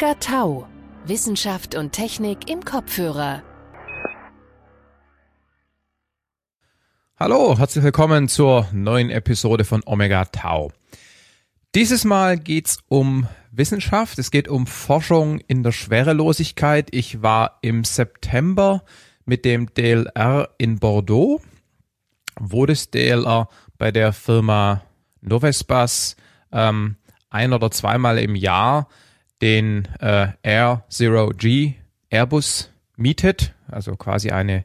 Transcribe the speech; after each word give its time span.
Omega 0.00 0.18
Tau. 0.18 0.66
Wissenschaft 1.04 1.74
und 1.74 1.92
Technik 1.92 2.48
im 2.48 2.64
Kopfhörer. 2.64 3.42
Hallo, 7.18 7.58
herzlich 7.58 7.84
willkommen 7.84 8.26
zur 8.26 8.66
neuen 8.72 9.10
Episode 9.10 9.64
von 9.66 9.82
Omega 9.84 10.24
Tau. 10.24 10.72
Dieses 11.74 12.06
Mal 12.06 12.38
geht's 12.38 12.78
um 12.88 13.28
Wissenschaft, 13.50 14.18
es 14.18 14.30
geht 14.30 14.48
um 14.48 14.66
Forschung 14.66 15.38
in 15.40 15.62
der 15.62 15.72
Schwerelosigkeit. 15.72 16.88
Ich 16.92 17.20
war 17.20 17.58
im 17.60 17.84
September 17.84 18.82
mit 19.26 19.44
dem 19.44 19.74
DLR 19.74 20.48
in 20.56 20.78
Bordeaux, 20.78 21.42
wo 22.40 22.64
das 22.64 22.90
DLR 22.90 23.50
bei 23.76 23.90
der 23.90 24.14
Firma 24.14 24.80
Novespace 25.20 26.16
ähm, 26.52 26.96
ein 27.28 27.52
oder 27.52 27.70
zweimal 27.70 28.18
im 28.18 28.34
Jahr 28.34 28.88
den 29.40 29.86
äh, 30.00 30.28
Air 30.42 30.84
Zero 30.88 31.30
G 31.30 31.74
Airbus 32.10 32.70
mietet, 32.96 33.54
also 33.68 33.96
quasi 33.96 34.30
eine, 34.30 34.64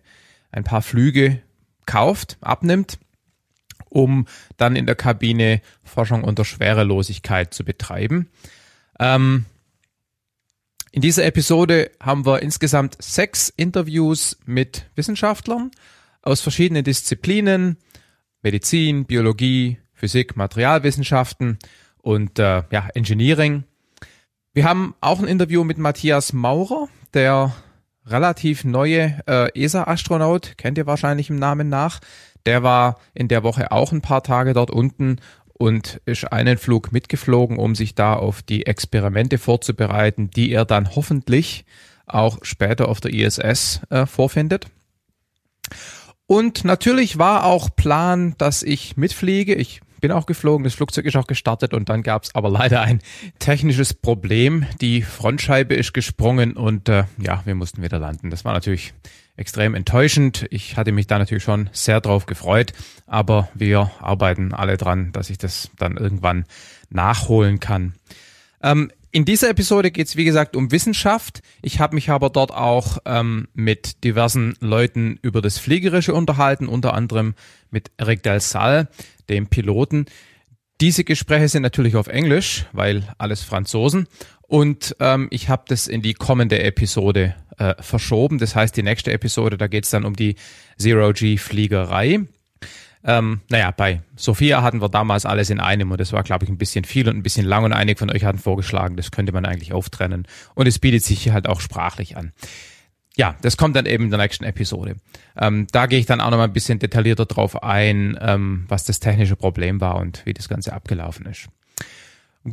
ein 0.52 0.64
paar 0.64 0.82
Flüge 0.82 1.42
kauft, 1.86 2.38
abnimmt, 2.42 3.00
um 3.90 4.26
dann 4.58 4.76
in 4.76 4.86
der 4.86 4.96
Kabine 4.96 5.62
Forschung 5.84 6.24
unter 6.24 6.44
Schwerelosigkeit 6.44 7.54
zu 7.54 7.64
betreiben. 7.64 8.30
Ähm, 9.00 9.46
in 10.92 11.02
dieser 11.02 11.26
Episode 11.26 11.92
haben 12.02 12.26
wir 12.26 12.42
insgesamt 12.42 12.96
sechs 13.02 13.50
Interviews 13.50 14.38
mit 14.46 14.90
Wissenschaftlern 14.96 15.72
aus 16.22 16.42
verschiedenen 16.42 16.84
Disziplinen, 16.84 17.78
Medizin, 18.42 19.06
Biologie, 19.06 19.78
Physik, 19.94 20.36
Materialwissenschaften 20.36 21.60
und 22.02 22.40
äh, 22.40 22.64
ja, 22.72 22.88
Engineering. 22.94 23.66
Wir 24.56 24.64
haben 24.64 24.96
auch 25.02 25.20
ein 25.20 25.28
Interview 25.28 25.66
mit 25.66 25.78
Matthias 25.78 26.32
Maurer, 26.32 26.88
der 27.14 27.54
relativ 28.06 28.64
neue 28.64 29.20
äh, 29.28 29.52
ESA-Astronaut, 29.54 30.58
kennt 30.58 30.78
ihr 30.78 30.86
wahrscheinlich 30.86 31.30
im 31.30 31.36
Namen 31.36 31.68
nach. 31.68 32.00
Der 32.46 32.64
war 32.64 32.98
in 33.14 33.28
der 33.28 33.44
Woche 33.44 33.74
auch 33.74 33.92
ein 33.92 34.00
paar 34.00 34.24
Tage 34.24 34.54
dort 34.54 34.72
unten 34.72 35.18
und 35.56 36.00
ist 36.06 36.32
einen 36.32 36.58
Flug 36.58 36.94
mitgeflogen, 36.94 37.58
um 37.58 37.76
sich 37.76 37.96
da 37.96 38.14
auf 38.14 38.44
die 38.44 38.66
Experimente 38.66 39.40
vorzubereiten, 39.40 40.30
die 40.30 40.52
er 40.54 40.64
dann 40.64 40.96
hoffentlich 40.96 41.66
auch 42.06 42.38
später 42.44 42.88
auf 42.88 43.02
der 43.02 43.14
ISS 43.14 43.82
äh, 43.90 44.06
vorfindet. 44.06 44.68
Und 46.28 46.64
natürlich 46.64 47.18
war 47.18 47.44
auch 47.44 47.76
Plan, 47.76 48.36
dass 48.38 48.64
ich 48.64 48.96
mitfliege. 48.96 49.54
Ich 49.54 49.82
bin 50.06 50.12
auch 50.12 50.28
geflogen, 50.28 50.64
das 50.64 50.76
Flugzeug 50.76 51.06
ist 51.06 51.16
auch 51.16 51.26
gestartet 51.26 51.74
und 51.74 51.90
dann 51.90 52.04
gab 52.04 52.26
es 52.26 52.36
aber 52.36 52.48
leider 52.48 52.82
ein 52.82 53.00
technisches 53.40 53.96
Problem. 53.96 54.68
Die 54.80 55.02
Frontscheibe 55.02 55.74
ist 55.74 55.96
gesprungen 55.96 56.54
und 56.58 56.90
äh, 56.90 57.06
ja, 57.18 57.42
wir 57.46 57.56
mussten 57.56 57.82
wieder 57.82 57.98
landen. 57.98 58.30
Das 58.30 58.46
war 58.46 58.54
natürlich 58.54 58.94
extrem 59.36 59.74
enttäuschend. 59.74 60.46
Ich 60.52 60.78
hatte 60.78 60.92
mich 60.92 61.08
da 61.08 61.18
natürlich 61.18 61.44
schon 61.44 61.72
sehr 61.74 62.02
drauf 62.02 62.28
gefreut, 62.28 62.74
aber 63.08 63.50
wir 63.56 63.90
arbeiten 64.00 64.54
alle 64.54 64.78
dran, 64.78 65.12
dass 65.12 65.32
ich 65.32 65.40
das 65.40 65.72
dann 65.76 65.98
irgendwann 65.98 66.46
nachholen 66.92 67.60
kann. 67.60 67.96
Ähm, 68.62 68.92
in 69.16 69.24
dieser 69.24 69.50
Episode 69.50 69.92
geht 69.92 70.08
es, 70.08 70.18
wie 70.18 70.26
gesagt, 70.26 70.58
um 70.58 70.74
Wissenschaft. 70.74 71.40
Ich 71.62 71.80
habe 71.80 71.96
mich 71.96 72.10
aber 72.10 72.30
dort 72.30 72.52
auch 72.52 72.98
ähm, 73.06 73.48
mit 73.54 74.04
diversen 74.04 74.58
Leuten 74.60 75.20
über 75.22 75.42
das 75.42 75.58
Fliegerische 75.58 76.14
unterhalten, 76.14 76.68
unter 76.68 76.94
anderem 76.94 77.34
mit 77.72 77.92
Eric 77.96 78.24
Del 78.24 78.42
Salle, 78.42 78.90
dem 79.30 79.48
Piloten. 79.48 80.08
Diese 80.82 81.06
Gespräche 81.06 81.48
sind 81.48 81.62
natürlich 81.62 81.96
auf 81.96 82.08
Englisch, 82.08 82.66
weil 82.74 83.08
alles 83.18 83.42
Franzosen. 83.42 84.10
Und 84.42 84.98
ähm, 85.00 85.30
ich 85.32 85.48
habe 85.48 85.64
das 85.70 85.88
in 85.88 86.02
die 86.02 86.14
kommende 86.14 86.62
Episode 86.62 87.36
äh, 87.58 87.74
verschoben. 87.80 88.38
Das 88.38 88.54
heißt, 88.54 88.76
die 88.76 88.84
nächste 88.84 89.14
Episode, 89.14 89.56
da 89.56 89.68
geht 89.68 89.86
es 89.86 89.92
dann 89.92 90.04
um 90.04 90.18
die 90.18 90.36
Zero-G-Fliegerei. 90.78 92.26
Ähm, 93.06 93.42
naja, 93.50 93.72
bei 93.72 94.02
Sophia 94.16 94.64
hatten 94.64 94.82
wir 94.82 94.90
damals 94.90 95.26
alles 95.26 95.52
in 95.52 95.60
einem 95.60 95.92
und 95.92 96.00
das 96.00 96.12
war, 96.12 96.24
glaube 96.24 96.46
ich, 96.46 96.50
ein 96.50 96.58
bisschen 96.58 96.86
viel 96.86 97.08
und 97.08 97.16
ein 97.16 97.24
bisschen 97.24 97.46
lang 97.46 97.64
und 97.64 97.74
einige 97.74 98.00
von 98.00 98.12
euch 98.12 98.26
hatten 98.26 98.40
vorgeschlagen, 98.40 98.98
das 98.98 99.12
könnte 99.12 99.32
man 99.32 99.46
eigentlich 99.46 99.74
auftrennen 99.74 100.28
und 100.56 100.68
es 100.68 100.80
bietet 100.80 101.04
sich 101.04 101.30
halt 101.32 101.48
auch 101.48 101.62
sprachlich 101.62 102.18
an. 102.18 102.34
Ja, 103.16 103.36
das 103.42 103.58
kommt 103.58 103.76
dann 103.76 103.86
eben 103.86 104.06
in 104.06 104.10
der 104.10 104.20
nächsten 104.20 104.44
Episode. 104.44 104.96
Ähm, 105.38 105.68
da 105.72 105.86
gehe 105.86 106.00
ich 106.00 106.06
dann 106.06 106.20
auch 106.20 106.32
noch 106.32 106.38
mal 106.38 106.46
ein 106.46 106.54
bisschen 106.54 106.80
detaillierter 106.80 107.26
drauf 107.26 107.64
ein, 107.64 108.18
ähm, 108.20 108.66
was 108.68 108.84
das 108.84 109.00
technische 109.00 109.36
Problem 109.36 109.80
war 109.80 109.98
und 109.98 110.26
wie 110.26 110.34
das 110.34 110.50
Ganze 110.50 110.74
abgelaufen 110.74 111.26
ist. 111.28 111.48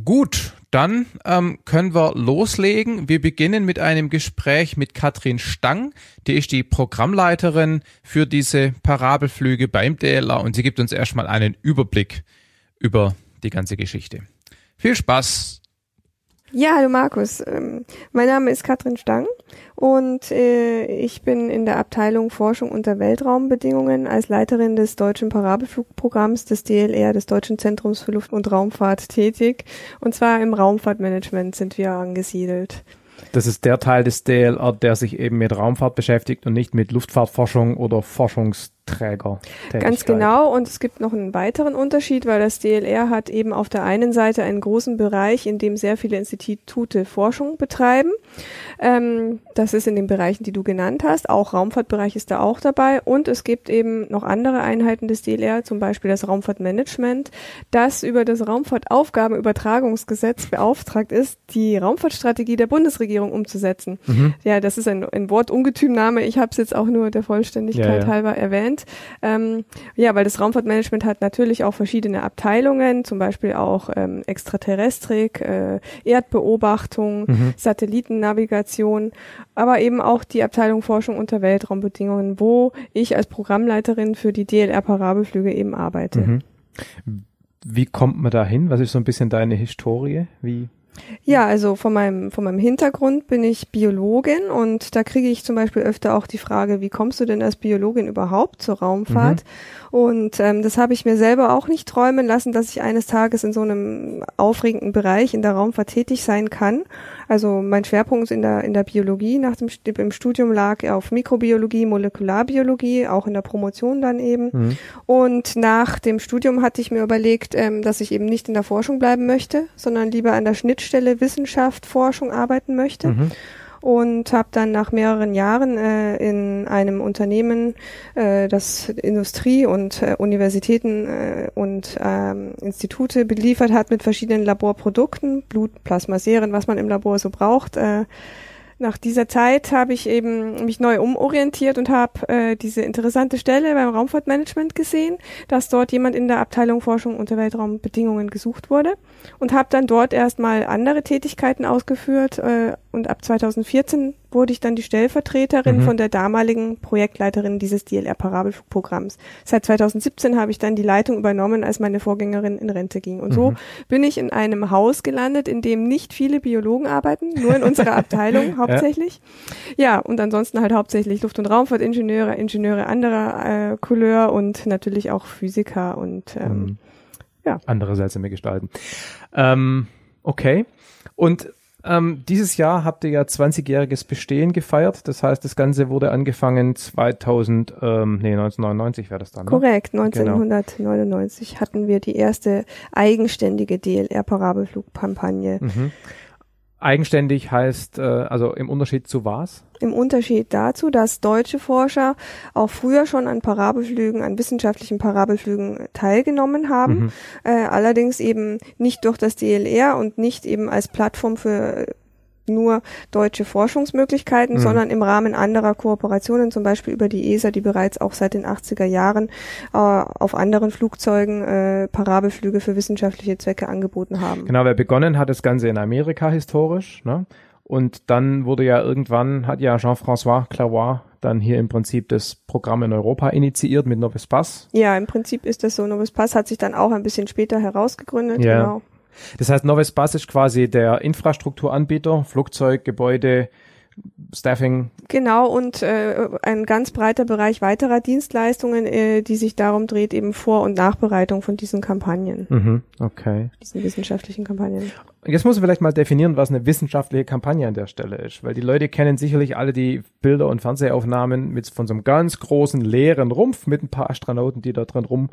Gut, 0.03 0.53
dann 0.71 1.05
ähm, 1.23 1.59
können 1.65 1.93
wir 1.93 2.15
loslegen. 2.15 3.07
Wir 3.07 3.21
beginnen 3.21 3.63
mit 3.63 3.77
einem 3.77 4.09
Gespräch 4.09 4.75
mit 4.75 4.95
Katrin 4.95 5.37
Stang. 5.37 5.93
Die 6.25 6.33
ist 6.33 6.51
die 6.51 6.63
Programmleiterin 6.63 7.83
für 8.01 8.25
diese 8.25 8.73
Parabelflüge 8.81 9.67
beim 9.67 9.97
DLR 9.97 10.41
und 10.41 10.55
sie 10.55 10.63
gibt 10.63 10.79
uns 10.79 10.93
erstmal 10.93 11.27
einen 11.27 11.55
Überblick 11.61 12.23
über 12.79 13.15
die 13.43 13.51
ganze 13.51 13.77
Geschichte. 13.77 14.23
Viel 14.77 14.95
Spaß 14.95 15.61
ja, 16.53 16.75
hallo 16.75 16.89
Markus. 16.89 17.43
Ähm, 17.45 17.85
mein 18.11 18.27
Name 18.27 18.51
ist 18.51 18.63
Katrin 18.63 18.95
Stang 18.95 19.25
und 19.75 20.31
äh, 20.31 20.85
ich 20.85 21.23
bin 21.23 21.49
in 21.49 21.65
der 21.65 21.77
Abteilung 21.77 22.29
Forschung 22.29 22.71
unter 22.71 22.99
Weltraumbedingungen 22.99 24.07
als 24.07 24.29
Leiterin 24.29 24.75
des 24.75 24.95
deutschen 24.95 25.29
Parabelflugprogramms 25.29 26.45
des 26.45 26.63
DLR, 26.63 27.11
des 27.11 27.25
Deutschen 27.25 27.57
Zentrums 27.57 28.01
für 28.01 28.11
Luft- 28.11 28.33
und 28.33 28.51
Raumfahrt 28.51 29.09
tätig. 29.09 29.65
Und 29.99 30.13
zwar 30.13 30.41
im 30.41 30.53
Raumfahrtmanagement 30.53 31.55
sind 31.55 31.77
wir 31.77 31.91
angesiedelt. 31.91 32.83
Das 33.31 33.47
ist 33.47 33.65
der 33.65 33.79
Teil 33.79 34.03
des 34.03 34.23
DLR, 34.23 34.73
der 34.73 34.95
sich 34.95 35.17
eben 35.17 35.39
mit 35.39 35.55
Raumfahrt 35.55 35.95
beschäftigt 35.95 36.45
und 36.45 36.53
nicht 36.53 36.75
mit 36.75 36.91
Luftfahrtforschung 36.91 37.77
oder 37.77 38.01
Forschungs 38.03 38.72
Träger. 38.85 39.39
Ganz 39.71 40.03
genau. 40.03 40.53
Und 40.53 40.67
es 40.67 40.81
gibt 40.81 40.99
noch 40.99 41.13
einen 41.13 41.33
weiteren 41.33 41.73
Unterschied, 41.73 42.25
weil 42.25 42.41
das 42.41 42.59
DLR 42.59 43.09
hat 43.09 43.29
eben 43.29 43.53
auf 43.53 43.69
der 43.69 43.83
einen 43.83 44.11
Seite 44.11 44.43
einen 44.43 44.59
großen 44.59 44.97
Bereich, 44.97 45.47
in 45.47 45.57
dem 45.57 45.77
sehr 45.77 45.95
viele 45.95 46.17
Institute 46.17 47.05
Forschung 47.05 47.55
betreiben. 47.55 48.11
Ähm, 48.79 49.39
das 49.55 49.73
ist 49.73 49.87
in 49.87 49.95
den 49.95 50.07
Bereichen, 50.07 50.43
die 50.43 50.51
du 50.51 50.63
genannt 50.63 51.05
hast. 51.05 51.29
Auch 51.29 51.53
Raumfahrtbereich 51.53 52.17
ist 52.17 52.29
da 52.29 52.41
auch 52.41 52.59
dabei. 52.59 53.01
Und 53.01 53.29
es 53.29 53.45
gibt 53.45 53.69
eben 53.69 54.05
noch 54.09 54.23
andere 54.23 54.59
Einheiten 54.59 55.07
des 55.07 55.21
DLR, 55.21 55.63
zum 55.63 55.79
Beispiel 55.79 56.11
das 56.11 56.27
Raumfahrtmanagement, 56.27 57.31
das 57.71 58.03
über 58.03 58.25
das 58.25 58.45
Raumfahrtaufgabenübertragungsgesetz 58.45 60.47
beauftragt 60.47 61.13
ist, 61.13 61.39
die 61.51 61.77
Raumfahrtstrategie 61.77 62.57
der 62.57 62.67
Bundesregierung 62.67 63.31
umzusetzen. 63.31 63.97
Mhm. 64.07 64.33
Ja, 64.43 64.59
das 64.59 64.77
ist 64.77 64.89
ein, 64.89 65.07
ein 65.07 65.29
Wortungetümname. 65.29 66.25
Ich 66.25 66.37
habe 66.37 66.49
es 66.51 66.57
jetzt 66.57 66.75
auch 66.75 66.87
nur 66.87 67.11
der 67.11 67.23
Vollständigkeit 67.23 67.85
ja, 67.85 67.99
ja. 67.99 68.07
halber 68.07 68.35
erwähnt 68.35 68.72
erwähnt. 68.73 68.85
Ähm, 69.21 69.65
ja, 69.95 70.15
weil 70.15 70.23
das 70.23 70.39
Raumfahrtmanagement 70.39 71.05
hat 71.05 71.21
natürlich 71.21 71.63
auch 71.63 71.73
verschiedene 71.73 72.23
Abteilungen, 72.23 73.03
zum 73.03 73.19
Beispiel 73.19 73.53
auch 73.53 73.89
ähm, 73.95 74.23
Extraterrestrik, 74.25 75.41
äh, 75.41 75.79
Erdbeobachtung, 76.03 77.25
mhm. 77.27 77.53
Satellitennavigation, 77.57 79.11
aber 79.55 79.79
eben 79.79 80.01
auch 80.01 80.23
die 80.23 80.43
Abteilung 80.43 80.81
Forschung 80.81 81.17
unter 81.17 81.41
Weltraumbedingungen, 81.41 82.39
wo 82.39 82.71
ich 82.93 83.15
als 83.15 83.27
Programmleiterin 83.27 84.15
für 84.15 84.33
die 84.33 84.45
DLR-Parabelflüge 84.45 85.53
eben 85.53 85.75
arbeite. 85.75 86.19
Mhm. 86.21 86.41
Wie 87.65 87.85
kommt 87.85 88.17
man 88.17 88.31
da 88.31 88.43
hin? 88.43 88.69
Was 88.69 88.81
ist 88.81 88.91
so 88.91 88.99
ein 88.99 89.05
bisschen 89.05 89.29
deine 89.29 89.55
Historie? 89.55 90.27
Wie 90.41 90.67
ja, 91.23 91.45
also 91.45 91.75
von 91.75 91.93
meinem, 91.93 92.31
von 92.31 92.43
meinem 92.43 92.59
Hintergrund 92.59 93.27
bin 93.27 93.43
ich 93.43 93.69
Biologin 93.69 94.49
und 94.49 94.95
da 94.95 95.03
kriege 95.03 95.29
ich 95.29 95.43
zum 95.43 95.55
Beispiel 95.55 95.83
öfter 95.83 96.15
auch 96.15 96.27
die 96.27 96.37
Frage, 96.37 96.81
wie 96.81 96.89
kommst 96.89 97.19
du 97.19 97.25
denn 97.25 97.41
als 97.41 97.55
Biologin 97.55 98.07
überhaupt 98.07 98.61
zur 98.61 98.79
Raumfahrt? 98.79 99.43
Mhm. 99.43 99.82
Und 99.93 100.39
ähm, 100.39 100.63
das 100.63 100.79
habe 100.79 100.93
ich 100.93 101.05
mir 101.05 101.17
selber 101.17 101.53
auch 101.53 101.67
nicht 101.67 101.87
träumen 101.87 102.25
lassen, 102.25 102.51
dass 102.51 102.71
ich 102.71 102.81
eines 102.81 103.05
Tages 103.05 103.43
in 103.43 103.53
so 103.53 103.61
einem 103.61 104.23
aufregenden 104.37 104.91
Bereich 104.91 105.35
in 105.35 105.43
der 105.43 105.51
Raumfahrt 105.51 105.89
tätig 105.89 106.23
sein 106.23 106.49
kann. 106.49 106.81
Also 107.27 107.61
mein 107.61 107.83
Schwerpunkt 107.83 108.31
in 108.31 108.41
der, 108.41 108.63
in 108.63 108.73
der 108.73 108.85
Biologie 108.85 109.37
nach 109.37 109.55
dem 109.55 109.67
im 109.95 110.11
Studium 110.11 110.51
lag 110.51 110.83
auf 110.89 111.11
Mikrobiologie, 111.11 111.85
Molekularbiologie, 111.85 113.07
auch 113.07 113.27
in 113.27 113.35
der 113.35 113.43
Promotion 113.43 114.01
dann 114.01 114.19
eben. 114.19 114.49
Mhm. 114.51 114.77
Und 115.05 115.55
nach 115.57 115.99
dem 115.99 116.17
Studium 116.17 116.63
hatte 116.63 116.81
ich 116.81 116.89
mir 116.89 117.03
überlegt, 117.03 117.53
ähm, 117.53 117.83
dass 117.83 118.01
ich 118.01 118.11
eben 118.11 118.25
nicht 118.25 118.47
in 118.47 118.55
der 118.55 118.63
Forschung 118.63 118.97
bleiben 118.97 119.27
möchte, 119.27 119.67
sondern 119.75 120.09
lieber 120.09 120.31
an 120.33 120.43
der 120.43 120.55
Schnittstelle 120.55 121.21
Wissenschaft, 121.21 121.85
Forschung 121.85 122.31
arbeiten 122.31 122.75
möchte. 122.75 123.09
Mhm 123.09 123.31
und 123.83 124.31
habe 124.31 124.47
dann 124.51 124.71
nach 124.71 124.93
mehreren 124.93 125.33
Jahren 125.33 125.77
äh, 125.77 126.15
in 126.15 126.69
einem 126.69 127.01
Unternehmen, 127.01 127.75
äh, 128.15 128.47
das 128.47 128.87
Industrie 128.87 129.65
und 129.65 130.01
äh, 130.01 130.15
Universitäten 130.17 131.05
äh, 131.05 131.49
und 131.53 131.97
ähm, 132.01 132.53
Institute 132.61 133.25
beliefert 133.25 133.73
hat 133.73 133.89
mit 133.89 134.01
verschiedenen 134.01 134.45
Laborprodukten, 134.45 135.41
Blut, 135.49 135.83
Plasma, 135.83 136.17
Serien, 136.17 136.53
was 136.53 136.65
man 136.65 136.77
im 136.77 136.87
Labor 136.87 137.19
so 137.19 137.29
braucht, 137.29 137.75
äh, 137.75 138.05
nach 138.79 138.97
dieser 138.97 139.27
Zeit 139.27 139.71
habe 139.71 139.93
ich 139.93 140.09
eben 140.09 140.65
mich 140.65 140.79
neu 140.79 140.99
umorientiert 140.99 141.77
und 141.77 141.89
habe 141.89 142.27
äh, 142.27 142.55
diese 142.55 142.81
interessante 142.81 143.37
Stelle 143.37 143.73
beim 143.73 143.89
Raumfahrtmanagement 143.89 144.75
gesehen, 144.75 145.17
dass 145.47 145.69
dort 145.69 145.91
jemand 145.91 146.15
in 146.15 146.27
der 146.27 146.39
Abteilung 146.39 146.81
Forschung 146.81 147.17
unter 147.17 147.37
Weltraumbedingungen 147.37 148.29
gesucht 148.29 148.69
wurde 148.69 148.95
und 149.39 149.53
habe 149.53 149.67
dann 149.71 149.87
dort 149.87 150.13
erstmal 150.13 150.65
andere 150.65 151.03
Tätigkeiten 151.03 151.65
ausgeführt 151.65 152.39
äh, 152.39 152.73
und 152.93 153.09
ab 153.09 153.25
2014 153.25 154.13
wurde 154.31 154.53
ich 154.53 154.59
dann 154.59 154.75
die 154.75 154.83
Stellvertreterin 154.83 155.77
mhm. 155.77 155.81
von 155.81 155.97
der 155.97 156.09
damaligen 156.09 156.77
Projektleiterin 156.77 157.57
dieses 157.57 157.85
DLR-Parabelflugprogramms. 157.85 159.17
Seit 159.43 159.65
2017 159.65 160.39
habe 160.39 160.51
ich 160.51 160.59
dann 160.59 160.75
die 160.75 160.83
Leitung 160.83 161.17
übernommen, 161.17 161.63
als 161.63 161.79
meine 161.79 161.99
Vorgängerin 161.99 162.59
in 162.59 162.69
Rente 162.69 163.01
ging. 163.01 163.19
Und 163.19 163.29
mhm. 163.29 163.33
so 163.33 163.53
bin 163.87 164.03
ich 164.03 164.19
in 164.19 164.31
einem 164.31 164.69
Haus 164.69 165.01
gelandet, 165.01 165.47
in 165.47 165.63
dem 165.63 165.87
nicht 165.87 166.13
viele 166.13 166.39
Biologen 166.39 166.85
arbeiten, 166.85 167.29
nur 167.33 167.55
in 167.55 167.63
unserer 167.63 167.95
Abteilung 167.97 168.57
hauptsächlich. 168.57 169.21
Ja. 169.75 169.95
ja. 169.95 169.99
und 169.99 170.19
ansonsten 170.19 170.61
halt 170.61 170.71
hauptsächlich 170.71 171.23
Luft- 171.23 171.39
und 171.39 171.47
Raumfahrtingenieure, 171.47 172.35
Ingenieure 172.35 172.85
anderer 172.85 173.71
äh, 173.73 173.77
Couleur 173.77 174.31
und 174.31 174.67
natürlich 174.67 175.09
auch 175.09 175.25
Physiker 175.25 175.97
und 175.97 176.35
ähm, 176.39 176.59
mhm. 176.59 176.77
ja. 177.43 177.59
Andere 177.65 177.95
seltsame 177.95 178.29
Gestalten. 178.29 178.69
Ähm, 179.33 179.87
okay. 180.21 180.67
Und 181.15 181.51
ähm, 181.85 182.23
dieses 182.27 182.55
Jahr 182.55 182.83
habt 182.85 183.03
ihr 183.03 183.09
ja 183.09 183.21
20-jähriges 183.21 184.07
Bestehen 184.07 184.53
gefeiert. 184.53 185.07
Das 185.07 185.21
heißt, 185.21 185.43
das 185.43 185.55
Ganze 185.55 185.89
wurde 185.89 186.11
angefangen 186.11 186.75
2000, 186.75 187.73
ähm, 187.81 188.19
nee, 188.21 188.31
1999 188.31 189.09
wäre 189.09 189.19
das 189.19 189.31
dann. 189.31 189.45
Ne? 189.45 189.49
Korrekt, 189.49 189.93
1999 189.93 191.49
genau. 191.49 191.61
hatten 191.61 191.87
wir 191.87 191.99
die 191.99 192.15
erste 192.15 192.65
eigenständige 192.93 193.79
DLR-Parabelflugkampagne. 193.79 195.59
Mhm. 195.61 195.91
Eigenständig 196.79 197.51
heißt, 197.51 197.99
äh, 197.99 198.01
also 198.01 198.53
im 198.53 198.69
Unterschied 198.69 199.07
zu 199.07 199.25
was? 199.25 199.65
Im 199.83 199.93
Unterschied 199.93 200.53
dazu, 200.53 200.89
dass 200.89 201.19
deutsche 201.19 201.59
Forscher 201.59 202.15
auch 202.53 202.69
früher 202.69 203.05
schon 203.05 203.27
an 203.27 203.41
Parabelflügen, 203.41 204.21
an 204.21 204.37
wissenschaftlichen 204.39 204.97
Parabelflügen 204.97 205.87
teilgenommen 205.91 206.69
haben, 206.69 206.93
mhm. 206.93 207.11
äh, 207.43 207.65
allerdings 207.65 208.21
eben 208.21 208.59
nicht 208.77 209.03
durch 209.03 209.17
das 209.17 209.35
DLR 209.35 209.97
und 209.97 210.17
nicht 210.17 210.45
eben 210.45 210.69
als 210.69 210.87
Plattform 210.87 211.35
für 211.35 211.85
nur 212.47 212.81
deutsche 213.11 213.43
Forschungsmöglichkeiten, 213.43 214.55
mhm. 214.55 214.59
sondern 214.61 214.89
im 214.89 215.01
Rahmen 215.03 215.35
anderer 215.35 215.75
Kooperationen, 215.75 216.49
zum 216.51 216.63
Beispiel 216.63 216.93
über 216.93 217.09
die 217.09 217.33
ESA, 217.33 217.51
die 217.51 217.61
bereits 217.61 217.99
auch 217.99 218.13
seit 218.13 218.33
den 218.33 218.45
80er 218.45 218.85
Jahren 218.85 219.29
äh, 219.73 219.77
auf 219.77 220.33
anderen 220.33 220.71
Flugzeugen 220.71 221.41
äh, 221.41 221.87
Parabelflüge 221.89 222.61
für 222.61 222.77
wissenschaftliche 222.77 223.37
Zwecke 223.37 223.67
angeboten 223.67 224.21
haben. 224.21 224.45
Genau, 224.45 224.63
wer 224.63 224.75
begonnen 224.75 225.17
hat 225.17 225.29
das 225.29 225.41
Ganze 225.41 225.67
in 225.67 225.77
Amerika 225.77 226.29
historisch, 226.29 227.03
ne? 227.03 227.25
Und 227.63 228.09
dann 228.09 228.45
wurde 228.45 228.63
ja 228.63 228.81
irgendwann, 228.81 229.47
hat 229.47 229.61
ja 229.61 229.77
Jean-François 229.77 230.47
Clarois 230.49 231.01
dann 231.21 231.39
hier 231.39 231.57
im 231.57 231.69
Prinzip 231.69 232.09
das 232.09 232.35
Programm 232.35 232.83
in 232.83 232.91
Europa 232.91 233.29
initiiert 233.29 233.85
mit 233.85 233.99
Novus 233.99 234.27
Pass. 234.27 234.67
Ja, 234.73 234.97
im 234.97 235.07
Prinzip 235.07 235.45
ist 235.45 235.63
das 235.63 235.75
so. 235.75 235.87
Novus 235.87 236.11
Pass 236.11 236.35
hat 236.35 236.47
sich 236.47 236.57
dann 236.57 236.73
auch 236.75 236.91
ein 236.91 237.03
bisschen 237.03 237.27
später 237.27 237.59
herausgegründet. 237.59 238.43
Ja. 238.43 238.61
Genau. 238.61 238.81
Das 239.37 239.49
heißt, 239.49 239.63
Novus 239.63 239.91
Bus 239.91 240.15
ist 240.15 240.27
quasi 240.27 240.69
der 240.69 241.01
Infrastrukturanbieter, 241.01 242.23
Flugzeug, 242.23 242.83
Gebäude, 242.83 243.49
Staffing. 244.33 244.89
Genau, 245.07 245.47
und 245.47 245.83
äh, 245.83 246.27
ein 246.41 246.65
ganz 246.65 246.91
breiter 246.91 247.25
Bereich 247.25 247.61
weiterer 247.61 248.01
Dienstleistungen, 248.01 248.85
äh, 248.85 249.21
die 249.21 249.35
sich 249.35 249.55
darum 249.55 249.87
dreht, 249.87 250.13
eben 250.13 250.33
Vor- 250.33 250.61
und 250.63 250.75
Nachbereitung 250.75 251.41
von 251.41 251.57
diesen 251.57 251.81
Kampagnen. 251.81 252.47
Mhm, 252.49 252.81
okay. 252.99 253.49
Diesen 253.61 253.83
wissenschaftlichen 253.83 254.43
Kampagnen. 254.43 254.91
Jetzt 255.25 255.45
muss 255.45 255.55
man 255.55 255.63
vielleicht 255.63 255.81
mal 255.81 255.93
definieren, 255.93 256.35
was 256.35 256.49
eine 256.49 256.65
wissenschaftliche 256.65 257.25
Kampagne 257.25 257.67
an 257.67 257.73
der 257.73 257.87
Stelle 257.87 258.17
ist, 258.17 258.43
weil 258.43 258.53
die 258.53 258.61
Leute 258.61 258.89
kennen 258.89 259.17
sicherlich 259.17 259.55
alle 259.55 259.71
die 259.71 260.01
Bilder 260.21 260.47
und 260.47 260.61
Fernsehaufnahmen 260.61 261.49
mit 261.49 261.69
von 261.69 261.87
so 261.87 261.93
einem 261.93 262.03
ganz 262.03 262.39
großen 262.39 262.81
leeren 262.81 263.31
Rumpf 263.31 263.67
mit 263.67 263.83
ein 263.83 263.89
paar 263.89 264.09
Astronauten, 264.09 264.61
die 264.61 264.73
da 264.73 264.85
drin 264.85 265.05
rum 265.05 265.29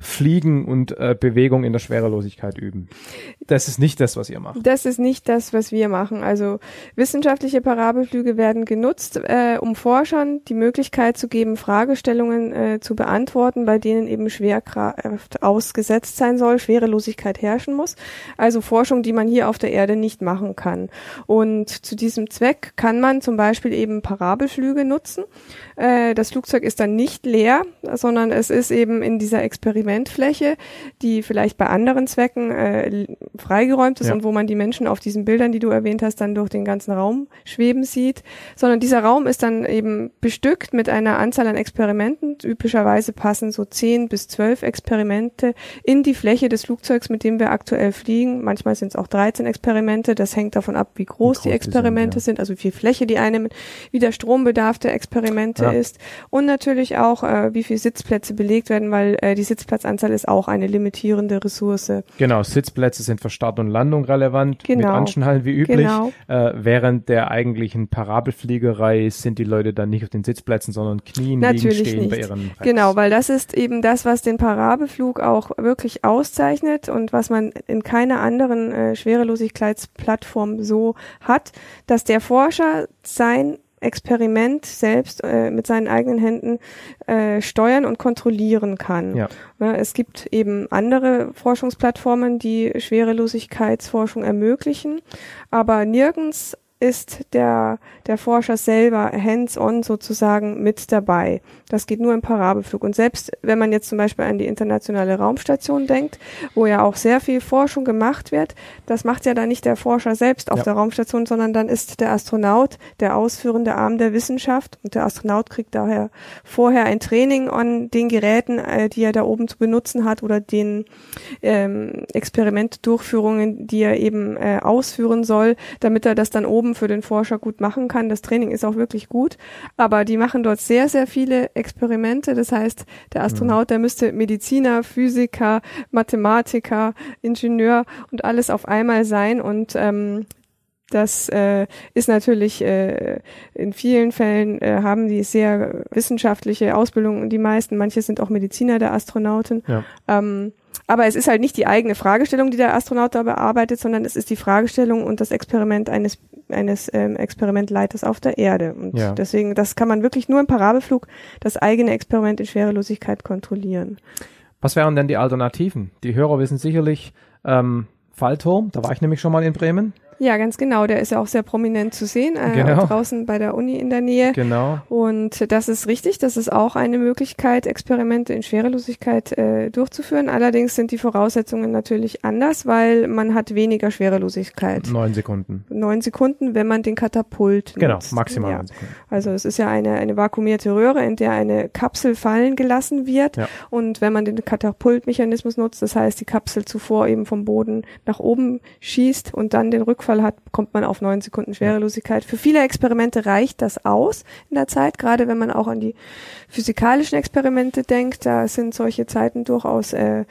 Fliegen 0.00 0.64
und 0.64 0.96
äh, 0.96 1.16
Bewegung 1.18 1.64
in 1.64 1.72
der 1.72 1.80
Schwerelosigkeit 1.80 2.56
üben. 2.56 2.88
Das 3.40 3.66
ist 3.66 3.80
nicht 3.80 3.98
das, 3.98 4.16
was 4.16 4.30
ihr 4.30 4.38
macht. 4.38 4.64
Das 4.64 4.86
ist 4.86 5.00
nicht 5.00 5.28
das, 5.28 5.52
was 5.52 5.72
wir 5.72 5.88
machen. 5.88 6.22
Also 6.22 6.60
wissenschaftliche 6.94 7.60
Parabelflüge 7.60 8.36
werden 8.36 8.64
genutzt, 8.64 9.16
äh, 9.16 9.58
um 9.60 9.74
Forschern 9.74 10.40
die 10.46 10.54
Möglichkeit 10.54 11.16
zu 11.16 11.26
geben, 11.26 11.56
Fragestellungen 11.56 12.52
äh, 12.52 12.80
zu 12.80 12.94
beantworten, 12.94 13.64
bei 13.64 13.78
denen 13.78 14.06
eben 14.06 14.30
Schwerkraft 14.30 15.42
ausgesetzt 15.42 16.16
sein 16.16 16.38
soll, 16.38 16.60
Schwerelosigkeit 16.60 17.42
herrschen 17.42 17.74
muss. 17.74 17.96
Also 18.36 18.60
Forschung, 18.60 19.02
die 19.02 19.12
man 19.12 19.26
hier 19.26 19.48
auf 19.48 19.58
der 19.58 19.72
Erde 19.72 19.96
nicht 19.96 20.22
machen 20.22 20.54
kann. 20.54 20.90
Und 21.26 21.70
zu 21.70 21.96
diesem 21.96 22.30
Zweck 22.30 22.74
kann 22.76 23.00
man 23.00 23.20
zum 23.20 23.36
Beispiel 23.36 23.72
eben 23.72 24.00
Parabelflüge 24.02 24.84
nutzen. 24.84 25.24
Äh, 25.74 26.14
das 26.14 26.30
Flugzeug 26.30 26.62
ist 26.62 26.78
dann 26.78 26.94
nicht 26.94 27.26
leer, 27.26 27.62
sondern 27.94 28.30
es 28.30 28.50
ist 28.50 28.70
eben 28.70 29.02
in 29.02 29.18
dieser 29.18 29.42
Experimentfläche, 29.88 30.56
die 31.02 31.22
vielleicht 31.22 31.56
bei 31.56 31.66
anderen 31.66 32.06
Zwecken 32.06 32.50
äh, 32.50 33.06
freigeräumt 33.36 34.00
ist 34.00 34.08
ja. 34.08 34.14
und 34.14 34.22
wo 34.22 34.32
man 34.32 34.46
die 34.46 34.54
Menschen 34.54 34.86
auf 34.86 35.00
diesen 35.00 35.24
Bildern, 35.24 35.52
die 35.52 35.58
du 35.58 35.70
erwähnt 35.70 36.02
hast, 36.02 36.20
dann 36.20 36.34
durch 36.34 36.50
den 36.50 36.64
ganzen 36.64 36.92
Raum 36.92 37.28
schweben 37.44 37.84
sieht, 37.84 38.22
sondern 38.56 38.80
dieser 38.80 39.02
Raum 39.02 39.26
ist 39.26 39.42
dann 39.42 39.64
eben 39.64 40.10
bestückt 40.20 40.72
mit 40.72 40.88
einer 40.88 41.18
Anzahl 41.18 41.46
an 41.46 41.56
Experimenten. 41.56 42.36
Üblicherweise 42.42 43.12
passen 43.12 43.52
so 43.52 43.64
zehn 43.64 44.08
bis 44.08 44.28
zwölf 44.28 44.62
Experimente 44.62 45.54
in 45.82 46.02
die 46.02 46.14
Fläche 46.14 46.48
des 46.48 46.64
Flugzeugs, 46.64 47.08
mit 47.08 47.24
dem 47.24 47.38
wir 47.38 47.50
aktuell 47.50 47.92
fliegen. 47.92 48.42
Manchmal 48.42 48.74
sind 48.74 48.88
es 48.88 48.96
auch 48.96 49.06
13 49.06 49.46
Experimente. 49.46 50.14
Das 50.14 50.36
hängt 50.36 50.56
davon 50.56 50.76
ab, 50.76 50.92
wie 50.96 51.04
groß, 51.04 51.18
wie 51.18 51.32
groß 51.34 51.42
die 51.42 51.50
Experimente 51.50 52.20
sind, 52.20 52.38
ja. 52.38 52.38
sind, 52.38 52.40
also 52.40 52.52
wie 52.54 52.56
viel 52.60 52.72
Fläche 52.72 53.06
die 53.06 53.18
einnehmen, 53.18 53.48
wie 53.90 53.98
der 53.98 54.12
Strombedarf 54.12 54.78
der 54.78 54.94
Experimente 54.94 55.64
ja. 55.64 55.70
ist 55.70 55.98
und 56.30 56.46
natürlich 56.46 56.98
auch, 56.98 57.22
äh, 57.22 57.54
wie 57.54 57.62
viele 57.62 57.78
Sitzplätze 57.78 58.34
belegt 58.34 58.70
werden, 58.70 58.90
weil 58.90 59.16
äh, 59.22 59.34
die 59.34 59.44
Sitzplatzanzahl 59.78 60.10
ist 60.10 60.28
auch 60.28 60.48
eine 60.48 60.66
limitierende 60.66 61.42
Ressource. 61.42 61.92
Genau, 62.18 62.42
Sitzplätze 62.42 63.02
sind 63.02 63.20
für 63.20 63.30
Start 63.30 63.58
und 63.58 63.68
Landung 63.68 64.04
relevant, 64.04 64.64
genau. 64.64 64.88
mit 64.88 64.96
Anschnallen 64.96 65.44
wie 65.44 65.52
üblich. 65.52 65.78
Genau. 65.78 66.12
Äh, 66.26 66.52
während 66.56 67.08
der 67.08 67.30
eigentlichen 67.30 67.88
Parabelfliegerei 67.88 69.08
sind 69.10 69.38
die 69.38 69.44
Leute 69.44 69.72
dann 69.72 69.90
nicht 69.90 70.02
auf 70.02 70.10
den 70.10 70.24
Sitzplätzen, 70.24 70.72
sondern 70.72 71.04
knien, 71.04 71.40
natürlich 71.40 71.78
liegen, 71.78 71.88
stehen 71.88 72.00
nicht. 72.00 72.10
bei 72.10 72.16
ihren 72.18 72.40
Rex. 72.48 72.58
Genau, 72.60 72.96
weil 72.96 73.10
das 73.10 73.28
ist 73.28 73.54
eben 73.54 73.82
das, 73.82 74.04
was 74.04 74.22
den 74.22 74.36
Parabelflug 74.36 75.20
auch 75.20 75.50
wirklich 75.56 76.04
auszeichnet 76.04 76.88
und 76.88 77.12
was 77.12 77.30
man 77.30 77.52
in 77.66 77.82
keiner 77.82 78.20
anderen 78.20 78.72
äh, 78.72 78.96
Schwerelosigkeitsplattform 78.96 80.62
so 80.62 80.94
hat, 81.20 81.52
dass 81.86 82.04
der 82.04 82.20
Forscher 82.20 82.88
sein 83.02 83.58
Experiment 83.80 84.66
selbst 84.66 85.22
äh, 85.24 85.50
mit 85.50 85.66
seinen 85.66 85.88
eigenen 85.88 86.18
Händen 86.18 86.58
äh, 87.06 87.40
steuern 87.40 87.84
und 87.84 87.98
kontrollieren 87.98 88.78
kann. 88.78 89.16
Ja. 89.16 89.28
ja. 89.58 89.74
es 89.74 89.94
gibt 89.94 90.26
eben 90.26 90.70
andere 90.70 91.30
Forschungsplattformen, 91.34 92.38
die 92.38 92.72
Schwerelosigkeitsforschung 92.78 94.24
ermöglichen, 94.24 95.00
aber 95.50 95.84
nirgends 95.84 96.56
ist 96.80 97.24
der, 97.32 97.78
der 98.06 98.18
Forscher 98.18 98.56
selber 98.56 99.10
hands-on 99.12 99.82
sozusagen 99.82 100.62
mit 100.62 100.92
dabei. 100.92 101.40
Das 101.68 101.86
geht 101.86 102.00
nur 102.00 102.14
im 102.14 102.22
Parabelflug. 102.22 102.82
Und 102.82 102.94
selbst 102.94 103.32
wenn 103.42 103.58
man 103.58 103.72
jetzt 103.72 103.88
zum 103.88 103.98
Beispiel 103.98 104.24
an 104.24 104.38
die 104.38 104.46
internationale 104.46 105.18
Raumstation 105.18 105.86
denkt, 105.86 106.18
wo 106.54 106.66
ja 106.66 106.82
auch 106.82 106.96
sehr 106.96 107.20
viel 107.20 107.40
Forschung 107.40 107.84
gemacht 107.84 108.32
wird, 108.32 108.54
das 108.86 109.04
macht 109.04 109.26
ja 109.26 109.34
dann 109.34 109.48
nicht 109.48 109.64
der 109.64 109.76
Forscher 109.76 110.14
selbst 110.14 110.52
auf 110.52 110.58
ja. 110.58 110.64
der 110.64 110.72
Raumstation, 110.74 111.26
sondern 111.26 111.52
dann 111.52 111.68
ist 111.68 112.00
der 112.00 112.12
Astronaut 112.12 112.78
der 113.00 113.16
ausführende 113.16 113.74
Arm 113.74 113.98
der 113.98 114.12
Wissenschaft 114.12 114.78
und 114.82 114.94
der 114.94 115.04
Astronaut 115.04 115.50
kriegt 115.50 115.74
daher 115.74 116.10
vorher 116.44 116.84
ein 116.84 117.00
Training 117.00 117.48
an 117.48 117.90
den 117.90 118.08
Geräten, 118.08 118.58
äh, 118.58 118.88
die 118.88 119.02
er 119.02 119.12
da 119.12 119.22
oben 119.22 119.48
zu 119.48 119.58
benutzen 119.58 120.04
hat 120.04 120.22
oder 120.22 120.40
den 120.40 120.84
ähm, 121.42 122.06
Experimentdurchführungen, 122.12 123.66
die 123.66 123.80
er 123.80 123.98
eben 123.98 124.36
äh, 124.36 124.60
ausführen 124.62 125.24
soll, 125.24 125.56
damit 125.80 126.06
er 126.06 126.14
das 126.14 126.30
dann 126.30 126.46
oben 126.46 126.67
Proben 126.68 126.74
für 126.74 126.88
den 126.88 127.02
Forscher 127.02 127.38
gut 127.38 127.60
machen 127.60 127.88
kann. 127.88 128.08
Das 128.08 128.22
Training 128.22 128.50
ist 128.50 128.64
auch 128.64 128.76
wirklich 128.76 129.08
gut, 129.08 129.36
aber 129.76 130.04
die 130.04 130.16
machen 130.16 130.42
dort 130.42 130.60
sehr, 130.60 130.88
sehr 130.88 131.06
viele 131.06 131.50
Experimente. 131.54 132.34
Das 132.34 132.52
heißt, 132.52 132.84
der 133.12 133.24
Astronaut, 133.24 133.70
der 133.70 133.78
müsste 133.78 134.12
Mediziner, 134.12 134.82
Physiker, 134.82 135.62
Mathematiker, 135.90 136.94
Ingenieur 137.22 137.84
und 138.10 138.24
alles 138.24 138.50
auf 138.50 138.66
einmal 138.66 139.04
sein 139.04 139.40
und 139.40 139.74
ähm, 139.76 140.26
das 140.90 141.28
äh, 141.28 141.66
ist 141.94 142.08
natürlich 142.08 142.62
äh, 142.62 143.20
in 143.54 143.72
vielen 143.72 144.12
Fällen 144.12 144.60
äh, 144.62 144.80
haben 144.82 145.08
die 145.08 145.22
sehr 145.22 145.84
wissenschaftliche 145.90 146.76
Ausbildung, 146.76 147.28
die 147.28 147.38
meisten, 147.38 147.76
manche 147.76 148.00
sind 148.02 148.20
auch 148.20 148.30
Mediziner 148.30 148.78
der 148.78 148.92
Astronauten. 148.92 149.62
Ja. 149.66 149.84
Ähm, 150.06 150.52
aber 150.86 151.06
es 151.06 151.16
ist 151.16 151.28
halt 151.28 151.42
nicht 151.42 151.56
die 151.58 151.66
eigene 151.66 151.94
Fragestellung, 151.94 152.50
die 152.50 152.56
der 152.56 152.74
Astronaut 152.74 153.14
da 153.14 153.22
bearbeitet, 153.22 153.78
sondern 153.78 154.06
es 154.06 154.16
ist 154.16 154.30
die 154.30 154.36
Fragestellung 154.36 155.04
und 155.04 155.20
das 155.20 155.30
Experiment 155.30 155.90
eines, 155.90 156.18
eines 156.48 156.90
ähm, 156.94 157.16
Experimentleiters 157.16 158.04
auf 158.04 158.20
der 158.20 158.38
Erde. 158.38 158.72
Und 158.72 158.96
ja. 158.96 159.12
deswegen, 159.12 159.54
das 159.54 159.76
kann 159.76 159.88
man 159.88 160.02
wirklich 160.02 160.30
nur 160.30 160.40
im 160.40 160.46
Parabelflug 160.46 161.06
das 161.40 161.58
eigene 161.58 161.90
Experiment 161.90 162.40
in 162.40 162.46
Schwerelosigkeit 162.46 163.22
kontrollieren. 163.22 163.98
Was 164.62 164.76
wären 164.76 164.96
denn 164.96 165.08
die 165.08 165.18
Alternativen? 165.18 165.90
Die 166.02 166.14
Hörer 166.14 166.38
wissen 166.38 166.56
sicherlich 166.56 167.12
ähm, 167.44 167.86
Fallturm, 168.12 168.70
da 168.72 168.82
war 168.82 168.92
ich 168.92 169.02
nämlich 169.02 169.20
schon 169.20 169.32
mal 169.32 169.44
in 169.44 169.52
Bremen. 169.52 169.92
Ja, 170.18 170.36
ganz 170.36 170.56
genau. 170.58 170.86
Der 170.86 171.00
ist 171.00 171.12
ja 171.12 171.20
auch 171.20 171.26
sehr 171.26 171.42
prominent 171.42 171.94
zu 171.94 172.06
sehen, 172.06 172.36
äh, 172.36 172.54
genau. 172.54 172.86
draußen 172.86 173.24
bei 173.26 173.38
der 173.38 173.54
Uni 173.54 173.76
in 173.76 173.90
der 173.90 174.00
Nähe. 174.00 174.32
Genau. 174.32 174.78
Und 174.88 175.50
das 175.52 175.68
ist 175.68 175.86
richtig. 175.86 176.18
Das 176.18 176.36
ist 176.36 176.52
auch 176.52 176.76
eine 176.76 176.98
Möglichkeit, 176.98 177.66
Experimente 177.66 178.32
in 178.32 178.42
Schwerelosigkeit 178.42 179.36
äh, 179.38 179.70
durchzuführen. 179.70 180.28
Allerdings 180.28 180.74
sind 180.74 180.90
die 180.90 180.98
Voraussetzungen 180.98 181.70
natürlich 181.70 182.24
anders, 182.24 182.66
weil 182.66 183.06
man 183.06 183.34
hat 183.34 183.54
weniger 183.54 183.90
Schwerelosigkeit. 183.90 184.88
Neun 184.90 185.14
Sekunden. 185.14 185.64
Neun 185.68 186.00
Sekunden, 186.00 186.54
wenn 186.54 186.66
man 186.66 186.82
den 186.82 186.94
Katapult 186.94 187.74
Genau, 187.76 187.94
nutzt. 187.94 188.12
maximal 188.12 188.50
ja. 188.50 188.64
Also 189.08 189.30
es 189.30 189.44
ist 189.44 189.58
ja 189.58 189.68
eine, 189.68 189.94
eine 189.94 190.16
vakuumierte 190.16 190.74
Röhre, 190.74 191.04
in 191.04 191.16
der 191.16 191.32
eine 191.32 191.68
Kapsel 191.68 192.14
fallen 192.14 192.56
gelassen 192.56 193.06
wird. 193.06 193.36
Ja. 193.36 193.48
Und 193.70 194.00
wenn 194.00 194.12
man 194.12 194.24
den 194.24 194.44
Katapultmechanismus 194.44 195.56
nutzt, 195.56 195.82
das 195.82 195.94
heißt, 195.94 196.20
die 196.20 196.24
Kapsel 196.24 196.64
zuvor 196.64 197.06
eben 197.08 197.26
vom 197.26 197.44
Boden 197.44 197.82
nach 198.06 198.18
oben 198.18 198.60
schießt 198.80 199.34
und 199.34 199.54
dann 199.54 199.70
den 199.70 199.82
Rückfall 199.82 200.07
Unfall 200.08 200.22
hat, 200.22 200.36
kommt 200.52 200.72
man 200.72 200.84
auf 200.84 201.02
neun 201.02 201.20
Sekunden 201.20 201.54
Schwerelosigkeit. 201.54 202.24
Für 202.24 202.38
viele 202.38 202.62
Experimente 202.62 203.26
reicht 203.26 203.60
das 203.60 203.84
aus 203.84 204.24
in 204.48 204.54
der 204.54 204.66
Zeit, 204.66 204.96
gerade 204.96 205.28
wenn 205.28 205.36
man 205.36 205.50
auch 205.50 205.66
an 205.66 205.80
die 205.80 205.94
physikalischen 206.48 207.18
Experimente 207.18 207.82
denkt. 207.82 208.24
Da 208.24 208.48
sind 208.48 208.74
solche 208.74 209.06
Zeiten 209.06 209.44
durchaus 209.44 209.92
äh, 209.92 210.24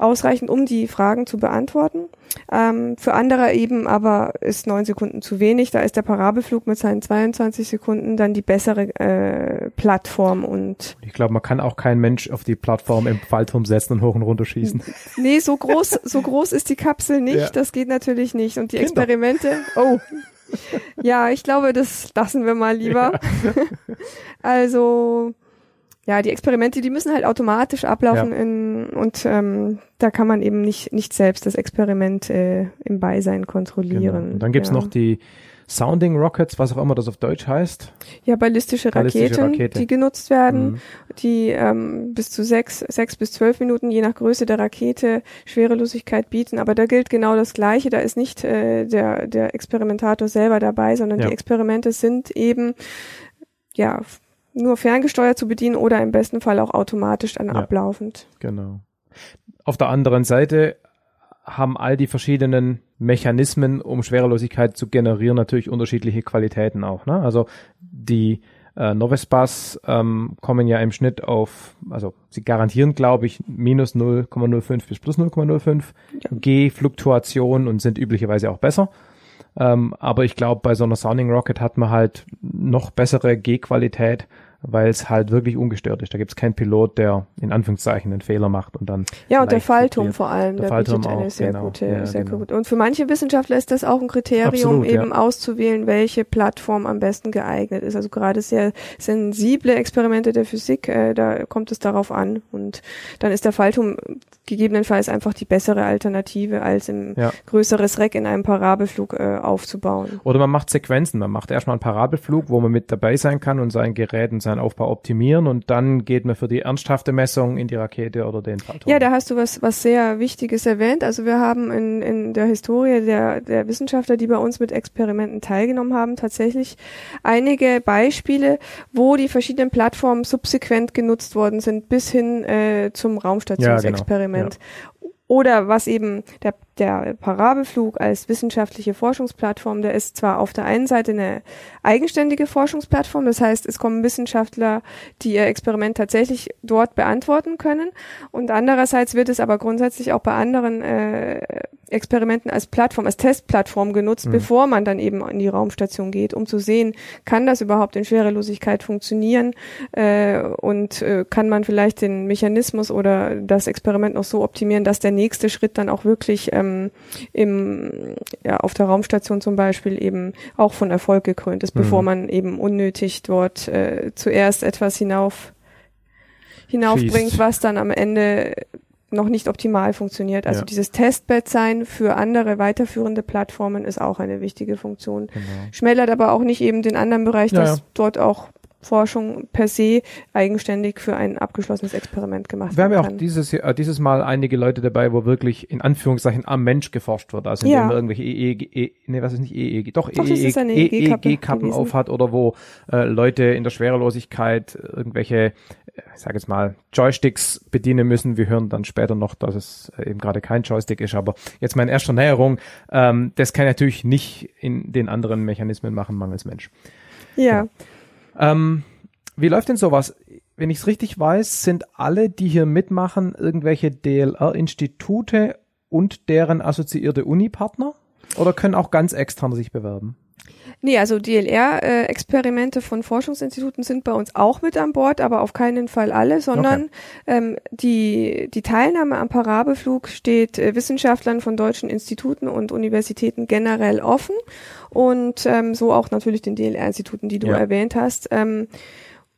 ausreichend, 0.00 0.50
um 0.50 0.66
die 0.66 0.86
Fragen 0.88 1.26
zu 1.26 1.38
beantworten. 1.38 2.08
Ähm, 2.50 2.96
für 2.96 3.14
andere 3.14 3.52
eben 3.52 3.86
aber 3.86 4.34
ist 4.40 4.66
neun 4.66 4.84
Sekunden 4.84 5.22
zu 5.22 5.40
wenig. 5.40 5.70
Da 5.70 5.80
ist 5.80 5.96
der 5.96 6.02
Parabelflug 6.02 6.66
mit 6.66 6.78
seinen 6.78 7.02
22 7.02 7.68
Sekunden 7.68 8.16
dann 8.16 8.34
die 8.34 8.42
bessere 8.42 8.94
äh, 8.96 9.70
Plattform 9.70 10.44
und 10.44 10.96
ich 11.02 11.12
glaube, 11.12 11.32
man 11.32 11.42
kann 11.42 11.60
auch 11.60 11.76
kein 11.76 11.98
Mensch 11.98 12.30
auf 12.30 12.44
die 12.44 12.56
Plattform 12.56 13.06
im 13.06 13.18
Fallturm 13.18 13.64
setzen 13.64 13.94
und 13.94 14.02
hoch 14.02 14.14
und 14.14 14.22
runter 14.22 14.44
schießen. 14.44 14.82
Nee, 15.16 15.38
so 15.40 15.56
groß, 15.56 16.00
so 16.04 16.22
groß 16.22 16.52
ist 16.52 16.68
die 16.68 16.76
Kapsel 16.76 17.20
nicht. 17.20 17.36
Ja. 17.36 17.50
Das 17.50 17.72
geht 17.72 17.88
natürlich 17.88 18.34
nicht. 18.34 18.58
Und 18.58 18.72
die 18.72 18.76
Kinder. 18.76 19.02
Experimente, 19.02 19.58
oh. 19.76 19.98
Ja, 21.02 21.30
ich 21.30 21.42
glaube, 21.42 21.72
das 21.72 22.10
lassen 22.14 22.46
wir 22.46 22.54
mal 22.54 22.76
lieber. 22.76 23.20
Ja. 23.44 23.52
Also 24.42 25.34
ja, 26.06 26.22
die 26.22 26.30
Experimente, 26.30 26.80
die 26.80 26.90
müssen 26.90 27.12
halt 27.12 27.24
automatisch 27.24 27.84
ablaufen 27.84 28.32
ja. 28.32 28.38
in, 28.38 28.86
und 28.86 29.24
ähm, 29.26 29.78
da 29.98 30.10
kann 30.10 30.26
man 30.26 30.42
eben 30.42 30.62
nicht, 30.62 30.92
nicht 30.92 31.12
selbst 31.12 31.46
das 31.46 31.54
Experiment 31.54 32.30
äh, 32.30 32.68
im 32.84 33.00
Beisein 33.00 33.46
kontrollieren. 33.46 34.24
Genau. 34.26 34.38
dann 34.38 34.52
gibt's 34.52 34.70
ja. 34.70 34.74
noch 34.74 34.86
die 34.86 35.18
Sounding 35.70 36.16
Rockets, 36.16 36.58
was 36.58 36.72
auch 36.72 36.82
immer 36.82 36.96
das 36.96 37.06
auf 37.06 37.16
Deutsch 37.16 37.46
heißt. 37.46 37.92
Ja, 38.24 38.34
ballistische, 38.34 38.90
ballistische 38.90 39.40
Raketen, 39.40 39.52
Rakete. 39.52 39.78
die 39.78 39.86
genutzt 39.86 40.28
werden, 40.28 40.72
mhm. 40.72 40.80
die 41.18 41.50
ähm, 41.50 42.12
bis 42.12 42.30
zu 42.30 42.42
sechs, 42.42 42.80
sechs 42.88 43.14
bis 43.14 43.30
zwölf 43.30 43.60
Minuten, 43.60 43.92
je 43.92 44.00
nach 44.00 44.16
Größe 44.16 44.46
der 44.46 44.58
Rakete, 44.58 45.22
Schwerelosigkeit 45.44 46.28
bieten. 46.28 46.58
Aber 46.58 46.74
da 46.74 46.86
gilt 46.86 47.08
genau 47.08 47.36
das 47.36 47.54
Gleiche. 47.54 47.88
Da 47.88 47.98
ist 47.98 48.16
nicht 48.16 48.42
äh, 48.42 48.84
der, 48.86 49.28
der 49.28 49.54
Experimentator 49.54 50.26
selber 50.26 50.58
dabei, 50.58 50.96
sondern 50.96 51.20
ja. 51.20 51.28
die 51.28 51.32
Experimente 51.32 51.92
sind 51.92 52.32
eben 52.32 52.74
ja 53.76 54.00
nur 54.60 54.76
ferngesteuert 54.76 55.38
zu 55.38 55.48
bedienen 55.48 55.76
oder 55.76 56.02
im 56.02 56.12
besten 56.12 56.40
Fall 56.40 56.58
auch 56.58 56.70
automatisch 56.70 57.34
dann 57.34 57.48
ja, 57.48 57.54
ablaufend. 57.54 58.26
Genau. 58.38 58.80
Auf 59.64 59.76
der 59.76 59.88
anderen 59.88 60.24
Seite 60.24 60.76
haben 61.44 61.76
all 61.76 61.96
die 61.96 62.06
verschiedenen 62.06 62.80
Mechanismen, 62.98 63.80
um 63.80 64.02
Schwerelosigkeit 64.02 64.76
zu 64.76 64.88
generieren, 64.88 65.36
natürlich 65.36 65.70
unterschiedliche 65.70 66.22
Qualitäten 66.22 66.84
auch. 66.84 67.06
Ne? 67.06 67.20
Also 67.20 67.46
die 67.80 68.42
äh, 68.76 68.94
Novespas 68.94 69.80
ähm, 69.86 70.36
kommen 70.40 70.66
ja 70.66 70.78
im 70.78 70.92
Schnitt 70.92 71.24
auf, 71.24 71.76
also 71.90 72.14
sie 72.28 72.44
garantieren, 72.44 72.94
glaube 72.94 73.26
ich, 73.26 73.40
minus 73.46 73.94
0,05 73.94 74.88
bis 74.88 74.98
plus 74.98 75.18
0,05 75.18 75.82
ja. 76.20 76.30
G-Fluktuation 76.32 77.68
und 77.68 77.82
sind 77.82 77.98
üblicherweise 77.98 78.50
auch 78.50 78.58
besser. 78.58 78.90
Ähm, 79.56 79.94
aber 79.98 80.24
ich 80.24 80.36
glaube, 80.36 80.60
bei 80.62 80.74
so 80.74 80.84
einer 80.84 80.96
Sounding 80.96 81.30
Rocket 81.30 81.60
hat 81.60 81.78
man 81.78 81.90
halt 81.90 82.26
noch 82.40 82.90
bessere 82.90 83.36
G-Qualität 83.36 84.28
weil 84.62 84.88
es 84.88 85.08
halt 85.08 85.30
wirklich 85.30 85.56
ungestört 85.56 86.02
ist. 86.02 86.12
Da 86.12 86.18
gibt 86.18 86.30
es 86.32 86.36
keinen 86.36 86.54
Pilot, 86.54 86.98
der 86.98 87.26
in 87.40 87.52
Anführungszeichen 87.52 88.12
einen 88.12 88.20
Fehler 88.20 88.48
macht 88.48 88.76
und 88.76 88.90
dann. 88.90 89.06
Ja, 89.28 89.42
und 89.42 89.52
der 89.52 89.60
Fallturm 89.60 90.12
vor 90.12 90.28
allem, 90.28 90.56
der, 90.56 90.62
der 90.62 90.68
Fallturm 90.68 91.00
bietet 91.00 91.16
eine 91.16 91.26
auch, 91.26 91.30
sehr 91.30 91.46
genau. 91.48 91.64
gute, 91.64 91.86
ja, 91.86 92.06
sehr 92.06 92.24
genau. 92.24 92.38
gut. 92.38 92.52
Und 92.52 92.66
für 92.66 92.76
manche 92.76 93.08
Wissenschaftler 93.08 93.56
ist 93.56 93.70
das 93.70 93.84
auch 93.84 94.00
ein 94.00 94.08
Kriterium, 94.08 94.52
Absolut, 94.52 94.86
eben 94.86 95.10
ja. 95.10 95.18
auszuwählen, 95.18 95.86
welche 95.86 96.24
Plattform 96.24 96.86
am 96.86 97.00
besten 97.00 97.30
geeignet 97.30 97.82
ist. 97.82 97.96
Also 97.96 98.08
gerade 98.08 98.42
sehr 98.42 98.72
sensible 98.98 99.74
Experimente 99.74 100.32
der 100.32 100.44
Physik, 100.44 100.88
äh, 100.88 101.14
da 101.14 101.46
kommt 101.46 101.72
es 101.72 101.78
darauf 101.78 102.12
an. 102.12 102.42
Und 102.52 102.82
dann 103.18 103.32
ist 103.32 103.44
der 103.44 103.52
Fallturm 103.52 103.96
gegebenenfalls 104.46 105.08
einfach 105.08 105.32
die 105.32 105.44
bessere 105.44 105.84
Alternative, 105.84 106.62
als 106.62 106.88
im 106.88 107.14
ja. 107.16 107.32
größeres 107.46 107.98
Reck 107.98 108.14
in 108.14 108.26
einem 108.26 108.42
Parabelflug 108.42 109.14
äh, 109.14 109.38
aufzubauen. 109.38 110.20
Oder 110.24 110.38
man 110.38 110.50
macht 110.50 110.70
Sequenzen. 110.70 111.20
Man 111.20 111.30
macht 111.30 111.50
erstmal 111.50 111.74
einen 111.74 111.80
Parabelflug, 111.80 112.48
wo 112.48 112.60
man 112.60 112.70
mit 112.70 112.90
dabei 112.92 113.16
sein 113.16 113.40
kann 113.40 113.60
und 113.60 113.70
sein 113.70 113.94
Gerät 113.94 114.32
und 114.32 114.42
sein 114.42 114.49
seinen 114.50 114.60
Aufbau 114.60 114.90
optimieren 114.90 115.46
und 115.46 115.70
dann 115.70 116.04
geht 116.04 116.24
man 116.24 116.34
für 116.34 116.48
die 116.48 116.60
ernsthafte 116.60 117.12
Messung 117.12 117.56
in 117.56 117.68
die 117.68 117.76
Rakete 117.76 118.26
oder 118.26 118.42
den 118.42 118.58
Fallturm. 118.58 118.90
Ja, 118.90 118.98
da 118.98 119.10
hast 119.10 119.30
du 119.30 119.36
was, 119.36 119.62
was 119.62 119.82
sehr 119.82 120.18
Wichtiges 120.18 120.66
erwähnt. 120.66 121.04
Also 121.04 121.24
wir 121.24 121.38
haben 121.38 121.70
in, 121.70 122.02
in 122.02 122.34
der 122.34 122.46
Historie 122.46 123.04
der, 123.04 123.40
der 123.40 123.68
Wissenschaftler, 123.68 124.16
die 124.16 124.26
bei 124.26 124.36
uns 124.36 124.60
mit 124.60 124.72
Experimenten 124.72 125.40
teilgenommen 125.40 125.94
haben, 125.94 126.16
tatsächlich 126.16 126.76
einige 127.22 127.80
Beispiele, 127.80 128.58
wo 128.92 129.16
die 129.16 129.28
verschiedenen 129.28 129.70
Plattformen 129.70 130.24
subsequent 130.24 130.94
genutzt 130.94 131.34
worden 131.34 131.60
sind, 131.60 131.88
bis 131.88 132.10
hin 132.10 132.44
äh, 132.44 132.90
zum 132.92 133.18
Raumstationsexperiment. 133.18 134.54
Ja, 134.54 134.58
genau. 134.58 134.84
ja. 134.84 134.89
Oder 135.30 135.68
was 135.68 135.86
eben 135.86 136.24
der 136.42 136.56
der 136.80 137.14
Parabelflug 137.14 138.00
als 138.00 138.28
wissenschaftliche 138.28 138.94
Forschungsplattform, 138.94 139.80
der 139.80 139.94
ist 139.94 140.16
zwar 140.16 140.40
auf 140.40 140.52
der 140.52 140.64
einen 140.64 140.88
Seite 140.88 141.12
eine 141.12 141.42
eigenständige 141.84 142.48
Forschungsplattform, 142.48 143.26
das 143.26 143.40
heißt, 143.40 143.66
es 143.66 143.78
kommen 143.78 144.02
Wissenschaftler, 144.02 144.82
die 145.22 145.34
ihr 145.34 145.46
Experiment 145.46 145.96
tatsächlich 145.96 146.48
dort 146.62 146.96
beantworten 146.96 147.58
können. 147.58 147.90
Und 148.32 148.50
andererseits 148.50 149.14
wird 149.14 149.28
es 149.28 149.38
aber 149.38 149.58
grundsätzlich 149.58 150.12
auch 150.12 150.20
bei 150.20 150.32
anderen 150.32 150.82
äh, 150.82 151.62
Experimenten 151.90 152.50
als 152.50 152.66
Plattform, 152.66 153.06
als 153.06 153.16
Testplattform 153.16 153.92
genutzt, 153.92 154.26
mhm. 154.26 154.32
bevor 154.32 154.66
man 154.66 154.84
dann 154.84 154.98
eben 154.98 155.26
in 155.28 155.38
die 155.38 155.48
Raumstation 155.48 156.10
geht, 156.10 156.34
um 156.34 156.46
zu 156.46 156.58
sehen, 156.58 156.94
kann 157.24 157.46
das 157.46 157.60
überhaupt 157.60 157.96
in 157.96 158.04
Schwerelosigkeit 158.04 158.82
funktionieren 158.82 159.52
äh, 159.92 160.40
und 160.40 161.02
äh, 161.02 161.24
kann 161.28 161.48
man 161.48 161.64
vielleicht 161.64 162.02
den 162.02 162.26
Mechanismus 162.26 162.90
oder 162.90 163.36
das 163.36 163.66
Experiment 163.66 164.14
noch 164.14 164.24
so 164.24 164.42
optimieren, 164.42 164.84
dass 164.84 164.98
der 164.98 165.12
nächste 165.12 165.48
Schritt 165.48 165.78
dann 165.78 165.88
auch 165.88 166.04
wirklich 166.04 166.50
ähm, 166.52 166.90
im, 167.32 168.16
ja, 168.44 168.58
auf 168.58 168.74
der 168.74 168.86
Raumstation 168.86 169.40
zum 169.40 169.56
Beispiel 169.56 170.02
eben 170.02 170.32
auch 170.56 170.72
von 170.72 170.90
Erfolg 170.90 171.24
gekrönt 171.24 171.62
ist, 171.62 171.74
mhm. 171.74 171.80
bevor 171.80 172.02
man 172.02 172.28
eben 172.28 172.58
unnötig 172.58 173.22
dort 173.22 173.68
äh, 173.68 174.12
zuerst 174.14 174.62
etwas 174.62 174.96
hinauf 174.96 175.52
hinaufbringt, 176.70 177.36
was 177.38 177.58
dann 177.58 177.76
am 177.76 177.90
Ende 177.90 178.54
noch 179.10 179.28
nicht 179.28 179.48
optimal 179.48 179.92
funktioniert. 179.92 180.46
Also 180.46 180.60
ja. 180.60 180.66
dieses 180.66 180.90
Testbed 180.90 181.48
sein 181.48 181.84
für 181.84 182.16
andere 182.16 182.58
weiterführende 182.58 183.22
Plattformen 183.22 183.84
ist 183.84 184.00
auch 184.00 184.20
eine 184.20 184.40
wichtige 184.40 184.76
Funktion. 184.76 185.26
Genau. 185.26 185.46
Schmälert 185.72 186.10
aber 186.10 186.32
auch 186.32 186.42
nicht 186.42 186.60
eben 186.60 186.82
den 186.82 186.96
anderen 186.96 187.24
Bereich, 187.24 187.50
dass 187.50 187.78
ja. 187.78 187.84
dort 187.94 188.18
auch 188.18 188.48
Forschung 188.80 189.48
per 189.52 189.68
se 189.68 190.02
eigenständig 190.32 191.00
für 191.00 191.16
ein 191.16 191.38
abgeschlossenes 191.38 191.94
Experiment 191.94 192.48
gemacht 192.48 192.76
werden 192.76 192.90
Wir 192.90 192.98
haben 192.98 193.04
ja 193.04 193.14
auch 193.14 193.16
dieses, 193.16 193.52
äh, 193.52 193.74
dieses 193.74 193.98
Mal 193.98 194.22
einige 194.22 194.56
Leute 194.56 194.80
dabei, 194.80 195.12
wo 195.12 195.24
wirklich 195.24 195.70
in 195.70 195.80
Anführungszeichen 195.80 196.46
am 196.46 196.64
Mensch 196.64 196.90
geforscht 196.90 197.32
wird. 197.32 197.46
Also 197.46 197.66
indem 197.66 197.80
man 197.80 197.90
irgendwelche 197.90 198.22
EEG, 198.22 198.76
e, 198.76 198.92
nee, 199.06 199.22
was 199.22 199.32
ist 199.32 199.40
nicht 199.40 199.54
EEG, 199.54 199.92
doch, 199.92 200.08
EEG-Kappen 200.08 201.68
EEG 201.68 201.74
aufhat 201.74 202.08
oder 202.08 202.32
wo 202.32 202.54
äh, 202.90 203.04
Leute 203.04 203.44
in 203.44 203.64
der 203.64 203.70
Schwerelosigkeit 203.70 204.78
irgendwelche, 204.80 205.36
äh, 205.36 205.52
ich 206.14 206.20
sage 206.20 206.36
jetzt 206.36 206.48
mal, 206.48 206.74
Joysticks 206.92 207.64
bedienen 207.70 208.08
müssen. 208.08 208.36
Wir 208.36 208.46
hören 208.46 208.68
dann 208.68 208.84
später 208.84 209.14
noch, 209.14 209.34
dass 209.34 209.54
es 209.54 209.92
eben 210.04 210.18
gerade 210.18 210.40
kein 210.40 210.62
Joystick 210.62 211.00
ist, 211.00 211.14
aber 211.14 211.34
jetzt 211.60 211.76
meine 211.76 211.90
erste 211.90 212.12
Näherung, 212.12 212.58
ähm, 212.90 213.32
das 213.36 213.52
kann 213.52 213.66
natürlich 213.66 214.04
nicht 214.04 214.48
in 214.58 214.92
den 214.92 215.08
anderen 215.08 215.42
Mechanismen 215.42 215.92
machen, 215.92 216.16
mangels 216.16 216.44
Mensch. 216.44 216.70
Ja. 217.36 217.44
ja. 217.44 217.68
Ähm, 218.40 218.82
wie 219.36 219.48
läuft 219.48 219.68
denn 219.68 219.76
sowas? 219.76 220.16
Wenn 220.56 220.70
ich 220.70 220.78
es 220.78 220.86
richtig 220.86 221.18
weiß, 221.18 221.62
sind 221.62 221.84
alle, 221.98 222.28
die 222.28 222.48
hier 222.48 222.66
mitmachen, 222.66 223.34
irgendwelche 223.38 223.90
DLR-Institute 223.90 225.58
und 225.88 226.28
deren 226.28 226.60
assoziierte 226.60 227.24
Uni-Partner? 227.24 227.94
Oder 228.36 228.52
können 228.52 228.74
auch 228.74 228.90
ganz 228.90 229.12
extern 229.12 229.52
sich 229.52 229.72
bewerben? 229.72 230.16
Nee, 230.82 230.98
also 230.98 231.18
DLR-Experimente 231.18 232.80
von 232.80 233.02
Forschungsinstituten 233.02 233.82
sind 233.82 234.04
bei 234.04 234.12
uns 234.12 234.34
auch 234.34 234.62
mit 234.62 234.76
an 234.76 234.92
Bord, 234.92 235.20
aber 235.20 235.42
auf 235.42 235.52
keinen 235.52 235.88
Fall 235.88 236.10
alle, 236.10 236.40
sondern 236.40 236.84
okay. 236.84 236.90
ähm, 237.26 237.56
die, 237.70 238.48
die 238.52 238.62
Teilnahme 238.62 239.18
am 239.18 239.28
Parabelflug 239.28 240.08
steht 240.08 240.58
äh, 240.58 240.74
Wissenschaftlern 240.74 241.40
von 241.40 241.56
deutschen 241.56 241.90
Instituten 241.90 242.48
und 242.48 242.72
Universitäten 242.72 243.46
generell 243.46 244.00
offen 244.00 244.34
und 244.88 245.44
ähm, 245.44 245.74
so 245.74 245.92
auch 245.92 246.10
natürlich 246.10 246.42
den 246.42 246.56
DLR-Instituten, 246.56 247.28
die 247.28 247.38
du 247.38 247.48
ja. 247.48 247.58
erwähnt 247.58 247.94
hast. 247.94 248.28
Ähm, 248.30 248.68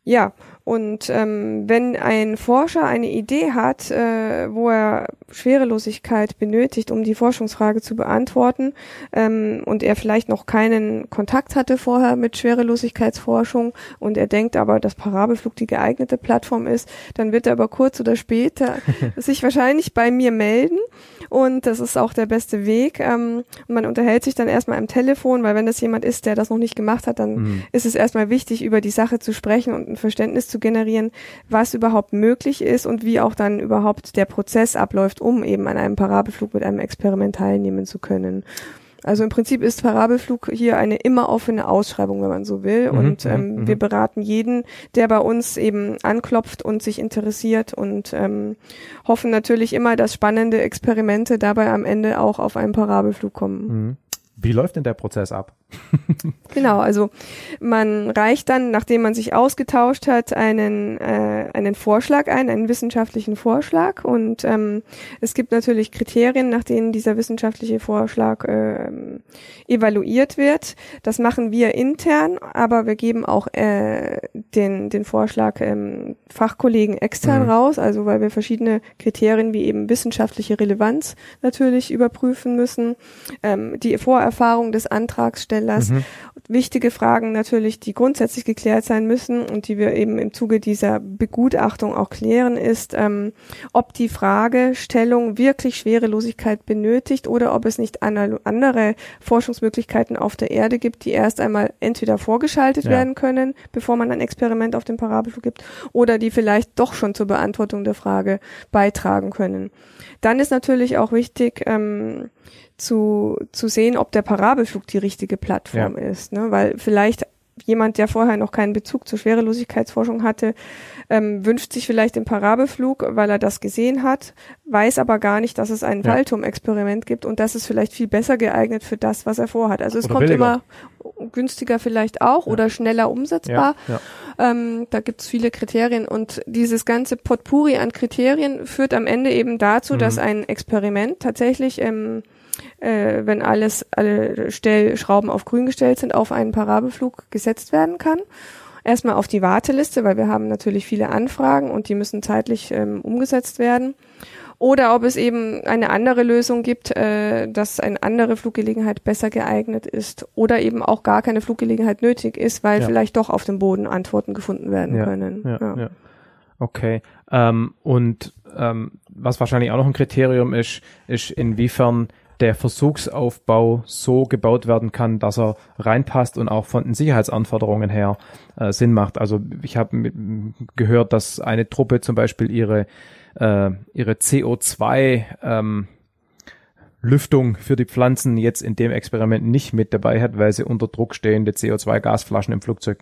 Ja, 0.05 0.33
und 0.65 1.11
ähm, 1.11 1.69
wenn 1.69 1.97
ein 1.97 2.37
Forscher 2.37 2.85
eine 2.85 3.11
Idee 3.11 3.53
hat, 3.53 3.91
äh, 3.91 4.53
wo 4.53 4.71
er 4.71 5.09
Schwerelosigkeit 5.31 6.39
benötigt, 6.39 6.91
um 6.91 7.03
die 7.03 7.15
Forschungsfrage 7.15 7.81
zu 7.81 7.97
beantworten, 7.97 8.75
ähm, 9.13 9.63
und 9.65 9.83
er 9.83 9.97
vielleicht 9.97 10.29
noch 10.29 10.47
keinen 10.47 11.11
Kontakt 11.11 11.57
hatte 11.57 11.79
vorher 11.79 12.15
mit 12.17 12.37
Schwerelosigkeitsforschung 12.37 13.73
und 13.99 14.17
er 14.17 14.29
denkt 14.29 14.57
aber, 14.57 14.79
dass 14.79 14.95
Parabelflug 14.95 15.57
die 15.57 15.67
geeignete 15.67 16.17
Plattform 16.17 16.67
ist, 16.67 16.89
dann 17.15 17.33
wird 17.33 17.47
er 17.47 17.53
aber 17.53 17.69
kurz 17.69 17.99
oder 17.99 18.15
später 18.15 18.77
sich 19.17 19.43
wahrscheinlich 19.43 19.95
bei 19.95 20.11
mir 20.11 20.31
melden 20.31 20.79
und 21.33 21.65
das 21.65 21.81
ist 21.81 21.97
auch 21.97 22.13
der 22.13 22.27
beste 22.27 22.67
Weg. 22.67 23.01
Ähm, 23.01 23.45
man 23.67 23.87
unterhält 23.87 24.23
sich 24.23 24.35
dann 24.35 24.49
erstmal 24.49 24.77
am 24.77 24.87
Telefon, 24.87 25.43
weil 25.43 25.55
wenn 25.55 25.65
das 25.65 25.81
jemand 25.81 26.05
ist, 26.05 26.27
der 26.27 26.35
das 26.35 26.51
noch 26.51 26.59
nicht 26.59 26.77
gemacht 26.77 27.07
hat, 27.07 27.19
dann 27.19 27.35
mhm. 27.37 27.63
ist 27.73 27.87
es 27.87 27.95
erstmal 27.95 28.29
wichtig, 28.29 28.63
über 28.63 28.83
die 28.83 28.91
Sache 28.91 29.19
zu 29.19 29.33
sprechen 29.33 29.73
und 29.73 29.89
ein 29.89 29.97
Verständnis 29.97 30.49
zu 30.49 30.59
generieren, 30.59 31.11
was 31.49 31.73
überhaupt 31.73 32.13
möglich 32.13 32.61
ist 32.61 32.85
und 32.85 33.03
wie 33.03 33.19
auch 33.19 33.35
dann 33.35 33.61
überhaupt 33.61 34.17
der 34.17 34.27
Prozess 34.27 34.77
abläuft, 34.77 35.23
um 35.23 35.43
eben 35.43 35.67
an 35.69 35.79
einem 35.79 35.97
Parabelflug 35.97 36.53
mit 36.53 36.65
einem 36.65 36.81
Experiment 36.81 37.37
teilnehmen 37.37 37.87
zu 37.87 37.99
können. 37.99 38.45
Also 39.05 39.25
im 39.25 39.29
Prinzip 39.31 39.63
ist 39.63 39.83
Parabelflug 39.83 40.51
hier 40.53 40.77
eine 40.77 40.97
immer 40.97 41.29
offene 41.29 41.69
Ausschreibung, 41.69 42.23
wenn 42.23 42.29
man 42.29 42.45
so 42.45 42.63
will. 42.63 42.93
Mhm, 42.93 42.99
und 42.99 43.27
ähm, 43.27 43.55
mhm. 43.55 43.67
wir 43.67 43.79
beraten 43.79 44.23
jeden, 44.23 44.65
der 44.95 45.09
bei 45.09 45.19
uns 45.19 45.57
eben 45.57 45.97
anklopft 46.03 46.63
und 46.63 46.83
sich 46.83 46.99
interessiert 46.99 47.75
und 47.75 48.13
ähm, 48.13 48.57
hoffen 49.07 49.31
natürlich 49.31 49.73
immer, 49.73 49.97
dass 49.97 50.15
spannende 50.15 50.61
Experimente 50.61 51.39
dabei 51.39 51.71
am 51.71 51.85
Ende 51.85 52.21
auch 52.21 52.39
auf 52.39 52.57
einen 52.57 52.73
Parabelflug 52.73 53.33
kommen. 53.33 53.67
Mhm. 53.67 53.97
Wie 54.37 54.53
läuft 54.53 54.77
denn 54.77 54.85
der 54.85 54.95
Prozess 54.95 55.31
ab? 55.31 55.53
genau, 56.55 56.79
also 56.79 57.11
man 57.61 58.11
reicht 58.11 58.49
dann, 58.49 58.71
nachdem 58.71 59.03
man 59.03 59.15
sich 59.15 59.35
ausgetauscht 59.35 60.07
hat, 60.07 60.33
einen, 60.33 60.99
äh, 60.99 61.49
einen 61.53 61.75
Vorschlag 61.75 62.29
ein, 62.29 62.49
einen 62.51 62.69
wissenschaftlichen 62.69 63.37
Vorschlag. 63.37 64.05
Und 64.05 64.45
ähm, 64.45 64.83
es 65.21 65.35
gibt 65.35 65.53
natürlich 65.53 65.93
Kriterien, 65.93 66.49
nach 66.49 66.65
denen 66.65 66.93
dieser 66.93 67.17
wissenschaftliche 67.17 67.81
Vorschlag 67.81 68.45
äh, 68.45 68.91
evaluiert 69.69 70.37
wird. 70.37 70.77
Das 71.03 71.19
machen 71.19 71.53
wir 71.53 71.75
intern, 71.75 72.39
aber 72.39 72.87
wir 72.87 72.97
geben 72.97 73.25
auch 73.25 73.49
äh, 73.53 74.19
den, 74.55 74.91
den 74.91 75.05
Vorschlag 75.05 75.61
ähm, 75.61 76.17
Fachkollegen 76.29 76.99
extern 76.99 77.45
mhm. 77.45 77.51
raus, 77.51 77.79
also 77.79 78.07
weil 78.07 78.21
wir 78.21 78.31
verschiedene 78.31 78.81
Kriterien 78.99 79.53
wie 79.53 79.65
eben 79.65 79.89
wissenschaftliche 79.89 80.59
Relevanz 80.59 81.15
natürlich 81.43 81.91
überprüfen 81.91 82.57
müssen, 82.57 82.97
ähm, 83.43 83.79
die 83.81 83.97
Vorerfahrung 83.99 84.73
des 84.73 84.87
Antragstellers, 84.87 85.62
mhm. 85.91 86.05
wichtige 86.49 86.91
Fragen 86.91 87.33
natürlich, 87.33 87.81
die 87.81 87.95
grundsätzlich 87.95 88.45
geklärt 88.45 88.85
sein 88.85 89.07
müssen 89.07 89.43
und 89.43 89.69
die 89.69 89.79
wir 89.79 89.95
eben 89.95 90.19
im 90.19 90.33
Zuge 90.33 90.61
dieser 90.61 91.01
Begutachtung 91.01 91.95
auch 91.95 92.11
klären, 92.11 92.57
ist, 92.57 92.95
ähm, 92.95 93.33
ob 93.73 93.93
die 93.93 94.09
Fragestellung 94.09 95.39
wirklich 95.39 95.77
Schwerelosigkeit 95.77 96.67
benötigt 96.67 97.29
oder 97.29 97.55
ob 97.55 97.65
es 97.65 97.79
nicht 97.79 98.03
andere 98.03 98.95
Forschungsmöglichkeiten 99.21 100.17
auf 100.17 100.37
der 100.37 100.51
Erde 100.51 100.79
gibt, 100.79 101.05
die 101.05 101.11
erst 101.11 101.41
einmal 101.41 101.73
entweder 101.81 102.19
vorgeschaltet 102.19 102.85
ja. 102.85 102.91
werden 102.91 103.15
können, 103.15 103.55
bevor 103.73 103.97
man 103.97 104.11
ein 104.11 104.21
Experiment 104.21 104.77
auf 104.77 104.85
dem 104.85 104.97
Parabelflug 104.97 105.43
gibt, 105.43 105.65
oder 105.93 106.19
die 106.19 106.31
vielleicht 106.31 106.79
doch 106.79 106.95
schon 106.95 107.15
zur 107.15 107.27
Beantwortung 107.27 107.85
der 107.85 107.95
Frage 107.95 108.41
beitragen 108.71 109.31
können. 109.31 109.71
Dann 110.21 110.41
ist 110.41 110.51
natürlich 110.51 110.99
auch 110.99 111.13
wichtig, 111.13 111.63
ähm, 111.67 112.31
zu, 112.83 113.39
zu 113.53 113.69
sehen, 113.69 113.97
ob 113.97 114.13
der 114.13 114.23
Parabelflug 114.23 114.87
die 114.87 114.99
richtige 114.99 115.37
Plattform 115.37 115.97
ja. 115.97 116.05
ist. 116.11 116.33
Ne? 116.33 116.51
Weil 116.51 116.79
vielleicht 116.79 117.27
jemand, 117.65 117.99
der 117.99 118.09
vorher 118.09 118.37
noch 118.37 118.51
keinen 118.51 118.73
Bezug 118.73 119.07
zur 119.07 119.19
Schwerelosigkeitsforschung 119.19 120.23
hatte, 120.23 120.55
ähm, 121.11 121.45
wünscht 121.45 121.73
sich 121.73 121.87
vielleicht 121.87 122.17
den 122.17 122.25
Parabelflug, 122.25 123.05
weil 123.11 123.31
er 123.31 123.39
das 123.39 123.61
gesehen 123.61 124.03
hat, 124.03 124.35
weiß 124.65 124.99
aber 124.99 125.19
gar 125.19 125.41
nicht, 125.41 125.59
dass 125.59 125.71
es 125.71 125.85
ein 125.85 126.03
ja. 126.03 126.13
Waldturm-Experiment 126.13 127.07
gibt 127.07 127.25
und 127.25 127.39
das 127.39 127.55
ist 127.55 127.67
vielleicht 127.67 127.93
viel 127.93 128.09
besser 128.09 128.37
geeignet 128.37 128.83
für 128.83 128.97
das, 128.97 129.27
was 129.27 129.39
er 129.39 129.49
vorhat. 129.49 129.83
Also 129.83 129.99
es 129.99 130.07
oder 130.07 130.15
kommt 130.15 130.27
billiger. 130.27 130.63
immer 131.15 131.31
günstiger 131.31 131.79
vielleicht 131.79 132.23
auch 132.23 132.47
ja. 132.47 132.53
oder 132.53 132.71
schneller 132.71 133.11
umsetzbar. 133.11 133.77
Ja. 133.87 134.01
Ähm, 134.39 134.87
da 134.91 135.01
gibt 135.01 135.21
es 135.21 135.29
viele 135.29 135.51
Kriterien 135.51 136.09
und 136.09 136.41
dieses 136.47 136.85
ganze 136.85 137.17
Potpourri 137.17 137.77
an 137.77 137.93
Kriterien 137.93 138.67
führt 138.67 138.95
am 138.95 139.07
Ende 139.07 139.31
eben 139.31 139.59
dazu, 139.59 139.95
mhm. 139.95 139.99
dass 139.99 140.19
ein 140.19 140.49
Experiment 140.49 141.21
tatsächlich 141.21 141.81
ähm, 141.81 142.23
äh, 142.81 143.23
wenn 143.25 143.43
alles, 143.43 143.87
alle 143.91 144.51
Stellschrauben 144.51 145.31
auf 145.31 145.45
grün 145.45 145.67
gestellt 145.67 145.99
sind, 145.99 146.15
auf 146.15 146.33
einen 146.33 146.53
Parabelflug 146.53 147.31
gesetzt 147.31 147.73
werden 147.73 147.99
kann. 147.99 148.19
Erstmal 148.85 149.15
auf 149.15 149.29
die 149.29 149.43
Warteliste, 149.43 150.03
weil 150.03 150.17
wir 150.17 150.27
haben 150.27 150.49
natürlich 150.49 150.87
viele 150.87 151.11
Anfragen 151.11 151.71
und 151.71 151.89
die 151.89 151.95
müssen 151.95 152.23
zeitlich 152.23 152.73
ähm, 152.73 153.01
umgesetzt 153.01 153.59
werden. 153.59 153.95
Oder 154.59 154.95
ob 154.95 155.03
es 155.03 155.17
eben 155.17 155.63
eine 155.65 155.91
andere 155.91 156.23
Lösung 156.23 156.63
gibt, 156.63 156.97
äh, 156.97 157.49
dass 157.49 157.81
eine 157.81 158.01
andere 158.03 158.37
Fluggelegenheit 158.37 159.03
besser 159.03 159.29
geeignet 159.29 159.87
ist 159.87 160.25
oder 160.37 160.61
eben 160.61 160.85
auch 160.85 161.03
gar 161.03 161.21
keine 161.23 161.41
Fluggelegenheit 161.41 162.01
nötig 162.01 162.37
ist, 162.37 162.63
weil 162.63 162.81
ja. 162.81 162.87
vielleicht 162.87 163.17
doch 163.17 163.29
auf 163.29 163.45
dem 163.45 163.59
Boden 163.59 163.89
Antworten 163.89 164.35
gefunden 164.35 164.71
werden 164.71 164.97
ja, 164.97 165.05
können. 165.05 165.43
Ja. 165.45 165.91
Okay. 166.61 167.03
Ähm, 167.33 167.75
und 167.83 168.35
ähm, 168.57 168.93
was 169.09 169.41
wahrscheinlich 169.41 169.73
auch 169.73 169.79
noch 169.79 169.87
ein 169.87 169.93
Kriterium 169.93 170.55
ist, 170.55 170.81
ist 171.09 171.33
inwiefern 171.33 172.07
der 172.43 172.57
Versuchsaufbau 172.57 173.85
so 173.87 174.25
gebaut 174.25 174.67
werden 174.67 174.91
kann, 174.91 175.21
dass 175.21 175.39
er 175.39 175.57
reinpasst 175.79 176.37
und 176.37 176.49
auch 176.49 176.67
von 176.67 176.83
den 176.83 176.95
Sicherheitsanforderungen 176.95 177.89
her 177.89 178.19
äh, 178.57 178.73
Sinn 178.73 178.93
macht. 178.93 179.17
Also 179.17 179.41
ich 179.63 179.77
habe 179.77 180.13
gehört, 180.75 181.13
dass 181.13 181.39
eine 181.39 181.71
Truppe 181.71 182.01
zum 182.01 182.17
Beispiel 182.17 182.51
ihre 182.51 182.87
äh, 183.37 183.71
ihre 183.95 184.13
CO2 184.15 185.25
ähm, 185.41 185.87
Lüftung 187.01 187.57
für 187.57 187.77
die 187.77 187.85
Pflanzen 187.85 188.37
jetzt 188.37 188.61
in 188.61 188.75
dem 188.75 188.91
Experiment 188.91 189.47
nicht 189.47 189.73
mit 189.73 189.95
dabei 189.95 190.21
hat, 190.21 190.37
weil 190.37 190.53
sie 190.53 190.65
unter 190.65 190.89
Druck 190.89 191.15
stehende 191.15 191.53
CO2-Gasflaschen 191.53 192.53
im 192.53 192.61
Flugzeug 192.61 192.99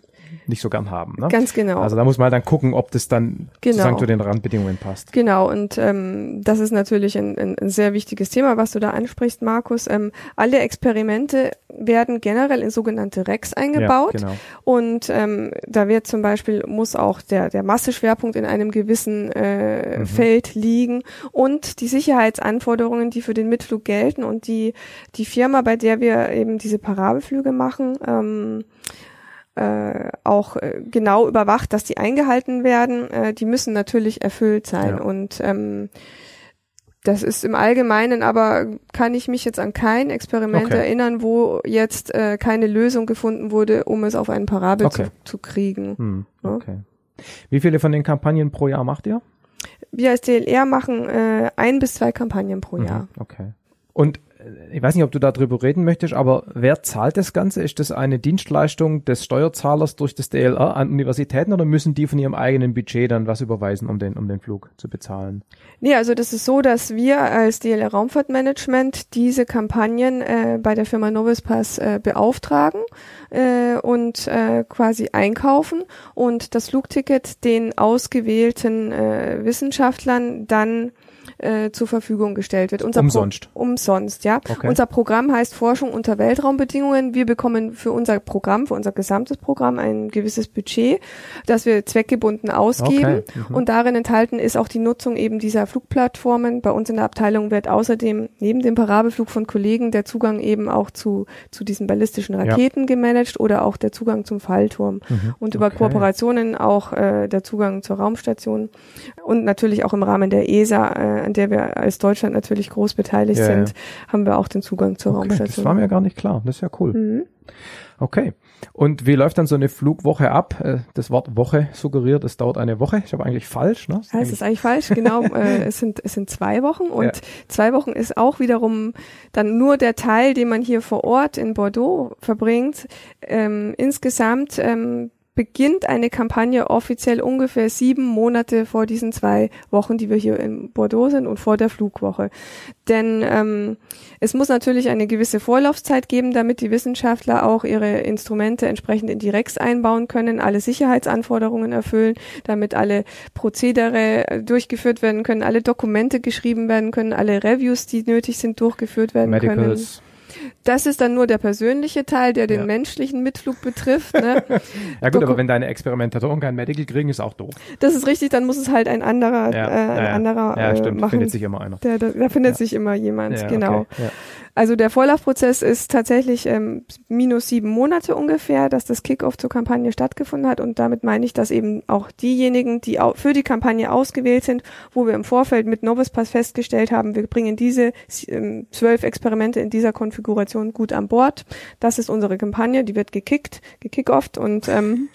nicht 0.47 0.61
so 0.61 0.69
gern 0.69 0.91
haben. 0.91 1.15
Ne? 1.19 1.27
Ganz 1.29 1.53
genau. 1.53 1.79
Also 1.79 1.95
da 1.95 2.03
muss 2.03 2.17
man 2.17 2.31
dann 2.31 2.43
gucken, 2.43 2.73
ob 2.73 2.91
das 2.91 3.07
dann 3.07 3.49
genau. 3.61 3.75
sozusagen 3.75 3.97
zu 3.97 4.05
den 4.05 4.21
Randbedingungen 4.21 4.77
passt. 4.77 5.13
Genau, 5.13 5.49
und 5.49 5.77
ähm, 5.77 6.41
das 6.43 6.59
ist 6.59 6.71
natürlich 6.71 7.17
ein, 7.17 7.37
ein, 7.37 7.57
ein 7.59 7.69
sehr 7.69 7.93
wichtiges 7.93 8.29
Thema, 8.29 8.57
was 8.57 8.71
du 8.71 8.79
da 8.79 8.91
ansprichst, 8.91 9.41
Markus. 9.41 9.87
Ähm, 9.87 10.11
alle 10.35 10.59
Experimente 10.59 11.51
werden 11.69 12.21
generell 12.21 12.61
in 12.61 12.69
sogenannte 12.69 13.27
Rex 13.27 13.53
eingebaut. 13.53 14.13
Ja, 14.13 14.19
genau. 14.19 14.33
Und 14.63 15.09
ähm, 15.09 15.51
da 15.67 15.87
wird 15.87 16.07
zum 16.07 16.21
Beispiel, 16.21 16.63
muss 16.67 16.95
auch 16.95 17.21
der, 17.21 17.49
der 17.49 17.63
Masseschwerpunkt 17.63 18.35
in 18.35 18.45
einem 18.45 18.71
gewissen 18.71 19.31
äh, 19.31 19.99
mhm. 19.99 20.05
Feld 20.05 20.55
liegen 20.55 21.03
und 21.31 21.81
die 21.81 21.87
Sicherheitsanforderungen, 21.87 23.09
die 23.09 23.21
für 23.21 23.33
den 23.33 23.49
Mitflug 23.49 23.85
gelten 23.85 24.23
und 24.23 24.47
die, 24.47 24.73
die 25.15 25.25
Firma, 25.25 25.61
bei 25.61 25.75
der 25.75 25.99
wir 25.99 26.29
eben 26.29 26.57
diese 26.57 26.79
Parabelflüge 26.79 27.51
machen, 27.51 27.97
ähm, 28.05 28.63
äh, 29.55 30.09
auch 30.23 30.55
äh, 30.55 30.81
genau 30.89 31.27
überwacht, 31.27 31.73
dass 31.73 31.83
die 31.83 31.97
eingehalten 31.97 32.63
werden, 32.63 33.09
äh, 33.11 33.33
die 33.33 33.45
müssen 33.45 33.73
natürlich 33.73 34.23
erfüllt 34.23 34.65
sein. 34.65 34.97
Ja. 34.97 35.01
Und 35.01 35.41
ähm, 35.43 35.89
das 37.03 37.23
ist 37.23 37.43
im 37.43 37.55
Allgemeinen, 37.55 38.21
aber 38.21 38.67
kann 38.93 39.13
ich 39.13 39.27
mich 39.27 39.43
jetzt 39.43 39.59
an 39.59 39.73
kein 39.73 40.09
Experiment 40.09 40.67
okay. 40.67 40.77
erinnern, 40.77 41.21
wo 41.21 41.59
jetzt 41.65 42.13
äh, 42.13 42.37
keine 42.37 42.67
Lösung 42.67 43.05
gefunden 43.05 43.51
wurde, 43.51 43.85
um 43.85 44.03
es 44.03 44.15
auf 44.15 44.29
einen 44.29 44.45
Parabel 44.45 44.87
okay. 44.87 45.05
zu, 45.05 45.11
zu, 45.31 45.37
kriegen. 45.39 45.97
Hm, 45.97 46.25
okay. 46.43 46.77
Ja? 46.77 47.23
Wie 47.49 47.59
viele 47.59 47.79
von 47.79 47.91
den 47.91 48.03
Kampagnen 48.03 48.51
pro 48.51 48.67
Jahr 48.67 48.83
macht 48.83 49.07
ihr? 49.07 49.21
Wir 49.91 50.11
als 50.11 50.21
DLR 50.21 50.65
machen 50.65 51.09
äh, 51.09 51.51
ein 51.55 51.79
bis 51.79 51.95
zwei 51.95 52.11
Kampagnen 52.11 52.61
pro 52.61 52.77
mhm, 52.77 52.85
Jahr. 52.85 53.07
Okay. 53.17 53.53
Und 53.93 54.19
ich 54.71 54.81
weiß 54.81 54.95
nicht, 54.95 55.03
ob 55.03 55.11
du 55.11 55.19
darüber 55.19 55.61
reden 55.61 55.83
möchtest, 55.83 56.13
aber 56.13 56.43
wer 56.53 56.83
zahlt 56.83 57.17
das 57.17 57.33
Ganze? 57.33 57.61
Ist 57.61 57.79
das 57.79 57.91
eine 57.91 58.19
Dienstleistung 58.19 59.05
des 59.05 59.23
Steuerzahlers 59.23 59.95
durch 59.95 60.15
das 60.15 60.29
DLR 60.29 60.75
an 60.75 60.89
Universitäten 60.89 61.53
oder 61.53 61.65
müssen 61.65 61.93
die 61.93 62.07
von 62.07 62.19
ihrem 62.19 62.33
eigenen 62.33 62.73
Budget 62.73 63.11
dann 63.11 63.27
was 63.27 63.41
überweisen, 63.41 63.87
um 63.87 63.99
den, 63.99 64.13
um 64.13 64.27
den 64.27 64.39
Flug 64.39 64.69
zu 64.77 64.89
bezahlen? 64.89 65.43
Nee, 65.79 65.95
also 65.95 66.13
das 66.13 66.33
ist 66.33 66.45
so, 66.45 66.61
dass 66.61 66.95
wir 66.95 67.19
als 67.21 67.59
DLR 67.59 67.91
Raumfahrtmanagement 67.91 69.15
diese 69.15 69.45
Kampagnen 69.45 70.21
äh, 70.21 70.59
bei 70.61 70.75
der 70.75 70.85
Firma 70.85 71.11
Novispass 71.11 71.77
äh, 71.77 71.99
beauftragen 72.01 72.81
äh, 73.29 73.77
und 73.81 74.27
äh, 74.27 74.63
quasi 74.67 75.09
einkaufen 75.11 75.83
und 76.13 76.55
das 76.55 76.69
Flugticket 76.69 77.43
den 77.43 77.77
ausgewählten 77.77 78.91
äh, 78.91 79.39
Wissenschaftlern 79.43 80.47
dann 80.47 80.91
äh, 81.41 81.71
zur 81.71 81.87
Verfügung 81.87 82.35
gestellt 82.35 82.71
wird. 82.71 82.83
Unser 82.83 83.01
umsonst. 83.01 83.51
Pro 83.53 83.61
umsonst, 83.61 84.23
ja. 84.23 84.37
Okay. 84.37 84.67
Unser 84.67 84.85
Programm 84.85 85.31
heißt 85.31 85.53
Forschung 85.53 85.91
unter 85.91 86.17
Weltraumbedingungen. 86.17 87.13
Wir 87.13 87.25
bekommen 87.25 87.73
für 87.73 87.91
unser 87.91 88.19
Programm, 88.19 88.67
für 88.67 88.73
unser 88.73 88.91
gesamtes 88.91 89.37
Programm 89.37 89.79
ein 89.79 90.09
gewisses 90.09 90.47
Budget, 90.47 90.99
das 91.45 91.65
wir 91.65 91.85
zweckgebunden 91.85 92.49
ausgeben. 92.49 93.23
Okay. 93.27 93.39
Mhm. 93.49 93.55
Und 93.55 93.69
darin 93.69 93.95
enthalten 93.95 94.39
ist 94.39 94.57
auch 94.57 94.67
die 94.67 94.79
Nutzung 94.79 95.15
eben 95.15 95.39
dieser 95.39 95.67
Flugplattformen. 95.67 96.61
Bei 96.61 96.71
uns 96.71 96.89
in 96.89 96.97
der 96.97 97.05
Abteilung 97.05 97.51
wird 97.51 97.67
außerdem 97.67 98.29
neben 98.39 98.61
dem 98.61 98.75
Parabelflug 98.75 99.29
von 99.29 99.47
Kollegen 99.47 99.91
der 99.91 100.05
Zugang 100.05 100.39
eben 100.39 100.69
auch 100.69 100.91
zu, 100.91 101.25
zu 101.51 101.63
diesen 101.63 101.87
ballistischen 101.87 102.35
Raketen 102.35 102.81
ja. 102.81 102.85
gemanagt 102.85 103.39
oder 103.39 103.65
auch 103.65 103.77
der 103.77 103.91
Zugang 103.91 104.25
zum 104.25 104.39
Fallturm. 104.39 105.01
Mhm. 105.07 105.35
Und 105.39 105.55
über 105.55 105.67
okay. 105.67 105.77
Kooperationen 105.77 106.55
auch 106.55 106.93
äh, 106.93 107.27
der 107.27 107.43
Zugang 107.43 107.83
zur 107.83 107.97
Raumstation 107.97 108.69
und 109.23 109.43
natürlich 109.43 109.85
auch 109.85 109.93
im 109.93 110.03
Rahmen 110.03 110.29
der 110.29 110.49
ESA, 110.49 110.87
äh, 110.93 111.30
an 111.31 111.33
der 111.33 111.49
wir 111.49 111.77
als 111.77 111.97
Deutschland 111.97 112.35
natürlich 112.35 112.69
groß 112.69 112.93
beteiligt 112.93 113.39
ja, 113.39 113.45
sind, 113.45 113.69
ja. 113.69 114.13
haben 114.13 114.25
wir 114.25 114.37
auch 114.37 114.47
den 114.47 114.61
Zugang 114.61 114.97
zur 114.97 115.13
okay, 115.13 115.19
Raumstation. 115.19 115.55
Das 115.55 115.65
war 115.65 115.73
mir 115.73 115.87
gar 115.87 116.01
nicht 116.01 116.17
klar. 116.17 116.41
Das 116.45 116.57
ist 116.57 116.61
ja 116.61 116.69
cool. 116.79 116.93
Mhm. 116.93 117.23
Okay. 117.99 118.33
Und 118.73 119.05
wie 119.05 119.15
läuft 119.15 119.37
dann 119.37 119.47
so 119.47 119.55
eine 119.55 119.69
Flugwoche 119.69 120.31
ab? 120.31 120.59
Äh, 120.61 120.79
das 120.93 121.09
Wort 121.09 121.37
Woche 121.37 121.69
suggeriert, 121.71 122.23
es 122.23 122.35
dauert 122.35 122.57
eine 122.57 122.79
Woche. 122.79 123.01
Ich 123.05 123.13
habe 123.13 123.25
eigentlich 123.25 123.47
falsch, 123.47 123.87
ne? 123.87 124.01
Ja, 124.11 124.19
es 124.19 124.31
ist 124.31 124.43
eigentlich 124.43 124.59
falsch, 124.59 124.89
genau. 124.89 125.21
Äh, 125.31 125.63
es 125.63 125.79
sind 125.79 126.01
es 126.03 126.13
sind 126.13 126.29
zwei 126.29 126.61
Wochen 126.61 126.83
und 126.83 127.05
ja. 127.05 127.11
zwei 127.47 127.73
Wochen 127.73 127.91
ist 127.91 128.17
auch 128.17 128.39
wiederum 128.39 128.93
dann 129.31 129.57
nur 129.57 129.77
der 129.77 129.95
Teil, 129.95 130.33
den 130.33 130.49
man 130.49 130.61
hier 130.61 130.81
vor 130.81 131.03
Ort 131.03 131.37
in 131.37 131.53
Bordeaux 131.53 132.15
verbringt. 132.19 132.87
Ähm, 133.21 133.73
insgesamt 133.77 134.59
ähm, 134.59 135.11
beginnt 135.41 135.89
eine 135.89 136.11
Kampagne 136.11 136.69
offiziell 136.69 137.19
ungefähr 137.19 137.71
sieben 137.71 138.05
Monate 138.05 138.67
vor 138.67 138.85
diesen 138.85 139.11
zwei 139.11 139.49
Wochen, 139.71 139.97
die 139.97 140.07
wir 140.07 140.17
hier 140.17 140.39
in 140.39 140.71
Bordeaux 140.71 141.09
sind 141.09 141.25
und 141.25 141.39
vor 141.39 141.57
der 141.57 141.69
Flugwoche. 141.69 142.29
Denn 142.87 143.23
ähm, 143.27 143.77
es 144.19 144.35
muss 144.35 144.49
natürlich 144.49 144.87
eine 144.89 145.07
gewisse 145.07 145.39
Vorlaufzeit 145.39 146.07
geben, 146.09 146.31
damit 146.31 146.61
die 146.61 146.69
Wissenschaftler 146.69 147.43
auch 147.43 147.63
ihre 147.63 148.01
Instrumente 148.01 148.67
entsprechend 148.67 149.09
in 149.09 149.17
die 149.17 149.31
Rex 149.31 149.57
einbauen 149.57 150.07
können, 150.07 150.39
alle 150.39 150.61
Sicherheitsanforderungen 150.61 151.71
erfüllen, 151.71 152.13
damit 152.43 152.75
alle 152.75 153.03
Prozedere 153.33 154.27
äh, 154.27 154.43
durchgeführt 154.43 155.01
werden 155.01 155.23
können, 155.23 155.41
alle 155.41 155.63
Dokumente 155.63 156.19
geschrieben 156.19 156.69
werden 156.69 156.91
können, 156.91 157.13
alle 157.13 157.43
Reviews, 157.43 157.87
die 157.87 158.03
nötig 158.03 158.37
sind, 158.37 158.61
durchgeführt 158.61 159.15
werden 159.15 159.31
Medicals. 159.31 159.57
können. 159.57 160.10
Das 160.63 160.85
ist 160.85 161.01
dann 161.01 161.13
nur 161.13 161.27
der 161.27 161.37
persönliche 161.37 162.05
Teil, 162.05 162.33
der 162.33 162.47
den 162.47 162.61
ja. 162.61 162.65
menschlichen 162.65 163.23
Mitflug 163.23 163.61
betrifft. 163.61 164.13
Ne? 164.13 164.43
ja 165.01 165.09
gut, 165.09 165.23
aber 165.23 165.37
wenn 165.37 165.47
deine 165.47 165.67
Experimentatoren 165.67 166.39
kein 166.39 166.55
Medical 166.55 166.85
kriegen, 166.85 167.09
ist 167.09 167.19
auch 167.19 167.33
doof. 167.33 167.53
Das 167.79 167.95
ist 167.95 168.07
richtig, 168.07 168.29
dann 168.29 168.45
muss 168.45 168.57
es 168.57 168.69
halt 168.69 168.87
ein 168.87 169.01
anderer, 169.01 169.53
ja. 169.53 169.67
äh, 169.67 169.99
ein 169.99 170.25
anderer 170.25 170.57
ja, 170.57 170.75
stimmt. 170.75 170.99
machen. 170.99 171.01
Da 171.01 171.09
findet 171.09 171.31
sich 171.31 171.41
immer 171.41 171.61
einer. 171.61 171.77
Da 171.81 172.29
findet 172.29 172.57
sich 172.57 172.73
immer 172.73 172.93
jemand, 172.93 173.47
genau. 173.47 173.81
Okay. 173.91 174.09
Also 174.53 174.75
der 174.75 174.89
Vorlaufprozess 174.89 175.61
ist 175.61 175.91
tatsächlich 175.91 176.45
ähm, 176.45 176.85
minus 177.07 177.47
sieben 177.47 177.69
Monate 177.69 178.15
ungefähr, 178.15 178.67
dass 178.67 178.83
das 178.85 179.03
Kickoff 179.03 179.37
zur 179.37 179.49
Kampagne 179.49 179.91
stattgefunden 179.91 180.49
hat 180.49 180.59
und 180.59 180.77
damit 180.77 181.03
meine 181.03 181.25
ich, 181.25 181.33
dass 181.33 181.51
eben 181.51 181.83
auch 181.87 182.11
diejenigen, 182.11 182.81
die 182.81 182.99
auch 182.99 183.15
für 183.15 183.33
die 183.33 183.43
Kampagne 183.43 183.91
ausgewählt 183.91 184.43
sind, 184.43 184.63
wo 184.93 185.05
wir 185.07 185.13
im 185.13 185.23
Vorfeld 185.23 185.67
mit 185.67 185.83
Novuspass 185.83 186.31
festgestellt 186.31 186.91
haben, 186.91 187.15
wir 187.15 187.27
bringen 187.27 187.55
diese 187.55 187.93
ähm, 188.27 188.67
zwölf 188.71 189.03
Experimente 189.03 189.61
in 189.61 189.69
dieser 189.69 189.93
Konfiguration 189.93 190.73
gut 190.73 190.91
an 190.91 191.07
Bord. 191.07 191.45
Das 191.79 191.97
ist 191.97 192.09
unsere 192.09 192.37
Kampagne, 192.37 192.83
die 192.83 192.95
wird 192.95 193.11
gekickt, 193.13 193.61
gekickofft 193.79 194.37
und 194.37 194.67
ähm, 194.67 195.09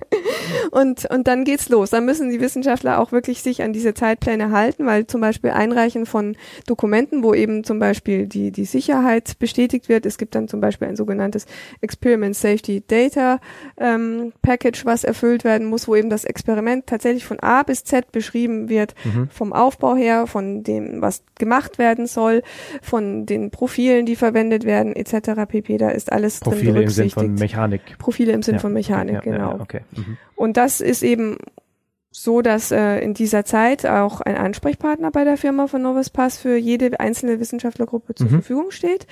und 0.72 1.08
und 1.10 1.28
dann 1.28 1.44
geht's 1.44 1.68
los. 1.68 1.90
Dann 1.90 2.04
müssen 2.04 2.30
die 2.30 2.40
Wissenschaftler 2.40 2.98
auch 2.98 3.12
wirklich 3.12 3.42
sich 3.42 3.62
an 3.62 3.72
diese 3.72 3.94
Zeitpläne 3.94 4.50
halten, 4.50 4.86
weil 4.86 5.06
zum 5.06 5.20
Beispiel 5.20 5.50
Einreichen 5.50 6.06
von 6.06 6.36
Dokumenten, 6.66 7.22
wo 7.22 7.32
eben 7.32 7.62
zum 7.62 7.78
Beispiel 7.78 8.26
die 8.26 8.50
die 8.50 8.64
Sicherheit 8.72 9.38
bestätigt 9.38 9.88
wird. 9.88 10.06
Es 10.06 10.18
gibt 10.18 10.34
dann 10.34 10.48
zum 10.48 10.60
Beispiel 10.60 10.88
ein 10.88 10.96
sogenanntes 10.96 11.46
Experiment 11.80 12.34
Safety 12.34 12.82
Data 12.86 13.38
ähm, 13.76 14.32
Package, 14.42 14.84
was 14.84 15.04
erfüllt 15.04 15.44
werden 15.44 15.68
muss, 15.68 15.86
wo 15.86 15.94
eben 15.94 16.10
das 16.10 16.24
Experiment 16.24 16.86
tatsächlich 16.86 17.24
von 17.24 17.38
A 17.40 17.62
bis 17.62 17.84
Z 17.84 18.10
beschrieben 18.10 18.68
wird, 18.68 18.94
mhm. 19.04 19.28
vom 19.30 19.52
Aufbau 19.52 19.94
her, 19.94 20.26
von 20.26 20.64
dem, 20.64 21.00
was 21.00 21.22
gemacht 21.38 21.78
werden 21.78 22.06
soll, 22.06 22.42
von 22.82 23.26
den 23.26 23.50
Profilen, 23.50 24.06
die 24.06 24.16
verwendet 24.16 24.64
werden, 24.64 24.96
etc. 24.96 25.46
pp. 25.48 25.78
Da 25.78 25.90
ist 25.90 26.10
alles 26.10 26.40
Profile 26.40 26.64
drin 26.64 26.74
berücksichtigt. 26.74 27.14
Profile 27.14 27.22
im 27.22 27.32
Sinn 27.32 27.38
von 27.38 27.40
Mechanik. 27.40 27.98
Profile 27.98 28.32
im 28.32 28.42
Sinn 28.42 28.54
ja. 28.54 28.60
von 28.60 28.72
Mechanik, 28.72 29.14
ja, 29.14 29.20
genau. 29.20 29.50
Ja, 29.56 29.60
okay. 29.60 29.80
Mhm. 29.94 30.16
Und 30.34 30.56
das 30.56 30.80
ist 30.80 31.02
eben 31.02 31.36
so, 32.14 32.42
dass 32.42 32.70
äh, 32.70 32.98
in 32.98 33.14
dieser 33.14 33.44
Zeit 33.46 33.86
auch 33.86 34.20
ein 34.20 34.36
Ansprechpartner 34.36 35.10
bei 35.10 35.24
der 35.24 35.38
Firma 35.38 35.66
von 35.66 35.80
Novus 35.80 36.10
Pass 36.10 36.38
für 36.38 36.56
jede 36.56 37.00
einzelne 37.00 37.40
Wissenschaftlergruppe 37.40 38.14
zur 38.14 38.26
mhm. 38.26 38.30
Verfügung 38.30 38.70
steht 38.70 39.06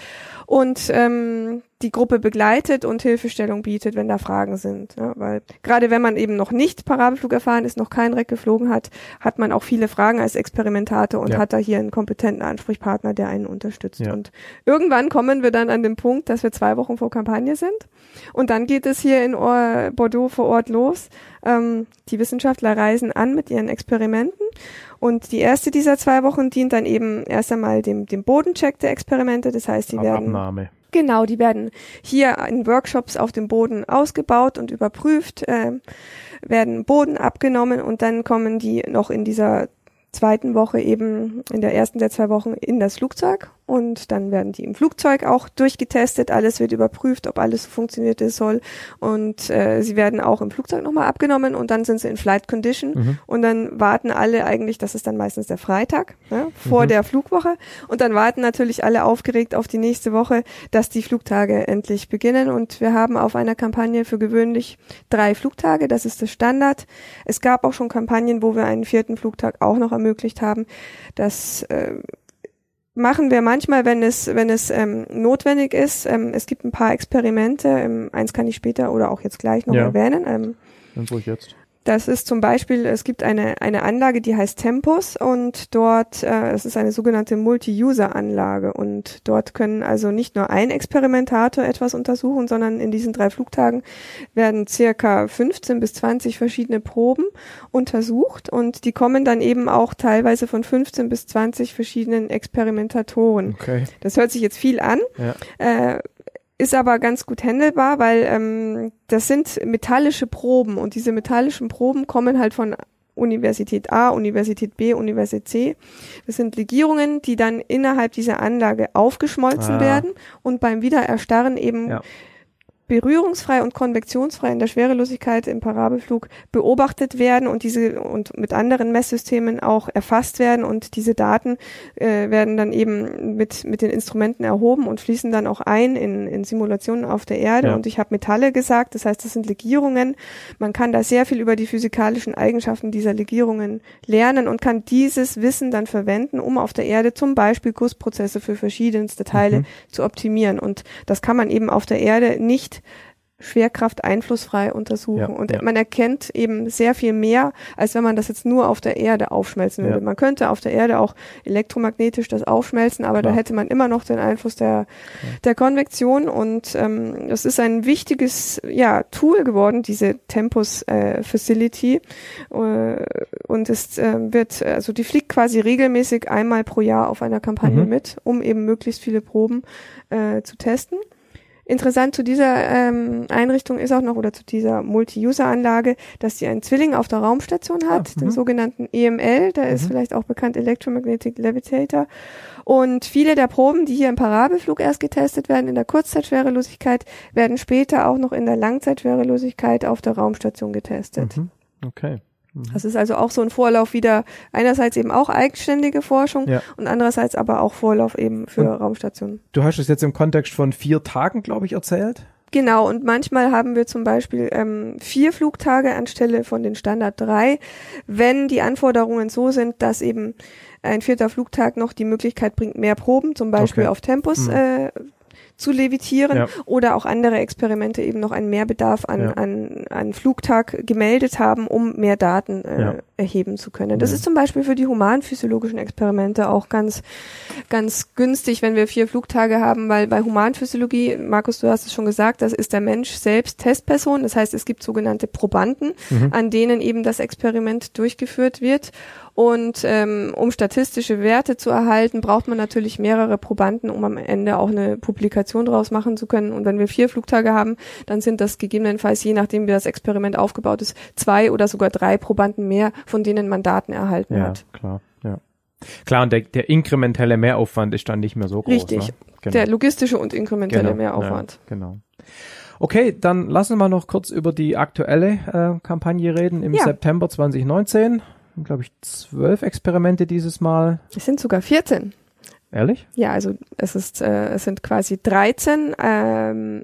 und 0.46 0.90
ähm, 0.92 1.62
die 1.80 1.90
Gruppe 1.90 2.18
begleitet 2.18 2.84
und 2.84 3.00
Hilfestellung 3.00 3.62
bietet, 3.62 3.94
wenn 3.94 4.06
da 4.06 4.18
Fragen 4.18 4.58
sind. 4.58 4.96
Ja, 4.98 5.14
weil 5.16 5.40
gerade 5.62 5.90
wenn 5.90 6.02
man 6.02 6.18
eben 6.18 6.36
noch 6.36 6.52
nicht 6.52 6.84
Parabelflug 6.84 7.32
erfahren 7.32 7.64
ist, 7.64 7.78
noch 7.78 7.88
kein 7.88 8.12
Reck 8.12 8.28
geflogen 8.28 8.68
hat, 8.68 8.90
hat 9.18 9.38
man 9.38 9.50
auch 9.50 9.62
viele 9.62 9.88
Fragen 9.88 10.20
als 10.20 10.34
Experimentator 10.34 11.22
und 11.22 11.30
ja. 11.30 11.38
hat 11.38 11.54
da 11.54 11.56
hier 11.56 11.78
einen 11.78 11.90
kompetenten 11.90 12.42
Ansprechpartner, 12.42 13.14
der 13.14 13.28
einen 13.28 13.46
unterstützt. 13.46 14.00
Ja. 14.00 14.12
Und 14.12 14.30
irgendwann 14.66 15.08
kommen 15.08 15.42
wir 15.42 15.50
dann 15.50 15.70
an 15.70 15.82
den 15.82 15.96
Punkt, 15.96 16.28
dass 16.28 16.42
wir 16.42 16.52
zwei 16.52 16.76
Wochen 16.76 16.98
vor 16.98 17.08
Kampagne 17.08 17.56
sind 17.56 17.88
und 18.32 18.50
dann 18.50 18.66
geht 18.66 18.86
es 18.86 19.00
hier 19.00 19.24
in 19.24 19.32
Bordeaux 19.32 20.28
vor 20.28 20.46
Ort 20.46 20.68
los. 20.68 21.08
Ähm, 21.44 21.86
die 22.08 22.18
Wissenschaftler 22.18 22.76
reisen 22.76 23.12
an 23.12 23.34
mit 23.34 23.50
ihren 23.50 23.68
Experimenten 23.68 24.46
und 24.98 25.32
die 25.32 25.38
erste 25.38 25.70
dieser 25.70 25.96
zwei 25.96 26.22
Wochen 26.22 26.50
dient 26.50 26.72
dann 26.72 26.86
eben 26.86 27.24
erst 27.24 27.52
einmal 27.52 27.82
dem, 27.82 28.06
dem 28.06 28.24
Bodencheck 28.24 28.78
der 28.78 28.90
Experimente. 28.90 29.50
Das 29.50 29.68
heißt, 29.68 29.92
die 29.92 29.98
Auf 29.98 30.04
werden 30.04 30.26
Abnahme. 30.28 30.70
Genau, 30.92 31.24
die 31.24 31.38
werden 31.38 31.70
hier 32.02 32.36
in 32.48 32.66
Workshops 32.66 33.16
auf 33.16 33.32
dem 33.32 33.48
Boden 33.48 33.84
ausgebaut 33.88 34.58
und 34.58 34.70
überprüft, 34.70 35.46
äh, 35.46 35.72
werden 36.42 36.84
Boden 36.84 37.16
abgenommen 37.16 37.80
und 37.80 38.02
dann 38.02 38.24
kommen 38.24 38.58
die 38.58 38.82
noch 38.88 39.10
in 39.10 39.24
dieser 39.24 39.68
zweiten 40.12 40.54
Woche 40.54 40.80
eben 40.80 41.44
in 41.52 41.60
der 41.60 41.74
ersten 41.74 41.98
der 42.00 42.10
zwei 42.10 42.28
Wochen 42.28 42.54
in 42.54 42.80
das 42.80 42.96
Flugzeug 42.96 43.50
und 43.70 44.10
dann 44.10 44.32
werden 44.32 44.50
die 44.50 44.64
im 44.64 44.74
Flugzeug 44.74 45.22
auch 45.22 45.48
durchgetestet. 45.48 46.32
Alles 46.32 46.58
wird 46.58 46.72
überprüft, 46.72 47.28
ob 47.28 47.38
alles 47.38 47.64
so 47.64 47.70
funktioniert 47.70 48.20
es 48.20 48.36
soll 48.36 48.60
und 48.98 49.48
äh, 49.48 49.82
sie 49.82 49.94
werden 49.94 50.20
auch 50.20 50.42
im 50.42 50.50
Flugzeug 50.50 50.82
nochmal 50.82 51.06
abgenommen 51.06 51.54
und 51.54 51.70
dann 51.70 51.84
sind 51.84 52.00
sie 52.00 52.08
in 52.08 52.16
Flight 52.16 52.48
Condition 52.48 52.94
mhm. 52.94 53.18
und 53.26 53.42
dann 53.42 53.78
warten 53.78 54.10
alle 54.10 54.44
eigentlich, 54.44 54.76
das 54.78 54.96
ist 54.96 55.06
dann 55.06 55.16
meistens 55.16 55.46
der 55.46 55.56
Freitag 55.56 56.16
ne, 56.30 56.48
vor 56.68 56.82
mhm. 56.82 56.88
der 56.88 57.04
Flugwoche 57.04 57.56
und 57.86 58.00
dann 58.00 58.12
warten 58.12 58.40
natürlich 58.40 58.82
alle 58.82 59.04
aufgeregt 59.04 59.54
auf 59.54 59.68
die 59.68 59.78
nächste 59.78 60.12
Woche, 60.12 60.42
dass 60.72 60.88
die 60.88 61.02
Flugtage 61.02 61.68
endlich 61.68 62.08
beginnen 62.08 62.50
und 62.50 62.80
wir 62.80 62.92
haben 62.92 63.16
auf 63.16 63.36
einer 63.36 63.54
Kampagne 63.54 64.04
für 64.04 64.18
gewöhnlich 64.18 64.78
drei 65.10 65.36
Flugtage, 65.36 65.86
das 65.86 66.04
ist 66.04 66.22
das 66.22 66.30
Standard. 66.30 66.86
Es 67.24 67.40
gab 67.40 67.64
auch 67.64 67.72
schon 67.72 67.88
Kampagnen, 67.88 68.42
wo 68.42 68.56
wir 68.56 68.64
einen 68.64 68.84
vierten 68.84 69.16
Flugtag 69.16 69.56
auch 69.60 69.76
noch 69.76 69.92
ermöglicht 69.92 70.42
haben. 70.42 70.66
Das 71.14 71.62
äh, 71.64 71.94
machen 72.94 73.30
wir 73.30 73.42
manchmal, 73.42 73.84
wenn 73.84 74.02
es, 74.02 74.26
wenn 74.26 74.50
es 74.50 74.70
ähm, 74.70 75.06
notwendig 75.10 75.74
ist. 75.74 76.06
Ähm, 76.06 76.32
es 76.34 76.46
gibt 76.46 76.64
ein 76.64 76.72
paar 76.72 76.92
Experimente, 76.92 77.68
ähm, 77.68 78.10
eins 78.12 78.32
kann 78.32 78.46
ich 78.46 78.56
später 78.56 78.92
oder 78.92 79.10
auch 79.10 79.22
jetzt 79.22 79.38
gleich 79.38 79.66
noch 79.66 79.74
ja. 79.74 79.82
erwähnen. 79.82 80.24
Ähm, 80.26 80.54
Dann 80.94 81.06
ich 81.18 81.26
jetzt. 81.26 81.54
Das 81.84 82.08
ist 82.08 82.26
zum 82.26 82.42
Beispiel, 82.42 82.84
es 82.84 83.04
gibt 83.04 83.22
eine, 83.22 83.62
eine 83.62 83.82
Anlage, 83.82 84.20
die 84.20 84.36
heißt 84.36 84.58
Tempus 84.58 85.16
und 85.16 85.74
dort, 85.74 86.22
äh, 86.22 86.50
es 86.50 86.66
ist 86.66 86.76
eine 86.76 86.92
sogenannte 86.92 87.36
Multi-User-Anlage 87.36 88.74
und 88.74 89.26
dort 89.26 89.54
können 89.54 89.82
also 89.82 90.10
nicht 90.10 90.36
nur 90.36 90.50
ein 90.50 90.70
Experimentator 90.70 91.64
etwas 91.64 91.94
untersuchen, 91.94 92.48
sondern 92.48 92.80
in 92.80 92.90
diesen 92.90 93.14
drei 93.14 93.30
Flugtagen 93.30 93.82
werden 94.34 94.66
circa 94.66 95.26
15 95.26 95.80
bis 95.80 95.94
20 95.94 96.36
verschiedene 96.36 96.80
Proben 96.80 97.24
untersucht 97.70 98.50
und 98.50 98.84
die 98.84 98.92
kommen 98.92 99.24
dann 99.24 99.40
eben 99.40 99.70
auch 99.70 99.94
teilweise 99.94 100.46
von 100.46 100.64
15 100.64 101.08
bis 101.08 101.26
20 101.28 101.74
verschiedenen 101.74 102.28
Experimentatoren. 102.28 103.54
Okay. 103.58 103.84
Das 104.00 104.18
hört 104.18 104.30
sich 104.30 104.42
jetzt 104.42 104.58
viel 104.58 104.80
an. 104.80 105.00
Ja. 105.16 105.34
Äh, 105.94 106.00
ist 106.60 106.74
aber 106.74 106.98
ganz 106.98 107.26
gut 107.26 107.42
handelbar, 107.42 107.98
weil 107.98 108.24
ähm, 108.24 108.92
das 109.08 109.26
sind 109.26 109.64
metallische 109.64 110.26
Proben 110.26 110.76
und 110.76 110.94
diese 110.94 111.10
metallischen 111.10 111.68
Proben 111.68 112.06
kommen 112.06 112.38
halt 112.38 112.54
von 112.54 112.76
Universität 113.14 113.92
A, 113.92 114.10
Universität 114.10 114.76
B, 114.76 114.94
Universität 114.94 115.48
C. 115.48 115.76
Das 116.26 116.36
sind 116.36 116.56
Legierungen, 116.56 117.22
die 117.22 117.36
dann 117.36 117.60
innerhalb 117.60 118.12
dieser 118.12 118.40
Anlage 118.40 118.88
aufgeschmolzen 118.94 119.76
ah. 119.76 119.80
werden 119.80 120.12
und 120.42 120.60
beim 120.60 120.82
Wiedererstarren 120.82 121.56
eben 121.56 121.88
ja 121.88 122.02
berührungsfrei 122.90 123.62
und 123.62 123.72
konvektionsfrei 123.72 124.50
in 124.50 124.58
der 124.58 124.66
Schwerelosigkeit 124.66 125.46
im 125.46 125.60
Parabelflug 125.60 126.28
beobachtet 126.50 127.20
werden 127.20 127.46
und 127.46 127.62
diese 127.62 128.00
und 128.00 128.36
mit 128.36 128.52
anderen 128.52 128.90
Messsystemen 128.90 129.60
auch 129.60 129.88
erfasst 129.94 130.40
werden 130.40 130.64
und 130.64 130.96
diese 130.96 131.14
Daten 131.14 131.56
äh, 131.94 132.30
werden 132.30 132.56
dann 132.56 132.72
eben 132.72 133.36
mit 133.36 133.62
mit 133.62 133.80
den 133.80 133.90
Instrumenten 133.90 134.42
erhoben 134.42 134.88
und 134.88 135.00
fließen 135.00 135.30
dann 135.30 135.46
auch 135.46 135.60
ein 135.60 135.94
in, 135.94 136.26
in 136.26 136.42
Simulationen 136.42 137.04
auf 137.04 137.24
der 137.24 137.38
Erde 137.38 137.68
ja. 137.68 137.74
und 137.76 137.86
ich 137.86 138.00
habe 138.00 138.08
Metalle 138.10 138.50
gesagt, 138.50 138.96
das 138.96 139.04
heißt, 139.04 139.24
das 139.24 139.34
sind 139.34 139.46
Legierungen. 139.46 140.16
Man 140.58 140.72
kann 140.72 140.90
da 140.90 141.04
sehr 141.04 141.26
viel 141.26 141.38
über 141.40 141.54
die 141.54 141.68
physikalischen 141.68 142.34
Eigenschaften 142.34 142.90
dieser 142.90 143.14
Legierungen 143.14 143.82
lernen 144.04 144.48
und 144.48 144.60
kann 144.60 144.84
dieses 144.84 145.40
Wissen 145.40 145.70
dann 145.70 145.86
verwenden, 145.86 146.40
um 146.40 146.58
auf 146.58 146.72
der 146.72 146.86
Erde 146.86 147.14
zum 147.14 147.36
Beispiel 147.36 147.72
Gussprozesse 147.72 148.40
für 148.40 148.56
verschiedenste 148.56 149.22
Teile 149.22 149.60
mhm. 149.60 149.66
zu 149.92 150.02
optimieren 150.02 150.58
und 150.58 150.82
das 151.06 151.22
kann 151.22 151.36
man 151.36 151.50
eben 151.50 151.70
auf 151.70 151.86
der 151.86 152.00
Erde 152.00 152.42
nicht 152.42 152.79
Schwerkraft 153.40 154.04
einflussfrei 154.04 154.72
untersuchen. 154.72 155.18
Ja, 155.18 155.26
und 155.26 155.50
ja. 155.50 155.62
man 155.62 155.74
erkennt 155.74 156.30
eben 156.34 156.68
sehr 156.68 156.94
viel 156.94 157.12
mehr, 157.12 157.52
als 157.76 157.94
wenn 157.94 158.04
man 158.04 158.14
das 158.14 158.28
jetzt 158.28 158.44
nur 158.44 158.68
auf 158.68 158.80
der 158.80 158.98
Erde 158.98 159.30
aufschmelzen 159.30 159.84
würde. 159.84 159.98
Ja. 159.98 160.04
Man 160.04 160.16
könnte 160.16 160.50
auf 160.50 160.60
der 160.60 160.72
Erde 160.72 160.98
auch 161.00 161.14
elektromagnetisch 161.44 162.28
das 162.28 162.42
aufschmelzen, 162.44 163.04
aber 163.04 163.20
Klar. 163.20 163.32
da 163.32 163.38
hätte 163.38 163.54
man 163.54 163.66
immer 163.68 163.88
noch 163.88 164.04
den 164.04 164.18
Einfluss 164.18 164.56
der, 164.56 164.86
der 165.44 165.54
Konvektion. 165.54 166.28
Und 166.28 166.74
ähm, 166.74 167.28
das 167.28 167.46
ist 167.46 167.58
ein 167.58 167.86
wichtiges 167.86 168.60
ja, 168.68 169.02
Tool 169.04 169.42
geworden, 169.42 169.82
diese 169.82 170.18
Tempus 170.28 170.82
äh, 170.82 171.22
Facility. 171.22 172.02
Äh, 172.50 173.04
und 173.48 173.70
es 173.70 173.96
äh, 173.96 174.16
wird, 174.32 174.62
also 174.62 174.92
die 174.92 175.04
fliegt 175.04 175.30
quasi 175.30 175.60
regelmäßig 175.60 176.30
einmal 176.30 176.62
pro 176.62 176.82
Jahr 176.82 177.08
auf 177.08 177.22
einer 177.22 177.40
Kampagne 177.40 177.84
mhm. 177.84 177.88
mit, 177.88 178.16
um 178.22 178.42
eben 178.42 178.66
möglichst 178.66 179.00
viele 179.02 179.22
Proben 179.22 179.62
äh, 180.10 180.42
zu 180.42 180.56
testen. 180.56 180.98
Interessant 181.70 182.16
zu 182.16 182.24
dieser 182.24 182.68
ähm, 182.68 183.26
Einrichtung 183.28 183.78
ist 183.78 183.92
auch 183.92 184.00
noch 184.00 184.16
oder 184.16 184.32
zu 184.32 184.44
dieser 184.44 184.82
Multi-User-Anlage, 184.82 185.94
dass 186.18 186.36
sie 186.36 186.48
einen 186.48 186.62
Zwilling 186.62 186.94
auf 186.94 187.06
der 187.06 187.20
Raumstation 187.20 187.88
hat, 187.88 188.10
ah, 188.10 188.18
den 188.18 188.26
mhm. 188.26 188.32
sogenannten 188.32 188.88
EML, 188.92 189.52
der 189.52 189.66
mhm. 189.66 189.74
ist 189.74 189.86
vielleicht 189.86 190.12
auch 190.12 190.24
bekannt 190.24 190.56
Electromagnetic 190.56 191.38
Levitator. 191.38 192.08
Und 192.64 193.04
viele 193.04 193.36
der 193.36 193.46
Proben, 193.46 193.86
die 193.86 193.94
hier 193.94 194.08
im 194.08 194.16
Parabelflug 194.16 194.80
erst 194.80 194.98
getestet 194.98 195.48
werden, 195.48 195.68
in 195.68 195.76
der 195.76 195.84
Kurzzeitschwerelosigkeit, 195.84 197.04
werden 197.34 197.56
später 197.56 198.08
auch 198.08 198.18
noch 198.18 198.32
in 198.32 198.46
der 198.46 198.56
Langzeitschwerelosigkeit 198.56 199.84
auf 199.84 200.02
der 200.02 200.14
Raumstation 200.14 200.72
getestet. 200.72 201.36
Mhm. 201.36 201.50
Okay. 201.86 202.18
Mhm. 202.54 202.64
Das 202.72 202.84
ist 202.84 202.96
also 202.96 203.16
auch 203.16 203.30
so 203.30 203.42
ein 203.42 203.50
Vorlauf 203.50 203.92
wieder 203.92 204.24
einerseits 204.52 204.96
eben 204.96 205.10
auch 205.10 205.28
eigenständige 205.28 206.02
Forschung 206.02 206.48
ja. 206.48 206.62
und 206.76 206.86
andererseits 206.86 207.34
aber 207.34 207.60
auch 207.62 207.74
Vorlauf 207.74 208.18
eben 208.18 208.46
für 208.46 208.62
und 208.62 208.80
Raumstationen. 208.80 209.40
Du 209.52 209.62
hast 209.62 209.78
es 209.78 209.88
jetzt 209.88 210.02
im 210.02 210.12
Kontext 210.12 210.52
von 210.52 210.72
vier 210.72 211.02
Tagen, 211.02 211.42
glaube 211.42 211.66
ich, 211.66 211.72
erzählt. 211.72 212.26
Genau, 212.52 212.88
und 212.88 213.04
manchmal 213.04 213.52
haben 213.52 213.76
wir 213.76 213.86
zum 213.86 214.02
Beispiel 214.02 214.48
ähm, 214.50 214.96
vier 214.98 215.32
Flugtage 215.32 215.94
anstelle 215.94 216.42
von 216.42 216.64
den 216.64 216.74
Standard 216.74 217.20
drei, 217.20 217.60
wenn 218.08 218.48
die 218.48 218.60
Anforderungen 218.60 219.28
so 219.28 219.52
sind, 219.52 219.80
dass 219.82 220.02
eben 220.02 220.34
ein 220.82 221.00
vierter 221.00 221.28
Flugtag 221.28 221.76
noch 221.76 221.92
die 221.92 222.04
Möglichkeit 222.04 222.56
bringt, 222.56 222.76
mehr 222.76 222.96
Proben, 222.96 223.36
zum 223.36 223.52
Beispiel 223.52 223.84
okay. 223.84 223.90
auf 223.90 224.00
Tempus 224.00 224.48
mhm. 224.48 224.54
äh, 224.54 224.90
zu 225.60 225.72
levitieren 225.72 226.36
ja. 226.36 226.48
oder 226.64 226.96
auch 226.96 227.04
andere 227.04 227.38
Experimente 227.38 228.02
eben 228.02 228.18
noch 228.18 228.32
einen 228.32 228.48
Mehrbedarf 228.48 229.04
an, 229.04 229.20
ja. 229.20 229.30
an, 229.32 229.84
an 229.90 230.12
Flugtag 230.12 230.86
gemeldet 230.86 231.38
haben, 231.38 231.66
um 231.66 231.96
mehr 231.96 232.16
Daten 232.16 232.64
äh, 232.64 232.80
ja. 232.80 232.94
erheben 233.16 233.58
zu 233.58 233.70
können. 233.70 233.98
Das 233.98 234.12
ist 234.12 234.24
zum 234.24 234.34
Beispiel 234.34 234.64
für 234.64 234.74
die 234.74 234.86
humanphysiologischen 234.86 235.78
Experimente 235.78 236.48
auch 236.48 236.68
ganz, 236.68 237.02
ganz 237.68 238.14
günstig, 238.14 238.62
wenn 238.62 238.74
wir 238.74 238.88
vier 238.88 239.06
Flugtage 239.06 239.60
haben, 239.60 239.88
weil 239.88 240.06
bei 240.06 240.22
Humanphysiologie, 240.22 241.16
Markus, 241.16 241.60
du 241.60 241.68
hast 241.68 241.86
es 241.86 241.92
schon 241.92 242.06
gesagt, 242.06 242.42
das 242.42 242.52
ist 242.52 242.72
der 242.72 242.80
Mensch 242.80 243.10
selbst 243.10 243.58
Testperson. 243.58 244.22
Das 244.22 244.36
heißt, 244.36 244.54
es 244.54 244.64
gibt 244.64 244.82
sogenannte 244.82 245.26
Probanden, 245.26 245.92
mhm. 246.08 246.28
an 246.32 246.50
denen 246.50 246.80
eben 246.80 247.02
das 247.02 247.20
Experiment 247.20 247.98
durchgeführt 247.98 248.60
wird. 248.60 248.92
Und 249.40 249.86
ähm, 249.86 250.34
um 250.36 250.50
statistische 250.50 251.20
Werte 251.20 251.56
zu 251.56 251.70
erhalten, 251.70 252.20
braucht 252.20 252.46
man 252.46 252.58
natürlich 252.58 252.98
mehrere 252.98 253.38
Probanden, 253.38 253.88
um 253.88 254.04
am 254.04 254.18
Ende 254.18 254.58
auch 254.58 254.68
eine 254.68 254.98
Publikation 254.98 255.64
draus 255.64 255.90
machen 255.90 256.18
zu 256.18 256.26
können. 256.26 256.52
Und 256.52 256.66
wenn 256.66 256.78
wir 256.78 256.88
vier 256.88 257.08
Flugtage 257.08 257.54
haben, 257.54 257.78
dann 258.04 258.20
sind 258.20 258.42
das 258.42 258.58
gegebenenfalls, 258.58 259.24
je 259.24 259.32
nachdem 259.32 259.66
wie 259.66 259.70
das 259.70 259.86
Experiment 259.86 260.36
aufgebaut 260.36 260.82
ist, 260.82 260.94
zwei 261.16 261.50
oder 261.50 261.68
sogar 261.68 261.88
drei 261.88 262.18
Probanden 262.18 262.68
mehr, 262.68 262.92
von 263.06 263.24
denen 263.24 263.48
man 263.48 263.62
Daten 263.62 263.94
erhalten 263.94 264.36
ja, 264.36 264.42
hat. 264.42 264.66
Klar, 264.74 265.00
ja. 265.24 265.38
Klar, 266.04 266.24
und 266.24 266.34
der, 266.34 266.42
der 266.42 266.68
inkrementelle 266.68 267.38
Mehraufwand 267.38 267.94
ist 267.94 268.10
dann 268.10 268.20
nicht 268.20 268.36
mehr 268.36 268.48
so 268.48 268.60
groß. 268.60 268.74
Richtig. 268.74 269.08
Ne? 269.08 269.14
Genau. 269.40 269.52
Der 269.54 269.66
logistische 269.68 270.18
und 270.18 270.34
inkrementelle 270.34 270.82
genau, 270.82 270.96
Mehraufwand. 270.96 271.52
Ja, 271.52 271.76
genau. 271.76 271.98
Okay, 272.78 273.16
dann 273.18 273.48
lassen 273.48 273.78
wir 273.78 273.88
noch 273.88 274.06
kurz 274.06 274.28
über 274.28 274.52
die 274.52 274.76
aktuelle 274.76 275.78
äh, 275.78 275.80
Kampagne 275.82 276.38
reden 276.38 276.62
im 276.62 276.74
ja. 276.74 276.84
September 276.84 277.30
2019 277.30 278.20
glaube 278.62 278.82
ich, 278.82 278.92
zwölf 279.00 279.62
Experimente 279.62 280.26
dieses 280.26 280.60
Mal. 280.60 281.00
Es 281.16 281.24
sind 281.24 281.40
sogar 281.40 281.62
14. 281.62 282.12
Ehrlich? 282.72 283.08
Ja, 283.14 283.32
also 283.32 283.54
es 283.76 283.96
ist, 283.96 284.20
äh, 284.20 284.50
es 284.50 284.64
sind 284.64 284.82
quasi 284.82 285.18
13 285.20 285.94
ähm, 285.98 286.82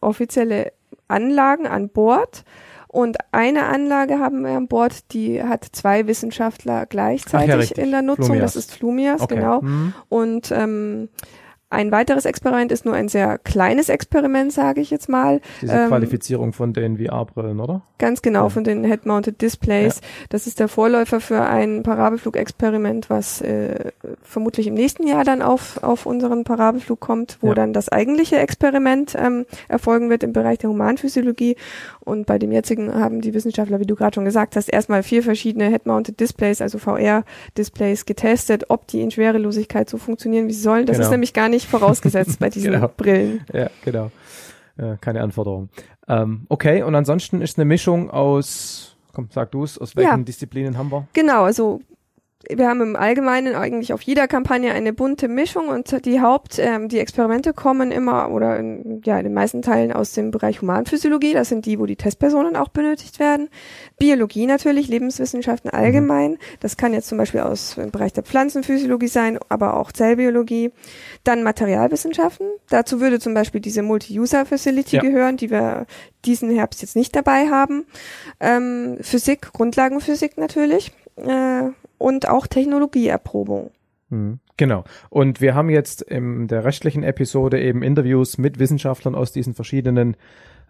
offizielle 0.00 0.72
Anlagen 1.08 1.66
an 1.66 1.88
Bord. 1.88 2.44
Und 2.88 3.16
eine 3.32 3.66
Anlage 3.66 4.20
haben 4.20 4.42
wir 4.42 4.52
an 4.52 4.68
Bord, 4.68 5.12
die 5.12 5.42
hat 5.42 5.66
zwei 5.72 6.06
Wissenschaftler 6.06 6.86
gleichzeitig 6.86 7.70
ja, 7.76 7.82
in 7.82 7.90
der 7.90 8.02
Nutzung. 8.02 8.26
Flumias. 8.26 8.54
Das 8.54 8.56
ist 8.56 8.72
Flumias, 8.72 9.20
okay. 9.20 9.34
genau. 9.34 9.62
Mhm. 9.62 9.94
Und 10.08 10.52
ähm, 10.52 11.08
ein 11.70 11.90
weiteres 11.90 12.24
Experiment 12.24 12.70
ist 12.70 12.84
nur 12.84 12.94
ein 12.94 13.08
sehr 13.08 13.38
kleines 13.38 13.88
Experiment, 13.88 14.52
sage 14.52 14.80
ich 14.80 14.90
jetzt 14.90 15.08
mal. 15.08 15.40
Diese 15.60 15.72
ähm, 15.72 15.88
Qualifizierung 15.88 16.52
von 16.52 16.72
den 16.72 16.98
VR-Brillen, 16.98 17.58
oder? 17.58 17.82
Ganz 17.98 18.22
genau, 18.22 18.44
ja. 18.44 18.48
von 18.48 18.64
den 18.64 18.84
Head-Mounted 18.84 19.40
Displays. 19.40 19.96
Ja. 19.96 20.26
Das 20.28 20.46
ist 20.46 20.60
der 20.60 20.68
Vorläufer 20.68 21.20
für 21.20 21.42
ein 21.42 21.82
Parabelflug-Experiment, 21.82 23.10
was 23.10 23.40
äh, 23.40 23.92
vermutlich 24.22 24.66
im 24.66 24.74
nächsten 24.74 25.06
Jahr 25.06 25.24
dann 25.24 25.42
auf, 25.42 25.82
auf 25.82 26.06
unseren 26.06 26.44
Parabelflug 26.44 27.00
kommt, 27.00 27.38
wo 27.40 27.48
ja. 27.48 27.54
dann 27.54 27.72
das 27.72 27.88
eigentliche 27.88 28.36
Experiment 28.36 29.16
ähm, 29.18 29.44
erfolgen 29.68 30.10
wird 30.10 30.22
im 30.22 30.32
Bereich 30.32 30.58
der 30.58 30.70
Humanphysiologie. 30.70 31.56
Und 32.00 32.26
bei 32.26 32.38
dem 32.38 32.52
jetzigen 32.52 32.94
haben 32.94 33.20
die 33.20 33.34
Wissenschaftler, 33.34 33.80
wie 33.80 33.86
du 33.86 33.96
gerade 33.96 34.14
schon 34.14 34.24
gesagt 34.24 34.56
hast, 34.56 34.68
erstmal 34.68 35.02
vier 35.02 35.22
verschiedene 35.22 35.70
Head-Mounted 35.70 36.20
Displays, 36.20 36.60
also 36.60 36.78
VR-Displays 36.78 38.06
getestet, 38.06 38.66
ob 38.68 38.86
die 38.86 39.00
in 39.00 39.10
Schwerelosigkeit 39.10 39.90
so 39.90 39.98
funktionieren, 39.98 40.46
wie 40.46 40.52
sie 40.52 40.62
sollen. 40.62 40.86
Das 40.86 40.98
genau. 40.98 41.06
ist 41.06 41.10
nämlich 41.10 41.32
gar 41.32 41.48
nicht 41.48 41.53
nicht 41.54 41.68
vorausgesetzt 41.68 42.38
bei 42.38 42.50
diesen 42.50 42.72
genau. 42.72 42.88
Brillen. 42.88 43.44
Ja, 43.52 43.70
genau. 43.84 44.10
Äh, 44.76 44.96
keine 45.00 45.22
Anforderung. 45.22 45.68
Ähm, 46.08 46.46
okay, 46.48 46.82
und 46.82 46.94
ansonsten 46.94 47.40
ist 47.40 47.58
eine 47.58 47.64
Mischung 47.64 48.10
aus, 48.10 48.96
komm, 49.12 49.28
sag 49.30 49.52
du 49.52 49.64
es, 49.64 49.78
aus 49.78 49.96
welchen 49.96 50.18
ja. 50.18 50.24
Disziplinen 50.24 50.76
haben 50.76 50.90
wir? 50.90 51.06
Genau, 51.12 51.44
also 51.44 51.80
wir 52.48 52.68
haben 52.68 52.80
im 52.80 52.96
Allgemeinen 52.96 53.54
eigentlich 53.54 53.92
auf 53.92 54.02
jeder 54.02 54.28
Kampagne 54.28 54.72
eine 54.72 54.92
bunte 54.92 55.28
Mischung 55.28 55.68
und 55.68 56.04
die 56.04 56.20
Haupt, 56.20 56.58
ähm, 56.58 56.88
die 56.88 56.98
Experimente 56.98 57.52
kommen 57.52 57.90
immer 57.90 58.30
oder 58.30 58.58
in, 58.58 59.02
ja 59.04 59.18
in 59.18 59.24
den 59.24 59.34
meisten 59.34 59.62
Teilen 59.62 59.92
aus 59.92 60.12
dem 60.12 60.30
Bereich 60.30 60.60
Humanphysiologie. 60.60 61.32
Das 61.32 61.48
sind 61.48 61.66
die, 61.66 61.78
wo 61.78 61.86
die 61.86 61.96
Testpersonen 61.96 62.56
auch 62.56 62.68
benötigt 62.68 63.18
werden. 63.18 63.48
Biologie 63.98 64.46
natürlich, 64.46 64.88
Lebenswissenschaften 64.88 65.70
allgemein. 65.70 66.32
Mhm. 66.32 66.38
Das 66.60 66.76
kann 66.76 66.92
jetzt 66.92 67.08
zum 67.08 67.18
Beispiel 67.18 67.40
aus 67.40 67.76
dem 67.76 67.90
Bereich 67.90 68.12
der 68.12 68.24
Pflanzenphysiologie 68.24 69.08
sein, 69.08 69.38
aber 69.48 69.76
auch 69.76 69.92
Zellbiologie. 69.92 70.72
Dann 71.22 71.42
Materialwissenschaften. 71.42 72.46
Dazu 72.68 73.00
würde 73.00 73.20
zum 73.20 73.34
Beispiel 73.34 73.60
diese 73.60 73.82
Multi-User-Facility 73.82 74.96
ja. 74.96 75.02
gehören, 75.02 75.36
die 75.36 75.50
wir 75.50 75.86
diesen 76.24 76.50
Herbst 76.50 76.82
jetzt 76.82 76.96
nicht 76.96 77.14
dabei 77.14 77.48
haben. 77.48 77.86
Ähm, 78.40 78.98
Physik, 79.00 79.52
Grundlagenphysik 79.52 80.36
natürlich. 80.38 80.92
Äh, 81.16 81.70
und 81.98 82.28
auch 82.28 82.46
Technologieerprobung. 82.46 83.70
Mhm. 84.10 84.40
Genau. 84.56 84.84
Und 85.10 85.40
wir 85.40 85.54
haben 85.54 85.70
jetzt 85.70 86.02
in 86.02 86.46
der 86.46 86.64
rechtlichen 86.64 87.02
Episode 87.02 87.60
eben 87.60 87.82
Interviews 87.82 88.38
mit 88.38 88.58
Wissenschaftlern 88.58 89.14
aus 89.14 89.32
diesen 89.32 89.54
verschiedenen 89.54 90.16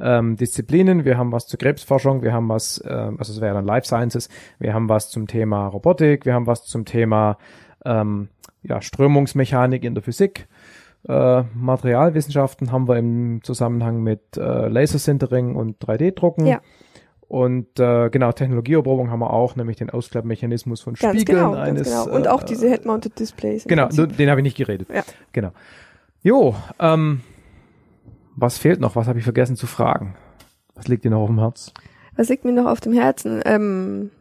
ähm, 0.01 0.37
Disziplinen. 0.37 1.05
Wir 1.05 1.19
haben 1.19 1.33
was 1.33 1.47
zur 1.47 1.59
Krebsforschung, 1.59 2.23
wir 2.23 2.33
haben 2.33 2.49
was, 2.49 2.79
äh, 2.79 2.89
also 2.89 3.33
es 3.33 3.41
wäre 3.41 3.55
dann 3.55 3.67
Life 3.67 3.87
Sciences, 3.87 4.29
wir 4.59 4.73
haben 4.73 4.89
was 4.89 5.11
zum 5.11 5.27
Thema 5.27 5.67
Robotik, 5.69 6.25
wir 6.25 6.35
haben 6.35 6.47
was 6.47 6.65
zum 6.65 6.85
Thema 6.85 7.37
ähm, 7.85 8.29
ja, 8.63 8.81
Strömungsmechanik 8.81 9.85
in 9.85 9.95
der 9.95 10.03
Physik. 10.03 10.49
Äh, 11.07 11.43
Materialwissenschaften 11.55 12.73
haben 12.73 12.89
wir 12.89 12.97
im 12.97 13.43
Zusammenhang 13.43 14.03
mit 14.03 14.39
äh, 14.39 14.69
Lasersintering 14.69 15.55
und 15.55 15.79
3D-Drucken. 15.85 16.47
Ja. 16.47 16.61
Und 17.35 17.81
äh, 17.81 18.11
genau, 18.11 18.31
Technologieerprobung 18.31 19.11
haben 19.11 19.19
wir 19.19 19.33
auch, 19.33 19.57
nämlich 19.57 19.77
den 19.77 19.91
Ausklappmechanismus 19.91 20.83
von 20.83 20.95
ganz 20.95 21.17
Spiegeln 21.17 21.39
genau, 21.39 21.55
eines. 21.55 21.91
Ganz 21.91 22.05
genau. 22.05 22.17
Und 22.17 22.29
auch 22.29 22.45
diese 22.45 22.69
Head-Mounted 22.69 23.19
Displays. 23.19 23.65
Genau, 23.65 23.89
den 23.89 24.31
habe 24.31 24.39
ich 24.39 24.45
nicht 24.45 24.57
geredet. 24.57 24.87
Ja. 24.89 25.03
Genau. 25.33 25.51
Jo, 26.23 26.55
ähm, 26.79 27.23
was 28.37 28.59
fehlt 28.59 28.79
noch? 28.79 28.95
Was 28.95 29.09
habe 29.09 29.19
ich 29.19 29.25
vergessen 29.25 29.57
zu 29.57 29.67
fragen? 29.67 30.15
Was 30.77 30.87
liegt 30.87 31.05
dir 31.05 31.11
noch 31.11 31.23
auf 31.23 31.29
dem 31.29 31.41
Herz? 31.41 31.73
Was 32.15 32.29
liegt 32.29 32.45
mir 32.45 32.53
noch 32.53 32.71
auf 32.71 32.81
dem 32.81 32.93
Herzen? 32.93 33.43
Ähm, 33.45 34.13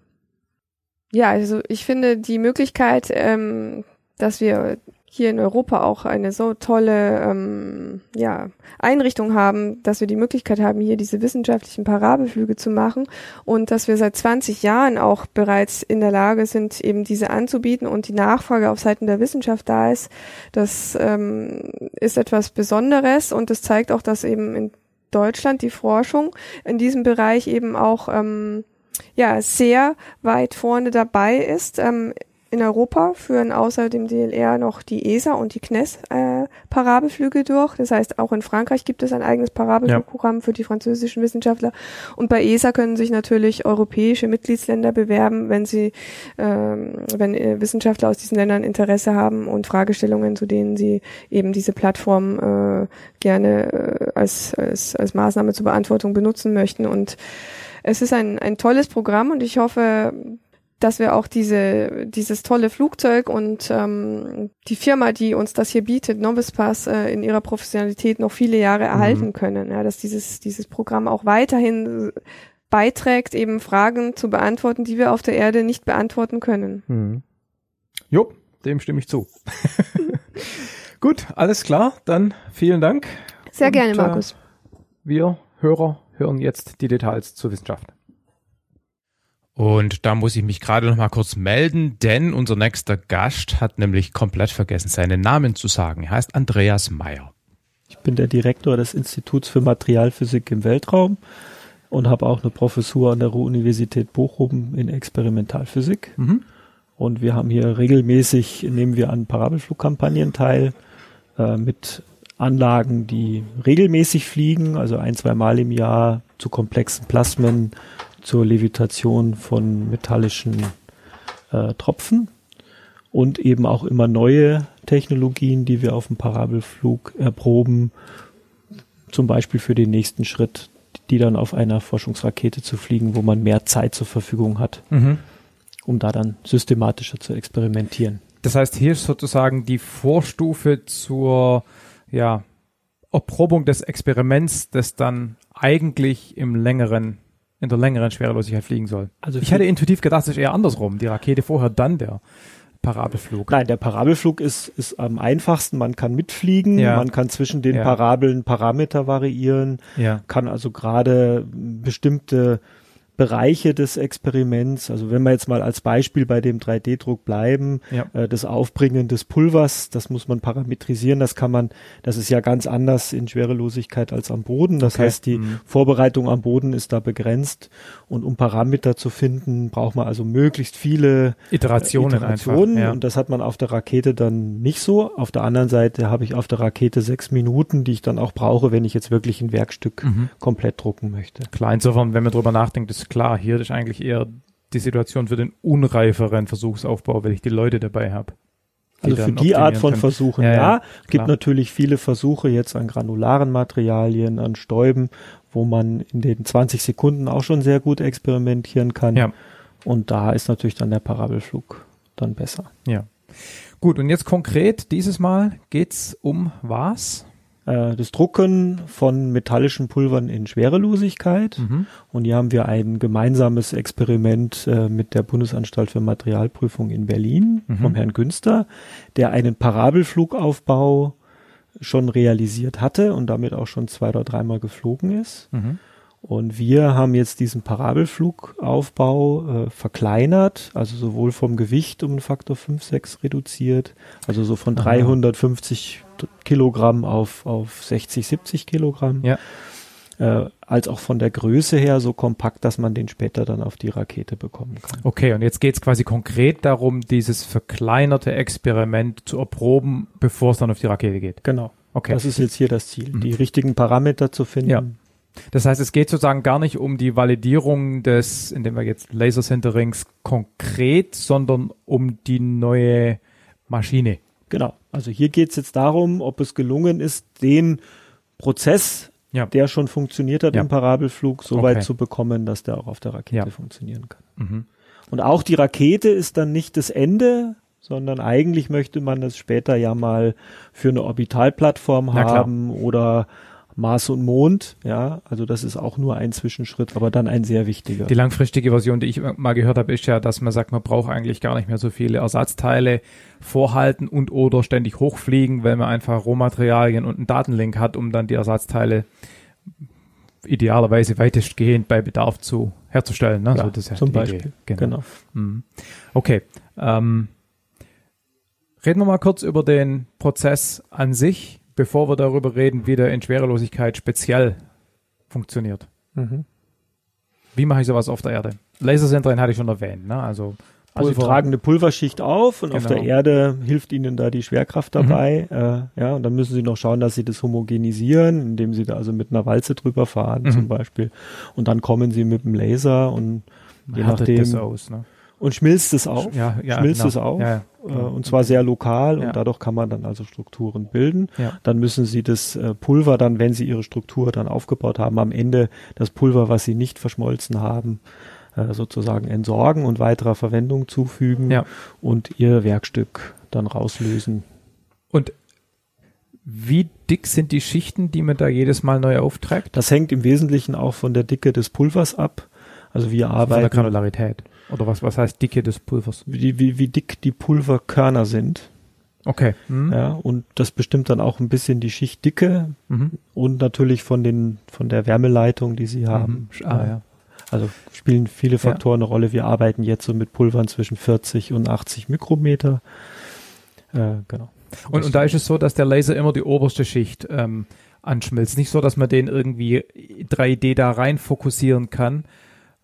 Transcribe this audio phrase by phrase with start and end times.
[1.12, 3.84] ja, also ich finde die Möglichkeit, ähm,
[4.17, 4.80] dass wir
[5.15, 8.49] hier in Europa auch eine so tolle ähm, ja,
[8.80, 13.06] Einrichtung haben, dass wir die Möglichkeit haben, hier diese wissenschaftlichen Parabelflüge zu machen
[13.45, 17.86] und dass wir seit 20 Jahren auch bereits in der Lage sind, eben diese anzubieten
[17.86, 20.10] und die Nachfrage auf Seiten der Wissenschaft da ist.
[20.52, 24.71] Das ähm, ist etwas Besonderes und das zeigt auch, dass eben in
[25.12, 28.63] Deutschland die Forschung in diesem Bereich eben auch ähm,
[29.15, 31.78] ja sehr weit vorne dabei ist.
[31.78, 32.15] Ähm,
[32.53, 37.75] in Europa führen außer dem DLR noch die ESA und die CNES äh, Parabelflüge durch.
[37.77, 40.41] Das heißt, auch in Frankreich gibt es ein eigenes Parabelflugprogramm ja.
[40.41, 41.71] für die französischen Wissenschaftler.
[42.15, 45.93] Und bei ESA können sich natürlich europäische Mitgliedsländer bewerben, wenn sie,
[46.37, 51.53] ähm, wenn äh, Wissenschaftler aus diesen Ländern Interesse haben und Fragestellungen, zu denen sie eben
[51.53, 52.37] diese Plattform
[52.83, 52.87] äh,
[53.19, 56.85] gerne äh, als, als, als Maßnahme zur Beantwortung benutzen möchten.
[56.85, 57.17] Und
[57.81, 60.13] es ist ein, ein tolles Programm und ich hoffe,
[60.84, 65.84] dass wir auch diese, dieses tolle Flugzeug und ähm, die Firma, die uns das hier
[65.84, 69.34] bietet, Novice Pass, äh, in ihrer Professionalität noch viele Jahre erhalten mhm.
[69.34, 69.72] können.
[69.72, 72.12] Ja, dass dieses, dieses Programm auch weiterhin
[72.69, 76.84] beiträgt, eben Fragen zu beantworten, die wir auf der Erde nicht beantworten können.
[76.88, 77.24] Mhm.
[78.10, 78.34] Jo,
[78.65, 79.28] dem stimme ich zu.
[81.00, 83.08] Gut, alles klar, dann vielen Dank.
[83.52, 84.32] Sehr und, gerne, Markus.
[84.32, 84.36] Äh,
[85.06, 87.88] wir Hörer hören jetzt die Details zur Wissenschaft.
[89.55, 93.77] Und da muss ich mich gerade noch mal kurz melden, denn unser nächster Gast hat
[93.77, 96.03] nämlich komplett vergessen, seinen Namen zu sagen.
[96.03, 97.31] Er heißt Andreas Meyer.
[97.87, 101.17] Ich bin der Direktor des Instituts für Materialphysik im Weltraum
[101.89, 106.11] und habe auch eine Professur an der Ruhr-Universität Bochum in Experimentalphysik.
[106.17, 106.41] Mhm.
[106.97, 110.73] Und wir haben hier regelmäßig, nehmen wir an Parabelflugkampagnen teil,
[111.37, 112.01] äh, mit
[112.39, 117.71] Anlagen, die regelmäßig fliegen, also ein, zwei Mal im Jahr zu komplexen Plasmen
[118.23, 120.63] zur Levitation von metallischen
[121.51, 122.29] äh, Tropfen
[123.12, 127.91] und eben auch immer neue Technologien, die wir auf dem Parabelflug erproben,
[129.12, 130.69] zum Beispiel für den nächsten Schritt,
[131.09, 135.19] die dann auf einer Forschungsrakete zu fliegen, wo man mehr Zeit zur Verfügung hat, mhm.
[135.86, 138.19] um da dann systematischer zu experimentieren.
[138.41, 141.63] Das heißt, hier ist sozusagen die Vorstufe zur
[142.12, 142.43] ja,
[143.12, 147.19] Erprobung des Experiments, das dann eigentlich im längeren
[147.63, 149.10] in der längeren Schwerelosigkeit fliegen soll.
[149.21, 150.97] Also ich hätte intuitiv gedacht, es ist eher andersrum.
[150.97, 152.19] Die Rakete vorher, dann der
[152.82, 153.49] Parabelflug.
[153.52, 155.78] Nein, der Parabelflug ist, ist am einfachsten.
[155.78, 156.97] Man kann mitfliegen, ja.
[156.97, 157.84] man kann zwischen den ja.
[157.84, 160.19] Parabeln Parameter variieren, ja.
[160.28, 162.60] kann also gerade bestimmte
[163.15, 168.08] Bereiche des Experiments, also wenn wir jetzt mal als Beispiel bei dem 3D-Druck bleiben, ja.
[168.13, 171.69] äh, das Aufbringen des Pulvers, das muss man parametrisieren, das kann man,
[172.02, 174.80] das ist ja ganz anders in Schwerelosigkeit als am Boden.
[174.80, 175.04] Das okay.
[175.04, 175.60] heißt, die mhm.
[175.63, 177.69] Vorbereitung am Boden ist da begrenzt
[178.08, 182.91] und um Parameter zu finden, braucht man also möglichst viele Iterationen, äh, Iterationen einfach, ja.
[182.91, 185.15] und das hat man auf der Rakete dann nicht so.
[185.15, 188.32] Auf der anderen Seite habe ich auf der Rakete sechs Minuten, die ich dann auch
[188.32, 190.30] brauche, wenn ich jetzt wirklich ein Werkstück mhm.
[190.39, 191.43] komplett drucken möchte.
[191.52, 194.27] Klar, insofern, wenn man drüber nachdenkt, ist klar, hier ist eigentlich eher
[194.73, 198.33] die Situation für den unreiferen Versuchsaufbau, weil ich die Leute dabei habe.
[199.01, 199.99] Also für die Art von können.
[199.99, 200.53] Versuchen, ja.
[200.53, 200.81] ja.
[201.09, 205.09] Gibt natürlich viele Versuche jetzt an granularen Materialien, an Stäuben,
[205.51, 209.15] wo man in den 20 Sekunden auch schon sehr gut experimentieren kann.
[209.17, 209.33] Ja.
[209.83, 211.85] Und da ist natürlich dann der Parabelflug
[212.15, 212.71] dann besser.
[212.87, 213.03] Ja.
[213.81, 217.25] Gut, und jetzt konkret, dieses Mal geht's um was?
[217.65, 221.60] Äh, das Drucken von metallischen Pulvern in Schwerelosigkeit.
[221.60, 221.86] Mhm.
[222.12, 227.63] Und hier haben wir ein gemeinsames Experiment äh, mit der Bundesanstalt für Materialprüfung in Berlin
[227.67, 227.78] mhm.
[227.78, 228.67] vom Herrn Günster,
[229.15, 231.15] der einen Parabelflugaufbau
[231.80, 235.49] schon realisiert hatte und damit auch schon zwei oder dreimal geflogen ist.
[235.52, 235.80] Mhm.
[236.25, 242.55] Und wir haben jetzt diesen Parabelflugaufbau äh, verkleinert, also sowohl vom Gewicht um einen Faktor
[242.55, 243.93] 5, 6 reduziert,
[244.25, 244.86] also so von Aha.
[244.86, 246.05] 350
[246.45, 249.21] Kilogramm auf, auf 60, 70 Kilogramm.
[249.25, 249.38] Ja.
[250.17, 253.75] Äh, als auch von der Größe her so kompakt, dass man den später dann auf
[253.75, 255.01] die Rakete bekommen kann.
[255.03, 260.57] Okay, und jetzt geht es quasi konkret darum, dieses verkleinerte Experiment zu erproben, bevor es
[260.57, 261.43] dann auf die Rakete geht.
[261.43, 261.71] Genau.
[261.93, 262.13] Okay.
[262.13, 263.19] Das ist jetzt hier das Ziel, mhm.
[263.19, 264.69] die richtigen Parameter zu finden.
[264.69, 264.83] Ja.
[265.52, 269.41] Das heißt, es geht sozusagen gar nicht um die Validierung des, indem wir jetzt Laser
[269.41, 273.19] Centerings konkret, sondern um die neue
[273.67, 274.19] Maschine.
[274.50, 274.74] Genau.
[274.91, 277.82] Also hier geht es jetzt darum, ob es gelungen ist, den
[278.38, 279.48] Prozess, ja.
[279.48, 280.62] der schon funktioniert hat ja.
[280.62, 281.63] im Parabelflug, so okay.
[281.63, 283.50] weit zu bekommen, dass der auch auf der Rakete ja.
[283.50, 284.24] funktionieren kann.
[284.36, 284.65] Mhm.
[285.10, 289.76] Und auch die Rakete ist dann nicht das Ende, sondern eigentlich möchte man das später
[289.76, 290.36] ja mal
[290.72, 293.28] für eine Orbitalplattform haben oder
[293.75, 297.65] Mars und Mond, ja, also das ist auch nur ein Zwischenschritt, aber dann ein sehr
[297.65, 298.05] wichtiger.
[298.05, 301.09] Die langfristige Version, die ich mal gehört habe, ist ja, dass man sagt, man braucht
[301.09, 303.01] eigentlich gar nicht mehr so viele Ersatzteile
[303.41, 308.27] vorhalten und oder ständig hochfliegen, weil man einfach Rohmaterialien und einen Datenlink hat, um dann
[308.27, 309.05] die Ersatzteile
[310.45, 313.43] idealerweise weitestgehend bei Bedarf zu herzustellen.
[313.43, 313.56] Ne?
[313.58, 314.39] Ja, so, das ist ja zum Beispiel.
[314.39, 314.75] Idee.
[314.75, 315.04] Genau.
[315.33, 315.63] Mhm.
[316.13, 316.41] Okay.
[316.77, 317.29] Ähm,
[318.85, 323.12] reden wir mal kurz über den Prozess an sich, bevor wir darüber reden, wie der
[323.13, 324.56] in Schwerelosigkeit speziell
[325.30, 325.88] funktioniert.
[326.13, 326.46] Mhm.
[327.56, 328.52] Wie mache ich sowas auf der Erde?
[328.80, 330.15] Lasersendrein hatte ich schon erwähnt, ne?
[330.21, 330.56] Also,
[330.96, 332.96] Also sie tragen eine Pulverschicht auf und auf Genau.
[333.00, 335.48] der Erde hilft ihnen da die Schwerkraft dabei.
[335.96, 338.96] Äh, ja, und dann müssen sie noch schauen, dass sie das homogenisieren, indem sie da
[338.96, 340.52] also mit einer Walze drüber fahren Mhm.
[340.52, 341.10] zum Beispiel.
[341.56, 343.42] Und dann kommen sie mit dem Laser und
[343.88, 345.06] je härtet nachdem das aus, ne?
[345.44, 346.33] Und schmilzt es auf.
[346.33, 347.10] Ja, ja, schmilzt genau.
[347.10, 347.41] es auf.
[347.41, 347.65] Ja.
[347.85, 351.27] Äh, und zwar sehr lokal und dadurch kann man dann also Strukturen bilden.
[351.63, 355.33] Dann müssen sie das äh, Pulver dann, wenn sie ihre Struktur dann aufgebaut haben, am
[355.33, 358.00] Ende das Pulver, was sie nicht verschmolzen haben,
[358.56, 361.54] äh, sozusagen entsorgen und weiterer Verwendung zufügen
[362.00, 364.44] und ihr Werkstück dann rauslösen.
[365.12, 365.33] Und
[366.46, 369.75] wie dick sind die Schichten, die man da jedes Mal neu aufträgt?
[369.75, 372.48] Das hängt im Wesentlichen auch von der Dicke des Pulvers ab.
[372.94, 374.44] Also wir Von der arbeiten, Granularität.
[374.69, 376.23] Oder was, was heißt Dicke des Pulvers?
[376.25, 378.69] wie, wie, wie dick die Pulverkörner sind.
[379.25, 379.53] Okay.
[379.69, 379.93] Mhm.
[379.93, 383.11] Ja, und das bestimmt dann auch ein bisschen die Schichtdicke Mhm.
[383.33, 386.49] und natürlich von den von der Wärmeleitung, die sie haben.
[386.59, 386.65] Mhm.
[386.65, 387.01] Ah, ja.
[387.51, 389.31] Also spielen viele Faktoren eine Rolle.
[389.31, 392.81] Wir arbeiten jetzt so mit Pulvern zwischen 40 und 80 Mikrometer.
[393.93, 394.49] Äh, genau.
[394.89, 397.67] Und, und da ist es so, dass der Laser immer die oberste Schicht ähm,
[398.01, 398.57] anschmilzt.
[398.57, 399.83] Nicht so, dass man den irgendwie
[400.31, 402.25] 3D da rein fokussieren kann.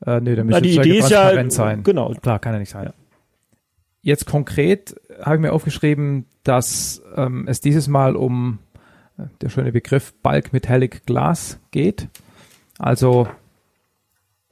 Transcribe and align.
Äh, 0.06 0.22
nee, 0.22 0.36
da 0.36 0.44
müsste 0.44 0.62
die 0.62 0.76
Idee 0.76 1.00
ist 1.00 1.10
ja, 1.10 1.24
transparent 1.32 1.54
sein. 1.54 1.84
genau, 1.84 2.14
Klar, 2.14 2.40
kann 2.40 2.54
ja 2.54 2.60
nicht 2.60 2.70
sein. 2.72 2.86
Ja. 2.86 2.94
Jetzt 4.02 4.26
konkret 4.26 4.96
habe 5.22 5.36
ich 5.36 5.42
mir 5.42 5.52
aufgeschrieben, 5.52 6.26
dass 6.44 7.02
ähm, 7.16 7.46
es 7.48 7.60
dieses 7.60 7.88
Mal 7.90 8.16
um 8.16 8.60
äh, 9.18 9.24
der 9.42 9.50
schöne 9.50 9.72
Begriff 9.74 10.14
Bulk 10.24 10.54
Metallic 10.54 11.06
Glass 11.06 11.60
geht. 11.72 12.08
Also 12.78 13.28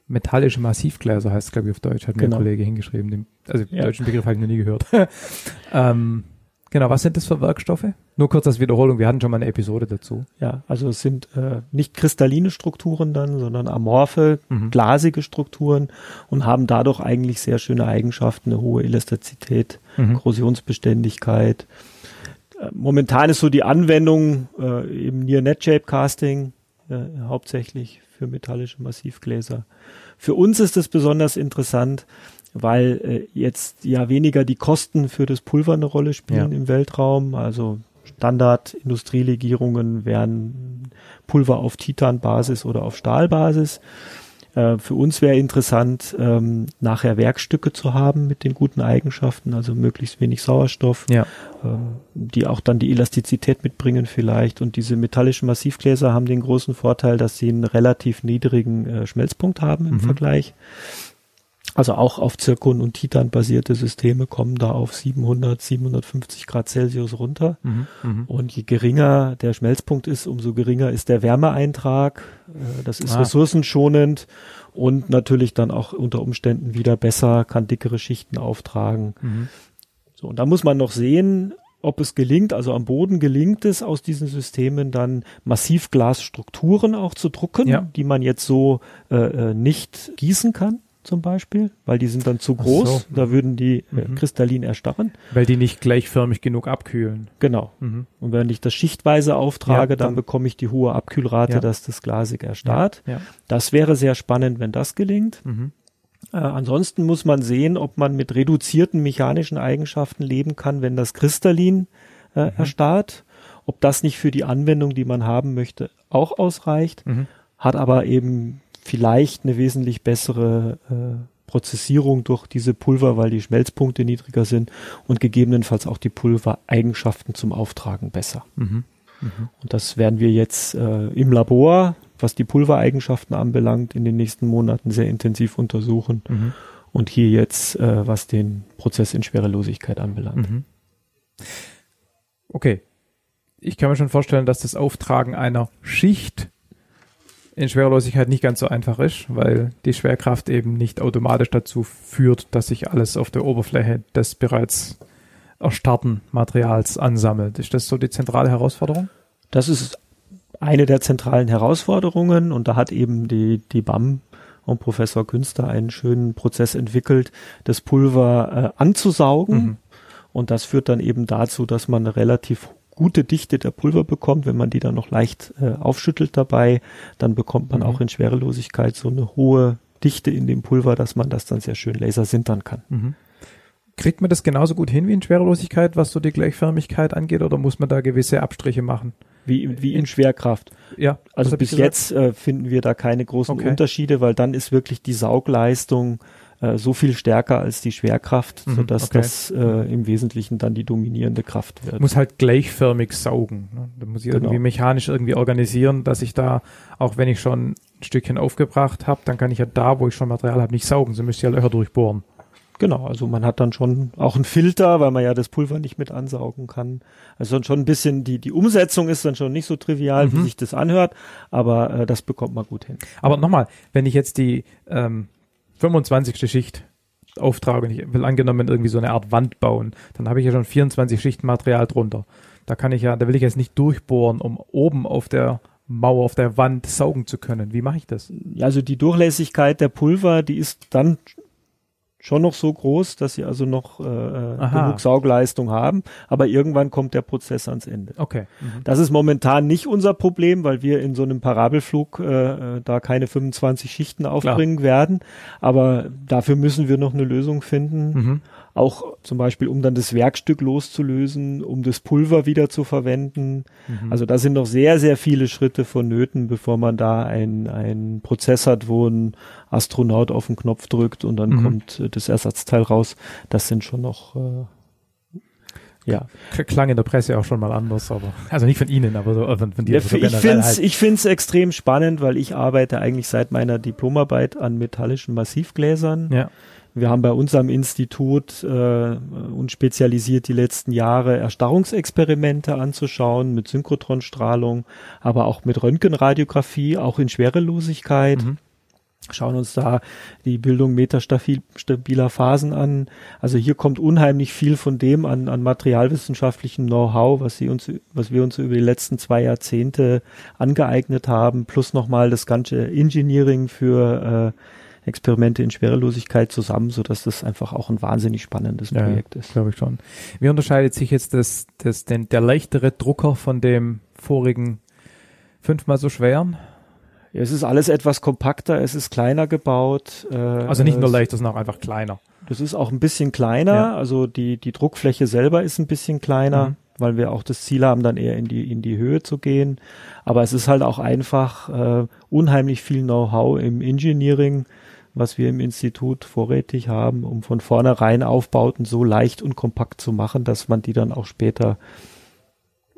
metallische 0.06 0.60
Massivgläser 0.60 1.30
heißt 1.32 1.48
es, 1.48 1.52
glaube 1.52 1.68
ich, 1.68 1.72
auf 1.76 1.80
Deutsch, 1.80 2.06
hat 2.08 2.16
mir 2.16 2.24
Genau. 2.24 2.36
ein 2.36 2.40
Kollege 2.42 2.62
hingeschrieben. 2.62 3.10
Den, 3.10 3.26
also 3.46 3.64
den 3.64 3.76
Ja. 3.76 3.84
deutschen 3.84 4.04
Begriff 4.04 4.24
habe 4.24 4.34
ich 4.34 4.40
noch 4.40 4.48
nie 4.48 4.58
gehört. 4.58 4.84
ähm, 5.72 6.24
genau, 6.70 6.90
was 6.90 7.02
sind 7.02 7.16
das 7.16 7.26
für 7.26 7.40
Werkstoffe? 7.40 7.86
Nur 8.16 8.28
kurz 8.28 8.46
als 8.46 8.58
Wiederholung, 8.60 8.98
wir 8.98 9.06
hatten 9.06 9.20
schon 9.20 9.30
mal 9.30 9.36
eine 9.38 9.46
Episode 9.46 9.86
dazu. 9.86 10.24
Ja, 10.40 10.62
also 10.66 10.88
es 10.88 11.00
sind 11.00 11.28
äh, 11.36 11.62
nicht 11.72 11.94
kristalline 11.94 12.50
Strukturen 12.50 13.12
dann, 13.14 13.38
sondern 13.38 13.68
amorphe, 13.68 14.38
Mhm. 14.48 14.70
glasige 14.70 15.22
Strukturen 15.22 15.88
und 16.28 16.44
haben 16.44 16.66
dadurch 16.66 17.00
eigentlich 17.00 17.40
sehr 17.40 17.58
schöne 17.58 17.86
Eigenschaften, 17.86 18.50
eine 18.52 18.60
hohe 18.60 18.82
Elastizität, 18.84 19.80
Mhm. 19.96 20.14
Korrosionsbeständigkeit. 20.14 21.66
Äh, 22.60 22.68
Momentan 22.72 23.30
ist 23.30 23.40
so 23.40 23.48
die 23.48 23.62
Anwendung 23.62 24.48
äh, 24.58 25.06
eben 25.06 25.20
Near 25.20 25.42
Net 25.42 25.62
Shape 25.64 25.80
Casting, 25.86 26.52
äh, 26.88 26.96
hauptsächlich 27.26 28.00
für 28.18 28.26
metallische 28.26 28.82
Massivgläser. 28.82 29.64
Für 30.16 30.34
uns 30.34 30.58
ist 30.58 30.76
es 30.76 30.88
besonders 30.88 31.36
interessant, 31.36 32.04
weil 32.54 33.00
äh, 33.34 33.38
jetzt 33.38 33.84
ja 33.84 34.08
weniger 34.08 34.44
die 34.44 34.56
Kosten 34.56 35.08
für 35.08 35.26
das 35.26 35.40
Pulver 35.40 35.74
eine 35.74 35.86
Rolle 35.86 36.14
spielen 36.14 36.52
Ja. 36.52 36.56
im 36.58 36.68
Weltraum. 36.68 37.34
Also 37.34 37.78
Standard-Industrielegierungen 38.18 40.04
wären 40.04 40.88
Pulver 41.26 41.58
auf 41.58 41.76
Titanbasis 41.76 42.64
oder 42.64 42.82
auf 42.82 42.96
Stahlbasis. 42.96 43.80
Äh, 44.54 44.78
für 44.78 44.94
uns 44.94 45.20
wäre 45.20 45.36
interessant, 45.36 46.16
ähm, 46.18 46.66
nachher 46.80 47.18
Werkstücke 47.18 47.72
zu 47.72 47.92
haben 47.92 48.26
mit 48.26 48.44
den 48.44 48.54
guten 48.54 48.80
Eigenschaften, 48.80 49.52
also 49.52 49.74
möglichst 49.74 50.20
wenig 50.22 50.40
Sauerstoff, 50.42 51.04
Ja. 51.10 51.26
ähm, 51.62 51.96
die 52.14 52.46
auch 52.46 52.60
dann 52.60 52.78
die 52.78 52.90
Elastizität 52.90 53.62
mitbringen 53.62 54.06
vielleicht. 54.06 54.62
Und 54.62 54.76
diese 54.76 54.96
metallischen 54.96 55.46
Massivgläser 55.46 56.14
haben 56.14 56.24
den 56.26 56.40
großen 56.40 56.74
Vorteil, 56.74 57.18
dass 57.18 57.36
sie 57.36 57.50
einen 57.50 57.64
relativ 57.64 58.22
niedrigen 58.24 58.86
äh, 58.86 59.06
Schmelzpunkt 59.06 59.60
haben 59.60 59.86
im 59.86 59.94
Mhm. 59.96 60.00
Vergleich. 60.00 60.54
Also 61.78 61.94
auch 61.94 62.18
auf 62.18 62.36
Zirkon 62.36 62.80
und 62.80 62.94
Titan 62.94 63.30
basierte 63.30 63.76
Systeme 63.76 64.26
kommen 64.26 64.56
da 64.56 64.72
auf 64.72 64.94
700, 64.96 65.62
750 65.62 66.46
Grad 66.48 66.68
Celsius 66.68 67.16
runter. 67.20 67.56
Mhm. 67.62 67.86
Mhm. 68.02 68.24
Und 68.26 68.50
je 68.56 68.64
geringer 68.64 69.36
der 69.36 69.52
Schmelzpunkt 69.52 70.08
ist, 70.08 70.26
umso 70.26 70.54
geringer 70.54 70.90
ist 70.90 71.08
der 71.08 71.22
Wärmeeintrag. 71.22 72.22
Äh, 72.48 72.82
Das 72.82 72.98
ist 72.98 73.14
Ah. 73.14 73.20
ressourcenschonend 73.20 74.26
und 74.74 75.08
natürlich 75.08 75.54
dann 75.54 75.70
auch 75.70 75.92
unter 75.92 76.20
Umständen 76.20 76.74
wieder 76.74 76.96
besser, 76.96 77.44
kann 77.44 77.68
dickere 77.68 78.00
Schichten 78.00 78.38
auftragen. 78.38 79.14
Mhm. 79.20 79.48
So, 80.16 80.26
und 80.26 80.40
da 80.40 80.46
muss 80.46 80.64
man 80.64 80.76
noch 80.78 80.90
sehen, 80.90 81.54
ob 81.80 82.00
es 82.00 82.16
gelingt, 82.16 82.52
also 82.52 82.74
am 82.74 82.86
Boden 82.86 83.20
gelingt 83.20 83.64
es, 83.64 83.84
aus 83.84 84.02
diesen 84.02 84.26
Systemen 84.26 84.90
dann 84.90 85.22
Massivglasstrukturen 85.44 86.94
auch 86.96 87.14
zu 87.14 87.28
drucken, 87.28 87.68
Ja. 87.68 87.82
die 87.94 88.02
man 88.04 88.22
jetzt 88.22 88.44
so 88.44 88.80
äh, 89.10 89.16
äh, 89.50 89.54
nicht 89.54 90.10
gießen 90.16 90.52
kann, 90.52 90.80
zum 91.08 91.22
Beispiel, 91.22 91.70
weil 91.86 91.98
die 91.98 92.06
sind 92.06 92.26
dann 92.26 92.38
zu 92.38 92.54
groß, 92.54 92.88
so. 92.88 93.14
da 93.14 93.30
würden 93.30 93.56
die 93.56 93.78
äh, 93.92 94.08
Mhm. 94.08 94.14
kristallin 94.14 94.62
erstarren. 94.62 95.12
Weil 95.32 95.46
die 95.46 95.56
nicht 95.56 95.80
gleichförmig 95.80 96.40
genug 96.40 96.68
abkühlen. 96.68 97.28
Genau. 97.40 97.72
Mhm. 97.80 98.06
Und 98.20 98.32
wenn 98.32 98.48
ich 98.50 98.60
das 98.60 98.74
schichtweise 98.74 99.34
auftrage, 99.34 99.94
Ja, 99.94 99.96
dann, 99.96 100.08
dann- 100.08 100.14
bekomme 100.14 100.46
ich 100.46 100.56
die 100.56 100.68
hohe 100.68 100.92
Abkühlrate, 100.94 101.54
Ja. 101.54 101.60
dass 101.60 101.82
das 101.82 102.02
glasig 102.02 102.44
erstarrt. 102.44 103.02
Ja. 103.06 103.20
Das 103.48 103.72
wäre 103.72 103.96
sehr 103.96 104.14
spannend, 104.14 104.60
wenn 104.60 104.70
das 104.70 104.94
gelingt. 104.94 105.40
Mhm. 105.44 105.72
Äh, 106.32 106.36
ansonsten 106.36 107.04
muss 107.04 107.24
man 107.24 107.42
sehen, 107.42 107.76
ob 107.76 107.96
man 107.96 108.14
mit 108.14 108.34
reduzierten 108.34 109.02
mechanischen 109.02 109.56
Eigenschaften 109.56 110.22
leben 110.22 110.54
kann, 110.56 110.82
wenn 110.82 110.94
das 110.96 111.14
Kristallin 111.14 111.86
äh, 112.34 112.46
Mhm. 112.46 112.52
erstarrt. 112.58 113.24
Ob 113.64 113.80
das 113.80 114.02
nicht 114.02 114.18
für 114.18 114.30
die 114.30 114.44
Anwendung, 114.44 114.94
die 114.94 115.04
man 115.04 115.24
haben 115.24 115.54
möchte, 115.54 115.90
auch 116.10 116.38
ausreicht, 116.38 117.06
Mhm. 117.06 117.26
hat 117.56 117.74
aber 117.76 118.04
eben 118.06 118.60
vielleicht 118.82 119.44
eine 119.44 119.56
wesentlich 119.56 120.02
bessere 120.02 120.78
äh, 120.90 121.48
Prozessierung 121.48 122.24
durch 122.24 122.46
diese 122.46 122.74
Pulver, 122.74 123.16
weil 123.16 123.30
die 123.30 123.40
Schmelzpunkte 123.40 124.04
niedriger 124.04 124.44
sind 124.44 124.70
und 125.06 125.18
gegebenenfalls 125.18 125.86
auch 125.86 125.98
die 125.98 126.10
Pulvereigenschaften 126.10 127.34
zum 127.34 127.52
Auftragen 127.52 128.10
besser. 128.10 128.44
Mhm. 128.56 128.84
Und 129.20 129.72
das 129.72 129.96
werden 129.96 130.20
wir 130.20 130.30
jetzt 130.30 130.74
äh, 130.74 131.08
im 131.08 131.32
Labor, 131.32 131.96
was 132.18 132.34
die 132.34 132.44
Pulvereigenschaften 132.44 133.34
anbelangt, 133.34 133.96
in 133.96 134.04
den 134.04 134.16
nächsten 134.16 134.46
Monaten 134.46 134.90
sehr 134.90 135.08
intensiv 135.08 135.58
untersuchen. 135.58 136.22
Mhm. 136.28 136.52
Und 136.92 137.10
hier 137.10 137.28
jetzt, 137.28 137.76
äh, 137.76 138.06
was 138.06 138.26
den 138.26 138.64
Prozess 138.76 139.14
in 139.14 139.22
Schwerelosigkeit 139.22 140.00
anbelangt. 140.00 140.50
Mhm. 140.50 140.64
Okay. 142.48 142.82
Ich 143.60 143.76
kann 143.76 143.90
mir 143.90 143.96
schon 143.96 144.08
vorstellen, 144.08 144.46
dass 144.46 144.60
das 144.60 144.76
Auftragen 144.76 145.34
einer 145.34 145.68
Schicht 145.82 146.48
in 147.58 147.68
Schwerelosigkeit 147.68 148.28
nicht 148.28 148.42
ganz 148.42 148.60
so 148.60 148.68
einfach 148.68 149.00
ist, 149.00 149.26
weil 149.28 149.70
die 149.84 149.92
Schwerkraft 149.92 150.48
eben 150.48 150.74
nicht 150.74 151.00
automatisch 151.00 151.50
dazu 151.50 151.82
führt, 151.82 152.46
dass 152.52 152.68
sich 152.68 152.90
alles 152.90 153.16
auf 153.16 153.30
der 153.30 153.44
Oberfläche 153.44 154.02
des 154.14 154.36
bereits 154.36 154.96
erstarrten 155.58 156.20
Materials 156.30 156.98
ansammelt. 156.98 157.58
Ist 157.58 157.74
das 157.74 157.88
so 157.88 157.98
die 157.98 158.10
zentrale 158.10 158.48
Herausforderung? 158.48 159.08
Das 159.50 159.68
ist 159.68 159.98
eine 160.60 160.86
der 160.86 161.00
zentralen 161.00 161.48
Herausforderungen 161.48 162.52
und 162.52 162.68
da 162.68 162.76
hat 162.76 162.92
eben 162.92 163.26
die, 163.26 163.60
die 163.72 163.82
BAM 163.82 164.20
und 164.64 164.78
Professor 164.78 165.26
Künster 165.26 165.66
einen 165.66 165.90
schönen 165.90 166.34
Prozess 166.34 166.76
entwickelt, 166.76 167.32
das 167.64 167.80
Pulver 167.80 168.74
äh, 168.76 168.82
anzusaugen. 168.82 169.56
Mhm. 169.56 169.76
Und 170.32 170.52
das 170.52 170.64
führt 170.64 170.88
dann 170.88 171.00
eben 171.00 171.26
dazu, 171.26 171.66
dass 171.66 171.88
man 171.88 172.06
eine 172.06 172.14
relativ 172.14 172.68
gute 172.98 173.22
Dichte 173.22 173.60
der 173.60 173.70
Pulver 173.70 174.02
bekommt, 174.02 174.44
wenn 174.44 174.56
man 174.56 174.70
die 174.70 174.80
dann 174.80 174.96
noch 174.96 175.10
leicht 175.10 175.54
äh, 175.60 175.70
aufschüttelt 175.78 176.36
dabei, 176.36 176.80
dann 177.18 177.36
bekommt 177.36 177.70
man 177.70 177.80
Mhm. 177.80 177.86
auch 177.86 178.00
in 178.00 178.08
Schwerelosigkeit 178.08 178.96
so 178.96 179.08
eine 179.08 179.36
hohe 179.36 179.78
Dichte 180.02 180.32
in 180.32 180.48
dem 180.48 180.62
Pulver, 180.62 180.96
dass 180.96 181.14
man 181.14 181.28
das 181.30 181.44
dann 181.46 181.60
sehr 181.60 181.76
schön 181.76 181.94
lasersintern 181.94 182.64
kann. 182.64 182.82
Mhm. 182.88 183.14
Kriegt 183.96 184.20
man 184.20 184.30
das 184.30 184.42
genauso 184.42 184.74
gut 184.74 184.90
hin 184.90 185.06
wie 185.08 185.12
in 185.12 185.22
Schwerelosigkeit, 185.22 185.96
was 185.96 186.10
so 186.10 186.18
die 186.20 186.30
Gleichförmigkeit 186.32 187.14
angeht, 187.14 187.42
oder 187.42 187.56
muss 187.58 187.78
man 187.78 187.88
da 187.88 188.00
gewisse 188.00 188.42
Abstriche 188.42 188.82
machen? 188.82 189.12
Wie, 189.44 189.80
wie 189.82 189.94
in 189.94 190.06
Schwerkraft. 190.06 190.72
Ja, 190.96 191.18
Also 191.34 191.56
bis 191.56 191.70
jetzt 191.70 192.12
äh, 192.12 192.32
finden 192.32 192.68
wir 192.70 192.80
da 192.80 192.94
keine 192.94 193.24
großen 193.24 193.54
Okay. 193.54 193.68
Unterschiede, 193.68 194.20
weil 194.20 194.34
dann 194.34 194.54
ist 194.54 194.72
wirklich 194.72 195.02
die 195.02 195.14
Saugleistung 195.14 196.18
äh, 196.60 196.76
so 196.78 196.92
viel 196.92 197.12
stärker 197.14 197.60
als 197.60 197.80
die 197.80 197.92
Schwerkraft, 197.92 198.66
Mhm, 198.66 198.74
sodass 198.76 199.04
okay. 199.04 199.18
das 199.18 199.50
äh, 199.50 199.92
im 199.92 200.06
Wesentlichen 200.06 200.58
dann 200.58 200.74
die 200.74 200.84
dominierende 200.84 201.42
Kraft 201.42 201.86
wird. 201.86 202.00
muss 202.00 202.16
halt 202.16 202.38
gleichförmig 202.38 203.12
saugen. 203.12 203.68
Ne? 203.74 203.88
Da 204.00 204.06
muss 204.06 204.24
ich 204.24 204.30
Genau. 204.32 204.44
irgendwie 204.44 204.58
mechanisch 204.58 205.08
irgendwie 205.08 205.34
organisieren, 205.34 206.04
dass 206.04 206.22
ich 206.22 206.34
da, 206.34 206.62
auch 206.98 207.16
wenn 207.16 207.28
ich 207.28 207.40
schon 207.40 207.70
ein 207.70 207.74
Stückchen 208.02 208.38
aufgebracht 208.38 209.06
habe, 209.06 209.20
dann 209.24 209.36
kann 209.38 209.50
ich 209.50 209.58
ja 209.58 209.66
da, 209.66 210.00
wo 210.00 210.08
ich 210.08 210.14
schon 210.14 210.28
Material 210.28 210.60
habe, 210.60 210.72
nicht 210.72 210.84
saugen. 210.86 211.14
So 211.14 211.22
müsste 211.22 211.46
ich 211.46 211.50
ja 211.52 211.56
Löcher 211.56 211.70
durchbohren. 211.70 212.22
Genau, 212.80 213.06
also 213.08 213.26
man 213.26 213.44
hat 213.44 213.58
dann 213.58 213.72
schon 213.72 214.12
auch 214.16 214.36
einen 214.36 214.44
Filter, 214.44 215.00
weil 215.00 215.10
man 215.10 215.24
ja 215.24 215.34
das 215.34 215.48
Pulver 215.48 215.80
nicht 215.80 215.98
mit 215.98 216.12
ansaugen 216.12 216.68
kann. 216.68 217.00
Also 217.36 217.60
schon 217.60 217.80
ein 217.80 217.84
bisschen, 217.84 218.22
die, 218.22 218.38
die 218.38 218.52
Umsetzung 218.52 219.08
ist 219.08 219.24
dann 219.24 219.34
schon 219.34 219.52
nicht 219.52 219.66
so 219.66 219.74
trivial, 219.74 220.32
wie 220.32 220.36
Mhm. 220.36 220.42
sich 220.44 220.54
das 220.54 220.74
anhört, 220.74 221.12
aber 221.50 221.90
äh, 221.90 222.06
das 222.06 222.22
bekommt 222.22 222.54
man 222.54 222.64
gut 222.66 222.84
hin. 222.84 222.98
Aber 223.20 223.36
nochmal, 223.36 223.66
wenn 223.92 224.06
ich 224.06 224.14
jetzt 224.14 224.38
die 224.38 224.62
ähm, 224.88 225.26
25. 225.78 226.50
Schicht 226.50 226.84
auftrage 227.38 227.86
und 227.86 227.92
ich 227.92 228.12
will 228.12 228.24
angenommen 228.24 228.68
irgendwie 228.68 228.88
so 228.88 228.98
eine 228.98 229.10
Art 229.10 229.30
Wand 229.30 229.60
bauen, 229.60 229.92
dann 230.14 230.28
habe 230.28 230.40
ich 230.40 230.46
ja 230.46 230.52
schon 230.52 230.64
24 230.64 231.20
Schichten 231.20 231.46
Material 231.46 231.86
drunter. 231.86 232.26
Da 232.66 232.74
kann 232.74 232.92
ich 232.92 233.02
ja, 233.02 233.16
da 233.16 233.26
will 233.28 233.36
ich 233.36 233.42
jetzt 233.42 233.56
nicht 233.56 233.78
durchbohren, 233.78 234.40
um 234.40 234.58
oben 234.58 235.06
auf 235.06 235.28
der 235.28 235.60
Mauer, 235.86 236.24
auf 236.24 236.34
der 236.34 236.56
Wand 236.58 236.86
saugen 236.86 237.26
zu 237.26 237.38
können. 237.38 237.72
Wie 237.72 237.80
mache 237.80 237.96
ich 237.96 238.06
das? 238.06 238.30
Also 238.60 238.82
die 238.82 238.98
Durchlässigkeit 238.98 239.80
der 239.80 239.88
Pulver, 239.88 240.42
die 240.42 240.58
ist 240.58 240.88
dann 240.90 241.16
schon 242.20 242.42
noch 242.42 242.54
so 242.54 242.72
groß, 242.72 243.16
dass 243.16 243.34
sie 243.34 243.44
also 243.44 243.64
noch 243.64 244.00
äh, 244.00 244.04
Aha. 244.04 244.82
genug 244.82 245.00
Saugleistung 245.00 245.70
haben, 245.70 246.02
aber 246.26 246.46
irgendwann 246.46 246.90
kommt 246.90 247.14
der 247.14 247.22
Prozess 247.22 247.68
ans 247.68 247.86
Ende. 247.86 248.14
Okay. 248.16 248.46
Das 248.84 248.98
ist 248.98 249.10
momentan 249.10 249.66
nicht 249.66 249.86
unser 249.86 250.14
Problem, 250.14 250.64
weil 250.64 250.82
wir 250.82 251.00
in 251.00 251.14
so 251.14 251.22
einem 251.22 251.40
Parabelflug 251.40 252.20
äh, 252.20 252.76
äh, 252.76 252.80
da 252.84 252.98
keine 253.00 253.28
25 253.28 253.90
Schichten 253.90 254.26
aufbringen 254.26 254.82
werden. 254.82 255.20
Aber 255.60 256.06
dafür 256.26 256.56
müssen 256.56 256.88
wir 256.88 256.98
noch 256.98 257.14
eine 257.14 257.24
Lösung 257.24 257.62
finden. 257.62 258.12
Mhm. 258.12 258.40
Auch 258.78 259.16
zum 259.22 259.36
Beispiel, 259.38 259.68
um 259.68 259.82
dann 259.82 259.94
das 259.94 260.14
Werkstück 260.14 260.60
loszulösen, 260.60 261.62
um 261.64 261.82
das 261.82 262.00
Pulver 262.00 262.46
wieder 262.46 262.68
zu 262.68 262.84
verwenden. 262.84 263.64
Mhm. 263.88 264.12
Also 264.12 264.24
da 264.24 264.38
sind 264.38 264.52
noch 264.54 264.66
sehr, 264.66 264.98
sehr 264.98 265.16
viele 265.16 265.48
Schritte 265.48 265.84
vonnöten, 265.84 266.46
bevor 266.46 266.78
man 266.78 266.96
da 266.96 267.24
einen 267.24 268.20
Prozess 268.22 268.66
hat, 268.66 268.88
wo 268.88 269.08
ein 269.08 269.36
Astronaut 269.70 270.30
auf 270.30 270.46
den 270.46 270.56
Knopf 270.56 270.86
drückt 270.86 271.24
und 271.24 271.36
dann 271.36 271.50
Mhm. 271.50 271.62
kommt 271.64 272.00
äh, 272.00 272.08
das 272.08 272.28
Ersatzteil 272.28 272.82
raus. 272.82 273.16
Das 273.48 273.68
sind 273.68 273.82
schon 273.84 274.00
noch, 274.00 274.36
äh, 274.36 274.64
ja. 276.06 276.26
Klang 276.66 276.88
in 276.88 276.96
der 276.96 277.02
Presse 277.02 277.36
auch 277.38 277.44
schon 277.44 277.60
mal 277.60 277.70
anders, 277.72 278.10
aber 278.10 278.32
also 278.48 278.64
nicht 278.64 278.78
von 278.78 278.88
Ihnen, 278.88 279.14
aber 279.16 279.34
so 279.34 279.46
äh, 279.46 279.58
von, 279.58 279.72
von 279.72 279.84
dir. 279.84 279.96
Ja, 279.96 280.00
so 280.00 280.16
ich 280.16 280.22
generell 280.22 280.40
finde 280.40 280.60
es 280.60 280.66
halt. 280.76 280.78
ich 280.78 280.96
find's 280.96 281.24
extrem 281.26 281.70
spannend, 281.72 282.22
weil 282.22 282.36
ich 282.38 282.54
arbeite 282.54 282.98
eigentlich 283.00 283.28
seit 283.28 283.52
meiner 283.52 283.78
Diplomarbeit 283.78 284.56
an 284.56 284.78
metallischen 284.78 285.34
Massivgläsern. 285.34 286.30
Ja. 286.32 286.50
Wir 286.94 287.10
haben 287.10 287.22
bei 287.22 287.32
uns 287.32 287.54
am 287.54 287.68
Institut 287.68 288.62
äh, 288.64 288.66
uns 288.66 289.72
spezialisiert, 289.72 290.48
die 290.48 290.52
letzten 290.52 290.92
Jahre 290.92 291.36
Erstarrungsexperimente 291.36 292.74
anzuschauen 292.74 293.54
mit 293.54 293.68
Synchrotronstrahlung, 293.68 294.84
aber 295.20 295.46
auch 295.46 295.64
mit 295.64 295.82
Röntgenradiographie, 295.82 296.96
auch 296.96 297.18
in 297.18 297.28
Schwerelosigkeit. 297.28 298.42
Mhm. 298.42 298.58
Schauen 299.30 299.56
uns 299.56 299.74
da 299.74 300.00
die 300.46 300.56
Bildung 300.56 300.94
metastabiler 300.94 302.30
Phasen 302.30 302.72
an. 302.72 303.08
Also 303.40 303.58
hier 303.58 303.74
kommt 303.74 303.98
unheimlich 303.98 304.54
viel 304.54 304.76
von 304.76 304.96
dem 304.96 305.26
an, 305.26 305.48
an 305.48 305.62
materialwissenschaftlichem 305.62 306.86
Know-how, 306.86 307.40
was, 307.40 307.58
sie 307.58 307.68
uns, 307.68 307.92
was 308.14 308.30
wir 308.30 308.42
uns 308.42 308.56
über 308.56 308.74
die 308.74 308.80
letzten 308.80 309.18
zwei 309.18 309.42
Jahrzehnte 309.42 310.22
angeeignet 310.56 311.28
haben, 311.28 311.66
plus 311.66 311.92
nochmal 311.92 312.30
das 312.30 312.46
ganze 312.46 312.90
Engineering 312.90 313.68
für 313.68 314.54
äh, 314.54 314.60
Experimente 315.08 315.62
in 315.62 315.70
Schwerelosigkeit 315.70 316.52
zusammen, 316.52 316.90
so 316.90 317.02
dass 317.02 317.24
das 317.24 317.42
einfach 317.42 317.72
auch 317.72 317.90
ein 317.90 318.00
wahnsinnig 318.02 318.42
spannendes 318.42 318.90
Ja, 318.90 319.02
Projekt 319.02 319.34
ist. 319.34 319.52
glaube 319.52 319.70
ich 319.70 319.76
schon. 319.76 319.98
Wie 320.40 320.48
unterscheidet 320.48 320.94
sich 320.94 321.10
jetzt 321.10 321.34
das, 321.34 321.66
das, 321.78 322.04
den, 322.04 322.28
der 322.28 322.40
leichtere 322.40 322.92
Drucker 322.92 323.34
von 323.34 323.60
dem 323.60 324.00
vorigen 324.14 324.80
fünfmal 325.60 325.98
so 325.98 326.08
schweren? 326.08 326.56
Ja, 327.32 327.42
es 327.42 327.50
ist 327.50 327.64
alles 327.64 327.88
etwas 327.88 328.20
kompakter, 328.20 328.80
es 328.80 328.94
ist 328.94 329.10
kleiner 329.10 329.46
gebaut. 329.46 330.26
Äh, 330.30 330.36
Also 330.36 330.82
nicht 330.82 330.96
nur 330.98 331.06
es- 331.06 331.12
leicht, 331.12 331.30
sondern 331.32 331.52
auch 331.52 331.58
einfach 331.58 331.78
kleiner. 331.78 332.20
Das 332.48 332.60
ist 332.60 332.74
auch 332.74 332.90
ein 332.90 333.00
bisschen 333.00 333.32
kleiner, 333.32 333.74
Ja. 333.74 333.96
also 333.96 334.26
die, 334.26 334.56
die 334.56 334.72
Druckfläche 334.72 335.26
selber 335.26 335.62
ist 335.62 335.78
ein 335.78 335.86
bisschen 335.86 336.22
kleiner, 336.22 336.70
Mhm. 336.70 336.76
weil 336.96 337.16
wir 337.18 337.30
auch 337.30 337.42
das 337.42 337.60
Ziel 337.66 337.84
haben, 337.84 338.02
dann 338.02 338.16
eher 338.16 338.38
in 338.38 338.46
die, 338.46 338.72
in 338.72 338.80
die 338.80 338.96
Höhe 338.96 339.22
zu 339.22 339.36
gehen. 339.36 339.78
Aber 340.24 340.42
es 340.42 340.54
ist 340.54 340.66
halt 340.68 340.80
auch 340.82 340.98
einfach 340.98 341.68
äh, 341.68 342.06
unheimlich 342.30 342.80
viel 342.80 343.02
Know-how 343.02 343.60
im 343.60 343.82
Engineering, 343.82 344.64
was 345.18 345.38
wir 345.38 345.48
im 345.48 345.60
Institut 345.60 346.24
vorrätig 346.24 346.88
haben, 346.88 347.24
um 347.24 347.42
von 347.42 347.60
vornherein 347.60 348.22
Aufbauten 348.22 348.84
so 348.84 349.04
leicht 349.04 349.42
und 349.42 349.56
kompakt 349.56 350.00
zu 350.00 350.12
machen, 350.12 350.44
dass 350.44 350.68
man 350.68 350.82
die 350.82 350.92
dann 350.92 351.12
auch 351.12 351.26
später 351.26 351.78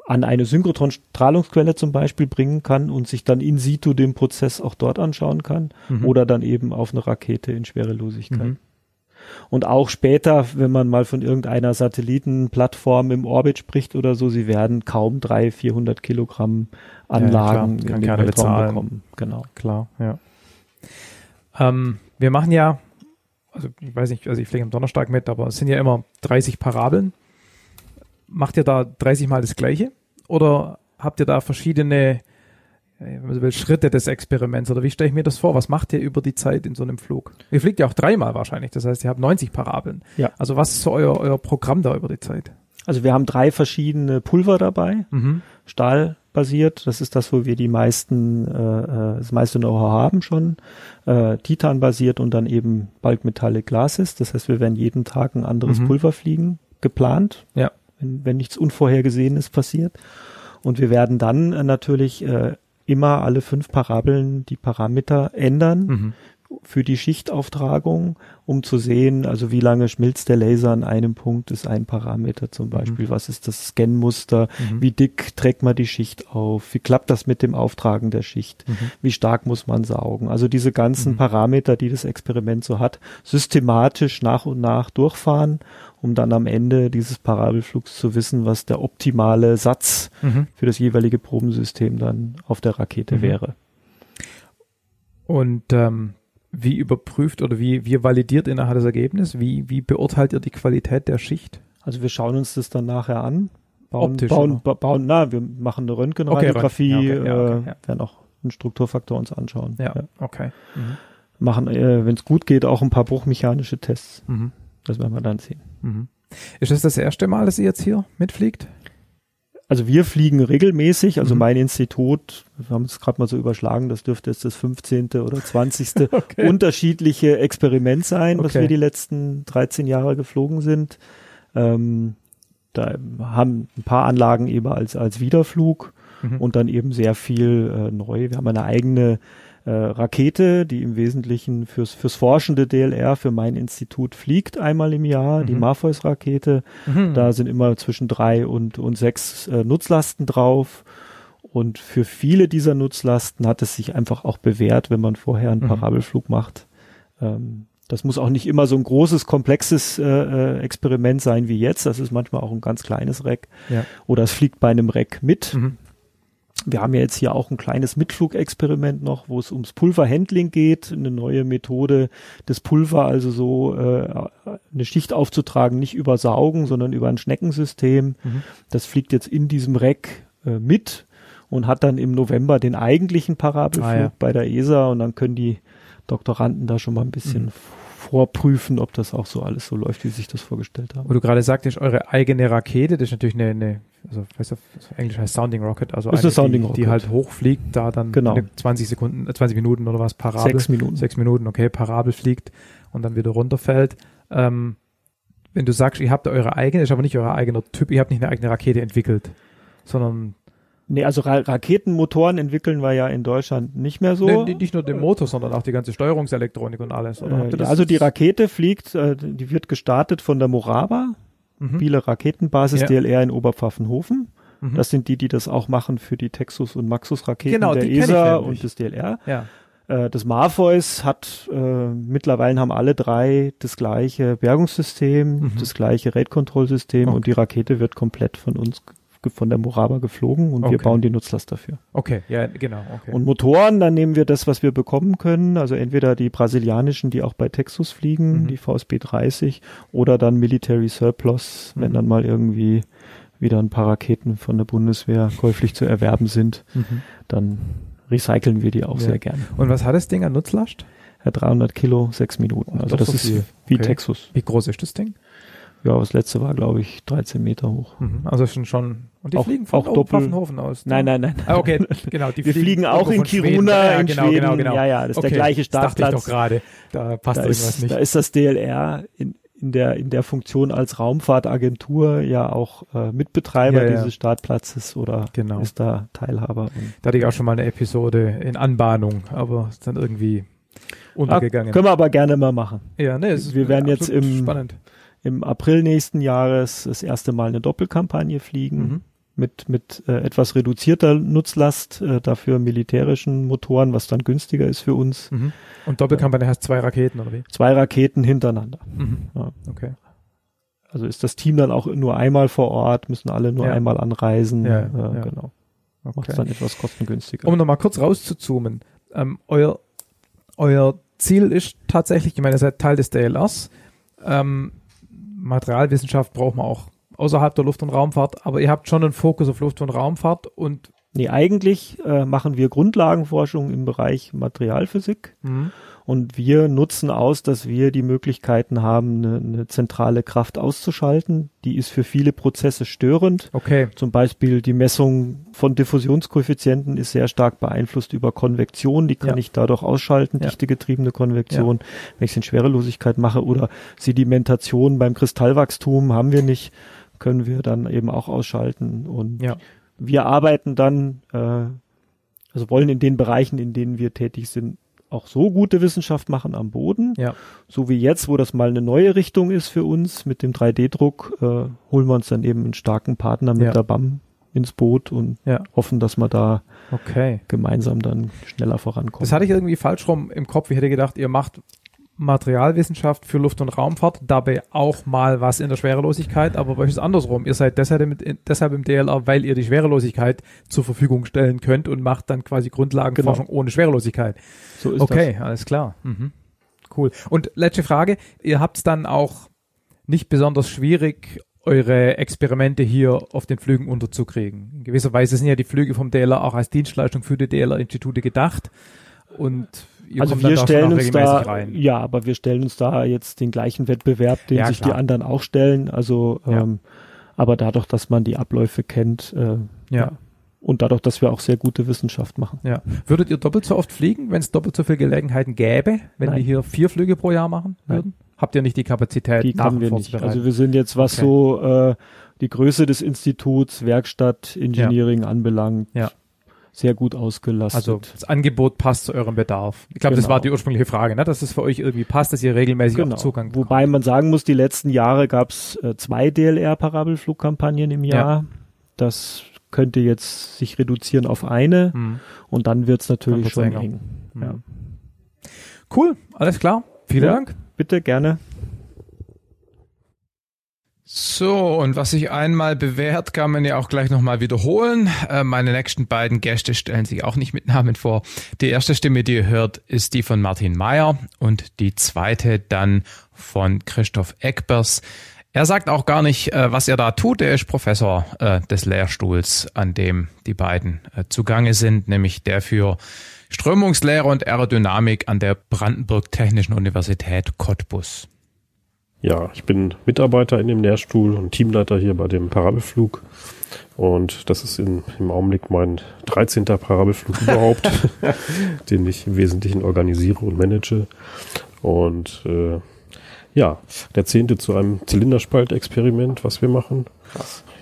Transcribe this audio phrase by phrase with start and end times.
[0.07, 4.75] an eine Synchrotron-Strahlungsquelle zum Beispiel bringen kann und sich dann in situ den Prozess auch
[4.75, 6.05] dort anschauen kann Mhm.
[6.05, 8.41] oder dann eben auf eine Rakete in Schwerelosigkeit.
[8.41, 8.57] Mhm.
[9.51, 14.47] Und auch später, wenn man mal von irgendeiner Satellitenplattform im Orbit spricht oder so, sie
[14.47, 16.69] werden kaum 300, 400 Kilogramm
[17.07, 18.69] Anlagen klar, kann in den Weltraum bezahlen.
[18.69, 19.03] bekommen.
[19.17, 19.43] Genau.
[19.55, 20.19] Klar, ja.
[21.61, 22.79] Ähm, wir machen ja,
[23.53, 26.05] also ich weiß nicht, also ich fliege am Donnerstag mit, aber es sind ja immer
[26.23, 27.13] 30 Parabeln.
[28.27, 29.93] Macht ihr da 30 Mal das Gleiche?
[30.29, 32.21] Oder habt ihr da verschiedene
[33.01, 34.71] äh, will, Schritte des Experiments?
[34.71, 35.55] Oder wie stelle ich mir das vor?
[35.55, 37.33] Was macht ihr über die Zeit in so einem Flug?
[37.51, 40.03] Ihr fliegt ja auch dreimal wahrscheinlich, das heißt, ihr habt 90 Parabeln.
[40.17, 40.31] Ja.
[40.39, 42.53] Also was ist so euer, euer Programm da über die Zeit?
[42.87, 45.43] Also wir haben drei verschiedene Pulver dabei, Mhm.
[46.31, 46.87] Stahlbasiert.
[46.87, 50.57] Das ist das, wo wir die meisten, äh, äh, das meiste Know-how haben schon.
[51.07, 54.15] Äh, Titan-basiert und dann eben Bulk-Metallic Glases.
[54.15, 55.87] Das heißt, wir werden jeden Tag ein anderes Mhm.
[55.87, 57.47] Pulver fliegen, geplant.
[57.55, 57.73] Ja.
[57.99, 59.93] wenn, wenn nichts Unvorhergesehenes passiert.
[60.63, 62.55] Und wir werden dann äh, natürlich äh,
[62.87, 66.13] immer alle fünf Parabeln die Parameter ändern Mhm.
[66.63, 71.53] Für die Schichtauftragung, um zu sehen, also wie lange schmilzt der Laser an einem Punkt,
[71.53, 73.09] ist ein Parameter zum Beispiel.
[73.09, 74.49] Was ist das Scanmuster?
[74.71, 74.83] Mhm.
[74.83, 76.75] Wie dick trägt man die Schicht auf?
[76.75, 78.69] Wie klappt das mit dem Auftragen der Schicht?
[78.69, 78.77] Mhm.
[79.01, 80.29] Wie stark muss man saugen?
[80.29, 81.17] Also diese ganzen Mhm.
[81.19, 85.61] Parameter, die das Experiment so hat, systematisch nach und nach durchfahren,
[86.03, 90.49] um dann am Ende dieses Parabelflugs zu wissen, was der optimale Satz Mhm.
[90.55, 93.23] für das jeweilige Probensystem dann auf der Rakete Mhm.
[93.23, 93.55] wäre.
[95.27, 96.15] Und ähm,
[96.53, 99.39] wie überprüft oder wie, wie validiert ihr nachher das Ergebnis?
[99.39, 101.61] Wie, wie beurteilt ihr die Qualität der Schicht?
[101.83, 103.51] Also wir schauen uns das dann nachher an.
[103.91, 107.57] Bauen, Optisch, bauen, ba bauen, na, wir machen eine Röntgenradiographie, Okay, Röntgen, ja, okay, ja,
[107.57, 107.77] okay, äh, ja.
[107.89, 109.77] werden auch einen Strukturfaktor uns anschauen.
[109.79, 110.53] Ja, okay.
[110.77, 110.97] Mhm.
[111.41, 114.23] Machen, äh, wenn es gut geht, auch ein paar bruchmechanische Tests.
[114.29, 114.53] Mhm.
[114.85, 115.61] Das werden wir dann sehen.
[115.83, 116.09] Mhm.
[116.61, 118.69] Ist das das erste Mal, dass ihr jetzt hier mitfliegt?
[119.71, 121.39] Also wir fliegen regelmäßig, also Mhm.
[121.39, 125.23] mein Institut, wir haben es gerade mal so überschlagen, das dürfte jetzt das 15.
[125.23, 126.09] oder 20.
[126.13, 126.47] Okay.
[126.49, 128.61] unterschiedliche Experiment sein, was Okay.
[128.63, 130.99] wir die letzten 13 Jahre geflogen sind.
[131.55, 132.17] Ähm,
[132.75, 135.93] da haben ein paar Anlagen eben als, als Wiederflug
[136.23, 136.37] Mhm.
[136.37, 138.29] und dann eben sehr viel äh, neu.
[138.29, 139.19] Wir haben eine eigene
[139.67, 145.05] äh, Rakete, die im Wesentlichen fürs, fürs forschende DLR, für mein Institut fliegt einmal im
[145.05, 145.61] Jahr, die Mhm.
[145.61, 146.63] Morpheus-Rakete.
[146.87, 147.15] Mhm.
[147.15, 150.85] Da sind immer zwischen drei und, und sechs äh, Nutzlasten drauf.
[151.43, 155.63] Und für viele dieser Nutzlasten hat es sich einfach auch bewährt, wenn man vorher einen
[155.63, 155.69] Mhm.
[155.69, 156.67] Parabelflug macht.
[157.21, 161.59] Ähm, das muss auch nicht immer so ein großes, komplexes äh, äh, Experiment sein wie
[161.59, 161.87] jetzt.
[161.87, 163.49] Das ist manchmal auch ein ganz kleines Reck.
[163.69, 163.85] Ja.
[164.07, 165.55] Oder es fliegt bei einem Reck mit.
[165.55, 165.77] Mhm.
[166.67, 170.93] Wir haben ja jetzt hier auch ein kleines Mitflugexperiment noch, wo es ums Pulverhandling geht,
[170.93, 172.11] eine neue Methode,
[172.47, 174.29] das Pulver also so äh,
[174.73, 178.15] eine Schicht aufzutragen, nicht über Saugen, sondern über ein Schneckensystem.
[178.23, 178.43] Mhm.
[178.71, 181.07] Das fliegt jetzt in diesem Reck äh, mit
[181.49, 184.13] und hat dann im November den eigentlichen Parabelflug Ah, ja.
[184.19, 185.59] bei der ESA und dann können die
[186.07, 187.53] Doktoranden da schon mal ein bisschen Mhm.
[187.99, 191.09] vorprüfen, ob das auch so alles so läuft, wie sie sich das vorgestellt haben.
[191.09, 194.57] Wo du gerade sagtest, eure eigene Rakete, das ist natürlich eine, eine also weißt du,
[194.97, 196.89] Englisch heißt Sounding Rocket, also eine, Sounding die, die Rocket.
[196.89, 198.35] halt hochfliegt, da dann Genau.
[198.35, 200.97] eine 20 Sekunden, äh, 20 Minuten oder was Parabel, Sechs Minuten.
[200.97, 202.51] sechs Minuten, okay, Parabel fliegt
[202.93, 203.97] und dann wieder runterfällt.
[204.31, 204.77] Ähm,
[205.53, 208.11] wenn du sagst, ihr habt eure eigene, ist aber nicht euer eigener Typ, ihr habt
[208.11, 209.31] nicht eine eigene Rakete entwickelt,
[209.85, 210.35] sondern
[210.93, 214.43] Nee, also Ra Raketenmotoren entwickeln wir ja in Deutschland nicht mehr so.
[214.45, 217.23] nee, nicht nur den Motor, sondern auch die ganze Steuerungselektronik und alles.
[217.23, 221.13] Äh, also die Rakete fliegt, äh, die wird gestartet von der Morava,
[221.61, 221.79] Mhm.
[221.79, 222.87] Biele Raketenbasis Ja.
[222.89, 224.29] DLR in Oberpfaffenhofen.
[224.61, 224.75] Mhm.
[224.75, 227.89] Das sind die, die das auch machen für die Texus und Maxus Raketen Genau, der
[227.91, 228.49] ESA nämlich.
[228.49, 229.19] und des DLR.
[229.27, 229.47] ja.
[229.89, 235.53] Äh, das Marfois hat äh, mittlerweile haben alle drei das gleiche Bergungssystem, Mhm.
[235.59, 237.17] das gleiche Rate-Control-System Okay.
[237.17, 238.83] und die Rakete wird komplett von uns
[239.29, 240.83] von der Morava geflogen und wir Okay.
[240.85, 241.79] bauen die Nutzlast dafür.
[241.93, 243.13] Okay, ja, genau, okay.
[243.13, 247.23] Und Motoren, dann nehmen wir das, was wir bekommen können, also entweder die brasilianischen, die
[247.23, 248.47] auch bei Texas fliegen, Mhm.
[248.47, 249.61] die VSB 30,
[249.93, 251.95] oder dann Military Surplus, wenn Mhm.
[251.95, 252.81] dann mal irgendwie
[253.39, 257.03] wieder ein paar Raketen von der Bundeswehr käuflich zu erwerben sind, Mhm.
[257.29, 257.59] dann
[258.11, 259.07] recyceln wir die auch Ja.
[259.09, 259.45] sehr gern.
[259.57, 260.85] Und was hat das Ding an Nutzlast?
[261.25, 262.79] Ja, 300 Kilo, sechs Minuten.
[262.79, 263.83] Oh, Also das so ist wie Okay.
[263.85, 264.31] Texas.
[264.33, 265.15] Wie groß ist das Ding?
[265.83, 267.99] Ja, das letzte war, glaube ich, 13 Meter hoch.
[268.01, 268.21] Mhm.
[268.25, 269.05] Also schon schon.
[269.23, 270.85] Und die Auch- fliegen von auch Pfaffenhofen aus.
[270.87, 271.35] Nein, nein, nein.
[271.47, 271.79] Ah, okay,
[272.11, 272.31] genau.
[272.33, 273.45] Die Wir fliegen auch irgendwo in.
[273.45, 274.41] Kiruna Ja, in genau, Schweden.
[274.43, 274.75] Genau, genau.
[274.75, 276.25] Ja, ja, das ist der gleiche Das dachte ich Startplatz.
[276.25, 276.63] doch gerade.
[276.93, 277.95] Da passt da irgendwas ist, nicht.
[277.95, 283.13] da ist das DLR in, in der in der Funktion als Raumfahrtagentur ja auch äh,
[283.13, 283.97] Mitbetreiber Ja, ja.
[283.97, 285.61] dieses Startplatzes oder Genau.
[285.61, 286.71] ist da Teilhaber.
[287.03, 290.95] Da hatte ich auch schon mal eine Episode in Anbahnung, aber ist dann irgendwie ah,
[291.15, 291.73] untergegangen.
[291.73, 292.81] können wir aber gerne mal machen.
[292.99, 294.75] ja, nee, es ist Wir werden jetzt im- spannend.
[295.23, 299.01] Im April nächsten Jahres das erste Mal eine Doppelkampagne fliegen Mhm.
[299.37, 304.95] mit mit äh, etwas reduzierter Nutzlast, äh, dafür militärischen Motoren, was dann günstiger ist für
[304.95, 305.31] uns.
[305.31, 305.53] Mhm.
[305.87, 307.43] Und Doppelkampagne heißt zwei Raketen oder wie?
[307.51, 308.79] Zwei Raketen hintereinander.
[308.97, 309.29] Mhm.
[309.35, 309.53] Ja.
[309.69, 309.93] Okay.
[310.91, 313.73] Also ist das Team dann auch nur einmal vor Ort, müssen alle nur Ja.
[313.73, 314.65] einmal anreisen.
[314.65, 315.21] Ja, äh, ja.
[315.23, 315.53] Genau.
[316.03, 316.31] Macht okay.
[316.31, 317.47] es dann etwas kostengünstiger.
[317.47, 318.81] Um nochmal kurz rauszuzoomen.
[319.15, 319.81] Ähm, euer,
[320.57, 323.71] euer Ziel ist tatsächlich, ich meine, ihr seid Teil des DLRs.
[324.25, 324.73] Ähm,
[325.41, 329.49] Materialwissenschaft braucht man auch außerhalb der Luft- und Raumfahrt, aber ihr habt schon einen Fokus
[329.49, 335.37] auf Luft- und Raumfahrt und Nee, eigentlich äh, machen wir Grundlagenforschung im Bereich Materialphysik
[336.11, 341.51] und wir nutzen aus, dass wir die Möglichkeiten haben, eine, eine zentrale Kraft auszuschalten.
[341.65, 343.49] Die ist für viele Prozesse störend.
[343.53, 349.07] okay, Zum Beispiel die Messung von Diffusionskoeffizienten ist sehr stark beeinflusst über Konvektion.
[349.07, 349.37] Die kann Ja.
[349.37, 350.49] ich dadurch ausschalten, Ja.
[350.49, 351.79] dichtegetriebene Konvektion.
[352.19, 356.73] Wenn ich es in Schwerelosigkeit mache oder Sedimentation beim Kristallwachstum haben wir nicht,
[357.21, 359.07] können wir dann eben auch ausschalten.
[359.07, 359.57] Und ja,
[359.97, 361.39] wir arbeiten dann, äh,
[362.53, 364.77] also wollen in den Bereichen, in denen wir tätig sind,
[365.11, 367.15] auch so gute Wissenschaft machen am Boden.
[367.17, 367.35] ja,
[367.69, 371.37] So wie jetzt, wo das mal eine neue Richtung ist für uns mit dem 3D-Druck,
[371.41, 371.45] äh,
[371.91, 373.73] holen wir uns dann eben einen starken Partner mit Ja.
[373.73, 374.21] der BAM
[374.53, 377.41] ins Boot und ja, hoffen, dass wir da okay.
[377.49, 379.23] gemeinsam dann schneller vorankommen.
[379.25, 380.71] Das hatte ich irgendwie falsch rum im Kopf.
[380.71, 381.61] Ich hätte gedacht, ihr macht
[382.21, 386.91] Materialwissenschaft für Luft- und Raumfahrt, dabei auch mal was in der Schwerelosigkeit, aber bei euch
[386.91, 387.47] ist andersrum.
[387.47, 391.89] Ihr seid deshalb, mit, deshalb im DLR, weil ihr die Schwerelosigkeit zur Verfügung stellen könnt
[391.89, 394.37] und macht dann quasi Grundlagenforschung ohne Schwerelosigkeit.
[394.79, 395.95] so ist Okay, alles klar.
[396.03, 396.33] Mhm.
[396.95, 397.11] Cool.
[397.31, 399.49] Und letzte Frage, ihr habt es dann auch
[400.07, 404.73] nicht besonders schwierig, eure Experimente hier auf den Flügen unterzukriegen.
[404.75, 408.21] In gewisser Weise sind ja die Flüge vom DLR auch als Dienstleistung für die DLR-Institute
[408.21, 408.71] gedacht
[409.39, 409.69] und
[410.11, 410.21] ihr.
[410.23, 411.75] Also kommt dann wir da stellen uns da, rein.
[411.75, 414.93] ja, aber wir stellen uns da jetzt den gleichen Wettbewerb, den Ja, sich klar.
[414.95, 415.89] die anderen auch stellen.
[415.89, 416.61] Also Ja.
[416.63, 416.81] ähm,
[417.37, 419.57] Aber dadurch, dass man die Abläufe kennt, äh,
[419.89, 420.13] Ja.
[420.61, 422.61] und dadurch, dass wir auch sehr gute Wissenschaft machen.
[422.65, 422.83] Ja.
[423.07, 426.37] Würdet ihr doppelt so oft fliegen, wenn es doppelt so viele Gelegenheiten gäbe, wenn Nein.
[426.37, 427.97] wir hier vier Flüge pro Jahr machen Nein.
[427.97, 428.15] würden?
[428.37, 430.15] Habt ihr nicht die Kapazität, Die und wir nicht.
[430.15, 431.23] Also wir sind jetzt, was Okay.
[431.27, 431.95] so äh,
[432.43, 436.11] die Größe des Instituts, Werkstatt, Engineering anbelangt, Ja.
[436.73, 437.77] Sehr gut ausgelastet.
[437.77, 439.87] Also das Angebot passt zu eurem Bedarf.
[439.93, 440.35] Ich glaube, das Genau.
[440.35, 441.25] war die ursprüngliche Frage, ne?
[441.25, 443.17] dass es für euch irgendwie passt, dass ihr regelmäßig genau.
[443.17, 448.05] auch Zugang Wobei man sagen muss, die letzten Jahre gab es äh, zwei DLR-Parabelflugkampagnen im
[448.05, 448.45] Jahr.
[448.97, 452.21] Das könnte jetzt sich reduzieren auf eine Hm.
[452.49, 454.01] und dann wird es natürlich schon eng.
[454.35, 454.43] Hm.
[454.43, 454.55] Ja.
[455.95, 456.85] Cool, alles klar.
[457.07, 457.33] Vielen Ja.
[457.35, 457.55] Dank.
[457.77, 458.39] Bitte gerne.
[461.13, 465.11] So, und was sich einmal bewährt, kann man ja auch gleich nochmal wiederholen.
[465.29, 468.23] Äh, meine nächsten beiden Gäste stellen sich auch nicht mit Namen vor.
[468.61, 473.03] Die erste Stimme, die ihr hört, ist die von Martin Mayer und die zweite dann
[473.33, 475.03] von Christoph Eckbers.
[475.53, 477.43] Er sagt auch gar nicht, äh, was er da tut.
[477.43, 482.63] Er ist Professor äh, des Lehrstuhls, an dem die beiden äh, zugange sind, nämlich der
[482.63, 482.99] für
[483.49, 488.30] Strömungslehre und Aerodynamik an der Brandenburg Technischen Universität Cottbus.
[489.23, 493.23] Ja, ich bin Mitarbeiter in dem Lehrstuhl und Teamleiter hier bei dem Parabelflug.
[493.97, 496.65] Und das ist in, im Augenblick mein 13.
[496.65, 497.91] Parabelflug überhaupt,
[498.91, 501.07] den ich im Wesentlichen organisiere und manage.
[501.83, 502.81] Und äh,
[503.55, 503.79] ja,
[504.15, 507.07] der zehnte zu einem Zylinderspaltexperiment, was wir machen.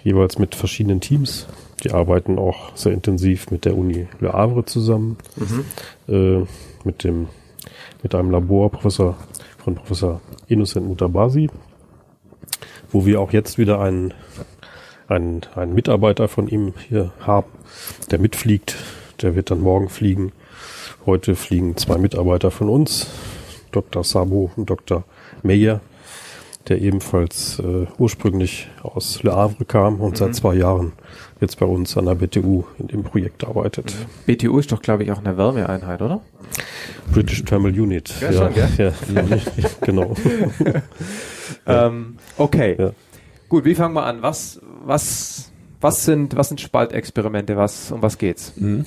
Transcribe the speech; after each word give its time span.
Jeweils 0.02 0.38
mit 0.38 0.54
verschiedenen 0.54 1.00
Teams. 1.00 1.46
Die 1.84 1.92
arbeiten 1.92 2.38
auch 2.38 2.74
sehr 2.74 2.92
intensiv 2.92 3.52
mit 3.52 3.64
der 3.64 3.76
Uni 3.76 4.08
Le 4.18 4.32
Havre 4.32 4.64
zusammen. 4.64 5.18
Äh, 6.08 6.40
mit 6.84 7.04
dem 7.04 7.28
mit 8.02 8.14
einem 8.14 8.30
Labor 8.30 8.70
Professor 8.70 9.16
von 9.68 9.74
Professor 9.74 10.22
Innocent 10.46 10.86
Mutabasi, 10.86 11.50
wo 12.90 13.04
wir 13.04 13.20
auch 13.20 13.34
jetzt 13.34 13.58
wieder 13.58 13.80
einen, 13.80 14.14
einen, 15.08 15.42
einen 15.56 15.74
Mitarbeiter 15.74 16.26
von 16.26 16.48
ihm 16.48 16.72
hier 16.88 17.12
haben, 17.20 17.48
der 18.10 18.18
mitfliegt. 18.18 18.76
Der 19.20 19.36
wird 19.36 19.50
dann 19.50 19.60
morgen 19.60 19.90
fliegen. 19.90 20.32
Heute 21.04 21.34
fliegen 21.34 21.76
zwei 21.76 21.98
Mitarbeiter 21.98 22.50
von 22.50 22.70
uns, 22.70 23.08
Dr. 23.70 24.04
Sabo 24.04 24.50
und 24.56 24.70
Dr. 24.70 25.04
Meyer, 25.42 25.82
der 26.68 26.80
ebenfalls 26.80 27.58
äh, 27.58 27.86
ursprünglich 27.98 28.68
aus 28.82 29.22
Le 29.22 29.34
Havre 29.34 29.64
kam 29.64 30.00
und 30.00 30.16
seit 30.16 30.34
zwei 30.34 30.54
Jahren 30.54 30.92
jetzt 31.40 31.58
bei 31.58 31.66
uns 31.66 31.96
an 31.96 32.06
der 32.06 32.14
BTU 32.14 32.64
in 32.78 32.88
dem 32.88 33.02
Projekt 33.02 33.44
arbeitet. 33.46 33.94
BTU 34.26 34.58
ist 34.58 34.72
doch, 34.72 34.82
glaube 34.82 35.04
ich, 35.04 35.12
auch 35.12 35.18
eine 35.18 35.36
Wärmeeinheit, 35.36 36.02
oder? 36.02 36.20
British 37.12 37.44
Thermal 37.44 37.78
Unit. 37.78 38.12
Ja, 38.20 38.32
schon, 38.32 38.54
gell? 38.54 38.68
ja, 38.78 38.92
genau. 39.80 40.14
Ähm, 41.66 42.16
okay. 42.36 42.76
Ja. 42.78 42.92
Gut, 43.48 43.64
wie 43.64 43.74
fangen 43.74 43.94
wir 43.94 44.04
an? 44.04 44.22
Was, 44.22 44.60
was, 44.84 45.50
was 45.80 46.04
sind, 46.04 46.36
was 46.36 46.48
sind 46.48 46.60
Spaltexperimente? 46.60 47.56
Was, 47.56 47.92
um 47.92 48.02
was 48.02 48.18
geht's? 48.18 48.52
Mhm. 48.56 48.84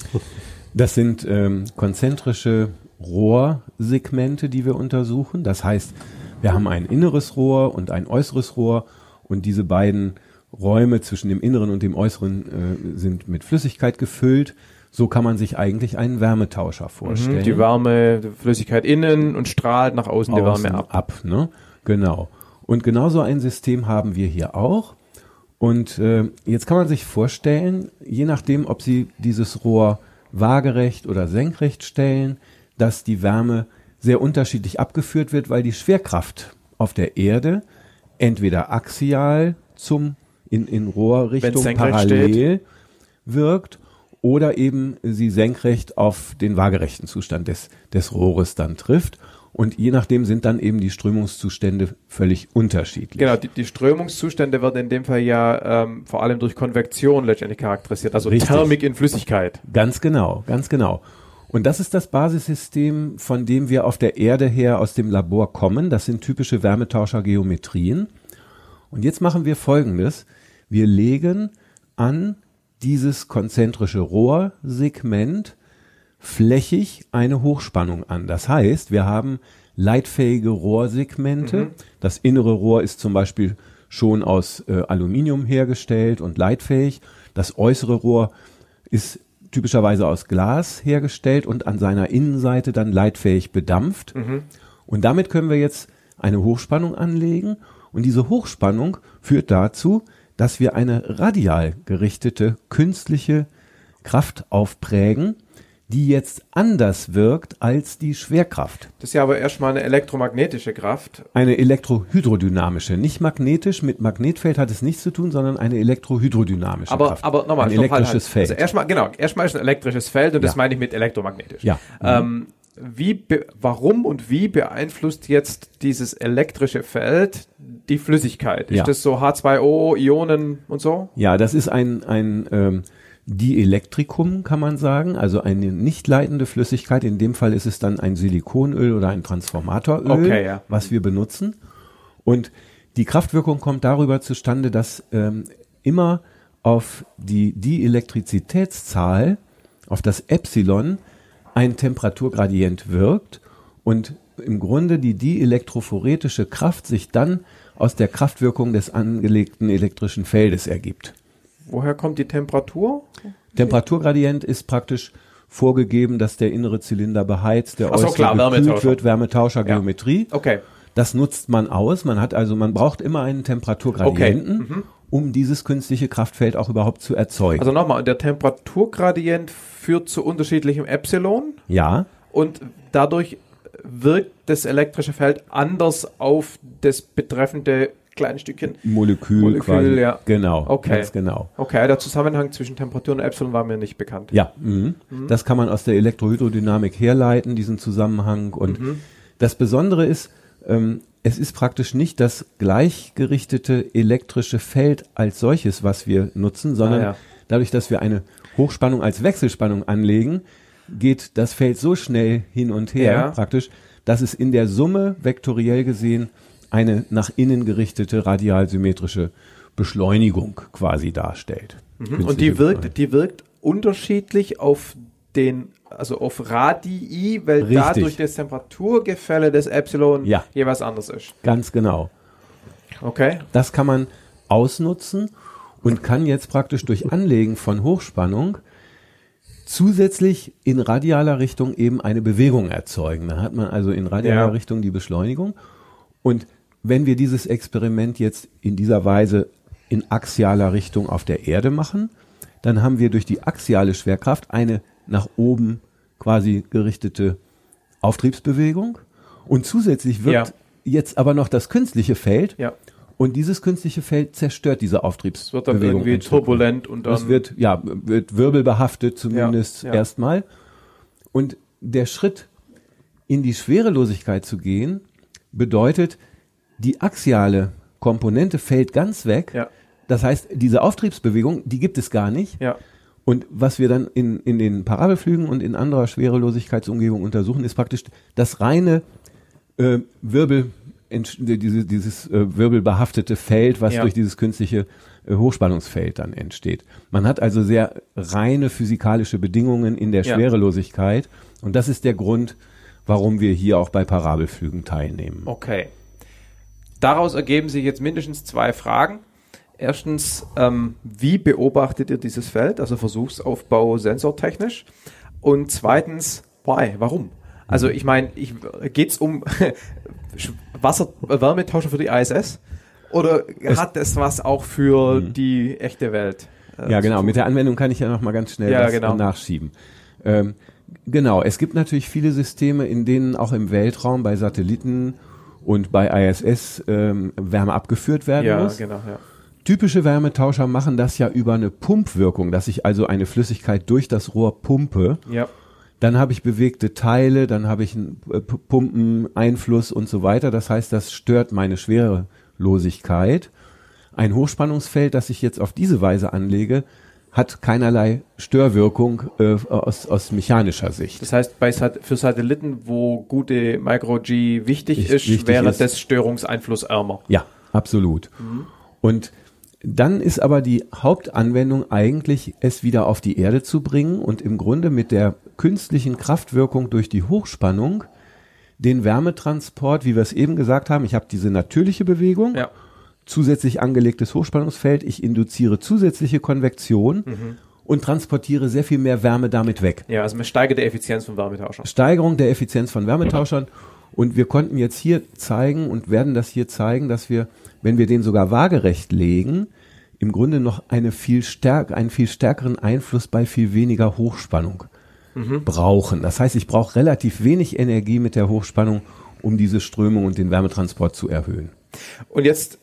Das 0.74 0.94
sind 0.94 1.26
ähm, 1.28 1.66
konzentrische 1.76 2.70
Rohrsegmente, 3.00 4.50
die 4.50 4.66
wir 4.66 4.76
untersuchen. 4.76 5.44
Das 5.44 5.64
heißt, 5.64 5.94
wir 6.42 6.54
haben 6.54 6.68
ein 6.68 6.86
inneres 6.86 7.36
Rohr 7.36 7.76
und 7.76 7.92
ein 7.92 8.08
äußeres 8.08 8.58
Rohr 8.58 8.86
und 9.24 9.46
diese 9.46 9.64
beiden 9.64 10.14
Räume 10.58 11.02
zwischen 11.02 11.30
dem 11.30 11.40
inneren 11.40 11.70
und 11.70 11.82
dem 11.82 11.96
äußeren 11.96 12.46
äh, 12.46 12.98
sind 12.98 13.28
mit 13.28 13.44
Flüssigkeit 13.44 13.98
gefüllt. 13.98 14.56
So 14.92 15.08
kann 15.08 15.24
man 15.24 15.38
sich 15.38 15.58
eigentlich 15.58 15.98
einen 15.98 16.20
Wärmetauscher 16.20 16.90
vorstellen. 16.90 17.40
Mhm, 17.40 17.44
Die 17.44 17.58
Wärme, 17.58 18.20
die 18.20 18.30
Flüssigkeit 18.30 18.84
innen 18.84 19.36
und 19.38 19.48
strahlt 19.48 19.96
nach 19.96 20.08
außen 20.08 20.36
die 20.36 20.42
außen 20.42 20.66
Wärme 20.66 20.80
ab. 20.80 20.94
ab 20.94 21.14
ne? 21.24 21.50
Genau. 21.86 22.28
Und 22.64 22.84
genauso 22.84 23.22
ein 23.22 23.40
System 23.40 23.88
haben 23.88 24.16
wir 24.16 24.28
hier 24.28 24.56
auch. 24.56 24.96
Und 25.58 26.00
äh, 26.00 26.30
jetzt 26.46 26.66
kann 26.68 26.78
man 26.78 26.88
sich 26.88 27.06
vorstellen, 27.06 27.92
je 28.04 28.26
nachdem, 28.26 28.66
ob 28.66 28.82
Sie 28.82 29.08
dieses 29.18 29.64
Rohr 29.64 30.00
waagerecht 30.32 31.08
oder 31.08 31.28
senkrecht 31.28 31.84
stellen, 31.84 32.38
dass 32.78 33.04
die 33.04 33.22
Wärme 33.22 33.68
sehr 34.02 34.20
unterschiedlich 34.20 34.80
abgeführt 34.80 35.32
wird, 35.32 35.50
weil 35.50 35.64
die 35.64 35.72
Schwerkraft 35.72 36.56
auf 36.78 36.94
der 36.94 37.16
Erde 37.16 37.62
entweder 38.18 38.72
axial 38.72 39.56
zum 39.76 40.16
in, 40.50 40.68
in 40.68 40.88
Rohrrichtung 40.88 41.64
parallel 41.76 42.62
wirkt 43.26 43.80
oder 44.22 44.58
eben 44.58 44.98
sie 45.02 45.30
senkrecht 45.30 45.98
auf 45.98 46.36
den 46.40 46.58
waagerechten 46.58 47.08
Zustand 47.08 47.48
des, 47.48 47.70
des 47.94 48.14
Rohres 48.14 48.56
dann 48.56 48.76
trifft. 48.76 49.18
Und 49.54 49.78
je 49.78 49.92
nachdem 49.92 50.24
sind 50.24 50.46
dann 50.46 50.60
eben 50.60 50.80
die 50.80 50.90
Strömungszustände 50.90 51.96
völlig 52.08 52.48
unterschiedlich. 52.54 53.20
Genau, 53.20 53.36
die, 53.36 53.50
die 53.50 53.66
Strömungszustände 53.66 54.62
werden 54.62 54.78
in 54.78 54.90
dem 54.90 55.04
Fall 55.04 55.20
ja 55.20 55.84
ähm, 55.84 56.06
vor 56.06 56.24
allem 56.24 56.40
durch 56.40 56.56
Konvektion 56.56 57.26
letztendlich 57.26 57.58
charakterisiert, 57.58 58.16
also 58.16 58.30
Richtig. 58.30 58.48
Thermik 58.48 58.82
in 58.82 58.96
Flüssigkeit. 58.96 59.60
Ganz 59.74 60.00
genau, 60.00 60.44
ganz 60.48 60.70
genau. 60.70 61.02
Und 61.52 61.66
das 61.66 61.82
ist 61.82 61.94
das 61.94 62.08
Basissystem, 62.08 63.18
von 63.18 63.46
dem 63.46 63.68
wir 63.68 63.84
auf 63.84 63.98
der 63.98 64.16
Erde 64.16 64.48
her 64.48 64.80
aus 64.80 64.94
dem 64.94 65.12
Labor 65.12 65.52
kommen. 65.52 65.90
Das 65.90 66.06
sind 66.06 66.22
typische 66.22 66.64
Wärmetauschergeometrien. 66.64 68.08
Und 68.90 69.04
jetzt 69.04 69.20
machen 69.20 69.44
wir 69.44 69.58
Folgendes. 69.58 70.26
Wir 70.70 70.88
legen 70.88 71.50
an 71.98 72.38
dieses 72.84 73.28
konzentrische 73.28 74.00
Rohrsegment 74.00 75.58
flächig 76.20 77.08
eine 77.12 77.42
Hochspannung 77.42 78.06
an. 78.10 78.28
Das 78.28 78.48
heißt, 78.48 78.92
wir 78.92 79.06
haben 79.06 79.40
leitfähige 79.76 80.52
Rohrsegmente. 80.52 81.72
Das 82.00 82.18
innere 82.18 82.54
Rohr 82.54 82.82
ist 82.82 83.02
zum 83.02 83.12
Beispiel 83.12 83.58
schon 83.90 84.24
aus 84.24 84.64
äh, 84.70 84.84
Aluminium 84.88 85.46
hergestellt 85.46 86.22
und 86.22 86.38
leitfähig. 86.38 87.02
Das 87.34 87.58
äußere 87.58 87.96
Rohr 87.96 88.32
ist 88.90 89.20
typischerweise 89.52 90.08
aus 90.08 90.26
Glas 90.26 90.84
hergestellt 90.86 91.46
und 91.46 91.68
an 91.68 91.78
seiner 91.80 92.10
Innenseite 92.10 92.72
dann 92.72 92.92
leitfähig 92.92 93.52
bedampft. 93.52 94.14
Und 94.86 95.02
damit 95.02 95.30
können 95.30 95.50
wir 95.50 95.60
jetzt 95.60 95.90
eine 96.18 96.42
Hochspannung 96.44 96.96
anlegen. 96.96 97.58
Und 97.92 98.04
diese 98.04 98.30
Hochspannung 98.30 98.98
führt 99.22 99.52
dazu, 99.52 100.04
dass 100.38 100.60
wir 100.60 100.76
eine 100.76 101.20
radial 101.20 101.76
gerichtete 101.86 102.56
künstliche 102.70 103.46
Kraft 104.04 104.46
aufprägen, 104.50 105.36
die 105.92 106.08
jetzt 106.08 106.44
anders 106.52 107.14
wirkt 107.14 107.62
als 107.62 107.98
die 107.98 108.16
Schwerkraft. 108.16 108.90
Das 109.00 109.10
ist 109.12 109.14
ja 109.14 109.24
aber 109.24 109.38
erstmal 109.38 109.72
eine 109.72 109.84
elektromagnetische 109.84 110.74
Kraft. 110.74 111.24
Eine 111.34 111.58
elektrohydrodynamische, 111.58 112.98
nicht 112.98 113.22
magnetisch, 113.22 113.82
mit 113.84 114.02
Magnetfeld 114.02 114.58
hat 114.58 114.72
es 114.72 114.82
nichts 114.82 115.04
zu 115.04 115.12
tun, 115.12 115.32
sondern 115.32 115.58
eine 115.58 115.78
elektrohydrodynamische 115.78 116.92
Aber, 116.92 117.10
Kraft. 117.10 117.24
aber 117.24 117.46
nochmal, 117.48 117.68
ein 117.68 117.74
elektrisches 117.74 118.14
halt. 118.14 118.24
Feld. 118.24 118.50
Also 118.52 118.62
erstmal, 118.62 118.88
genau, 118.88 119.10
erstmal 119.18 119.46
ist 119.46 119.56
ein 119.56 119.62
elektrisches 119.62 120.10
Feld 120.10 120.36
und 120.36 120.44
das 120.44 120.54
Ja. 120.54 120.58
meine 120.58 120.74
ich 120.74 120.80
mit 120.80 120.94
elektromagnetisch. 120.94 121.64
Ja. 121.64 121.80
Ähm, 122.02 122.48
wie, 122.76 123.24
warum 123.60 124.06
und 124.06 124.30
wie 124.30 124.48
beeinflusst 124.48 125.28
jetzt 125.28 125.72
dieses 125.82 126.14
elektrische 126.14 126.84
Feld 126.84 127.48
die 127.90 127.98
Flüssigkeit? 127.98 128.72
Ist 128.72 128.78
Ja. 128.78 128.84
das 128.86 129.04
so 129.04 129.16
H2O, 129.18 129.98
Ionen 129.98 130.60
und 130.68 130.82
so? 130.82 131.10
Ja, 131.16 131.38
das 131.38 131.54
ist 131.54 131.68
ein, 131.68 132.04
ein 132.06 132.48
ähm, 132.52 132.84
Dielektrikum, 133.26 134.44
kann 134.44 134.60
man 134.60 134.78
sagen, 134.78 135.16
also 135.16 135.42
eine 135.42 135.72
nicht 135.72 136.08
leitende 136.08 136.46
Flüssigkeit. 136.46 137.04
In 137.04 137.18
dem 137.18 137.34
Fall 137.34 137.54
ist 137.54 137.66
es 137.66 137.80
dann 137.80 138.00
ein 138.00 138.16
Silikonöl 138.16 138.94
oder 138.94 139.10
ein 139.10 139.24
Transformatoröl, 139.24 140.12
Okay, 140.12 140.46
ja. 140.46 140.64
was 140.68 140.92
wir 140.92 141.02
benutzen. 141.02 141.56
Und 142.24 142.52
die 142.98 143.06
Kraftwirkung 143.06 143.60
kommt 143.60 143.84
darüber 143.84 144.22
zustande, 144.22 144.72
dass 144.72 145.04
ähm, 145.12 145.46
immer 145.84 146.22
auf 146.64 147.06
die 147.18 147.54
Dielektrizitätszahl, 147.54 149.38
auf 149.88 150.02
das 150.02 150.22
Epsilon, 150.28 150.98
ein 151.54 151.76
Temperaturgradient 151.76 152.92
wirkt 152.92 153.42
und 153.84 154.16
im 154.38 154.60
Grunde 154.60 155.00
die 155.00 155.14
dielektrophoretische 155.14 156.46
Kraft 156.46 156.88
sich 156.88 157.10
dann 157.10 157.42
aus 157.76 157.96
der 157.96 158.08
Kraftwirkung 158.08 158.74
des 158.74 158.90
angelegten 158.90 159.70
elektrischen 159.70 160.26
Feldes 160.26 160.68
ergibt. 160.68 161.14
Woher 161.72 161.94
kommt 161.96 162.20
die 162.20 162.28
Temperatur? 162.28 163.04
Temperaturgradient 163.56 164.44
ist 164.44 164.68
praktisch 164.68 165.12
vorgegeben, 165.48 166.18
dass 166.20 166.38
der 166.38 166.52
innere 166.52 166.80
Zylinder 166.80 167.26
beheizt, 167.26 167.80
der 167.80 167.88
so, 167.88 167.94
äußere 167.94 168.14
klar, 168.14 168.52
gekühlt 168.52 168.84
wird, 168.84 169.04
Wärmetauscher, 169.04 169.62
Ja. 169.62 169.76
Geometrie. 169.76 170.28
Okay. 170.32 170.60
Das 170.96 171.14
nutzt 171.14 171.50
man 171.50 171.70
aus. 171.70 172.06
Man 172.06 172.20
hat 172.22 172.34
also, 172.34 172.56
man 172.56 172.74
braucht 172.74 173.02
immer 173.02 173.22
einen 173.24 173.44
Temperaturgradienten, 173.44 174.58
Mhm. 174.58 174.84
um 175.10 175.32
dieses 175.34 175.64
künstliche 175.64 176.08
Kraftfeld 176.08 176.56
auch 176.56 176.70
überhaupt 176.70 177.02
zu 177.02 177.16
erzeugen. 177.16 177.60
Also 177.62 177.72
nochmal, 177.72 178.04
der 178.04 178.18
Temperaturgradient 178.18 179.52
führt 179.52 180.10
zu 180.10 180.24
unterschiedlichem 180.24 180.86
Epsilon 180.86 181.54
ja, 181.68 182.06
und 182.32 182.62
dadurch 182.92 183.38
wirkt 183.84 184.32
das 184.46 184.66
elektrische 184.66 185.12
Feld 185.14 185.44
anders 185.50 186.08
auf 186.20 186.60
das 186.82 187.02
betreffende 187.02 187.90
kleine 188.16 188.40
Stückchen. 188.40 188.76
Molekül, 188.84 189.42
Molekül, 189.42 189.62
quasi. 189.64 190.00
ja. 190.00 190.20
Genau, 190.26 190.66
Okay. 190.68 190.96
ganz 190.98 191.12
genau. 191.12 191.50
Okay, 191.58 191.88
der 191.88 191.98
Zusammenhang 192.00 192.52
zwischen 192.52 192.76
Temperatur 192.76 193.16
und 193.16 193.20
Epsilon 193.22 193.54
war 193.54 193.64
mir 193.64 193.78
nicht 193.78 193.98
bekannt. 193.98 194.32
Ja, 194.32 194.52
mhm. 194.60 194.96
das 195.28 195.46
kann 195.46 195.58
man 195.58 195.70
aus 195.70 195.84
der 195.84 195.96
Elektrohydrodynamik 195.96 197.00
herleiten, 197.00 197.56
diesen 197.56 197.78
Zusammenhang. 197.78 198.54
Und 198.54 198.80
Mhm. 198.80 199.00
das 199.40 199.56
Besondere 199.56 200.06
ist, 200.06 200.30
ähm, 200.68 201.02
es 201.24 201.38
ist 201.40 201.54
praktisch 201.54 201.94
nicht 201.94 202.20
das 202.20 202.46
gleichgerichtete 202.58 203.94
elektrische 203.96 204.60
Feld 204.60 205.04
als 205.16 205.40
solches, 205.40 205.84
was 205.84 206.08
wir 206.08 206.32
nutzen, 206.34 206.76
sondern 206.76 207.00
Ah, 207.02 207.04
ja. 207.04 207.16
dadurch, 207.48 207.72
dass 207.72 207.90
wir 207.90 208.02
eine 208.02 208.24
Hochspannung 208.58 209.02
als 209.02 209.24
Wechselspannung 209.24 209.88
anlegen, 209.88 210.42
geht 210.90 211.38
das 211.38 211.54
Feld 211.54 211.78
so 211.78 211.96
schnell 211.96 212.44
hin 212.52 212.72
und 212.72 212.94
her 212.94 213.12
Ja. 213.14 213.32
praktisch, 213.32 213.70
dass 214.04 214.22
es 214.22 214.34
in 214.34 214.52
der 214.52 214.68
Summe 214.68 215.16
vektoriell 215.22 215.84
gesehen 215.84 216.30
eine 216.72 217.06
nach 217.10 217.30
innen 217.36 217.66
gerichtete 217.66 218.26
radialsymmetrische 218.26 219.32
Beschleunigung 219.76 220.60
quasi 220.74 221.12
darstellt. 221.12 221.78
Und 222.00 222.08
Künstliche 222.10 222.36
die 222.38 222.58
wirkt, 222.58 222.98
die 222.98 223.12
wirkt 223.12 223.44
unterschiedlich 223.62 224.60
auf 224.60 224.96
den, 225.36 225.70
also 225.90 226.20
auf 226.20 226.50
Radii, 226.50 227.42
weil 227.46 227.60
Richtig. 227.64 227.78
dadurch 227.78 228.16
das 228.18 228.34
Temperaturgefälle 228.34 229.52
des 229.52 229.68
Epsilon 229.68 230.26
Ja. 230.26 230.44
jeweils 230.54 230.82
anders 230.82 231.10
ist. 231.10 231.34
Ganz 231.44 231.72
genau. 231.72 232.10
Okay. 233.02 233.40
Das 233.52 233.72
kann 233.72 233.86
man 233.86 234.08
ausnutzen 234.48 235.30
und 235.84 236.04
kann 236.04 236.26
jetzt 236.26 236.50
praktisch 236.50 236.84
durch 236.86 237.12
Anlegen 237.12 237.56
von 237.56 237.84
Hochspannung 237.84 238.58
zusätzlich 239.66 240.54
in 240.64 240.80
radialer 240.80 241.40
Richtung 241.40 241.74
eben 241.74 242.02
eine 242.02 242.22
Bewegung 242.22 242.70
erzeugen. 242.70 243.28
Dann 243.30 243.42
hat 243.42 243.54
man 243.54 243.68
also 243.68 243.92
in 243.92 244.08
radialer 244.08 244.42
Ja. 244.42 244.48
Richtung 244.48 244.82
die 244.82 244.92
Beschleunigung. 244.92 245.54
Und 246.24 246.46
wenn 246.84 247.06
wir 247.06 247.16
dieses 247.16 247.46
Experiment 247.46 248.20
jetzt 248.20 248.48
in 248.62 248.76
dieser 248.76 249.06
Weise 249.06 249.50
in 249.90 250.10
axialer 250.10 250.74
Richtung 250.74 251.10
auf 251.10 251.24
der 251.24 251.48
Erde 251.48 251.70
machen, 251.70 252.10
dann 252.62 252.82
haben 252.82 253.00
wir 253.00 253.10
durch 253.10 253.26
die 253.26 253.44
axiale 253.44 253.94
Schwerkraft 253.94 254.52
eine 254.52 254.82
nach 255.08 255.28
oben 255.36 255.82
quasi 256.20 256.64
gerichtete 256.70 257.38
Auftriebsbewegung. 258.02 258.98
Und 259.48 259.66
zusätzlich 259.66 260.24
wirkt 260.24 260.50
Ja. 260.50 260.54
jetzt 260.84 261.18
aber 261.18 261.34
noch 261.34 261.48
das 261.48 261.70
künstliche 261.70 262.16
Feld. 262.16 262.56
Ja. 262.58 262.74
Und 263.18 263.36
dieses 263.36 263.62
künstliche 263.62 264.02
Feld 264.02 264.36
zerstört 264.36 264.82
diese 264.82 264.98
Es 264.98 265.04
wird 265.04 265.04
dann 265.04 265.12
Auftriebsbewegung. 265.12 266.02
irgendwie 266.02 266.20
turbulent 266.20 266.88
und 266.88 267.06
dann. 267.06 267.14
Es 267.14 267.28
wird, 267.28 267.54
ja, 267.58 267.82
wird 267.84 268.36
wirbelbehaftet 268.36 269.20
zumindest 269.20 269.84
ja. 269.84 269.94
erstmal. 269.94 270.44
Und 271.32 271.58
der 271.82 272.06
Schritt 272.08 272.48
in 273.28 273.44
die 273.44 273.54
Schwerelosigkeit 273.54 274.46
zu 274.46 274.58
gehen, 274.58 275.02
bedeutet, 275.52 276.18
die 276.84 277.02
axiale 277.02 277.72
Komponente 278.00 278.58
fällt 278.58 278.94
ganz 278.94 279.26
weg. 279.26 279.52
Ja. 279.54 279.70
Das 280.08 280.24
heißt, 280.24 280.48
diese 280.54 280.82
Auftriebsbewegung, 280.82 281.62
die 281.66 281.80
gibt 281.80 281.98
es 281.98 282.10
gar 282.10 282.32
nicht. 282.32 282.60
ja. 282.62 282.78
Und 283.24 283.46
was 283.52 283.78
wir 283.78 283.88
dann 283.88 284.08
in, 284.16 284.40
in 284.40 284.58
den 284.58 284.84
Parabelflügen 284.84 285.46
und 285.48 285.62
in 285.62 285.76
anderer 285.76 286.08
Schwerelosigkeitsumgebung 286.08 287.22
untersuchen, 287.22 287.64
ist 287.64 287.76
praktisch 287.76 288.04
das 288.34 288.60
reine 288.62 289.04
äh, 289.78 290.00
Wirbel, 290.24 290.72
diese, 291.12 291.86
dieses 291.86 292.28
äh, 292.32 292.58
wirbelbehaftete 292.58 293.36
Feld, 293.36 293.80
was 293.80 293.94
Ja. 293.94 294.02
durch 294.02 294.16
dieses 294.16 294.38
künstliche 294.38 294.88
äh, 295.28 295.36
Hochspannungsfeld 295.36 296.18
dann 296.18 296.34
entsteht. 296.34 296.84
Man 297.12 297.28
hat 297.28 297.40
also 297.40 297.62
sehr 297.62 298.02
reine 298.16 298.72
physikalische 298.72 299.38
Bedingungen 299.38 299.98
in 300.00 300.12
der. 300.12 300.24
Schwerelosigkeit. 300.24 301.30
Und 301.62 301.76
das 301.76 301.90
ist 301.90 302.04
der 302.06 302.16
Grund, 302.16 302.56
warum 303.06 303.40
wir 303.40 303.54
hier 303.54 303.78
auch 303.78 303.90
bei 303.90 304.04
Parabelflügen 304.04 304.84
teilnehmen. 304.84 305.44
Okay. 305.46 305.90
Daraus 307.02 307.34
ergeben 307.34 307.68
sich 307.68 307.84
jetzt 307.84 308.00
mindestens 308.00 308.46
zwei 308.46 308.72
Fragen. 308.72 309.20
Erstens, 309.78 310.46
ähm, 310.56 310.96
wie 311.04 311.38
beobachtet 311.40 312.10
ihr 312.12 312.18
dieses 312.18 312.48
Feld, 312.48 312.80
also 312.80 312.96
Versuchsaufbau 312.96 313.98
sensortechnisch? 313.98 314.86
Und 315.42 315.72
zweitens, 315.72 316.44
why, 316.64 316.94
warum? 317.00 317.32
Also 317.68 317.90
ich 317.90 318.04
meine, 318.04 318.30
ich, 318.36 318.54
geht's 318.94 319.18
um 319.18 319.44
Wasser, 320.82 321.10
äh, 321.28 321.42
Wärmetauscher 321.42 321.90
für 321.90 321.98
die 321.98 322.08
ISS? 322.08 322.60
Oder 323.12 323.44
hat 323.76 323.98
es 323.98 324.16
was 324.16 324.40
auch 324.40 324.64
für 324.64 325.20
die 325.22 325.80
echte 325.80 326.12
Welt? 326.12 326.48
äh, 326.78 326.92
Ja, 326.92 327.02
genau. 327.02 327.18
tun? 327.18 327.26
Mit 327.26 327.36
der 327.36 327.46
Anwendung 327.46 327.76
kann 327.76 327.92
ich 327.92 328.00
ja 328.00 328.08
noch 328.10 328.22
mal 328.22 328.32
ganz 328.32 328.54
schnell 328.54 328.72
Ja, 328.72 328.90
genau. 328.90 329.16
nachschieben. 329.16 329.72
Ähm, 330.24 330.54
genau. 331.08 331.42
Es 331.42 331.58
gibt 331.58 331.74
natürlich 331.74 332.08
viele 332.08 332.32
Systeme, 332.32 332.86
in 332.86 333.04
denen 333.06 333.36
auch 333.36 333.52
im 333.52 333.72
Weltraum 333.72 334.22
bei 334.22 334.36
Satelliten 334.36 335.16
und 335.64 335.92
bei 335.92 336.08
ISS 336.08 336.84
ähm, 336.88 337.34
Wärme 337.40 337.74
abgeführt 337.74 338.28
werden 338.28 338.46
ja, 338.46 338.64
muss. 338.64 338.78
genau, 338.78 339.02
ja. 339.08 339.20
Typische 339.64 340.04
Wärmetauscher 340.04 340.66
machen 340.66 340.98
das 340.98 341.18
ja 341.20 341.30
über 341.30 341.54
eine 341.54 341.70
Pumpwirkung, 341.70 342.52
dass 342.52 342.68
ich 342.68 342.86
also 342.86 343.06
eine 343.06 343.28
Flüssigkeit 343.28 343.88
durch 343.90 344.08
das 344.08 344.34
Rohr 344.34 344.62
pumpe. 344.62 345.20
Ja, 345.30 345.48
Dann 346.00 346.18
habe 346.18 346.32
ich 346.32 346.42
bewegte 346.42 346.96
Teile, 346.96 347.46
dann 347.46 347.68
habe 347.68 347.84
ich 347.84 347.96
einen 347.96 348.22
äh, 348.32 348.40
Pumpeneinfluss 348.42 349.92
und 349.92 350.10
so 350.10 350.24
weiter. 350.24 350.50
Das 350.50 350.72
heißt, 350.72 350.92
das 350.92 351.12
stört 351.12 351.52
meine 351.52 351.78
Schwerelosigkeit. 351.78 353.52
Ein 354.14 354.34
Hochspannungsfeld, 354.34 355.14
das 355.14 355.30
ich 355.30 355.44
jetzt 355.44 355.62
auf 355.62 355.74
diese 355.74 356.02
Weise 356.02 356.34
anlege, 356.34 356.84
hat 357.32 357.62
keinerlei 357.62 358.22
Störwirkung 358.38 359.24
äh, 359.40 359.56
aus, 359.70 360.06
aus 360.06 360.32
mechanischer 360.32 360.92
Sicht. 360.92 361.22
das 361.22 361.32
heißt, 361.32 361.60
bei 361.60 361.72
Sat 361.72 362.00
für 362.02 362.18
Satelliten, 362.18 362.80
wo 362.86 363.22
gute 363.22 363.80
Micro-G 363.80 364.64
wichtig 364.66 365.00
Ist- 365.10 365.12
wichtig 365.30 365.48
wäre 365.48 365.70
ist- 365.70 365.80
das 365.80 365.98
Störungseinfluss 366.00 366.84
ärmer. 366.84 367.22
Ja, 367.30 367.46
absolut. 367.72 368.30
Und 369.00 369.32
dann 369.84 370.20
ist 370.22 370.42
aber 370.42 370.62
die 370.62 370.84
Hauptanwendung 370.94 371.90
eigentlich, 371.90 372.54
es 372.60 372.84
wieder 372.84 373.08
auf 373.08 373.22
die 373.22 373.40
Erde 373.40 373.64
zu 373.64 373.82
bringen 373.82 374.20
und 374.20 374.42
im 374.42 374.58
Grunde 374.58 374.90
mit 374.90 375.12
der 375.12 375.36
künstlichen 375.58 376.18
Kraftwirkung 376.18 376.90
durch 376.90 377.08
die 377.10 377.24
Hochspannung 377.24 378.04
den 378.78 379.04
Wärmetransport, 379.04 380.06
wie 380.06 380.16
wir 380.16 380.22
es 380.24 380.34
eben 380.34 380.56
gesagt 380.56 380.90
haben, 380.90 381.06
ich 381.06 381.14
habe 381.16 381.26
diese 381.32 381.50
natürliche 381.52 382.04
Bewegung, 382.04 382.56
Ja. 382.56 382.72
Zusätzlich 383.32 383.82
angelegtes 383.82 384.36
Hochspannungsfeld, 384.36 385.04
ich 385.04 385.24
induziere 385.24 385.80
zusätzliche 385.80 386.40
Konvektion 386.40 387.24
und 387.86 388.04
transportiere 388.04 388.70
sehr 388.70 388.84
viel 388.84 388.98
mehr 388.98 389.24
Wärme 389.24 389.50
damit 389.50 389.82
weg. 389.82 390.04
Ja, 390.08 390.22
also 390.22 390.36
man 390.36 390.46
steigert 390.46 390.78
die 390.78 390.84
Effizienz 390.84 391.26
von 391.26 391.38
Wärmetauschern. 391.38 391.86
Steigerung 391.86 392.38
der 392.38 392.50
Effizienz 392.50 392.92
von 392.92 393.08
Wärmetauschern. 393.08 393.68
Und 394.14 394.36
wir 394.36 394.46
konnten 394.46 394.78
jetzt 394.78 394.98
hier 395.00 395.22
zeigen 395.36 395.90
und 395.90 396.12
werden 396.12 396.34
das 396.34 396.50
hier 396.50 396.68
zeigen, 396.68 397.08
dass 397.08 397.30
wir, 397.30 397.48
wenn 397.82 397.98
wir 397.98 398.08
den 398.08 398.24
sogar 398.24 398.52
waagerecht 398.52 399.14
legen, 399.14 399.68
im 400.20 400.34
Grunde 400.34 400.60
noch 400.60 400.84
eine 400.90 401.14
viel 401.14 401.44
stärk, 401.44 401.94
einen 401.94 402.10
viel 402.10 402.28
stärkeren 402.28 402.78
Einfluss 402.78 403.28
bei 403.28 403.46
viel 403.46 403.74
weniger 403.74 404.18
Hochspannung 404.18 404.84
brauchen. 405.64 406.22
Das 406.22 406.42
heißt, 406.42 406.58
ich 406.58 406.68
brauche 406.68 406.98
relativ 406.98 407.42
wenig 407.42 407.80
Energie 407.80 408.20
mit 408.20 408.36
der 408.36 408.50
Hochspannung, 408.50 409.02
um 409.42 409.58
diese 409.58 409.80
Strömung 409.80 410.26
und 410.26 410.38
den 410.38 410.52
Wärmetransport 410.52 411.16
zu 411.16 411.30
erhöhen. 411.30 411.70
Und 412.30 412.44
jetzt 412.46 412.80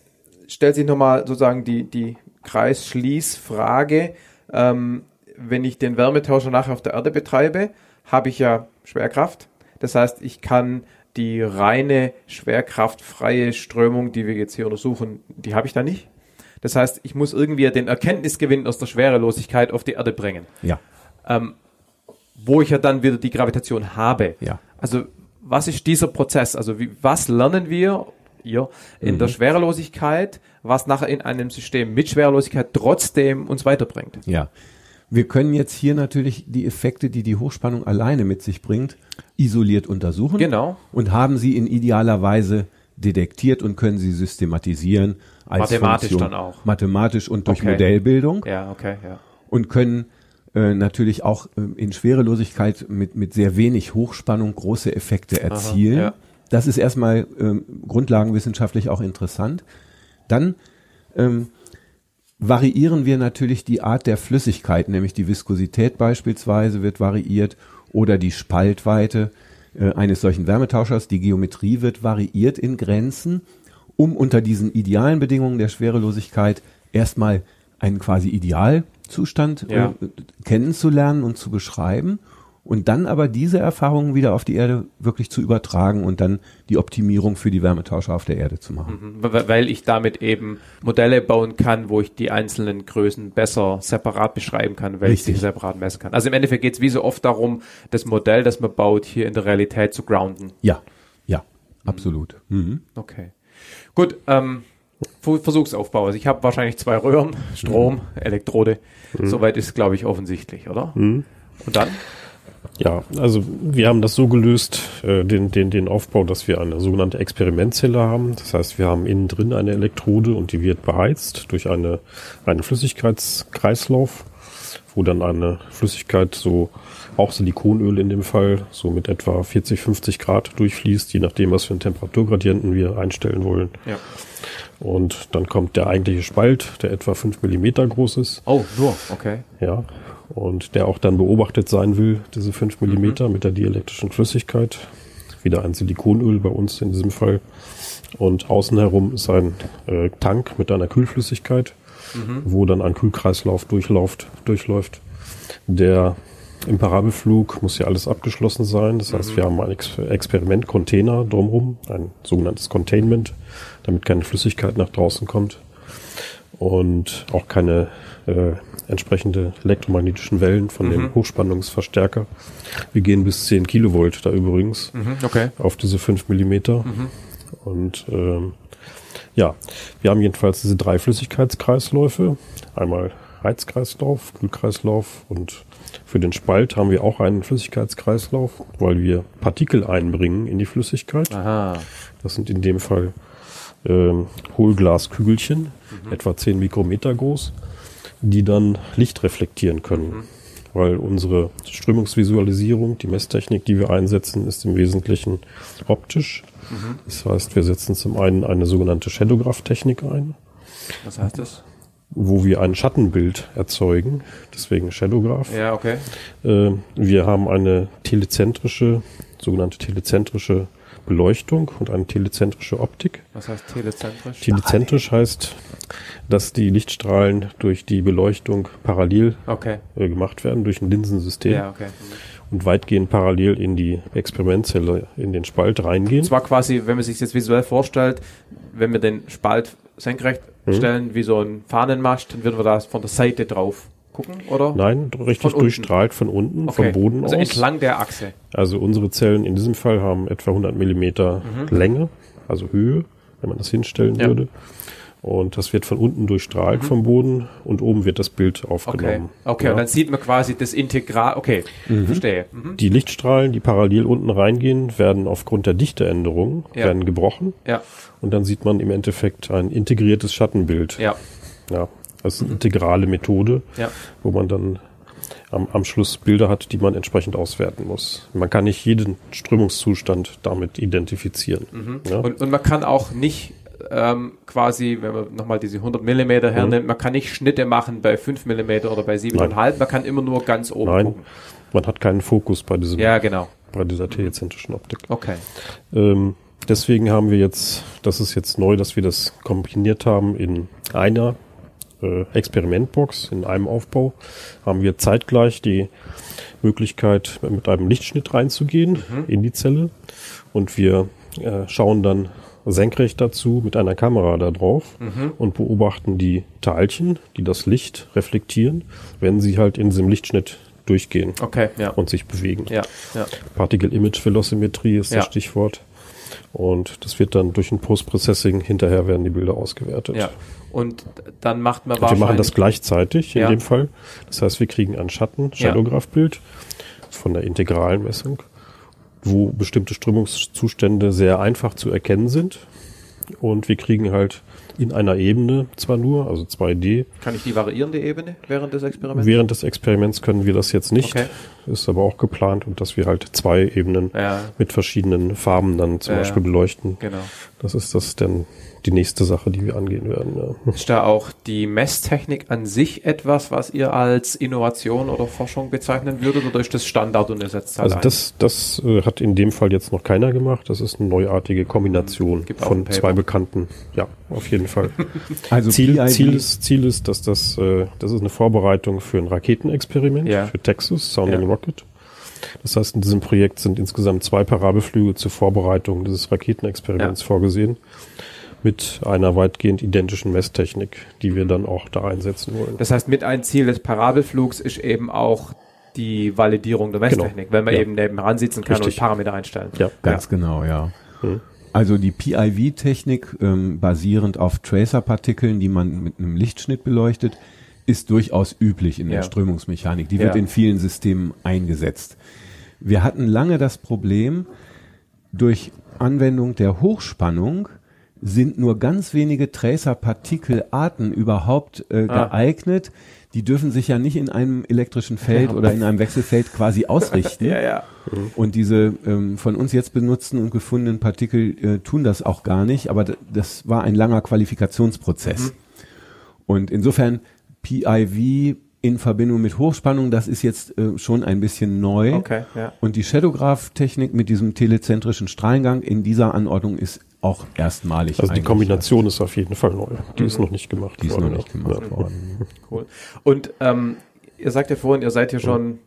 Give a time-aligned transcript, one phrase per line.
[0.48, 4.14] stellt sich nochmal sozusagen die, die Kreisschließfrage.
[4.52, 5.04] Ähm,
[5.36, 7.70] wenn ich den Wärmetauscher nachher auf der Erde betreibe,
[8.04, 9.48] habe ich ja Schwerkraft.
[9.78, 10.82] Das heißt, ich kann
[11.16, 16.08] die reine schwerkraftfreie Strömung, die wir jetzt hier untersuchen, die habe ich da nicht.
[16.60, 20.80] Das heißt, ich muss irgendwie den Erkenntnisgewinn aus der Schwerelosigkeit auf die Erde bringen, Ja,
[21.26, 21.54] ähm,
[22.34, 24.34] wo ich ja dann wieder die Gravitation habe.
[24.40, 24.58] ja.
[24.78, 25.04] Also
[25.40, 26.54] was ist dieser Prozess?
[26.56, 28.06] Also wie, was lernen wir
[28.44, 28.68] ihr
[29.00, 29.18] in Mhm.
[29.18, 34.18] der Schwerelosigkeit, was nachher in einem System mit Schwerelosigkeit trotzdem uns weiterbringt?
[34.26, 34.48] Ja.
[35.10, 38.98] Wir können jetzt hier natürlich die Effekte, die die Hochspannung alleine mit sich bringt,
[39.38, 40.38] isoliert untersuchen.
[40.38, 40.76] Genau.
[40.92, 42.66] Und haben sie in idealer Weise
[42.96, 45.16] detektiert und können sie systematisieren
[45.46, 46.30] als Mathematisch Funktion.
[46.32, 46.64] dann auch.
[46.64, 47.70] Mathematisch und durch Okay.
[47.70, 49.18] Modellbildung Ja, okay, ja.
[49.48, 50.06] und können
[50.54, 55.98] äh, natürlich auch ähm, in Schwerelosigkeit mit, mit sehr wenig Hochspannung große Effekte erzielen.
[55.98, 56.14] ja.
[56.50, 59.64] Das ist erstmal ähm, grundlagenwissenschaftlich auch interessant.
[60.28, 60.54] Dann
[61.16, 61.48] ähm,
[62.38, 67.56] variieren wir natürlich die Art der Flüssigkeit, nämlich die Viskosität beispielsweise wird variiert
[67.92, 69.30] oder die Spaltweite
[69.74, 71.08] äh, eines solchen Wärmetauschers.
[71.08, 73.42] Die Geometrie wird variiert in Grenzen,
[73.96, 77.42] um unter diesen idealen Bedingungen der Schwerelosigkeit erstmal
[77.80, 79.94] einen quasi Idealzustand Ja.
[80.00, 80.08] äh,
[80.44, 82.18] kennenzulernen und zu beschreiben
[82.68, 86.38] und dann aber diese Erfahrungen wieder auf die Erde wirklich zu übertragen und dann
[86.68, 89.20] die Optimierung für die Wärmetauscher auf der Erde zu machen.
[89.22, 94.34] Mhm, Weil ich damit eben Modelle bauen kann, wo ich die einzelnen Größen besser separat
[94.34, 95.34] beschreiben kann, weil Richtig.
[95.36, 96.12] ich sie separat messen kann.
[96.12, 99.26] Also im Endeffekt geht es wie so oft darum, das Modell, das man baut, hier
[99.26, 100.52] in der Realität zu grounden.
[100.60, 100.82] Ja,
[101.26, 101.42] ja,
[101.86, 102.36] absolut.
[102.50, 102.82] Mhm.
[102.94, 103.30] Okay.
[103.94, 104.64] Gut, ähm,
[105.22, 106.04] Ver- Versuchsaufbau.
[106.04, 108.78] Also ich habe wahrscheinlich zwei Röhren, Strom, Elektrode.
[109.22, 110.92] Soweit ist, glaube ich, offensichtlich, oder?
[110.94, 111.24] Und
[111.72, 111.88] dann?
[112.78, 116.80] Ja, also wir haben das so gelöst, äh, den, den, den Aufbau, dass wir eine
[116.80, 118.36] sogenannte Experimentzelle haben.
[118.36, 121.98] Das heißt, wir haben innen drin eine Elektrode und die wird beheizt durch eine,
[122.46, 124.24] einen Flüssigkeitskreislauf,
[124.94, 126.70] wo dann eine Flüssigkeit so
[127.16, 131.64] auch Silikonöl in dem Fall, so mit etwa 40, 50 Grad durchfließt, je nachdem, was
[131.64, 133.70] für einen Temperaturgradienten wir einstellen wollen.
[133.86, 133.96] Ja.
[134.78, 138.42] Und dann kommt der eigentliche Spalt, der etwa 5 Millimeter groß ist.
[138.44, 139.38] Oh, nur, okay.
[139.60, 139.82] Ja,
[140.30, 144.78] und der auch dann beobachtet sein will, diese 5 Millimeter mit der dielektrischen Flüssigkeit.
[145.42, 147.40] Wieder ein Silikonöl bei uns in diesem Fall.
[148.18, 149.54] Und außen herum ist ein
[149.86, 151.74] äh, Tank mit einer Kühlflüssigkeit,
[152.44, 155.00] wo dann ein Kühlkreislauf durchläuft, durchläuft.
[155.66, 156.16] Der
[156.66, 158.98] im Parabelflug muss ja alles abgeschlossen sein.
[158.98, 163.32] Das heißt, wir haben ein Ex Experiment-Container drumherum, ein sogenanntes Containment,
[163.84, 165.60] damit keine Flüssigkeit nach draußen kommt
[166.58, 167.88] und auch keine
[168.26, 168.52] äh,
[168.88, 172.26] entsprechende elektromagnetischen Wellen von dem Hochspannungsverstärker.
[172.92, 175.50] Wir gehen bis 10 Kilovolt da übrigens Mhm, okay.
[175.58, 176.84] auf diese 5 Millimeter.
[177.64, 178.54] Und ähm,
[179.34, 179.54] ja,
[180.00, 182.36] wir haben jedenfalls diese drei Flüssigkeitskreisläufe.
[182.74, 185.64] Einmal Heizkreislauf, Kühlkreislauf und
[186.04, 191.32] für den Spalt haben wir auch einen Flüssigkeitskreislauf, weil wir Partikel einbringen in die Flüssigkeit.
[191.32, 191.78] Aha.
[192.22, 193.12] Das sind in dem Fall
[193.88, 194.26] ähm,
[194.56, 195.68] Hohlglaskügelchen,
[196.10, 197.52] etwa 10 Mikrometer groß,
[198.20, 200.24] die dann Licht reflektieren können.
[200.74, 205.40] Weil unsere Strömungsvisualisierung, die Messtechnik, die wir einsetzen, ist im Wesentlichen
[205.86, 206.42] optisch.
[207.06, 210.34] Das heißt, wir setzen zum einen eine sogenannte Shadowgraph-Technik ein,
[211.04, 211.62] Was heißt das?
[212.10, 214.22] wo wir ein Schattenbild erzeugen,
[214.54, 215.54] deswegen Shadowgraph.
[215.54, 215.96] Ja, okay.
[216.44, 219.02] Äh, wir haben eine telezentrische,
[219.40, 220.68] sogenannte telezentrische
[221.08, 223.22] Beleuchtung und eine telezentrische Optik.
[223.32, 224.40] Was heißt telezentrisch?
[224.40, 225.54] Telezentrisch heißt,
[226.28, 229.78] dass die Lichtstrahlen durch die Beleuchtung parallel Okay.
[229.96, 231.86] äh, gemacht werden, durch ein Linsensystem Ja, okay.
[232.50, 236.20] und weitgehend parallel in die Experimentzelle, in den Spalt reingehen.
[236.20, 238.20] Und zwar quasi, wenn man sich das visuell vorstellt,
[238.72, 240.72] wenn wir den Spalt senkrecht Mhm.
[240.74, 243.88] stellen, wie so ein Fahnenmast, dann würden wir da von der Seite drauf
[244.26, 244.74] gucken, oder?
[244.76, 247.42] Nein, richtig Von durchstrahlt von unten, vom Boden also aus.
[247.42, 248.32] entlang der Achse.
[248.52, 252.08] Also unsere Zellen in diesem Fall haben etwa 100 Millimeter Länge,
[252.48, 253.04] also Höhe,
[253.40, 254.20] wenn man das hinstellen Mhm.
[254.20, 254.26] Ja.
[254.28, 254.48] würde.
[255.20, 258.72] Und das wird von unten durchstrahlt vom Boden und oben wird das Bild Okay.
[258.72, 259.30] aufgenommen.
[259.44, 259.70] Okay, Ja.
[259.72, 261.36] und dann sieht man quasi das Integral.
[261.36, 261.64] Okay,
[262.06, 262.44] verstehe.
[262.52, 262.76] Mhm.
[262.76, 266.84] Die Lichtstrahlen, die parallel unten reingehen, werden aufgrund der Dichteänderung Ja.
[266.86, 267.82] werden gebrochen Ja,
[268.20, 270.98] und dann sieht man im Endeffekt ein integriertes Schattenbild.
[271.00, 271.16] ja,
[271.70, 271.88] Ja,
[272.28, 273.90] das ist eine integrale Methode, ja.
[274.22, 274.78] wo man dann
[275.50, 278.28] am, am Schluss Bilder hat, die man entsprechend auswerten muss.
[278.34, 281.66] Man kann nicht jeden Strömungszustand damit identifizieren.
[282.08, 282.18] Ja?
[282.18, 282.24] Mhm.
[282.24, 283.52] Und, und man kann auch nicht
[283.90, 288.16] ähm, quasi, wenn man nochmal diese 100 Millimeter hernimmt, man kann nicht Schnitte machen bei
[288.16, 291.22] 5 Millimeter oder bei 7,5, man kann immer nur ganz oben Nein, gucken.
[291.72, 293.48] man hat keinen Fokus bei, diesem, Ja, genau.
[293.72, 294.98] bei dieser telezentrischen Optik.
[295.08, 295.36] Okay.
[295.94, 296.34] Ähm,
[296.68, 301.36] deswegen haben wir jetzt, das ist jetzt neu, dass wir das kombiniert haben in einer
[302.02, 304.12] äh, Experimentbox, in einem Aufbau,
[304.64, 305.88] haben wir zeitgleich die
[306.62, 309.90] Möglichkeit, mit einem Lichtschnitt reinzugehen in die Zelle
[310.52, 311.08] und wir
[311.40, 312.28] äh, schauen dann
[312.66, 314.98] senkrecht dazu mit einer Kamera da drauf
[315.38, 318.84] und beobachten die Teilchen, die das Licht reflektieren,
[319.20, 321.90] wenn sie halt in diesem Lichtschnitt durchgehen Okay, ja.
[321.90, 322.66] und sich bewegen.
[322.68, 322.82] Ja,
[323.14, 323.26] ja.
[323.54, 325.80] Particle Image Velocimetrie ist das Stichwort.
[326.52, 330.16] Und das wird dann durch ein Post-Processing hinterher werden die Bilder ausgewertet.
[330.16, 330.30] Ja.
[330.70, 331.04] Und
[331.40, 332.46] dann macht man Und wir machen wahrscheinlich.
[332.46, 333.48] das gleichzeitig in Ja.
[333.48, 333.88] dem Fall.
[334.26, 335.50] Das heißt, wir kriegen ein Schatten.
[335.54, 336.40] Shadowgraph-Bild
[337.10, 338.42] von der integralen Messung
[339.24, 342.60] wo bestimmte Strömungszustände sehr einfach zu erkennen sind.
[343.40, 344.42] Und wir kriegen halt
[344.78, 347.04] in einer Ebene zwar nur, also 2D.
[347.20, 349.26] Kann ich die variierende Ebene während des Experiments?
[349.26, 351.14] Während des Experiments können wir das jetzt nicht.
[351.16, 351.26] Okay.
[351.66, 356.00] Ist aber auch geplant und dass wir halt zwei Ebenen Ja, mit verschiedenen Farben dann
[356.00, 356.96] zum Ja, Beispiel beleuchten.
[357.00, 357.18] genau.
[357.58, 358.46] Das ist das dann
[358.86, 360.34] die nächste Sache, die wir angehen werden.
[360.36, 360.72] Ja.
[360.72, 366.20] Ist da auch die Messtechnik an sich etwas, was ihr als Innovation oder Forschung bezeichnen
[366.22, 368.02] würdet oder ist das Standard und ersetzt halt Also ein?
[368.02, 370.68] das, das äh, hat in dem Fall jetzt noch keiner gemacht.
[370.70, 373.68] Das ist eine neuartige Kombination Gibt auch ein von zwei Bekannten.
[373.94, 374.90] Ja, auf jeden Fall.
[375.50, 379.18] Also Ziel, PID Ziel, ist, Ziel ist, dass das, äh, das ist eine Vorbereitung für
[379.18, 380.46] ein Raketenexperiment, Ja.
[380.46, 381.46] für Texas, Sounding Ja.
[381.46, 381.84] Rocket.
[382.62, 387.26] Das heißt, in diesem Projekt sind insgesamt zwei Parabelflüge zur Vorbereitung dieses Raketenexperiments Ja.
[387.26, 387.76] vorgesehen.
[388.62, 392.76] Mit einer weitgehend identischen Messtechnik, die wir dann auch da einsetzen wollen.
[392.78, 395.52] Das heißt, mit ein Ziel des Parabelflugs ist eben auch
[395.96, 397.80] die Validierung der Messtechnik, wenn man Ja.
[397.80, 398.96] eben nebenan sitzen kann Richtig.
[398.96, 399.70] und Parameter einstellen.
[399.78, 400.90] ja, Ganz genau, ja.
[401.22, 401.40] Mhm.
[401.72, 407.36] Also die PIV-Technik, ähm, basierend auf Tracer-Partikeln, die man mit einem Lichtschnitt beleuchtet,
[407.86, 409.16] ist durchaus üblich in Ja.
[409.16, 410.08] der Strömungsmechanik.
[410.08, 410.24] Die Ja.
[410.24, 412.16] wird in vielen Systemen eingesetzt.
[412.80, 414.46] Wir hatten lange das Problem,
[415.32, 417.68] durch Anwendung der Hochspannung
[418.22, 422.24] sind nur ganz wenige Tracer-Partikelarten überhaupt äh, Ah.
[422.26, 422.90] geeignet.
[423.34, 425.56] Die dürfen sich ja nicht in einem elektrischen Feld Ja.
[425.56, 427.44] oder in einem Wechselfeld quasi ausrichten.
[427.44, 427.82] Ja, ja.
[428.36, 432.64] Und diese ähm, von uns jetzt benutzten und gefundenen Partikel äh, tun das auch gar
[432.64, 435.52] nicht, aber das war ein langer Qualifikationsprozess.
[436.46, 437.20] Und insofern
[437.62, 442.14] PIV in Verbindung mit Hochspannung, das ist jetzt äh, schon ein bisschen neu.
[442.14, 442.72] Okay, ja.
[442.80, 448.20] Und die Shadowgraph-Technik mit diesem telezentrischen Strahlengang in dieser Anordnung ist auch erstmalig.
[448.20, 448.42] Also die.
[448.42, 449.86] Kombination ist auf jeden Fall neu.
[450.18, 451.34] Die ist noch nicht gemacht Die ist noch worden.
[451.36, 451.90] nicht gemacht Ja.
[451.90, 452.46] worden.
[452.70, 452.86] Cool.
[453.24, 453.96] Und ähm,
[454.38, 455.78] ihr sagt ja vorhin, ihr seid ja schon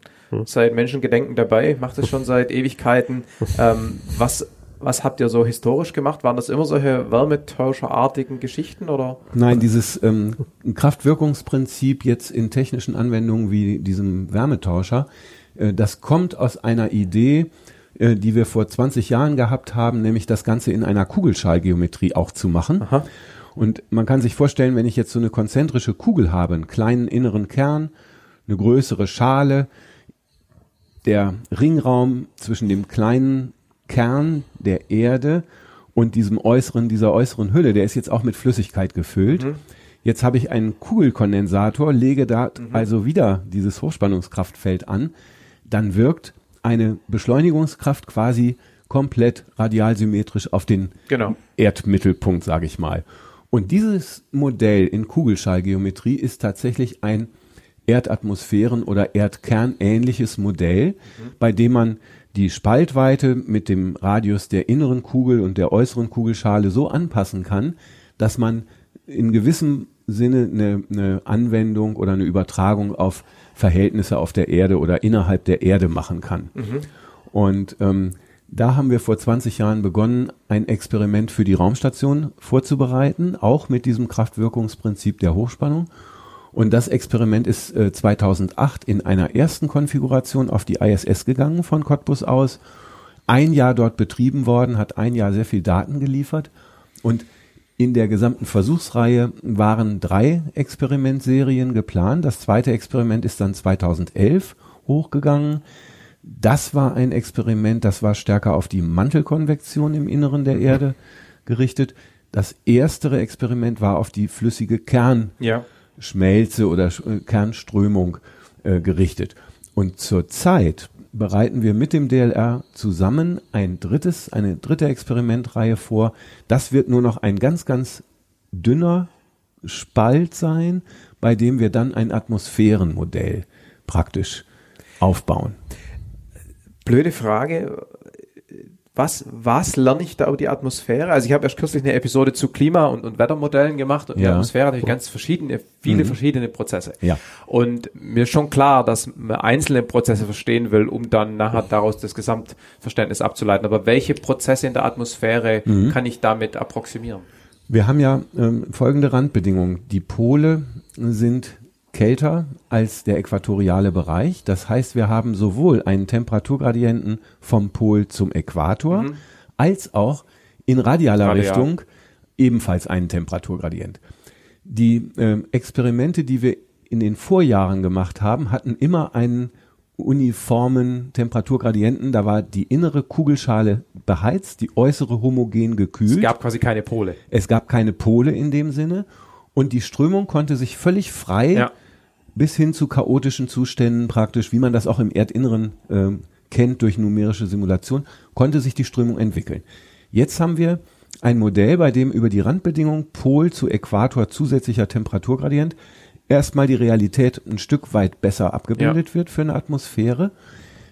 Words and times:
seit 0.45 0.73
Menschengedenken 0.73 1.36
dabei, 1.36 1.75
macht 1.79 1.97
es 1.97 2.07
schon 2.07 2.23
seit 2.25 2.51
Ewigkeiten. 2.51 3.23
Ähm, 3.59 3.99
was, 4.17 4.47
was 4.79 5.03
habt 5.03 5.19
ihr 5.19 5.29
so 5.29 5.45
historisch 5.45 5.93
gemacht? 5.93 6.23
Waren 6.23 6.36
das 6.38 6.49
immer 6.49 6.65
solche 6.65 7.11
wärmetauscherartigen 7.11 8.39
Geschichten 8.39 8.89
oder? 8.89 9.17
Nein, 9.34 9.59
dieses 9.59 10.01
ähm, 10.01 10.36
Kraftwirkungsprinzip 10.73 12.05
jetzt 12.05 12.32
in 12.32 12.49
technischen 12.49 12.95
Anwendungen 12.95 13.51
wie 13.51 13.79
diesem 13.79 14.34
Wärmetauscher, 14.34 15.07
äh, 15.55 15.73
das 15.73 16.01
kommt 16.01 16.38
aus 16.38 16.57
einer 16.57 16.91
Idee, 16.91 17.47
äh, 17.99 18.15
die 18.15 18.35
wir 18.35 18.45
vor 18.45 18.67
20 18.67 19.09
Jahren 19.09 19.35
gehabt 19.35 19.75
haben, 19.75 20.01
nämlich 20.01 20.25
das 20.25 20.43
Ganze 20.43 20.71
in 20.71 20.83
einer 20.83 21.05
Kugelschalgeometrie 21.05 22.15
auch 22.15 22.31
zu 22.31 22.47
machen. 22.47 22.81
Aha. 22.81 23.05
Und 23.55 23.83
man 23.89 24.05
kann 24.05 24.21
sich 24.21 24.35
vorstellen, 24.35 24.75
wenn 24.75 24.85
ich 24.85 24.95
jetzt 24.95 25.11
so 25.11 25.19
eine 25.19 25.29
konzentrische 25.29 25.93
Kugel 25.93 26.31
habe, 26.31 26.55
einen 26.55 26.67
kleinen 26.67 27.07
inneren 27.07 27.47
Kern, 27.47 27.89
eine 28.47 28.57
größere 28.57 29.07
Schale, 29.07 29.67
der 31.05 31.33
Ringraum 31.51 32.27
zwischen 32.35 32.69
dem 32.69 32.87
kleinen 32.87 33.53
Kern 33.87 34.43
der 34.59 34.89
Erde 34.89 35.43
und 35.93 36.15
diesem 36.15 36.37
äußeren, 36.37 36.87
dieser 36.87 37.11
äußeren 37.11 37.53
Hülle, 37.53 37.73
der 37.73 37.83
ist 37.83 37.95
jetzt 37.95 38.09
auch 38.09 38.23
mit 38.23 38.35
Flüssigkeit 38.35 38.93
gefüllt. 38.93 39.45
Jetzt 40.03 40.23
habe 40.23 40.37
ich 40.37 40.49
einen 40.49 40.79
Kugelkondensator, 40.79 41.93
lege 41.93 42.25
da 42.25 42.51
also 42.71 43.05
wieder 43.05 43.43
dieses 43.45 43.81
Hochspannungskraftfeld 43.81 44.87
an, 44.87 45.11
dann 45.65 45.95
wirkt 45.95 46.33
eine 46.64 46.97
Beschleunigungskraft 47.07 48.07
quasi 48.07 48.57
komplett 48.88 49.45
radialsymmetrisch 49.57 50.51
auf 50.51 50.66
den 50.66 50.89
Genau. 51.07 51.36
Erdmittelpunkt, 51.57 52.43
sage 52.43 52.66
ich 52.66 52.78
mal. 52.78 53.03
Und 53.49 53.72
dieses 53.72 54.24
Modell 54.32 54.88
in 54.88 55.07
Kugelschallgeometrie 55.07 56.16
ist 56.16 56.41
tatsächlich 56.41 57.03
ein 57.03 57.28
Erdatmosphären- 57.88 58.84
oder 58.84 59.16
Erdkernähnliches 59.16 60.38
Modell, 60.38 60.95
bei 61.39 61.51
dem 61.51 61.74
man 61.74 61.97
die 62.36 62.49
Spaltweite 62.49 63.36
mit 63.36 63.68
dem 63.68 63.95
Radius 63.97 64.47
der 64.47 64.70
inneren 64.70 65.03
Kugel 65.03 65.41
und 65.41 65.57
der 65.57 65.72
äußeren 65.72 66.09
Kugelschale 66.09 66.70
so 66.70 66.88
anpassen 66.88 67.43
kann, 67.43 67.76
dass 68.18 68.38
man 68.38 68.64
in 69.05 69.32
gewissem 69.34 69.88
Sinne 70.07 70.49
eine, 70.51 70.84
eine 70.89 71.22
Anwendung 71.26 71.95
oder 71.95 72.14
eine 72.14 72.24
Übertragung 72.24 72.95
auf 72.95 73.24
Verhältnisse 73.62 74.18
auf 74.18 74.34
der 74.34 74.49
Erde 74.49 74.80
oder 74.80 75.03
innerhalb 75.03 75.45
der 75.45 75.62
Erde 75.62 75.88
machen 75.88 76.20
kann. 76.20 76.49
Und 77.32 77.78
ähm, 77.80 78.14
da 78.49 78.76
haben 78.76 78.89
wir 78.89 78.99
vor 78.99 79.18
20 79.18 79.59
Jahren 79.59 79.82
begonnen, 79.82 80.34
ein 80.49 80.68
Experiment 80.68 81.32
für 81.32 81.45
die 81.45 81.53
Raumstation 81.53 82.34
vorzubereiten, 82.38 83.38
auch 83.38 83.70
mit 83.70 83.86
diesem 83.86 84.09
Kraftwirkungsprinzip 84.09 85.20
der 85.20 85.36
Hochspannung. 85.36 85.86
Und 86.51 86.74
das 86.74 86.89
Experiment 86.89 87.47
ist 87.47 87.74
äh, 87.76 87.93
2008 87.93 88.84
in 88.84 89.05
einer 89.05 89.36
ersten 89.36 89.70
Konfiguration 89.70 90.49
auf 90.49 90.66
die 90.66 90.80
ISS 90.82 91.24
gegangen 91.24 91.64
von 91.64 91.86
Cottbus 91.86 92.24
aus. 92.24 92.59
Ein 93.28 93.53
Jahr 93.53 93.74
dort 93.74 93.95
betrieben 93.95 94.45
worden, 94.45 94.78
hat 94.78 94.97
ein 94.97 95.16
Jahr 95.16 95.32
sehr 95.32 95.45
viel 95.45 95.62
Daten 95.62 95.99
geliefert. 95.99 96.49
Und 97.03 97.26
in 97.84 97.93
der 97.93 98.07
gesamten 98.07 98.45
Versuchsreihe 98.45 99.32
waren 99.41 99.99
drei 99.99 100.41
Experimentserien 100.53 101.73
geplant. 101.73 102.25
Das 102.25 102.39
zweite 102.39 102.71
Experiment 102.71 103.25
ist 103.25 103.39
dann 103.41 103.53
2011 103.53 104.55
hochgegangen. 104.88 105.61
Das 106.23 106.75
war 106.75 106.95
ein 106.95 107.11
Experiment, 107.11 107.84
das 107.84 108.03
war 108.03 108.13
stärker 108.13 108.53
auf 108.55 108.67
die 108.67 108.82
Mantelkonvektion 108.82 109.93
im 109.93 110.07
Inneren 110.07 110.43
der 110.43 110.59
Erde 110.59 110.93
gerichtet. 111.45 111.95
Das 112.32 112.55
erstere 112.65 113.19
Experiment 113.19 113.82
war 113.82 113.97
auf 113.97 114.09
die 114.11 114.27
flüssige 114.27 114.77
Kernschmelze 114.77 115.32
Ja. 116.61 116.67
oder 116.67 116.88
äh, 116.88 117.19
Kernströmung 117.25 118.17
äh, 118.63 118.79
gerichtet. 118.79 119.36
Und 119.73 119.99
zurzeit 119.99 120.89
bereiten 121.14 121.62
wir 121.62 121.74
mit 121.74 121.93
dem 121.93 122.07
DLR 122.07 122.64
zusammen 122.74 123.41
ein 123.51 123.80
drittes, 123.80 124.32
eine 124.32 124.55
dritte 124.55 124.88
Experimentreihe 124.88 125.78
vor. 125.78 126.14
Das 126.47 126.72
wird 126.72 126.89
nur 126.89 127.01
noch 127.01 127.18
ein 127.18 127.38
ganz, 127.38 127.66
ganz 127.66 128.03
dünner 128.51 129.09
Spalt 129.66 130.34
sein, 130.34 130.82
bei 131.20 131.36
dem 131.36 131.59
wir 131.59 131.70
dann 131.70 131.93
ein 131.93 132.12
Atmosphärenmodell 132.12 133.45
praktisch 133.88 134.45
aufbauen. 134.99 135.55
Blöde 136.86 137.12
Frage. 137.12 137.88
Was, 138.93 139.23
was 139.31 139.77
lerne 139.77 140.03
ich 140.03 140.17
da 140.17 140.27
über 140.27 140.35
die 140.35 140.49
Atmosphäre? 140.49 141.11
Also 141.13 141.25
ich 141.25 141.31
habe 141.31 141.45
erst 141.45 141.55
kürzlich 141.55 141.81
eine 141.81 141.93
Episode 141.93 142.33
zu 142.33 142.49
Klima- 142.49 142.87
und, 142.87 143.05
und 143.05 143.19
Wettermodellen 143.19 143.77
gemacht 143.77 144.09
und 144.09 144.19
die 144.19 144.23
Ja. 144.23 144.31
Atmosphäre 144.31 144.65
hat 144.65 144.73
natürlich 144.73 144.87
ganz 144.87 145.07
verschiedene, 145.07 145.61
viele 145.79 146.03
Mhm. 146.03 146.07
verschiedene 146.07 146.47
Prozesse. 146.49 146.91
Ja. 146.99 147.17
Und 147.47 147.89
mir 147.93 148.23
ist 148.23 148.31
schon 148.31 148.49
klar, 148.49 148.83
dass 148.83 149.09
man 149.15 149.37
einzelne 149.37 149.81
Prozesse 149.81 150.25
verstehen 150.25 150.71
will, 150.71 150.89
um 150.89 151.09
dann 151.09 151.37
nachher 151.37 151.61
daraus 151.61 151.99
das 151.99 152.13
Gesamtverständnis 152.15 153.21
abzuleiten. 153.21 153.65
Aber 153.65 153.85
welche 153.85 154.13
Prozesse 154.13 154.67
in 154.67 154.73
der 154.73 154.83
Atmosphäre 154.83 155.61
Mhm. 155.63 155.91
kann 155.91 156.05
ich 156.05 156.19
damit 156.19 156.57
approximieren? 156.57 157.21
Wir 157.69 157.87
haben 157.87 158.01
ja 158.01 158.21
ähm, 158.37 158.65
folgende 158.71 159.13
Randbedingungen. 159.13 159.79
Die 159.89 160.01
Pole 160.01 160.63
sind 160.97 161.51
kälter 161.93 162.45
als 162.69 163.03
der 163.03 163.17
äquatoriale 163.17 163.91
Bereich. 163.91 164.43
Das 164.43 164.69
heißt, 164.69 164.95
wir 164.95 165.09
haben 165.09 165.35
sowohl 165.35 165.84
einen 165.84 166.07
Temperaturgradienten 166.07 167.19
vom 167.39 167.69
Pol 167.72 168.07
zum 168.07 168.31
Äquator 168.31 169.05
als 169.57 169.93
auch 169.93 170.26
in 170.65 170.80
radialer 170.80 171.27
Radial. 171.27 171.45
Richtung 171.45 171.81
ebenfalls 172.38 172.88
einen 172.88 173.09
Temperaturgradient. 173.09 173.99
Die 174.63 175.11
ähm, 175.18 175.47
Experimente, 175.51 176.23
die 176.23 176.41
wir 176.41 176.57
in 176.89 176.99
den 176.99 177.15
Vorjahren 177.15 177.84
gemacht 177.84 178.22
haben, 178.22 178.51
hatten 178.51 178.76
immer 178.76 179.15
einen 179.15 179.51
uniformen 179.95 181.11
Temperaturgradienten. 181.13 182.11
Da 182.11 182.26
war 182.26 182.41
die 182.41 182.63
innere 182.63 183.03
Kugelschale 183.03 183.85
beheizt, 184.05 184.61
die 184.61 184.76
äußere 184.76 185.22
homogen 185.22 185.76
gekühlt. 185.76 186.11
Es 186.11 186.22
gab 186.22 186.41
quasi 186.41 186.59
keine 186.59 186.81
Pole. 186.81 187.15
Es 187.30 187.47
gab 187.47 187.68
keine 187.68 187.93
Pole 187.93 188.31
in 188.31 188.51
dem 188.51 188.72
Sinne. 188.72 189.05
Und 189.53 189.73
die 189.73 189.81
Strömung 189.81 190.27
konnte 190.27 190.55
sich 190.55 190.77
völlig 190.77 191.11
frei 191.11 191.53
Ja. 191.53 191.72
Bis 192.36 192.56
hin 192.56 192.74
zu 192.74 192.88
chaotischen 192.88 193.48
Zuständen 193.48 194.08
praktisch, 194.08 194.52
wie 194.52 194.60
man 194.60 194.74
das 194.74 194.88
auch 194.88 194.99
im 194.99 195.12
Erdinneren 195.12 195.74
ähm, 195.90 196.22
kennt 196.49 196.82
durch 196.82 196.98
numerische 196.98 197.48
Simulation, 197.48 198.06
konnte 198.34 198.62
sich 198.62 198.74
die 198.74 198.84
Strömung 198.84 199.18
entwickeln. 199.18 199.64
Jetzt 200.12 200.40
haben 200.40 200.58
wir 200.58 200.80
ein 201.22 201.40
Modell, 201.40 201.78
bei 201.78 201.91
dem 201.91 202.12
über 202.12 202.30
die 202.30 202.40
Randbedingung 202.40 203.08
Pol 203.14 203.52
zu 203.52 203.70
Äquator 203.70 204.30
zusätzlicher 204.30 204.88
Temperaturgradient 204.88 205.76
erstmal 206.30 206.68
die 206.68 206.76
Realität 206.76 207.41
ein 207.49 207.58
Stück 207.58 207.94
weit 207.94 208.22
besser 208.22 208.53
abgebildet 208.53 209.14
wird 209.16 209.30
für 209.30 209.41
eine 209.41 209.53
Atmosphäre. 209.53 210.32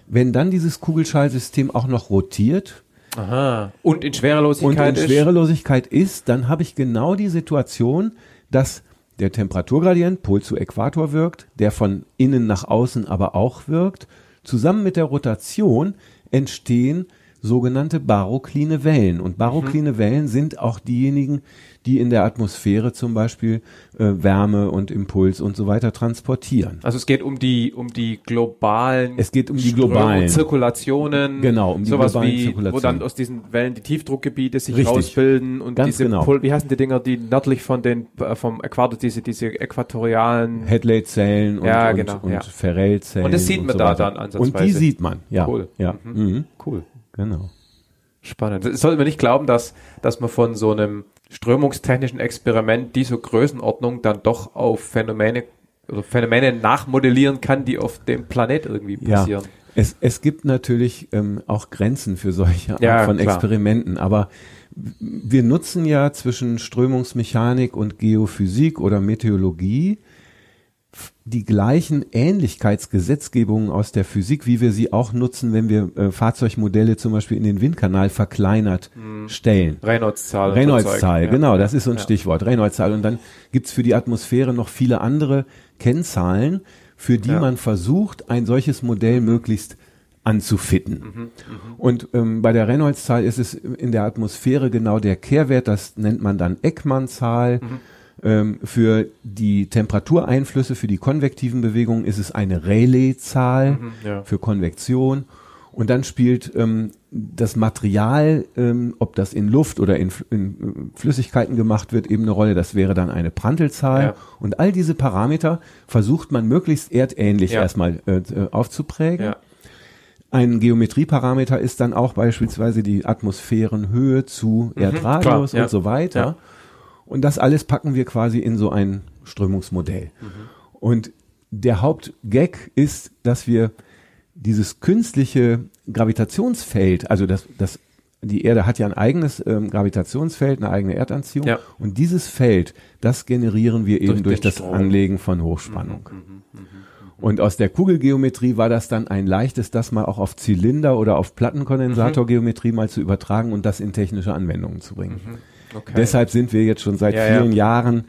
Wenn 0.06 0.32
dann 0.32 0.50
dieses 0.50 0.80
Kugelschalsystem 0.80 1.70
auch 1.70 1.86
noch 1.86 2.10
rotiert, 2.10 2.82
Aha. 3.16 3.72
Und 3.82 4.04
in 4.04 4.10
und 4.10 4.16
Schwerelosigkeit 4.16 4.96
in 4.96 5.04
ist. 5.04 5.10
Schwerelosigkeit 5.10 5.86
ist, 5.86 6.28
dann 6.28 6.48
habe 6.48 6.62
ich 6.62 6.74
genau 6.74 7.16
die 7.16 7.28
Situation, 7.28 8.12
dass 8.50 8.82
der 9.20 9.32
Temperaturgradient 9.32 10.22
Pol 10.22 10.42
zu 10.42 10.56
Äquator 10.56 11.12
wirkt, 11.12 11.46
der 11.58 11.70
von 11.70 12.04
innen 12.16 12.46
nach 12.46 12.64
außen 12.64 13.06
aber 13.06 13.34
auch 13.34 13.68
wirkt. 13.68 14.08
Zusammen 14.42 14.82
mit 14.82 14.96
der 14.96 15.04
Rotation 15.04 15.94
entstehen 16.30 17.06
sogenannte 17.42 18.00
barokline 18.00 18.84
Wellen. 18.84 19.20
Und 19.20 19.38
barokline 19.38 19.98
Wellen 19.98 20.28
sind 20.28 20.58
auch 20.58 20.78
diejenigen, 20.78 21.42
die 21.86 21.98
in 21.98 22.10
der 22.10 22.24
Atmosphäre 22.24 22.92
zum 22.92 23.14
Beispiel 23.14 23.62
äh, 23.98 24.04
Wärme 24.22 24.70
und 24.70 24.90
Impuls 24.90 25.40
und 25.40 25.56
so 25.56 25.66
weiter 25.66 25.92
transportieren. 25.92 26.78
Also 26.82 26.96
es 26.98 27.06
geht 27.06 27.22
um 27.22 27.38
die 27.38 27.72
um 27.72 27.88
die 27.88 28.20
globalen 28.24 29.14
Es 29.16 29.32
geht 29.32 29.50
um 29.50 29.56
die 29.56 29.72
globalen. 29.72 30.28
Zirkulationen, 30.28 31.40
Genau, 31.40 31.72
um 31.72 31.84
die 31.84 31.90
sowas 31.90 32.12
globalen 32.12 32.32
wie, 32.32 32.40
wo 32.40 32.44
Zirkulationen. 32.50 32.82
dann 32.98 33.02
aus 33.02 33.14
diesen 33.14 33.40
Wellen 33.50 33.74
die 33.74 33.80
Tiefdruckgebiete 33.80 34.60
sich 34.60 34.76
Richtig. 34.76 34.94
rausbilden 34.94 35.62
und 35.62 35.74
Ganz 35.76 35.86
diese 35.96 36.04
genau. 36.04 36.22
Pol 36.24 36.42
wie 36.42 36.52
heißen 36.52 36.68
die 36.68 36.76
Dinger, 36.76 37.00
die 37.00 37.16
nördlich 37.16 37.62
von 37.62 37.80
den 37.80 38.08
äh, 38.18 38.34
vom 38.34 38.60
Äquator 38.62 38.98
diese 38.98 39.22
diese 39.22 39.46
äquatorialen 39.58 40.64
Headley-Zellen 40.64 41.58
und, 41.60 41.66
Ja, 41.66 41.90
und, 41.90 41.96
genau, 41.96 42.18
und 42.20 42.32
ja. 42.32 42.40
Ferrell-Zellen. 42.40 43.24
Und 43.24 43.32
das 43.32 43.46
sieht 43.46 43.60
man 43.64 43.72
so 43.72 43.78
da 43.78 43.94
dann 43.94 44.16
ansatzweise. 44.18 44.52
Und 44.52 44.60
die 44.60 44.72
sieht 44.72 45.00
man, 45.00 45.20
ja. 45.30 45.48
Cool. 45.48 45.68
Ja, 45.78 45.94
mhm. 46.04 46.44
cool. 46.66 46.82
Genau. 47.24 47.50
Spannend. 48.22 48.64
Das 48.66 48.80
sollte 48.80 48.98
man 48.98 49.06
nicht 49.06 49.18
glauben, 49.18 49.46
dass, 49.46 49.72
dass 50.02 50.20
man 50.20 50.28
von 50.28 50.54
so 50.54 50.72
einem 50.72 51.04
strömungstechnischen 51.30 52.20
Experiment 52.20 52.94
dieser 52.94 53.16
Größenordnung 53.16 54.02
dann 54.02 54.22
doch 54.22 54.54
auf 54.54 54.80
Phänomene 54.80 55.44
oder 55.88 56.02
Phänomene 56.02 56.52
nachmodellieren 56.52 57.40
kann, 57.40 57.64
die 57.64 57.78
auf 57.78 58.04
dem 58.04 58.26
Planet 58.26 58.66
irgendwie 58.66 58.98
Ja, 59.00 59.20
passieren. 59.20 59.44
es, 59.74 59.96
es 60.00 60.20
gibt 60.20 60.44
natürlich 60.44 61.08
ähm, 61.12 61.42
auch 61.46 61.70
Grenzen 61.70 62.16
für 62.18 62.32
solche 62.32 62.74
Art 62.74 62.82
Ja, 62.82 63.04
von 63.04 63.16
klar. 63.16 63.34
Experimenten, 63.34 63.96
aber 63.96 64.28
wir 65.00 65.42
nutzen 65.42 65.84
ja 65.86 66.12
zwischen 66.12 66.58
Strömungsmechanik 66.58 67.76
und 67.76 67.98
Geophysik 67.98 68.80
oder 68.80 69.00
Meteorologie 69.00 69.98
die 71.24 71.44
gleichen 71.44 72.04
Ähnlichkeitsgesetzgebungen 72.12 73.70
aus 73.70 73.92
der 73.92 74.04
Physik, 74.04 74.46
wie 74.46 74.60
wir 74.60 74.72
sie 74.72 74.92
auch 74.92 75.12
nutzen, 75.12 75.52
wenn 75.52 75.68
wir 75.68 75.90
äh, 75.96 76.10
Fahrzeugmodelle 76.10 76.96
zum 76.96 77.12
Beispiel 77.12 77.36
in 77.36 77.44
den 77.44 77.60
Windkanal 77.60 78.08
verkleinert 78.08 78.90
stellen. 79.28 79.76
Reynolds-Zahl. 79.82 80.52
Reynolds-Zahl, 80.52 80.98
Zeug. 81.00 81.24
Ja. 81.26 81.30
genau, 81.30 81.58
das 81.58 81.74
ist 81.74 81.84
so 81.84 81.90
ein 81.90 81.96
Ja. 81.98 82.02
Stichwort, 82.02 82.44
Reynolds-Zahl. 82.44 82.92
Und 82.92 83.02
dann 83.02 83.18
gibt's 83.52 83.72
für 83.72 83.82
die 83.82 83.94
Atmosphäre 83.94 84.52
noch 84.52 84.68
viele 84.68 85.00
andere 85.00 85.44
Kennzahlen, 85.78 86.60
für 86.96 87.18
die 87.18 87.30
Ja. 87.30 87.40
man 87.40 87.56
versucht, 87.56 88.28
ein 88.30 88.44
solches 88.46 88.82
Modell 88.82 89.20
möglichst 89.20 89.76
anzufitten. 90.24 91.00
Mhm, 91.14 91.30
Und 91.78 92.08
ähm, 92.12 92.42
bei 92.42 92.52
der 92.52 92.68
Reynolds-Zahl 92.68 93.24
ist 93.24 93.38
es 93.38 93.54
in 93.54 93.90
der 93.92 94.02
Atmosphäre 94.04 94.70
genau 94.70 94.98
der 94.98 95.16
Kehrwert, 95.16 95.66
das 95.66 95.96
nennt 95.96 96.20
man 96.20 96.36
dann 96.36 96.58
Ekman-Zahl. 96.62 97.60
Mhm. 97.62 97.80
Ähm, 98.22 98.58
für 98.64 99.06
die 99.22 99.66
Temperatureinflüsse, 99.68 100.74
für 100.74 100.86
die 100.86 100.98
konvektiven 100.98 101.60
Bewegungen 101.62 102.04
ist 102.04 102.18
es 102.18 102.30
eine 102.32 102.66
Rayleigh-Zahl 102.66 103.72
Mhm, 103.72 103.92
ja. 104.04 104.22
für 104.24 104.38
Konvektion. 104.38 105.24
Und 105.72 105.88
dann 105.88 106.02
spielt 106.04 106.52
ähm, 106.56 106.90
das 107.12 107.54
Material, 107.56 108.44
ähm, 108.56 108.94
ob 108.98 109.14
das 109.14 109.32
in 109.32 109.48
Luft 109.48 109.78
oder 109.80 109.96
in, 109.98 110.10
in 110.30 110.50
äh, 110.94 110.98
Flüssigkeiten 110.98 111.56
gemacht 111.56 111.92
wird, 111.92 112.08
eben 112.08 112.24
eine 112.24 112.32
Rolle. 112.32 112.54
Das 112.54 112.74
wäre 112.74 112.92
dann 112.92 113.08
eine 113.08 113.30
Prandtl-Zahl. 113.30 114.02
Ja. 114.02 114.14
Und 114.40 114.58
all 114.60 114.72
diese 114.72 114.94
Parameter 114.94 115.60
versucht 115.86 116.32
man 116.32 116.46
möglichst 116.46 116.92
erdähnlich 116.92 117.52
Ja. 117.52 117.62
erstmal 117.62 118.00
äh, 118.06 118.16
äh, 118.16 118.48
aufzuprägen. 118.50 119.26
Ja. 119.26 119.36
Ein 120.32 120.60
Geometrieparameter 120.60 121.58
ist 121.58 121.80
dann 121.80 121.92
auch 121.92 122.12
beispielsweise 122.12 122.82
die 122.82 123.04
Atmosphärenhöhe 123.06 124.26
zu 124.26 124.72
Erdradius 124.76 125.52
klar, 125.52 125.62
und 125.64 125.70
so 125.70 125.84
weiter. 125.84 126.36
Und 127.10 127.22
das 127.22 127.38
alles 127.40 127.64
packen 127.64 127.94
wir 127.96 128.04
quasi 128.04 128.38
in 128.38 128.56
so 128.56 128.70
ein 128.70 129.02
Strömungsmodell. 129.24 130.12
Und 130.74 131.10
der 131.50 131.82
Hauptgag 131.82 132.70
ist, 132.76 133.10
dass 133.24 133.48
wir 133.48 133.72
dieses 134.36 134.78
künstliche 134.78 135.64
Gravitationsfeld, 135.92 137.10
also 137.10 137.26
das, 137.26 137.48
das, 137.58 137.80
die 138.22 138.42
Erde 138.42 138.64
hat 138.64 138.78
ja 138.78 138.86
ein 138.86 138.92
eigenes 138.94 139.44
ähm, 139.44 139.70
Gravitationsfeld, 139.70 140.62
eine 140.62 140.70
eigene 140.70 140.94
Erdanziehung. 140.94 141.48
Ja. 141.48 141.58
Und 141.80 141.98
dieses 141.98 142.28
Feld, 142.28 142.74
das 143.00 143.26
generieren 143.26 143.86
wir 143.86 144.00
eben 144.00 144.22
Durch 144.22 144.22
durch, 144.22 144.40
das 144.40 144.54
Strom. 144.54 144.74
Anlegen 144.74 145.18
von 145.18 145.42
Hochspannung. 145.42 146.10
Und 147.20 147.40
aus 147.40 147.56
der 147.56 147.70
Kugelgeometrie 147.70 148.56
war 148.56 148.68
das 148.68 148.86
dann 148.86 149.08
ein 149.08 149.26
leichtes, 149.26 149.72
das 149.72 149.90
mal 149.90 150.04
auch 150.04 150.18
auf 150.18 150.36
Zylinder 150.36 150.96
oder 150.96 151.18
auf 151.18 151.34
Plattenkondensatorgeometrie 151.34 152.70
mal 152.70 152.88
zu 152.88 153.00
übertragen 153.00 153.52
und 153.52 153.66
das 153.66 153.80
in 153.80 153.92
technische 153.92 154.32
Anwendungen 154.32 154.80
zu 154.80 154.94
bringen. 154.94 155.20
Okay. 155.74 155.92
Deshalb 155.96 156.30
sind 156.30 156.52
wir 156.52 156.64
jetzt 156.64 156.82
schon 156.82 156.96
seit 156.96 157.14
Ja, 157.14 157.26
ja. 157.26 157.38
vielen 157.40 157.52
Jahren, 157.52 158.04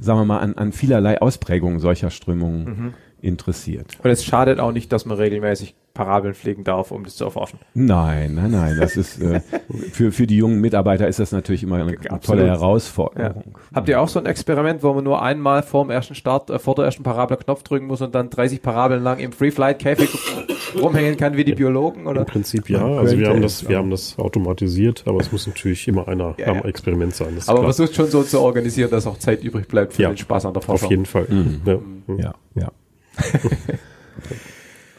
sagen 0.00 0.20
wir 0.20 0.24
mal, 0.24 0.38
an, 0.38 0.54
an 0.54 0.72
vielerlei 0.72 1.20
Ausprägungen 1.20 1.78
solcher 1.78 2.10
Strömungen 2.10 2.64
Mhm. 2.64 2.94
Interessiert. 3.22 3.86
Und 4.02 4.10
es 4.10 4.24
schadet 4.24 4.60
auch 4.60 4.72
nicht, 4.72 4.92
dass 4.92 5.04
man 5.06 5.16
regelmäßig 5.16 5.74
Parabeln 5.94 6.34
fliegen 6.34 6.62
darf, 6.62 6.90
um 6.90 7.04
das 7.04 7.16
zu 7.16 7.24
erforschen. 7.24 7.58
Nein, 7.72 8.34
nein, 8.34 8.50
nein, 8.50 8.76
das 8.78 8.98
ist 8.98 9.18
äh, 9.22 9.40
für, 9.92 10.12
für 10.12 10.26
die 10.26 10.36
jungen 10.36 10.60
Mitarbeiter 10.60 11.08
ist 11.08 11.18
das 11.18 11.32
natürlich 11.32 11.62
immer 11.62 11.76
eine 11.76 11.92
Absolut. 11.94 12.22
tolle 12.22 12.42
Ja. 12.46 12.52
Herausforderung. 12.52 13.56
Habt 13.74 13.88
ihr 13.88 13.98
auch 13.98 14.08
so 14.08 14.18
ein 14.18 14.26
Experiment, 14.26 14.82
wo 14.82 14.92
man 14.92 15.04
nur 15.04 15.22
einmal 15.22 15.62
vor 15.62 15.84
dem 15.84 15.90
ersten 15.90 16.14
Start, 16.14 16.50
äh, 16.50 16.58
vor 16.58 16.74
der 16.74 16.84
ersten 16.84 17.02
Parabel 17.02 17.38
Knopf 17.38 17.62
drücken 17.62 17.86
muss 17.86 18.02
und 18.02 18.14
dann 18.14 18.28
30 18.28 18.60
Parabeln 18.60 19.02
lang 19.02 19.18
im 19.20 19.32
Free-Flight-Käfig 19.32 20.10
rumhängen 20.82 21.16
kann 21.16 21.38
wie 21.38 21.44
die 21.44 21.54
Biologen? 21.54 22.06
Oder? 22.06 22.20
Im 22.20 22.26
Prinzip 22.26 22.68
ja. 22.68 22.84
Also 22.84 23.16
wir 23.18 23.30
haben 23.30 23.40
das, 23.40 23.66
wir 23.66 23.78
haben 23.78 23.90
das 23.90 24.18
automatisiert, 24.18 25.04
aber 25.06 25.20
es 25.20 25.32
muss 25.32 25.46
natürlich 25.46 25.88
immer 25.88 26.06
einer 26.08 26.34
Ja, 26.36 26.48
am 26.48 26.56
ja. 26.56 26.64
Experiment 26.66 27.14
sein. 27.14 27.28
Aber 27.46 27.60
klar. 27.60 27.72
versucht 27.72 27.94
schon 27.94 28.08
so 28.10 28.22
zu 28.22 28.40
organisieren, 28.42 28.90
dass 28.90 29.06
auch 29.06 29.16
Zeit 29.18 29.42
übrig 29.42 29.66
bleibt 29.66 29.94
für 29.94 30.02
Ja. 30.02 30.08
den 30.10 30.18
Spaß 30.18 30.44
an 30.44 30.52
der 30.52 30.60
Forschung. 30.62 30.84
Auf 30.86 30.90
jeden 30.90 31.06
Fall. 31.06 31.26
Ja. 31.64 31.78
Ja, 32.18 32.34
ja. 32.54 32.68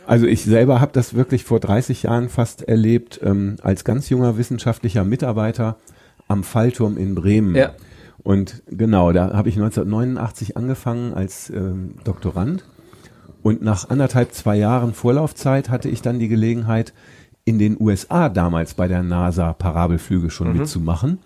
Also 0.07 0.25
ich 0.25 0.45
selber 0.45 0.79
habe 0.79 0.93
das 0.93 1.15
wirklich 1.15 1.43
vor 1.43 1.59
30 1.59 2.03
Jahren 2.03 2.29
fast 2.29 2.61
erlebt, 2.61 3.19
ähm, 3.21 3.57
als 3.61 3.83
ganz 3.83 4.07
junger 4.09 4.37
wissenschaftlicher 4.37 5.03
Mitarbeiter 5.03 5.75
am 6.29 6.45
Fallturm 6.45 6.97
in 6.97 7.13
Bremen. 7.13 7.55
Ja. 7.55 7.71
Und 8.23 8.63
genau, 8.69 9.11
da 9.11 9.33
habe 9.33 9.49
ich 9.49 9.55
1989 9.55 10.55
angefangen 10.55 11.13
als 11.13 11.49
ähm, 11.49 11.95
Doktorand. 12.05 12.63
Und 13.43 13.61
nach 13.61 13.89
anderthalb, 13.89 14.33
zwei 14.33 14.55
Jahren 14.55 14.93
Vorlaufzeit 14.93 15.69
hatte 15.69 15.89
ich 15.89 16.01
dann 16.01 16.19
die 16.19 16.29
Gelegenheit, 16.29 16.93
in 17.43 17.59
den 17.59 17.77
USA 17.79 18.27
damals 18.27 18.73
bei 18.73 18.89
der 18.89 19.03
NASA 19.03 19.53
Parabelflüge 19.53 20.29
schon 20.29 20.51
mitzumachen. 20.57 21.19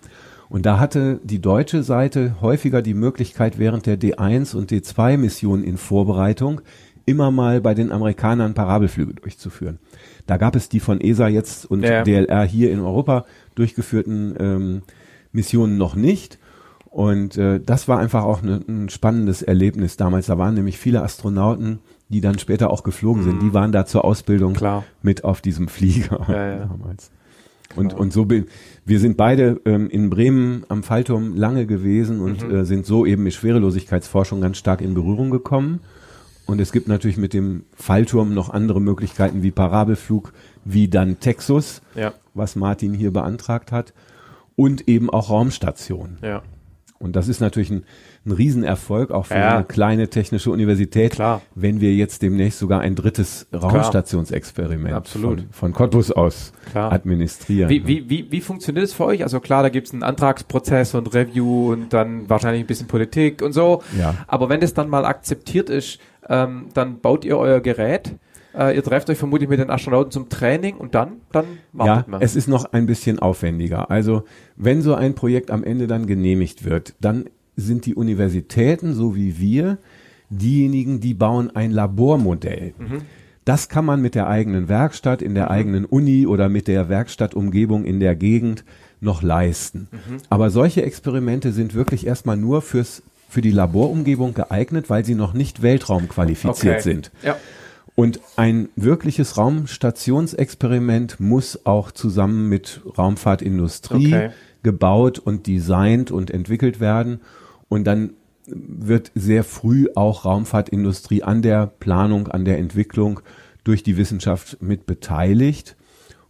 Und 0.52 0.66
da 0.66 0.78
hatte 0.78 1.18
die 1.24 1.40
deutsche 1.40 1.82
Seite 1.82 2.36
häufiger 2.42 2.82
die 2.82 2.92
Möglichkeit, 2.92 3.58
während 3.58 3.86
der 3.86 3.98
D1 3.98 4.54
und 4.54 4.70
D2 4.70 5.16
Missionen 5.16 5.64
in 5.64 5.78
Vorbereitung 5.78 6.60
immer 7.06 7.30
mal 7.30 7.62
bei 7.62 7.72
den 7.72 7.90
Amerikanern 7.90 8.52
Parabelflüge 8.52 9.14
durchzuführen. 9.14 9.78
Da 10.26 10.36
gab 10.36 10.54
es 10.54 10.68
die 10.68 10.80
von 10.80 11.00
ESA 11.00 11.28
jetzt 11.28 11.64
und 11.64 11.82
Ja. 11.82 12.02
DLR 12.02 12.44
hier 12.44 12.70
in 12.70 12.80
Europa 12.80 13.24
durchgeführten 13.54 14.34
ähm, 14.38 14.82
Missionen 15.32 15.78
noch 15.78 15.94
nicht. 15.96 16.38
Und 16.90 17.38
äh, 17.38 17.58
das 17.58 17.88
war 17.88 17.98
einfach 17.98 18.24
auch 18.24 18.42
ne, 18.42 18.60
ein 18.68 18.90
spannendes 18.90 19.40
Erlebnis 19.40 19.96
damals. 19.96 20.26
Da 20.26 20.36
waren 20.36 20.52
nämlich 20.52 20.76
viele 20.76 21.02
Astronauten, 21.02 21.78
die 22.10 22.20
dann 22.20 22.38
später 22.38 22.68
auch 22.68 22.82
geflogen 22.82 23.22
sind. 23.24 23.40
Die 23.40 23.54
waren 23.54 23.72
da 23.72 23.86
zur 23.86 24.04
Ausbildung 24.04 24.52
Klar. 24.52 24.84
mit 25.00 25.24
auf 25.24 25.40
diesem 25.40 25.68
Flieger 25.68 26.20
Ja, 26.28 26.46
ja. 26.50 26.56
damals. 26.66 27.10
Und, 27.74 27.94
und 27.94 28.12
so, 28.12 28.26
bin- 28.26 28.44
wir 28.84 28.98
sind 28.98 29.16
beide 29.16 29.60
ähm, 29.64 29.88
in 29.88 30.10
Bremen 30.10 30.64
am 30.68 30.82
Fallturm 30.82 31.34
lange 31.36 31.66
gewesen 31.66 32.20
und 32.20 32.46
Mhm. 32.46 32.54
äh, 32.54 32.64
sind 32.64 32.84
so 32.86 33.06
eben 33.06 33.22
mit 33.22 33.32
Schwerelosigkeitsforschung 33.34 34.40
ganz 34.40 34.56
stark 34.58 34.80
in 34.80 34.94
Berührung 34.94 35.30
gekommen. 35.30 35.80
Und 36.46 36.60
es 36.60 36.72
gibt 36.72 36.88
natürlich 36.88 37.16
mit 37.16 37.32
dem 37.32 37.64
Fallturm 37.74 38.34
noch 38.34 38.50
andere 38.50 38.80
Möglichkeiten 38.80 39.42
wie 39.44 39.52
Parabelflug, 39.52 40.32
wie 40.64 40.88
dann 40.88 41.20
Texus, 41.20 41.82
Ja, 41.94 42.12
was 42.34 42.56
Martin 42.56 42.92
hier 42.94 43.12
beantragt 43.12 43.70
hat, 43.70 43.94
und 44.56 44.88
eben 44.88 45.08
auch 45.10 45.30
Raumstationen. 45.30 46.18
ja. 46.22 46.42
Und 46.98 47.16
das 47.16 47.26
ist 47.26 47.40
natürlich 47.40 47.70
ein, 47.70 47.82
ein 48.24 48.32
Riesenerfolg 48.32 49.10
auch 49.10 49.26
für 49.26 49.34
Ja. 49.34 49.56
eine 49.56 49.64
kleine 49.64 50.08
technische 50.08 50.50
Universität, 50.50 51.12
Klar. 51.12 51.42
wenn 51.54 51.80
wir 51.80 51.92
jetzt 51.94 52.22
demnächst 52.22 52.58
sogar 52.60 52.80
ein 52.80 52.94
drittes 52.94 53.48
Raumstationsexperiment 53.52 55.08
von, 55.08 55.44
von 55.50 55.72
Cottbus 55.72 56.10
aus 56.12 56.52
Klar. 56.70 56.92
administrieren. 56.92 57.68
Wie, 57.70 57.86
wie, 57.86 58.08
wie, 58.08 58.30
wie 58.30 58.40
funktioniert 58.40 58.84
es 58.86 58.92
für 58.92 59.04
euch? 59.06 59.22
Also 59.22 59.40
klar, 59.40 59.62
da 59.62 59.68
gibt 59.68 59.88
es 59.88 59.92
einen 59.92 60.02
Antragsprozess 60.02 60.94
und 60.94 61.12
Review 61.14 61.72
und 61.72 61.92
dann 61.92 62.28
wahrscheinlich 62.28 62.62
ein 62.62 62.66
bisschen 62.66 62.86
Politik 62.88 63.42
und 63.42 63.52
so. 63.52 63.82
Ja. 63.98 64.14
Aber 64.26 64.48
wenn 64.48 64.60
das 64.60 64.74
dann 64.74 64.88
mal 64.88 65.04
akzeptiert 65.04 65.70
ist, 65.70 65.98
ähm, 66.28 66.66
dann 66.74 67.00
baut 67.00 67.24
ihr 67.24 67.38
euer 67.38 67.60
Gerät. 67.60 68.14
Äh, 68.56 68.76
ihr 68.76 68.82
trefft 68.84 69.08
euch 69.08 69.18
vermutlich 69.18 69.48
mit 69.48 69.58
den 69.60 69.70
Astronauten 69.70 70.10
zum 70.12 70.28
Training 70.28 70.76
und 70.76 70.94
dann, 70.94 71.22
dann 71.32 71.46
Ja, 71.72 71.78
wartet 71.86 72.08
man. 72.08 72.20
es 72.22 72.36
ist 72.36 72.48
noch 72.48 72.66
ein 72.72 72.86
bisschen 72.86 73.18
aufwendiger. 73.18 73.90
Also, 73.90 74.24
wenn 74.56 74.82
so 74.82 74.94
ein 74.94 75.14
Projekt 75.14 75.50
am 75.50 75.64
Ende 75.64 75.86
dann 75.86 76.06
genehmigt 76.06 76.64
wird, 76.64 76.94
dann 77.00 77.24
sind 77.56 77.86
die 77.86 77.94
Universitäten, 77.94 78.94
so 78.94 79.14
wie 79.14 79.38
wir, 79.38 79.78
diejenigen, 80.30 81.00
die 81.00 81.14
bauen 81.14 81.54
ein 81.54 81.70
Labormodell. 81.70 82.74
Das 83.44 83.68
kann 83.68 83.84
man 83.84 84.00
mit 84.00 84.14
der 84.14 84.28
eigenen 84.28 84.68
Werkstatt 84.68 85.20
in 85.20 85.34
der 85.34 85.50
eigenen 85.50 85.84
Uni 85.84 86.26
oder 86.26 86.48
mit 86.48 86.68
der 86.68 86.88
Werkstattumgebung 86.88 87.84
in 87.84 88.00
der 88.00 88.14
Gegend 88.14 88.64
noch 89.00 89.22
leisten. 89.22 89.88
Aber 90.30 90.50
solche 90.50 90.82
Experimente 90.82 91.52
sind 91.52 91.74
wirklich 91.74 92.06
erstmal 92.06 92.36
nur 92.36 92.62
fürs, 92.62 93.02
für 93.28 93.40
die 93.42 93.50
Laborumgebung 93.50 94.32
geeignet, 94.32 94.88
weil 94.90 95.04
sie 95.04 95.16
noch 95.16 95.34
nicht 95.34 95.60
weltraumqualifiziert 95.60 96.76
Okay. 96.76 96.80
sind. 96.82 97.10
Ja. 97.22 97.36
Und 97.94 98.20
ein 98.36 98.68
wirkliches 98.76 99.36
Raumstationsexperiment 99.36 101.20
muss 101.20 101.66
auch 101.66 101.90
zusammen 101.90 102.48
mit 102.48 102.80
Raumfahrtindustrie 102.96 104.06
Okay. 104.14 104.30
gebaut 104.62 105.18
und 105.18 105.46
designt 105.46 106.10
und 106.10 106.30
entwickelt 106.30 106.80
werden. 106.80 107.20
Und 107.72 107.84
dann 107.84 108.12
wird 108.46 109.12
sehr 109.14 109.44
früh 109.44 109.86
auch 109.94 110.26
Raumfahrtindustrie 110.26 111.22
an 111.22 111.40
der 111.40 111.66
Planung, 111.66 112.28
an 112.28 112.44
der 112.44 112.58
Entwicklung 112.58 113.20
durch 113.64 113.82
die 113.82 113.96
Wissenschaft 113.96 114.58
mit 114.60 114.84
beteiligt. 114.84 115.74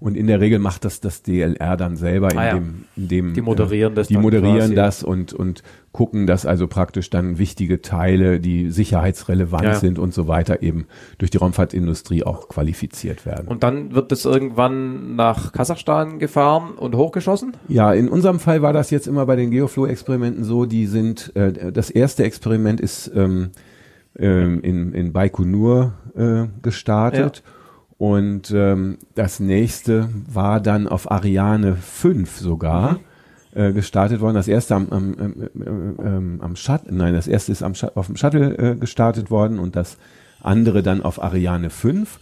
Und 0.02 0.16
in 0.16 0.26
der 0.26 0.40
Regel 0.40 0.58
macht 0.58 0.84
das 0.84 1.00
das 1.00 1.22
DLR 1.22 1.76
dann 1.76 1.94
selber, 1.94 2.30
Ah 2.34 2.44
ja. 2.44 2.50
indem, 2.56 2.84
indem 2.96 3.34
Die 3.34 3.40
moderieren 3.40 3.94
das 3.94 4.08
Die 4.08 4.16
moderieren 4.16 4.74
das 4.74 5.04
und, 5.04 5.32
und 5.32 5.62
gucken, 5.92 6.26
dass 6.26 6.44
also 6.44 6.66
praktisch 6.66 7.08
dann 7.08 7.38
wichtige 7.38 7.82
Teile, 7.82 8.40
die 8.40 8.72
sicherheitsrelevant 8.72 9.62
Ja. 9.62 9.74
sind 9.74 10.00
und 10.00 10.12
so 10.12 10.26
weiter, 10.26 10.60
eben 10.60 10.86
durch 11.18 11.30
die 11.30 11.36
Raumfahrtindustrie 11.38 12.24
auch 12.24 12.48
qualifiziert 12.48 13.24
werden. 13.26 13.46
Und 13.46 13.62
dann 13.62 13.94
wird 13.94 14.10
das 14.10 14.24
irgendwann 14.24 15.14
nach 15.14 15.52
Kasachstan 15.52 16.18
gefahren 16.18 16.72
und 16.72 16.96
hochgeschossen? 16.96 17.52
Ja, 17.68 17.92
in 17.92 18.08
unserem 18.08 18.40
Fall 18.40 18.60
war 18.60 18.72
das 18.72 18.90
jetzt 18.90 19.06
immer 19.06 19.24
bei 19.26 19.36
den 19.36 19.52
Geoflow-Experimenten 19.52 20.42
so, 20.42 20.66
die 20.66 20.86
sind, 20.86 21.30
äh, 21.36 21.70
das 21.70 21.90
erste 21.90 22.24
Experiment 22.24 22.80
ist 22.80 23.08
ähm, 23.14 23.50
ähm, 24.18 24.60
in, 24.62 24.92
in 24.94 25.12
Baikonur 25.12 25.92
äh, 26.16 26.46
gestartet 26.60 27.44
und 28.02 28.50
ähm, 28.50 28.98
das 29.14 29.38
nächste 29.38 30.08
war 30.26 30.58
dann 30.60 30.88
auf 30.88 31.12
Ariane 31.12 31.76
5 31.76 32.36
sogar 32.36 32.98
äh, 33.54 33.72
gestartet 33.72 34.20
worden. 34.20 34.34
Das 34.34 34.48
erste 34.48 34.74
am, 34.74 34.88
am, 34.90 35.14
ähm, 35.20 35.96
ähm, 36.04 36.40
am 36.40 36.56
Shuttle, 36.56 36.92
nein, 36.92 37.14
das 37.14 37.28
erste 37.28 37.52
ist 37.52 37.62
am, 37.62 37.74
auf 37.94 38.06
dem 38.06 38.16
Shuttle 38.16 38.58
äh, 38.58 38.74
gestartet 38.74 39.30
worden 39.30 39.60
und 39.60 39.76
das 39.76 39.98
andere 40.40 40.82
dann 40.82 41.00
auf 41.00 41.22
Ariane 41.22 41.70
5 41.70 42.18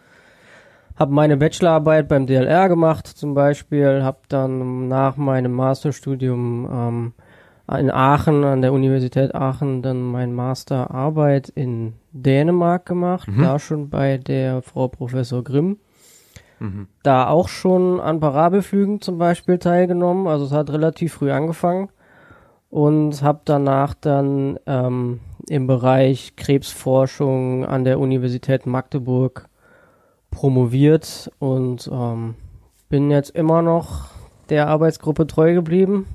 Habe 0.95 1.13
meine 1.13 1.37
Bachelorarbeit 1.37 2.07
beim 2.07 2.29
DLR 2.29 2.69
gemacht 2.69 3.09
zum 3.09 3.35
Beispiel, 3.35 4.05
habe 4.05 4.21
dann 4.29 4.87
nach 4.87 5.17
meinem 5.17 5.51
Masterstudium 5.51 6.69
ähm, 6.73 7.13
in 7.77 7.91
Aachen, 7.91 8.45
an 8.45 8.63
der 8.63 8.73
Universität 8.73 9.35
Aachen, 9.35 9.83
dann 9.83 10.01
mein 10.01 10.33
Masterarbeit 10.33 11.49
in 11.49 11.95
Dänemark 12.13 12.87
gemacht, 12.87 13.29
da 13.37 13.59
schon 13.59 13.91
bei 13.91 14.17
der 14.17 14.63
Frau 14.63 14.87
Professor 14.87 15.43
Grimm 15.43 15.81
da 17.03 17.29
auch 17.29 17.49
schon 17.49 18.01
an 18.01 18.21
Parabelflügen 18.21 19.01
zum 19.01 19.19
Beispiel 19.19 19.59
teilgenommen. 19.59 20.27
Also 20.27 20.45
es 20.45 20.53
hat 20.53 20.71
relativ 20.71 21.15
früh 21.15 21.31
angefangen 21.31 21.89
und 22.69 23.23
habe 23.23 23.41
danach 23.45 23.95
dann 23.95 24.59
ähm, 24.67 25.21
im 25.49 25.67
Bereich 25.67 26.37
Krebsforschung 26.37 27.65
an 27.65 27.85
der 27.85 27.99
Universität 27.99 28.67
Magdeburg 28.67 29.49
promoviert 30.31 31.31
und 31.39 31.91
ähm, 31.93 32.35
bin 32.89 33.11
jetzt 33.11 33.31
immer 33.31 33.63
noch 33.63 34.11
der 34.51 34.69
Arbeitsgruppe 34.69 35.27
treu 35.27 35.55
geblieben, 35.55 36.07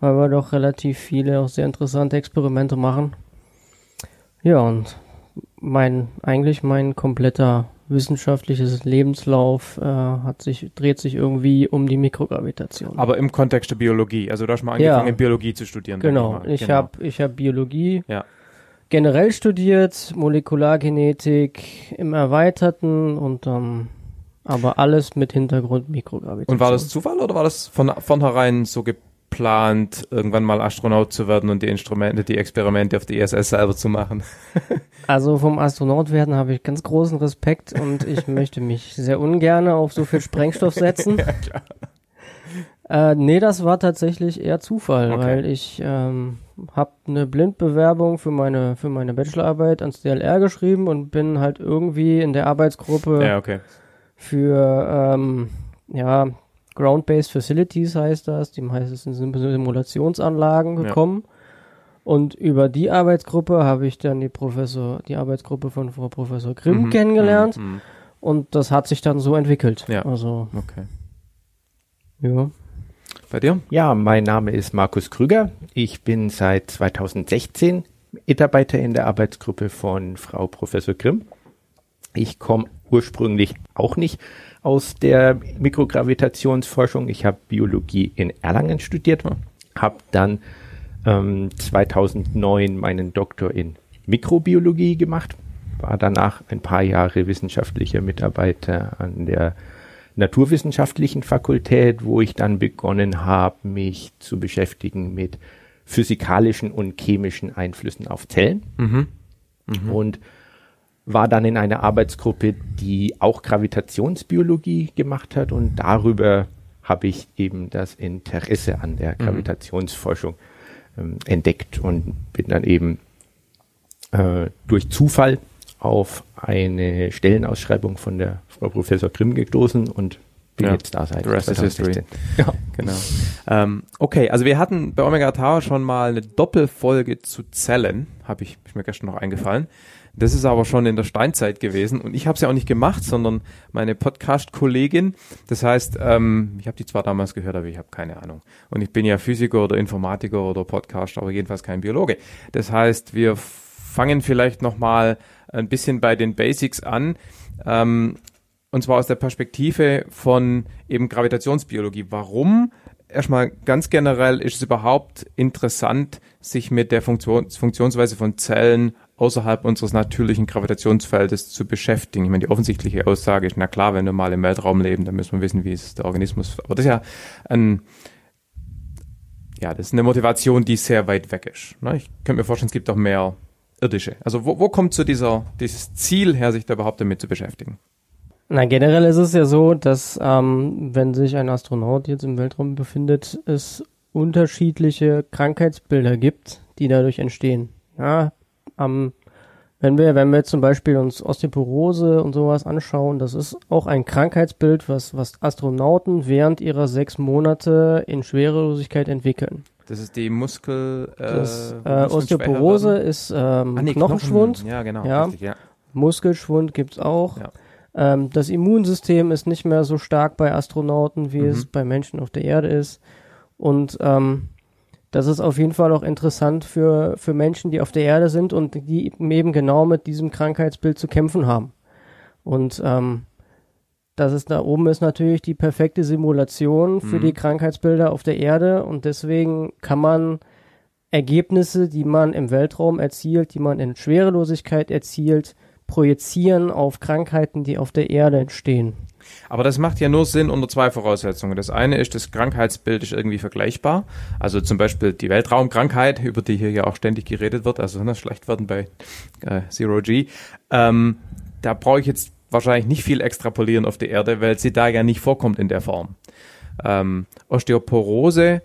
weil 0.00 0.16
wir 0.16 0.28
doch 0.28 0.52
relativ 0.52 0.98
viele 0.98 1.40
auch 1.40 1.48
sehr 1.48 1.66
interessante 1.66 2.16
Experimente 2.16 2.76
machen. 2.76 3.14
Ja, 4.42 4.60
und 4.60 4.96
mein, 5.60 6.08
eigentlich 6.22 6.62
mein 6.62 6.96
kompletter 6.96 7.66
wissenschaftliches 7.88 8.84
Lebenslauf 8.84 9.78
äh, 9.80 9.84
hat 9.84 10.42
sich, 10.42 10.70
dreht 10.74 10.98
sich 10.98 11.14
irgendwie 11.14 11.68
um 11.68 11.88
die 11.88 11.96
Mikrogravitation. 11.96 12.98
Aber 12.98 13.16
im 13.18 13.32
Kontext 13.32 13.70
der 13.70 13.76
Biologie. 13.76 14.30
Also 14.30 14.46
du 14.46 14.52
hast 14.52 14.62
mal 14.62 14.80
Ja. 14.80 14.94
angefangen, 14.98 15.16
Biologie 15.16 15.54
zu 15.54 15.64
studieren. 15.66 16.00
genau, 16.00 16.40
ich 16.46 16.62
mal. 16.62 16.66
Genau. 16.66 16.74
habe 16.74 17.04
ich 17.04 17.20
hab 17.20 17.36
Biologie 17.36 18.02
Ja. 18.08 18.24
generell 18.90 19.32
studiert, 19.32 20.12
Molekulargenetik 20.16 21.92
im 21.96 22.14
Erweiterten 22.14 23.18
und 23.18 23.46
ähm, 23.46 23.88
aber 24.44 24.78
alles 24.78 25.14
mit 25.14 25.32
Hintergrund 25.32 25.88
Mikrogravitation. 25.90 26.54
Und 26.56 26.60
war 26.60 26.70
das 26.70 26.88
Zufall 26.88 27.18
oder 27.18 27.34
war 27.34 27.44
das 27.44 27.66
von 27.66 27.92
vornherein 27.98 28.64
so 28.64 28.82
geplant, 28.82 29.07
irgendwann 30.10 30.42
mal 30.42 30.60
Astronaut 30.60 31.12
zu 31.12 31.28
werden 31.28 31.48
und 31.50 31.62
die 31.62 31.68
Instrumente, 31.68 32.24
die 32.24 32.36
Experimente 32.36 32.96
auf 32.96 33.06
der 33.06 33.18
ISS 33.22 33.50
selber 33.50 33.74
zu 33.76 33.88
machen? 33.88 34.22
Also 35.06 35.38
vom 35.38 35.58
Astronaut 35.58 36.12
werden 36.12 36.34
habe 36.34 36.52
ich 36.52 36.62
ganz 36.62 36.82
großen 36.82 37.16
Respekt 37.16 37.72
und 37.72 38.06
ich 38.06 38.28
möchte 38.28 38.60
mich 38.60 38.94
sehr 38.94 39.18
ungern 39.20 39.66
auf 39.68 39.94
so 39.94 40.04
viel 40.04 40.20
Sprengstoff 40.20 40.74
setzen. 40.86 41.16
Äh, 42.90 43.14
nee, 43.14 43.40
das 43.40 43.64
war 43.64 43.78
tatsächlich 43.78 44.42
eher 44.44 44.60
Zufall, 44.60 45.12
Okay. 45.12 45.22
weil 45.22 45.46
ich 45.46 45.80
ähm, 45.84 46.38
habe 46.74 46.92
eine 47.06 47.26
Blindbewerbung 47.26 48.18
für 48.18 48.30
meine 48.30 48.76
für 48.76 48.88
meine 48.90 49.14
Bachelorarbeit 49.14 49.80
ans 49.82 50.00
DLR 50.02 50.40
geschrieben 50.40 50.88
und 50.88 51.10
bin 51.10 51.38
halt 51.38 51.58
irgendwie 51.58 52.20
in 52.20 52.32
der 52.32 52.46
Arbeitsgruppe 52.46 53.24
Ja, 53.24 53.38
okay. 53.38 53.60
für 54.16 55.14
ähm, 55.14 55.48
ja 55.88 56.28
Ground-Based 56.78 57.30
Facilities 57.32 57.94
heißt 57.96 58.28
das, 58.28 58.52
die 58.52 58.62
heißt 58.68 58.92
es 58.92 59.02
sind 59.02 59.14
Simulationsanlagen 59.36 60.76
Ja. 60.76 60.82
gekommen. 60.84 61.24
Und 62.04 62.34
über 62.34 62.68
die 62.68 62.90
Arbeitsgruppe 62.90 63.64
habe 63.64 63.86
ich 63.86 63.98
dann 63.98 64.20
die 64.20 64.28
Professor, 64.30 65.00
die 65.08 65.16
Arbeitsgruppe 65.16 65.70
von 65.70 65.90
Frau 65.92 66.08
Professor 66.08 66.54
Grimm 66.54 66.84
Mhm, 66.84 66.90
kennengelernt 66.90 67.56
mhm, 67.58 67.64
mhm. 67.64 67.80
und 68.20 68.54
das 68.54 68.70
hat 68.70 68.86
sich 68.86 69.00
dann 69.02 69.18
so 69.18 69.34
entwickelt. 69.34 69.84
Ja. 69.88 70.06
Also, 70.06 70.48
Okay. 70.54 70.84
ja. 72.20 72.50
Bei 73.30 73.40
dir? 73.40 73.58
Ja, 73.70 73.94
mein 73.94 74.24
Name 74.24 74.52
ist 74.52 74.72
Markus 74.72 75.10
Krüger. 75.10 75.50
Ich 75.74 76.02
bin 76.02 76.30
seit 76.30 76.70
2016 76.70 77.84
Mitarbeiter 78.26 78.78
in 78.78 78.94
der 78.94 79.06
Arbeitsgruppe 79.06 79.68
von 79.68 80.16
Frau 80.16 80.46
Professor 80.46 80.94
Grimm. 80.94 81.26
Ich 82.14 82.38
komme 82.38 82.64
ursprünglich 82.90 83.54
auch 83.74 83.96
nicht 83.96 84.18
aus 84.68 84.96
der 84.96 85.40
Mikrogravitationsforschung. 85.58 87.08
Ich 87.08 87.24
habe 87.24 87.38
Biologie 87.48 88.12
in 88.16 88.34
Erlangen 88.42 88.80
studiert, 88.80 89.24
habe 89.74 89.96
dann 90.10 90.40
ähm, 91.06 91.48
2009 91.56 92.76
meinen 92.76 93.14
Doktor 93.14 93.50
in 93.50 93.76
Mikrobiologie 94.04 94.98
gemacht, 94.98 95.36
war 95.80 95.96
danach 95.96 96.42
ein 96.48 96.60
paar 96.60 96.82
Jahre 96.82 97.26
wissenschaftlicher 97.26 98.02
Mitarbeiter 98.02 99.00
an 99.00 99.24
der 99.24 99.56
Naturwissenschaftlichen 100.16 101.22
Fakultät, 101.22 102.04
wo 102.04 102.20
ich 102.20 102.34
dann 102.34 102.58
begonnen 102.58 103.24
habe, 103.24 103.66
mich 103.66 104.12
zu 104.18 104.38
beschäftigen 104.38 105.14
mit 105.14 105.38
physikalischen 105.86 106.72
und 106.72 107.00
chemischen 107.00 107.56
Einflüssen 107.56 108.06
auf 108.06 108.28
Zellen. 108.28 108.64
Und 109.90 110.18
war 111.12 111.26
dann 111.26 111.44
in 111.44 111.56
einer 111.56 111.82
Arbeitsgruppe, 111.82 112.54
die 112.80 113.14
auch 113.18 113.42
Gravitationsbiologie 113.42 114.92
gemacht 114.94 115.36
hat 115.36 115.52
und 115.52 115.76
darüber 115.76 116.46
habe 116.82 117.06
ich 117.06 117.28
eben 117.36 117.70
das 117.70 117.94
Interesse 117.94 118.80
an 118.80 118.96
der 118.96 119.14
Gravitationsforschung 119.14 120.34
ähm, 120.96 121.18
entdeckt 121.26 121.78
und 121.78 122.14
bin 122.32 122.46
dann 122.48 122.64
eben 122.64 122.98
äh, 124.12 124.50
durch 124.66 124.88
Zufall 124.90 125.38
auf 125.78 126.24
eine 126.36 127.12
Stellenausschreibung 127.12 127.96
von 127.98 128.18
der 128.18 128.42
Frau 128.48 128.68
Professor 128.68 129.08
Grimm 129.08 129.34
gestoßen 129.34 129.88
und 129.88 130.18
bin 130.56 130.66
Ja, 130.66 130.72
jetzt 130.72 130.94
da 130.94 131.06
seit 131.06 131.24
the 131.24 131.30
rest 131.30 131.48
is 131.48 131.60
history. 131.60 131.92
2016. 131.92 132.04
Ja. 132.36 132.54
Genau. 132.76 132.92
ähm, 133.46 133.82
okay, 133.98 134.28
also 134.30 134.44
wir 134.44 134.58
hatten 134.58 134.94
bei 134.94 135.04
Omega 135.04 135.30
Tower 135.32 135.62
schon 135.62 135.82
mal 135.82 136.10
eine 136.10 136.20
Doppelfolge 136.20 137.20
zu 137.20 137.44
Zellen, 137.50 138.08
habe 138.24 138.44
ich 138.44 138.58
ist 138.64 138.76
mir 138.76 138.84
gestern 138.84 139.06
noch 139.06 139.16
eingefallen. 139.16 139.68
Das 140.18 140.34
ist 140.34 140.44
aber 140.44 140.64
schon 140.64 140.86
in 140.86 140.96
der 140.96 141.04
Steinzeit 141.04 141.60
gewesen 141.60 142.00
und 142.00 142.14
ich 142.14 142.26
habe 142.26 142.34
es 142.34 142.40
ja 142.40 142.48
auch 142.48 142.52
nicht 142.52 142.66
gemacht, 142.66 143.04
sondern 143.04 143.40
meine 143.72 143.94
Podcast-Kollegin. 143.94 145.14
Das 145.46 145.62
heißt, 145.62 145.98
ähm, 146.00 146.56
ich 146.60 146.66
habe 146.66 146.76
die 146.76 146.86
zwar 146.86 147.02
damals 147.02 147.34
gehört, 147.34 147.54
aber 147.54 147.66
ich 147.66 147.78
habe 147.78 147.88
keine 147.90 148.22
Ahnung. 148.22 148.42
Und 148.70 148.82
ich 148.82 148.92
bin 148.92 149.06
ja 149.06 149.18
Physiker 149.18 149.64
oder 149.64 149.76
Informatiker 149.76 150.42
oder 150.42 150.64
Podcaster, 150.64 151.22
aber 151.22 151.30
jedenfalls 151.30 151.62
kein 151.62 151.80
Biologe. 151.80 152.16
Das 152.52 152.72
heißt, 152.72 153.14
wir 153.14 153.36
fangen 153.36 154.20
vielleicht 154.20 154.60
noch 154.60 154.76
mal 154.76 155.18
ein 155.48 155.68
bisschen 155.68 156.00
bei 156.00 156.16
den 156.16 156.34
Basics 156.34 156.82
an. 156.82 157.16
Ähm, 157.64 158.16
und 158.70 158.82
zwar 158.82 158.98
aus 158.98 159.06
der 159.06 159.14
Perspektive 159.14 160.04
von 160.10 160.66
eben 160.88 161.08
Gravitationsbiologie. 161.08 162.06
Warum 162.10 162.72
erstmal 163.08 163.50
ganz 163.50 163.90
generell 163.90 164.40
ist 164.40 164.56
es 164.56 164.62
überhaupt 164.62 165.26
interessant, 165.36 166.20
sich 166.40 166.70
mit 166.70 166.92
der 166.92 167.02
Funktion, 167.02 167.50
Funktionsweise 167.50 168.16
von 168.16 168.36
Zellen 168.36 168.92
außerhalb 169.18 169.64
unseres 169.64 169.92
natürlichen 169.92 170.46
Gravitationsfeldes 170.46 171.50
zu 171.50 171.66
beschäftigen. 171.66 172.24
Ich 172.24 172.30
meine, 172.30 172.46
die 172.46 172.50
offensichtliche 172.50 173.06
Aussage 173.06 173.46
ist, 173.46 173.56
na 173.56 173.66
klar, 173.66 173.92
wenn 173.94 174.04
wir 174.04 174.12
mal 174.12 174.32
im 174.32 174.42
Weltraum 174.42 174.80
leben, 174.80 175.04
dann 175.04 175.16
müssen 175.16 175.32
wir 175.32 175.40
wissen, 175.40 175.64
wie 175.64 175.72
ist 175.72 175.98
der 175.98 176.04
Organismus. 176.04 176.56
Aber 176.64 176.76
das 176.76 176.84
ist 176.84 176.88
ja 176.88 177.02
ein, 177.48 177.82
ja, 179.60 179.74
das 179.74 179.88
ist 179.88 179.92
eine 179.92 180.04
Motivation, 180.04 180.64
die 180.64 180.76
sehr 180.76 181.06
weit 181.08 181.30
weg 181.32 181.46
ist. 181.46 181.80
Ne? 181.82 181.96
Ich 181.96 182.08
könnte 182.24 182.40
mir 182.40 182.44
vorstellen, 182.44 182.68
es 182.68 182.72
gibt 182.72 182.88
auch 182.88 182.96
mehr 182.96 183.34
irdische. 183.80 184.16
Also 184.20 184.44
wo, 184.44 184.58
wo 184.58 184.68
kommt 184.68 184.94
so 184.94 185.04
dieser, 185.04 185.44
dieses 185.58 185.94
Ziel 185.94 186.34
her, 186.36 186.52
sich 186.52 186.64
da 186.64 186.74
überhaupt 186.74 187.00
damit 187.00 187.20
zu 187.20 187.28
beschäftigen? 187.28 187.78
Na, 188.48 188.64
generell 188.64 189.04
ist 189.04 189.16
es 189.16 189.34
ja 189.34 189.44
so, 189.44 189.74
dass 189.74 190.18
ähm, 190.22 190.94
wenn 190.94 191.12
sich 191.12 191.36
ein 191.36 191.48
Astronaut 191.48 192.08
jetzt 192.08 192.24
im 192.24 192.38
Weltraum 192.38 192.76
befindet, 192.76 193.38
es 193.44 193.84
unterschiedliche 194.12 195.24
Krankheitsbilder 195.30 196.16
gibt, 196.16 196.60
die 196.78 196.88
dadurch 196.88 197.18
entstehen. 197.18 197.68
Ja, 197.98 198.32
ähm, 198.78 199.12
wenn 199.80 199.96
wir, 199.96 200.14
wenn 200.16 200.32
wir 200.32 200.42
zum 200.42 200.60
Beispiel 200.60 200.96
uns 200.96 201.22
Osteoporose 201.24 202.20
und 202.22 202.32
sowas 202.32 202.66
anschauen, 202.66 203.20
das 203.20 203.34
ist 203.34 203.56
auch 203.68 203.86
ein 203.86 204.04
Krankheitsbild, 204.04 204.88
was, 204.88 205.16
was 205.16 205.40
Astronauten 205.40 206.26
während 206.26 206.60
ihrer 206.60 206.88
sechs 206.88 207.16
Monate 207.16 208.02
in 208.08 208.24
Schwerelosigkeit 208.24 209.06
entwickeln. 209.08 209.62
Das 209.86 210.00
ist 210.00 210.16
die 210.16 210.30
Muskel. 210.30 211.12
Äh, 211.16 211.22
das, 211.22 211.74
äh, 211.84 212.06
Osteoporose 212.06 212.98
ist 212.98 213.30
ähm, 213.30 213.78
ah, 213.78 213.82
nee, 213.82 213.92
Knochenschwund. 213.92 214.56
Knochen. 214.58 214.70
Ja, 214.70 214.82
genau. 214.82 215.04
Ja. 215.04 215.22
Richtig, 215.24 215.40
ja. 215.42 215.54
Muskelschwund 215.92 216.74
gibt's 216.74 216.98
auch. 216.98 217.38
Ja. 217.38 217.52
Ähm, 217.94 218.30
das 218.30 218.50
Immunsystem 218.50 219.30
ist 219.30 219.46
nicht 219.46 219.64
mehr 219.64 219.84
so 219.84 219.96
stark 219.96 220.36
bei 220.36 220.52
Astronauten, 220.52 221.32
wie 221.32 221.40
Mhm. 221.40 221.48
es 221.48 221.66
bei 221.66 221.84
Menschen 221.84 222.20
auf 222.20 222.30
der 222.30 222.44
Erde 222.44 222.68
ist. 222.68 223.00
Und 223.56 223.96
ähm, 224.00 224.48
das 225.10 225.26
ist 225.26 225.40
auf 225.40 225.58
jeden 225.58 225.72
Fall 225.72 225.92
auch 225.92 226.02
interessant 226.02 226.64
für, 226.64 227.16
für 227.16 227.34
Menschen, 227.34 227.70
die 227.70 227.80
auf 227.80 227.92
der 227.92 228.04
Erde 228.04 228.28
sind 228.28 228.52
und 228.52 228.74
die 228.74 229.06
eben 229.06 229.52
genau 229.52 229.86
mit 229.86 230.06
diesem 230.06 230.30
Krankheitsbild 230.30 230.98
zu 230.98 231.08
kämpfen 231.08 231.46
haben. 231.46 231.72
Und 232.44 232.82
ähm, 232.84 233.22
das 234.16 234.32
ist 234.32 234.50
da 234.50 234.60
oben 234.60 234.86
ist 234.88 235.00
natürlich 235.00 235.42
die 235.42 235.54
perfekte 235.54 236.04
Simulation 236.04 237.00
für 237.00 237.16
Mhm. 237.16 237.20
die 237.20 237.32
Krankheitsbilder 237.32 238.12
auf 238.12 238.22
der 238.22 238.38
Erde 238.38 238.84
und 238.84 239.04
deswegen 239.04 239.72
kann 239.80 240.00
man 240.00 240.40
Ergebnisse, 241.10 241.88
die 241.88 242.04
man 242.04 242.34
im 242.34 242.50
Weltraum 242.50 242.98
erzielt, 242.98 243.54
die 243.54 243.60
man 243.60 243.80
in 243.80 243.96
Schwerelosigkeit 243.96 244.90
erzielt, 244.90 245.54
projizieren 245.86 246.70
auf 246.70 247.00
Krankheiten, 247.00 247.64
die 247.64 247.78
auf 247.78 247.92
der 247.92 248.10
Erde 248.10 248.40
entstehen. 248.40 248.94
Aber 249.48 249.64
das 249.64 249.78
macht 249.78 250.00
ja 250.00 250.08
nur 250.08 250.24
Sinn 250.24 250.50
unter 250.50 250.68
zwei 250.68 250.90
Voraussetzungen. 250.90 251.56
Das 251.56 251.70
eine 251.70 251.98
ist, 251.98 252.14
das 252.14 252.30
Krankheitsbild 252.30 253.02
ist 253.02 253.12
irgendwie 253.12 253.38
vergleichbar. 253.38 254.04
Also 254.38 254.60
zum 254.60 254.78
Beispiel 254.78 255.12
die 255.12 255.28
Weltraumkrankheit, 255.28 256.22
über 256.22 256.42
die 256.42 256.56
hier 256.56 256.70
ja 256.70 256.84
auch 256.84 256.96
ständig 256.96 257.26
geredet 257.26 257.64
wird, 257.64 257.80
also 257.80 258.02
ne, 258.02 258.14
schlecht 258.14 258.48
werden 258.48 258.66
bei 258.66 258.88
äh, 259.42 259.62
Zero 259.68 260.00
G. 260.02 260.26
Ähm, 260.70 261.16
da 261.62 261.74
brauche 261.74 262.00
ich 262.00 262.06
jetzt 262.06 262.32
wahrscheinlich 262.50 262.86
nicht 262.86 263.04
viel 263.04 263.20
extrapolieren 263.20 263.84
auf 263.84 263.98
die 263.98 264.08
Erde, 264.08 264.40
weil 264.40 264.58
sie 264.58 264.72
da 264.72 264.88
ja 264.88 265.02
nicht 265.02 265.20
vorkommt 265.20 265.58
in 265.58 265.68
der 265.68 265.80
Form. 265.80 266.16
Ähm, 266.84 267.26
Osteoporose, 267.48 268.62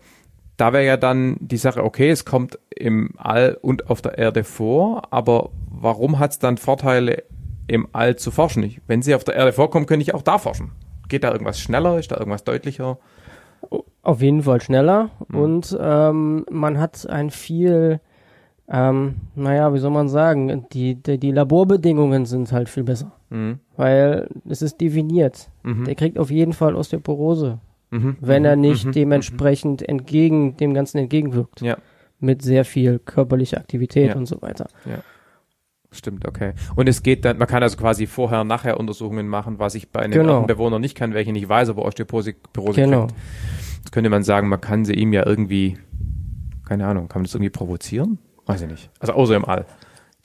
da 0.58 0.72
wäre 0.72 0.86
ja 0.86 0.98
dann 0.98 1.38
die 1.40 1.58
Sache, 1.58 1.84
okay, 1.84 2.10
es 2.10 2.26
kommt 2.26 2.60
im 2.70 3.12
All 3.18 3.58
und 3.62 3.90
auf 3.90 4.02
der 4.02 4.18
Erde 4.18 4.44
vor, 4.44 5.12
aber 5.12 5.50
warum 5.70 6.20
hat 6.20 6.32
es 6.32 6.40
dann 6.40 6.58
Vorteile, 6.58 7.24
im 7.68 7.88
All 7.94 8.16
zu 8.16 8.32
forschen? 8.32 8.64
Ich, 8.64 8.82
wenn 8.88 9.02
sie 9.02 9.16
auf 9.16 9.24
der 9.24 9.36
Erde 9.36 9.54
vorkommen, 9.54 9.86
könnte 9.86 10.04
ich 10.04 10.14
auch 10.14 10.22
da 10.22 10.38
forschen. 10.38 10.72
Geht 11.10 11.24
da 11.24 11.32
irgendwas 11.32 11.60
schneller? 11.60 12.00
Ist 12.00 12.12
da 12.12 12.18
irgendwas 12.18 12.44
deutlicher? 12.44 12.98
Auf 14.02 14.22
jeden 14.22 14.42
Fall 14.44 14.62
schneller 14.62 15.10
Mhm. 15.30 15.40
und 15.40 15.78
ähm, 15.80 16.46
man 16.52 16.78
hat 16.80 17.08
ein 17.10 17.30
viel, 17.30 18.02
ähm, 18.68 19.16
naja, 19.36 19.74
wie 19.74 19.80
soll 19.80 19.92
man 19.92 20.10
sagen, 20.10 20.66
die, 20.74 20.96
die, 20.96 21.18
die 21.18 21.32
Laborbedingungen 21.32 22.26
sind 22.26 22.52
halt 22.52 22.68
viel 22.70 22.84
besser, 22.84 23.14
Mhm. 23.30 23.60
weil 23.78 24.28
es 24.50 24.62
ist 24.62 24.82
definiert. 24.82 25.50
Mhm. 25.64 25.86
Der 25.86 25.96
kriegt 25.96 26.20
auf 26.20 26.30
jeden 26.32 26.52
Fall 26.54 26.76
Osteoporose, 26.76 27.60
Mhm. 27.92 28.18
wenn 28.20 28.44
er 28.44 28.58
nicht 28.58 28.86
Mhm. 28.88 28.92
dementsprechend 28.92 29.88
entgegen 29.88 30.58
dem 30.58 30.74
Ganzen 30.74 30.98
entgegenwirkt. 30.98 31.62
Ja. 31.62 31.78
Mit 32.20 32.42
sehr 32.42 32.66
viel 32.66 33.00
körperlicher 33.00 33.58
Aktivität 33.58 34.10
Ja. 34.10 34.16
und 34.16 34.26
so 34.26 34.42
weiter. 34.42 34.68
Stimmt, 35.94 36.28
okay. 36.28 36.54
Und 36.76 36.90
es 36.90 37.04
geht 37.04 37.24
dann, 37.24 37.38
man 37.38 37.48
kann 37.48 37.64
also 37.64 37.78
quasi 37.78 38.08
vorher, 38.08 38.44
nachher 38.44 38.80
Untersuchungen 38.80 39.28
machen, 39.28 39.60
was 39.60 39.76
ich 39.76 39.90
bei 39.92 40.02
einem 40.02 40.14
Genau. 40.14 40.34
Erdenbewohner 40.42 40.80
nicht 40.80 40.96
kann, 40.96 41.14
welche 41.14 41.32
nicht 41.32 41.48
weiß, 41.48 41.70
aber 41.70 41.86
Osteoporose 41.86 42.34
Porose 42.52 42.82
Genau. 42.82 43.02
kriegt. 43.08 43.14
Jetzt 43.78 43.92
könnte 43.92 44.10
man 44.10 44.24
sagen, 44.24 44.50
man 44.50 44.60
kann 44.60 44.86
sie 44.86 44.94
ihm 44.94 45.14
ja 45.14 45.26
irgendwie, 45.26 45.78
keine 46.68 46.88
Ahnung, 46.88 47.08
kann 47.08 47.22
man 47.22 47.26
das 47.26 47.36
irgendwie 47.36 47.50
provozieren? 47.52 48.18
Weiß 48.46 48.62
ich 48.62 48.68
nicht. 48.70 48.90
Also 49.00 49.14
außer 49.14 49.36
im 49.36 49.46
All. 49.46 49.66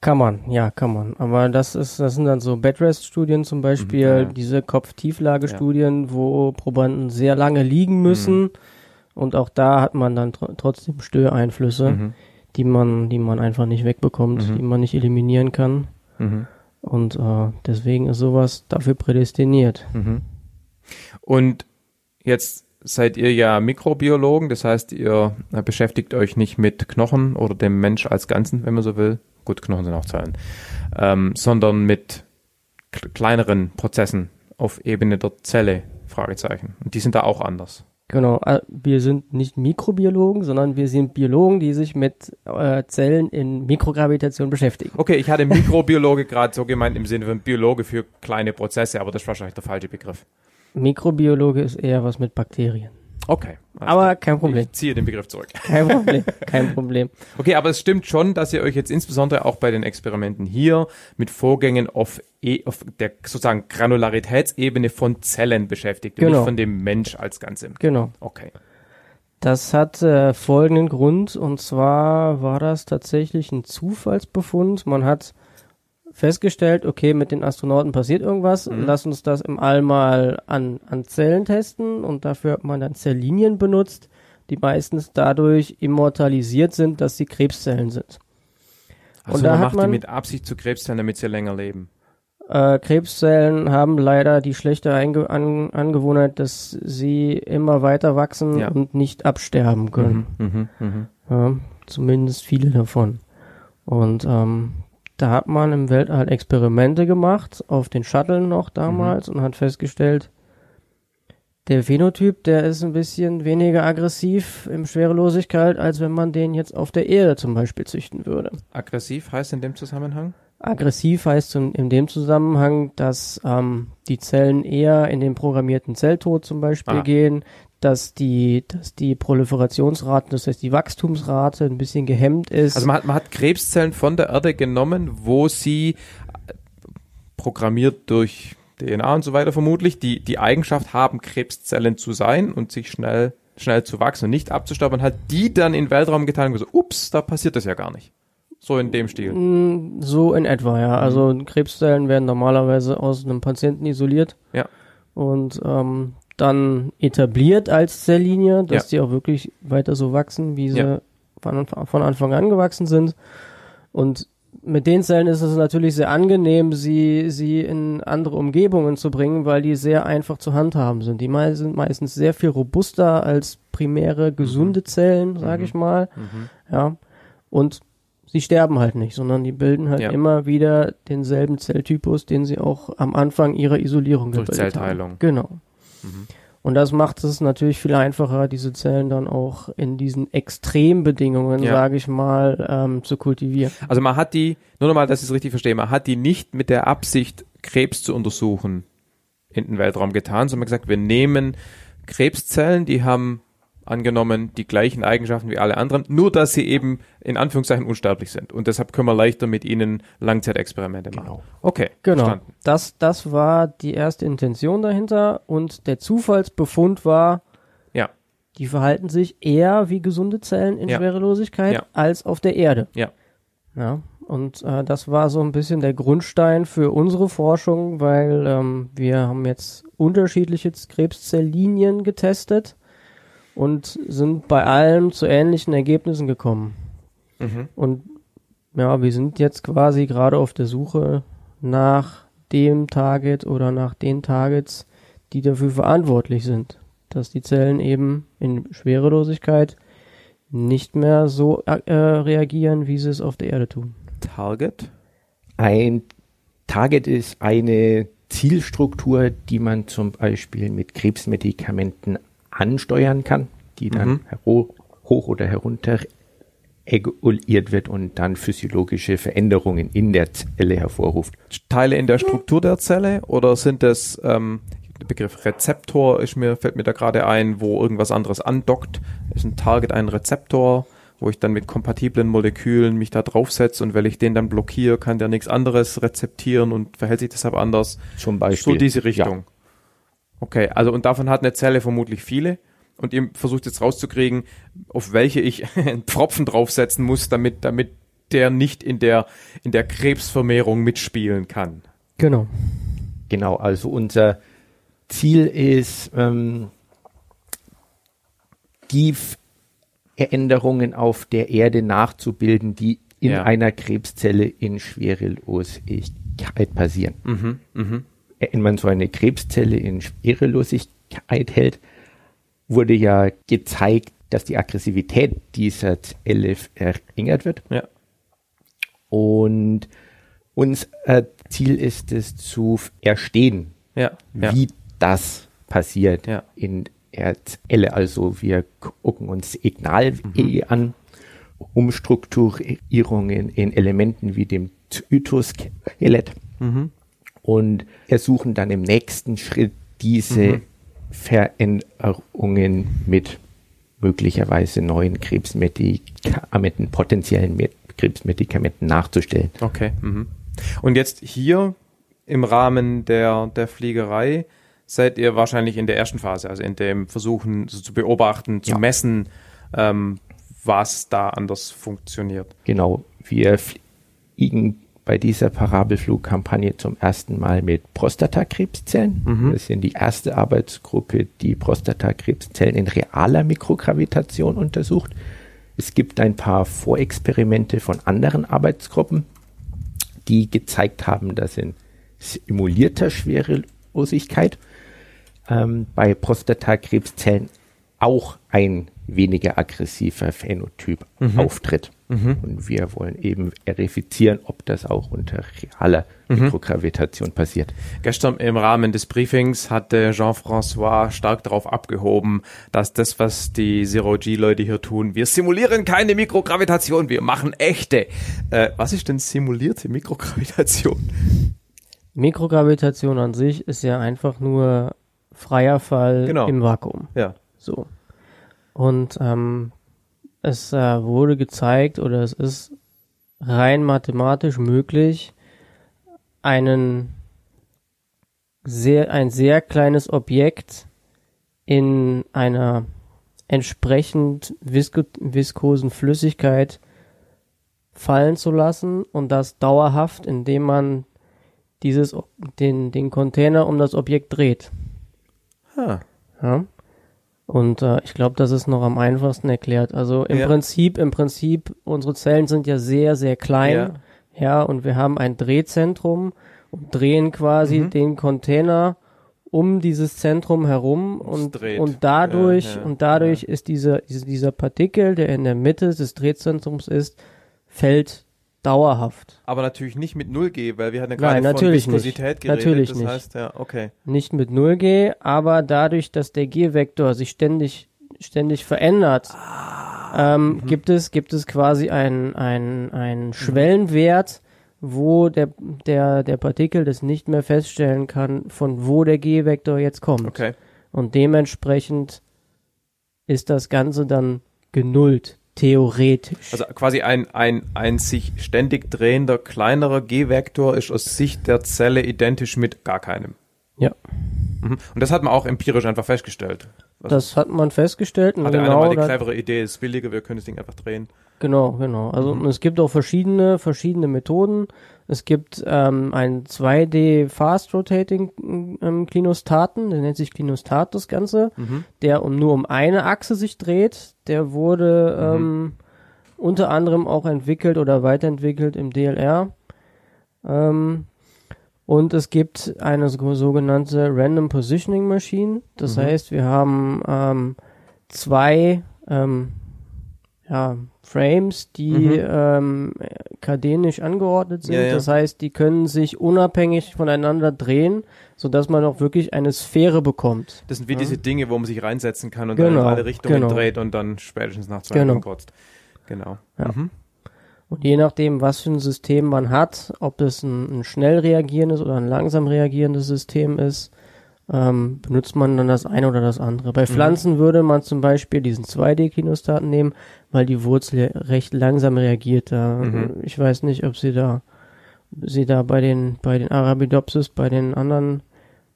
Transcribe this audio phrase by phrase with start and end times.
[0.01, 1.15] Kann man, ja, kann man.
[1.17, 4.25] Aber das ist, das sind dann so Bedrest-Studien zum Beispiel, ja, ja.
[4.25, 8.49] diese Kopftieflagestudien, wo Probanden sehr lange liegen müssen.
[9.13, 12.13] Und auch da hat man dann tr trotzdem Störeinflüsse, Mhm.
[12.55, 14.55] Die man, die man einfach nicht wegbekommt, Mhm.
[14.57, 15.87] die man nicht eliminieren kann.
[16.17, 16.47] Mhm.
[16.81, 19.85] Und äh, deswegen ist sowas dafür prädestiniert.
[19.93, 20.21] Mhm.
[21.21, 21.65] Und
[22.23, 27.53] jetzt seid ihr ja Mikrobiologen, das heißt, ihr äh, beschäftigt euch nicht mit Knochen oder
[27.53, 29.19] dem Mensch als Ganzen, wenn man so will.
[29.45, 30.37] Gut, Knochen sind auch Zellen.
[30.97, 32.23] Ähm, sondern mit
[33.13, 36.75] kleineren Prozessen auf Ebene der Zelle, Fragezeichen.
[36.83, 37.85] Und die sind da auch anders.
[38.11, 43.29] Genau, äh, wir sind nicht Mikrobiologen, sondern wir sind Biologen, die sich mit äh, Zellen
[43.29, 44.91] in Mikrogravitation beschäftigen.
[44.97, 49.11] Okay, ich hatte Mikrobiologe gerade so gemeint im Sinne von Biologe für kleine Prozesse, aber
[49.11, 50.25] das ist wahrscheinlich der falsche Begriff.
[50.73, 52.98] Mikrobiologe ist eher was mit Bakterien.
[53.29, 53.57] Okay.
[53.77, 54.63] alles Aber kein Problem.
[54.63, 55.49] Ich ziehe den Begriff zurück.
[55.63, 57.09] Kein Problem, kein Problem.
[57.37, 60.87] Okay, aber es stimmt schon, dass ihr euch jetzt insbesondere auch bei den Experimenten hier
[61.15, 66.31] mit Vorgängen auf, e auf der sozusagen Granularitätsebene von Zellen beschäftigt Genau.
[66.31, 67.75] nicht von dem Mensch als Ganzem.
[67.77, 68.11] Genau.
[68.19, 68.51] Okay.
[69.39, 74.85] Das hat äh, folgenden Grund und zwar war das tatsächlich ein Zufallsbefund.
[74.87, 75.33] Man hat
[76.11, 78.85] festgestellt, okay, mit den Astronauten passiert irgendwas, Mhm.
[78.85, 82.95] lass uns das im All mal an, an Zellen testen und dafür hat man dann
[82.95, 84.09] Zelllinien benutzt,
[84.49, 88.19] die meistens dadurch immortalisiert sind, dass sie Krebszellen sind.
[89.23, 91.89] Also Und da man macht man- die mit Absicht zu Krebszellen, damit sie länger leben.
[92.47, 98.69] Äh, Krebszellen haben leider die schlechte Einge an Angewohnheit, dass sie immer weiter wachsen Ja.
[98.69, 100.25] und nicht absterben können.
[100.39, 101.07] Mhm, mhm, mhm.
[101.29, 101.55] Ja,
[101.85, 103.19] zumindest viele davon.
[103.85, 104.71] Und ähm,
[105.21, 110.29] da hat man im Weltall Experimente gemacht, auf den Shuttle noch damals und hat festgestellt,
[111.67, 116.75] der Phänotyp, der ist ein bisschen weniger aggressiv im Schwerelosigkeit, als wenn man den jetzt
[116.75, 118.51] auf der Erde zum Beispiel züchten würde.
[118.71, 120.33] Aggressiv heißt in dem Zusammenhang?
[120.57, 126.43] Aggressiv heißt in, in dem Zusammenhang, dass ähm, die Zellen eher in den programmierten Zelltod
[126.43, 127.01] zum Beispiel Ah.
[127.01, 127.43] gehen,
[127.79, 132.75] dass die, dass die Proliferationsrate, das heißt die Wachstumsrate ein bisschen gehemmt ist.
[132.75, 135.95] Also man hat, man hat Krebszellen von der Erde genommen, wo sie
[136.47, 136.53] äh,
[137.37, 142.71] programmiert durch DNA und so weiter vermutlich, die die Eigenschaft haben, Krebszellen zu sein und
[142.71, 146.25] sich schnell schnell zu wachsen und nicht abzusterben, und hat die dann in den Weltraum
[146.25, 148.13] getan und gesagt, ups, da passiert das ja gar nicht.
[148.59, 149.33] So in dem Stil.
[149.33, 150.97] Mm, So in etwa, ja.
[150.97, 154.35] Also Krebszellen werden normalerweise aus einem Patienten isoliert.
[154.53, 154.67] Ja.
[155.13, 158.97] Und ähm, dann etabliert als Zelllinie, dass Ja.
[158.97, 161.01] die auch wirklich weiter so wachsen, wie sie Ja.
[161.41, 163.15] von, von Anfang an gewachsen sind.
[163.91, 164.27] Und
[164.61, 169.45] mit den Zellen ist es natürlich sehr angenehm, sie, sie in andere Umgebungen zu bringen,
[169.45, 171.21] weil die sehr einfach zu handhaben sind.
[171.21, 176.09] Die mei- sind meistens sehr viel robuster als primäre gesunde Zellen, sage ich mal.
[176.15, 176.49] Mhm.
[176.71, 176.95] Ja.
[177.49, 177.79] Und
[178.25, 180.09] sie sterben halt nicht, sondern die bilden halt Ja.
[180.11, 185.11] immer wieder denselben Zelltypus, den sie auch am Anfang ihrer Isolierung Durch gebildet Zellteilung.
[185.11, 185.19] Haben.
[185.19, 185.49] Genau.
[186.03, 186.27] Mhm.
[186.61, 191.71] Und das macht es natürlich viel einfacher, diese Zellen dann auch in diesen Extrembedingungen, Ja.
[191.71, 193.71] sage ich mal, ähm, zu kultivieren.
[193.87, 196.53] Also man hat die, nur nochmal, dass ich es richtig verstehe, man hat die nicht
[196.53, 198.83] mit der Absicht, Krebs zu untersuchen,
[199.49, 201.55] in den Weltraum getan, sondern gesagt, wir nehmen
[202.05, 203.41] Krebszellen, die haben
[203.89, 208.53] angenommen die gleichen Eigenschaften wie alle anderen, nur dass sie eben in Anführungszeichen unsterblich sind.
[208.53, 211.25] Und deshalb können wir leichter mit ihnen Langzeitexperimente machen.
[211.25, 211.43] Genau.
[211.61, 212.23] Okay, Genau.
[212.25, 212.53] verstanden.
[212.63, 217.41] Das, das war die erste Intention dahinter und der Zufallsbefund war,
[217.93, 218.09] Ja.
[218.57, 220.97] die verhalten sich eher wie gesunde Zellen in Ja.
[220.97, 221.83] Schwerelosigkeit Ja.
[221.93, 222.87] als auf der Erde.
[222.95, 223.11] Ja.
[223.75, 224.01] Ja.
[224.27, 229.21] Und äh, das war so ein bisschen der Grundstein für unsere Forschung, weil ähm, wir
[229.27, 232.75] haben jetzt unterschiedliche Krebszelllinien getestet
[233.59, 236.75] und sind bei allem zu ähnlichen Ergebnissen gekommen.
[237.39, 237.67] Mhm.
[237.75, 238.03] Und
[238.73, 241.23] ja, wir sind jetzt quasi gerade auf der Suche
[241.59, 244.87] nach dem Target oder nach den Targets,
[245.33, 246.79] die dafür verantwortlich sind,
[247.09, 249.75] dass die Zellen eben in Schwerelosigkeit
[250.49, 253.93] nicht mehr so äh, reagieren, wie sie es auf der Erde tun.
[254.21, 254.89] Target.
[255.57, 256.03] Ein
[256.65, 262.19] Target ist eine Zielstruktur, die man zum Beispiel mit Krebsmedikamenten
[262.59, 263.47] ansteuern kann,
[263.79, 264.19] die dann Mhm.
[264.45, 265.99] hoch oder herunter
[266.87, 271.35] reguliert wird und dann physiologische Veränderungen in der Zelle hervorruft.
[271.69, 274.61] Teile in der Struktur der Zelle oder sind das ähm,
[274.99, 278.99] der Begriff Rezeptor ist mir fällt mir da gerade ein, wo irgendwas anderes andockt,
[279.33, 280.87] ist ein Target ein Rezeptor,
[281.19, 284.97] wo ich dann mit kompatiblen Molekülen mich da draufsetze und weil ich den dann blockiere,
[284.97, 287.97] kann der nichts anderes rezeptieren und verhält sich deshalb anders.
[288.17, 288.73] Zum Beispiel.
[288.73, 289.45] So diese Richtung.
[290.39, 292.59] Okay, also und davon hat eine Zelle vermutlich viele.
[292.97, 294.43] Und ihr versucht jetzt rauszukriegen,
[294.89, 297.91] auf welche ich einen Pfropfen draufsetzen muss, damit, damit
[298.31, 299.25] der nicht in der,
[299.63, 301.81] in der Krebsvermehrung mitspielen kann.
[302.17, 302.47] Genau.
[303.29, 304.39] Genau, also unser
[305.07, 306.69] Ziel ist, ähm,
[308.91, 309.15] die
[310.17, 313.43] Veränderungen auf der Erde nachzubilden, die in Ja.
[313.43, 317.15] einer Krebszelle in Schwerelosigkeit passieren.
[317.23, 318.05] Mhm, mhm.
[318.39, 321.79] Wenn man so eine Krebszelle in Schwerelosigkeit hält,
[322.67, 327.63] wurde ja gezeigt, dass die Aggressivität dieser Zelle verringert wird.
[327.69, 327.83] Ja.
[329.09, 329.89] Und
[330.53, 330.87] unser
[331.49, 334.53] Ziel ist es zu erstehen, Ja, ja.
[334.53, 334.67] wie
[334.99, 336.43] das passiert Ja.
[336.55, 336.85] in
[337.15, 337.93] der Zelle.
[337.93, 340.61] Also wir gucken uns Signal Mhm.
[340.67, 340.93] an,
[341.73, 346.91] Umstrukturierungen in Elementen wie dem Zytoskelett Mhm.
[347.41, 349.71] Und ersuchen dann im nächsten Schritt
[350.01, 350.61] diese Mhm.
[351.11, 353.39] Veränderungen mit
[353.99, 359.49] möglicherweise neuen Krebsmedikamenten, potenziellen Me- Krebsmedikamenten nachzustellen.
[359.59, 359.91] Okay.
[360.01, 360.27] Mhm.
[360.81, 361.75] Und jetzt hier
[362.25, 364.45] im Rahmen der, der Fliegerei
[364.85, 368.71] seid ihr wahrscheinlich in der ersten Phase, also in dem Versuchen so zu beobachten, zu
[368.71, 368.77] Ja.
[368.77, 369.27] messen,
[369.75, 370.19] ähm,
[370.63, 372.55] was da anders funktioniert.
[372.65, 379.23] Genau, wir fliegen bei dieser Parabelflugkampagne zum ersten Mal mit Prostatakrebszellen.
[379.25, 379.51] Mhm.
[379.53, 385.15] Wir sind die erste Arbeitsgruppe, die Prostatakrebszellen in realer Mikrogravitation untersucht.
[385.77, 389.25] Es gibt ein paar Vorexperimente von anderen Arbeitsgruppen,
[390.27, 391.73] die gezeigt haben, dass in
[392.19, 394.59] simulierter Schwerelosigkeit
[395.49, 397.49] ähm, bei Prostatakrebszellen
[397.97, 401.39] auch ein weniger aggressiver Phänotyp Mhm.
[401.39, 401.89] auftritt.
[402.09, 407.71] Und wir wollen eben verifizieren, ob das auch unter realer Mikrogravitation passiert.
[408.01, 412.41] Gestern im Rahmen des Briefings hatte Jean-François stark darauf abgehoben,
[412.71, 418.07] dass das, was die Zero-G-Leute hier tun, wir simulieren keine Mikrogravitation, wir machen echte.
[418.49, 421.11] Äh, was ist denn simulierte Mikrogravitation?
[422.15, 424.95] Mikrogravitation an sich ist ja einfach nur
[425.31, 426.47] freier Fall Genau.
[426.47, 427.07] im Vakuum.
[427.15, 427.35] Ja.
[427.57, 427.85] So.
[428.73, 429.71] Und ähm,
[430.41, 432.71] es äh, wurde gezeigt oder es ist
[433.41, 435.33] rein mathematisch möglich,
[436.41, 437.13] einen
[438.63, 440.87] sehr, ein sehr kleines Objekt
[441.65, 442.85] in einer
[443.47, 446.79] entsprechend visko viskosen Flüssigkeit
[447.91, 451.05] fallen zu lassen und das dauerhaft, indem man
[451.83, 452.15] dieses,
[452.59, 454.71] den, den Container um das Objekt dreht.
[455.75, 455.99] Ah.
[456.41, 456.65] Ja.
[457.49, 459.91] Und äh, ich glaube, das ist noch am einfachsten erklärt.
[459.95, 460.45] Also im Ja.
[460.45, 463.75] Prinzip, im Prinzip, unsere Zellen sind ja sehr, sehr klein.
[463.75, 463.93] Ja.
[464.39, 464.61] Ja.
[464.61, 466.31] und wir haben ein Drehzentrum
[466.69, 467.89] und drehen quasi Mhm.
[467.89, 468.97] den Container
[469.51, 475.29] um dieses Zentrum herum Und und, dadurch, Ja, und dadurch ist dieser, dieser Partikel, der
[475.29, 477.19] in der Mitte des Drehzentrums ist,
[477.65, 478.25] fällt
[478.63, 479.41] dauerhaft.
[479.45, 481.95] Aber natürlich nicht mit 0G, weil wir hatten ja gerade Nein, von natürlich nicht.
[481.95, 482.65] Viskosität geredet.
[482.65, 483.07] Natürlich das nicht.
[483.07, 483.91] heißt, ja, okay.
[484.05, 489.29] nicht mit 0G, aber dadurch, dass der G-Vektor sich ständig, ständig verändert,
[490.15, 494.41] ähm, gibt es, gibt es quasi einen, einen, einen Schwellenwert,
[494.81, 495.49] wo der,
[495.85, 500.25] der, der Partikel das nicht mehr feststellen kann, von wo der G-Vektor jetzt kommt.
[500.25, 500.53] Okay.
[500.91, 502.21] Und dementsprechend
[503.27, 504.41] ist das Ganze dann
[504.71, 506.51] genullt, theoretisch.
[506.51, 512.03] Also quasi ein, ein, ein sich ständig drehender kleinerer G-Vektor ist aus Sicht der Zelle
[512.03, 513.35] identisch mit gar keinem.
[513.77, 513.91] ja,
[514.61, 514.77] Mhm.
[514.93, 516.69] Und das hat man auch empirisch einfach festgestellt.
[517.01, 518.37] Also das hat man festgestellt.
[518.37, 520.73] hatte einer genau mal die clevere Idee, es ist billiger, wir können das Ding einfach
[520.73, 521.07] drehen.
[521.39, 522.09] Genau, genau.
[522.09, 524.67] Also und es gibt auch verschiedene, verschiedene Methoden.
[525.11, 528.31] Es gibt ähm, einen 2D Fast Rotating
[528.81, 531.51] ähm, Klinostaten, der nennt sich Klinostat das Ganze,
[532.03, 534.13] der um nur um eine Achse sich dreht.
[534.27, 535.73] Der wurde ähm,
[536.37, 539.51] unter anderem auch entwickelt oder weiterentwickelt im DLR.
[540.47, 541.05] Ähm,
[541.87, 545.63] und es gibt eine so- sogenannte Random Positioning Machine.
[545.75, 547.55] Das heißt, wir haben ähm,
[548.09, 549.53] zwei ähm,
[550.49, 552.25] ja, Frames, die Mhm.
[552.27, 552.93] ähm,
[553.41, 554.75] kadenisch angeordnet sind.
[554.75, 554.93] Ja, ja.
[554.93, 558.03] Das heißt, die können sich unabhängig voneinander drehen,
[558.35, 560.63] sodass man auch wirklich eine Sphäre bekommt.
[560.67, 563.05] Das sind wie diese Dinge, wo man sich reinsetzen kann und Genau, dann in alle
[563.05, 563.53] Richtungen genau.
[563.53, 565.13] dreht und dann spätestens nach zwei Genau.
[565.13, 565.53] Minuten kotzt.
[566.07, 566.37] Genau.
[566.57, 566.71] Ja.
[566.73, 566.89] Mhm.
[567.69, 571.81] Und je nachdem, was für ein System man hat, ob es ein, ein schnell reagierendes
[571.81, 573.91] oder ein langsam reagierendes System ist,
[574.51, 576.69] ähm, benutzt man dann das eine oder das andere.
[576.69, 576.73] Mhm.
[576.73, 579.93] Bei Pflanzen würde man zum Beispiel diesen 2D-Kinostaten nehmen,
[580.31, 582.51] weil die Wurzel recht langsam reagiert.
[582.51, 583.17] Da, Mhm.
[583.23, 584.41] Ich weiß nicht, ob sie da,
[585.21, 588.23] sie da bei den, bei den Arabidopsis, bei den anderen,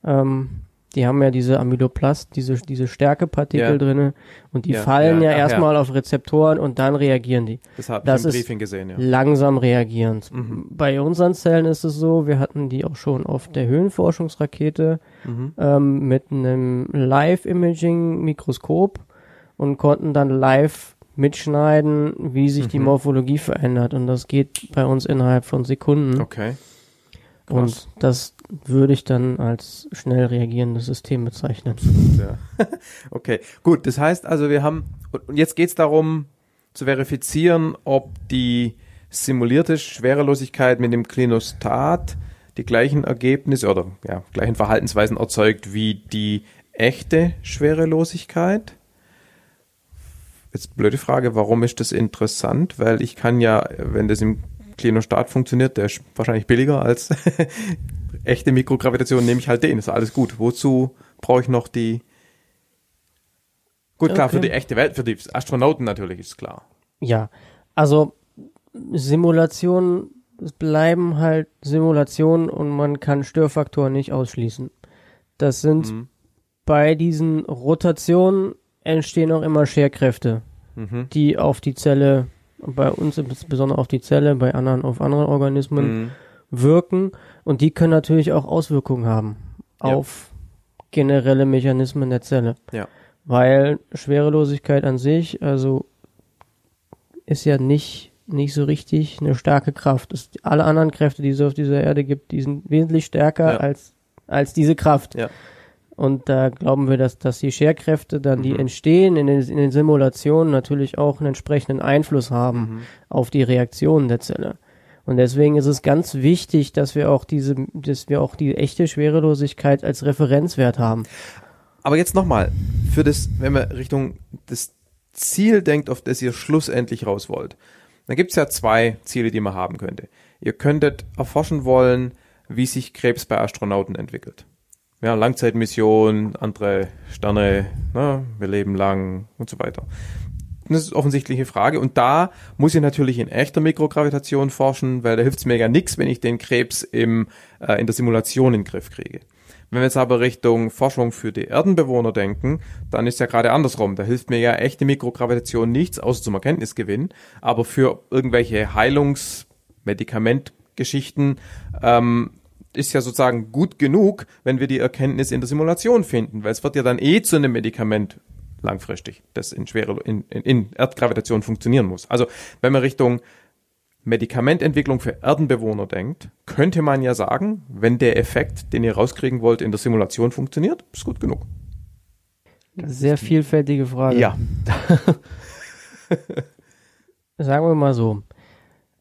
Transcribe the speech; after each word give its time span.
ähm, 0.04 0.50
die 0.96 1.08
haben 1.08 1.22
ja 1.24 1.32
diese 1.32 1.60
Amyloplast, 1.60 2.36
diese, 2.36 2.54
diese 2.56 2.88
Stärkepartikel 2.88 3.72
Ja. 3.72 3.78
drinne 3.78 4.14
und 4.52 4.66
die 4.66 4.74
Ja, 4.74 4.82
fallen 4.82 5.22
ja, 5.22 5.32
ja, 5.32 5.38
erstmal 5.38 5.76
auf 5.76 5.94
Rezeptoren 5.94 6.60
und 6.60 6.78
dann 6.80 6.96
reagieren 6.96 7.46
die 7.46 7.60
Das 7.78 7.90
habe 7.90 8.04
ich 8.06 8.24
im 8.24 8.30
ist 8.30 8.36
Briefing 8.36 8.60
gesehen, 8.60 8.90
ja. 8.90 8.96
langsam 9.00 9.58
reagierend. 9.58 10.32
Mhm. 10.32 10.66
Bei 10.70 11.02
unseren 11.02 11.34
Zellen 11.34 11.66
ist 11.66 11.84
es 11.84 11.96
so, 11.96 12.28
wir 12.28 12.40
hatten 12.40 12.70
die 12.70 12.86
auch 12.86 12.96
schon 12.96 13.26
auf 13.26 13.48
der 13.48 13.68
Höhenforschungsrakete 13.68 15.00
Mhm. 15.26 15.54
ähm, 15.58 16.08
mit 16.08 16.32
einem 16.32 16.88
Live-Imaging-Mikroskop 17.84 19.00
und 19.58 19.78
konnten 19.78 20.14
dann 20.14 20.30
live 20.30 20.96
mitschneiden, 21.16 22.14
wie 22.18 22.50
sich 22.50 22.68
die 22.68 22.80
Mhm. 22.80 22.86
Morphologie 22.86 23.38
verändert. 23.38 23.94
Und 23.94 24.08
das 24.08 24.28
geht 24.28 24.70
bei 24.74 24.86
uns 24.86 25.06
innerhalb 25.06 25.46
von 25.46 25.64
Sekunden. 25.64 26.20
Okay. 26.22 26.54
Krass. 27.46 27.88
und 27.88 27.88
das 28.00 28.36
würde 28.66 28.94
ich 28.94 29.04
dann 29.04 29.40
als 29.40 29.88
schnell 29.92 30.26
reagierendes 30.26 30.86
System 30.86 31.26
bezeichnen. 31.26 31.76
Ja. 32.18 32.38
okay, 33.12 33.40
gut. 33.64 33.88
Das 33.88 33.98
heißt 33.98 34.26
also, 34.26 34.50
wir 34.50 34.64
haben, 34.64 34.86
und 35.12 35.28
und 35.30 35.38
jetzt 35.38 35.56
geht 35.56 35.70
es 35.70 35.76
darum 35.76 36.26
zu 36.74 36.86
verifizieren, 36.86 37.76
ob 37.84 38.12
die 38.30 38.76
simulierte 39.10 39.78
Schwerelosigkeit 39.78 40.80
mit 40.80 40.92
dem 40.92 41.08
Klinostat 41.08 42.18
die 42.58 42.66
gleichen 42.66 43.04
Ergebnisse 43.04 43.70
oder 43.70 43.88
ja, 44.08 44.24
gleichen 44.34 44.56
Verhaltensweisen 44.56 45.18
erzeugt 45.18 45.74
wie 45.74 45.96
die 45.96 46.44
echte 46.72 47.34
Schwerelosigkeit. 47.42 48.76
Jetzt 50.54 50.76
blöde 50.76 51.00
Frage, 51.00 51.34
warum 51.34 51.64
ist 51.64 51.80
das 51.80 51.92
interessant? 51.92 52.78
Weil 52.78 53.02
ich 53.02 53.16
kann 53.16 53.42
ja, 53.42 53.68
wenn 53.78 54.08
das 54.08 54.22
im 54.22 54.44
Klinostat 54.78 55.30
funktioniert, 55.30 55.78
der 55.78 55.86
ist 55.86 56.02
wahrscheinlich 56.16 56.48
billiger 56.48 56.82
als 56.82 57.10
echte 58.24 58.52
Mikrogravitation, 58.52 59.26
nehme 59.26 59.40
ich 59.40 59.48
halt 59.48 59.64
den, 59.64 59.78
ist 59.80 59.90
alles 59.90 60.14
gut. 60.14 60.40
Wozu 60.40 60.96
brauche 61.22 61.42
ich 61.42 61.48
noch 61.48 61.68
die 61.68 62.02
Gut, 63.98 64.14
klar, 64.16 64.26
Okay. 64.28 64.36
für 64.38 64.42
die 64.42 64.50
echte 64.52 64.76
Welt, 64.76 64.96
für 64.96 65.04
die 65.04 65.18
Astronauten 65.34 65.86
natürlich, 65.86 66.20
ist 66.20 66.38
klar. 66.38 66.66
Ja, 67.00 67.30
also 67.76 68.14
Simulationen 68.92 70.10
bleiben 70.60 71.18
halt 71.20 71.48
Simulationen 71.62 72.50
und 72.50 72.70
man 72.70 73.00
kann 73.00 73.24
Störfaktoren 73.24 73.94
nicht 73.94 74.12
ausschließen. 74.12 74.72
Das 75.38 75.62
sind 75.62 75.92
Mhm. 75.92 76.08
bei 76.66 76.96
diesen 76.96 77.42
Rotationen 77.46 78.56
entstehen 78.84 79.32
auch 79.32 79.42
immer 79.44 79.66
Scherkräfte, 79.66 80.42
Mhm. 80.76 81.08
die 81.14 81.38
auf 81.38 81.62
die 81.62 81.76
Zelle, 81.76 82.28
bei 82.66 82.90
uns 82.92 83.18
insbesondere 83.18 83.78
auf 83.80 83.88
die 83.88 84.02
Zelle, 84.02 84.36
bei 84.36 84.54
anderen 84.54 84.84
auf 84.84 85.02
andere 85.02 85.28
Organismen 85.28 86.04
Mhm. 86.04 86.12
wirken 86.52 87.12
und 87.44 87.62
die 87.62 87.72
können 87.72 87.92
natürlich 87.92 88.32
auch 88.32 88.46
Auswirkungen 88.46 89.06
haben 89.06 89.38
Ja. 89.84 89.94
auf 89.96 90.32
generelle 90.92 91.46
Mechanismen 91.46 92.10
der 92.10 92.22
Zelle. 92.22 92.56
Ja. 92.72 92.88
Weil 93.26 93.80
Schwerelosigkeit 93.94 94.84
an 94.84 94.98
sich, 94.98 95.42
also 95.42 95.86
ist 97.26 97.46
ja 97.46 97.58
nicht 97.58 98.12
nicht 98.26 98.54
so 98.54 98.64
richtig 98.64 99.18
eine 99.20 99.36
starke 99.36 99.74
Kraft. 99.74 100.14
Es, 100.14 100.30
alle 100.44 100.64
anderen 100.64 100.92
Kräfte, 100.92 101.22
die 101.22 101.30
es 101.30 101.42
auf 101.42 101.54
dieser 101.54 101.84
Erde 101.84 102.06
gibt, 102.06 102.32
die 102.32 102.42
sind 102.42 102.70
wesentlich 102.70 103.04
stärker 103.06 103.54
Ja. 103.54 103.58
als 103.58 103.94
als 104.28 104.54
diese 104.54 104.76
Kraft. 104.76 105.16
Ja. 105.16 105.30
Und 105.96 106.28
da 106.28 106.50
glauben 106.50 106.90
wir, 106.90 106.98
dass, 106.98 107.20
dass 107.20 107.40
die 107.40 107.52
Scherkräfte 107.52 108.20
dann, 108.20 108.42
die 108.42 108.58
entstehen 108.58 109.16
in 109.16 109.28
den, 109.28 109.42
in 109.42 109.58
den 109.58 109.72
Simulationen, 109.72 110.52
natürlich 110.52 110.98
auch 110.98 111.20
einen 111.20 111.28
entsprechenden 111.28 111.82
Einfluss 111.82 112.32
haben 112.32 112.82
auf 113.10 113.30
die 113.30 113.44
Reaktionen 113.44 114.08
der 114.08 114.20
Zelle. 114.20 114.58
Und 115.06 115.18
deswegen 115.18 115.56
ist 115.58 115.66
es 115.66 115.82
ganz 115.82 116.16
wichtig, 116.16 116.72
dass 116.74 116.96
wir 116.96 117.12
auch 117.12 117.26
diese, 117.26 117.56
dass 117.74 118.10
wir 118.10 118.22
auch 118.22 118.36
die 118.36 118.56
echte 118.56 118.88
Schwerelosigkeit 118.88 119.84
als 119.84 120.06
Referenzwert 120.06 120.80
haben. 120.80 121.04
Aber 121.84 121.98
jetzt 121.98 122.16
nochmal, 122.16 122.52
für 122.92 123.04
das, 123.04 123.30
wenn 123.40 123.54
man 123.54 123.64
Richtung 123.72 124.18
das 124.46 124.74
Ziel 125.12 125.62
denkt, 125.62 125.90
auf 125.90 126.02
das 126.02 126.22
ihr 126.22 126.34
schlussendlich 126.34 127.06
raus 127.06 127.30
wollt, 127.30 127.58
dann 128.08 128.16
gibt's 128.16 128.36
ja 128.36 128.48
zwei 128.48 128.98
Ziele, 129.04 129.30
die 129.30 129.42
man 129.42 129.54
haben 129.54 129.78
könnte. 129.78 130.08
Ihr 130.40 130.54
könntet 130.54 131.06
erforschen 131.18 131.66
wollen, 131.66 132.14
wie 132.48 132.66
sich 132.66 132.94
Krebs 132.94 133.26
bei 133.26 133.40
Astronauten 133.40 133.96
entwickelt. 133.96 134.46
Ja, 135.04 135.14
Langzeitmission, 135.16 136.38
andere 136.38 136.88
Sterne, 137.12 137.66
ne, 137.94 138.24
wir 138.40 138.48
leben 138.48 138.76
lang 138.76 139.28
und 139.38 139.50
so 139.50 139.60
weiter. 139.60 139.86
Das 140.70 140.84
ist 140.84 140.94
offensichtliche 140.94 141.46
Frage. 141.46 141.82
Und 141.82 141.98
da 141.98 142.32
muss 142.56 142.74
ich 142.74 142.80
natürlich 142.80 143.20
in 143.20 143.28
echter 143.28 143.60
Mikrogravitation 143.60 144.50
forschen, 144.50 145.04
weil 145.04 145.18
da 145.18 145.24
hilft's 145.24 145.44
mir 145.44 145.58
ja 145.58 145.68
nix, 145.68 145.98
wenn 145.98 146.08
ich 146.08 146.22
den 146.22 146.38
Krebs 146.38 146.84
im, 146.84 147.28
äh, 147.60 147.82
in 147.82 147.86
der 147.86 147.94
Simulation 147.94 148.54
in 148.54 148.62
den 148.62 148.66
Griff 148.66 148.92
kriege. 148.92 149.20
Wenn 149.70 149.82
wir 149.82 149.84
jetzt 149.84 149.98
aber 149.98 150.22
Richtung 150.22 150.70
Forschung 150.70 151.12
für 151.12 151.34
die 151.34 151.48
Erdenbewohner 151.48 152.14
denken, 152.14 152.62
dann 152.90 153.06
ist 153.06 153.20
ja 153.20 153.26
gerade 153.26 153.52
andersrum. 153.52 153.98
Da 153.98 154.04
hilft 154.04 154.30
mir 154.30 154.40
ja 154.40 154.54
echte 154.54 154.86
Mikrogravitation 154.86 155.70
nichts, 155.70 156.00
außer 156.00 156.24
zum 156.24 156.36
Erkenntnisgewinn. 156.36 157.10
Aber 157.42 157.66
für 157.66 158.06
irgendwelche 158.10 158.74
Heilungsmedikamentgeschichten 158.74 161.42
ähm, 161.82 162.30
ist 162.76 162.94
ja 162.94 163.02
sozusagen 163.02 163.52
gut 163.52 163.80
genug, 163.80 164.26
wenn 164.44 164.60
wir 164.60 164.68
die 164.68 164.80
Erkenntnis 164.80 165.32
in 165.32 165.42
der 165.42 165.48
Simulation 165.48 166.04
finden, 166.04 166.44
weil 166.44 166.52
es 166.52 166.64
wird 166.64 166.76
ja 166.76 166.84
dann 166.84 167.00
eh 167.00 167.22
zu 167.22 167.36
einem 167.36 167.52
Medikament 167.52 168.20
langfristig, 168.62 169.24
das 169.34 169.52
in 169.52 169.68
schwere 169.68 170.00
in, 170.06 170.24
in, 170.30 170.42
in 170.44 170.70
Erdgravitation 170.74 171.44
funktionieren 171.44 171.86
muss. 171.86 172.10
Also 172.10 172.28
wenn 172.62 172.74
man 172.74 172.82
Richtung 172.82 173.22
Medikamententwicklung 174.06 175.00
für 175.00 175.22
Erdenbewohner 175.24 175.88
denkt, 175.88 176.30
könnte 176.46 176.82
man 176.82 177.02
ja 177.02 177.14
sagen, 177.14 177.64
wenn 177.70 177.98
der 177.98 178.18
Effekt, 178.18 178.74
den 178.74 178.84
ihr 178.84 178.96
rauskriegen 178.96 179.42
wollt, 179.42 179.62
in 179.62 179.72
der 179.72 179.78
Simulation 179.78 180.32
funktioniert, 180.32 180.84
ist 180.94 181.06
gut 181.06 181.20
genug. 181.20 181.46
Sehr 182.76 183.18
vielfältige 183.18 183.86
Frage. 183.86 184.18
Ja. 184.18 184.38
Sagen 187.38 187.66
wir 187.66 187.76
mal 187.76 187.94
so. 187.94 188.24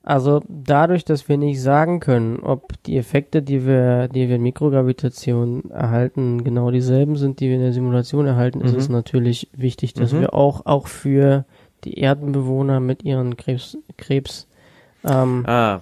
Also 0.04 0.42
dadurch, 0.48 1.04
dass 1.04 1.28
wir 1.28 1.36
nicht 1.38 1.62
sagen 1.62 2.00
können, 2.00 2.40
ob 2.40 2.72
die 2.84 2.96
Effekte, 2.96 3.40
die 3.40 3.64
wir, 3.66 4.08
die 4.08 4.28
wir 4.28 4.36
in 4.36 4.42
Mikrogravitation 4.42 5.70
erhalten, 5.70 6.42
genau 6.42 6.72
dieselben 6.72 7.14
sind, 7.16 7.38
die 7.38 7.48
wir 7.48 7.54
in 7.54 7.62
der 7.62 7.72
Simulation 7.72 8.26
erhalten, 8.26 8.60
ist 8.62 8.72
Mhm. 8.72 8.78
es 8.78 8.88
natürlich 8.88 9.48
wichtig, 9.56 9.94
dass 9.94 10.12
Mhm. 10.12 10.20
wir 10.20 10.34
auch, 10.34 10.66
auch 10.66 10.88
für 10.88 11.44
die 11.84 11.98
Erdenbewohner 12.00 12.80
mit 12.80 13.04
ihren 13.04 13.36
Krebs, 13.36 13.78
Krebs 13.96 14.48
ähm, 15.04 15.44
Ah, 15.46 15.80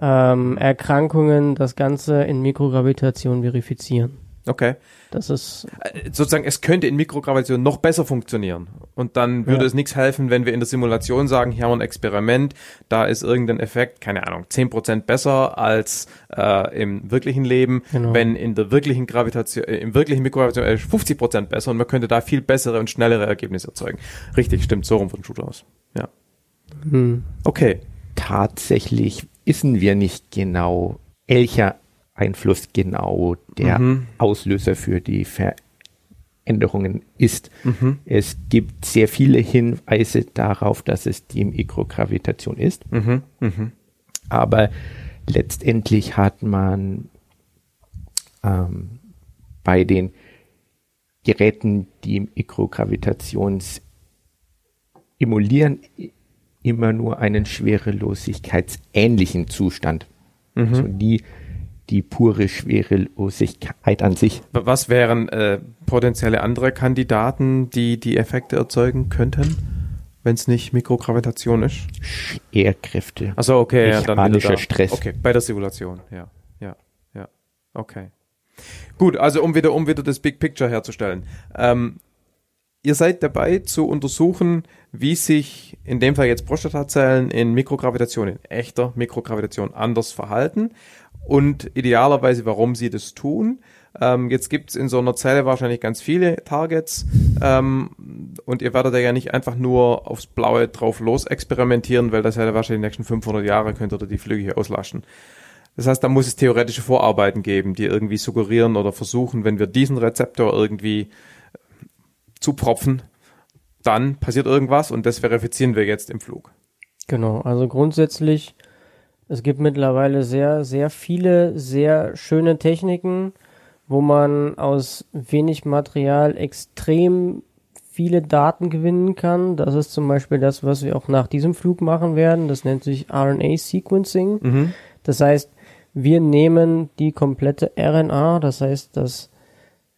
ähm, 0.00 0.56
Erkrankungen 0.56 1.54
das 1.54 1.76
Ganze 1.76 2.22
in 2.24 2.40
Mikrogravitation 2.40 3.42
verifizieren. 3.42 4.16
Okay. 4.46 4.76
Das 5.10 5.28
ist 5.30 5.66
Äh, 5.80 6.10
Sozusagen, 6.12 6.44
es 6.44 6.60
könnte 6.60 6.86
in 6.86 6.96
Mikrogravitation 6.96 7.62
noch 7.62 7.76
besser 7.78 8.04
funktionieren. 8.04 8.68
Und 8.94 9.16
dann 9.16 9.46
würde 9.46 9.60
Ja. 9.62 9.66
es 9.66 9.74
nichts 9.74 9.94
helfen, 9.96 10.30
wenn 10.30 10.46
wir 10.46 10.52
in 10.54 10.60
der 10.60 10.66
Simulation 10.66 11.28
sagen, 11.28 11.50
hier 11.52 11.64
haben 11.64 11.70
wir 11.72 11.76
ein 11.76 11.80
Experiment, 11.82 12.54
da 12.88 13.04
ist 13.04 13.22
irgendein 13.22 13.60
Effekt, 13.60 14.00
keine 14.00 14.26
Ahnung, 14.26 14.46
10% 14.48 15.06
besser 15.06 15.58
als 15.58 16.06
äh, 16.36 16.80
im 16.80 17.10
wirklichen 17.10 17.44
Leben, 17.44 17.82
Genau. 17.92 18.14
wenn 18.14 18.36
in 18.36 18.54
der 18.54 18.70
wirklichen 18.70 19.06
Gravitation, 19.06 19.64
äh, 19.64 19.76
im 19.78 19.94
wirklichen 19.94 20.22
Mikrogravitation 20.22 20.66
äh, 20.74 20.78
50% 20.78 21.42
besser 21.46 21.70
und 21.70 21.76
man 21.76 21.86
könnte 21.86 22.08
da 22.08 22.20
viel 22.20 22.40
bessere 22.40 22.78
und 22.80 22.88
schnellere 22.90 23.26
Ergebnisse 23.26 23.68
erzeugen. 23.68 23.98
Richtig, 24.36 24.64
stimmt, 24.64 24.86
so 24.86 24.96
rum 24.96 25.10
von 25.10 25.22
Shooter 25.24 25.46
aus. 25.46 25.64
Ja. 25.96 26.08
hm, 26.88 27.22
Okay. 27.44 27.80
Tatsächlich 28.14 29.26
wissen 29.44 29.80
wir 29.80 29.94
nicht 29.94 30.30
genau, 30.30 30.98
welcher 31.26 31.76
Einfluss 32.22 32.68
genau 32.72 33.36
der 33.58 33.78
Mhm. 33.78 34.06
Auslöser 34.18 34.74
für 34.76 35.00
die 35.00 35.24
Veränderungen 35.24 37.02
ist. 37.18 37.50
Mhm. 37.64 37.98
Es 38.04 38.36
gibt 38.48 38.84
sehr 38.84 39.08
viele 39.08 39.38
Hinweise 39.38 40.24
darauf, 40.24 40.82
dass 40.82 41.06
es 41.06 41.26
die 41.26 41.44
Mikrogravitation 41.44 42.56
ist, 42.58 42.90
Mhm. 42.92 43.22
Mhm. 43.40 43.72
aber 44.28 44.70
letztendlich 45.28 46.16
hat 46.16 46.42
man 46.42 47.08
ähm, 48.44 48.98
bei 49.64 49.84
den 49.84 50.10
Geräten, 51.24 51.86
die 52.02 52.18
Mikrogravitation 52.20 53.60
emulieren, 55.20 55.78
immer 56.64 56.92
nur 56.92 57.18
einen 57.20 57.46
schwerelosigkeitsähnlichen 57.46 59.46
Zustand. 59.48 60.06
Mhm. 60.56 60.62
Also 60.66 60.82
die, 60.88 61.22
die 61.90 62.02
pure 62.02 62.48
Schwerelosigkeit 62.48 64.02
an 64.02 64.16
sich. 64.16 64.42
Was 64.52 64.88
wären 64.88 65.28
äh, 65.28 65.60
potenzielle 65.86 66.42
andere 66.42 66.72
Kandidaten, 66.72 67.70
die 67.70 67.98
die 67.98 68.16
Effekte 68.16 68.56
erzeugen 68.56 69.08
könnten, 69.08 69.56
wenn 70.22 70.34
es 70.34 70.48
nicht 70.48 70.72
Mikrogravitation 70.72 71.62
ist? 71.62 71.80
Ehrkräfte. 72.52 73.32
Also 73.36 73.58
okay, 73.58 73.90
ja, 73.90 74.00
dann 74.00 74.16
wieder 74.16 74.28
Mechanischer 74.28 74.50
da. 74.50 74.56
Stress. 74.58 74.92
Okay, 74.92 75.12
bei 75.20 75.32
der 75.32 75.42
Simulation, 75.42 76.00
ja, 76.10 76.30
ja, 76.60 76.76
ja, 77.14 77.28
okay. 77.74 78.08
Gut, 78.98 79.16
also 79.16 79.42
um 79.42 79.54
wieder, 79.54 79.72
um 79.72 79.86
wieder 79.86 80.02
das 80.02 80.20
Big 80.20 80.38
Picture 80.38 80.70
herzustellen. 80.70 81.24
Ähm, 81.56 81.98
ihr 82.82 82.94
seid 82.94 83.22
dabei 83.22 83.58
zu 83.58 83.86
untersuchen, 83.86 84.64
wie 84.92 85.14
sich 85.14 85.78
in 85.84 86.00
dem 86.00 86.14
Fall 86.14 86.26
jetzt 86.26 86.46
Prostatazellen 86.46 87.30
in 87.30 87.54
Mikrogravitation, 87.54 88.28
in 88.28 88.44
echter 88.44 88.92
Mikrogravitation 88.94 89.72
anders 89.74 90.12
verhalten 90.12 90.70
und 91.24 91.70
idealerweise, 91.74 92.44
warum 92.44 92.74
sie 92.74 92.90
das 92.90 93.14
tun. 93.14 93.60
Ähm, 94.00 94.30
jetzt 94.30 94.48
gibt's 94.48 94.74
in 94.74 94.88
so 94.88 94.98
einer 94.98 95.14
Zelle 95.14 95.44
wahrscheinlich 95.44 95.80
ganz 95.80 96.00
viele 96.00 96.36
Targets 96.44 97.06
ähm, 97.42 97.90
und 98.46 98.62
ihr 98.62 98.72
werdet 98.72 98.94
ja 98.94 99.12
nicht 99.12 99.34
einfach 99.34 99.54
nur 99.54 100.10
aufs 100.10 100.26
Blaue 100.26 100.68
drauf 100.68 101.00
los 101.00 101.26
experimentieren, 101.26 102.10
weil 102.10 102.22
das 102.22 102.36
ja 102.36 102.54
wahrscheinlich 102.54 102.80
die 102.80 102.86
nächsten 102.86 103.04
500 103.04 103.44
Jahre 103.44 103.74
könnt 103.74 103.92
ihr 103.92 103.98
die 103.98 104.18
Flüge 104.18 104.42
hier 104.42 104.58
auslaschen. 104.58 105.04
Das 105.76 105.86
heißt, 105.86 106.02
da 106.02 106.08
muss 106.08 106.26
es 106.26 106.36
theoretische 106.36 106.82
Vorarbeiten 106.82 107.42
geben, 107.42 107.74
die 107.74 107.84
irgendwie 107.84 108.18
suggerieren 108.18 108.76
oder 108.76 108.92
versuchen, 108.92 109.44
wenn 109.44 109.58
wir 109.58 109.66
diesen 109.66 109.98
Rezeptor 109.98 110.52
irgendwie 110.52 111.08
zupropfen, 112.40 113.02
dann 113.82 114.16
passiert 114.16 114.46
irgendwas 114.46 114.90
und 114.90 115.06
das 115.06 115.20
verifizieren 115.20 115.74
wir 115.74 115.84
jetzt 115.84 116.10
im 116.10 116.20
Flug. 116.20 116.52
Genau, 117.08 117.40
also 117.40 117.68
grundsätzlich, 117.68 118.54
es 119.32 119.42
gibt 119.42 119.60
mittlerweile 119.60 120.24
sehr, 120.24 120.62
sehr 120.62 120.90
viele, 120.90 121.58
sehr 121.58 122.14
schöne 122.16 122.58
Techniken, 122.58 123.32
wo 123.88 124.02
man 124.02 124.58
aus 124.58 125.06
wenig 125.12 125.64
Material 125.64 126.36
extrem 126.36 127.42
viele 127.90 128.20
Daten 128.20 128.68
gewinnen 128.68 129.14
kann. 129.14 129.56
Das 129.56 129.74
ist 129.74 129.92
zum 129.92 130.06
Beispiel 130.06 130.38
das, 130.38 130.62
was 130.64 130.84
wir 130.84 130.94
auch 130.96 131.08
nach 131.08 131.28
diesem 131.28 131.54
Flug 131.54 131.80
machen 131.80 132.14
werden. 132.14 132.46
Das 132.46 132.66
nennt 132.66 132.84
sich 132.84 133.06
RNA 133.10 133.56
Sequencing. 133.56 134.38
Mhm. 134.42 134.74
Das 135.02 135.22
heißt, 135.22 135.50
wir 135.94 136.20
nehmen 136.20 136.90
die 136.98 137.12
komplette 137.12 137.72
RNA, 137.78 138.38
das 138.38 138.60
heißt, 138.60 138.98
dass, 138.98 139.30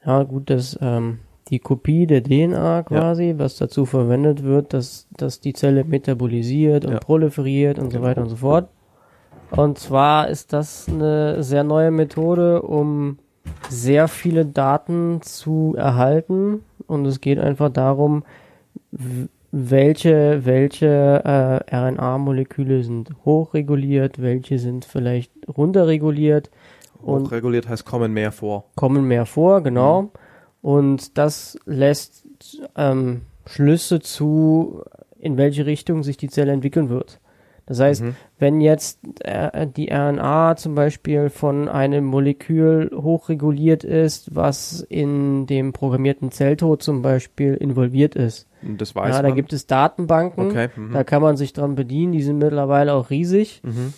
ja 0.07 0.23
gut, 0.23 0.49
das, 0.49 0.79
ähm, 0.81 1.19
die 1.49 1.59
Kopie 1.59 2.07
der 2.07 2.23
DNA 2.23 2.85
quasi, 2.85 3.35
was 3.37 3.57
dazu 3.57 3.85
verwendet 3.85 4.45
wird, 4.45 4.73
dass, 4.73 5.09
dass 5.17 5.41
die 5.41 5.55
Zelle 5.55 5.83
metabolisiert 5.83 6.85
und 6.85 6.93
Ja. 6.93 6.99
proliferiert 7.01 7.81
und 7.81 7.91
so 7.91 7.99
Genau. 7.99 8.09
weiter 8.09 8.23
und 8.23 8.29
so 8.29 8.37
fort. 8.37 8.69
Und 9.57 9.79
zwar 9.79 10.29
ist 10.29 10.53
das 10.53 10.89
eine 10.89 11.43
sehr 11.43 11.65
neue 11.65 11.91
Methode, 11.91 12.63
um 12.63 13.19
sehr 13.69 14.09
viele 14.09 14.45
Daten 14.47 15.21
zu 15.23 15.75
erhalten. 15.77 16.65
Und 16.87 17.07
es 17.07 17.21
geht 17.21 17.39
einfach 17.39 17.71
darum, 17.71 18.25
welche, 19.53 20.45
welche 20.45 21.23
äh, 21.25 21.77
RNA-Moleküle 21.77 22.83
sind 22.83 23.11
hochreguliert, 23.25 24.21
welche 24.21 24.59
sind 24.59 24.85
vielleicht 24.85 25.33
runterreguliert 25.49 26.51
und 27.05 27.27
Hochreguliert 27.27 27.69
heißt 27.69 27.85
kommen 27.85 28.13
mehr 28.13 28.33
vor. 28.33 28.65
kommen 28.77 29.05
mehr 29.07 29.27
vor, 29.27 29.63
genau. 29.63 30.03
Mhm. 30.03 30.11
Und 30.63 31.19
das 31.19 31.59
lässt 31.67 32.27
ähm, 32.77 33.23
Schlüsse 33.45 34.01
zu, 34.01 34.83
in 35.19 35.37
welche 35.37 35.67
Richtung 35.67 36.03
sich 36.03 36.17
die 36.17 36.31
Zelle 36.31 36.53
entwickeln 36.53 36.89
wird. 36.89 37.21
Das 37.67 37.81
heißt, 37.81 38.03
Mhm. 38.03 38.17
wenn 38.39 38.61
jetzt 38.61 38.99
äh, 39.21 39.67
die 39.67 39.89
RNA 39.91 40.57
zum 40.57 40.75
Beispiel 40.75 41.31
von 41.31 41.69
einem 41.69 42.05
Molekül 42.05 42.91
hochreguliert 42.95 43.85
ist, 43.85 44.35
was 44.35 44.81
in 44.89 45.47
dem 45.47 45.73
programmierten 45.73 46.31
Zelltod 46.31 46.83
zum 46.83 47.01
Beispiel 47.01 47.55
involviert 47.55 48.15
ist. 48.17 48.47
Das 48.63 48.95
weiß 48.95 49.17
ja, 49.17 49.23
da 49.23 49.29
man. 49.29 49.37
gibt 49.37 49.53
es 49.53 49.67
Datenbanken, 49.67 50.47
okay. 50.51 50.69
Mhm. 50.77 50.93
da 50.93 51.05
kann 51.05 51.23
man 51.23 51.37
sich 51.37 51.53
dran 51.53 51.75
bedienen, 51.75 52.13
die 52.13 52.23
sind 52.23 52.39
mittlerweile 52.39 52.93
auch 52.95 53.11
riesig. 53.11 53.61
Mhm. 53.63 53.95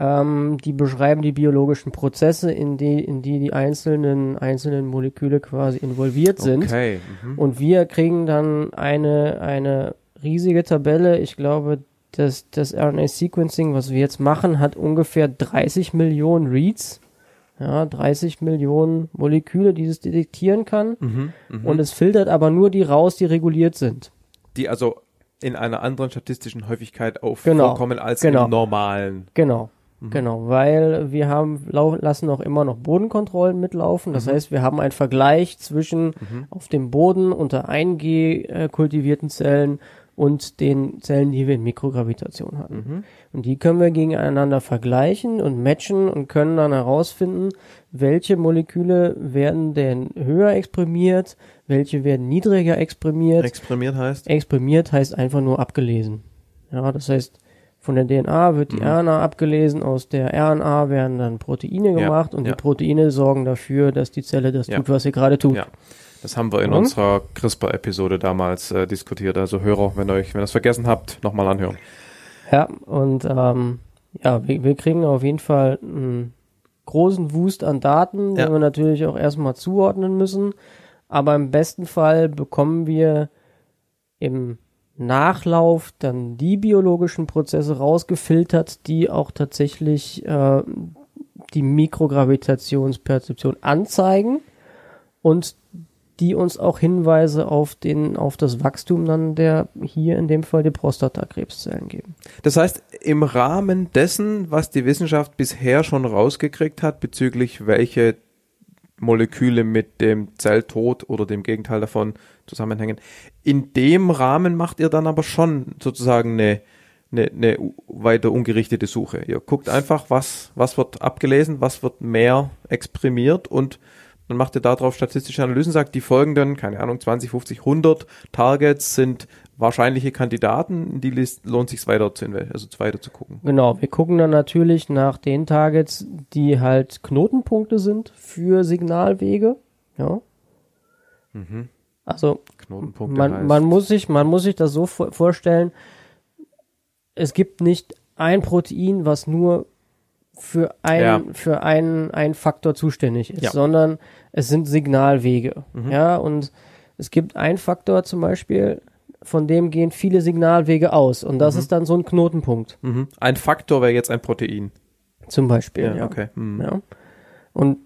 Ähm, 0.00 0.58
die 0.64 0.72
beschreiben 0.72 1.22
die 1.22 1.32
biologischen 1.32 1.90
Prozesse, 1.90 2.52
in 2.52 2.76
die, 2.76 3.02
in 3.02 3.20
die 3.20 3.40
die 3.40 3.52
einzelnen, 3.52 4.38
einzelnen 4.38 4.86
Moleküle 4.86 5.40
quasi 5.40 5.78
involviert 5.78 6.38
sind. 6.38 6.62
Okay. 6.64 7.00
Mhm. 7.24 7.36
Und 7.36 7.58
wir 7.58 7.84
kriegen 7.84 8.24
dann 8.26 8.72
eine, 8.74 9.40
eine 9.40 9.96
riesige 10.22 10.62
Tabelle. 10.62 11.18
Ich 11.18 11.36
glaube, 11.36 11.78
das, 12.18 12.50
das 12.50 12.74
RNA-Sequencing, 12.74 13.74
was 13.74 13.90
wir 13.90 14.00
jetzt 14.00 14.18
machen, 14.18 14.58
hat 14.58 14.74
ungefähr 14.74 15.28
30 15.28 15.94
Millionen 15.94 16.48
Reads. 16.48 17.00
Ja, 17.60 17.86
30 17.86 18.40
Millionen 18.40 19.08
Moleküle, 19.12 19.72
die 19.74 19.84
es 19.84 20.00
detektieren 20.00 20.64
kann. 20.64 20.96
Mhm. 21.00 21.32
Mhm. 21.48 21.64
Und 21.66 21.80
es 21.80 21.92
filtert 21.92 22.28
aber 22.28 22.50
nur 22.50 22.70
die 22.70 22.82
raus, 22.82 23.16
die 23.16 23.24
reguliert 23.24 23.74
sind. 23.76 24.10
die 24.56 24.68
also 24.68 24.96
in 25.40 25.54
einer 25.54 25.82
anderen 25.82 26.10
statistischen 26.10 26.68
Häufigkeit 26.68 27.22
auf 27.22 27.44
Genau. 27.44 27.76
als 27.76 28.20
Genau. 28.20 28.46
im 28.46 28.50
normalen. 28.50 29.28
Genau. 29.34 29.70
Mhm. 30.00 30.10
Genau, 30.10 30.48
weil 30.48 31.12
wir 31.12 31.28
haben 31.28 31.64
lassen 31.70 32.28
auch 32.30 32.40
immer 32.40 32.64
noch 32.64 32.76
Bodenkontrollen 32.76 33.60
mitlaufen. 33.60 34.10
Mhm. 34.10 34.14
Das 34.14 34.26
heißt, 34.26 34.50
wir 34.50 34.62
haben 34.62 34.80
einen 34.80 34.90
Vergleich 34.92 35.58
zwischen 35.58 36.14
auf 36.50 36.66
dem 36.66 36.90
Boden 36.90 37.32
unter 37.32 37.68
1G 37.68 38.48
äh, 38.48 38.68
kultivierten 38.68 39.30
Zellen 39.30 39.78
und 40.18 40.58
den 40.60 41.00
Zellen, 41.00 41.30
die 41.32 41.46
wir 41.46 41.54
in 41.54 41.62
Mikrogravitation 41.62 42.58
hatten. 42.58 42.74
Mhm. 42.74 43.04
Und 43.32 43.46
die 43.46 43.56
können 43.58 43.80
wir 43.80 43.90
gegeneinander 43.90 44.60
vergleichen 44.60 45.40
und 45.40 45.62
matchen 45.62 46.08
und 46.08 46.28
können 46.28 46.56
dann 46.56 46.72
herausfinden, 46.72 47.50
welche 47.92 48.36
Moleküle 48.36 49.14
werden 49.18 49.74
denn 49.74 50.10
höher 50.16 50.50
exprimiert, 50.50 51.36
welche 51.66 52.02
werden 52.04 52.28
niedriger 52.28 52.76
exprimiert. 52.78 53.44
Exprimiert 53.44 53.94
heißt? 53.94 54.28
Exprimiert 54.28 54.92
heißt 54.92 55.16
einfach 55.16 55.40
nur 55.40 55.58
abgelesen. 55.60 56.22
Ja, 56.72 56.90
das 56.92 57.08
heißt, 57.08 57.38
von 57.78 57.94
der 57.94 58.06
DNA 58.06 58.56
wird 58.56 58.72
die 58.72 58.76
Mhm. 58.76 58.82
RNA 58.88 59.22
abgelesen, 59.22 59.82
aus 59.84 60.08
der 60.08 60.34
RNA 60.34 60.90
werden 60.90 61.18
dann 61.18 61.38
Proteine 61.38 61.92
Ja, 61.92 62.00
gemacht 62.00 62.34
und 62.34 62.44
ja. 62.44 62.52
die 62.52 62.56
Proteine 62.60 63.12
sorgen 63.12 63.44
dafür, 63.44 63.92
dass 63.92 64.10
die 64.10 64.22
Zelle 64.22 64.50
das 64.50 64.66
Ja. 64.66 64.76
tut, 64.78 64.88
was 64.88 65.04
sie 65.04 65.12
gerade 65.12 65.38
tut. 65.38 65.54
Das 66.22 66.36
haben 66.36 66.52
wir 66.52 66.62
in 66.62 66.72
Und? 66.72 66.78
unserer 66.78 67.22
CRISPR-Episode 67.34 68.18
damals 68.18 68.70
äh, 68.72 68.86
diskutiert. 68.86 69.38
Also 69.38 69.60
Hörer, 69.60 69.92
wenn 69.96 70.10
euch, 70.10 70.34
wenn 70.34 70.40
ihr 70.40 70.44
es 70.44 70.52
vergessen 70.52 70.86
habt, 70.86 71.22
nochmal 71.22 71.46
anhören. 71.48 71.78
Ja, 72.50 72.64
und 72.86 73.24
ähm, 73.24 73.78
ja, 74.22 74.46
wir, 74.46 74.64
wir 74.64 74.74
kriegen 74.74 75.04
auf 75.04 75.22
jeden 75.22 75.38
Fall 75.38 75.78
einen 75.82 76.34
großen 76.86 77.32
Wust 77.34 77.62
an 77.62 77.80
Daten, 77.80 78.34
Ja. 78.36 78.46
den 78.46 78.52
wir 78.54 78.58
natürlich 78.58 79.04
auch 79.06 79.16
erstmal 79.18 79.54
zuordnen 79.54 80.16
müssen. 80.16 80.54
Aber 81.08 81.34
im 81.34 81.50
besten 81.50 81.86
Fall 81.86 82.28
bekommen 82.28 82.86
wir 82.86 83.30
im 84.18 84.58
Nachlauf 84.96 85.92
dann 86.00 86.36
die 86.36 86.56
biologischen 86.56 87.26
Prozesse 87.28 87.78
rausgefiltert, 87.78 88.86
die 88.88 89.08
auch 89.08 89.30
tatsächlich 89.30 90.26
äh, 90.26 90.62
die 91.54 91.62
Mikrogravitationsperzeption 91.62 93.56
anzeigen 93.60 94.40
und 95.22 95.54
die 96.20 96.34
uns 96.34 96.58
auch 96.58 96.78
Hinweise 96.78 97.48
auf 97.48 97.74
den 97.74 98.16
auf 98.16 98.36
das 98.36 98.62
Wachstum 98.62 99.04
dann 99.04 99.34
der 99.34 99.68
hier 99.82 100.18
in 100.18 100.28
dem 100.28 100.42
Fall 100.42 100.62
die 100.62 100.70
Prostatakrebszellen 100.70 101.88
geben. 101.88 102.14
Das 102.42 102.56
heißt, 102.56 102.82
im 103.00 103.22
Rahmen 103.22 103.92
dessen, 103.92 104.50
was 104.50 104.70
die 104.70 104.84
Wissenschaft 104.84 105.36
bisher 105.36 105.84
schon 105.84 106.04
rausgekriegt 106.04 106.82
hat, 106.82 107.00
bezüglich 107.00 107.66
welche 107.66 108.16
Moleküle 109.00 109.62
mit 109.62 110.00
dem 110.00 110.36
Zelltod 110.38 111.08
oder 111.08 111.24
dem 111.24 111.42
Gegenteil 111.44 111.80
davon 111.80 112.14
zusammenhängen, 112.46 112.98
in 113.44 113.72
dem 113.72 114.10
Rahmen 114.10 114.56
macht 114.56 114.80
ihr 114.80 114.88
dann 114.88 115.06
aber 115.06 115.22
schon 115.22 115.76
sozusagen 115.80 116.32
eine, 116.32 116.62
eine, 117.12 117.30
eine 117.30 117.72
weiter 117.86 118.32
ungerichtete 118.32 118.88
Suche. 118.88 119.22
Ihr 119.26 119.38
guckt 119.38 119.68
einfach, 119.68 120.06
was, 120.08 120.50
was 120.56 120.76
wird 120.76 121.00
abgelesen, 121.00 121.60
was 121.60 121.82
wird 121.84 122.00
mehr 122.00 122.50
exprimiert 122.68 123.46
und 123.46 123.78
dann 124.28 124.36
macht 124.36 124.54
ihr 124.54 124.60
darauf 124.60 124.94
statistische 124.94 125.42
Analysen, 125.42 125.72
sagt, 125.72 125.94
die 125.94 126.00
folgenden, 126.00 126.56
keine 126.56 126.80
Ahnung, 126.80 127.00
20, 127.00 127.30
50, 127.30 127.60
100 127.60 128.06
Targets 128.30 128.94
sind 128.94 129.26
wahrscheinliche 129.56 130.12
Kandidaten, 130.12 130.92
in 130.92 131.00
die 131.00 131.10
List 131.10 131.44
lohnt 131.44 131.70
sich 131.70 131.84
weiter 131.86 132.14
zu 132.14 132.26
also 132.52 132.68
weiter 132.78 133.00
zu 133.00 133.10
gucken. 133.10 133.40
Genau, 133.42 133.80
wir 133.80 133.88
gucken 133.88 134.18
dann 134.18 134.30
natürlich 134.30 134.88
nach 134.88 135.18
den 135.18 135.46
Targets, 135.46 136.06
die 136.32 136.60
halt 136.60 137.02
Knotenpunkte 137.02 137.78
sind 137.78 138.12
für 138.14 138.62
Signalwege. 138.62 139.56
Ja. 139.96 140.20
Also 142.04 142.40
Knotenpunkte 142.58 143.18
man, 143.18 143.34
heißt, 143.34 143.48
man 143.48 143.64
muss 143.64 143.88
sich, 143.88 144.08
man 144.08 144.26
muss 144.26 144.44
sich 144.44 144.54
das 144.54 144.72
so 144.72 144.86
vor 144.86 145.12
vorstellen, 145.12 145.72
es 147.14 147.34
gibt 147.34 147.60
nicht 147.60 147.94
ein 148.14 148.42
Protein, 148.42 149.04
was 149.04 149.26
nur 149.26 149.66
für 150.40 150.74
ein, 150.82 151.00
Ja. 151.02 151.22
für 151.32 151.62
einen, 151.62 152.10
einen 152.12 152.34
Faktor 152.34 152.74
zuständig 152.74 153.32
ist, 153.32 153.42
Ja. 153.42 153.50
sondern 153.50 153.98
es 154.32 154.48
sind 154.48 154.66
Signalwege. 154.66 155.64
Mhm. 155.72 155.90
Ja, 155.90 156.16
und 156.16 156.52
es 156.96 157.10
gibt 157.10 157.36
einen 157.36 157.58
Faktor 157.58 158.02
zum 158.04 158.20
Beispiel, 158.20 158.80
von 159.22 159.46
dem 159.48 159.70
gehen 159.70 159.90
viele 159.90 160.20
Signalwege 160.20 160.92
aus. 160.92 161.24
Und 161.24 161.38
das 161.38 161.54
Mhm. 161.54 161.60
ist 161.60 161.72
dann 161.72 161.86
so 161.86 161.94
ein 161.96 162.04
Knotenpunkt, 162.04 162.78
mhm. 162.82 163.08
ein 163.20 163.36
Faktor 163.36 163.82
wäre 163.82 163.92
jetzt 163.92 164.10
ein 164.10 164.20
Protein. 164.20 164.70
zum 165.28 165.46
Beispiel. 165.46 165.84
Ja, 165.84 165.96
ja. 165.96 166.04
okay. 166.06 166.28
Mhm. 166.36 166.60
Ja. 166.62 166.80
Und 167.52 167.76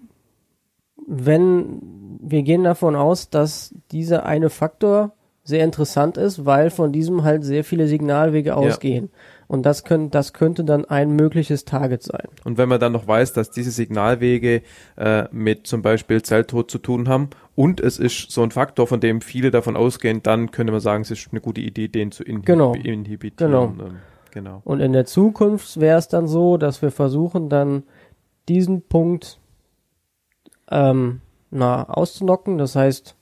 wenn 1.05 1.81
wir 2.21 2.43
gehen 2.43 2.63
davon 2.63 2.95
aus, 2.95 3.29
dass 3.29 3.73
dieser 3.91 4.25
eine 4.25 4.49
Faktor 4.49 5.11
sehr 5.43 5.63
interessant 5.65 6.15
ist, 6.15 6.45
weil 6.45 6.69
von 6.69 6.93
diesem 6.93 7.23
halt 7.25 7.43
sehr 7.43 7.65
viele 7.65 7.87
Signalwege 7.87 8.55
ausgehen. 8.55 9.11
Und 9.47 9.65
das, 9.65 9.83
können, 9.83 10.09
das 10.11 10.33
könnte 10.33 10.63
dann 10.63 10.85
ein 10.85 11.11
mögliches 11.15 11.65
Target 11.65 12.03
sein. 12.03 12.27
Und 12.43 12.57
wenn 12.57 12.69
man 12.69 12.79
dann 12.79 12.91
noch 12.91 13.07
weiß, 13.07 13.33
dass 13.33 13.51
diese 13.51 13.71
Signalwege 13.71 14.61
äh, 14.97 15.25
mit 15.31 15.67
zum 15.67 15.81
Beispiel 15.81 16.21
Zelltod 16.21 16.71
zu 16.71 16.77
tun 16.79 17.07
haben 17.09 17.29
und 17.55 17.79
es 17.79 17.99
ist 17.99 18.31
so 18.31 18.41
ein 18.43 18.51
Faktor, 18.51 18.87
von 18.87 18.99
dem 18.99 19.21
viele 19.21 19.51
davon 19.51 19.75
ausgehen, 19.75 20.23
dann 20.23 20.51
könnte 20.51 20.71
man 20.71 20.81
sagen, 20.81 21.03
es 21.03 21.11
ist 21.11 21.29
eine 21.31 21.41
gute 21.41 21.61
Idee, 21.61 21.87
den 21.87 22.11
zu 22.11 22.23
inhib 22.23 22.45
Genau. 22.45 22.73
inhibitieren. 22.73 23.51
Genau. 23.51 23.73
Genau. 24.31 24.61
Und 24.63 24.79
in 24.79 24.93
der 24.93 25.05
Zukunft 25.05 25.79
wäre 25.79 25.99
es 25.99 26.07
dann 26.07 26.27
so, 26.27 26.57
dass 26.57 26.81
wir 26.81 26.89
versuchen, 26.89 27.49
dann 27.49 27.83
diesen 28.49 28.81
Punkt 28.81 29.39
ähm, 30.71 31.21
na, 31.51 31.87
auszunocken, 31.87 32.57
das 32.57 32.75
heißt 32.75 33.15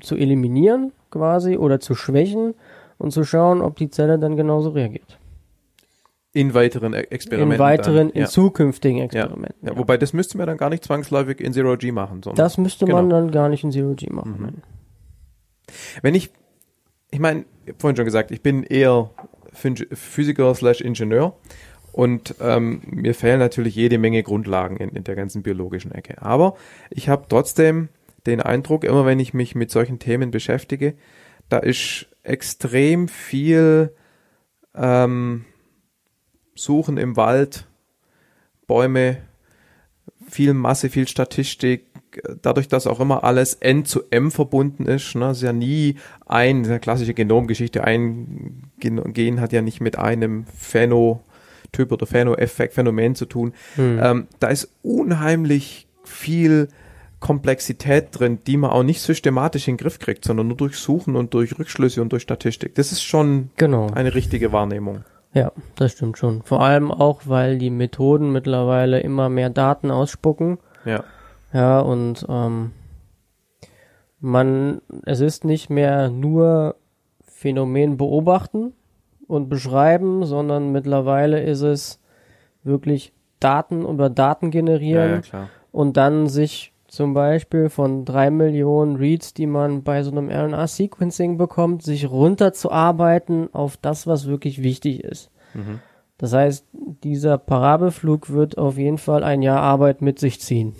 zu 0.00 0.16
eliminieren 0.16 0.92
quasi 1.10 1.56
oder 1.56 1.80
zu 1.80 1.94
schwächen 1.94 2.54
und 2.98 3.12
zu 3.12 3.24
schauen, 3.24 3.62
ob 3.62 3.76
die 3.76 3.90
Zelle 3.90 4.18
dann 4.18 4.36
genauso 4.36 4.70
reagiert. 4.70 5.18
In 6.34 6.54
weiteren 6.54 6.94
E- 6.94 6.98
Experimenten. 7.10 7.52
in 7.52 7.58
weiteren, 7.58 7.96
dann. 7.96 8.10
in 8.10 8.20
ja. 8.22 8.26
zukünftigen 8.26 8.98
Ja. 8.98 9.04
Experimenten. 9.04 9.68
Ja, 9.68 9.76
wobei 9.76 9.98
das 9.98 10.12
müsste 10.14 10.38
man 10.38 10.46
dann 10.46 10.56
gar 10.56 10.70
nicht 10.70 10.82
zwangsläufig 10.84 11.40
in 11.40 11.52
Zero 11.52 11.76
G 11.76 11.92
machen, 11.92 12.22
sondern 12.22 12.42
Das 12.42 12.56
müsste 12.58 12.86
man 12.86 13.08
Genau. 13.08 13.20
dann 13.20 13.30
gar 13.30 13.48
nicht 13.50 13.64
in 13.64 13.70
Zero 13.72 13.92
G 13.94 14.08
machen. 14.10 14.36
Mhm. 14.40 14.62
Wenn 16.02 16.14
ich, 16.14 16.30
ich 17.10 17.18
meine, 17.18 17.44
vorhin 17.78 17.96
schon 17.96 18.04
gesagt, 18.06 18.30
ich 18.30 18.42
bin 18.42 18.62
eher 18.62 19.10
Phys- 19.54 19.86
Physiker 19.94 20.54
slash 20.54 20.80
Ingenieur 20.80 21.34
und 21.92 22.34
ähm, 22.40 22.80
mir 22.86 23.14
fehlen 23.14 23.38
natürlich 23.38 23.74
jede 23.74 23.98
Menge 23.98 24.22
Grundlagen 24.22 24.78
in, 24.78 24.88
in 24.90 25.04
der 25.04 25.14
ganzen 25.14 25.42
biologischen 25.42 25.92
Ecke. 25.92 26.20
Aber 26.22 26.56
ich 26.88 27.08
habe 27.10 27.26
trotzdem 27.28 27.90
den 28.26 28.40
Eindruck, 28.40 28.84
immer 28.84 29.04
wenn 29.04 29.20
ich 29.20 29.34
mich 29.34 29.54
mit 29.54 29.70
solchen 29.70 29.98
Themen 29.98 30.30
beschäftige, 30.30 30.94
da 31.50 31.58
ist 31.58 32.06
extrem 32.22 33.08
viel 33.08 33.92
ähm, 34.74 35.44
Suchen 36.54 36.98
im 36.98 37.16
Wald, 37.16 37.66
Bäume, 38.66 39.18
viel 40.28 40.54
Masse, 40.54 40.88
viel 40.90 41.08
Statistik, 41.08 41.86
dadurch, 42.42 42.68
dass 42.68 42.86
auch 42.86 43.00
immer 43.00 43.24
alles 43.24 43.54
N 43.54 43.84
zu 43.84 44.02
M 44.10 44.30
verbunden 44.30 44.86
ist, 44.86 45.14
ne, 45.14 45.30
ist 45.30 45.42
ja 45.42 45.52
nie 45.52 45.96
ein, 46.26 46.64
eine 46.64 46.80
klassische 46.80 47.14
Genomgeschichte, 47.14 47.84
ein 47.84 48.64
Gen, 48.78 49.40
hat 49.40 49.52
ja 49.52 49.62
nicht 49.62 49.80
mit 49.80 49.98
einem 49.98 50.44
Phänotyp 50.46 51.90
oder 51.90 52.06
Phänoeffekt, 52.06 52.74
Phänomen 52.74 53.14
zu 53.14 53.26
tun. 53.26 53.54
Hm. 53.76 54.00
Ähm, 54.02 54.26
da 54.40 54.48
ist 54.48 54.72
unheimlich 54.82 55.86
viel 56.04 56.68
Komplexität 57.20 58.08
drin, 58.10 58.40
die 58.46 58.56
man 58.56 58.70
auch 58.70 58.82
nicht 58.82 59.00
systematisch 59.00 59.68
in 59.68 59.74
den 59.76 59.78
Griff 59.78 59.98
kriegt, 59.98 60.24
sondern 60.24 60.48
nur 60.48 60.56
durch 60.56 60.76
Suchen 60.76 61.14
und 61.14 61.32
durch 61.34 61.58
Rückschlüsse 61.58 62.02
und 62.02 62.12
durch 62.12 62.24
Statistik. 62.24 62.74
Das 62.74 62.90
ist 62.90 63.02
schon 63.02 63.50
Genau. 63.56 63.86
eine 63.94 64.14
richtige 64.14 64.52
Wahrnehmung. 64.52 65.04
Ja, 65.34 65.52
das 65.76 65.92
stimmt 65.92 66.18
schon. 66.18 66.42
Vor 66.42 66.60
allem 66.60 66.90
auch, 66.90 67.22
weil 67.24 67.58
die 67.58 67.70
Methoden 67.70 68.32
mittlerweile 68.32 69.00
immer 69.00 69.28
mehr 69.28 69.50
Daten 69.50 69.90
ausspucken. 69.90 70.58
Ja. 70.84 71.04
Ja, 71.52 71.80
und 71.80 72.26
ähm, 72.28 72.72
man, 74.20 74.80
es 75.04 75.20
ist 75.20 75.44
nicht 75.44 75.70
mehr 75.70 76.08
nur 76.10 76.76
Phänomen 77.24 77.96
beobachten 77.96 78.72
und 79.26 79.48
beschreiben, 79.48 80.24
sondern 80.24 80.72
mittlerweile 80.72 81.42
ist 81.42 81.62
es 81.62 81.98
wirklich 82.62 83.12
Daten 83.40 83.84
über 83.86 84.08
Daten 84.10 84.46
Ja, 84.46 84.50
generieren 84.50 85.10
ja, 85.10 85.20
klar. 85.20 85.48
und 85.72 85.96
dann 85.96 86.28
sich 86.28 86.71
zum 86.92 87.14
Beispiel 87.14 87.70
von 87.70 88.04
drei 88.04 88.30
Millionen 88.30 88.96
Reads, 88.96 89.32
die 89.32 89.46
man 89.46 89.82
bei 89.82 90.02
so 90.02 90.10
einem 90.10 90.28
RNA-Sequencing 90.28 91.38
bekommt, 91.38 91.82
sich 91.82 92.10
runterzuarbeiten 92.10 93.48
auf 93.54 93.78
das, 93.78 94.06
was 94.06 94.26
wirklich 94.26 94.62
wichtig 94.62 95.02
ist. 95.02 95.30
Mhm. 95.54 95.80
Das 96.18 96.34
heißt, 96.34 96.66
dieser 97.02 97.38
Parabelflug 97.38 98.28
wird 98.28 98.58
auf 98.58 98.76
jeden 98.76 98.98
Fall 98.98 99.24
ein 99.24 99.40
Jahr 99.40 99.62
Arbeit 99.62 100.02
mit 100.02 100.18
sich 100.18 100.38
ziehen. 100.42 100.74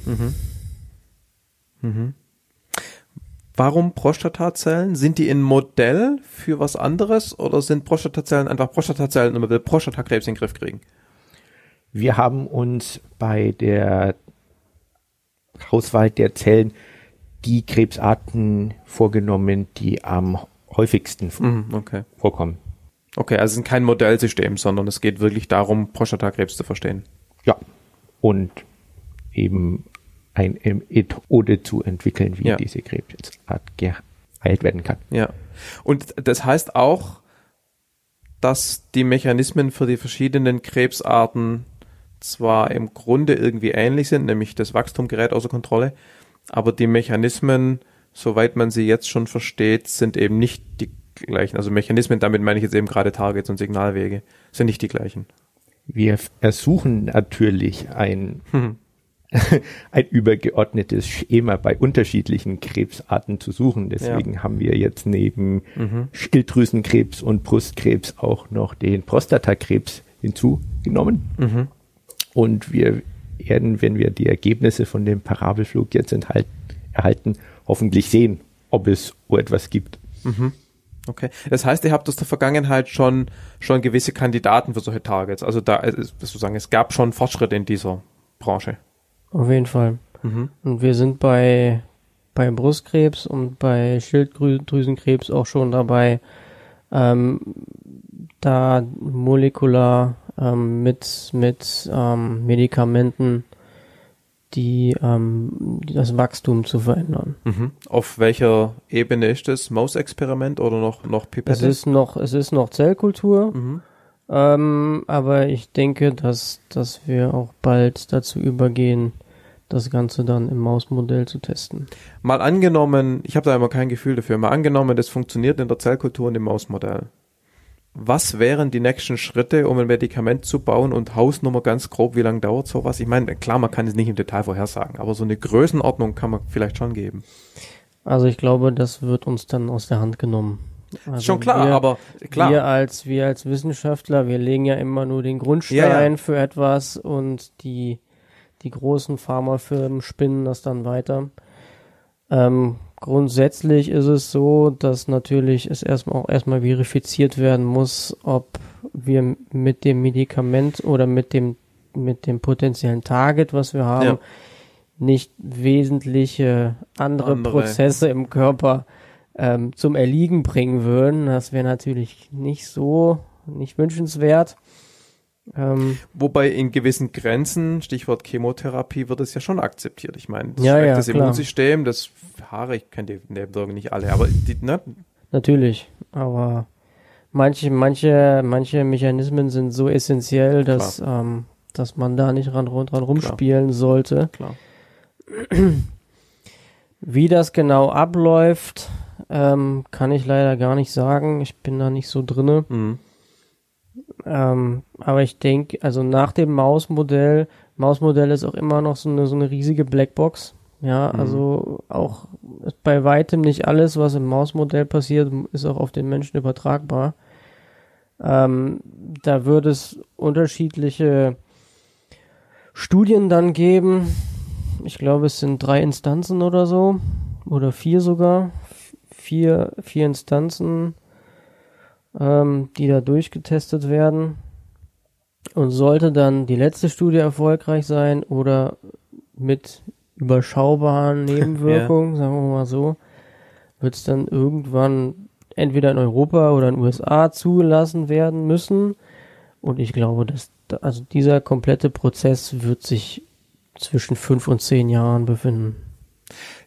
Warum 3.57 3.95
Prostatazellen? 3.95 4.97
Sind 4.97 5.17
die 5.17 5.31
ein 5.31 5.41
Modell 5.41 6.19
für 6.29 6.59
was 6.59 6.77
anderes 6.77 7.39
oder 7.39 7.63
sind 7.63 7.87
Prostatazellen 7.87 8.49
einfach 8.49 8.71
Prostatazellen 8.71 9.35
und 9.35 9.41
man 9.41 9.49
will 9.49 9.61
Prostatakrebs 9.61 10.27
in 10.27 10.35
den 10.35 10.39
Griff 10.39 10.53
kriegen? 10.53 10.83
Wir 11.91 12.19
haben 12.19 12.47
uns 12.47 13.01
bei 13.19 13.53
der 13.53 14.15
Auswahl 15.71 16.11
der 16.11 16.35
Zellen 16.35 16.73
die 17.45 17.65
Krebsarten 17.67 18.75
vorgenommen, 18.85 19.67
die 19.77 20.05
am 20.05 20.39
häufigsten 20.77 21.31
Mhm, 21.39 21.75
okay. 21.75 22.05
vorkommen. 22.17 22.59
Okay, 23.17 23.37
also 23.37 23.53
es 23.53 23.59
ist 23.59 23.65
kein 23.65 23.85
Modellsystem, 23.85 24.57
sondern 24.57 24.87
es 24.89 25.01
geht 25.01 25.21
wirklich 25.21 25.49
darum, 25.49 25.93
Prostatakrebs 25.93 26.57
zu 26.57 26.65
verstehen. 26.65 27.03
Ja. 27.45 27.57
Und 28.21 28.51
eben 29.33 29.85
eine 30.35 30.59
Methode 30.89 31.63
zu 31.63 31.83
entwickeln, 31.83 32.39
wie 32.39 32.49
Ja. 32.49 32.57
diese 32.57 32.81
Krebsart 32.81 33.63
geheilt 33.77 34.63
werden 34.63 34.83
kann. 34.83 34.97
Ja. 35.11 35.29
Und 35.85 36.15
das 36.27 36.45
heißt 36.45 36.75
auch, 36.75 37.21
dass 38.41 38.89
die 38.95 39.05
Mechanismen 39.05 39.71
für 39.71 39.87
die 39.87 39.99
verschiedenen 39.99 40.63
Krebsarten 40.63 41.67
zwar 42.25 42.71
im 42.71 42.95
Grunde 42.95 43.35
irgendwie 43.35 43.71
ähnlich 43.71 44.09
sind, 44.09 44.27
nämlich 44.27 44.55
das 44.55 44.75
Wachstum 44.75 45.09
gerät 45.09 45.33
außer 45.33 45.49
Kontrolle, 45.49 45.93
aber 46.49 46.73
die 46.73 46.87
Mechanismen, 46.87 47.81
soweit 48.13 48.57
man 48.57 48.71
sie 48.71 48.87
jetzt 48.87 49.09
schon 49.09 49.27
versteht, 49.27 49.89
sind 49.89 50.17
eben 50.17 50.39
nicht 50.39 50.65
die 50.81 50.91
gleichen. 51.15 51.57
Also 51.57 51.71
Mechanismen, 51.71 52.21
damit 52.21 52.43
meine 52.43 52.59
ich 52.59 52.63
jetzt 52.63 52.75
eben 52.75 52.87
gerade 52.87 53.13
Targets 53.13 53.51
und 53.51 53.59
Signalwege, 53.59 54.23
sind 54.51 54.67
nicht 54.67 54.83
die 54.83 54.89
gleichen. 54.89 55.27
Wir 55.87 56.19
versuchen 56.41 57.07
natürlich 57.07 57.91
ein, 57.91 58.41
ein 59.91 60.07
übergeordnetes 60.11 61.07
Schema 61.07 61.57
bei 61.57 61.77
unterschiedlichen 61.77 62.61
Krebsarten 62.61 63.41
zu 63.41 63.53
suchen. 63.53 63.91
Deswegen 63.91 64.43
haben 64.43 64.59
wir 64.61 64.77
jetzt 64.77 65.07
neben 65.07 65.63
Schilddrüsenkrebs 66.13 67.23
und 67.23 67.43
Brustkrebs 67.43 68.15
auch 68.19 68.51
noch 68.51 68.75
den 68.75 69.03
Prostatakrebs 69.03 70.03
hinzugenommen. 70.21 71.31
Und 72.35 72.73
wir 72.73 73.03
werden, 73.39 73.83
wenn 73.83 73.97
wir 73.99 74.11
die 74.11 74.27
Ergebnisse 74.27 74.87
von 74.87 75.05
dem 75.05 75.21
Parabelflug 75.21 75.95
jetzt 75.95 76.13
enthalten, 76.13 76.51
erhalten, 76.93 77.35
hoffentlich 77.67 78.09
sehen, 78.09 78.41
ob 78.71 78.87
es 78.87 79.15
so 79.29 79.39
etwas 79.39 79.71
gibt. 79.71 79.99
Okay. 81.09 81.31
Das 81.51 81.65
heißt, 81.65 81.85
ihr 81.85 81.93
habt 81.93 82.09
aus 82.09 82.17
der 82.17 82.27
Vergangenheit 82.27 82.89
schon, 82.89 83.27
schon 83.59 83.83
gewisse 83.83 84.13
Kandidaten 84.13 84.75
für 84.75 84.81
solche 84.81 85.03
Targets. 85.03 85.43
Also 85.43 85.61
da 85.61 85.77
ist 85.77 86.15
sozusagen, 86.21 86.55
es 86.55 86.71
gab 86.71 86.93
schon 86.93 87.13
Fortschritte 87.13 87.57
in 87.57 87.65
dieser 87.65 88.03
Branche. 88.39 88.77
Auf 89.31 89.51
jeden 89.51 89.67
Fall. 89.67 89.99
Und 90.23 90.83
wir 90.83 90.95
sind 90.95 91.19
bei, 91.19 91.83
bei 92.35 92.51
Brustkrebs 92.51 93.27
und 93.27 93.59
bei 93.59 93.99
Schilddrüsenkrebs 93.99 95.31
auch 95.31 95.47
schon 95.47 95.73
dabei, 95.73 96.21
ähm, 96.93 97.41
da 98.41 98.85
molekular 99.01 100.17
ähm, 100.39 100.83
mit, 100.83 101.31
mit 101.33 101.91
ähm, 101.93 102.47
Medikamenten 102.47 103.45
die, 104.55 104.95
ähm, 105.01 105.81
das 105.93 106.17
Wachstum 106.17 106.65
zu 106.65 106.81
verändern. 106.81 107.37
Auf 107.89 108.19
welcher 108.19 108.75
Ebene 108.89 109.27
ist 109.29 109.49
das? 109.49 109.71
Maus-Experiment 109.71 110.61
oder 110.61 110.79
noch, 110.79 111.05
noch 111.05 111.25
Es 111.25 111.31
Pipette? 111.31 111.67
ist 111.67 111.87
noch, 111.87 112.17
es 112.17 112.35
ist 112.35 112.53
noch 112.53 112.69
Zellkultur, 112.71 113.55
ähm, 114.29 115.05
aber 115.07 115.49
ich 115.49 115.73
denke, 115.73 116.13
dass, 116.13 116.61
dass 116.69 117.01
wir 117.07 117.35
auch 117.35 117.53
bald 117.63 118.13
dazu 118.13 118.39
übergehen, 118.41 119.13
das 119.69 119.89
Ganze 119.89 120.23
dann 120.25 120.51
im 120.51 120.59
Mausmodell 120.59 121.27
zu 121.27 121.39
testen. 121.39 121.87
Mal 122.21 122.43
angenommen, 122.43 123.21
ich 123.25 123.37
habe 123.37 123.45
da 123.45 123.57
immer 123.57 123.71
kein 123.71 123.89
Gefühl 123.89 124.17
dafür, 124.17 124.37
mal 124.37 124.51
angenommen, 124.51 124.97
das 124.97 125.09
funktioniert 125.09 125.61
in 125.61 125.69
der 125.69 125.79
Zellkultur 125.79 126.29
und 126.29 126.35
im 126.35 126.43
Mausmodell. 126.43 127.07
Was 127.95 128.39
wären 128.39 128.71
die 128.71 128.81
nächsten 128.81 129.19
Schritte, 129.19 129.69
um 129.69 129.79
ein 129.79 129.87
Medikament 129.87 130.47
zu 130.47 130.61
bauen 130.61 130.95
und 130.95 131.15
Hausnummer 131.15 131.61
ganz 131.61 131.91
grob, 131.91 132.17
wie 132.17 132.23
lange 132.23 132.41
dauert 132.41 132.67
sowas? 132.67 133.01
Ich 133.01 133.07
meine, 133.07 133.37
klar, 133.37 133.59
man 133.59 133.71
kann 133.71 133.87
es 133.87 133.95
nicht 133.95 134.09
im 134.09 134.15
Detail 134.15 134.45
vorhersagen, 134.45 134.99
aber 134.99 135.15
so 135.15 135.25
eine 135.25 135.37
Größenordnung 135.37 136.15
kann 136.15 136.31
man 136.31 136.41
vielleicht 136.49 136.79
schon 136.79 136.95
geben. 136.95 137.23
Also 138.05 138.27
ich 138.27 138.39
glaube, 138.39 138.73
das 138.73 139.03
wird 139.03 139.27
uns 139.27 139.47
dann 139.47 139.69
aus 139.69 139.89
der 139.89 140.01
Hand 140.01 140.19
genommen. 140.19 140.61
Also 141.07 141.21
schon 141.21 141.41
klar, 141.41 141.67
wir, 141.67 141.75
aber 141.75 141.99
klar. 142.31 142.51
Wir 142.51 142.65
als, 142.65 143.07
wir 143.07 143.27
als 143.27 143.47
Wissenschaftler, 143.47 144.27
wir 144.27 144.39
legen 144.39 144.65
ja 144.65 144.75
immer 144.75 145.05
nur 145.05 145.23
den 145.23 145.39
Grundstein 145.39 145.77
Ja, 145.77 146.03
ja. 146.03 146.17
für 146.17 146.37
etwas 146.37 146.97
und 146.97 147.63
die, 147.63 148.01
die 148.63 148.71
großen 148.71 149.19
Pharmafirmen 149.19 150.01
spinnen 150.01 150.45
das 150.45 150.63
dann 150.63 150.85
weiter. 150.85 151.31
Ähm, 152.31 152.77
grundsätzlich 153.03 153.91
ist 153.91 154.07
es 154.07 154.33
so, 154.33 154.71
dass 154.71 155.09
natürlich 155.09 155.71
es 155.71 155.83
erstmal 155.83 156.23
auch 156.23 156.29
erstmal 156.29 156.63
verifiziert 156.63 157.37
werden 157.37 157.67
muss, 157.67 158.17
ob 158.23 158.59
wir 158.95 159.37
mit 159.53 159.85
dem 159.85 160.01
Medikament 160.01 160.83
oder 160.85 161.07
mit 161.07 161.33
dem, 161.35 161.57
mit 161.95 162.27
dem 162.27 162.41
potenziellen 162.41 163.03
Target, 163.03 163.53
was 163.53 163.75
wir 163.75 163.85
haben, 163.85 164.07
Ja. 164.07 164.19
nicht 164.99 165.33
wesentliche 165.39 166.77
andere, 166.97 167.33
Andere. 167.33 167.53
Prozesse 167.53 168.09
im 168.09 168.31
Körper 168.31 168.87
ähm, 169.37 169.75
zum 169.77 169.97
Erliegen 169.97 170.43
bringen 170.43 170.85
würden. 170.85 171.27
Das 171.27 171.53
wäre 171.53 171.65
natürlich 171.65 172.31
nicht 172.33 172.67
so, 172.69 173.19
nicht 173.47 173.79
wünschenswert. 173.79 174.57
Ähm, 175.57 175.99
Wobei 176.15 176.51
in 176.51 176.71
gewissen 176.71 177.13
Grenzen, 177.13 177.83
Stichwort 177.83 178.27
Chemotherapie, 178.27 179.09
wird 179.09 179.21
es 179.21 179.35
ja 179.35 179.41
schon 179.41 179.59
akzeptiert. 179.59 180.17
Ich 180.17 180.29
meine, 180.29 180.53
das 180.55 180.65
Ja, 180.65 180.79
ja, 180.79 180.95
das 180.95 181.09
klar. 181.09 181.23
Immunsystem, 181.23 181.85
das 181.85 182.11
Haare, 182.51 182.77
ich 182.77 182.91
kenne 182.91 183.07
die 183.07 183.21
Nebenwirkungen 183.29 183.75
nicht 183.75 183.93
alle, 183.93 184.13
aber 184.13 184.29
die, 184.29 184.57
ne, 184.61 184.81
natürlich, 185.33 185.91
aber 186.13 186.67
manche, 187.33 187.71
manche, 187.71 188.43
manche 188.45 188.85
Mechanismen 188.85 189.51
sind 189.51 189.73
so 189.73 189.89
essentiell, 189.89 190.65
dass, 190.65 191.03
ähm, 191.05 191.47
dass 191.73 191.97
man 191.97 192.17
da 192.17 192.33
nicht 192.33 192.55
ran, 192.55 192.67
dran 192.67 193.03
rumspielen 193.03 193.73
sollte. 193.73 194.29
klar. 194.33 194.55
Wie 197.01 197.27
das 197.27 197.53
genau 197.53 197.91
abläuft, 197.91 198.89
ähm, 199.29 199.85
kann 199.91 200.13
ich 200.13 200.25
leider 200.25 200.57
gar 200.57 200.77
nicht 200.77 200.93
sagen. 200.93 201.41
Ich 201.41 201.57
bin 201.57 201.81
da 201.81 201.91
nicht 201.91 202.07
so 202.09 202.23
drinne. 202.25 202.65
Mhm. 202.69 202.99
Ähm, 204.25 204.83
aber 204.99 205.23
ich 205.23 205.39
denke, 205.39 205.79
also 205.83 206.03
nach 206.03 206.33
dem 206.33 206.53
Mausmodell, 206.53 207.49
Mausmodell 207.77 208.31
ist 208.31 208.45
auch 208.45 208.55
immer 208.55 208.81
noch 208.81 208.97
so 208.97 209.09
eine, 209.09 209.27
so 209.27 209.35
eine 209.35 209.51
riesige 209.51 209.85
Blackbox. 209.85 210.55
Ja, 210.81 211.13
also 211.13 211.85
auch 211.89 212.27
bei 212.83 213.05
weitem 213.05 213.41
nicht 213.41 213.69
alles, 213.69 213.97
was 213.97 214.17
im 214.17 214.27
Mausmodell 214.27 214.85
passiert, 214.85 215.33
ist 215.53 215.65
auch 215.65 215.77
auf 215.77 215.93
den 215.93 216.09
Menschen 216.09 216.37
übertragbar. 216.37 217.15
Ähm, 218.21 218.81
da 219.23 219.45
wird 219.45 219.67
es 219.67 220.01
unterschiedliche 220.17 221.37
Studien 222.73 223.29
dann 223.29 223.53
geben. 223.53 224.15
Ich 224.85 224.99
glaube, 224.99 225.27
es 225.27 225.39
sind 225.39 225.59
drei 225.59 225.81
Instanzen 225.81 226.43
oder 226.43 226.67
so. 226.67 226.99
Oder 227.47 227.71
vier 227.71 228.01
sogar. 228.01 228.51
Vier, 229.11 229.73
vier 229.81 230.07
Instanzen 230.07 230.95
ähm, 232.19 232.71
die 232.77 232.89
da 232.89 233.01
durchgetestet 233.01 233.89
werden. 233.89 234.37
Und 235.55 235.71
sollte 235.71 236.13
dann 236.13 236.47
die 236.47 236.57
letzte 236.57 236.89
Studie 236.89 237.19
erfolgreich 237.19 237.87
sein 237.87 238.23
oder 238.23 238.79
mit 239.35 239.83
überschaubaren 240.17 241.25
Nebenwirkungen, 241.27 242.17
sagen 242.17 242.35
wir 242.35 242.55
mal 242.55 242.67
so, 242.67 242.97
wird 243.81 243.95
es 243.95 244.05
dann 244.05 244.29
irgendwann 244.29 245.29
entweder 245.57 245.91
in 245.91 245.99
Europa 245.99 246.53
oder 246.53 246.69
in 246.69 246.77
den 246.77 246.85
USA 246.85 247.33
zugelassen 247.33 248.09
werden 248.09 248.47
müssen. 248.47 248.97
Und 249.61 249.79
ich 249.79 249.93
glaube, 249.93 250.25
dass 250.27 250.51
da, 250.69 250.79
also 250.79 251.05
dieser 251.05 251.41
komplette 251.41 251.91
Prozess 251.91 252.63
wird 252.63 252.83
sich 252.83 253.23
zwischen 253.79 254.17
fünf 254.17 254.49
und 254.49 254.61
zehn 254.61 254.89
Jahren 254.89 255.25
befinden. 255.25 255.77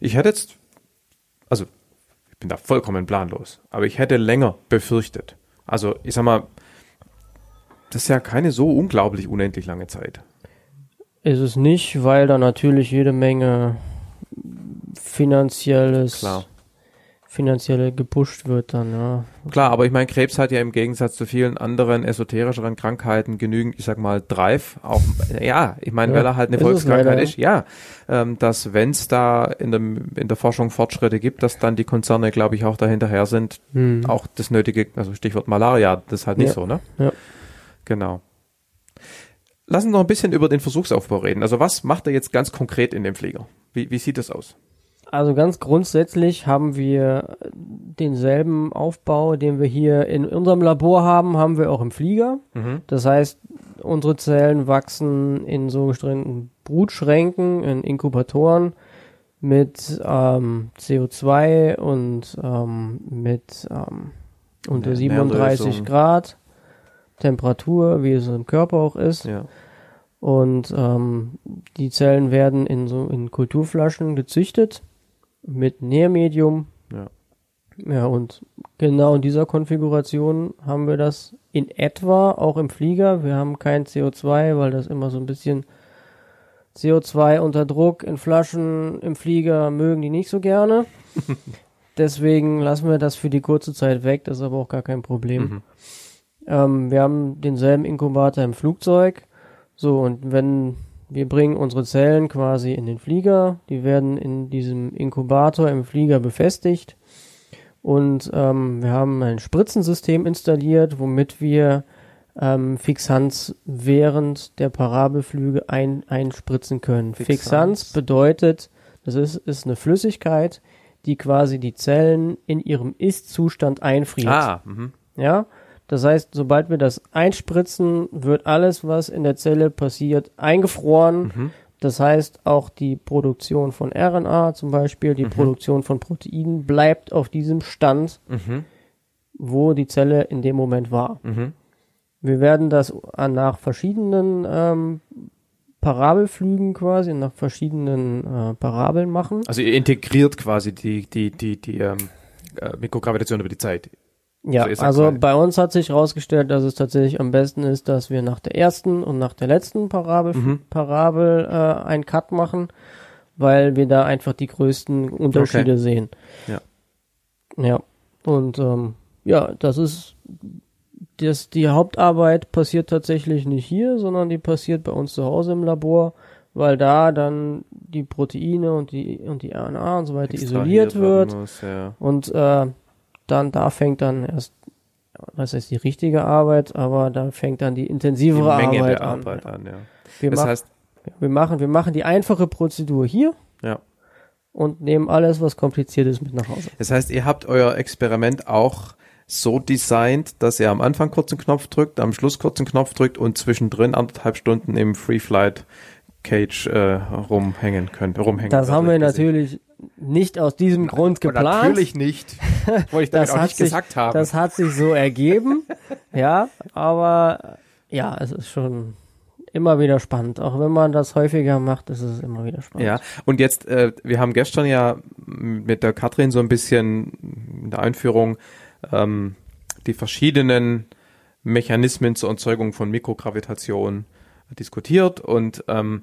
Ich 0.00 0.16
hätte 0.16 0.28
jetzt, 0.28 0.56
also 1.48 1.64
ich 2.36 2.40
bin 2.40 2.50
da 2.50 2.58
vollkommen 2.58 3.06
planlos, 3.06 3.60
aber 3.70 3.86
ich 3.86 3.98
hätte 3.98 4.18
länger 4.18 4.56
befürchtet. 4.68 5.36
Also 5.64 5.94
ich 6.02 6.12
sag 6.12 6.22
mal, 6.22 6.42
das 7.88 8.02
ist 8.02 8.08
ja 8.08 8.20
keine 8.20 8.52
so 8.52 8.70
unglaublich 8.70 9.26
unendlich 9.26 9.64
lange 9.64 9.86
Zeit. 9.86 10.20
Ist 11.22 11.38
es 11.38 11.56
nicht, 11.56 12.04
weil 12.04 12.26
da 12.26 12.36
natürlich 12.36 12.90
jede 12.90 13.12
Menge 13.12 13.78
finanzielles, 15.00 16.18
Klar. 16.18 16.44
Finanzielle 17.36 17.92
gepusht 17.92 18.48
wird 18.48 18.74
dann, 18.74 18.90
ja. 18.92 19.24
Klar, 19.50 19.70
aber 19.70 19.86
ich 19.86 19.92
meine, 19.92 20.06
Krebs 20.06 20.38
hat 20.38 20.50
ja 20.50 20.60
im 20.60 20.72
Gegensatz 20.72 21.14
zu 21.14 21.24
vielen 21.26 21.56
anderen 21.56 22.02
esoterischeren 22.02 22.74
Krankheiten 22.74 23.38
genügend, 23.38 23.76
ich 23.78 23.84
sag 23.84 23.98
mal, 23.98 24.20
Drive. 24.26 24.80
Auch, 24.82 25.02
ja, 25.40 25.76
ich 25.80 25.92
meine, 25.92 26.12
Ja, 26.12 26.18
weil 26.18 26.26
er 26.26 26.36
halt 26.36 26.48
eine 26.50 26.58
Volkskrankheit 26.58 27.06
leider, 27.06 27.22
ist, 27.22 27.36
ja, 27.36 27.64
ähm, 28.08 28.38
dass 28.38 28.72
wenn 28.72 28.90
es 28.90 29.06
da 29.06 29.44
in, 29.44 29.70
dem, 29.70 30.06
in 30.16 30.26
der 30.26 30.36
Forschung 30.36 30.70
Fortschritte 30.70 31.20
gibt, 31.20 31.42
dass 31.44 31.58
dann 31.58 31.76
die 31.76 31.84
Konzerne, 31.84 32.30
glaube 32.32 32.56
ich, 32.56 32.64
auch 32.64 32.76
dahinterher 32.76 33.26
sind, 33.26 33.60
Hm. 33.72 34.06
auch 34.08 34.26
das 34.26 34.50
nötige, 34.50 34.88
also 34.96 35.14
Stichwort 35.14 35.46
Malaria, 35.46 36.02
das 36.08 36.22
ist 36.22 36.26
halt 36.26 36.38
nicht 36.38 36.48
Ja. 36.48 36.52
so, 36.54 36.66
ne? 36.66 36.80
Ja. 36.98 37.12
Genau. 37.84 38.20
lass 39.66 39.84
uns 39.84 39.92
noch 39.92 40.00
ein 40.00 40.06
bisschen 40.06 40.32
über 40.32 40.48
den 40.48 40.60
Versuchsaufbau 40.60 41.18
reden. 41.18 41.42
Also 41.42 41.60
was 41.60 41.84
macht 41.84 42.06
er 42.06 42.12
jetzt 42.12 42.32
ganz 42.32 42.50
konkret 42.52 42.94
in 42.94 43.02
dem 43.04 43.14
Flieger? 43.14 43.46
Wie, 43.72 43.90
wie 43.90 43.98
sieht 43.98 44.16
das 44.18 44.30
aus? 44.30 44.56
Also 45.16 45.32
ganz 45.32 45.60
grundsätzlich 45.60 46.46
haben 46.46 46.76
wir 46.76 47.38
denselben 47.54 48.70
Aufbau, 48.74 49.36
den 49.36 49.58
wir 49.58 49.66
hier 49.66 50.06
in 50.08 50.26
unserem 50.26 50.60
Labor 50.60 51.04
haben, 51.04 51.38
haben 51.38 51.56
wir 51.56 51.70
auch 51.72 51.80
im 51.80 51.90
Flieger. 51.90 52.38
Mhm. 52.52 52.82
Das 52.86 53.06
heißt, 53.06 53.40
unsere 53.80 54.16
Zellen 54.16 54.66
wachsen 54.66 55.46
in 55.46 55.70
sogenannten 55.70 56.50
Brutschränken, 56.64 57.64
in 57.64 57.82
Inkubatoren 57.82 58.74
mit 59.40 59.98
ähm, 60.04 60.70
CO2 60.78 61.76
und 61.76 62.36
ähm, 62.42 63.00
mit 63.08 63.66
ähm, 63.70 64.10
unter 64.68 64.90
Nähr- 64.90 64.96
37 64.96 65.64
Nährlösung. 65.64 65.84
Grad 65.86 66.36
Temperatur, 67.20 68.02
wie 68.02 68.12
es 68.12 68.28
im 68.28 68.44
Körper 68.44 68.76
auch 68.76 68.96
ist. 68.96 69.24
Ja. 69.24 69.46
Und 70.20 70.74
ähm, 70.76 71.38
die 71.78 71.88
Zellen 71.88 72.30
werden 72.30 72.66
in 72.66 72.86
so 72.86 73.06
in 73.06 73.30
Kulturflaschen 73.30 74.14
gezüchtet 74.14 74.82
mit 75.46 75.82
Nährmedium. 75.82 76.66
Ja. 76.92 77.06
Ja, 77.84 78.06
und 78.06 78.42
genau 78.78 79.14
in 79.14 79.22
dieser 79.22 79.44
Konfiguration 79.44 80.54
haben 80.64 80.86
wir 80.86 80.96
das 80.96 81.36
in 81.52 81.68
etwa 81.70 82.30
auch 82.30 82.56
im 82.56 82.70
Flieger. 82.70 83.22
Wir 83.22 83.34
haben 83.34 83.58
kein 83.58 83.84
CO2, 83.84 84.56
weil 84.56 84.70
das 84.70 84.86
immer 84.86 85.10
so 85.10 85.18
ein 85.18 85.26
bisschen 85.26 85.66
CO2 86.76 87.40
unter 87.40 87.66
Druck 87.66 88.02
in 88.02 88.16
Flaschen 88.16 89.00
im 89.00 89.16
Flieger 89.16 89.70
mögen 89.70 90.02
die 90.02 90.10
nicht 90.10 90.30
so 90.30 90.40
gerne. 90.40 90.86
Deswegen 91.98 92.60
lassen 92.60 92.88
wir 92.88 92.98
das 92.98 93.14
für 93.16 93.30
die 93.30 93.40
kurze 93.40 93.72
Zeit 93.72 94.04
weg, 94.04 94.24
das 94.24 94.38
ist 94.38 94.42
aber 94.42 94.56
auch 94.56 94.68
gar 94.68 94.82
kein 94.82 95.02
Problem. 95.02 95.42
Mhm. 95.42 95.62
Ähm, 96.46 96.90
wir 96.90 97.02
haben 97.02 97.40
denselben 97.40 97.84
Inkubator 97.84 98.44
im 98.44 98.52
Flugzeug. 98.52 99.22
So, 99.74 100.00
und 100.00 100.30
wenn 100.30 100.76
wir 101.08 101.28
bringen 101.28 101.56
unsere 101.56 101.84
Zellen 101.84 102.28
quasi 102.28 102.72
in 102.72 102.86
den 102.86 102.98
Flieger, 102.98 103.60
die 103.68 103.84
werden 103.84 104.18
in 104.18 104.50
diesem 104.50 104.94
Inkubator 104.94 105.68
im 105.68 105.84
Flieger 105.84 106.20
befestigt. 106.20 106.96
Und 107.82 108.30
ähm, 108.34 108.82
wir 108.82 108.90
haben 108.90 109.22
ein 109.22 109.38
Spritzensystem 109.38 110.26
installiert, 110.26 110.98
womit 110.98 111.40
wir 111.40 111.84
ähm, 112.38 112.78
Fixanz 112.78 113.54
während 113.64 114.58
der 114.58 114.68
Parabelflüge 114.68 115.68
ein, 115.68 116.04
einspritzen 116.08 116.80
können. 116.80 117.14
Fixanz. 117.14 117.28
Fixanz 117.40 117.92
bedeutet, 117.92 118.70
das 119.04 119.14
ist, 119.14 119.36
ist 119.36 119.66
eine 119.66 119.76
Flüssigkeit, 119.76 120.60
die 121.06 121.16
quasi 121.16 121.60
die 121.60 121.74
Zellen 121.74 122.36
in 122.46 122.58
ihrem 122.58 122.94
Ist-Zustand 122.98 123.82
einfriert. 123.82 124.26
Ah, 124.26 124.62
mhm. 124.64 124.92
Ja, 125.16 125.46
das 125.88 126.04
heißt, 126.04 126.30
sobald 126.32 126.68
wir 126.70 126.78
das 126.78 127.00
einspritzen, 127.12 128.08
wird 128.10 128.46
alles, 128.46 128.84
was 128.84 129.08
in 129.08 129.22
der 129.24 129.36
Zelle 129.36 129.70
passiert, 129.70 130.30
eingefroren. 130.36 131.32
Mhm. 131.34 131.50
Das 131.80 132.00
heißt, 132.00 132.40
auch 132.44 132.70
die 132.70 132.96
Produktion 132.96 133.70
von 133.70 133.92
RNA 133.92 134.54
zum 134.54 134.70
Beispiel, 134.70 135.14
die 135.14 135.26
Produktion 135.26 135.82
von 135.82 136.00
Proteinen 136.00 136.64
bleibt 136.66 137.12
auf 137.12 137.28
diesem 137.28 137.60
Stand, 137.60 138.20
Mhm. 138.28 138.64
wo 139.34 139.74
die 139.74 139.86
Zelle 139.86 140.22
in 140.22 140.42
dem 140.42 140.56
Moment 140.56 140.90
war. 140.90 141.20
Mhm. 141.22 141.52
Wir 142.22 142.40
werden 142.40 142.70
das 142.70 142.92
nach 143.16 143.58
verschiedenen 143.58 144.46
ähm, 144.50 145.00
Parabelflügen 145.80 146.74
quasi, 146.74 147.14
nach 147.14 147.32
verschiedenen 147.34 148.24
äh, 148.24 148.54
Parabeln 148.54 149.10
machen. 149.10 149.42
Also 149.46 149.62
ihr 149.62 149.74
integriert 149.74 150.36
quasi 150.36 150.74
die, 150.74 151.06
die, 151.06 151.30
die, 151.30 151.60
die 151.60 151.78
ähm, 151.78 151.98
äh, 152.60 152.76
Mikrogravitation 152.76 153.38
über 153.38 153.48
die 153.48 153.58
Zeit. 153.58 153.90
Ja, 154.48 154.72
So 154.74 154.84
also 154.84 155.12
bei 155.18 155.34
uns 155.34 155.58
hat 155.58 155.72
sich 155.72 155.88
herausgestellt, 155.88 156.50
dass 156.50 156.62
es 156.62 156.76
tatsächlich 156.76 157.20
am 157.20 157.32
besten 157.32 157.64
ist, 157.64 157.88
dass 157.88 158.10
wir 158.10 158.22
nach 158.22 158.38
der 158.38 158.56
ersten 158.56 159.02
und 159.02 159.18
nach 159.18 159.34
der 159.34 159.48
letzten 159.48 159.88
Parabel, 159.88 160.34
Mhm. 160.34 160.60
Parabel 160.70 161.44
äh, 161.50 161.84
einen 161.84 162.06
Cut 162.06 162.30
machen, 162.30 162.68
weil 163.36 163.74
wir 163.74 163.86
da 163.86 164.04
einfach 164.04 164.34
die 164.34 164.46
größten 164.46 165.08
Unterschiede 165.10 165.78
sehen. 165.78 166.10
Ja. 166.46 166.60
Ja. 167.56 167.80
Und 168.24 168.58
ähm, 168.60 168.94
ja, 169.24 169.52
das 169.58 169.78
ist 169.78 170.14
das, 171.18 171.50
die 171.50 171.68
Hauptarbeit 171.68 172.52
passiert 172.52 172.88
tatsächlich 172.90 173.46
nicht 173.46 173.66
hier, 173.66 173.98
sondern 173.98 174.28
die 174.28 174.38
passiert 174.38 174.84
bei 174.84 174.92
uns 174.92 175.14
zu 175.14 175.24
Hause 175.24 175.52
im 175.52 175.64
Labor, 175.64 176.12
weil 176.54 176.76
da 176.76 177.10
dann 177.10 177.64
die 177.70 178.02
Proteine 178.02 178.72
und 178.74 178.92
die 178.92 179.18
und 179.18 179.42
die 179.42 179.52
RNA 179.52 179.98
und 179.98 180.06
so 180.06 180.14
weiter 180.14 180.34
isoliert 180.34 180.94
wird. 180.94 181.34
Muss, 181.34 181.60
ja. 181.62 181.94
Und 181.98 182.32
äh, 182.34 182.66
dann 183.26 183.52
da 183.52 183.70
fängt 183.70 184.02
dann 184.02 184.24
erst, 184.24 184.52
was 185.34 185.52
heißt 185.52 185.70
die 185.70 185.76
richtige 185.76 186.24
Arbeit, 186.24 186.76
aber 186.76 187.10
da 187.10 187.30
fängt 187.30 187.62
dann 187.62 187.74
die 187.74 187.82
Die 187.84 187.90
intensivere 187.90 188.56
Menge 188.56 188.80
Arbeit 188.80 188.98
der 188.98 189.02
an. 189.02 189.18
Arbeit 189.20 189.46
an, 189.46 189.66
ja. 189.66 189.72
Wir, 190.20 190.30
Das 190.30 190.40
mach, 190.40 190.46
heißt, 190.46 190.66
wir 191.20 191.28
machen, 191.28 191.60
wir 191.60 191.68
machen 191.68 191.92
die 191.92 192.04
einfache 192.04 192.46
Prozedur 192.46 193.06
hier 193.06 193.34
ja. 193.62 193.80
und 194.52 194.80
nehmen 194.80 195.08
alles, 195.08 195.40
was 195.40 195.56
kompliziert 195.56 196.06
ist, 196.06 196.22
mit 196.22 196.34
nach 196.34 196.48
Hause. 196.48 196.70
Das 196.78 196.90
heißt, 196.90 197.10
ihr 197.10 197.24
habt 197.24 197.46
euer 197.46 197.76
Experiment 197.76 198.48
auch 198.48 198.94
so 199.26 199.58
designt, 199.58 200.40
dass 200.42 200.60
ihr 200.60 200.70
am 200.70 200.80
Anfang 200.80 201.10
kurzen 201.10 201.36
Knopf 201.36 201.66
drückt, 201.66 201.98
am 201.98 202.12
Schluss 202.12 202.38
kurzen 202.38 202.64
Knopf 202.64 202.94
drückt 202.94 203.18
und 203.18 203.36
zwischendrin 203.36 203.94
anderthalb 203.94 204.36
Stunden 204.36 204.76
im 204.76 204.94
Free 204.94 205.18
Flight 205.18 205.64
Cage 206.26 206.66
äh, 206.66 206.94
rumhängen 207.30 207.92
könnt, 207.92 208.18
rumhängen. 208.18 208.50
Das 208.50 208.70
haben 208.70 208.86
wir 208.86 208.98
gesehen. 208.98 209.06
natürlich 209.06 209.60
nicht 209.96 210.38
aus 210.38 210.56
diesem 210.56 210.86
Grund 210.88 211.16
Und 211.18 211.20
geplant. 211.20 211.68
Natürlich 211.68 211.94
nicht. 211.94 212.36
Wollte 212.90 213.04
ich 213.04 213.10
damit 213.10 213.28
Das 213.28 213.30
auch 213.30 213.36
hat 213.36 213.42
nicht 213.44 213.56
sich- 213.56 213.64
gesagt 213.66 213.96
haben. 213.96 214.12
Das 214.12 214.34
hat 214.34 214.52
sich 214.54 214.72
so 214.74 214.92
ergeben, 214.92 215.62
ja, 216.12 216.48
aber 216.72 217.58
ja, 217.88 218.16
es 218.20 218.32
ist 218.32 218.48
schon 218.48 218.94
immer 219.52 219.78
wieder 219.78 220.00
spannend. 220.00 220.40
Auch 220.40 220.58
wenn 220.58 220.72
man 220.72 220.92
das 220.92 221.14
häufiger 221.14 221.60
macht, 221.60 221.88
ist 221.90 222.00
es 222.02 222.20
immer 222.20 222.44
wieder 222.44 222.60
spannend. 222.62 222.86
Ja, 222.86 223.00
und 223.24 223.38
jetzt, 223.40 223.66
äh, 223.66 223.92
wir 224.02 224.18
haben 224.18 224.32
gestern 224.32 224.66
ja 224.66 224.96
mit 225.24 225.82
der 225.82 225.92
Katrin 225.92 226.30
so 226.30 226.40
ein 226.40 226.48
bisschen 226.48 227.12
in 227.62 227.70
der 227.70 227.78
Einführung 227.80 228.36
ähm, 228.92 229.36
die 229.86 229.94
verschiedenen 229.94 230.86
Mechanismen 231.42 232.16
zur 232.16 232.30
Erzeugung 232.30 232.72
von 232.72 232.90
Mikrogravitation 232.90 234.04
diskutiert 234.50 235.20
und 235.20 235.64
ähm, 235.68 236.02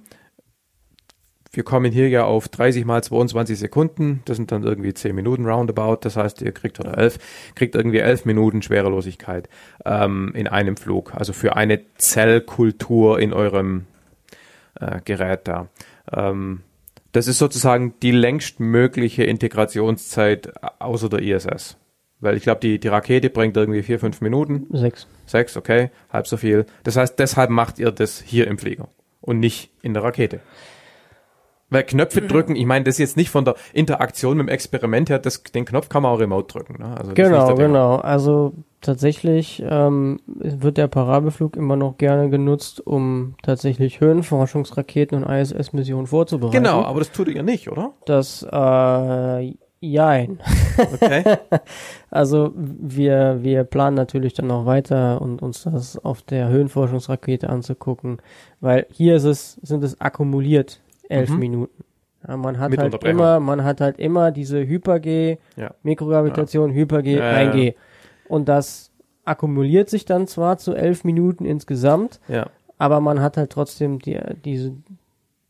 wir 1.52 1.64
kommen 1.64 1.92
hier 1.92 2.10
ja 2.10 2.24
auf 2.24 2.48
30 2.48 2.84
mal 2.84 3.04
22 3.04 3.60
Sekunden, 3.60 4.24
das 4.26 4.38
sind 4.38 4.52
dann 4.52 4.64
irgendwie 4.64 4.94
10 4.94 5.16
Minuten 5.16 5.46
roundabout, 5.46 5.98
das 6.02 6.18
heißt, 6.18 6.42
ihr 6.42 6.52
kriegt 6.52 6.80
oder 6.80 6.98
11, 6.98 7.20
kriegt 7.56 7.76
irgendwie 7.76 8.00
11 8.00 8.26
Minuten 8.26 8.64
Schwerelosigkeit 8.64 9.50
ähm, 9.86 10.32
in 10.34 10.48
einem 10.48 10.78
Flug, 10.78 11.14
also 11.14 11.32
für 11.32 11.56
eine 11.56 11.82
Zellkultur 11.96 13.20
in 13.20 13.34
eurem 13.34 13.86
äh, 14.80 15.00
Gerät 15.06 15.48
da. 15.48 15.68
Ähm, 16.12 16.62
das 17.12 17.28
ist 17.28 17.38
sozusagen 17.38 17.94
die 18.02 18.12
längstmögliche 18.12 19.24
Integrationszeit 19.24 20.52
außer 20.80 21.10
der 21.10 21.22
ISS. 21.22 21.78
Weil 22.20 22.38
ich 22.38 22.44
glaube, 22.44 22.62
die, 22.62 22.80
die 22.80 22.88
Rakete 22.88 23.30
bringt 23.30 23.56
irgendwie 23.56 23.84
vier, 23.84 24.00
fünf 24.00 24.22
Minuten. 24.22 24.66
Sechs. 24.72 25.08
Sechs, 25.26 25.56
okay, 25.58 25.90
halb 26.12 26.28
so 26.28 26.38
viel. 26.38 26.66
Das 26.84 26.98
heißt, 26.98 27.18
deshalb 27.20 27.50
macht 27.50 27.80
ihr 27.80 27.92
das 27.92 28.20
hier 28.20 28.48
im 28.48 28.58
Flieger 28.58 28.90
und 29.22 29.40
nicht 29.40 29.72
in 29.82 29.94
der 29.94 30.04
Rakete. 30.04 30.42
Weil 31.74 31.84
Knöpfe 31.84 32.22
drücken, 32.22 32.56
ich 32.56 32.68
meine, 32.68 32.86
das 32.86 32.96
ist 32.96 33.00
jetzt 33.00 33.18
nicht 33.18 33.32
von 33.32 33.46
der 33.46 33.56
Interaktion 33.74 34.38
mit 34.38 34.48
dem 34.48 34.50
Experiment 34.50 35.10
her, 35.10 35.18
das, 35.18 35.42
den 35.42 35.66
Knopf 35.66 35.90
kann 35.90 36.04
man 36.04 36.12
auch 36.12 36.20
remote 36.20 36.54
drücken. 36.54 36.76
Ne? 36.78 36.96
Also 36.96 37.16
Genau, 37.16 37.56
genau. 37.56 37.96
Also 37.96 38.54
tatsächlich 38.82 39.64
ähm, 39.68 40.20
wird 40.28 40.78
der 40.78 40.88
Parabelflug 40.88 41.56
immer 41.56 41.76
noch 41.76 41.98
gerne 41.98 42.30
genutzt, 42.30 42.86
um 42.86 43.36
tatsächlich 43.42 44.02
Höhenforschungsraketen 44.02 45.24
und 45.24 45.28
ISS-Missionen 45.28 46.06
vorzubereiten. 46.06 46.64
Genau, 46.64 46.84
aber 46.84 47.00
das 47.00 47.12
tut 47.12 47.28
ihr 47.28 47.42
nicht, 47.42 47.72
oder? 47.72 47.94
Das, 48.06 48.44
äh, 48.44 49.54
jein. 49.84 50.40
Okay. 50.78 51.24
Also 52.10 52.52
wir, 52.56 53.40
wir 53.42 53.64
planen 53.64 53.96
natürlich 53.96 54.34
dann 54.36 54.46
noch 54.48 54.66
weiter 54.68 55.20
und 55.22 55.42
uns 55.42 55.64
das 55.64 55.98
auf 55.98 56.22
der 56.22 56.48
Höhenforschungsrakete 56.50 57.50
anzugucken, 57.50 58.18
weil 58.62 58.86
hier 58.92 59.16
ist 59.16 59.24
es, 59.24 59.54
sind 59.64 59.84
es 59.84 60.00
akkumuliert 60.00 60.80
elf 61.10 61.32
Mhm. 61.32 61.40
Minuten. 61.40 61.84
Ja, 62.28 62.38
man 62.38 62.60
hat 62.60 62.70
Mit 62.70 62.80
halt 62.80 63.04
immer, 63.04 63.40
man 63.40 63.64
hat 63.64 63.82
halt 63.82 63.98
immer 64.00 64.32
diese 64.32 64.60
Hyper-G, 64.66 65.38
Ja. 65.56 65.72
Mikrogravitation, 65.82 66.72
Hyper-G, 66.72 67.18
Ja, 67.18 67.42
ja, 67.42 67.52
1G. 67.52 67.74
Und 68.30 68.48
das 68.48 68.92
akkumuliert 69.26 69.90
sich 69.90 70.06
dann 70.06 70.28
zwar 70.28 70.58
zu 70.60 70.74
elf 70.76 71.04
Minuten 71.04 71.46
insgesamt, 71.46 72.20
Ja. 72.28 72.46
aber 72.78 73.00
man 73.02 73.22
hat 73.22 73.38
halt 73.38 73.52
trotzdem 73.52 73.98
die, 74.00 74.20
diese 74.46 74.74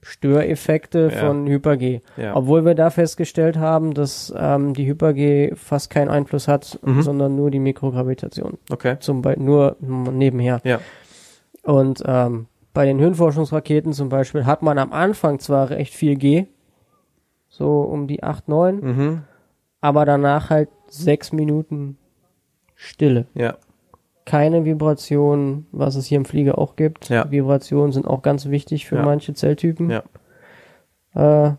Störeffekte 0.03 1.09
Ja. 1.13 1.19
von 1.27 1.47
Hyper-G. 1.47 2.01
Ja. 2.17 2.35
Obwohl 2.35 2.65
wir 2.65 2.75
da 2.75 2.89
festgestellt 2.89 3.57
haben, 3.57 3.93
dass 3.93 4.31
ähm, 4.37 4.73
die 4.73 4.85
Hyper-G 4.85 5.53
fast 5.55 5.89
keinen 5.89 6.09
Einfluss 6.09 6.47
hat, 6.47 6.77
Mhm. 6.83 7.01
sondern 7.01 7.35
nur 7.35 7.49
die 7.51 7.59
Mikrogravitation. 7.59 8.57
Okay. 8.69 8.97
Zum 8.99 9.21
Beispiel 9.21 9.43
nur 9.43 9.77
nebenher. 9.79 10.59
Ja. 10.63 10.79
Und 11.63 12.03
ähm, 12.05 12.47
bei 12.73 12.85
den 12.85 12.99
Höhenforschungsraketen 12.99 13.93
zum 13.93 14.09
Beispiel 14.09 14.45
hat 14.45 14.61
man 14.61 14.77
am 14.77 14.91
Anfang 14.91 15.39
zwar 15.39 15.69
recht 15.69 15.93
viel 15.93 16.15
G, 16.15 16.45
so 17.47 17.81
um 17.81 18.07
die 18.07 18.23
8, 18.23 18.47
9, 18.49 18.75
Mhm. 18.81 19.21
aber 19.79 20.05
danach 20.05 20.49
halt 20.49 20.69
sechs 20.89 21.31
Minuten 21.31 21.97
Stille. 22.75 23.27
Ja. 23.35 23.55
Keine 24.25 24.65
Vibrationen, 24.65 25.67
was 25.71 25.95
es 25.95 26.05
hier 26.05 26.17
im 26.17 26.25
Flieger 26.25 26.57
auch 26.57 26.75
gibt. 26.75 27.09
Ja. 27.09 27.29
Vibrationen 27.29 27.91
sind 27.91 28.07
auch 28.07 28.21
ganz 28.21 28.47
wichtig 28.49 28.85
für 28.87 28.97
Ja. 28.97 29.03
manche 29.03 29.33
Zelltypen. 29.33 29.89
Ja. 29.89 30.03
Äh, 31.47 31.53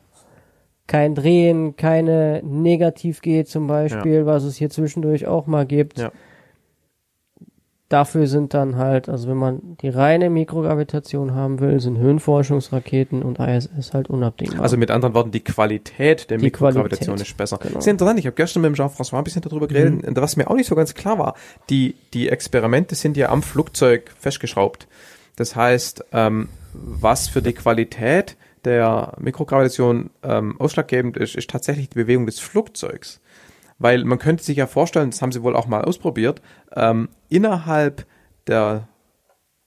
kein 0.86 1.14
Drehen, 1.14 1.76
keine 1.76 2.42
Negativ-G 2.44 3.44
zum 3.44 3.66
Beispiel, 3.66 4.26
was 4.26 4.44
es 4.44 4.56
hier 4.56 4.68
zwischendurch 4.70 5.26
auch 5.26 5.46
mal 5.46 5.64
gibt. 5.66 5.98
Ja. 5.98 6.12
Dafür 7.90 8.26
sind 8.26 8.54
dann 8.54 8.76
halt, 8.76 9.08
also 9.10 9.28
wenn 9.28 9.36
man 9.36 9.76
die 9.82 9.90
reine 9.90 10.30
Mikrogravitation 10.30 11.34
haben 11.34 11.60
will, 11.60 11.78
sind 11.80 11.98
Höhenforschungsraketen 11.98 13.22
und 13.22 13.38
ISS 13.38 13.92
halt 13.92 14.08
unabdingbar. 14.08 14.62
Also 14.62 14.76
mit 14.78 14.90
anderen 14.90 15.14
Worten, 15.14 15.30
die 15.30 15.44
Qualität 15.44 16.30
der 16.30 16.38
Die 16.38 16.44
Mikrogravitation 16.44 17.16
Qualität, 17.16 17.28
ist 17.28 17.36
besser. 17.36 17.58
genau. 17.58 17.80
Sehr 17.80 17.90
interessant. 17.92 18.18
Ich 18.18 18.26
habe 18.26 18.34
gestern 18.36 18.62
mit 18.62 18.70
dem 18.70 18.74
Jean-François 18.74 19.18
ein 19.18 19.24
bisschen 19.24 19.42
darüber 19.42 19.68
geredet, 19.68 20.02
Mhm. 20.08 20.16
was 20.16 20.36
mir 20.36 20.50
auch 20.50 20.56
nicht 20.56 20.66
so 20.66 20.74
ganz 20.74 20.94
klar 20.94 21.18
war. 21.18 21.34
Die, 21.68 21.94
die 22.14 22.28
Experimente 22.30 22.94
sind 22.94 23.16
ja 23.18 23.28
am 23.28 23.42
Flugzeug 23.42 24.10
festgeschraubt. 24.18 24.88
Das 25.36 25.54
heißt, 25.54 26.04
ähm, 26.12 26.48
was 26.72 27.28
für 27.28 27.42
die 27.42 27.52
Qualität 27.52 28.36
der 28.64 29.12
Mikrogravitation 29.20 30.08
ähm, 30.22 30.58
ausschlaggebend 30.58 31.18
ist, 31.18 31.36
ist 31.36 31.50
tatsächlich 31.50 31.90
die 31.90 31.96
Bewegung 31.98 32.24
des 32.24 32.40
Flugzeugs. 32.40 33.20
Weil 33.84 34.02
man 34.04 34.18
könnte 34.18 34.42
sich 34.42 34.56
ja 34.56 34.66
vorstellen, 34.66 35.10
das 35.10 35.20
haben 35.20 35.30
sie 35.30 35.42
wohl 35.42 35.54
auch 35.54 35.66
mal 35.66 35.84
ausprobiert, 35.84 36.40
ähm, 36.74 37.10
innerhalb 37.28 38.06
der, 38.46 38.88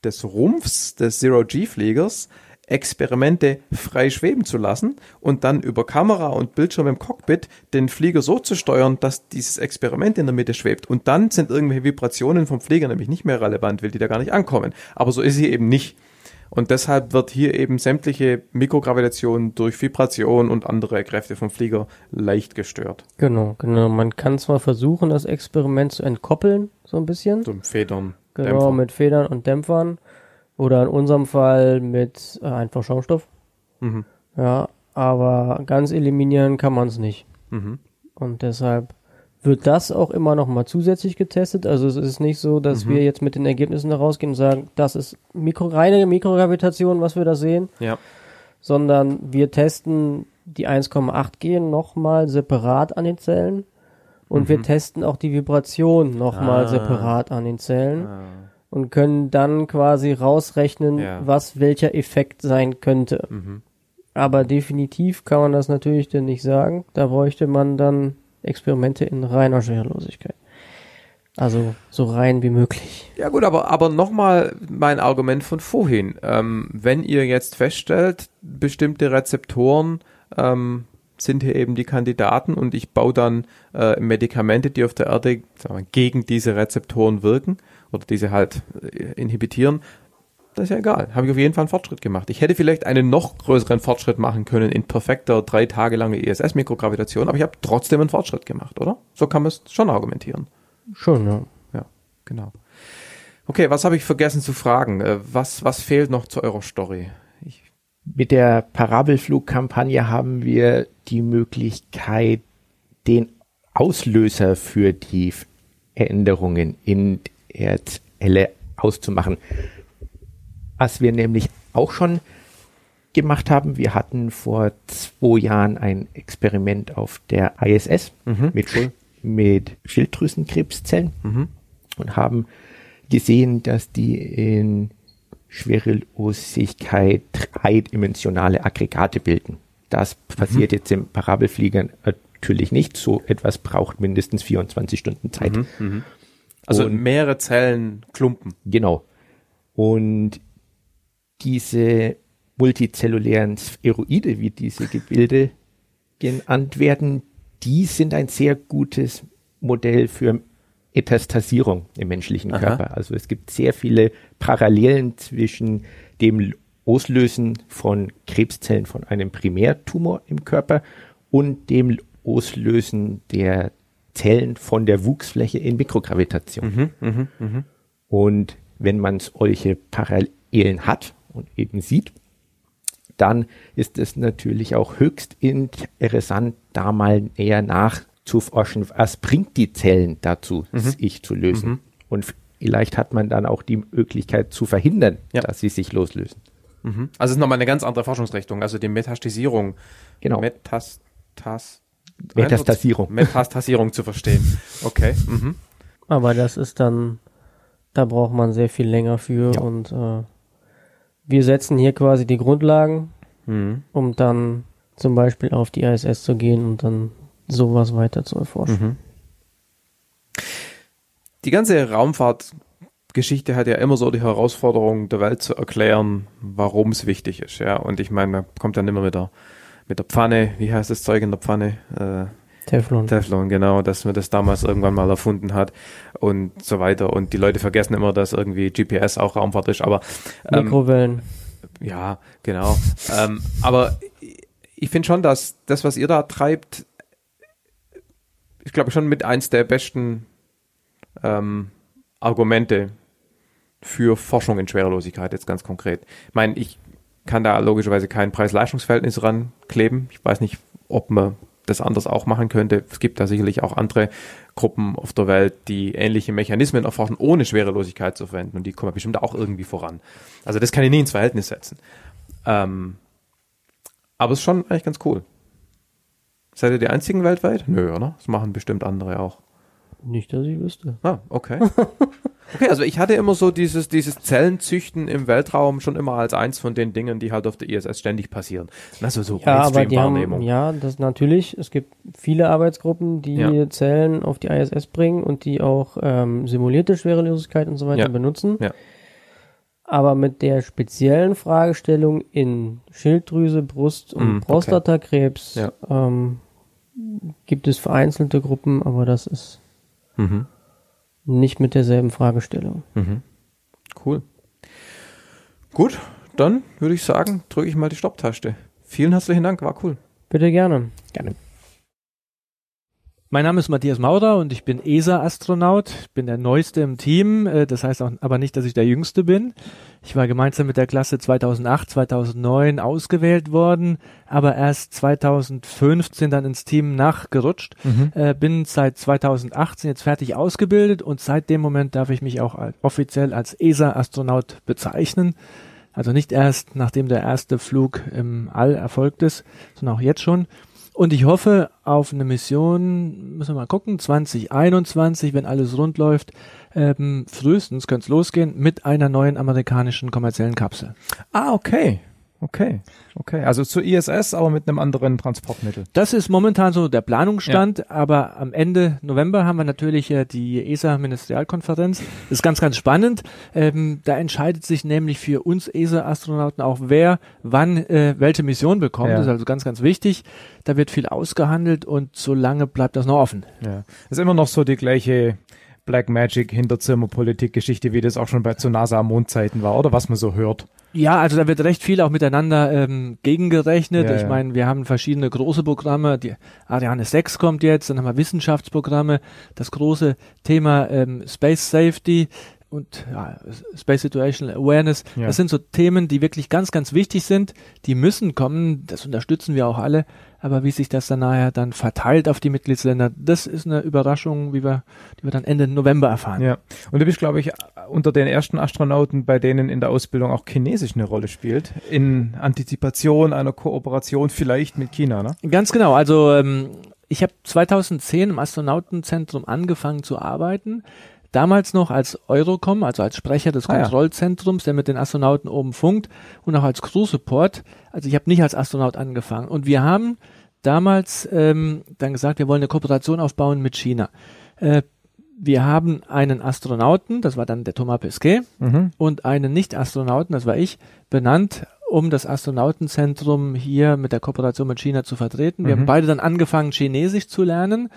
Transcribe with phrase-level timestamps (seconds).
[0.04, 2.28] des Rumpfs des Zero-G-Fliegers
[2.66, 8.24] Experimente frei schweben zu lassen und dann über Kamera und Bildschirm im Cockpit den Flieger
[8.24, 10.90] so zu steuern, dass dieses Experiment in der Mitte schwebt.
[10.90, 14.18] Und dann sind irgendwelche Vibrationen vom Flieger nämlich nicht mehr relevant, weil die da gar
[14.18, 14.74] nicht ankommen.
[14.96, 15.96] Aber so ist sie eben nicht.
[16.50, 22.56] Und deshalb wird hier eben sämtliche Mikrogravitation durch Vibration und andere Kräfte vom Flieger leicht
[22.56, 23.04] gestört.
[23.18, 23.90] genau, genau.
[23.90, 27.44] Man kann zwar versuchen, das Experiment zu entkoppeln, so ein bisschen.
[27.44, 28.16] So Federn.
[28.34, 28.72] Genau, Dämpfer.
[28.72, 29.98] mit Federn und Dämpfern.
[30.58, 33.28] Oder in unserem Fall mit äh, einfach Schaumstoff.
[33.80, 34.06] Mhm.
[34.36, 37.28] Ja, aber ganz eliminieren kann man es nicht.
[37.52, 37.80] Mhm.
[38.16, 38.96] Und deshalb
[39.44, 41.66] wird das auch immer noch mal zusätzlich getestet.
[41.66, 42.90] Also es ist nicht so, dass Mhm.
[42.90, 47.16] wir jetzt mit den Ergebnissen da rausgehen und sagen, das ist Mikro, reine Mikrogravitation, was
[47.16, 47.98] wir da sehen, Ja.
[48.62, 53.66] sondern wir testen die 1,8 G nochmal separat an den Zellen
[54.28, 56.66] und wir testen auch die Vibration nochmal Mhm.
[56.66, 56.68] Ah.
[56.70, 58.08] separat an den Zellen
[58.70, 61.22] und können dann quasi rausrechnen, Ja.
[61.26, 63.28] was welcher Effekt sein könnte.
[63.30, 63.62] Mhm.
[64.14, 66.86] Aber definitiv kann man das natürlich denn nicht sagen.
[66.94, 68.16] Da bräuchte man dann
[68.48, 70.36] Experimente in reiner Schwerelosigkeit.
[71.38, 73.12] Also so rein wie möglich.
[73.16, 76.16] Ja gut, aber, aber nochmal mein Argument von vorhin.
[76.24, 80.00] Ähm, wenn ihr jetzt feststellt, bestimmte Rezeptoren
[80.36, 80.86] ähm,
[81.20, 85.42] sind hier eben die Kandidaten und ich baue dann äh, Medikamente, die auf der Erde
[85.70, 87.58] wir, gegen diese Rezeptoren wirken
[87.92, 89.82] oder diese halt äh, inhibitieren,
[90.58, 91.10] das ist ja egal.
[91.14, 92.32] Habe ich auf jeden Fall einen Fortschritt gemacht.
[92.32, 97.28] Ich hätte vielleicht einen noch größeren Fortschritt machen können in perfekter drei Tage lange ISS-Mikrogravitation,
[97.28, 98.98] aber ich habe trotzdem einen Fortschritt gemacht, oder?
[99.14, 100.48] So kann man es schon argumentieren.
[100.94, 101.44] Schon, ja.
[101.74, 101.86] Ja,
[102.26, 102.52] genau.
[103.46, 105.00] Okay, was habe ich vergessen zu fragen?
[105.02, 107.12] Äh, Was, was fehlt noch zu eurer Story?
[107.46, 107.64] Ich,
[108.04, 112.42] Mit der Parabelflugkampagne haben wir die Möglichkeit,
[113.06, 113.32] den
[113.76, 115.32] Auslöser für die
[115.94, 117.20] Änderungen in
[117.56, 119.38] der Zelle auszumachen.
[120.78, 122.20] Was wir nämlich auch schon
[123.14, 128.12] gemacht haben, wir hatten vor zwei Jahren ein Experiment auf der ISS
[128.54, 128.92] mit, Schul-
[129.24, 131.12] mit Schilddrüsenkrebszellen
[131.98, 132.46] und haben
[133.10, 134.92] gesehen, dass die in
[135.48, 139.58] Schwerelosigkeit dreidimensionale Aggregate bilden.
[139.90, 142.98] Das passiert jetzt im Parabelflieger natürlich nicht.
[142.98, 145.58] So etwas braucht mindestens 24 Stunden Zeit.
[146.66, 148.54] also Und- mehrere Zellen klumpen.
[148.66, 149.06] Genau.
[149.76, 150.42] Und
[151.42, 152.18] diese
[152.58, 155.52] multizellulären Spheroide, wie diese Gebilde
[156.20, 157.24] genannt werden,
[157.64, 159.24] die sind ein sehr gutes
[159.60, 160.42] Modell für
[160.94, 162.60] Etastasierung im menschlichen Aha.
[162.60, 162.98] Körper.
[162.98, 165.84] Also es gibt sehr viele Parallelen zwischen
[166.22, 166.54] dem
[166.86, 170.82] Auslösen von Krebszellen von einem Primärtumor im Körper
[171.30, 173.72] und dem Auslösen der
[174.14, 176.92] Zellen von der Wuchsfläche in Mikrogravitation.
[178.08, 182.12] Und wenn man solche Parallelen hat und eben sieht,
[183.18, 183.46] dann
[183.76, 190.66] ist es natürlich auch höchst interessant, da mal näher nachzuforschen, was bringt die Zellen dazu,
[190.74, 191.80] sich zu lösen.
[192.10, 195.42] Und vielleicht hat man dann auch die Möglichkeit zu verhindern, Ja.
[195.42, 196.42] dass sie sich loslösen.
[196.84, 197.10] Mhm.
[197.18, 199.76] Also es ist nochmal eine ganz andere Forschungsrichtung, also die Metastasierung.
[200.22, 200.40] Genau.
[200.40, 201.00] Metastas
[202.36, 203.12] Metastasierung.
[203.14, 204.58] Metastasierung zu verstehen.
[204.84, 205.14] Okay.
[205.28, 205.56] Mhm.
[206.08, 207.20] Aber das ist dann,
[207.94, 209.62] da braucht man sehr viel länger für Ja.
[209.62, 210.24] und äh,
[211.28, 213.12] wir setzen hier quasi die Grundlagen,
[213.46, 213.84] Mhm.
[213.94, 214.64] um dann
[214.98, 217.12] zum Beispiel auf die ISS zu gehen und dann
[217.48, 218.98] sowas weiter zu erforschen.
[221.46, 227.06] Die ganze Raumfahrtgeschichte hat ja immer so die Herausforderung, der Welt zu erklären, warum es
[227.06, 227.60] wichtig ist.
[227.60, 229.30] Ja, und ich meine, man kommt dann immer mit der,
[229.88, 231.78] mit der Pfanne, wie heißt das Zeug in der Pfanne?
[231.96, 232.26] Äh,
[232.68, 233.08] Teflon.
[233.08, 235.74] Teflon, genau, dass man das damals irgendwann mal erfunden hat
[236.20, 237.14] und so weiter.
[237.14, 240.02] Und die Leute vergessen immer, dass irgendwie GPS auch Raumfahrt ist, aber
[240.52, 241.22] ähm, Mikrowellen.
[241.80, 242.78] ja, genau.
[243.18, 243.98] ähm, aber
[244.76, 246.86] ich finde schon, dass das, was ihr da treibt,
[248.64, 250.26] ich glaube schon mit eins der besten
[251.24, 251.72] ähm,
[252.20, 252.90] Argumente
[253.82, 256.02] für Forschung in Schwerelosigkeit jetzt ganz konkret?
[256.28, 256.78] Ich meine, ich
[257.26, 260.10] kann da logischerweise kein Preis-Leistungs-Verhältnis rankleben.
[260.12, 260.58] Ich weiß nicht,
[260.90, 261.38] ob man
[261.70, 262.84] das anders auch machen könnte.
[262.90, 264.10] Es gibt da sicherlich auch andere
[264.56, 268.58] Gruppen auf der Welt, die ähnliche Mechanismen erforschen, ohne Schwerelosigkeit zu verwenden.
[268.58, 270.00] Und die kommen bestimmt auch irgendwie voran.
[270.46, 271.78] Also das kann ich nie ins Verhältnis setzen.
[272.46, 272.96] Ähm,
[274.18, 275.24] aber es ist schon eigentlich ganz cool.
[276.56, 277.66] Seid ihr die einzigen weltweit?
[277.68, 278.16] Nö, oder?
[278.18, 279.38] Das machen bestimmt andere auch.
[280.04, 280.98] Nicht, dass ich wüsste.
[281.04, 281.60] Ah, okay.
[282.56, 286.60] Okay, also ich hatte immer so dieses, dieses Zellenzüchten im Weltraum schon immer als eins
[286.60, 288.68] von den Dingen, die halt auf der ISS ständig passieren.
[289.02, 291.58] Also so Ja, aber die haben, ja, das natürlich.
[291.58, 293.70] Es gibt viele Arbeitsgruppen, die Ja.
[293.70, 298.08] Zellen auf die ISS bringen und die auch ähm, simulierte Schwerelosigkeit und so weiter Ja.
[298.08, 298.58] benutzen.
[298.62, 298.72] Ja.
[299.84, 304.46] Aber mit der speziellen Fragestellung in Schilddrüse, Brust und Mm, okay.
[304.46, 305.72] Prostatakrebs Ja.
[305.90, 306.40] ähm,
[307.46, 309.62] gibt es vereinzelte Gruppen, aber das ist
[310.18, 310.46] Mhm.
[311.28, 312.84] Nicht mit derselben Fragestellung.
[312.96, 313.22] Mhm.
[314.06, 314.22] Cool.
[315.74, 316.00] Gut,
[316.36, 318.56] dann würde ich sagen, drücke ich mal die Stopptaste.
[318.84, 319.98] Vielen herzlichen Dank, war cool.
[320.30, 320.90] Bitte gerne.
[321.14, 321.36] Gerne.
[323.30, 325.90] Mein Name ist Matthias Maurer und ich bin ESA-Astronaut.
[325.90, 327.46] Ich bin der Neueste im Team.
[327.46, 329.54] äh, Das heißt auch, aber nicht, dass ich der Jüngste bin.
[330.02, 333.98] Ich war gemeinsam mit der Klasse 2008, 2009 ausgewählt worden,
[334.28, 337.76] aber erst 2015 dann ins Team nachgerutscht.
[338.16, 342.56] Äh, bin seit 2018 jetzt fertig ausgebildet und seit dem Moment darf ich mich auch
[342.56, 345.36] als, offiziell als ESA-Astronaut bezeichnen.
[345.92, 349.44] Also nicht erst, nachdem der erste Flug im All erfolgt ist,
[349.74, 350.46] sondern auch jetzt schon.
[350.98, 356.32] Und ich hoffe auf eine Mission, müssen wir mal gucken, 2021, wenn alles rund läuft,
[356.74, 360.96] ähm, frühestens könnte es losgehen mit einer neuen amerikanischen kommerziellen Kapsel.
[361.32, 362.00] Ah, okay.
[362.40, 362.82] Okay.
[363.16, 363.44] Okay.
[363.44, 365.86] Also zur ISS, aber mit einem anderen Transportmittel.
[365.94, 370.72] Das ist momentan so der Planungsstand, aber am Ende November haben wir natürlich äh, die
[370.72, 372.00] ESA-Ministerialkonferenz.
[372.00, 373.24] Das ist ganz, ganz spannend.
[373.56, 379.10] Ähm, da entscheidet sich nämlich für uns ESA-Astronauten auch, wer wann äh, welche Mission bekommt.
[379.10, 379.16] Ja.
[379.16, 380.24] Das ist also ganz, ganz wichtig.
[380.64, 383.46] Da wird viel ausgehandelt und solange bleibt das noch offen.
[383.62, 383.84] Ja.
[384.10, 385.38] Das ist immer noch so die gleiche
[385.88, 390.18] Black Magic Hinterzimmer-Politik-Geschichte, wie das auch schon bei zu NASA Mondzeiten war, oder was man
[390.18, 390.68] so hört.
[390.94, 394.10] Ja, also da wird recht viel auch miteinander ähm, gegengerechnet.
[394.10, 394.28] Ja, ich ja.
[394.28, 396.18] meine, wir haben verschiedene große Programme.
[396.18, 396.36] Die
[396.68, 399.20] Ariane 6 kommt jetzt, dann haben wir Wissenschaftsprogramme,
[399.56, 402.30] das große Thema ähm, Space Safety
[402.70, 403.38] und ja,
[403.76, 405.04] Space Situational Awareness.
[405.16, 405.28] Ja.
[405.28, 407.54] Das sind so Themen, die wirklich ganz, ganz wichtig sind.
[407.86, 410.06] Die müssen kommen, das unterstützen wir auch alle.
[410.40, 414.54] Aber wie sich das dann nachher dann verteilt auf die Mitgliedsländer, das ist eine Überraschung,
[414.54, 414.84] wie wir,
[415.20, 416.42] die wir dann Ende November erfahren.
[416.42, 416.58] Ja.
[416.92, 417.52] Und du bist, glaube ich,
[417.90, 421.74] unter den ersten Astronauten, bei denen in der Ausbildung auch Chinesisch eine Rolle spielt.
[421.90, 425.36] In Antizipation einer Kooperation vielleicht mit China, ne?
[425.50, 425.96] Ganz genau.
[425.96, 426.70] Also ähm,
[427.10, 430.84] ich habe 2010 im Astronautenzentrum angefangen zu arbeiten.
[431.32, 433.82] Damals noch als Eurocom, also als Sprecher des Ah.
[433.82, 436.10] Kontrollzentrums, der mit den Astronauten oben funkt
[436.44, 437.64] und auch als Crew-Support.
[437.92, 439.48] Also ich habe nicht als Astronaut angefangen.
[439.48, 440.18] Und wir haben
[440.62, 444.10] damals ähm, dann gesagt, wir wollen eine Kooperation aufbauen mit China.
[444.58, 444.82] Äh,
[445.40, 448.92] wir haben einen Astronauten, das war dann der Thomas Pesquet, Mhm.
[448.98, 450.80] und einen Nicht-Astronauten, das war ich,
[451.12, 455.66] benannt, um das Astronautenzentrum hier mit der Kooperation mit China zu vertreten.
[455.66, 455.80] Wir Mhm.
[455.82, 457.90] haben beide dann angefangen, Chinesisch zu lernen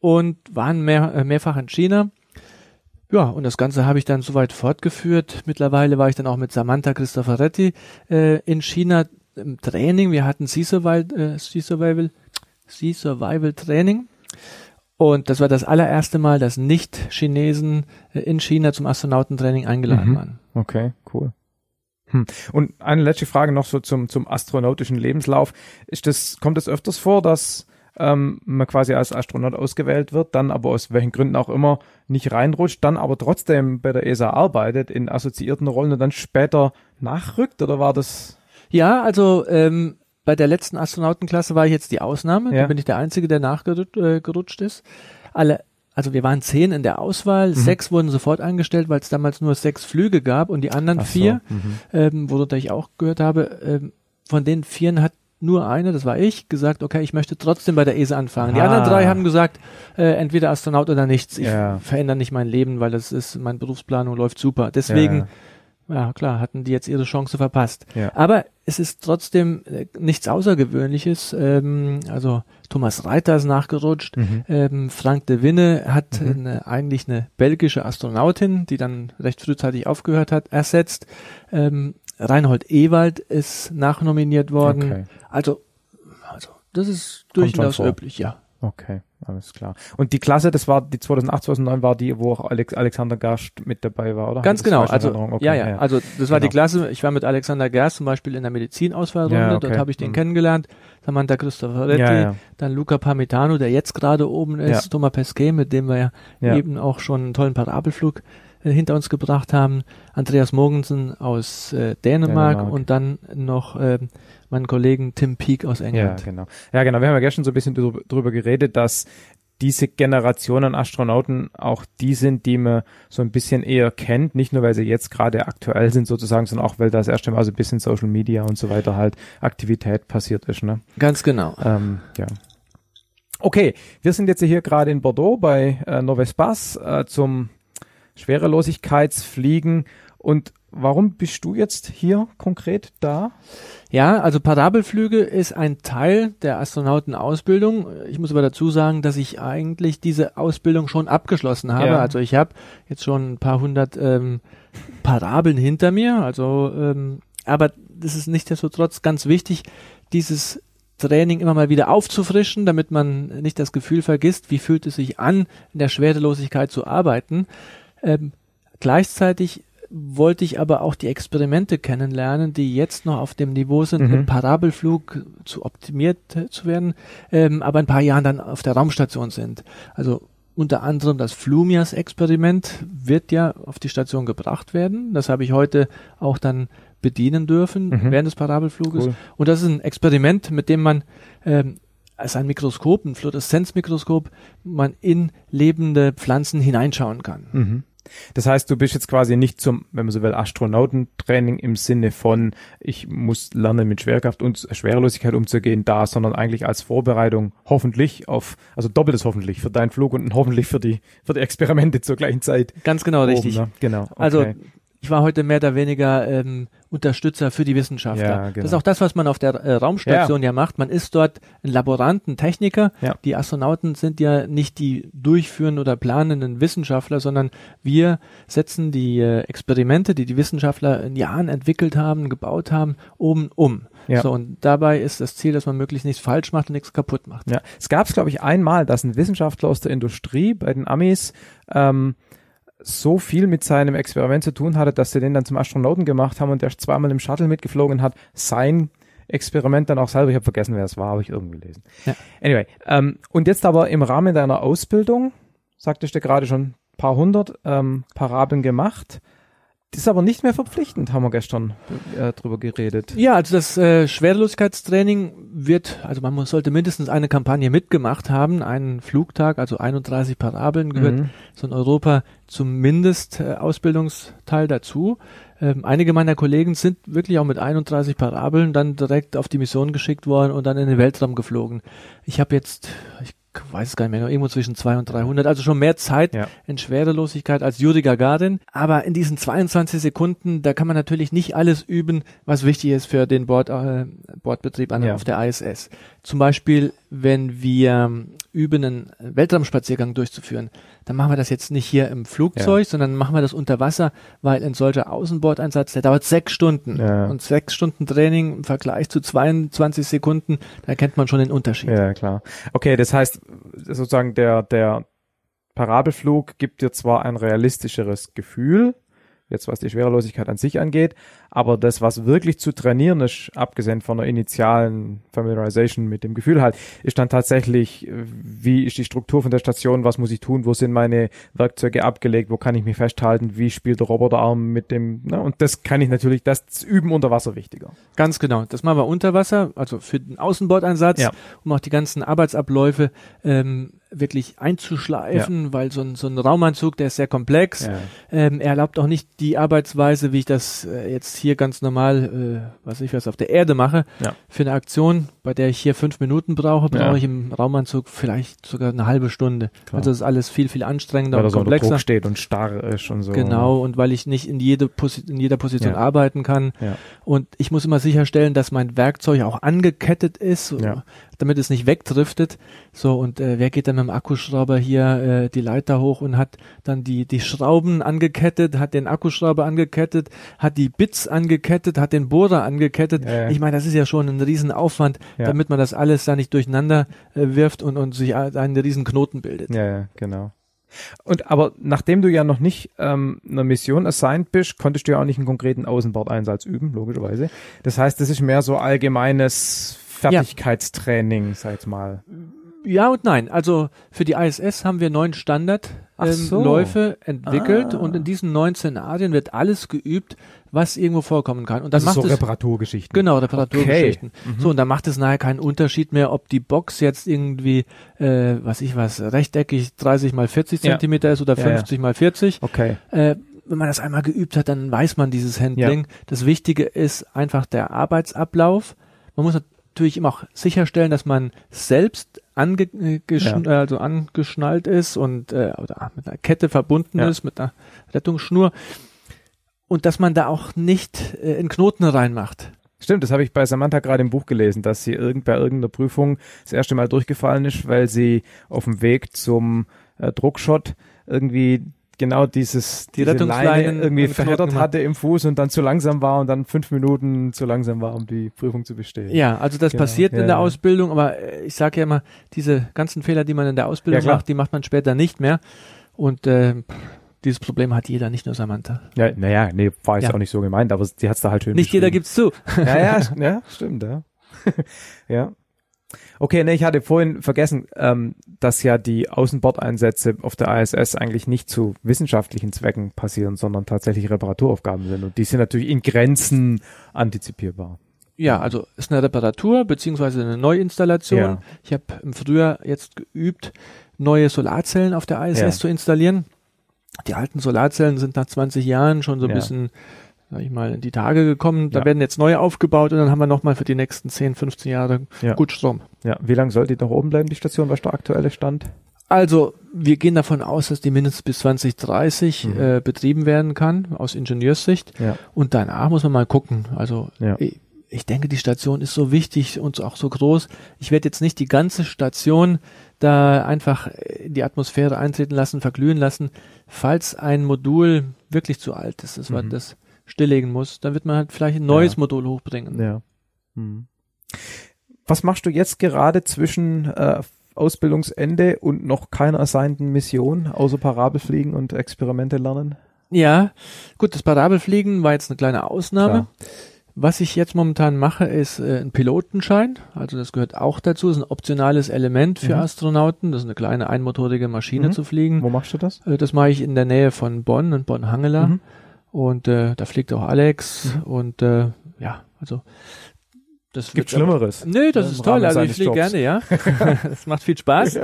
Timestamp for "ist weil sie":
447.64-448.42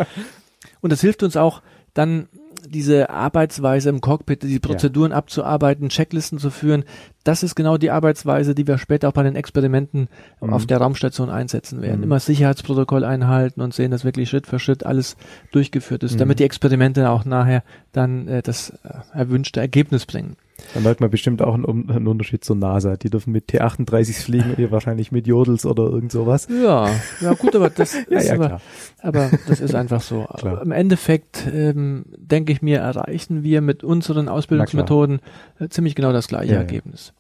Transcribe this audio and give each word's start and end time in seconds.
Und 0.81 0.93
das 0.93 1.01
hilft 1.01 1.23
uns 1.23 1.37
auch, 1.37 1.63
dann 1.95 2.29
diese 2.67 3.11
Arbeitsweise 3.11 3.91
im 3.91 4.01
Cockpit, 4.01 4.43
die 4.43 4.59
Prozeduren 4.59 5.13
abzuarbeiten, 5.13 5.91
Checklisten 5.91 6.39
zu 6.39 6.51
führen. 6.51 6.85
Das 7.23 7.43
ist 7.43 7.55
genau 7.55 7.77
die 7.77 7.91
Arbeitsweise, 7.91 8.55
die 8.55 8.67
wir 8.67 8.79
später 8.79 9.09
auch 9.09 9.13
bei 9.13 9.23
den 9.23 9.37
Experimenten 9.37 10.09
Mhm. 10.41 10.53
auf 10.53 10.65
der 10.67 10.79
Raumstation 10.79 11.29
einsetzen 11.29 11.83
werden. 11.83 11.99
Mhm. 11.99 12.05
Immer 12.05 12.21
Sicherheitsprotokoll 12.21 13.05
einhalten 13.05 13.61
und 13.61 13.75
sehen, 13.75 13.91
dass 13.91 14.05
wirklich 14.05 14.31
Schritt 14.31 14.47
für 14.47 14.59
Schritt 14.59 14.85
alles 14.87 15.17
durchgeführt 15.53 16.03
ist, 16.05 16.15
Mhm. 16.15 16.19
damit 16.19 16.39
die 16.41 16.45
Experimente 16.45 17.11
auch 17.11 17.25
nachher 17.27 17.63
dann 17.93 18.29
äh, 18.29 18.43
das 18.43 18.71
äh, 18.71 18.75
erwünschte 19.13 19.61
Ergebnis 19.61 20.07
bringen. 20.07 20.37
Da 20.73 20.81
merkt 20.81 21.01
man 21.01 21.11
bestimmt 21.11 21.43
auch 21.43 21.55
einen, 21.55 21.91
einen 21.91 22.07
Unterschied 22.07 22.45
zur 22.45 22.57
NASA. 22.57 22.97
Die 22.97 23.11
dürfen 23.11 23.33
mit 23.33 23.49
T38 23.51 24.13
fliegen 24.23 24.51
und 24.51 24.59
ihr 24.61 24.71
wahrscheinlich 24.71 25.11
mit 25.13 25.27
Jodels 25.27 25.67
oder 25.67 25.85
irgend 25.85 26.13
sowas. 26.13 26.47
Ja, 26.51 26.89
ja 27.21 27.33
gut, 27.35 27.55
aber 27.57 27.71
das 27.71 27.95
ist 28.09 28.29
ja, 28.29 28.35
aber, 28.35 28.61
aber 29.03 29.31
das 29.49 29.61
ist 29.61 29.75
einfach 29.75 30.01
so. 30.01 30.27
Im 30.63 30.71
Endeffekt 30.73 31.47
ähm, 31.53 32.05
denke 32.17 32.53
ich 32.53 32.63
mir, 32.63 32.79
erreichen 32.79 33.43
wir 33.43 33.61
mit 33.61 33.83
unseren 33.85 34.29
Ausbildungsmethoden 34.29 35.21
äh, 35.59 35.69
ziemlich 35.69 35.95
genau 35.95 36.13
das 36.13 36.29
gleiche 36.29 36.53
Ja. 36.55 36.59
Ergebnis. 36.61 37.13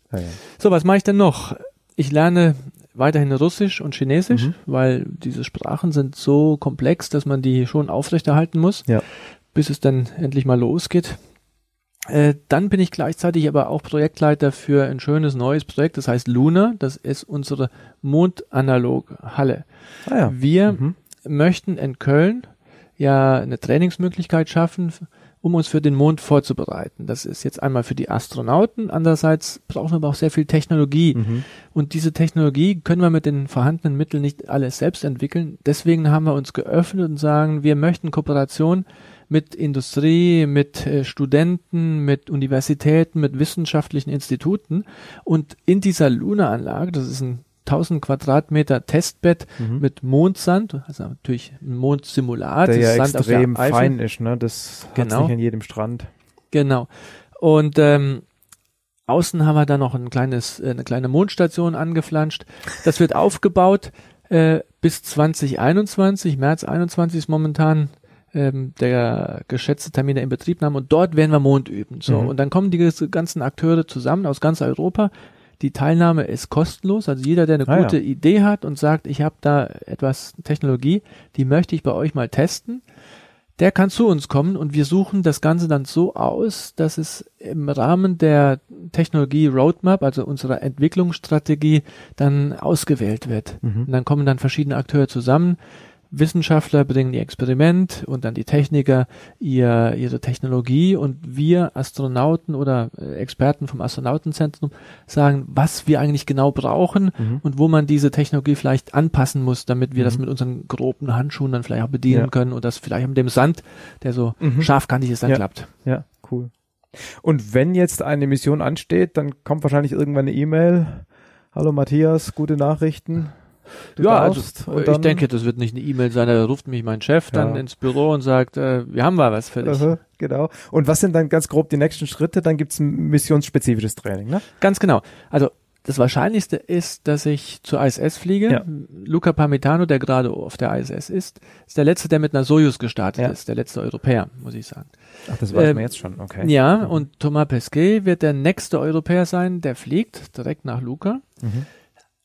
So, 0.59 0.71
was 0.71 0.85
mache 0.85 0.99
ich 0.99 1.03
denn 1.05 1.17
noch? 1.17 1.57
Ich 1.97 2.13
lerne 2.13 2.55
weiterhin 2.95 3.33
Russisch 3.33 3.81
und 3.81 3.97
Chinesisch, 3.97 4.47
Mhm. 4.47 4.55
weil 4.67 5.07
diese 5.09 5.43
Sprachen 5.43 5.91
sind 5.91 6.15
so 6.15 6.57
komplex, 6.57 7.09
dass 7.09 7.27
man 7.27 7.43
die 7.43 7.67
schon 7.67 7.91
aufrechterhalten 7.91 8.61
muss, 8.61 8.85
Ja. 8.87 9.03
bis 9.55 9.71
es 9.71 9.81
dann 9.81 10.07
endlich 10.17 10.45
mal 10.45 10.59
losgeht. 10.59 11.17
Äh, 12.09 12.35
dann 12.49 12.69
bin 12.69 12.81
ich 12.81 12.91
gleichzeitig 12.91 13.49
aber 13.49 13.71
auch 13.71 13.83
Projektleiter 13.83 14.53
für 14.53 14.85
ein 14.85 15.01
schönes 15.01 15.35
neues 15.35 15.65
Projekt, 15.65 15.97
das 15.97 16.07
heißt 16.09 16.29
Luna. 16.29 16.75
Das 16.79 16.97
ist 16.97 17.25
unsere 17.25 17.71
Mondanalog-Halle. 18.03 19.65
Ah, 20.11 20.17
ja. 20.17 20.33
Wir 20.35 20.73
Mhm. 20.73 20.95
möchten 21.27 21.77
in 21.79 21.99
Köln 21.99 22.47
ja 22.97 23.39
eine 23.39 23.59
Trainingsmöglichkeit 23.59 24.49
schaffen, 24.49 24.93
um 25.41 25.55
uns 25.55 25.67
für 25.69 25.81
den 25.83 25.95
Mond 25.95 26.21
vorzubereiten. 26.21 27.07
Das 27.07 27.27
ist 27.27 27.43
jetzt 27.43 27.63
einmal 27.63 27.83
für 27.83 27.95
die 27.95 28.09
Astronauten, 28.09 28.91
andererseits 28.91 29.61
brauchen 29.69 29.91
wir 29.93 29.97
aber 29.97 30.09
auch 30.09 30.15
sehr 30.15 30.31
viel 30.31 30.47
Technologie. 30.47 31.15
Mhm. 31.15 31.45
Und 31.73 31.93
diese 31.93 32.13
Technologie 32.13 32.81
können 32.81 33.03
wir 33.03 33.11
mit 33.11 33.27
den 33.27 33.49
vorhandenen 33.49 33.97
Mitteln 33.97 34.23
nicht 34.23 34.49
alles 34.49 34.79
selbst 34.79 35.05
entwickeln. 35.05 35.59
Deswegen 35.67 36.11
haben 36.11 36.25
wir 36.25 36.35
uns 36.35 36.53
geöffnet 36.55 37.11
und 37.11 37.19
sagen, 37.19 37.63
wir 37.63 37.77
möchten 37.77 38.11
Kooperation 38.11 38.87
mit 39.29 39.55
Industrie, 39.55 40.47
mit 40.47 40.87
äh, 40.87 41.05
Studenten, 41.05 41.99
mit 42.01 42.31
Universitäten, 42.31 43.21
mit 43.21 43.39
wissenschaftlichen 43.39 44.11
Instituten. 44.11 44.85
Und 45.25 45.57
in 45.67 45.81
dieser 45.81 46.11
Luna-Anlage, 46.11 46.93
das 46.93 47.09
ist 47.09 47.21
ein 47.21 47.45
1000 47.67 48.03
Quadratmeter 48.03 48.85
Testbett 48.85 49.47
Mhm. 49.59 49.79
mit 49.81 50.03
Mondsand, 50.03 50.83
also 50.87 51.05
natürlich 51.05 51.55
ein 51.63 51.77
Mondsimulat, 51.77 52.69
Der 52.69 52.77
das 52.77 52.85
ja 52.97 53.05
Sand 53.07 53.15
extrem 53.17 53.57
fein 53.57 53.99
ist, 53.99 54.21
ne? 54.21 54.37
Das 54.37 54.87
Genau. 54.95 55.23
nicht 55.23 55.33
an 55.33 55.39
jedem 55.39 55.63
Strand. 55.63 56.05
Genau. 56.51 56.89
Und 57.41 57.79
ähm, 57.79 58.23
außen 59.07 59.45
haben 59.47 59.55
wir 59.57 59.67
dann 59.67 59.81
noch 59.81 59.95
ein 59.95 60.11
kleines, 60.11 60.61
äh, 60.61 60.71
eine 60.71 60.85
kleine 60.85 61.09
Mondstation 61.09 61.75
angeflanscht. 61.75 62.45
Das 62.85 63.01
wird 63.01 63.15
aufgebaut. 63.15 63.93
äh, 64.31 64.61
bis 64.81 65.03
2021, 65.03 66.39
März 66.39 66.65
21 66.65 67.19
ist 67.19 67.29
momentan 67.29 67.91
ähm, 68.35 68.75
der 68.81 69.43
geschätzte 69.49 69.91
Termin 69.91 70.17
der 70.17 70.25
Inbetriebnahme 70.25 70.77
und 70.79 70.93
dort 70.93 71.17
werden 71.17 71.31
wir 71.31 71.41
Mond 71.41 71.69
üben. 71.69 72.01
So, 72.01 72.21
Mhm. 72.23 72.29
und 72.29 72.37
dann 72.39 72.51
kommen 72.51 72.71
die 72.71 72.91
ganzen 73.11 73.43
Akteure 73.43 73.87
zusammen 73.87 74.27
aus 74.27 74.41
ganz 74.41 74.61
Europa. 74.63 75.11
Die 75.63 75.71
Teilnahme 75.71 76.25
ist 76.25 76.51
kostenlos, 76.51 77.09
also 77.09 77.23
jeder, 77.25 77.47
der 77.47 77.55
eine 77.55 77.69
Ah, 77.69 77.79
gute 77.83 77.97
ja. 77.99 78.03
Idee 78.03 78.43
hat 78.43 78.65
und 78.65 78.79
sagt, 78.79 79.07
ich 79.07 79.23
habe 79.23 79.37
da 79.41 79.67
etwas 79.87 80.35
Technologie, 80.43 81.03
die 81.37 81.45
möchte 81.45 81.75
ich 81.77 81.83
bei 81.83 81.93
euch 81.93 82.15
mal 82.15 82.29
testen, 82.29 82.83
der 83.61 83.71
kann 83.71 83.89
zu 83.89 84.09
uns 84.09 84.27
kommen 84.27 84.57
und 84.57 84.75
wir 84.75 84.85
suchen 84.85 85.23
das 85.23 85.41
Ganze 85.41 85.69
dann 85.69 85.85
so 85.85 86.15
aus, 86.15 86.75
dass 86.75 86.99
es 86.99 87.25
im 87.39 87.69
Rahmen 87.69 88.19
der 88.19 88.59
Technologie 88.91 89.47
Roadmap, 89.47 90.03
also 90.03 90.27
unserer 90.27 90.61
Entwicklungsstrategie, 90.61 91.83
dann 92.17 92.53
ausgewählt 92.53 93.29
wird. 93.29 93.59
Mhm. 93.63 93.83
Und 93.87 93.93
dann 93.93 94.05
kommen 94.05 94.27
dann 94.27 94.41
verschiedene 94.41 94.77
Akteure 94.77 95.07
zusammen. 95.07 95.57
Wissenschaftler 96.19 96.85
bringen 96.85 97.13
ihr 97.15 97.21
Experiment 97.21 98.05
und 98.07 98.25
dann 98.25 98.35
die 98.35 98.45
Techniker 98.45 99.07
ihr, 99.39 99.95
ihre 99.97 100.21
Technologie 100.21 100.97
und 100.97 101.19
wir 101.37 101.77
Astronauten 101.77 102.55
oder 102.55 102.91
äh, 102.99 103.15
Experten 103.17 103.67
vom 103.67 103.81
Astronautenzentrum 103.81 104.71
sagen, 105.07 105.45
was 105.49 105.87
wir 105.87 106.01
eigentlich 106.01 106.27
genau 106.27 106.53
brauchen 106.53 107.11
Mhm. 107.19 107.41
und 107.43 107.59
wo 107.59 107.69
man 107.69 107.87
diese 107.87 108.11
Technologie 108.11 108.55
vielleicht 108.55 108.95
anpassen 108.95 109.43
muss, 109.43 109.67
damit 109.67 109.95
wir 109.95 110.05
das 110.05 110.15
Mhm. 110.17 110.21
mit 110.23 110.31
unseren 110.31 110.69
groben 110.69 111.15
Handschuhen 111.15 111.53
dann 111.53 111.63
vielleicht 111.63 111.83
auch 111.85 111.89
bedienen 111.89 112.21
Ja. 112.23 112.27
können 112.29 112.53
und 112.53 112.65
das 112.65 112.79
vielleicht 112.79 113.07
mit 113.09 113.17
dem 113.17 113.29
Sand, 113.29 113.63
der 114.03 114.13
so 114.13 114.35
Mhm. 114.41 114.63
scharfkantig 114.63 115.11
ist, 115.11 115.23
dann 115.23 115.31
Ja. 115.31 115.37
klappt. 115.37 115.69
Ja, 115.85 116.05
cool. 116.31 116.51
Und 117.23 117.55
wenn 117.55 117.75
jetzt 117.75 118.03
eine 118.03 118.27
Mission 118.27 118.63
ansteht, 118.63 119.17
dann 119.17 119.43
kommt 119.43 119.63
wahrscheinlich 119.65 119.93
irgendwann 119.93 120.27
eine 120.29 120.33
E-Mail. 120.37 120.87
Hallo 121.53 121.73
Matthias, 121.73 122.35
gute 122.35 122.57
Nachrichten. 122.57 123.29
Du 123.97 124.03
ja, 124.05 124.21
darfst. 124.21 124.61
also 124.61 124.73
Und 124.73 124.79
ich 124.81 124.85
dann- 124.87 125.03
denke, 125.03 125.29
das 125.29 125.45
wird 125.45 125.59
nicht 125.59 125.75
eine 125.75 125.85
E-Mail 125.85 126.11
sein, 126.11 126.29
da 126.29 126.45
ruft 126.45 126.69
mich 126.69 126.83
mein 126.83 127.01
Chef 127.01 127.31
dann 127.31 127.55
Ja. 127.55 127.61
ins 127.61 127.77
Büro 127.77 128.11
und 128.13 128.21
sagt, 128.23 128.57
äh, 128.57 128.85
wir 128.93 129.05
haben 129.05 129.17
mal 129.17 129.33
was 129.33 129.49
für 129.49 129.63
dich. 129.63 129.81
Aha, 129.81 129.99
genau. 130.19 130.49
Und 130.71 130.87
was 130.87 131.01
sind 131.01 131.15
dann 131.15 131.29
ganz 131.29 131.49
grob 131.49 131.69
die 131.71 131.77
nächsten 131.77 132.07
Schritte? 132.07 132.43
Dann 132.43 132.57
gibt's 132.57 132.79
ein 132.81 133.09
missionsspezifisches 133.09 133.95
Training, 133.95 134.29
ne? 134.29 134.41
Ganz 134.61 134.79
genau. 134.81 135.03
Also 135.31 135.51
das 135.87 135.99
Wahrscheinlichste 135.99 136.57
ist, 136.57 137.07
dass 137.09 137.27
ich 137.27 137.63
zur 137.63 137.85
ISS 137.85 138.17
fliege. 138.17 138.51
Ja. 138.51 138.65
Luca 139.05 139.35
Parmitano, 139.35 139.85
der 139.85 139.99
gerade 139.99 140.31
auf 140.31 140.57
der 140.57 140.75
ISS 140.79 141.11
ist, 141.11 141.41
ist 141.67 141.77
der 141.77 141.85
letzte, 141.85 142.09
der 142.09 142.21
mit 142.21 142.33
einer 142.35 142.43
Sojus 142.45 142.79
gestartet 142.79 143.23
Ja. 143.25 143.29
ist, 143.31 143.49
der 143.49 143.55
letzte 143.55 143.83
Europäer, 143.83 144.29
muss 144.43 144.55
ich 144.55 144.67
sagen. 144.67 144.89
Ach, 145.31 145.37
das 145.37 145.55
weiß 145.55 145.63
Ähm, 145.69 145.75
man 145.75 145.83
jetzt 145.83 145.99
schon, 145.99 146.19
okay. 146.21 146.51
Ja, 146.51 146.85
und 146.87 147.21
Thomas 147.21 147.47
Pesquet 147.49 148.07
wird 148.07 148.23
der 148.23 148.33
nächste 148.33 148.81
Europäer 148.81 149.27
sein, 149.27 149.61
der 149.61 149.75
fliegt 149.75 150.35
direkt 150.39 150.65
nach 150.65 150.81
Luca. 150.81 151.21
Mhm. 151.43 151.67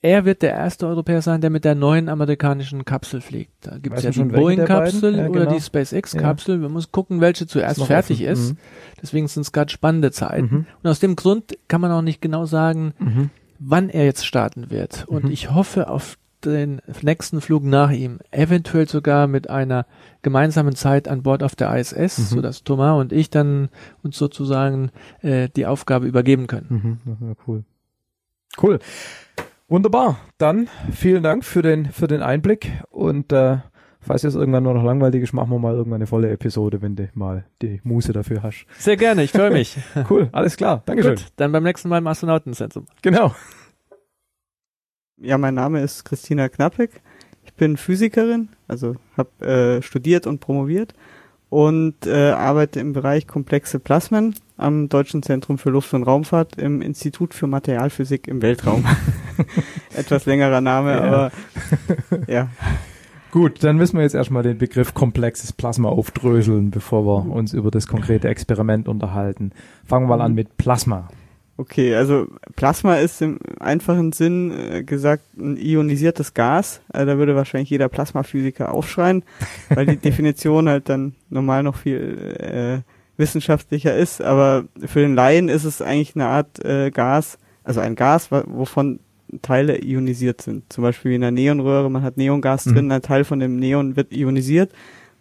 Er 0.02 0.24
wird 0.24 0.42
der 0.44 0.52
erste 0.54 0.88
Europäer 0.88 1.22
sein, 1.22 1.42
der 1.42 1.50
mit 1.50 1.66
der 1.66 1.76
neuen 1.76 2.08
amerikanischen 2.08 2.86
Kapsel 2.86 3.20
fliegt. 3.20 3.52
Da 3.68 3.78
gibt 3.78 3.98
es 3.98 4.04
ja 4.04 4.12
die 4.12 4.24
Boeing-Kapsel? 4.24 5.18
Ja, 5.18 5.28
oder 5.28 5.40
genau. 5.42 5.54
die 5.56 5.60
SpaceX-Kapsel. 5.62 6.58
Man 6.58 6.72
muss 6.72 6.92
gucken, 6.94 7.20
welche 7.20 7.48
zuerst 7.48 7.84
fertig 7.84 8.22
offen. 8.22 8.32
ist. 8.32 8.50
Mhm. 8.54 8.58
Deswegen 9.02 9.28
sind 9.28 9.42
es 9.42 9.52
gerade 9.52 9.70
spannende 9.72 10.12
Zeiten. 10.12 10.46
Mhm. 10.50 10.66
Und 10.82 10.90
aus 10.90 11.00
dem 11.02 11.18
Grund 11.18 11.58
kann 11.68 11.82
man 11.82 11.92
auch 11.92 12.02
nicht 12.02 12.22
genau 12.22 12.46
sagen, 12.46 12.94
Mhm. 12.98 13.30
wann 13.60 13.90
er 13.90 14.06
jetzt 14.06 14.26
starten 14.26 14.70
wird. 14.72 15.06
Und 15.08 15.26
Mhm. 15.26 15.32
ich 15.32 15.52
hoffe 15.52 15.90
auf 15.90 16.18
den 16.46 16.82
nächsten 17.02 17.42
Flug 17.42 17.66
nach 17.66 17.92
ihm, 17.92 18.20
eventuell 18.32 18.88
sogar 18.88 19.28
mit 19.28 19.50
einer 19.50 19.86
gemeinsamen 20.22 20.76
Zeit 20.76 21.10
an 21.10 21.24
Bord 21.24 21.44
auf 21.44 21.58
der 21.58 21.76
ISS, 21.76 22.18
Mhm. 22.20 22.24
sodass 22.24 22.64
Thomas 22.64 22.98
und 23.02 23.12
ich 23.12 23.30
dann 23.30 23.68
uns 24.02 24.18
sozusagen 24.18 24.92
äh, 25.22 25.50
die 25.54 25.66
Aufgabe 25.66 26.08
übergeben 26.08 26.48
können. 26.48 27.00
Mhm. 27.06 27.28
das 27.28 27.38
cool. 27.46 27.64
Cool. 28.62 28.80
Wunderbar. 29.70 30.18
Dann 30.40 30.68
vielen 30.92 31.22
Dank 31.22 31.46
für 31.46 31.62
den, 31.62 31.86
für 31.92 32.08
den 32.08 32.24
Einblick 32.24 32.72
und 32.90 33.32
äh, 33.32 33.58
falls 34.02 34.24
es 34.24 34.34
irgendwann 34.34 34.64
nur 34.64 34.74
noch 34.74 34.84
langweilig 34.84 35.22
ist, 35.22 35.32
machen 35.34 35.52
wir 35.52 35.60
mal 35.60 35.76
irgendwann 35.76 36.00
eine 36.00 36.08
volle 36.08 36.32
Episode, 36.32 36.82
wenn 36.82 36.96
du 36.96 37.08
mal 37.14 37.46
die 37.62 37.80
Muße 37.84 38.12
dafür 38.12 38.42
hast. 38.42 38.66
Sehr 38.80 38.98
gerne, 38.98 39.22
ich 39.22 39.32
freue 39.32 39.52
mich. 39.52 39.78
Cool, 40.10 40.30
alles 40.32 40.58
klar. 40.58 40.82
Dankeschön. 40.88 41.18
Gut, 41.18 41.28
dann 41.36 41.52
beim 41.52 41.64
nächsten 41.64 41.88
Mal 41.88 42.00
im 42.00 42.08
Astronautenzentrum. 42.08 42.88
Genau. 43.04 43.36
Ja, 45.18 45.38
mein 45.38 45.54
Name 45.54 45.82
ist 45.82 46.04
Christina 46.04 46.50
Knappek. 46.50 47.02
Ich 47.44 47.54
bin 47.54 47.78
Physikerin, 47.78 48.50
also 48.68 48.96
habe 49.18 49.46
äh, 49.46 49.82
studiert 49.84 50.26
und 50.26 50.40
promoviert 50.40 50.96
und 51.50 52.08
äh, 52.08 52.32
arbeite 52.32 52.80
im 52.80 52.94
Bereich 52.94 53.28
komplexe 53.28 53.80
Plasmen 53.80 54.34
am 54.60 54.90
Deutschen 54.90 55.24
Zentrum 55.24 55.58
für 55.58 55.70
Luft- 55.70 55.94
und 55.94 56.04
Raumfahrt 56.04 56.58
im 56.58 56.82
Institut 56.82 57.34
für 57.34 57.48
Materialphysik 57.48 58.28
im 58.28 58.42
Weltraum. 58.42 58.86
Etwas 59.96 60.26
längerer 60.26 60.62
Name, 60.62 60.92
Ja. 60.92 61.02
aber 61.02 61.32
ja. 62.28 62.50
Gut, 63.32 63.64
dann 63.64 63.78
müssen 63.78 63.98
wir 63.98 64.04
jetzt 64.04 64.16
erstmal 64.16 64.42
den 64.42 64.58
Begriff 64.58 64.94
komplexes 64.96 65.54
Plasma 65.54 65.90
aufdröseln, 65.90 66.72
bevor 66.72 67.06
wir 67.06 67.32
uns 67.32 67.54
über 67.54 67.70
das 67.70 67.86
konkrete 67.86 68.28
Experiment 68.28 68.88
unterhalten. 68.88 69.52
Fangen 69.86 70.06
wir 70.10 70.18
mal 70.18 70.24
an 70.24 70.34
mit 70.34 70.58
Plasma. 70.58 71.08
Okay, 71.56 71.94
also 71.94 72.26
Plasma 72.56 72.96
ist 72.96 73.22
im 73.22 73.38
einfachen 73.60 74.14
Sinn 74.14 74.52
äh, 74.52 74.82
gesagt 74.84 75.24
ein 75.38 75.58
ionisiertes 75.58 76.34
Gas. 76.34 76.82
Äh, 76.94 77.06
da 77.06 77.18
würde 77.18 77.36
wahrscheinlich 77.36 77.70
jeder 77.70 77.90
Plasmaphysiker 77.90 78.74
aufschreien, 78.74 79.24
weil 79.70 79.86
die 79.86 79.98
Definition 80.10 80.68
halt 80.70 80.90
dann 80.90 81.16
normal 81.30 81.62
noch 81.64 81.76
viel 81.76 82.36
äh, 82.40 82.82
wissenschaftlicher 83.20 83.96
ist. 83.96 84.22
Aber 84.22 84.64
für 84.86 85.02
den 85.02 85.14
Laien 85.14 85.50
ist 85.50 85.66
es 85.66 85.82
eigentlich 85.82 86.16
eine 86.16 86.26
Art 86.26 86.64
äh, 86.66 86.90
Gas, 86.90 87.38
also 87.64 87.80
ein 87.82 87.96
Gas, 87.96 88.32
wovon 88.32 89.00
Teile 89.44 89.78
ionisiert 89.84 90.42
sind. 90.42 90.72
Zum 90.74 90.82
Beispiel 90.84 91.12
wie 91.12 91.16
in 91.16 91.24
einer 91.24 91.32
Neonröhre, 91.32 91.92
man 91.92 92.02
hat 92.02 92.18
Neongas 92.18 92.66
Mhm. 92.66 92.74
drin, 92.74 92.92
ein 92.92 93.02
Teil 93.04 93.24
von 93.24 93.40
dem 93.40 93.58
Neon 93.58 93.96
wird 93.96 94.12
ionisiert 94.12 94.72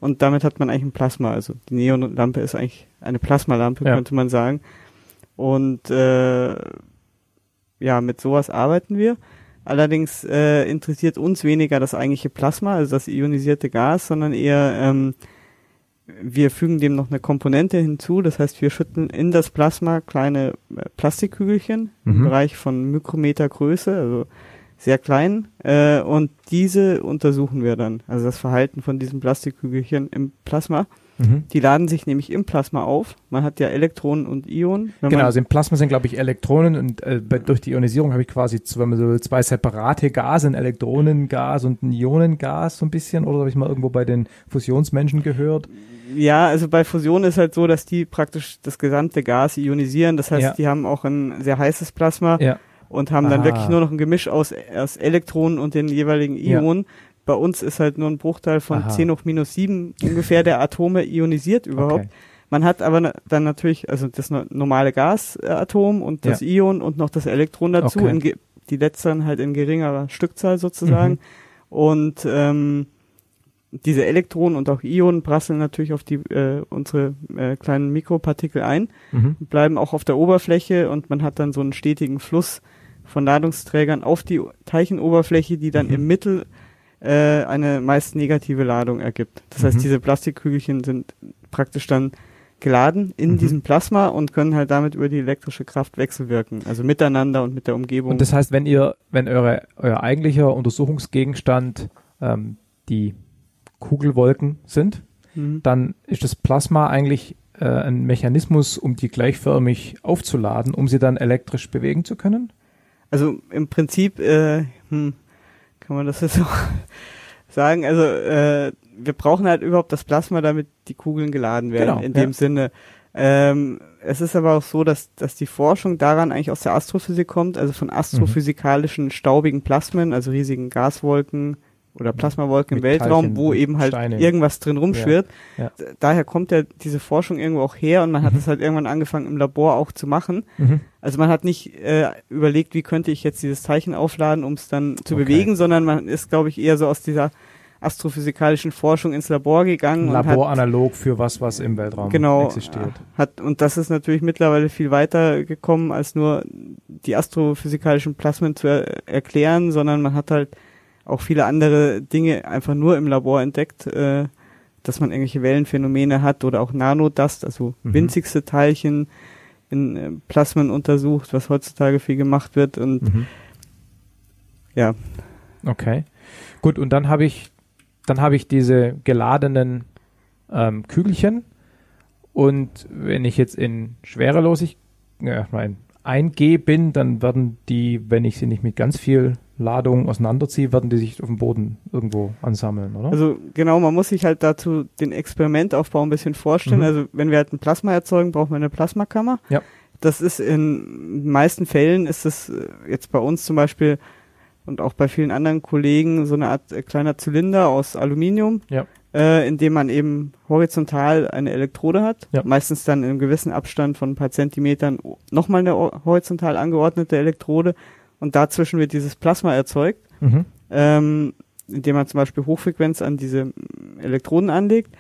und 0.01 0.23
damit 0.23 0.44
hat 0.44 0.59
man 0.59 0.70
eigentlich 0.70 0.85
ein 0.85 0.93
Plasma. 0.93 1.33
Also 1.33 1.55
die 1.68 1.75
Neonlampe 1.75 2.41
ist 2.41 2.55
eigentlich 2.55 2.86
eine 3.02 3.18
Plasmalampe, 3.18 3.85
Ja. 3.85 3.94
könnte 3.94 4.15
man 4.15 4.31
sagen. 4.31 4.60
Und 5.36 5.91
äh, 5.91 6.55
ja, 7.81 8.01
mit 8.01 8.20
sowas 8.20 8.49
arbeiten 8.51 8.97
wir. 8.97 9.17
Allerdings 9.65 10.25
äh, 10.25 10.65
interessiert 10.70 11.18
uns 11.18 11.44
weniger 11.44 11.78
das 11.78 11.94
eigentliche 11.94 12.31
Plasma, 12.31 12.77
also 12.77 12.97
das 12.97 13.07
ionisierte 13.09 13.68
Gas, 13.68 14.07
sondern 14.07 14.33
eher 14.33 14.73
ähm, 14.81 15.15
wir 16.22 16.50
fügen 16.50 16.78
dem 16.78 16.94
noch 16.94 17.10
eine 17.10 17.20
Komponente 17.20 17.78
hinzu. 17.78 18.22
Das 18.22 18.38
heißt, 18.38 18.60
wir 18.62 18.70
schütten 18.70 19.10
in 19.10 19.30
das 19.30 19.50
Plasma 19.50 20.00
kleine 20.00 20.54
äh, 20.74 20.82
Plastikkügelchen 20.96 21.90
im 22.04 22.18
Mhm. 22.18 22.24
Bereich 22.24 22.56
von 22.56 22.90
Mikrometer 22.90 23.48
Größe, 23.48 23.94
also 23.94 24.26
sehr 24.78 24.98
klein. 24.98 25.48
Äh, 25.62 26.00
und 26.00 26.30
diese 26.50 27.02
untersuchen 27.02 27.62
wir 27.62 27.76
dann, 27.76 28.02
also 28.06 28.24
das 28.24 28.38
Verhalten 28.38 28.80
von 28.80 28.98
diesen 28.98 29.20
Plastikkügelchen 29.20 30.08
im 30.08 30.32
Plasma. 30.44 30.86
Mhm. 31.18 31.44
Die 31.52 31.58
laden 31.58 31.88
sich 31.88 32.06
nämlich 32.06 32.30
im 32.30 32.44
Plasma 32.44 32.84
auf. 32.84 33.16
Man 33.28 33.42
hat 33.42 33.58
ja 33.58 33.66
Elektronen 33.66 34.26
und 34.26 34.48
Ionen. 34.48 34.92
Genau, 35.02 35.24
also 35.24 35.40
im 35.40 35.46
Plasma 35.46 35.76
sind, 35.76 35.88
glaube 35.88 36.06
ich, 36.06 36.16
Elektronen 36.16 36.76
und 36.76 37.02
äh, 37.02 37.20
bei, 37.20 37.40
durch 37.40 37.60
die 37.60 37.72
Ionisierung 37.72 38.12
habe 38.12 38.22
ich 38.22 38.28
quasi 38.28 38.62
zwei, 38.62 38.82
wenn 38.82 38.90
man 38.90 38.98
so 38.98 39.18
zwei 39.18 39.42
separate 39.42 40.12
Gase, 40.12 40.46
ein 40.46 40.54
Elektronengas 40.54 41.64
und 41.64 41.82
ein 41.82 41.92
Ionengas 41.92 42.78
so 42.78 42.86
ein 42.86 42.90
bisschen, 42.90 43.24
oder 43.24 43.40
habe 43.40 43.48
ich 43.48 43.56
mal 43.56 43.68
irgendwo 43.68 43.90
bei 43.90 44.04
den 44.04 44.28
Fusionsmenschen 44.48 45.24
gehört? 45.24 45.68
Ja, 46.14 46.46
also 46.46 46.68
bei 46.68 46.84
Fusion 46.84 47.24
ist 47.24 47.38
halt 47.38 47.54
so, 47.54 47.66
dass 47.66 47.84
die 47.84 48.04
praktisch 48.04 48.58
das 48.62 48.78
gesamte 48.78 49.22
Gas 49.22 49.56
ionisieren. 49.56 50.16
Das 50.16 50.30
heißt, 50.30 50.42
Ja. 50.42 50.52
die 50.54 50.66
haben 50.66 50.86
auch 50.86 51.04
ein 51.04 51.42
sehr 51.42 51.58
heißes 51.58 51.92
Plasma 51.92 52.38
Ja. 52.40 52.58
und 52.88 53.10
haben 53.10 53.28
dann 53.30 53.42
Ah. 53.42 53.44
wirklich 53.44 53.68
nur 53.68 53.80
noch 53.80 53.90
ein 53.90 53.98
Gemisch 53.98 54.28
aus, 54.28 54.54
aus 54.74 54.96
Elektronen 54.96 55.58
und 55.58 55.74
den 55.74 55.88
jeweiligen 55.88 56.36
Ja. 56.36 56.60
Ionen. 56.60 56.86
Bei 57.26 57.34
uns 57.34 57.62
ist 57.62 57.78
halt 57.78 57.98
nur 57.98 58.08
ein 58.08 58.16
Bruchteil 58.18 58.60
von 58.60 58.78
Aha. 58.78 58.88
10 58.88 59.10
hoch 59.10 59.20
minus 59.24 59.52
7 59.54 59.94
ungefähr 60.02 60.42
der 60.42 60.60
Atome 60.60 61.04
ionisiert 61.04 61.66
überhaupt. 61.66 62.06
Okay. 62.06 62.08
Man 62.50 62.64
hat 62.64 62.80
aber 62.80 63.12
dann 63.28 63.44
natürlich, 63.44 63.90
also 63.90 64.08
das 64.08 64.30
no- 64.30 64.44
normale 64.48 64.92
Gasatom 64.94 66.00
und 66.02 66.24
das 66.24 66.40
Ion 66.40 66.80
und 66.80 66.96
noch 66.96 67.10
das 67.10 67.26
Elektron 67.26 67.74
dazu, 67.74 67.98
Okay. 68.00 68.34
die 68.70 68.76
letzteren 68.78 69.26
halt 69.26 69.40
in 69.40 69.52
geringerer 69.52 70.08
Stückzahl 70.08 70.56
sozusagen. 70.56 71.12
Mhm. 71.14 71.18
Und 71.68 72.26
ähm, 72.26 72.86
diese 73.70 74.05
Elektronen 74.06 74.56
und 74.56 74.68
auch 74.70 74.82
Ionen 74.82 75.22
prasseln 75.22 75.58
natürlich 75.58 75.92
auf 75.92 76.02
die 76.02 76.14
äh, 76.30 76.62
unsere 76.70 77.14
äh, 77.36 77.56
kleinen 77.56 77.90
Mikropartikel 77.92 78.62
ein, 78.62 78.88
Mhm. 79.12 79.36
bleiben 79.40 79.76
auch 79.78 79.92
auf 79.92 80.05
der 80.05 80.16
Oberfläche 80.16 80.88
und 80.90 81.10
man 81.10 81.22
hat 81.22 81.38
dann 81.38 81.52
so 81.52 81.60
einen 81.60 81.72
stetigen 81.74 82.18
Fluss 82.18 82.62
von 83.05 83.24
Ladungsträgern 83.24 84.02
auf 84.05 84.22
die 84.22 84.40
Teilchenoberfläche, 84.64 85.58
die 85.58 85.70
dann 85.70 85.86
Mhm. 85.88 85.94
im 85.94 86.06
Mittel 86.06 86.47
äh, 87.00 87.44
eine 87.44 87.80
meist 87.80 88.16
negative 88.16 88.64
Ladung 88.64 89.00
ergibt. 89.00 89.42
Das 89.50 89.62
heißt, 89.64 89.76
Mhm. 89.76 89.82
diese 89.82 90.00
Plastikkügelchen 90.00 90.82
sind 90.82 91.14
praktisch 91.50 91.86
dann 91.86 92.10
geladen 92.60 93.14
in 93.16 93.32
Mhm. 93.32 93.38
diesem 93.38 93.62
Plasma 93.62 94.08
und 94.08 94.32
können 94.32 94.55
halt 94.56 94.70
damit 94.72 94.97
über 94.97 95.08
die 95.08 95.18
elektrische 95.18 95.64
Kraft 95.64 95.97
wechselwirken, 95.97 96.62
also 96.66 96.82
miteinander 96.82 97.44
und 97.44 97.55
mit 97.55 97.66
der 97.68 97.76
Umgebung. 97.76 98.10
Und 98.10 98.20
das 98.20 98.32
heißt, 98.32 98.50
wenn 98.50 98.66
ihr, 98.66 98.97
wenn 99.12 99.28
eure, 99.28 99.68
euer 99.76 100.02
eigentlicher 100.02 100.52
Untersuchungsgegenstand 100.55 101.88
ähm, 102.20 102.56
die 102.88 103.14
Kugelwolken 103.78 104.58
sind, 104.65 105.02
Mhm. 105.34 105.62
dann 105.62 105.94
ist 106.07 106.24
das 106.24 106.34
Plasma 106.34 106.89
eigentlich 106.89 107.36
äh, 107.60 107.65
ein 107.66 108.05
Mechanismus, 108.05 108.78
um 108.78 108.97
die 108.97 109.08
gleichförmig 109.08 109.97
aufzuladen, 110.02 110.74
um 110.74 110.89
sie 110.89 110.98
dann 110.98 111.16
elektrisch 111.16 111.70
bewegen 111.70 112.05
zu 112.05 112.16
können? 112.16 112.52
Also 113.10 113.36
im 113.50 113.68
Prinzip, 113.68 114.18
äh, 114.20 114.65
hm, 114.89 115.15
kann 115.81 115.97
man 115.97 116.07
das 116.07 116.20
jetzt 116.20 116.34
so 116.36 116.47
sagen. 117.48 117.84
Also 117.84 118.02
äh, 118.02 118.73
wir 118.97 119.12
brauchen 119.12 119.47
halt 119.47 119.62
überhaupt 119.62 119.92
das 119.92 120.05
Plasma, 120.05 120.40
damit 120.40 120.68
die 120.89 120.94
Kugeln 120.94 121.31
geladen 121.31 121.73
werden, 121.73 121.89
Genau, 121.97 122.00
in 122.00 122.15
ja. 122.15 122.20
dem 122.20 122.32
Sinne. 122.32 122.70
Ähm, 123.15 123.81
es 124.00 124.20
ist 124.20 124.36
aber 124.36 124.52
auch 124.57 124.62
so, 124.62 124.84
dass, 124.84 125.12
dass 125.15 125.34
die 125.34 125.47
Forschung 125.47 125.98
daran 125.98 126.31
eigentlich 126.31 126.50
aus 126.50 126.60
der 126.60 126.74
Astrophysik 126.74 127.26
kommt, 127.28 127.58
also 127.58 127.73
von 127.73 127.90
astrophysikalischen 127.90 129.10
staubigen 129.10 129.62
Plasmen, 129.62 130.12
also 130.12 130.31
riesigen 130.31 130.70
Gaswolken 130.70 131.57
oder 132.01 132.12
Plasmawolken 132.12 132.78
im 132.78 132.83
Weltraum, 132.83 133.23
Teilchen 133.27 133.36
wo 133.36 133.52
eben 133.55 133.78
halt 133.78 133.93
Steine. 133.93 134.20
irgendwas 134.20 134.59
drin 134.60 134.77
rumschwirrt. 134.77 135.27
Ja. 135.57 135.70
D- 135.78 135.85
Daher 136.01 136.25
kommt 136.25 136.51
ja 136.51 136.62
diese 136.83 137.01
Forschung 137.01 137.39
irgendwo 137.39 137.62
auch 137.62 137.75
her 137.77 138.02
und 138.02 138.10
man 138.10 138.23
hat 138.23 138.35
es 138.35 138.47
halt 138.47 138.60
irgendwann 138.60 138.86
angefangen 138.86 139.27
im 139.27 139.36
Labor 139.36 139.75
auch 139.77 139.93
zu 139.93 140.07
machen. 140.07 140.44
Mhm. 140.59 140.81
Also 141.01 141.18
man 141.18 141.28
hat 141.28 141.44
nicht 141.44 141.75
äh, 141.75 142.10
überlegt, 142.28 142.75
wie 142.75 142.83
könnte 142.83 143.10
ich 143.10 143.23
jetzt 143.25 143.43
dieses 143.43 143.62
Zeichen 143.62 143.94
aufladen, 143.94 144.44
um 144.44 144.55
es 144.55 144.68
dann 144.68 144.97
zu 145.05 145.15
Okay. 145.15 145.25
bewegen, 145.25 145.57
sondern 145.57 145.85
man 145.85 146.09
ist, 146.09 146.28
glaube 146.31 146.49
ich, 146.49 146.59
eher 146.59 146.77
so 146.77 146.86
aus 146.86 147.02
dieser 147.02 147.31
astrophysikalischen 147.81 148.73
Forschung 148.73 149.12
ins 149.12 149.28
Labor 149.28 149.65
gegangen 149.65 150.09
und 150.09 150.17
hat 150.17 150.27
Laboranalog 150.27 150.94
für 150.97 151.17
was, 151.18 151.41
was 151.41 151.60
im 151.60 151.77
Weltraum 151.77 152.10
genau 152.10 152.47
existiert. 152.47 152.91
hat 153.17 153.41
und 153.41 153.60
das 153.60 153.77
ist 153.77 153.89
natürlich 153.89 154.20
mittlerweile 154.20 154.68
viel 154.68 154.91
weiter 154.91 155.44
gekommen 155.44 155.93
als 155.93 156.17
nur 156.17 156.44
die 156.89 157.15
astrophysikalischen 157.15 158.17
Plasmen 158.17 158.57
zu 158.57 158.67
er 158.67 159.07
erklären, 159.09 159.70
sondern 159.70 160.02
man 160.02 160.15
hat 160.15 160.33
halt 160.33 160.51
auch 161.08 161.20
viele 161.20 161.44
andere 161.46 162.00
Dinge 162.02 162.44
einfach 162.46 162.74
nur 162.74 162.96
im 162.96 163.06
Labor 163.06 163.40
entdeckt, 163.42 163.86
äh, 163.86 164.26
dass 164.82 165.00
man 165.00 165.10
irgendwelche 165.10 165.42
Wellenphänomene 165.42 166.22
hat 166.22 166.44
oder 166.44 166.60
auch 166.60 166.72
Nanodust, 166.72 167.44
also 167.44 167.74
Mhm. 167.82 167.94
winzigste 167.94 168.44
Teilchen 168.44 169.08
in 169.70 169.96
äh, 169.96 170.10
Plasmen 170.28 170.70
untersucht, 170.70 171.32
was 171.32 171.48
heutzutage 171.50 171.98
viel 171.98 172.16
gemacht 172.16 172.56
wird 172.56 172.78
und 172.78 173.02
Mhm. 173.02 173.26
ja, 174.74 174.94
Okay. 175.66 176.04
Gut, 176.62 176.78
und 176.78 176.90
dann 176.90 177.08
habe 177.08 177.24
ich, 177.24 177.50
dann 178.06 178.20
habe 178.20 178.36
ich 178.36 178.46
diese 178.46 178.94
geladenen 179.04 179.84
ähm, 180.50 180.86
Kügelchen. 180.86 181.44
Und 182.32 182.86
wenn 182.88 183.24
ich 183.24 183.36
jetzt 183.36 183.56
in 183.56 183.96
Schwerelosigkeit 184.04 184.78
ja, 185.20 185.48
mein 185.50 185.76
1G 186.04 186.58
bin, 186.58 186.92
dann 186.92 187.20
werden 187.22 187.58
die, 187.68 188.00
wenn 188.08 188.24
ich 188.24 188.38
sie 188.38 188.46
nicht 188.46 188.62
mit 188.62 188.76
ganz 188.76 188.98
viel 188.98 189.32
Ladung 189.58 190.08
auseinanderziehe, 190.08 190.72
werden 190.72 190.88
die 190.88 190.98
sich 190.98 191.22
auf 191.22 191.28
dem 191.28 191.36
Boden 191.36 191.78
irgendwo 191.92 192.32
ansammeln, 192.42 192.94
oder? 192.96 193.10
Also 193.10 193.36
genau, 193.54 193.80
man 193.80 193.92
muss 193.94 194.08
sich 194.08 194.24
halt 194.24 194.42
dazu 194.42 194.84
den 195.00 195.12
Experimentaufbau 195.12 196.02
ein 196.02 196.10
bisschen 196.10 196.34
vorstellen. 196.34 196.78
Mhm. 196.78 196.84
Also 196.84 197.04
wenn 197.12 197.30
wir 197.30 197.38
halt 197.38 197.52
ein 197.52 197.58
Plasma 197.58 197.92
erzeugen, 197.92 198.32
brauchen 198.32 198.50
wir 198.50 198.56
eine 198.56 198.70
Plasmakammer. 198.70 199.40
Ja. 199.48 199.62
Das 200.00 200.20
ist 200.20 200.38
in 200.38 201.24
den 201.24 201.30
meisten 201.30 201.66
Fällen 201.66 202.06
ist 202.06 202.24
es 202.24 202.48
äh, 202.50 202.68
jetzt 202.88 203.10
bei 203.10 203.18
uns 203.18 203.44
zum 203.44 203.56
Beispiel 203.56 203.98
und 204.64 204.80
auch 204.80 204.92
bei 204.92 205.08
vielen 205.08 205.30
anderen 205.32 205.60
Kollegen 205.62 206.24
so 206.26 206.34
eine 206.34 206.48
Art 206.48 206.70
äh, 206.72 206.82
kleiner 206.82 207.18
Zylinder 207.18 207.68
aus 207.68 207.96
Aluminium, 207.96 208.60
Ja. 208.70 208.86
äh, 209.12 209.48
in 209.48 209.56
dem 209.58 209.72
man 209.72 209.88
eben 209.88 210.32
horizontal 210.48 211.28
eine 211.28 211.50
Elektrode 211.50 212.02
hat. 212.02 212.28
Ja. 212.32 212.42
Meistens 212.44 212.84
dann 212.84 213.02
in 213.02 213.10
einem 213.10 213.18
gewissen 213.18 213.50
Abstand 213.50 213.98
von 213.98 214.10
ein 214.10 214.14
paar 214.14 214.30
Zentimetern 214.30 214.98
nochmal 215.32 215.60
eine 215.60 215.74
horizontal 215.74 216.56
angeordnete 216.56 217.16
Elektrode 217.16 217.74
und 218.20 218.34
dazwischen 218.34 218.78
wird 218.78 218.92
dieses 218.92 219.16
Plasma 219.16 219.55
erzeugt 219.55 220.00
mhm. 220.20 220.44
ähm, 220.70 221.34
indem 221.68 221.97
man 221.97 222.06
zum 222.06 222.18
Beispiel 222.18 222.47
Hochfrequenz 222.47 223.02
an 223.02 223.16
diese 223.18 223.52
Elektroden 224.00 224.48
anlegt 224.48 224.94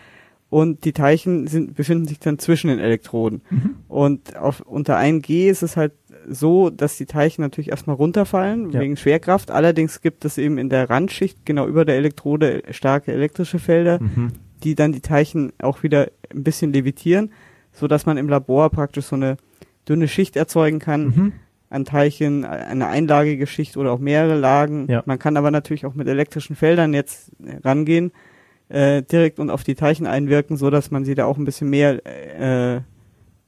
und 0.50 0.84
die 0.84 0.92
Teilchen 0.92 1.46
sind, 1.46 1.74
befinden 1.74 2.06
sich 2.06 2.18
dann 2.20 2.38
zwischen 2.38 2.68
den 2.68 2.78
Elektroden. 2.78 3.40
Mhm. 3.50 3.74
Und 3.88 4.36
auf, 4.36 4.60
unter 4.60 4.96
1G 4.98 5.48
ist 5.48 5.62
es 5.62 5.76
halt 5.76 5.92
so, 6.28 6.68
dass 6.70 6.96
die 6.96 7.06
Teilchen 7.06 7.42
natürlich 7.42 7.68
erstmal 7.70 7.96
runterfallen 7.96 8.70
Ja. 8.70 8.80
wegen 8.80 8.96
Schwerkraft. 8.98 9.50
Allerdings 9.50 10.00
gibt 10.02 10.24
es 10.26 10.36
eben 10.38 10.58
in 10.58 10.68
der 10.68 10.88
Randschicht 10.90 11.44
genau 11.46 11.66
über 11.66 11.84
der 11.86 11.96
Elektrode 11.96 12.62
starke 12.70 13.12
elektrische 13.12 13.58
Felder, 13.58 13.98
Mhm. 14.02 14.32
die 14.62 14.74
dann 14.74 14.92
die 14.92 15.00
Teilchen 15.00 15.52
auch 15.60 15.82
wieder 15.82 16.10
ein 16.34 16.44
bisschen 16.44 16.72
levitieren, 16.72 17.30
so 17.72 17.88
dass 17.88 18.04
man 18.06 18.16
im 18.18 18.28
Labor 18.28 18.68
praktisch 18.70 19.06
so 19.06 19.16
eine 19.16 19.36
dünne 19.88 20.08
Schicht 20.08 20.36
erzeugen 20.36 20.78
kann, 20.80 21.04
Mhm. 21.06 21.32
An 21.70 21.84
Teilchen, 21.84 22.44
eine 22.44 22.86
einlagige 22.86 23.46
Schicht 23.46 23.76
oder 23.76 23.92
auch 23.92 23.98
mehrere 23.98 24.36
Lagen. 24.36 24.86
Ja. 24.88 25.02
Man 25.06 25.18
kann 25.18 25.36
aber 25.36 25.50
natürlich 25.50 25.84
auch 25.84 25.94
mit 25.94 26.08
elektrischen 26.08 26.56
Feldern 26.56 26.94
jetzt 26.94 27.30
rangehen, 27.62 28.12
äh, 28.68 29.02
direkt 29.02 29.38
und 29.38 29.50
auf 29.50 29.64
die 29.64 29.74
Teilchen 29.74 30.06
einwirken, 30.06 30.56
so 30.56 30.70
dass 30.70 30.90
man 30.90 31.04
sie 31.04 31.14
da 31.14 31.26
auch 31.26 31.36
ein 31.36 31.44
bisschen 31.44 31.68
mehr 31.68 32.00
äh, 32.06 32.80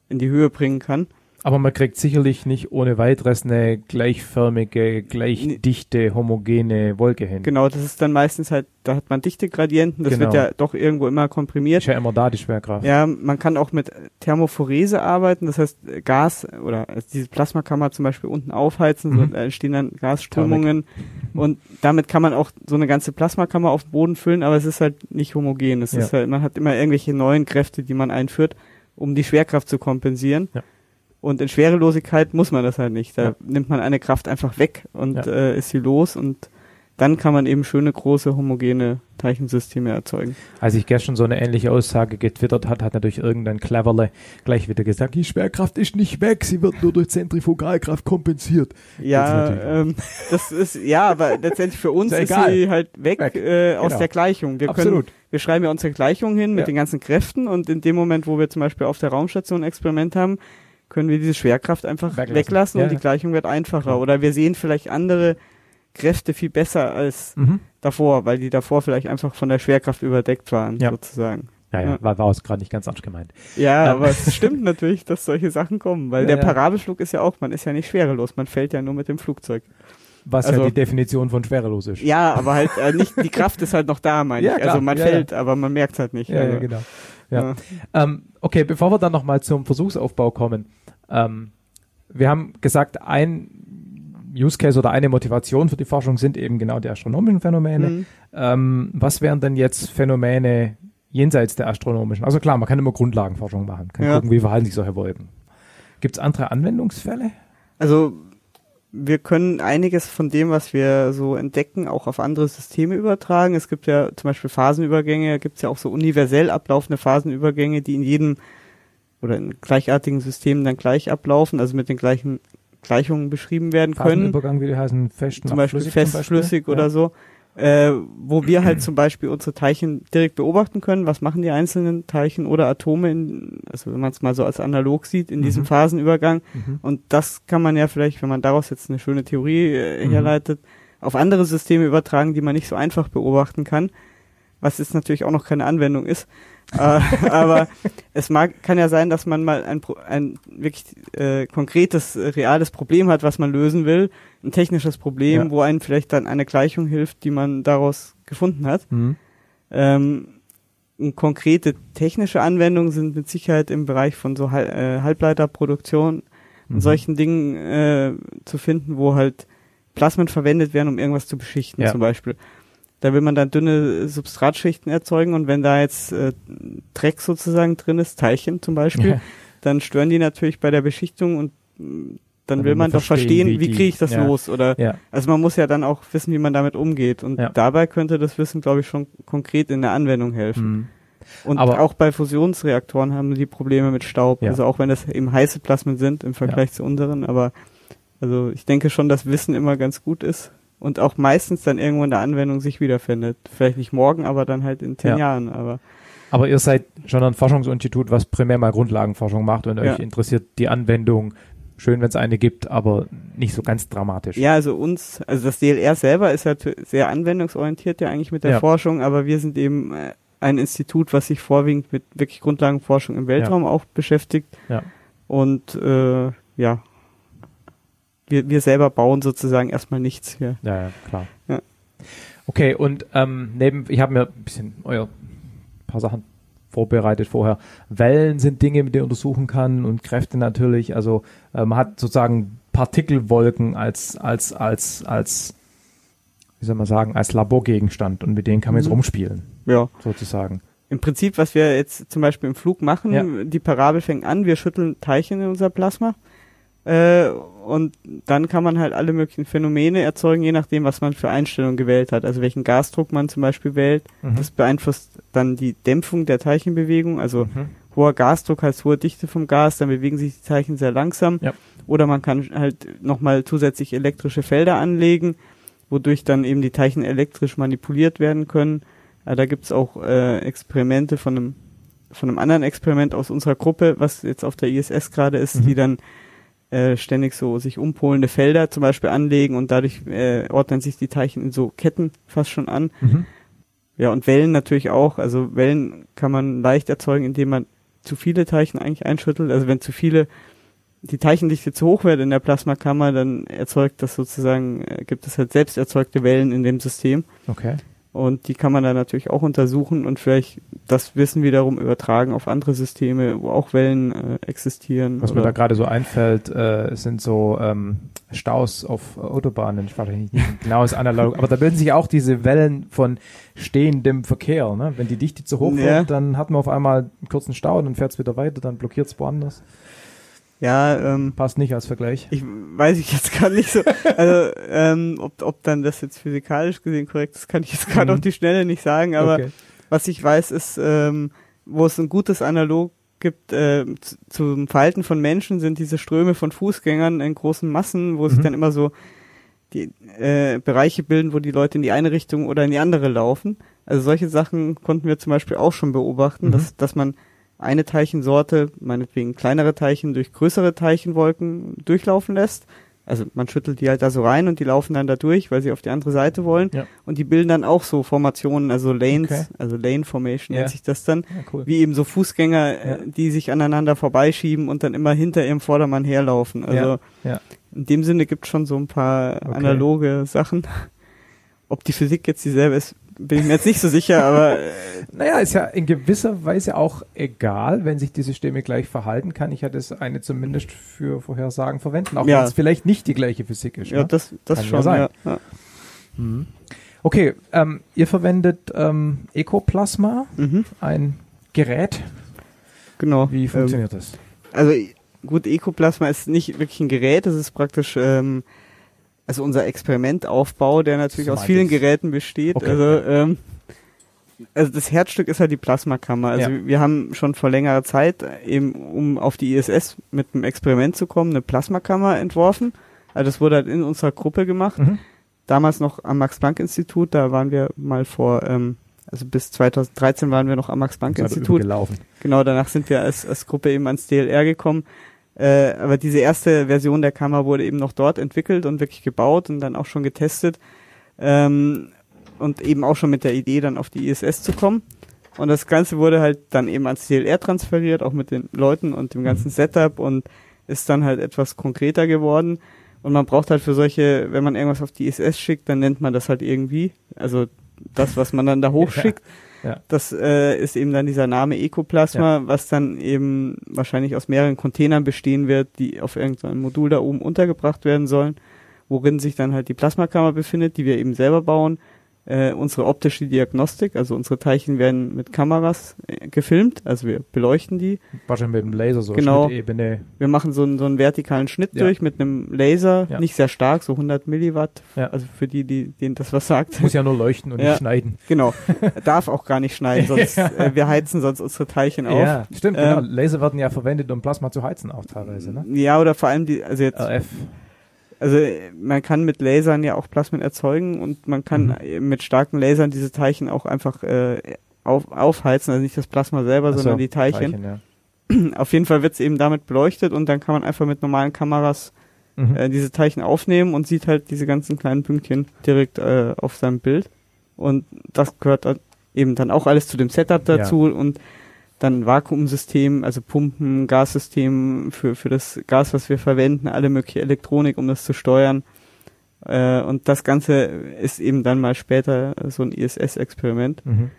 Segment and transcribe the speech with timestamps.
[0.09, 1.07] in die Höhe bringen kann.
[1.43, 7.43] Aber man kriegt sicherlich nicht ohne weiteres eine gleichförmige, gleich dichte, homogene Wolke hin.
[7.43, 10.25] Genau, das ist dann meistens halt, da hat man dichte Gradienten, das Genau.
[10.27, 11.83] wird ja doch irgendwo immer komprimiert.
[11.83, 12.85] Ist ja immer da die Schwerkraft.
[12.85, 17.63] Ja, man kann auch mit Thermophorese arbeiten, das heißt äh, Gas oder also diese Plasma
[17.63, 19.31] kann man zum Beispiel unten aufheizen, so Mhm.
[19.33, 20.85] da entstehen dann Gasströmungen
[21.35, 24.65] und damit kann man auch so eine ganze Plasmakammer auf den Boden füllen, aber es
[24.67, 25.83] ist halt nicht homogen.
[25.83, 26.01] Es Ja.
[26.01, 28.57] ist halt, man hat immer irgendwelche neuen Kräfte, die man einführt,
[28.97, 30.49] um die Schwerkraft zu kompensieren.
[30.55, 30.63] Ja.
[31.21, 33.17] Und in Schwerelosigkeit muss man das halt nicht.
[33.19, 33.35] Da Ja.
[33.41, 35.33] nimmt man eine Kraft einfach weg und Ja.
[35.33, 36.49] äh, ist sie los und
[36.97, 40.37] dann kann man eben schöne große homogene Teilchensysteme erzeugen.
[40.61, 44.11] Als ich gestern so eine ähnliche Aussage getwittert hat, hat natürlich irgendein Cleverle
[44.45, 48.75] gleich wieder gesagt, die Schwerkraft ist nicht weg, sie wird nur durch Zentrifugalkraft kompensiert.
[48.99, 49.95] Ja, natürlich ähm,
[50.31, 53.35] das ist, ja, aber letztendlich für uns Ist ist sie halt weg, Weg.
[53.37, 53.99] Äh, aus Genau.
[53.99, 54.61] der Gleichung.
[54.61, 55.07] Wir Absolut.
[55.07, 56.67] können, wir schreiben ja unsere Gleichung hin mit Ja.
[56.67, 59.69] den ganzen Kräften und in dem Moment, wo wir zum Beispiel auf der Raumstation ein
[59.69, 60.39] Experiment haben,
[60.91, 62.35] können wir diese Schwerkraft einfach Weglassen.
[62.35, 63.01] weglassen, Ja, und die ja.
[63.01, 63.83] Gleichung wird einfacher.
[63.85, 64.01] Klar.
[64.01, 65.37] Oder wir sehen vielleicht andere
[65.95, 67.61] Kräfte viel besser als Mhm.
[67.81, 70.91] davor, weil die davor vielleicht einfach von der Schwerkraft überdeckt waren, Ja.
[70.91, 71.49] sozusagen.
[71.73, 73.33] Ja, ja, war, war es gerade nicht ganz ernst gemeint.
[73.57, 73.97] Ja, Ähm.
[73.97, 76.37] aber es stimmt natürlich, dass solche Sachen kommen, weil der.
[76.37, 79.19] Parabelflug ist ja auch, man ist ja nicht schwerelos, man fällt ja nur mit dem
[79.19, 79.63] Flugzeug.
[80.25, 82.03] Was Also- ja die Definition von schwerelos ist.
[82.03, 84.63] Ja, aber halt äh, nicht, die Kraft ist halt noch da, meine ich.
[84.65, 86.29] Also man fällt, aber man merkt halt nicht.
[86.29, 86.83] ja, also, ja genau.
[87.31, 87.55] Ja.
[87.95, 90.67] Ähm, okay, bevor wir dann nochmal zum Versuchsaufbau kommen.
[91.11, 91.53] Ähm,
[92.09, 93.51] wir haben gesagt, ein
[94.35, 97.89] Use Case oder eine Motivation für die Forschung sind eben genau die astronomischen Phänomene.
[97.89, 98.07] Mhm.
[98.33, 100.77] Ähm, was wären denn jetzt Phänomene
[101.11, 102.25] jenseits der astronomischen?
[102.25, 104.15] Also klar, man kann immer Grundlagenforschung machen, kann Ja.
[104.15, 105.29] gucken, wie verhalten sich solche Wolken.
[106.01, 107.33] Gibt es andere Anwendungsfälle?
[107.79, 108.13] Also
[108.93, 113.55] wir können einiges von dem, was wir so entdecken, auch auf andere Systeme übertragen.
[113.55, 117.95] Es gibt ja zum Beispiel Phasenübergänge, gibt es ja auch so universell ablaufende Phasenübergänge, die
[117.95, 118.37] in jedem
[119.23, 122.41] oder in gleichartigen Systemen dann gleich ablaufen, also mit den gleichen
[122.83, 124.09] Gleichungen beschrieben werden können.
[124.33, 126.37] Phasenübergang, wie die heißen, fest zum Beispiel flüssig fest, zum Beispiel?
[126.39, 126.91] flüssig oder ja.
[126.91, 127.13] so,
[127.57, 132.07] äh, wo wir halt zum Beispiel unsere Teilchen direkt beobachten können, was machen die einzelnen
[132.07, 135.45] Teilchen oder Atome, in, also wenn man es mal so als analog sieht, in Mhm.
[135.45, 136.41] diesem Phasenübergang.
[136.55, 136.79] Mhm.
[136.81, 140.13] Und das kann man ja vielleicht, wenn man daraus jetzt eine schöne Theorie äh, Mhm.
[140.13, 140.61] herleitet,
[141.01, 143.91] auf andere Systeme übertragen, die man nicht so einfach beobachten kann,
[144.61, 146.29] was jetzt natürlich auch noch keine Anwendung ist.
[146.73, 146.79] Äh,
[147.31, 147.69] aber
[148.15, 152.29] es mag, kann ja sein, dass man mal ein, Pro- ein wirklich äh, konkretes, äh,
[152.29, 154.11] reales Problem hat, was man lösen will.
[154.45, 155.51] Ein technisches Problem, Ja.
[155.51, 158.87] wo einem vielleicht dann eine Gleichung hilft, die man daraus gefunden hat.
[159.71, 160.29] Ähm,
[160.99, 166.23] und konkrete technische Anwendungen sind mit Sicherheit im Bereich von so Hal äh, Halbleiterproduktion
[166.69, 166.81] und Mhm.
[166.81, 168.13] solchen Dingen äh,
[168.45, 169.47] zu finden, wo halt
[169.95, 171.91] Plasmen verwendet werden, um irgendwas zu beschichten Ja.
[171.91, 172.37] zum Beispiel.
[173.01, 176.33] Da will man dann dünne Substratschichten erzeugen und wenn da jetzt äh,
[176.95, 179.21] Dreck sozusagen drin ist, Teilchen zum Beispiel, Ja.
[179.63, 183.03] dann stören die natürlich bei der Beschichtung und mh, dann Dann will man man doch
[183.07, 184.27] verstehen, wie wie, kriege ich das ja.
[184.27, 184.97] los oder Ja.
[185.13, 187.49] also man muss ja dann auch wissen, wie man damit umgeht und Ja.
[187.49, 190.73] dabei könnte das Wissen, glaube ich, schon konkret in der Anwendung helfen.
[190.73, 190.87] Mhm.
[191.45, 194.43] Und Aber- auch bei Fusionsreaktoren haben die Probleme mit Staub.
[194.43, 194.51] Ja.
[194.51, 197.25] Also auch wenn das eben heiße Plasmen sind im Vergleich zu unseren.
[197.25, 197.53] Aber
[198.21, 202.03] also ich denke schon, dass Wissen immer ganz gut ist und auch meistens dann irgendwo
[202.03, 203.37] in der Anwendung sich wiederfindet.
[203.57, 205.19] Vielleicht nicht morgen, aber dann halt in zehn Ja.
[205.19, 205.49] Jahren.
[205.49, 205.79] Aber
[206.33, 209.93] Aber ihr seid schon ein Forschungsinstitut, was primär mal Grundlagenforschung macht und Ja.
[209.95, 211.35] euch interessiert die Anwendung.
[211.77, 214.37] Schön, wenn es eine gibt, aber nicht so ganz dramatisch.
[214.37, 218.51] ja, also uns, also das DLR selber ist ja sehr anwendungsorientiert ja eigentlich mit der
[218.53, 218.61] Ja.
[218.61, 223.27] Forschung, aber wir sind eben äh, ein Institut, was sich vorwiegend mit wirklich Grundlagenforschung im
[223.29, 224.57] Weltraum auch beschäftigt.
[224.69, 224.83] Ja.
[225.27, 226.83] Und äh, ja,
[228.31, 230.57] wir, wir selber bauen sozusagen erstmal nichts hier.
[230.63, 231.27] Ja, ja, klar.
[231.49, 231.61] Ja.
[232.47, 235.09] Okay, und ähm, neben, ich habe mir ein bisschen euer
[235.87, 236.25] paar Sachen
[236.71, 237.59] vorbereitet vorher.
[237.89, 240.95] Wellen sind Dinge, mit denen man untersuchen kann und Kräfte natürlich.
[240.97, 245.55] Also äh, man hat sozusagen Partikelwolken als als als als
[246.61, 248.95] wie soll man sagen als Laborgegenstand und mit denen kann man jetzt Mhm.
[248.95, 249.89] rumspielen Ja.
[250.05, 250.61] sozusagen.
[250.91, 253.25] Im Prinzip, was wir jetzt zum Beispiel im Flug machen, Ja.
[253.45, 256.15] die Parabel fängt an, wir schütteln Teilchen in unser Plasma
[256.85, 257.29] äh,
[257.71, 261.77] und dann kann man halt alle möglichen Phänomene erzeugen, je nachdem, was man für Einstellungen
[261.77, 262.25] gewählt hat.
[262.25, 264.03] Also welchen Gasdruck man zum Beispiel wählt.
[264.23, 264.37] Mhm.
[264.37, 267.21] Das beeinflusst dann die Dämpfung der Teilchenbewegung.
[267.21, 267.71] Also Mhm.
[267.97, 271.39] hoher Gasdruck heißt hohe Dichte vom Gas, dann bewegen sich die Teilchen sehr langsam.
[271.43, 271.55] Ja.
[271.87, 275.37] Oder man kann halt nochmal zusätzlich elektrische Felder anlegen,
[275.89, 278.83] wodurch dann eben die Teilchen elektrisch manipuliert werden können.
[279.25, 281.55] Äh, da gibt's auch äh, Experimente von einem,
[282.13, 285.67] von einem anderen Experiment aus unserer Gruppe, was jetzt auf der ISS gerade ist, Mhm.
[285.67, 285.99] die dann
[286.71, 291.09] äh, ständig so sich umpolende Felder zum Beispiel anlegen und dadurch äh, ordnen sich die
[291.09, 292.91] Teilchen in so Ketten fast schon an.
[293.01, 293.27] Mhm.
[293.97, 295.19] Ja, und Wellen natürlich auch.
[295.19, 297.67] Also Wellen kann man leicht erzeugen, indem man
[298.03, 299.51] zu viele Teilchen eigentlich einschüttelt.
[299.51, 300.27] Also wenn zu viele
[301.03, 305.39] die Teilchendichte zu hoch wird in der Plasmakammer, dann erzeugt das sozusagen, äh, gibt es
[305.39, 307.25] halt selbst erzeugte Wellen in dem System.
[307.47, 307.77] Okay.
[308.13, 312.49] Und die kann man dann natürlich auch untersuchen und vielleicht das Wissen wiederum übertragen auf
[312.49, 315.23] andere Systeme, wo auch Wellen äh, existieren.
[315.23, 318.01] Was mir da gerade so einfällt, äh, sind so ähm,
[318.33, 319.87] Staus auf Autobahnen.
[319.87, 323.19] Ich wahrscheinlich nicht ein genaues Analog, aber da bilden sich auch diese Wellen von
[323.55, 324.75] stehendem Verkehr.
[324.75, 324.95] Ne?
[324.97, 325.99] Wenn die Dichte zu hoch Ja.
[325.99, 328.77] wird, dann hat man auf einmal einen kurzen Stau, dann fährt es wieder weiter, dann
[328.77, 329.63] blockiert es woanders.
[330.61, 332.29] Ja, ähm, Passt nicht als Vergleich.
[332.31, 333.83] Ich weiß ich jetzt gar nicht so.
[334.17, 338.13] Also, ähm, ob, ob dann das jetzt physikalisch gesehen korrekt ist, kann ich jetzt gerade
[338.13, 338.15] Mhm.
[338.17, 339.17] auf die Schnelle nicht sagen.
[339.17, 339.49] Aber Okay.
[339.89, 341.31] was ich weiß, ist, ähm,
[341.65, 346.35] wo es ein gutes Analog gibt äh, zu, zum Verhalten von Menschen, sind diese Ströme
[346.35, 348.43] von Fußgängern in großen Massen, wo sich Mhm.
[348.43, 348.93] dann immer so
[349.73, 353.09] die äh, Bereiche bilden, wo die Leute in die eine Richtung oder in die andere
[353.09, 353.57] laufen.
[353.87, 356.53] Also solche Sachen konnten wir zum Beispiel auch schon beobachten, Mhm.
[356.53, 357.15] dass, dass man
[357.61, 362.67] eine Teilchensorte, meinetwegen kleinere Teilchen, durch größere Teilchenwolken durchlaufen lässt.
[363.07, 365.63] Also man schüttelt die halt da so rein und die laufen dann da durch, weil
[365.63, 366.71] sie auf die andere Seite wollen.
[366.73, 366.87] Ja.
[367.07, 369.45] Und die bilden dann auch so Formationen, also Lanes, Okay.
[369.59, 370.61] also Lane Formation Ja.
[370.61, 371.23] nennt sich das dann.
[371.23, 371.67] Ja, cool.
[371.67, 376.05] Wie eben so Fußgänger, äh, die sich aneinander vorbeischieben und dann immer hinter ihrem Vordermann
[376.05, 376.65] herlaufen.
[376.65, 376.99] Also
[377.75, 379.55] in dem Sinne gibt es schon so ein paar Okay.
[379.57, 380.67] analoge Sachen.
[381.69, 382.95] Ob die Physik jetzt dieselbe ist,
[383.27, 384.71] bin ich mir jetzt nicht so sicher, aber äh,
[385.13, 389.53] Naja, ist ja in gewisser Weise auch egal, wenn sich die Systeme gleich verhalten kann.
[389.53, 392.39] Ich hatte es eine zumindest für Vorhersagen verwenden, auch Ja.
[392.41, 393.91] wenn es vielleicht nicht die gleiche Physik ist.
[393.91, 394.07] ja, ne?
[394.07, 394.83] das, das Kann ja schon.
[394.83, 395.01] sein.
[395.25, 395.41] Ja, ja.
[396.17, 396.47] Mhm.
[397.03, 401.19] Okay, ähm, ihr verwendet ähm, Ecoplasma, Mhm, ein
[401.55, 402.03] Gerät.
[402.99, 403.31] genau.
[403.33, 404.13] Wie Ähm, funktioniert das?
[404.53, 404.73] Also
[405.27, 408.43] gut, Ecoplasma ist nicht wirklich ein Gerät, es ist praktisch ähm,
[409.31, 411.71] also unser Experimentaufbau, der natürlich aus vielen ich's.
[411.71, 412.57] Geräten besteht.
[412.57, 412.69] Okay.
[412.71, 413.39] Also, ähm,
[414.55, 416.31] also das Herzstück ist halt die Plasmakammer.
[416.31, 416.67] Also Ja.
[416.67, 421.07] wir haben schon vor längerer Zeit eben, um auf die ISS mit einem Experiment zu
[421.07, 422.73] kommen, eine Plasmakammer entworfen.
[423.15, 424.79] Also das wurde halt in unserer Gruppe gemacht.
[424.79, 424.99] Mhm.
[425.47, 428.77] Damals noch am Max-Planck-Institut, da waren wir mal vor, ähm,
[429.07, 431.49] also bis 2013 waren wir noch am Max-Planck-Institut.
[431.61, 431.99] übergelaufen.
[432.21, 434.85] Genau, danach sind wir als, als Gruppe eben ans DLR gekommen.
[435.41, 439.49] Äh, aber diese erste Version der Kammer wurde eben noch dort entwickelt und wirklich gebaut
[439.49, 440.59] und dann auch schon getestet.
[441.19, 441.93] Ähm,
[442.39, 444.83] und eben auch schon mit der Idee, dann auf die ISS zu kommen.
[445.39, 449.15] Und das Ganze wurde halt dann eben ans CLR transferiert, auch mit den Leuten und
[449.15, 450.27] dem ganzen Setup und
[450.67, 452.59] ist dann halt etwas konkreter geworden.
[453.03, 456.03] Und man braucht halt für solche, wenn man irgendwas auf die ISS schickt, dann nennt
[456.03, 456.93] man das halt irgendwie.
[457.17, 457.47] Also
[457.95, 459.25] das, was man dann da hochschickt, Ja.
[459.89, 465.05] Das äh, ist eben dann dieser Name Ecoplasma, was dann eben wahrscheinlich aus mehreren Containern
[465.05, 468.37] bestehen wird, die auf irgendeinem Modul da oben untergebracht werden sollen,
[468.89, 471.79] worin sich dann halt die Plasmakammer befindet, die wir eben selber bauen.
[472.31, 477.79] Äh, unsere optische Diagnostik, also unsere Teilchen werden mit Kameras äh, gefilmt, also wir beleuchten
[477.81, 477.99] die.
[478.29, 479.49] Wahrscheinlich mit dem Laser so Genau.
[479.49, 480.03] Schnittebene.
[480.19, 481.83] Wir machen so einen, so einen vertikalen Schnitt Ja.
[481.85, 483.19] durch mit einem Laser, Ja.
[483.19, 485.09] nicht sehr stark, so 100 Milliwatt, Ja.
[485.09, 486.81] also für die, die denen das was sagt.
[486.81, 488.17] Muss ja nur leuchten und nicht schneiden.
[488.29, 488.55] Genau,
[489.05, 492.21] darf auch gar nicht schneiden, sonst äh, wir heizen sonst unsere Teilchen auf.
[492.21, 493.09] Ja, stimmt, Ähm, genau.
[493.13, 495.65] Laser werden ja verwendet, um Plasma zu heizen auch teilweise, ne?
[495.73, 497.27] Ja, oder vor allem die, also jetzt, RF.
[498.21, 498.39] Also
[498.81, 502.09] man kann mit Lasern ja auch Plasmen erzeugen und man kann Mhm.
[502.09, 504.41] mit starken Lasern diese Teilchen auch einfach äh,
[504.85, 507.63] auf, aufheizen, also nicht das Plasma selber, so, sondern die Teilchen.
[507.65, 507.81] ja.
[508.57, 511.33] Auf jeden Fall wird es eben damit beleuchtet und dann kann man einfach mit normalen
[511.33, 511.93] Kameras
[512.37, 512.57] Mhm.
[512.57, 516.79] äh, diese Teilchen aufnehmen und sieht halt diese ganzen kleinen Pünktchen direkt äh, auf seinem
[516.79, 517.11] Bild.
[517.57, 518.79] Und das gehört dann
[519.15, 521.19] eben dann auch alles zu dem Setup dazu und
[521.81, 527.77] dann Vakuumsystem, also Pumpen, Gassystem für, für das Gas, was wir verwenden, alle mögliche Elektronik,
[527.79, 528.63] um das zu steuern.
[529.45, 530.65] Äh, und das Ganze
[531.01, 533.85] ist eben dann mal später so ein ISS-Experiment.
[533.85, 534.11] Mhm.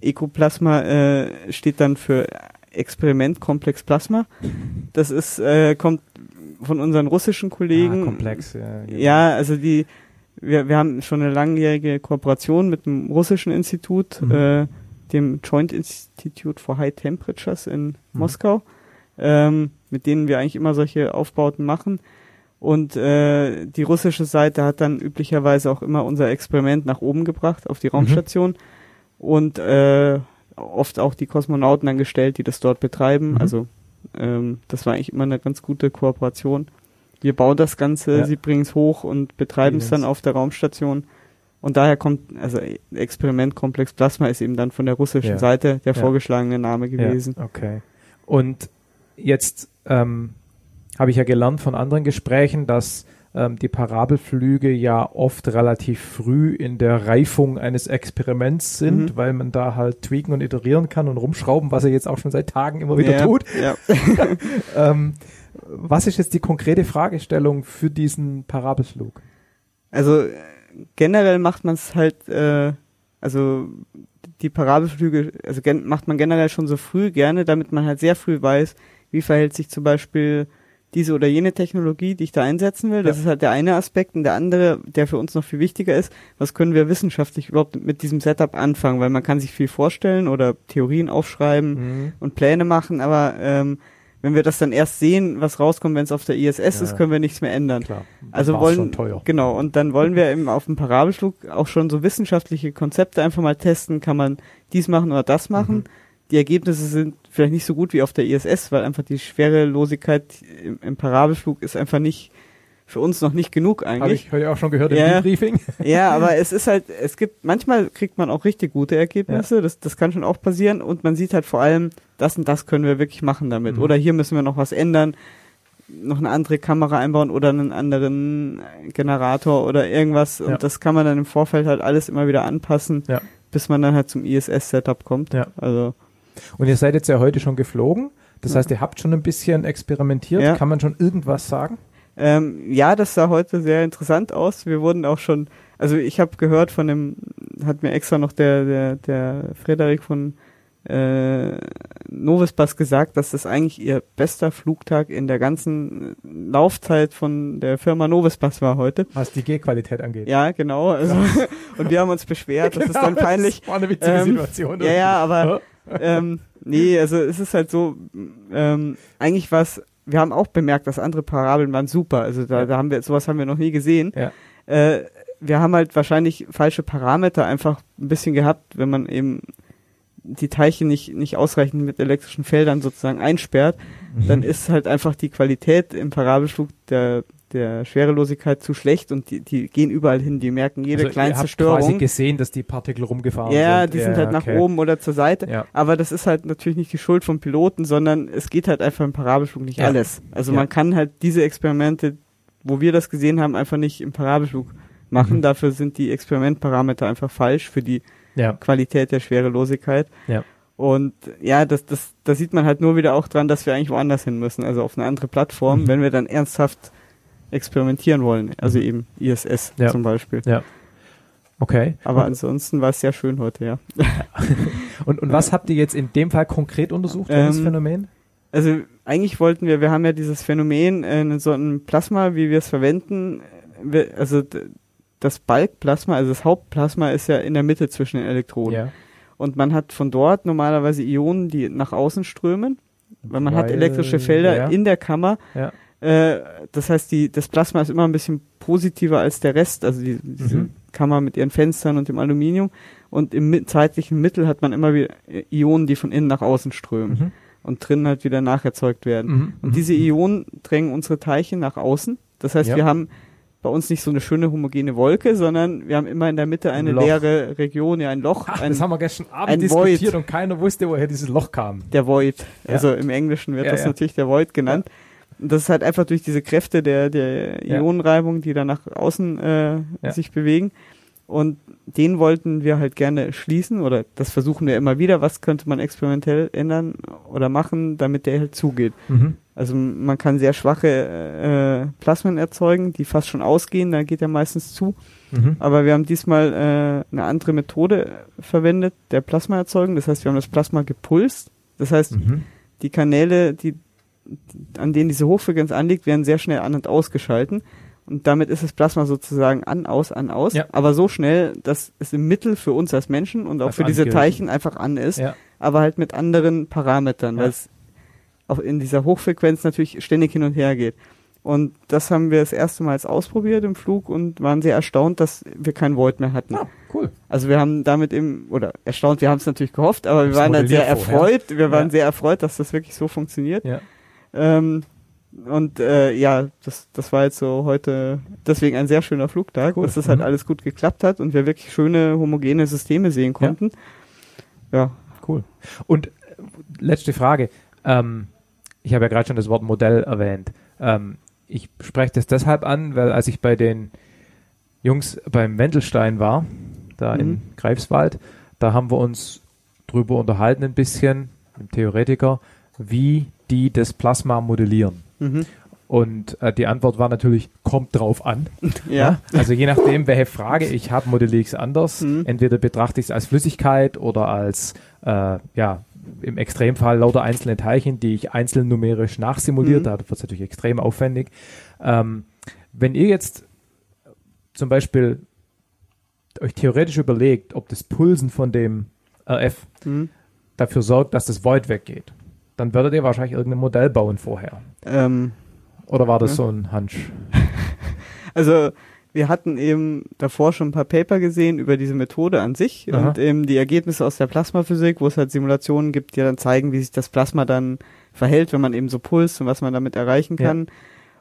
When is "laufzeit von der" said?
156.22-157.76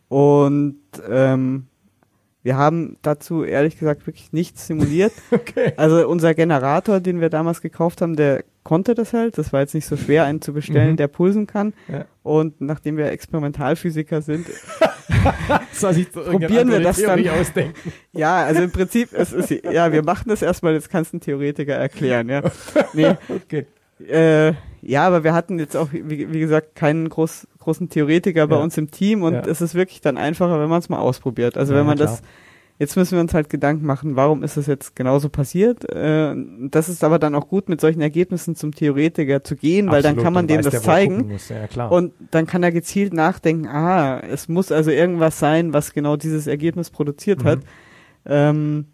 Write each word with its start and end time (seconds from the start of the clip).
Und 0.08 0.78
ähm, 1.10 1.66
wir 2.44 2.58
haben 2.58 2.98
dazu 3.02 3.44
ehrlich 3.44 3.80
gesagt 3.80 4.06
wirklich 4.06 4.32
nichts 4.34 4.68
simuliert. 4.68 5.14
Okay. 5.32 5.74
Also 5.78 6.08
unser 6.08 6.36
Generator, 6.36 7.00
den 7.00 7.22
wir 7.22 7.30
damals 7.32 7.62
gekauft 7.62 8.02
haben, 8.04 8.16
der 8.16 8.44
konnte 8.70 8.94
das 8.94 9.14
halt. 9.14 9.38
Das 9.40 9.52
war 9.52 9.62
jetzt 9.62 9.74
nicht 9.74 9.88
so 9.88 9.98
schwer, 9.98 10.26
einen 10.26 10.42
zu 10.42 10.54
bestellen, 10.54 10.92
Mhm. 10.92 10.98
der 10.98 11.08
pulsen 11.08 11.48
kann. 11.48 11.74
Ja. 11.88 12.06
Und 12.22 12.62
nachdem 12.62 12.98
wir 12.98 13.08
Experimentalphysiker 13.08 14.22
sind, 14.22 14.46
Probieren 16.14 16.70
wir 16.72 16.80
das 16.82 17.02
dann. 17.02 17.18
Theorie 17.22 17.30
ausdenken? 17.40 17.92
Ja, 18.14 18.44
also 18.44 18.62
im 18.62 18.72
Prinzip, 18.72 19.10
es 19.14 19.34
ist, 19.34 19.50
ja, 19.50 19.92
wir 19.92 20.04
machen 20.04 20.30
das 20.30 20.42
erstmal, 20.44 20.74
jetzt 20.74 20.90
kannst 20.90 21.14
du 21.14 21.18
ein 21.18 21.22
Theoretiker 21.22 21.74
erklären, 21.74 22.30
ja. 22.30 22.44
Nee, 22.94 23.16
Okay. 23.28 23.66
äh, 24.08 24.54
ja, 24.82 25.08
aber 25.08 25.24
wir 25.24 25.34
hatten 25.34 25.58
jetzt 25.60 25.76
auch, 25.76 25.90
wie, 25.92 26.32
wie 26.32 26.40
gesagt, 26.40 26.76
keinen 26.76 27.10
groß, 27.10 27.48
großen 27.58 27.90
Theoretiker 27.90 28.48
bei 28.48 28.56
Ja. 28.58 28.62
uns 28.62 28.78
im 28.78 28.92
Team 28.92 29.24
und 29.24 29.34
Ja. 29.34 29.42
es 29.48 29.62
ist 29.62 29.74
wirklich 29.76 30.02
dann 30.02 30.18
einfacher, 30.18 30.60
wenn 30.62 30.70
man 30.70 30.80
es 30.80 30.90
mal 30.90 31.00
ausprobiert. 31.00 31.58
Also 31.58 31.74
wenn 31.74 31.86
man 31.88 31.98
klar. 31.98 32.08
das, 32.10 32.22
jetzt 32.80 32.96
müssen 32.96 33.16
wir 33.16 33.22
uns 33.22 33.34
halt 33.34 33.50
Gedanken 33.50 33.86
machen, 33.86 34.16
warum 34.16 34.42
ist 34.42 34.58
das 34.58 34.66
jetzt 34.66 34.96
genauso 34.96 35.30
passiert? 35.30 35.88
Äh, 35.94 36.34
das 36.72 36.90
ist 36.90 37.04
aber 37.04 37.20
dann 37.20 37.36
auch 37.36 37.48
gut, 37.50 37.70
mit 37.70 37.80
solchen 37.80 38.02
Ergebnissen 38.02 38.56
zum 38.56 38.74
Theoretiker 38.74 39.44
zu 39.44 39.56
gehen, 39.56 39.92
weil 39.92 40.02
dann 40.02 40.14
Absolut, 40.14 40.24
kann 40.24 40.34
man 40.34 40.48
dem 40.48 40.62
das 40.64 40.82
zeigen. 40.82 41.30
Ja. 41.76 41.88
Und 41.88 42.14
dann 42.32 42.48
kann 42.48 42.64
er 42.64 42.72
gezielt 42.72 43.14
nachdenken, 43.14 43.68
ah, 43.68 44.20
es 44.22 44.48
muss 44.48 44.72
also 44.72 44.90
irgendwas 44.90 45.38
sein, 45.38 45.74
was 45.74 45.94
genau 45.94 46.16
dieses 46.16 46.48
Ergebnis 46.48 46.90
produziert 46.90 47.44
Mhm. 47.44 47.48
hat. 47.48 47.60
Ähm, 48.26 48.86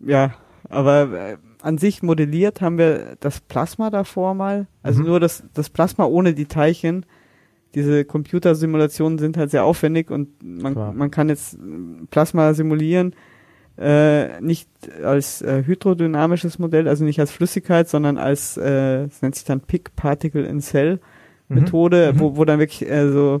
ja, 0.00 0.34
aber 0.68 1.12
äh, 1.12 1.36
an 1.62 1.78
sich 1.78 2.02
modelliert 2.02 2.60
haben 2.60 2.76
wir 2.78 3.16
das 3.20 3.40
Plasma 3.40 3.90
davor 3.90 4.34
mal. 4.34 4.66
Also 4.82 5.00
Mhm. 5.00 5.06
nur 5.06 5.20
das, 5.20 5.44
das 5.54 5.70
Plasma 5.70 6.04
ohne 6.04 6.34
die 6.34 6.46
Teilchen. 6.46 7.06
Diese 7.74 8.04
Computersimulationen 8.04 9.18
sind 9.18 9.36
halt 9.36 9.50
sehr 9.50 9.64
aufwendig 9.64 10.10
und 10.10 10.28
man, 10.42 10.74
Klar. 10.74 10.92
man 10.92 11.10
kann 11.10 11.28
jetzt 11.28 11.58
Plasma 12.10 12.54
simulieren, 12.54 13.14
äh, 13.76 14.40
nicht 14.40 14.68
als 15.02 15.42
äh, 15.42 15.64
hydrodynamisches 15.66 16.58
Modell, 16.60 16.86
also 16.86 17.04
nicht 17.04 17.18
als 17.18 17.32
Flüssigkeit, 17.32 17.88
sondern 17.88 18.18
als, 18.18 18.56
äh, 18.56 19.04
es 19.04 19.20
nennt 19.22 19.34
sich 19.34 19.44
dann 19.44 19.60
Pick 19.60 19.96
Particle 19.96 20.44
in 20.44 20.60
Cell 20.60 21.00
Methode, 21.48 22.12
Mhm. 22.14 22.20
wo, 22.20 22.36
wo 22.36 22.44
dann 22.44 22.58
wirklich 22.60 22.88
äh, 22.88 23.10
so 23.10 23.40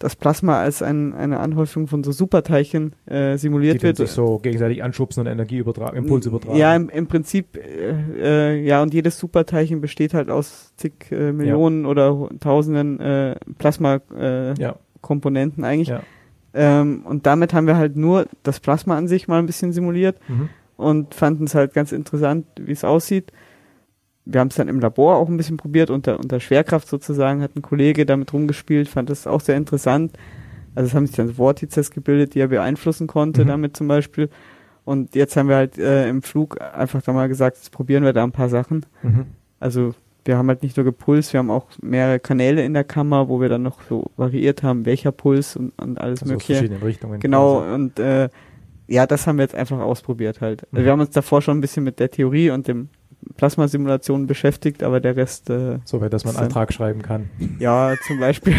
das 0.00 0.14
Plasma 0.14 0.60
als 0.60 0.80
ein, 0.80 1.12
eine 1.14 1.40
Anhäufung 1.40 1.88
von 1.88 2.04
so 2.04 2.12
Superteilchen 2.12 2.92
äh, 3.06 3.32
die 3.32 3.38
simuliert 3.38 3.76
dann 3.78 3.82
wird. 3.82 3.96
sich 3.96 4.10
so 4.10 4.38
gegenseitig 4.38 4.84
anschubsen 4.84 5.22
und 5.22 5.26
Energie 5.26 5.58
übertragen, 5.58 5.96
Impuls 5.96 6.24
übertragen. 6.26 6.56
Ja, 6.56 6.76
im, 6.76 6.88
im 6.88 7.08
Prinzip, 7.08 7.56
äh, 7.56 8.54
äh, 8.54 8.64
ja, 8.64 8.80
und 8.82 8.94
jedes 8.94 9.18
Superteilchen 9.18 9.80
besteht 9.80 10.14
halt 10.14 10.30
aus 10.30 10.72
zig 10.76 11.10
äh, 11.10 11.32
Millionen 11.32 11.84
oder 11.84 12.16
hu- 12.16 12.28
tausenden 12.38 13.00
äh, 13.00 13.34
Plasma-Komponenten 13.58 15.64
ja. 15.64 15.68
eigentlich. 15.70 15.88
Ja. 15.88 16.02
Ähm, 16.54 17.02
und 17.04 17.26
damit 17.26 17.52
haben 17.52 17.66
wir 17.66 17.76
halt 17.76 17.96
nur 17.96 18.26
das 18.42 18.60
Plasma 18.60 18.96
an 18.96 19.08
sich 19.08 19.28
mal 19.28 19.38
ein 19.38 19.46
bisschen 19.46 19.72
simuliert. 19.72 20.18
Mhm. 20.28 20.48
und 20.76 21.12
fanden 21.14 21.44
es 21.44 21.56
halt 21.56 21.74
ganz 21.74 21.90
interessant, 21.90 22.46
wie 22.60 22.70
es 22.70 22.84
aussieht. 22.84 23.32
Wir 24.30 24.40
haben 24.40 24.48
es 24.48 24.56
dann 24.56 24.68
im 24.68 24.78
Labor 24.80 25.16
auch 25.16 25.28
ein 25.28 25.36
bisschen 25.38 25.56
probiert, 25.56 25.88
unter, 25.90 26.18
unter 26.18 26.38
Schwerkraft 26.38 26.86
sozusagen, 26.86 27.40
hat 27.40 27.56
ein 27.56 27.62
Kollege 27.62 28.04
damit 28.04 28.32
rumgespielt, 28.32 28.86
fand 28.88 29.08
das 29.08 29.26
auch 29.26 29.40
sehr 29.40 29.56
interessant. 29.56 30.12
Also 30.74 30.88
es 30.88 30.94
haben 30.94 31.06
sich 31.06 31.16
dann 31.16 31.32
Vortices 31.34 31.90
gebildet, 31.90 32.34
die 32.34 32.40
er 32.40 32.48
beeinflussen 32.48 33.06
konnte 33.06 33.44
Mhm. 33.44 33.48
damit 33.48 33.76
zum 33.76 33.88
Beispiel. 33.88 34.28
Und 34.84 35.14
jetzt 35.14 35.36
haben 35.36 35.48
wir 35.48 35.56
halt 35.56 35.78
äh, 35.78 36.08
im 36.08 36.22
Flug 36.22 36.60
einfach 36.60 37.00
da 37.02 37.12
mal 37.12 37.28
gesagt, 37.28 37.56
jetzt 37.56 37.72
probieren 37.72 38.04
wir 38.04 38.12
da 38.12 38.22
ein 38.22 38.32
paar 38.32 38.48
Sachen. 38.48 38.84
Mhm. 39.02 39.26
Also 39.60 39.94
wir 40.24 40.36
haben 40.36 40.48
halt 40.48 40.62
nicht 40.62 40.76
nur 40.76 40.84
gepulst, 40.84 41.32
wir 41.32 41.38
haben 41.38 41.50
auch 41.50 41.66
mehrere 41.80 42.20
Kanäle 42.20 42.62
in 42.64 42.74
der 42.74 42.84
Kammer, 42.84 43.28
wo 43.30 43.40
wir 43.40 43.48
dann 43.48 43.62
noch 43.62 43.78
so 43.88 44.10
variiert 44.16 44.62
haben, 44.62 44.84
welcher 44.84 45.10
Puls 45.10 45.56
und, 45.56 45.72
und 45.80 45.98
alles 45.98 46.20
Also 46.22 46.34
mögliche. 46.34 46.54
verschiedenen 46.54 46.82
Richtungen. 46.82 47.18
Genau, 47.20 47.60
quasi. 47.60 47.74
und 47.74 47.98
äh, 47.98 48.28
ja, 48.88 49.06
das 49.06 49.26
haben 49.26 49.36
wir 49.38 49.42
jetzt 49.44 49.54
einfach 49.54 49.78
ausprobiert 49.80 50.40
halt. 50.42 50.64
Also 50.70 50.80
Mhm. 50.80 50.84
wir 50.84 50.92
haben 50.92 51.00
uns 51.00 51.10
davor 51.10 51.40
schon 51.42 51.56
ein 51.58 51.60
bisschen 51.62 51.82
mit 51.84 51.98
der 51.98 52.10
Theorie 52.10 52.50
und 52.50 52.68
dem 52.68 52.88
Plasmasimulationen 53.36 54.26
beschäftigt, 54.26 54.82
aber 54.82 55.00
der 55.00 55.16
Rest, 55.16 55.50
äh, 55.50 55.78
Soweit, 55.84 56.12
dass 56.12 56.24
man 56.24 56.36
einen 56.36 56.46
Antrag 56.46 56.72
schreiben 56.72 57.02
kann. 57.02 57.30
ja, 57.58 57.94
zum 58.06 58.18
Beispiel. 58.20 58.54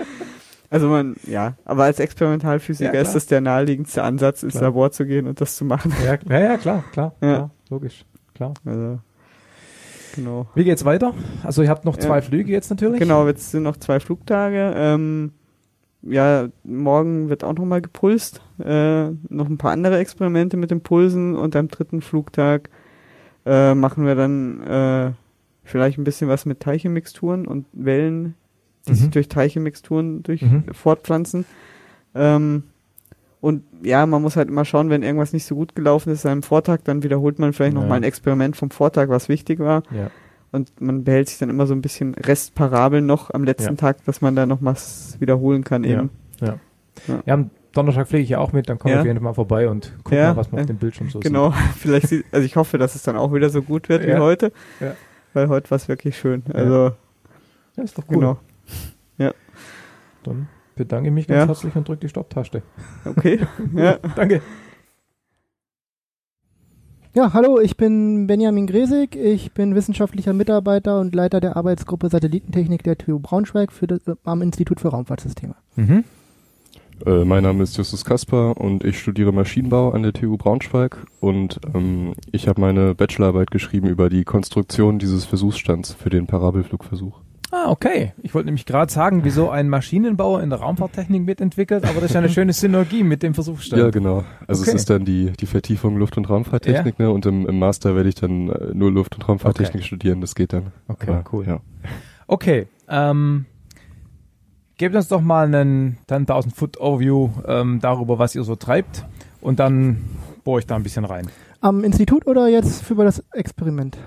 also 0.70 0.88
man, 0.88 1.16
ja, 1.26 1.54
aber 1.64 1.84
als 1.84 2.00
Experimentalphysiker 2.00 2.94
Ja, 2.94 3.00
ist 3.00 3.14
das 3.14 3.26
der 3.26 3.40
naheliegendste 3.40 4.02
Ansatz, 4.02 4.42
ins 4.42 4.52
Klar. 4.54 4.64
Labor 4.64 4.90
zu 4.92 5.06
gehen 5.06 5.26
und 5.26 5.40
das 5.40 5.56
zu 5.56 5.64
machen. 5.64 5.92
Ja, 6.04 6.16
ja, 6.28 6.40
ja 6.50 6.56
klar, 6.58 6.84
klar, 6.92 7.14
Ja. 7.20 7.34
klar, 7.34 7.50
logisch, 7.70 8.04
klar. 8.34 8.54
Also, 8.64 8.98
genau. 10.14 10.48
Wie 10.54 10.64
geht's 10.64 10.84
weiter? 10.84 11.14
Also 11.42 11.62
ihr 11.62 11.68
habt 11.70 11.84
noch 11.84 11.96
zwei 11.96 12.16
Ja. 12.16 12.22
Flüge 12.22 12.52
jetzt 12.52 12.70
natürlich. 12.70 12.98
Genau, 12.98 13.26
jetzt 13.26 13.50
sind 13.50 13.62
noch 13.62 13.76
zwei 13.76 14.00
Flugtage. 14.00 14.72
Ähm, 14.76 15.32
ja, 16.02 16.48
morgen 16.64 17.28
wird 17.28 17.42
auch 17.44 17.54
nochmal 17.54 17.80
gepulst. 17.82 18.40
Äh, 18.64 19.08
noch 19.28 19.48
ein 19.48 19.58
paar 19.58 19.72
andere 19.72 19.98
Experimente 19.98 20.56
mit 20.56 20.70
den 20.70 20.80
Pulsen 20.80 21.34
und 21.36 21.56
am 21.56 21.68
dritten 21.68 22.00
Flugtag 22.02 22.70
äh, 23.48 23.74
machen 23.74 24.04
wir 24.04 24.14
dann 24.14 24.60
äh, 24.62 25.10
vielleicht 25.64 25.98
ein 25.98 26.04
bisschen 26.04 26.28
was 26.28 26.44
mit 26.46 26.60
Teilchenmixturen 26.60 27.46
und 27.46 27.66
Wellen, 27.72 28.34
die 28.86 28.92
Mhm. 28.92 28.96
sich 28.96 29.10
durch 29.10 29.28
Teilchenmixturen 29.28 30.22
durch 30.22 30.42
Mhm. 30.42 30.64
fortpflanzen. 30.72 31.44
Ähm, 32.14 32.64
und 33.40 33.62
ja, 33.82 34.04
man 34.06 34.20
muss 34.22 34.36
halt 34.36 34.48
immer 34.48 34.64
schauen, 34.64 34.90
wenn 34.90 35.02
irgendwas 35.02 35.32
nicht 35.32 35.44
so 35.44 35.54
gut 35.54 35.74
gelaufen 35.76 36.12
ist 36.12 36.26
am 36.26 36.42
Vortag, 36.42 36.80
dann 36.84 37.02
wiederholt 37.02 37.38
man 37.38 37.52
vielleicht 37.52 37.74
Ja. 37.74 37.80
noch 37.80 37.88
mal 37.88 37.94
ein 37.96 38.02
Experiment 38.02 38.56
vom 38.56 38.70
Vortag, 38.70 39.08
was 39.08 39.28
wichtig 39.28 39.60
war. 39.60 39.82
Ja. 39.90 40.10
Und 40.50 40.80
man 40.80 41.04
behält 41.04 41.28
sich 41.28 41.38
dann 41.38 41.50
immer 41.50 41.66
so 41.66 41.74
ein 41.74 41.82
bisschen 41.82 42.14
Restparabel 42.14 43.00
noch 43.02 43.30
am 43.32 43.44
letzten 43.44 43.74
Ja. 43.74 43.76
Tag, 43.76 44.04
dass 44.06 44.20
man 44.22 44.34
da 44.34 44.46
noch 44.46 44.58
was 44.62 45.16
wiederholen 45.20 45.62
kann 45.62 45.84
Ja. 45.84 45.90
eben. 45.98 46.10
Ja, 46.40 47.34
am 47.34 47.50
Donnerstag 47.78 48.08
fliege 48.08 48.22
ich 48.24 48.28
ja 48.30 48.38
auch 48.38 48.52
mit, 48.52 48.68
dann 48.68 48.78
komme 48.78 48.92
Ja. 48.94 48.98
ich 48.98 49.00
auf 49.02 49.06
jeden 49.06 49.18
Fall 49.18 49.24
mal 49.24 49.34
vorbei 49.34 49.68
und 49.68 49.94
guck 50.04 50.12
Ja, 50.12 50.28
mal, 50.30 50.36
was 50.36 50.52
man 50.52 50.60
auf 50.60 50.66
dem 50.66 50.76
Bildschirm 50.78 51.10
so 51.10 51.20
Genau, 51.20 51.50
vielleicht, 51.76 52.08
sieht, 52.08 52.24
also 52.32 52.44
ich 52.44 52.56
hoffe, 52.56 52.78
dass 52.78 52.94
es 52.94 53.02
dann 53.02 53.16
auch 53.16 53.32
wieder 53.32 53.48
so 53.50 53.62
gut 53.62 53.88
wird 53.88 54.04
wie 54.06 54.10
Ja. 54.10 54.18
heute, 54.20 54.52
Ja. 54.80 54.94
weil 55.32 55.48
heute 55.48 55.70
war 55.70 55.76
es 55.76 55.88
wirklich 55.88 56.16
schön. 56.18 56.42
Also, 56.52 56.88
sieht. 56.90 56.96
Ja, 57.76 57.84
ist 57.84 57.96
doch 57.98 58.04
cool. 58.08 58.16
genau. 58.18 58.38
Dann 60.24 60.48
bedanke 60.74 61.08
ich 61.08 61.14
mich 61.14 61.26
ganz 61.28 61.38
Ja. 61.42 61.46
herzlich 61.46 61.74
und 61.76 61.86
drücke 61.88 62.00
die 62.00 62.08
Stopptaste. 62.08 62.62
Okay, 63.04 63.38
ja. 63.74 63.98
Danke. 64.16 64.42
Ja, 67.14 67.32
hallo, 67.32 67.58
ich 67.60 67.76
bin 67.76 68.26
Benjamin 68.26 68.66
Gresig. 68.66 69.16
Ich 69.16 69.52
bin 69.52 69.74
wissenschaftlicher 69.74 70.32
Mitarbeiter 70.32 71.00
und 71.00 71.14
Leiter 71.14 71.40
der 71.40 71.56
Arbeitsgruppe 71.56 72.08
Satellitentechnik 72.10 72.82
der 72.82 72.98
TU 72.98 73.18
Braunschweig 73.18 73.72
für 73.72 73.86
das, 73.86 74.06
äh, 74.06 74.14
am 74.24 74.42
Institut 74.42 74.80
für 74.80 74.88
Raumfahrtsysteme. 74.88 75.54
Mhm. 75.76 76.04
Äh, 77.06 77.24
mein 77.24 77.42
Name 77.42 77.62
ist 77.62 77.76
Justus 77.76 78.04
Kasper 78.04 78.56
und 78.56 78.84
ich 78.84 78.98
studiere 78.98 79.32
Maschinenbau 79.32 79.90
an 79.90 80.02
der 80.02 80.12
TU 80.12 80.36
Braunschweig 80.36 80.96
und 81.20 81.60
ähm, 81.74 82.14
ich 82.32 82.48
habe 82.48 82.60
meine 82.60 82.94
Bachelorarbeit 82.94 83.50
geschrieben 83.50 83.86
über 83.88 84.08
die 84.08 84.24
Konstruktion 84.24 84.98
dieses 84.98 85.24
Versuchsstands 85.24 85.92
für 85.94 86.10
den 86.10 86.26
Parabelflugversuch. 86.26 87.20
Ah, 87.50 87.70
okay. 87.70 88.12
Ich 88.22 88.34
wollte 88.34 88.46
nämlich 88.46 88.66
gerade 88.66 88.92
sagen, 88.92 89.24
wieso 89.24 89.48
ein 89.48 89.70
Maschinenbauer 89.70 90.42
in 90.42 90.50
der 90.50 90.58
Raumfahrttechnik 90.58 91.24
mitentwickelt, 91.24 91.84
aber 91.84 91.94
das 91.94 92.10
ist 92.10 92.14
ja 92.14 92.20
eine 92.20 92.28
schöne 92.28 92.52
Synergie 92.52 93.02
mit 93.02 93.22
dem 93.22 93.32
Versuchsstand. 93.32 93.80
Ja, 93.80 93.88
genau. 93.88 94.24
Also 94.46 94.62
Okay. 94.62 94.72
es 94.72 94.82
ist 94.82 94.90
dann 94.90 95.06
die, 95.06 95.32
die 95.32 95.46
Vertiefung 95.46 95.96
Luft- 95.96 96.18
und 96.18 96.28
Raumfahrttechnik, 96.28 96.98
ne? 96.98 97.10
Und 97.10 97.24
im, 97.24 97.46
im 97.46 97.58
Master 97.58 97.96
werde 97.96 98.10
ich 98.10 98.16
dann 98.16 98.50
äh, 98.50 98.74
nur 98.74 98.92
Luft- 98.92 99.14
und 99.14 99.26
Raumfahrttechnik 99.26 99.76
Okay. 99.76 99.86
studieren, 99.86 100.20
das 100.20 100.34
geht 100.34 100.52
dann. 100.52 100.72
Okay, 100.88 101.10
Aber, 101.10 101.24
cool. 101.32 101.46
Ja. 101.46 101.60
Okay, 102.26 102.66
ähm, 102.86 103.46
gebt 104.78 104.94
uns 104.94 105.08
doch 105.08 105.20
mal 105.20 105.44
einen 105.46 105.98
10.000 106.08 106.54
Foot 106.54 106.80
Overview 106.80 107.30
ähm, 107.46 107.80
darüber, 107.80 108.18
was 108.18 108.34
ihr 108.34 108.44
so 108.44 108.56
treibt 108.56 109.04
und 109.40 109.58
dann 109.58 110.04
bohre 110.44 110.60
ich 110.60 110.66
da 110.66 110.76
ein 110.76 110.82
bisschen 110.82 111.04
rein. 111.04 111.28
Am 111.60 111.84
Institut 111.84 112.26
oder 112.26 112.48
jetzt 112.48 112.82
für 112.82 112.94
das 112.94 113.22
Experiment? 113.32 113.98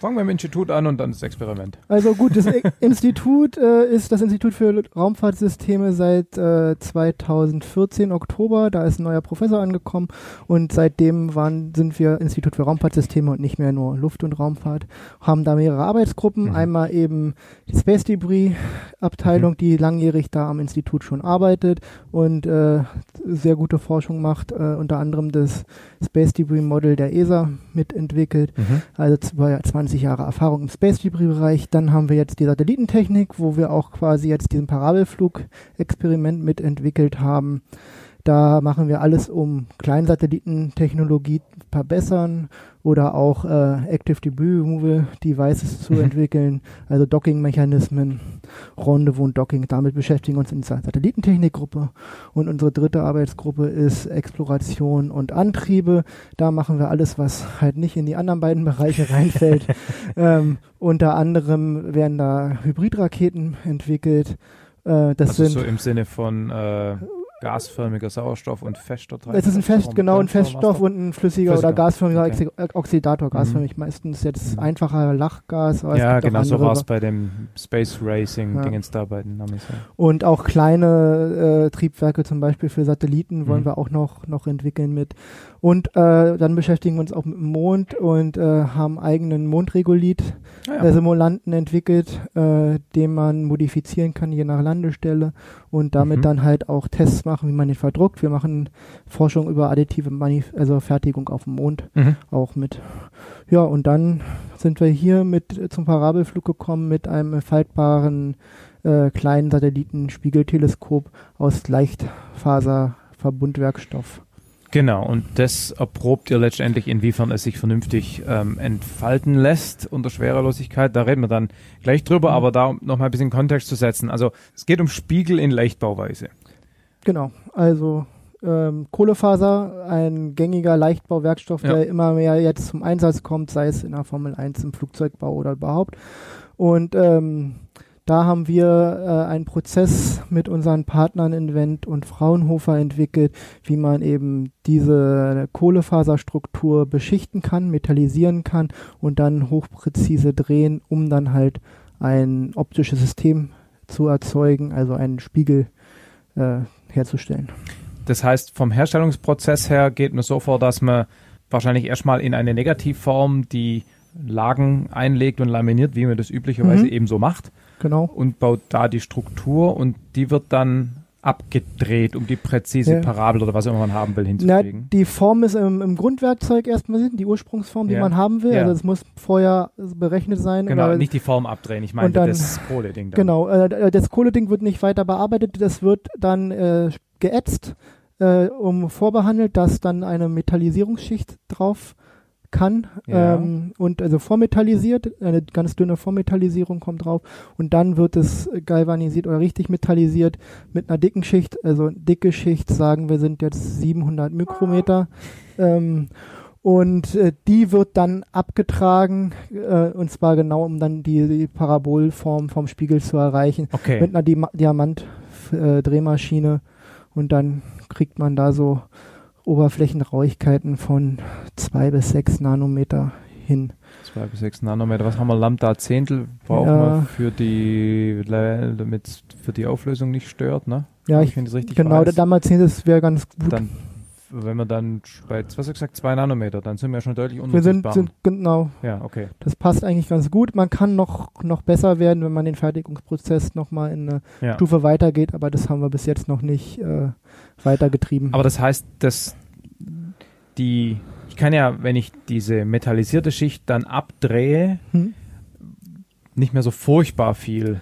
Fangen 0.00 0.16
wir 0.16 0.22
im 0.22 0.30
Institut 0.30 0.70
an 0.70 0.86
und 0.86 0.98
dann 0.98 1.10
das 1.10 1.22
Experiment. 1.22 1.78
Also 1.86 2.14
gut, 2.14 2.34
das 2.34 2.46
Institut 2.80 3.58
äh, 3.58 3.84
ist 3.84 4.10
das 4.10 4.22
Institut 4.22 4.54
für 4.54 4.82
Raumfahrtsysteme 4.96 5.92
seit 5.92 6.38
äh, 6.38 6.74
2014 6.78 8.10
Oktober. 8.10 8.70
Da 8.70 8.84
ist 8.84 8.98
ein 8.98 9.02
neuer 9.02 9.20
Professor 9.20 9.60
angekommen 9.60 10.08
und 10.46 10.72
seitdem 10.72 11.34
waren, 11.34 11.74
sind 11.76 11.98
wir 11.98 12.18
Institut 12.20 12.56
für 12.56 12.62
Raumfahrtsysteme 12.62 13.30
und 13.30 13.40
nicht 13.40 13.58
mehr 13.58 13.72
nur 13.72 13.98
Luft- 13.98 14.24
und 14.24 14.38
Raumfahrt. 14.38 14.86
Haben 15.20 15.44
da 15.44 15.54
mehrere 15.54 15.82
Arbeitsgruppen. 15.82 16.44
Mhm. 16.44 16.54
Einmal 16.56 16.94
eben 16.94 17.34
die 17.68 17.76
Space 17.76 18.04
Debris 18.04 18.52
Abteilung, 19.00 19.58
die 19.58 19.76
langjährig 19.76 20.30
da 20.30 20.48
am 20.48 20.60
Institut 20.60 21.04
schon 21.04 21.20
arbeitet 21.20 21.80
und 22.10 22.46
äh, 22.46 22.84
sehr 23.24 23.56
gute 23.56 23.78
Forschung 23.78 24.22
macht, 24.22 24.50
äh, 24.52 24.54
unter 24.78 24.96
anderem 24.98 25.30
das 25.30 25.64
Space 26.02 26.32
Debris 26.32 26.62
Model 26.62 26.96
der 26.96 27.12
ESA 27.14 27.50
mitentwickelt. 27.74 28.52
Also 28.96 29.16
zwei- 29.18 29.58
20 29.90 30.02
Jahre 30.02 30.22
Erfahrung 30.22 30.62
im 30.62 30.68
Space 30.68 31.00
Debris 31.00 31.26
Bereich. 31.26 31.68
Dann 31.68 31.92
haben 31.92 32.08
wir 32.08 32.16
jetzt 32.16 32.38
die 32.38 32.44
Satellitentechnik, 32.44 33.40
wo 33.40 33.56
wir 33.56 33.72
auch 33.72 33.90
quasi 33.90 34.28
jetzt 34.28 34.52
diesen 34.52 34.68
Parabelflug-Experiment 34.68 36.44
mitentwickelt 36.44 37.18
haben. 37.18 37.62
Da 38.24 38.60
machen 38.60 38.88
wir 38.88 39.00
alles, 39.00 39.28
um 39.28 39.66
Kleinsatellitentechnologie 39.78 41.40
verbessern 41.72 42.48
oder 42.82 43.14
auch 43.14 43.44
äh, 43.44 43.88
Active 43.88 44.20
Debris 44.20 44.62
Removal 44.62 45.06
Devices 45.22 45.82
zu 45.82 45.94
Mhm. 45.94 46.00
entwickeln, 46.00 46.60
also 46.88 47.04
Docking-Mechanismen, 47.06 48.20
Rendezvous 48.76 49.24
und 49.24 49.38
Docking. 49.38 49.66
Damit 49.68 49.94
beschäftigen 49.94 50.36
wir 50.36 50.40
uns 50.40 50.52
in 50.52 50.62
dieser 50.62 50.80
Satellitentechnikgruppe. 50.82 51.90
Und 52.32 52.48
unsere 52.48 52.72
dritte 52.72 53.02
Arbeitsgruppe 53.02 53.66
ist 53.66 54.06
Exploration 54.06 55.10
und 55.10 55.32
Antriebe. 55.32 56.04
Da 56.36 56.50
machen 56.50 56.78
wir 56.78 56.88
alles, 56.88 57.18
was 57.18 57.60
halt 57.60 57.76
nicht 57.76 57.96
in 57.96 58.06
die 58.06 58.16
anderen 58.16 58.40
beiden 58.40 58.64
Bereiche 58.64 59.10
reinfällt. 59.10 59.66
ähm, 60.16 60.58
unter 60.78 61.14
anderem 61.16 61.94
werden 61.94 62.16
da 62.16 62.58
Hybridraketen 62.62 63.56
entwickelt. 63.64 64.38
Äh, 64.84 65.14
das 65.16 65.30
also 65.30 65.44
sind 65.44 65.52
so 65.52 65.60
im 65.62 65.76
Sinne 65.76 66.06
von 66.06 66.48
äh, 66.48 66.96
gasförmiger 67.40 68.10
Sauerstoff 68.10 68.62
und 68.62 68.76
fester 68.78 69.18
es 69.32 69.46
ist 69.46 69.56
ein 69.56 69.62
Fest, 69.62 69.94
genau, 69.94 70.18
ein 70.18 70.28
Feststoff 70.28 70.80
und 70.80 70.96
ein 70.96 71.12
flüssiger 71.12 71.52
Flüssiger. 71.52 71.68
oder 71.68 71.72
gasförmiger 71.72 72.24
Okay. 72.26 72.48
Oxi- 72.56 72.74
Oxidator, 72.74 73.30
gasförmig. 73.30 73.76
Meistens 73.76 74.22
jetzt 74.22 74.58
einfacher 74.58 75.14
Lachgas, 75.14 75.82
Ja, 75.82 76.20
genau, 76.20 76.42
so 76.42 76.60
war 76.60 76.72
es 76.72 76.84
bei 76.84 77.00
dem 77.00 77.30
Space 77.56 77.98
Racing 78.02 78.56
Ja. 78.56 78.62
Dingens 78.62 78.90
da 78.90 79.04
bei 79.04 79.22
den 79.22 79.36
Namis. 79.38 79.62
Ja. 79.68 79.74
Und 79.96 80.24
auch 80.24 80.44
kleine 80.44 81.66
äh, 81.66 81.70
Triebwerke, 81.70 82.24
zum 82.24 82.40
Beispiel 82.40 82.68
für 82.68 82.84
Satelliten, 82.84 83.46
wollen 83.46 83.60
Mhm. 83.60 83.66
wir 83.66 83.78
auch 83.78 83.90
noch, 83.90 84.26
noch 84.26 84.46
entwickeln 84.46 84.92
mit. 84.92 85.14
Und 85.62 85.88
äh, 85.94 86.38
dann 86.38 86.54
beschäftigen 86.54 86.96
wir 86.96 87.00
uns 87.02 87.12
auch 87.12 87.26
mit 87.26 87.36
dem 87.36 87.44
Mond 87.52 87.92
und 87.94 88.38
äh, 88.38 88.64
haben 88.64 88.98
eigenen 88.98 89.46
Mondregulit 89.46 90.22
Ah, 90.68 90.74
ja. 90.76 90.84
äh, 90.84 90.92
Simulanten 90.92 91.52
entwickelt, 91.52 92.20
äh, 92.34 92.78
den 92.94 93.14
man 93.14 93.44
modifizieren 93.44 94.14
kann, 94.14 94.32
je 94.32 94.44
nach 94.44 94.62
Landestelle 94.62 95.32
und 95.70 95.94
damit 95.94 96.18
Mhm. 96.18 96.22
dann 96.22 96.42
halt 96.42 96.68
auch 96.68 96.86
Tests 96.88 97.24
machen, 97.24 97.48
wie 97.48 97.52
man 97.54 97.68
den 97.68 97.74
verdruckt. 97.74 98.20
Wir 98.22 98.28
machen 98.30 98.68
Forschung 99.06 99.48
über 99.48 99.70
additive 99.70 100.10
Manif 100.10 100.52
also 100.56 100.80
Fertigung 100.80 101.28
auf 101.30 101.44
dem 101.44 101.54
Mond 101.56 101.88
Mhm. 101.94 102.16
auch 102.30 102.56
mit. 102.56 102.80
Ja, 103.48 103.62
und 103.62 103.86
dann 103.86 104.20
sind 104.56 104.80
wir 104.80 104.88
hier 104.88 105.24
mit 105.24 105.56
äh, 105.58 105.68
zum 105.68 105.84
Parabelflug 105.86 106.44
gekommen 106.44 106.88
mit 106.88 107.06
einem 107.08 107.40
faltbaren 107.42 108.36
äh, 108.82 109.10
kleinen 109.10 109.50
Satellitenspiegelteleskop 109.50 111.10
aus 111.38 111.68
Leichtfaserverbundwerkstoff. 111.68 114.22
Genau, 114.72 115.04
und 115.04 115.24
das 115.34 115.72
erprobt 115.72 116.30
ihr 116.30 116.38
letztendlich, 116.38 116.86
inwiefern 116.86 117.32
es 117.32 117.42
sich 117.42 117.58
vernünftig 117.58 118.22
ähm, 118.28 118.56
entfalten 118.58 119.34
lässt 119.34 119.90
unter 119.90 120.10
Schwerelosigkeit. 120.10 120.94
Da 120.94 121.02
reden 121.02 121.22
wir 121.22 121.28
dann 121.28 121.48
gleich 121.82 122.04
drüber, 122.04 122.30
Mhm. 122.30 122.36
aber 122.36 122.52
da 122.52 122.66
um 122.66 122.78
noch 122.82 122.96
mal 122.98 123.06
ein 123.06 123.10
bisschen 123.10 123.30
Kontext 123.30 123.66
zu 123.66 123.74
setzen. 123.74 124.10
Also 124.10 124.30
es 124.54 124.66
geht 124.66 124.80
um 124.80 124.86
Spiegel 124.86 125.40
in 125.40 125.50
Leichtbauweise. 125.50 126.28
Genau, 127.04 127.32
also 127.52 128.06
ähm, 128.42 128.86
Kohlefaser, 128.90 129.86
ein 129.88 130.34
gängiger 130.36 130.76
Leichtbauwerkstoff, 130.76 131.62
Ja. 131.64 131.74
der 131.74 131.86
immer 131.88 132.12
mehr 132.14 132.40
jetzt 132.40 132.68
zum 132.68 132.82
Einsatz 132.84 133.22
kommt, 133.24 133.50
sei 133.50 133.66
es 133.66 133.82
in 133.82 133.92
der 133.92 134.04
Formel 134.04 134.34
1, 134.36 134.62
im 134.62 134.72
Flugzeugbau 134.72 135.32
oder 135.34 135.52
überhaupt. 135.52 135.96
Und 136.56 136.94
ähm, 136.94 137.56
Da 138.06 138.24
haben 138.24 138.48
wir 138.48 138.66
äh, 138.66 139.30
einen 139.30 139.44
Prozess 139.44 140.22
mit 140.30 140.48
unseren 140.48 140.84
Partnern 140.84 141.32
Invent 141.32 141.86
und 141.86 142.06
Fraunhofer 142.06 142.78
entwickelt, 142.78 143.32
wie 143.62 143.76
man 143.76 144.02
eben 144.02 144.52
diese 144.66 145.48
Kohlefaserstruktur 145.52 146.86
beschichten 146.86 147.42
kann, 147.42 147.70
metallisieren 147.70 148.42
kann 148.42 148.68
und 149.00 149.18
dann 149.18 149.50
hochpräzise 149.50 150.34
drehen, 150.34 150.80
um 150.88 151.08
dann 151.08 151.32
halt 151.32 151.60
ein 152.00 152.52
optisches 152.56 152.98
System 153.00 153.50
zu 153.86 154.08
erzeugen, 154.08 154.72
also 154.72 154.94
einen 154.94 155.20
Spiegel 155.20 155.68
äh, 156.36 156.60
herzustellen. 156.88 157.48
Das 158.06 158.24
heißt, 158.24 158.56
vom 158.56 158.70
Herstellungsprozess 158.70 159.68
her 159.70 159.90
geht 159.90 160.14
man 160.14 160.22
so 160.22 160.40
vor, 160.40 160.58
dass 160.58 160.80
man 160.80 161.06
wahrscheinlich 161.50 161.84
erstmal 161.84 162.20
in 162.20 162.34
eine 162.34 162.54
Negativform 162.54 163.48
die 163.48 163.84
Lagen 164.26 164.88
einlegt 164.90 165.40
und 165.40 165.48
laminiert, 165.48 165.94
wie 165.94 166.06
man 166.06 166.16
das 166.16 166.30
üblicherweise 166.30 166.84
Mhm. 166.84 166.90
eben 166.92 167.06
so 167.06 167.18
macht. 167.18 167.52
Genau. 167.80 168.04
Und 168.14 168.38
baut 168.38 168.60
da 168.68 168.86
die 168.88 169.00
Struktur 169.00 169.76
und 169.76 169.96
die 170.14 170.30
wird 170.30 170.44
dann 170.50 170.92
abgedreht, 171.22 172.16
um 172.16 172.26
die 172.26 172.36
präzise 172.36 172.94
Ja. 172.94 173.00
Parabel 173.00 173.42
oder 173.42 173.52
was 173.52 173.66
immer 173.66 173.78
man 173.78 173.92
haben 173.92 174.16
will 174.16 174.24
Na, 174.24 174.28
hinzukriegen. 174.28 174.88
die 174.90 175.04
Form 175.04 175.42
ist 175.44 175.54
im, 175.54 175.82
im 175.82 175.96
Grundwerkzeug 175.96 176.66
erstmal 176.66 177.10
die 177.10 177.26
Ursprungsform, 177.26 177.88
die 177.88 177.94
Ja. 177.94 178.00
man 178.00 178.16
haben 178.16 178.42
will. 178.42 178.54
Ja. 178.54 178.60
Also 178.62 178.72
es 178.72 178.84
muss 178.84 179.02
vorher 179.16 179.70
berechnet 179.76 180.38
sein. 180.40 180.64
Genau, 180.66 180.94
nicht 180.96 181.12
die 181.12 181.18
Form 181.20 181.44
abdrehen. 181.46 181.84
Ich 181.84 181.92
meine 181.92 182.10
dann- 182.12 182.28
das 182.28 182.58
Kohle-Ding. 182.68 183.10
dann. 183.10 183.16
Genau, 183.18 183.48
äh, 183.48 183.90
das 183.90 184.08
Kohleding 184.08 184.48
wird 184.48 184.62
nicht 184.62 184.82
weiter 184.82 185.04
bearbeitet, 185.04 185.60
das 185.60 185.82
wird 185.82 186.06
dann 186.18 186.50
äh, 186.52 186.90
geätzt, 187.18 187.74
äh, 188.18 188.46
um 188.46 188.88
vorbehandelt, 188.88 189.56
dass 189.58 189.80
dann 189.80 190.04
eine 190.04 190.28
Metallisierungsschicht 190.30 191.36
drauf 191.48 191.94
kann 192.50 192.86
Ja. 193.06 193.36
ähm, 193.36 193.72
und 193.78 194.02
also 194.02 194.18
vormetallisiert, 194.18 195.12
eine 195.22 195.42
ganz 195.42 195.76
dünne 195.76 195.96
Vormetallisierung 195.96 196.80
kommt 196.80 197.04
drauf 197.04 197.22
und 197.58 197.72
dann 197.74 197.96
wird 197.96 198.16
es 198.16 198.48
galvanisiert 198.66 199.26
oder 199.26 199.38
richtig 199.38 199.68
metallisiert 199.68 200.38
mit 200.72 200.88
einer 200.88 200.98
dicken 200.98 201.22
Schicht, 201.22 201.64
also 201.64 201.90
dicke 201.90 202.32
Schicht 202.32 202.70
sagen 202.70 203.08
wir 203.08 203.18
sind 203.18 203.42
jetzt 203.42 203.80
700 203.80 204.32
Mikrometer 204.32 205.08
ähm, 205.58 206.08
und 206.62 207.14
äh, 207.14 207.32
die 207.48 207.72
wird 207.72 207.96
dann 207.96 208.24
abgetragen 208.32 209.32
äh, 209.52 209.90
und 209.92 210.10
zwar 210.10 210.36
genau 210.36 210.64
um 210.64 210.78
dann 210.78 211.02
die, 211.02 211.26
die 211.28 211.46
Parabolform 211.46 212.48
vom 212.48 212.66
Spiegel 212.66 213.00
zu 213.00 213.16
erreichen 213.16 213.68
Okay. 213.72 214.00
mit 214.00 214.14
einer 214.14 214.22
Diamant-Drehmaschine 214.52 216.60
und 217.14 217.32
dann 217.32 217.62
kriegt 217.88 218.18
man 218.18 218.36
da 218.36 218.52
so 218.52 218.82
Oberflächenrauigkeiten 219.50 220.76
von 220.76 221.18
zwei 221.56 221.90
bis 221.90 222.10
sechs 222.10 222.40
Nanometer 222.40 223.12
hin. 223.46 223.72
Zwei 224.04 224.26
bis 224.26 224.40
sechs 224.40 224.62
Nanometer. 224.62 225.04
Was 225.04 225.18
haben 225.18 225.26
wir? 225.26 225.34
Lambda 225.34 225.76
Zehntel 225.76 226.28
brauchen 226.46 226.68
Ja. 226.68 226.94
wir 227.00 227.02
für 227.02 227.30
die, 227.32 228.22
damit 228.26 229.08
es 229.08 229.22
für 229.42 229.52
die 229.52 229.66
Auflösung 229.66 230.12
nicht 230.12 230.28
stört, 230.28 230.68
ne? 230.68 230.84
Ja, 231.08 231.20
ich, 231.22 231.36
Wenn 231.36 231.46
das 231.46 231.54
richtig 231.54 231.76
genau, 231.76 231.90
weiß. 231.90 232.14
sehen 232.44 232.60
das 232.60 232.86
wäre 232.86 233.00
ganz 233.00 233.28
gut. 233.28 233.52
Dann, 233.52 233.70
wenn 234.30 234.56
wir 234.56 234.64
dann 234.66 235.02
bei, 235.28 235.44
was 235.44 235.58
hast 235.58 235.68
du 235.68 235.72
gesagt, 235.72 235.96
zwei 235.96 236.14
Nanometer, 236.14 236.60
dann 236.60 236.76
sind 236.76 236.92
wir 236.92 237.00
schon 237.00 237.14
deutlich 237.14 237.38
wir 237.40 237.62
sind, 237.62 237.84
unsichtbar. 237.84 237.92
sind 237.92 238.12
genau. 238.22 238.70
Ja, 238.82 239.02
okay. 239.02 239.28
Das 239.40 239.56
passt 239.56 239.82
eigentlich 239.84 240.08
ganz 240.08 240.30
gut. 240.30 240.54
Man 240.54 240.70
kann 240.70 240.96
noch 240.96 241.30
noch 241.42 241.62
besser 241.62 241.98
werden, 241.98 242.22
wenn 242.24 242.32
man 242.32 242.44
den 242.44 242.54
Fertigungsprozess 242.54 243.54
noch 243.54 243.70
mal 243.70 243.92
in 243.92 244.08
eine 244.08 244.22
Ja. 244.40 244.54
Stufe 244.54 244.82
weitergeht, 244.82 245.34
aber 245.34 245.50
das 245.50 245.68
haben 245.68 245.80
wir 245.80 245.90
bis 245.90 246.06
jetzt 246.06 246.28
noch 246.28 246.42
nicht 246.42 246.78
äh, 246.78 247.08
weitergetrieben. 247.62 248.32
Aber 248.34 248.42
das 248.42 248.60
heißt, 248.60 248.86
dass 249.00 249.36
die, 250.58 250.98
ich 251.28 251.36
kann 251.36 251.52
ja, 251.52 251.82
wenn 251.82 251.96
ich 251.96 252.12
diese 252.28 252.64
metallisierte 252.64 253.32
Schicht 253.32 253.62
dann 253.66 253.84
abdrehe, 253.84 254.78
Hm. 254.92 255.14
nicht 256.34 256.52
mehr 256.52 256.62
so 256.62 256.70
furchtbar 256.70 257.34
viel 257.34 257.80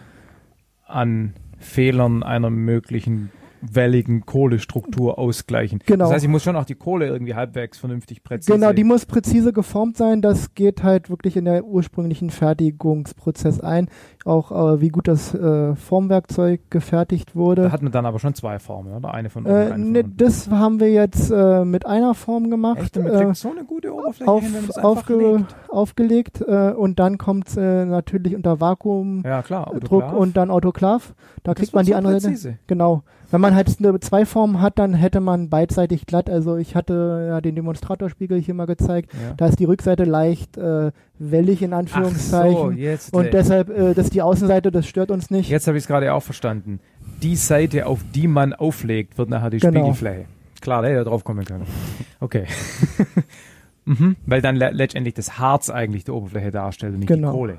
an 0.87 1.35
Fehlern 1.59 2.23
einer 2.23 2.51
möglichen 2.51 3.31
welligen 3.61 4.25
Kohlestruktur 4.27 5.19
ausgleichen. 5.19 5.81
Genau. 5.87 6.05
Das 6.05 6.15
heißt, 6.15 6.25
ich 6.25 6.31
muss 6.31 6.43
schon 6.43 6.57
auch 6.57 6.65
die 6.65 6.75
Kohle 6.75 7.07
irgendwie 7.07 7.35
halbwegs 7.35 7.79
vernünftig 7.79 8.23
präzise. 8.23 8.53
Genau, 8.53 8.73
die 8.73 8.85
muss 8.85 9.07
präzise 9.07 9.53
geformt 9.53 9.97
sein. 9.97 10.23
Das 10.23 10.55
geht 10.55 10.83
halt 10.83 11.11
wirklich 11.11 11.37
in 11.37 11.45
der 11.45 11.65
ursprünglichen 11.65 12.31
Fertigungsprozess 12.31 13.61
ein. 13.61 13.89
Auch 14.25 14.51
äh, 14.53 14.81
wie 14.81 14.89
gut 14.89 15.09
das 15.09 15.35
äh, 15.35 15.75
Formwerkzeug 15.75 16.61
gefertigt 16.71 17.35
wurde. 17.35 17.63
da 17.63 17.73
hat 17.73 17.83
man 17.83 17.93
dann 17.93 18.07
aber 18.07 18.19
schon 18.19 18.35
zwei 18.35 18.59
Formen, 18.59 18.95
oder? 18.95 19.13
Eine 19.13 19.31
von 19.31 19.45
oben, 19.45 19.55
Äh, 19.55 19.59
eine 19.59 19.69
von 19.71 19.93
ne, 19.93 20.01
unten. 20.01 20.17
das 20.17 20.51
haben 20.51 20.81
wir 20.81 20.91
jetzt 20.91 21.31
äh, 21.31 21.65
mit 21.65 21.87
einer 21.87 22.15
Form 22.15 22.51
gemacht. 22.51 22.79
Echt? 22.81 22.97
Man 22.97 23.07
äh, 23.07 23.35
so 23.35 23.51
eine 23.51 23.65
gute 23.65 23.95
Oberfläche 23.95 24.31
auf, 24.31 24.43
hin, 24.43 24.55
wenn 24.55 24.85
aufge, 24.85 25.17
legt. 25.17 25.57
aufgelegt 25.69 26.41
äh, 26.47 26.73
und 26.73 26.99
dann 26.99 27.19
kommt 27.19 27.57
äh, 27.57 27.85
natürlich 27.85 28.35
unter 28.37 28.61
Vakuum 28.61 29.23
Ja, 29.25 29.43
und 30.19 30.37
dann 30.37 30.51
Autoklav. 30.51 31.15
Da 31.43 31.55
Das 31.55 31.61
kriegt 31.61 31.75
man 31.75 31.85
die 31.85 31.93
so 31.93 31.99
andere 31.99 32.15
präzise. 32.15 32.59
Genau. 32.67 33.03
Wenn 33.31 33.41
man 33.43 33.55
halt 33.55 33.69
zwei 34.03 34.25
Formen 34.25 34.63
hat, 34.63 34.79
dann 34.79 34.95
hätte 34.95 35.21
man 35.21 35.51
beidseitig 35.51 36.07
glatt. 36.07 36.31
Also 36.31 36.57
ich 36.57 36.75
hatte 36.75 37.27
ja 37.29 37.41
den 37.43 37.55
Demonstratorspiegel 37.57 38.41
hier 38.41 38.55
mal 38.55 38.67
gezeigt. 38.67 39.13
Ja. 39.13 39.35
Da 39.37 39.47
ist 39.49 39.59
die 39.59 39.65
Rückseite 39.67 40.05
leicht 40.05 40.57
äh, 40.57 40.93
wellig 41.19 41.61
in 41.63 41.73
Anführungszeichen. 41.75 42.57
So, 42.57 42.71
jetzt 42.71 43.13
und 43.13 43.25
le- 43.25 43.31
deshalb, 43.31 43.69
äh, 43.69 43.93
das 43.95 44.07
ist 44.07 44.15
die 44.15 44.23
Außenseite, 44.23 44.71
das 44.73 44.87
stört 44.87 45.11
uns 45.11 45.31
nicht. 45.31 45.51
Jetzt 45.51 45.67
habe 45.67 45.77
ich 45.77 45.85
es 45.85 45.89
gerade 45.89 46.13
auch 46.15 46.23
verstanden. 46.23 46.81
Die 47.23 47.37
Seite, 47.37 47.87
auf 47.87 48.01
die 48.15 48.29
man 48.29 48.55
auflegt, 48.55 49.19
wird 49.19 49.29
nachher 49.29 49.51
die 49.51 49.59
Genau. 49.59 49.81
Spiegelfläche. 49.81 50.25
Klar, 50.61 50.83
da 50.83 50.89
hätte 50.89 50.99
er 51.01 51.05
drauf 51.05 51.23
kommen 51.25 51.45
können. 51.45 51.65
Okay. 52.21 52.47
mhm. 53.85 54.17
Weil 54.27 54.41
dann 54.43 54.57
le 54.57 54.71
letztendlich 54.73 55.15
das 55.15 55.39
Harz 55.39 55.71
eigentlich 55.71 56.05
die 56.05 56.11
Oberfläche 56.13 56.51
darstellt 56.51 56.95
und 56.95 57.01
nicht 57.01 57.09
Genau. 57.09 57.31
die 57.31 57.37
Kohle. 57.37 57.59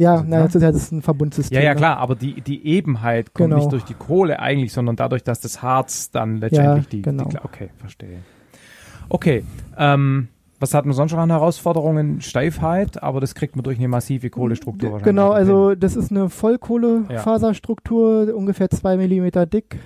Ja, 0.00 0.12
Also, 0.12 0.24
na, 0.28 0.38
ne? 0.38 0.44
das 0.44 0.54
ist 0.54 0.62
ja 0.62 0.72
das 0.72 0.82
ist 0.84 0.92
ein 0.92 1.02
Verbundsystem. 1.02 1.58
Ja, 1.58 1.62
ja, 1.62 1.74
ne? 1.74 1.76
klar, 1.76 1.98
aber 1.98 2.14
die, 2.14 2.40
die 2.40 2.66
Ebenheit 2.66 3.34
kommt 3.34 3.50
Genau. 3.50 3.60
nicht 3.60 3.70
durch 3.70 3.84
die 3.84 3.92
Kohle 3.92 4.40
eigentlich, 4.40 4.72
sondern 4.72 4.96
dadurch, 4.96 5.22
dass 5.22 5.40
das 5.40 5.60
Harz 5.60 6.10
dann 6.10 6.38
letztendlich 6.38 6.88
die, 6.88 7.02
genau. 7.02 7.24
die. 7.24 7.36
Okay, 7.36 7.68
verstehe. 7.76 8.20
Okay, 9.10 9.44
ähm, 9.76 10.28
was 10.58 10.72
hat 10.72 10.86
man 10.86 10.94
sonst 10.94 11.12
noch 11.12 11.18
an 11.18 11.28
Herausforderungen? 11.30 12.22
Steifheit, 12.22 13.02
aber 13.02 13.20
das 13.20 13.34
kriegt 13.34 13.56
man 13.56 13.62
durch 13.62 13.76
eine 13.76 13.88
massive 13.88 14.30
Kohlestruktur 14.30 14.92
wahrscheinlich. 14.92 15.04
Genau, 15.04 15.32
also 15.32 15.74
das 15.74 15.96
ist 15.96 16.10
eine 16.10 16.30
Vollkohlefaserstruktur, 16.30 18.34
ungefähr 18.34 18.70
zwei 18.70 18.96
Millimeter 18.96 19.44
dick. 19.44 19.80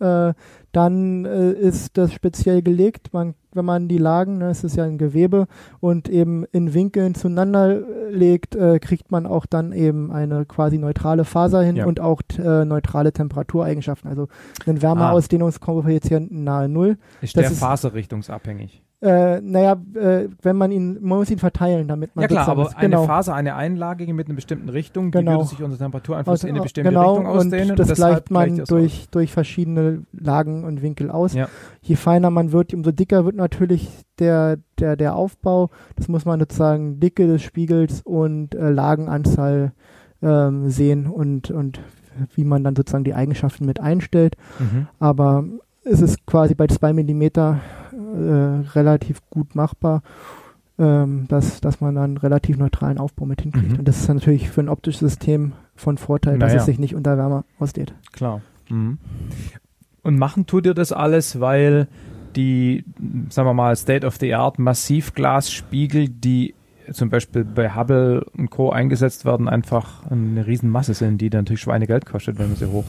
Äh, 0.00 0.32
dann 0.72 1.24
äh, 1.24 1.52
ist 1.52 1.96
das 1.96 2.12
speziell 2.12 2.62
gelegt, 2.62 3.12
man, 3.12 3.34
wenn 3.52 3.64
man 3.64 3.88
die 3.88 3.98
Lagen, 3.98 4.38
ne, 4.38 4.50
es 4.50 4.62
ist 4.62 4.76
ja 4.76 4.84
ein 4.84 4.98
Gewebe, 4.98 5.46
und 5.80 6.08
eben 6.08 6.44
in 6.52 6.74
Winkeln 6.74 7.14
zueinander 7.14 7.80
äh, 7.80 8.10
legt, 8.10 8.54
äh, 8.54 8.78
kriegt 8.78 9.10
man 9.10 9.26
auch 9.26 9.46
dann 9.46 9.72
eben 9.72 10.12
eine 10.12 10.44
quasi 10.44 10.78
neutrale 10.78 11.24
Faser 11.24 11.62
hin 11.62 11.76
Ja. 11.76 11.86
und 11.86 12.00
auch 12.00 12.20
äh, 12.38 12.64
neutrale 12.64 13.12
Temperatureigenschaften, 13.12 14.08
also 14.10 14.28
einen. 14.66 14.82
Wärmeausdehnungskoeffizienten 14.82 16.44
nahe 16.44 16.68
Null. 16.68 16.98
Ist 17.22 17.36
Das 17.36 17.42
der 17.44 17.52
ist- 17.52 17.58
faserrichtungsabhängig? 17.60 18.82
Äh, 19.00 19.40
naja, 19.40 19.76
äh, 19.94 20.28
wenn 20.42 20.56
man 20.56 20.72
ihn, 20.72 20.98
man 21.00 21.18
muss 21.18 21.30
ihn 21.30 21.38
verteilen, 21.38 21.86
damit 21.86 22.16
man 22.16 22.22
Ja 22.24 22.28
klar, 22.28 22.48
aber 22.48 22.62
ist. 22.66 22.76
eine 22.76 22.88
Genau. 22.88 23.04
Faser, 23.04 23.32
eine 23.32 23.54
einlagige 23.54 24.12
mit 24.12 24.26
einer 24.26 24.34
bestimmten 24.34 24.68
Richtung, 24.68 25.12
die 25.12 25.18
Genau. 25.18 25.36
würde 25.38 25.44
sich 25.44 25.62
unter 25.62 25.78
Temperatureinfluss 25.78 26.40
Aus- 26.40 26.44
in 26.44 26.50
eine 26.50 26.62
bestimmte 26.62 26.90
genau, 26.90 27.10
Richtung 27.14 27.26
ausdehnen. 27.28 27.70
Und 27.70 27.78
das 27.78 27.92
gleicht 27.92 28.30
man 28.32 28.64
durch, 28.64 29.08
durch 29.10 29.30
verschiedene 29.32 30.02
Lagen 30.12 30.64
und 30.64 30.82
Winkel 30.82 31.12
aus. 31.12 31.32
Ja. 31.34 31.46
Je 31.80 31.94
feiner 31.94 32.30
man 32.30 32.50
wird, 32.50 32.74
umso 32.74 32.90
dicker 32.90 33.24
wird 33.24 33.36
natürlich 33.36 33.88
der, 34.18 34.58
der, 34.80 34.96
der 34.96 35.14
Aufbau. 35.14 35.70
Das 35.94 36.08
muss 36.08 36.24
man 36.24 36.40
sozusagen 36.40 36.98
Dicke 36.98 37.28
des 37.28 37.42
Spiegels 37.42 38.02
und 38.02 38.56
äh, 38.56 38.70
Lagenanzahl 38.70 39.72
ähm, 40.22 40.70
sehen 40.70 41.06
und, 41.06 41.52
und 41.52 41.78
wie 42.34 42.42
man 42.42 42.64
dann 42.64 42.74
sozusagen 42.74 43.04
die 43.04 43.14
Eigenschaften 43.14 43.64
mit 43.64 43.78
einstellt. 43.78 44.34
Mhm. 44.58 44.88
Aber 44.98 45.44
es 45.84 46.00
ist 46.02 46.26
quasi 46.26 46.54
bei 46.56 46.66
zwei 46.66 46.92
Millimeter 46.92 47.60
äh, 47.87 47.87
relativ 47.98 49.20
gut 49.30 49.54
machbar, 49.54 50.02
ähm, 50.78 51.26
dass, 51.28 51.60
dass 51.60 51.80
man 51.80 51.94
dann 51.94 52.16
relativ 52.16 52.56
neutralen 52.56 52.98
Aufbau 52.98 53.26
mit 53.26 53.42
hinkriegt. 53.42 53.72
Mhm. 53.72 53.78
Und 53.80 53.88
das 53.88 53.98
ist 54.00 54.08
natürlich 54.08 54.48
für 54.50 54.60
ein 54.60 54.68
optisches 54.68 55.00
System 55.00 55.52
von 55.74 55.98
Vorteil, 55.98 56.38
dass 56.38 56.50
Naja. 56.52 56.60
es 56.60 56.66
sich 56.66 56.78
nicht 56.78 56.94
unter 56.94 57.16
Wärme 57.18 57.44
ausdehnt. 57.58 57.94
Klar. 58.12 58.40
Mhm. 58.68 58.98
Und 60.02 60.18
machen 60.18 60.46
tut 60.46 60.66
ihr 60.66 60.74
das 60.74 60.92
alles, 60.92 61.40
weil 61.40 61.88
die, 62.36 62.84
sagen 63.30 63.48
wir 63.48 63.54
mal, 63.54 63.74
State-of-the-Art 63.74 64.58
Massivglasspiegel, 64.58 66.08
die 66.08 66.54
zum 66.92 67.10
Beispiel 67.10 67.44
bei 67.44 67.74
Hubble 67.74 68.24
und 68.36 68.50
Co. 68.50 68.70
eingesetzt 68.70 69.24
werden, 69.24 69.48
einfach 69.48 70.06
eine 70.10 70.46
Riesenmasse 70.46 70.94
sind, 70.94 71.20
die 71.20 71.28
dann 71.30 71.40
natürlich 71.40 71.60
Schweinegeld 71.60 72.06
kostet, 72.06 72.38
wenn 72.38 72.48
man 72.48 72.56
sie 72.56 72.66
hoch 72.66 72.84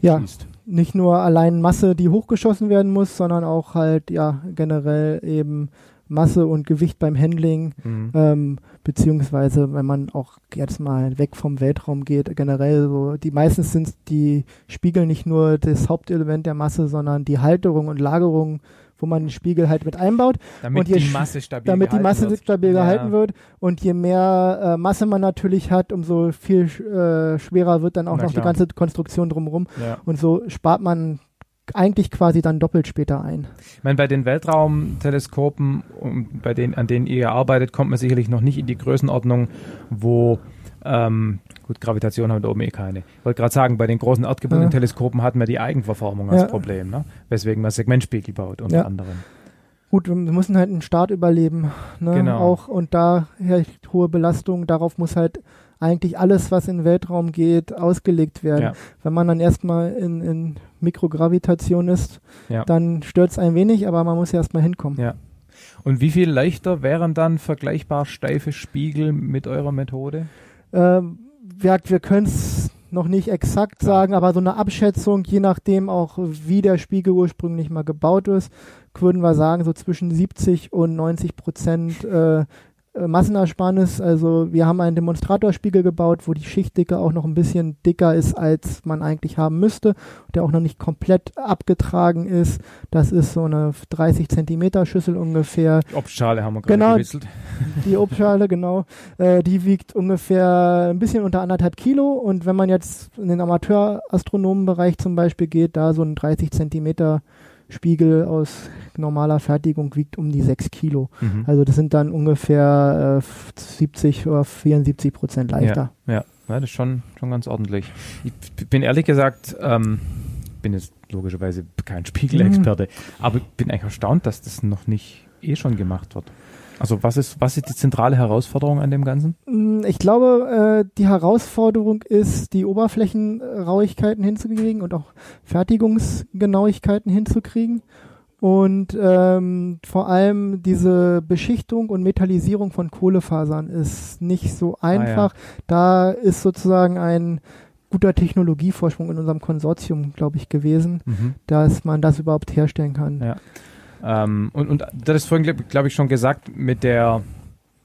Ja, 0.00 0.18
schießt. 0.18 0.46
Nicht 0.68 0.94
nur 0.94 1.18
allein 1.18 1.60
Masse, 1.60 1.94
die 1.94 2.08
hochgeschossen 2.08 2.68
werden 2.68 2.92
muss, 2.92 3.16
sondern 3.16 3.42
auch 3.44 3.74
halt 3.74 4.10
ja 4.10 4.42
generell 4.54 5.20
eben 5.24 5.70
Masse 6.10 6.46
und 6.46 6.66
Gewicht 6.66 6.98
beim 6.98 7.18
Handling, 7.18 7.74
Mhm. 7.84 8.10
ähm, 8.14 8.56
beziehungsweise 8.82 9.72
wenn 9.74 9.84
man 9.86 10.08
auch 10.10 10.38
jetzt 10.54 10.80
mal 10.80 11.18
weg 11.18 11.36
vom 11.36 11.60
Weltraum 11.60 12.04
geht, 12.04 12.34
generell 12.34 12.88
so, 12.88 13.16
die 13.16 13.30
meistens 13.30 13.72
sind 13.72 13.94
die 14.08 14.44
Spiegel 14.68 15.04
nicht 15.06 15.26
nur 15.26 15.58
das 15.58 15.88
Hauptelement 15.88 16.46
der 16.46 16.54
Masse, 16.54 16.88
sondern 16.88 17.24
die 17.24 17.38
Halterung 17.38 17.88
und 17.88 18.00
Lagerung 18.00 18.60
wo 18.98 19.06
man 19.06 19.22
den 19.22 19.30
Spiegel 19.30 19.68
halt 19.68 19.84
mit 19.84 19.96
einbaut. 19.96 20.36
Damit 20.62 20.88
je 20.88 20.96
die 20.98 21.10
Masse 21.10 21.40
stabil 21.40 21.64
damit 21.66 21.88
die 21.88 21.96
gehalten 21.98 22.02
Masse 22.02 22.30
wird. 22.30 22.40
stabil 22.40 22.72
Ja. 22.72 22.82
gehalten 22.82 23.12
wird. 23.12 23.32
Und 23.60 23.80
je 23.82 23.94
mehr 23.94 24.60
äh, 24.62 24.76
Masse 24.76 25.06
man 25.06 25.20
natürlich 25.20 25.70
hat, 25.70 25.92
umso 25.92 26.32
viel 26.32 26.64
äh, 26.64 27.38
schwerer 27.38 27.82
wird 27.82 27.96
dann 27.96 28.08
auch 28.08 28.16
Na 28.16 28.24
noch 28.24 28.32
klar. 28.32 28.42
die 28.42 28.46
ganze 28.46 28.66
Konstruktion 28.74 29.28
drumherum. 29.28 29.66
Ja. 29.80 29.98
Und 30.04 30.18
so 30.18 30.42
spart 30.48 30.80
man 30.80 31.20
eigentlich 31.74 32.10
quasi 32.10 32.40
dann 32.40 32.58
doppelt 32.60 32.86
später 32.88 33.22
ein. 33.22 33.46
Ich 33.76 33.84
meine, 33.84 33.96
bei 33.96 34.06
den 34.06 34.24
Weltraumteleskopen, 34.24 35.82
um, 36.00 36.28
bei 36.42 36.54
denen, 36.54 36.74
an 36.74 36.86
denen 36.86 37.06
ihr 37.06 37.30
arbeitet, 37.30 37.72
kommt 37.72 37.90
man 37.90 37.98
sicherlich 37.98 38.28
noch 38.28 38.40
nicht 38.40 38.58
in 38.58 38.66
die 38.66 38.76
Größenordnung, 38.78 39.48
wo 39.90 40.38
ähm, 40.88 41.38
gut, 41.66 41.80
Gravitation 41.80 42.30
haben 42.30 42.38
wir 42.38 42.40
da 42.42 42.48
oben 42.48 42.60
eh 42.62 42.68
keine. 42.70 43.00
Ich 43.00 43.24
wollte 43.24 43.40
gerade 43.40 43.52
sagen, 43.52 43.76
bei 43.76 43.86
den 43.86 43.98
großen 43.98 44.24
erdgebundenen 44.24 44.70
Ja. 44.70 44.76
Teleskopen 44.76 45.22
hat 45.22 45.34
man 45.36 45.46
die 45.46 45.60
Eigenverformung 45.60 46.30
als 46.30 46.42
Ja. 46.42 46.48
Problem, 46.48 46.90
ne? 46.90 47.04
weswegen 47.28 47.62
man 47.62 47.70
Segmentspiegel 47.70 48.34
baut, 48.34 48.62
unter 48.62 48.76
Ja. 48.78 48.84
anderem. 48.84 49.12
Gut, 49.90 50.06
wir 50.08 50.14
müssen 50.14 50.56
halt 50.56 50.68
einen 50.68 50.82
Start 50.82 51.10
überleben. 51.10 51.70
Ne? 52.00 52.14
Genau. 52.14 52.38
Auch 52.38 52.68
und 52.68 52.92
daher 52.92 53.64
hohe 53.92 54.08
Belastung, 54.08 54.66
darauf 54.66 54.98
muss 54.98 55.16
halt 55.16 55.40
eigentlich 55.80 56.18
alles, 56.18 56.50
was 56.50 56.68
in 56.68 56.78
den 56.78 56.84
Weltraum 56.84 57.32
geht, 57.32 57.72
ausgelegt 57.74 58.42
werden. 58.44 58.62
Ja. 58.62 58.72
Wenn 59.02 59.12
man 59.14 59.28
dann 59.28 59.40
erstmal 59.40 59.92
in, 59.92 60.20
in 60.20 60.56
Mikrogravitation 60.80 61.88
ist, 61.88 62.20
Ja. 62.48 62.64
dann 62.64 63.02
stört 63.02 63.30
es 63.30 63.38
ein 63.38 63.54
wenig, 63.54 63.86
aber 63.88 64.04
man 64.04 64.16
muss 64.16 64.32
ja 64.32 64.40
erstmal 64.40 64.62
hinkommen. 64.62 64.98
Ja. 65.00 65.14
Und 65.84 66.00
wie 66.00 66.10
viel 66.10 66.28
leichter 66.30 66.82
wären 66.82 67.14
dann 67.14 67.38
vergleichbar 67.38 68.04
steife 68.04 68.52
Spiegel 68.52 69.12
mit 69.12 69.46
eurer 69.46 69.72
Methode? 69.72 70.26
Ähm, 70.72 71.18
wir 71.42 71.78
wir 71.84 72.00
können 72.00 72.26
es 72.26 72.70
noch 72.90 73.08
nicht 73.08 73.28
exakt 73.28 73.82
sagen, 73.82 74.14
aber 74.14 74.32
so 74.32 74.40
eine 74.40 74.56
Abschätzung, 74.56 75.24
je 75.24 75.40
nachdem 75.40 75.90
auch, 75.90 76.18
wie 76.18 76.62
der 76.62 76.78
Spiegel 76.78 77.12
ursprünglich 77.12 77.68
mal 77.70 77.84
gebaut 77.84 78.28
ist, 78.28 78.50
würden 78.98 79.22
wir 79.22 79.34
sagen, 79.34 79.64
so 79.64 79.72
zwischen 79.72 80.10
70 80.10 80.72
und 80.72 80.96
90 80.96 81.36
Prozent 81.36 82.04
äh, 82.04 82.40
äh, 82.40 82.44
Massenersparnis. 83.06 84.00
Also 84.00 84.52
wir 84.52 84.66
haben 84.66 84.80
einen 84.80 84.96
Demonstratorspiegel 84.96 85.82
gebaut, 85.82 86.26
wo 86.26 86.34
die 86.34 86.44
Schichtdicke 86.44 86.98
auch 86.98 87.12
noch 87.12 87.24
ein 87.24 87.34
bisschen 87.34 87.76
dicker 87.84 88.14
ist, 88.14 88.34
als 88.34 88.84
man 88.84 89.02
eigentlich 89.02 89.38
haben 89.38 89.60
müsste, 89.60 89.94
der 90.34 90.42
auch 90.42 90.50
noch 90.50 90.60
nicht 90.60 90.78
komplett 90.78 91.36
abgetragen 91.36 92.26
ist. 92.26 92.60
Das 92.90 93.12
ist 93.12 93.32
so 93.32 93.44
eine 93.44 93.72
30 93.90 94.28
Zentimeter 94.28 94.86
Schüssel 94.86 95.16
ungefähr. 95.16 95.80
Die 95.90 95.94
Obstschale 95.94 96.42
haben 96.42 96.54
wir 96.54 96.62
gerade 96.62 96.78
Genau, 96.78 96.94
gewitzelt. 96.94 97.26
die 97.84 97.96
Obstschale, 97.96 98.48
genau. 98.48 98.84
Äh, 99.18 99.42
die 99.42 99.64
wiegt 99.64 99.94
ungefähr 99.94 100.88
ein 100.90 100.98
bisschen 100.98 101.22
unter 101.22 101.40
anderthalb 101.40 101.76
Kilo. 101.76 102.12
Und 102.12 102.46
wenn 102.46 102.56
man 102.56 102.68
jetzt 102.68 103.10
in 103.18 103.28
den 103.28 103.40
Amateurastronomenbereich 103.40 104.98
zum 104.98 105.14
Beispiel 105.14 105.46
geht, 105.46 105.76
da 105.76 105.92
so 105.92 106.02
ein 106.02 106.14
30 106.14 106.50
Zentimeter 106.50 107.22
Spiegel 107.68 108.24
aus 108.24 108.70
normaler 108.96 109.40
Fertigung 109.40 109.94
wiegt 109.94 110.18
um 110.18 110.30
die 110.30 110.42
6 110.42 110.70
Kilo. 110.70 111.10
Mhm. 111.20 111.44
Also 111.46 111.64
das 111.64 111.76
sind 111.76 111.94
dann 111.94 112.10
ungefähr 112.10 113.20
äh, 113.22 113.60
70 113.60 114.26
oder 114.26 114.44
74 114.44 115.12
Prozent 115.12 115.50
leichter. 115.50 115.92
Ja, 116.06 116.14
ja. 116.14 116.24
ja 116.48 116.60
das 116.60 116.64
ist 116.64 116.70
schon, 116.70 117.02
schon 117.18 117.30
ganz 117.30 117.46
ordentlich. 117.46 117.90
Ich 118.24 118.32
bin 118.68 118.82
ehrlich 118.82 119.04
gesagt, 119.04 119.54
ähm, 119.60 120.00
bin 120.62 120.72
jetzt 120.72 120.92
logischerweise 121.10 121.64
kein 121.84 122.04
Spiegelexperte, 122.04 122.84
Mhm. 122.84 123.24
aber 123.24 123.38
ich 123.38 123.44
bin 123.56 123.70
eigentlich 123.70 123.84
erstaunt, 123.84 124.26
dass 124.26 124.40
das 124.40 124.62
noch 124.62 124.86
nicht 124.86 125.24
eh 125.42 125.54
schon 125.56 125.76
gemacht 125.76 126.14
wird. 126.14 126.24
Also 126.80 127.02
was 127.02 127.16
ist, 127.16 127.40
was 127.40 127.56
ist 127.56 127.68
die 127.68 127.74
zentrale 127.74 128.16
Herausforderung 128.16 128.80
an 128.80 128.90
dem 128.90 129.04
Ganzen? 129.04 129.34
Mm, 129.46 129.80
Ich 129.86 129.98
glaube, 129.98 130.84
äh, 130.86 130.90
die 130.98 131.08
Herausforderung 131.08 132.02
ist, 132.02 132.52
die 132.52 132.64
Oberflächenrauigkeiten 132.64 134.22
hinzukriegen 134.24 134.82
und 134.82 134.94
auch 134.94 135.12
Fertigungsgenauigkeiten 135.44 137.10
hinzukriegen. 137.12 137.82
Und 138.40 138.96
ähm, 139.00 139.80
vor 139.84 140.08
allem 140.08 140.62
diese 140.62 141.22
Beschichtung 141.26 141.88
und 141.90 142.04
Metallisierung 142.04 142.70
von 142.70 142.88
Kohlefasern 142.90 143.68
ist 143.68 144.22
nicht 144.22 144.54
so 144.56 144.76
einfach. 144.80 145.34
Da 145.66 146.12
ist 146.12 146.42
sozusagen 146.42 146.98
ein 146.98 147.40
guter 147.90 148.14
Technologievorsprung 148.14 149.10
in 149.10 149.18
unserem 149.18 149.40
Konsortium, 149.40 150.12
glaube 150.12 150.36
ich, 150.36 150.48
gewesen, 150.48 151.00
Mhm. 151.04 151.34
dass 151.48 151.84
man 151.84 152.00
das 152.00 152.20
überhaupt 152.20 152.54
herstellen 152.54 152.92
kann. 152.92 153.20
Ja. 153.20 153.36
Ähm, 154.04 154.50
und, 154.52 154.68
und 154.68 154.84
das 154.94 155.16
ist 155.16 155.24
vorhin, 155.26 155.42
glaube 155.44 155.64
glaub 155.68 155.86
ich, 155.86 155.94
schon 155.94 156.08
gesagt 156.08 156.50
mit 156.56 156.82
der 156.82 157.22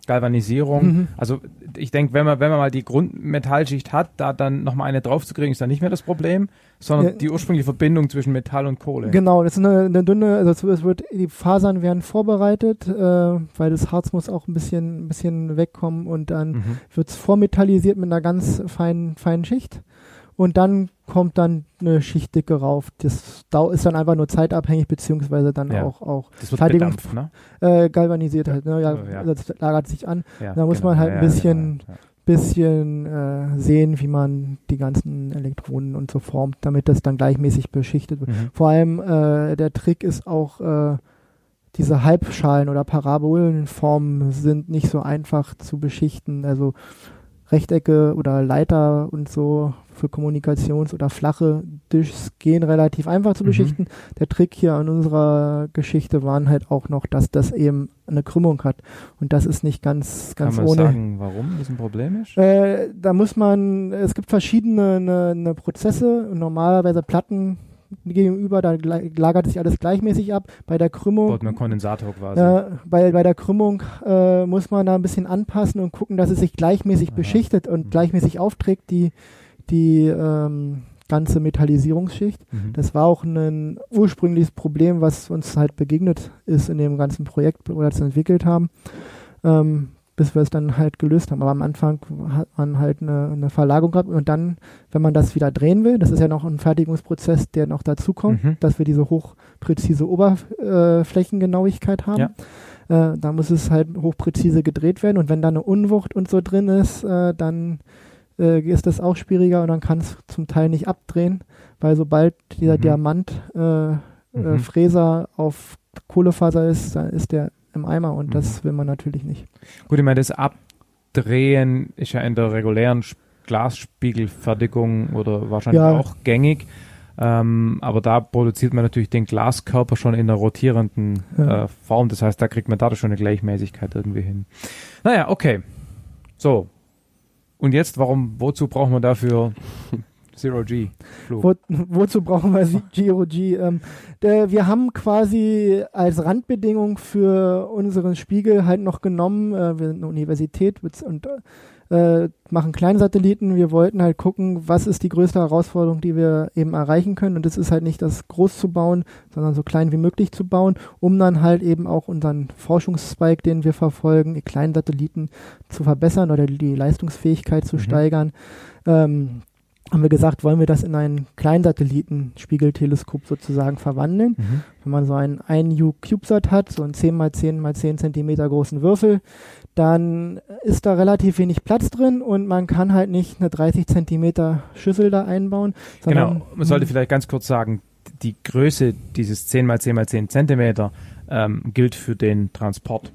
Galvanisierung. 0.06 0.86
Mhm. 0.86 1.08
Also 1.16 1.40
ich 1.78 1.90
denke, 1.92 2.12
wenn 2.14 2.26
man, 2.26 2.40
wenn 2.42 2.50
man 2.50 2.60
mal 2.60 2.72
die 2.72 2.84
Grundmetallschicht 2.84 3.94
hat, 3.94 4.10
da 4.18 4.34
dann 4.34 4.64
nochmal 4.64 4.90
eine 4.90 5.00
draufzukriegen, 5.02 5.54
ist 5.54 5.62
dann 5.62 5.70
nicht 5.70 5.80
mehr 5.82 5.90
das 5.90 6.02
Problem, 6.02 6.50
sondern 6.80 7.08
Ja. 7.08 7.12
die 7.14 7.30
ursprüngliche 7.30 7.64
Verbindung 7.64 8.10
zwischen 8.10 8.34
Metall 8.34 8.68
und 8.68 8.80
Kohle. 8.80 9.12
Genau, 9.12 9.44
das 9.44 9.54
ist 9.58 9.66
eine, 9.66 9.86
eine 9.86 10.04
dünne, 10.04 10.36
also 10.36 10.70
es- 10.70 10.84
wird, 10.84 11.04
die 11.14 11.28
Fasern 11.28 11.82
werden 11.82 12.02
vorbereitet, 12.02 12.86
äh, 12.88 12.92
weil 12.94 13.70
das 13.70 13.94
Harz 13.94 14.12
muss 14.12 14.28
auch 14.28 14.48
ein 14.50 14.54
bisschen, 14.54 15.06
ein 15.06 15.08
bisschen 15.08 15.56
wegkommen 15.56 16.06
und 16.06 16.32
dann 16.32 16.52
Mhm. 16.52 16.64
wird 16.94 17.10
es 17.10 17.16
vormetallisiert 17.16 17.96
mit 17.98 18.12
einer 18.12 18.20
ganz 18.22 18.62
feinen, 18.68 19.16
feinen 19.16 19.46
Schicht 19.46 19.82
und 20.36 20.58
dann 20.58 20.90
kommt 21.08 21.38
dann 21.38 21.66
eine 21.80 22.02
Schichtdicke 22.02 22.56
rauf. 22.56 22.90
Das 23.00 23.44
ist 23.72 23.86
dann 23.86 23.96
einfach 23.96 24.16
nur 24.16 24.28
zeitabhängig, 24.28 24.88
beziehungsweise 24.88 25.54
dann 25.54 25.72
Ja. 25.72 25.84
auch, 25.84 26.02
auch 26.02 26.32
Das 26.40 26.52
wird 26.52 26.60
Fertigung- 26.60 26.96
ne? 27.14 27.30
äh, 27.62 27.90
galvanisiert 27.90 28.48
halt. 28.48 28.66
Ne? 28.66 28.82
Ja, 28.82 28.96
Ja. 29.12 29.24
Das 29.24 29.48
lagert 29.60 29.88
sich 29.88 30.08
an. 30.08 30.24
Ja, 30.40 30.54
da 30.54 30.66
muss 30.66 30.78
genau. 30.78 30.90
man 30.92 31.00
halt 31.00 31.10
Ja, 31.10 31.16
ein 31.18 31.24
ja, 31.24 31.28
bisschen, 31.30 31.78
genau, 31.80 31.84
ja. 31.90 31.98
bisschen 32.26 33.06
äh, 33.06 33.60
sehen, 33.60 34.00
wie 34.00 34.08
man 34.08 34.58
die 34.70 34.78
ganzen 34.78 35.32
Elektronen 35.34 35.96
und 35.96 36.10
so 36.10 36.20
formt, 36.20 36.56
damit 36.62 36.88
das 36.88 37.02
dann 37.02 37.18
gleichmäßig 37.18 37.70
beschichtet 37.72 38.22
wird. 38.22 38.30
Mhm. 38.30 38.50
Vor 38.54 38.70
allem 38.70 39.00
äh, 39.02 39.56
der 39.58 39.74
Trick 39.74 40.04
ist 40.04 40.26
auch, 40.26 40.62
äh, 40.62 40.98
diese 41.76 42.04
Halbschalen 42.04 42.70
oder 42.70 42.84
Parabolenformen 42.84 44.32
sind 44.32 44.70
nicht 44.70 44.90
so 44.90 45.02
einfach 45.02 45.56
zu 45.56 45.80
beschichten. 45.80 46.46
Also 46.46 46.74
Rechtecke 47.52 48.14
oder 48.16 48.42
Leiter 48.44 49.12
und 49.12 49.28
so 49.30 49.74
für 49.94 50.08
Kommunikations- 50.08 50.94
oder 50.94 51.10
flache 51.10 51.64
Dishes 51.92 52.32
gehen 52.40 52.64
relativ 52.64 53.08
einfach 53.08 53.34
zu 53.34 53.44
Mhm. 53.44 53.48
beschichten. 53.48 53.88
Der 54.20 54.28
Trick 54.28 54.54
hier 54.54 54.74
an 54.74 54.90
unserer 54.90 55.68
Geschichte 55.74 56.24
waren 56.24 56.50
halt 56.50 56.70
auch 56.72 56.90
noch, 56.90 57.06
dass 57.08 57.32
das 57.32 57.52
eben 57.52 57.90
eine 58.08 58.24
Krümmung 58.24 58.62
hat. 58.64 58.78
Und 59.22 59.32
das 59.34 59.46
ist 59.46 59.64
nicht 59.64 59.82
ganz, 59.82 60.34
Kann 60.36 60.48
ganz 60.48 60.58
man 60.58 60.66
ohne. 60.68 60.76
sagen, 60.84 61.16
warum 61.20 61.56
das 61.58 61.70
ein 61.70 61.78
Problem 61.78 62.22
ist? 62.22 62.38
Äh, 62.38 62.90
da 63.00 63.14
muss 63.14 63.36
man, 63.36 63.94
es 63.94 64.14
gibt 64.14 64.30
verschiedene 64.30 65.00
ne, 65.00 65.34
ne 65.36 65.54
Prozesse. 65.54 66.30
Normalerweise 66.34 67.02
Platten 67.04 67.58
gegenüber, 68.06 68.64
da 68.64 68.76
lagert 69.16 69.46
sich 69.46 69.60
alles 69.60 69.78
gleichmäßig 69.78 70.34
ab. 70.34 70.52
Bei 70.66 70.80
der 70.80 70.90
Krümmung, 70.90 71.28
Baut 71.28 71.44
man 71.44 71.54
Kondensator 71.54 72.14
quasi. 72.14 72.42
äh, 72.42 72.72
bei, 72.86 73.12
bei 73.12 73.22
der 73.22 73.36
Krümmung 73.36 73.84
äh, 74.04 74.48
muss 74.48 74.72
man 74.72 74.88
da 74.88 74.96
ein 74.96 75.04
bisschen 75.04 75.28
anpassen 75.28 75.80
und 75.80 75.92
gucken, 75.92 76.18
dass 76.18 76.32
es 76.32 76.40
sich 76.40 76.54
gleichmäßig 76.54 77.10
Aha. 77.10 77.16
beschichtet 77.16 77.68
und 77.68 77.86
Mhm. 77.86 77.90
gleichmäßig 77.92 78.40
aufträgt, 78.40 78.90
die, 78.90 79.12
die 79.70 80.08
ähm, 80.08 80.84
ganze 81.10 81.40
Metallisierungsschicht. 81.40 82.42
Mhm. 82.52 82.74
Das 82.74 82.94
war 82.96 83.06
auch 83.06 83.24
ein 83.24 83.80
ursprüngliches 83.92 84.52
Problem, 84.52 85.02
was 85.02 85.30
uns 85.30 85.56
halt 85.58 85.76
begegnet 85.76 86.32
ist 86.46 86.70
in 86.70 86.78
dem 86.78 86.98
ganzen 86.98 87.26
Projekt, 87.26 87.70
wo 87.70 87.78
wir 87.80 87.90
das 87.90 88.00
entwickelt 88.00 88.46
haben, 88.46 88.70
ähm, 89.44 89.90
bis 90.16 90.36
wir 90.36 90.42
es 90.44 90.50
dann 90.50 90.78
halt 90.78 91.00
gelöst 91.00 91.32
haben. 91.32 91.42
Aber 91.42 91.52
am 91.52 91.62
Anfang 91.62 92.00
hat 92.30 92.48
man 92.58 92.80
halt 92.80 93.02
eine, 93.02 93.32
eine 93.32 93.50
Verlagerung 93.50 93.92
gehabt 93.92 94.10
und 94.10 94.30
dann, 94.30 94.58
wenn 94.92 95.02
man 95.02 95.14
das 95.14 95.36
wieder 95.36 95.52
drehen 95.52 95.84
will, 95.84 95.98
das 96.00 96.12
ist 96.12 96.20
ja 96.20 96.28
noch 96.28 96.46
ein 96.46 96.60
Fertigungsprozess, 96.60 97.50
der 97.52 97.68
noch 97.68 97.84
dazu 97.84 98.14
kommt, 98.14 98.44
Mhm. 98.44 98.58
dass 98.60 98.78
wir 98.78 98.86
diese 98.86 99.10
hochpräzise 99.10 100.08
Oberflächengenauigkeit 100.08 102.06
haben. 102.08 102.22
Äh, 102.90 103.18
da 103.18 103.32
muss 103.32 103.50
es 103.50 103.72
halt 103.72 103.88
hochpräzise 103.98 104.62
gedreht 104.64 105.04
werden 105.04 105.18
und 105.18 105.30
wenn 105.30 105.42
da 105.42 105.48
eine 105.48 105.64
Unwucht 105.64 106.16
und 106.16 106.30
so 106.30 106.42
drin 106.42 106.68
ist, 106.70 107.04
äh, 107.04 107.34
dann 107.34 107.80
äh, 108.40 108.60
ist 108.60 108.86
das 108.88 109.00
auch 109.00 109.16
schwieriger 109.16 109.62
und 109.62 109.68
dann 109.70 109.80
kann 109.80 110.00
es 110.00 110.18
zum 110.28 110.48
Teil 110.48 110.70
nicht 110.70 110.88
abdrehen, 110.88 111.44
weil 111.80 111.96
sobald 111.96 112.36
dieser 112.60 112.78
Mhm. 112.78 112.82
Diamant 112.82 113.32
äh, 113.56 113.92
äh, 113.94 113.98
Mhm. 114.34 115.26
Auf 115.38 115.78
Kohlefaser 116.08 116.68
ist, 116.68 116.96
dann 116.96 117.10
ist 117.10 117.32
der 117.32 117.52
im 117.76 117.86
Eimer 117.86 118.14
und 118.14 118.28
Mhm. 118.28 118.32
das 118.32 118.64
will 118.64 118.72
man 118.72 118.88
natürlich 118.88 119.24
nicht. 119.24 119.46
Gut, 119.88 120.00
ich 120.00 120.06
meine, 120.06 120.20
das 120.20 120.32
Abdrehen 120.32 121.94
ist 121.96 122.14
ja 122.14 122.22
in 122.22 122.36
der 122.36 122.52
regulären 122.52 123.04
Glasspiegelfertigung 123.46 125.10
oder 125.10 125.50
wahrscheinlich 125.52 125.82
Ja. 125.82 125.92
auch 125.92 126.16
gängig. 126.24 126.66
Ähm, 127.16 127.78
aber 127.82 128.02
da 128.02 128.20
produziert 128.20 128.74
man 128.74 128.84
natürlich 128.84 129.10
den 129.10 129.26
Glaskörper 129.26 129.96
schon 129.96 130.16
in 130.16 130.26
der 130.28 130.36
rotierenden 130.36 131.22
Ja. 131.38 131.66
äh, 131.66 131.68
Form. 131.68 132.10
Das 132.10 132.24
heißt, 132.24 132.42
da 132.42 132.48
kriegt 132.48 132.70
man 132.70 132.80
dadurch 132.80 133.00
schon 133.00 133.12
eine 133.12 133.18
Gleichmäßigkeit 133.18 133.94
irgendwie 133.94 134.22
hin. 134.22 134.46
Naja, 135.04 135.30
okay. 135.30 135.62
So. 136.38 136.70
Und 137.64 137.74
jetzt, 137.74 137.98
warum, 137.98 138.36
wozu 138.40 138.68
braucht 138.68 138.92
man 138.92 139.02
dafür 139.02 139.54
Zero 140.36 140.66
G. 140.66 140.90
Wo, 141.30 141.54
wozu 141.70 142.22
brauchen 142.22 142.54
wir 142.54 142.68
Zero 142.94 143.26
G? 143.26 143.56
Ähm, 143.56 143.80
der, 144.22 144.52
wir 144.52 144.68
haben 144.68 144.92
quasi 144.92 145.86
als 145.94 146.26
Randbedingung 146.26 146.98
für 146.98 147.70
unseren 147.70 148.18
Spiegel 148.18 148.66
halt 148.66 148.82
noch 148.82 149.00
genommen, 149.00 149.54
äh, 149.54 149.80
wir 149.80 149.88
sind 149.88 150.00
eine 150.00 150.08
Universität 150.08 150.84
und 150.84 151.26
äh, 151.26 151.38
machen 152.50 152.72
Kleinsatelliten. 152.72 153.56
Wir 153.56 153.70
wollten 153.70 154.02
halt 154.02 154.18
gucken, 154.18 154.68
was 154.68 154.88
ist 154.88 155.04
die 155.04 155.10
größte 155.10 155.40
Herausforderung, 155.40 156.02
die 156.02 156.16
wir 156.16 156.50
eben 156.56 156.74
erreichen 156.74 157.14
können. 157.16 157.36
Und 157.36 157.46
das 157.46 157.56
ist 157.58 157.72
halt 157.72 157.84
nicht 157.84 158.02
das 158.02 158.28
groß 158.28 158.58
zu 158.58 158.72
bauen, 158.72 159.04
sondern 159.34 159.54
so 159.54 159.62
klein 159.62 159.92
wie 159.92 159.98
möglich 159.98 160.32
zu 160.32 160.44
bauen, 160.48 160.76
um 161.00 161.20
dann 161.20 161.42
halt 161.42 161.62
eben 161.62 161.86
auch 161.86 162.08
unseren 162.08 162.48
Forschungszweig, 162.58 163.44
den 163.44 163.64
wir 163.64 163.74
verfolgen, 163.74 164.34
die 164.34 164.42
Kleinsatelliten 164.42 165.30
zu 165.70 165.84
verbessern 165.84 166.32
oder 166.32 166.48
die 166.48 166.76
Leistungsfähigkeit 166.76 167.66
zu 167.66 167.76
Mhm. 167.76 167.82
steigern. 167.82 168.32
Ähm, 168.88 169.42
haben 169.92 170.02
wir 170.02 170.10
gesagt, 170.10 170.44
wollen 170.44 170.60
wir 170.60 170.66
das 170.66 170.82
in 170.82 170.96
ein 170.96 171.28
Kleinsatelliten-Spiegelteleskop 171.36 173.28
sozusagen 173.28 173.78
verwandeln. 173.78 174.36
Mhm. 174.38 174.64
Wenn 174.84 174.92
man 174.92 175.06
so 175.06 175.14
einen 175.14 175.40
1U 175.42 175.94
CubeSat 176.02 176.50
hat, 176.52 176.72
so 176.72 176.84
einen 176.84 176.94
10 176.94 177.20
x 177.22 177.40
10 177.40 177.64
x 177.66 177.80
10 177.80 177.98
Zentimeter 178.00 178.48
großen 178.48 178.82
Würfel, 178.82 179.22
dann 179.76 180.40
ist 180.64 180.86
da 180.86 180.94
relativ 180.94 181.40
wenig 181.40 181.64
Platz 181.64 181.90
drin 181.90 182.22
und 182.22 182.46
man 182.48 182.68
kann 182.68 182.94
halt 182.94 183.10
nicht 183.10 183.40
eine 183.40 183.50
30 183.50 183.88
Zentimeter 183.88 184.64
Schüssel 184.76 185.10
da 185.10 185.26
einbauen. 185.26 185.74
Genau, 186.06 186.42
man 186.56 186.68
sollte 186.68 186.86
vielleicht 186.86 187.10
ganz 187.10 187.28
kurz 187.28 187.48
sagen, 187.48 187.82
die 188.22 188.36
Größe 188.44 188.94
dieses 189.16 189.48
10 189.48 189.70
x 189.70 189.84
10 189.84 189.98
x 189.98 190.12
10 190.12 190.30
Zentimeter 190.30 190.92
ähm, 191.30 191.64
gilt 191.74 191.96
für 191.96 192.16
den 192.16 192.52
Transport. 192.54 193.12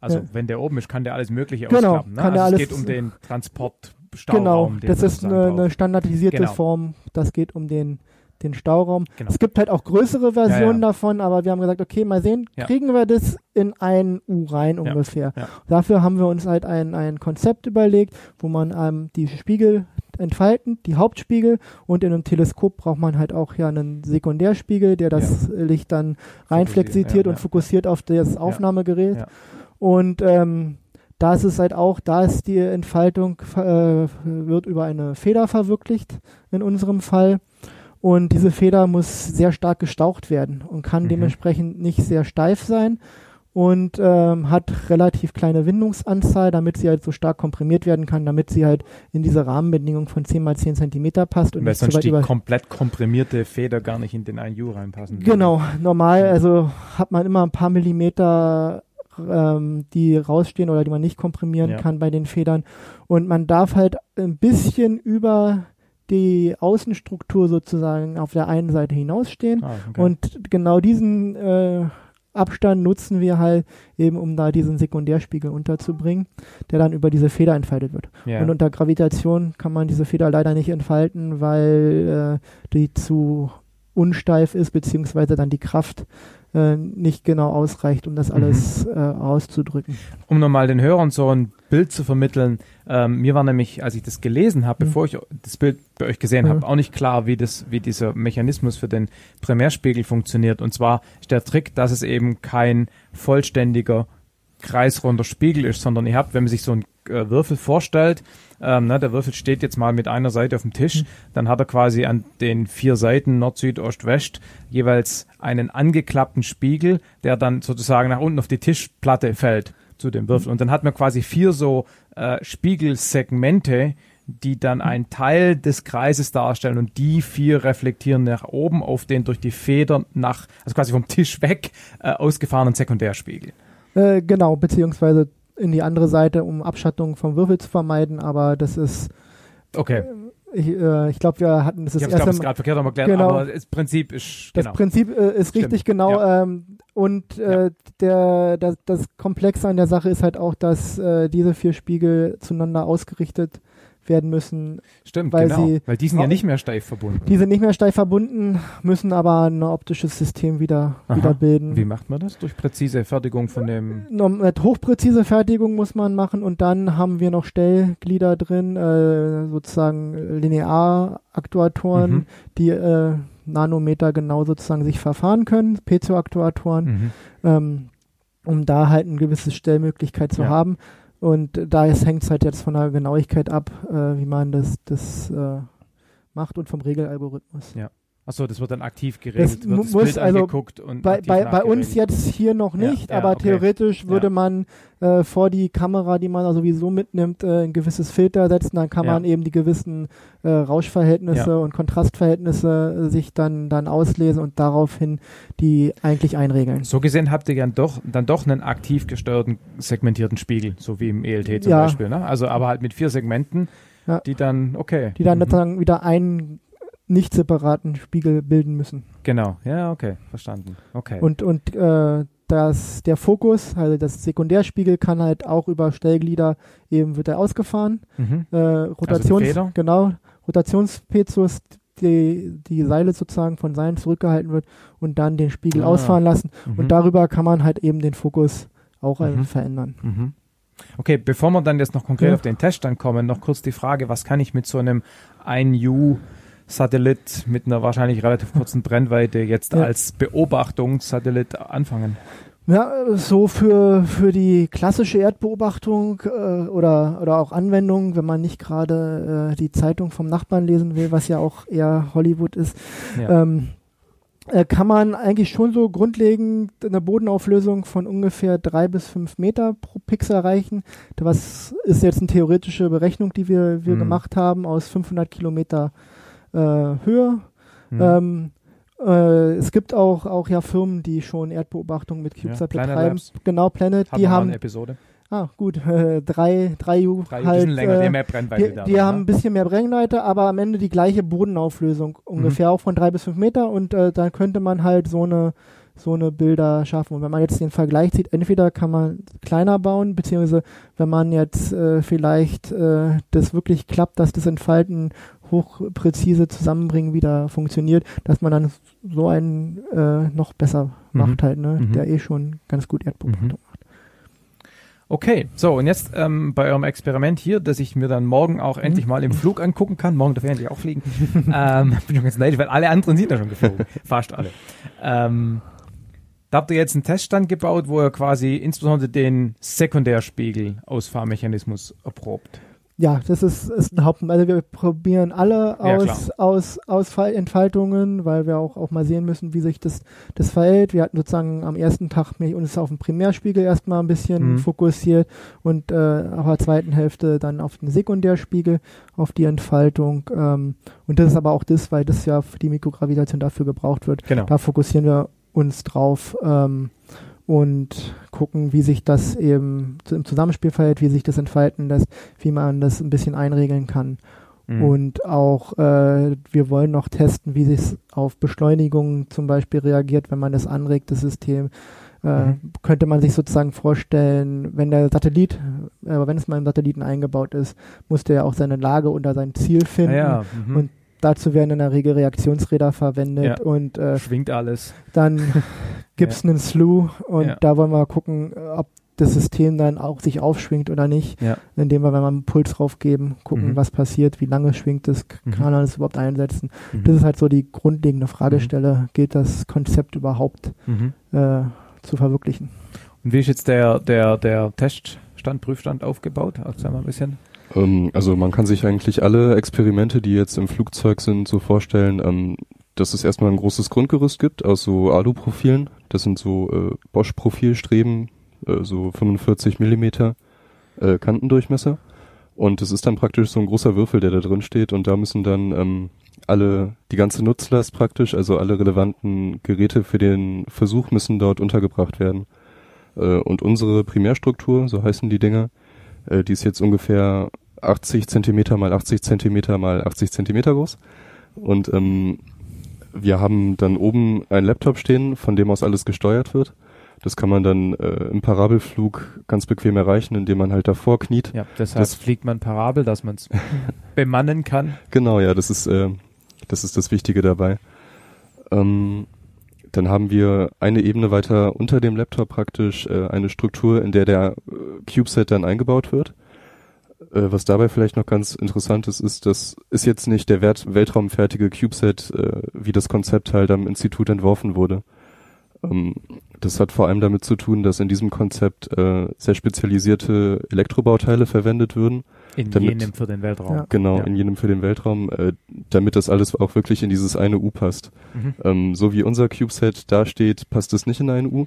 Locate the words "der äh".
464.26-465.10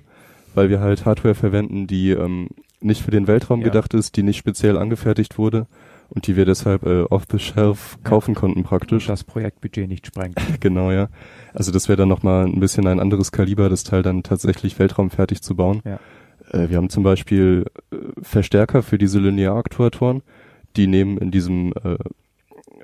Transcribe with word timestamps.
weil 0.55 0.69
wir 0.69 0.79
halt 0.79 1.05
Hardware 1.05 1.35
verwenden, 1.35 1.85
die 1.85 2.09
ähm, 2.11 2.49
nicht 2.81 3.01
für 3.01 3.11
den 3.11 3.27
Weltraum 3.27 3.59
Ja. 3.61 3.65
gedacht 3.67 3.93
ist, 3.93 4.15
die 4.15 4.23
nicht 4.23 4.37
speziell 4.37 4.77
angefertigt 4.77 5.37
wurde 5.37 5.67
und 6.09 6.25
die 6.27 6.35
wir 6.35 6.45
deshalb 6.45 6.85
äh, 6.85 7.01
off 7.03 7.23
the 7.31 7.39
shelf 7.39 7.97
Ja. 8.03 8.09
kaufen 8.09 8.35
konnten 8.35 8.63
praktisch. 8.63 9.07
Das 9.07 9.23
Projektbudget 9.23 9.87
nicht 9.87 10.07
sprengt. 10.07 10.37
Genau, 10.59 10.91
ja. 10.91 11.09
Also 11.53 11.71
das 11.71 11.87
wäre 11.89 11.97
dann 11.97 12.09
nochmal 12.09 12.45
ein 12.45 12.59
bisschen 12.59 12.87
ein 12.87 12.99
anderes 12.99 13.31
Kaliber, 13.31 13.69
das 13.69 13.83
Teil 13.83 14.01
dann 14.03 14.23
tatsächlich 14.23 14.77
weltraumfertig 14.79 15.41
zu 15.41 15.55
bauen. 15.55 15.81
Ja. 15.85 15.99
Äh, 16.51 16.69
wir 16.69 16.77
haben 16.77 16.89
zum 16.89 17.03
Beispiel 17.03 17.65
äh, 17.91 17.97
Verstärker 18.21 18.81
für 18.81 18.97
diese 18.97 19.19
Linearaktuatoren, 19.19 20.21
die 20.75 20.87
nehmen 20.87 21.17
in 21.17 21.31
diesem, 21.31 21.73
äh, 21.83 21.97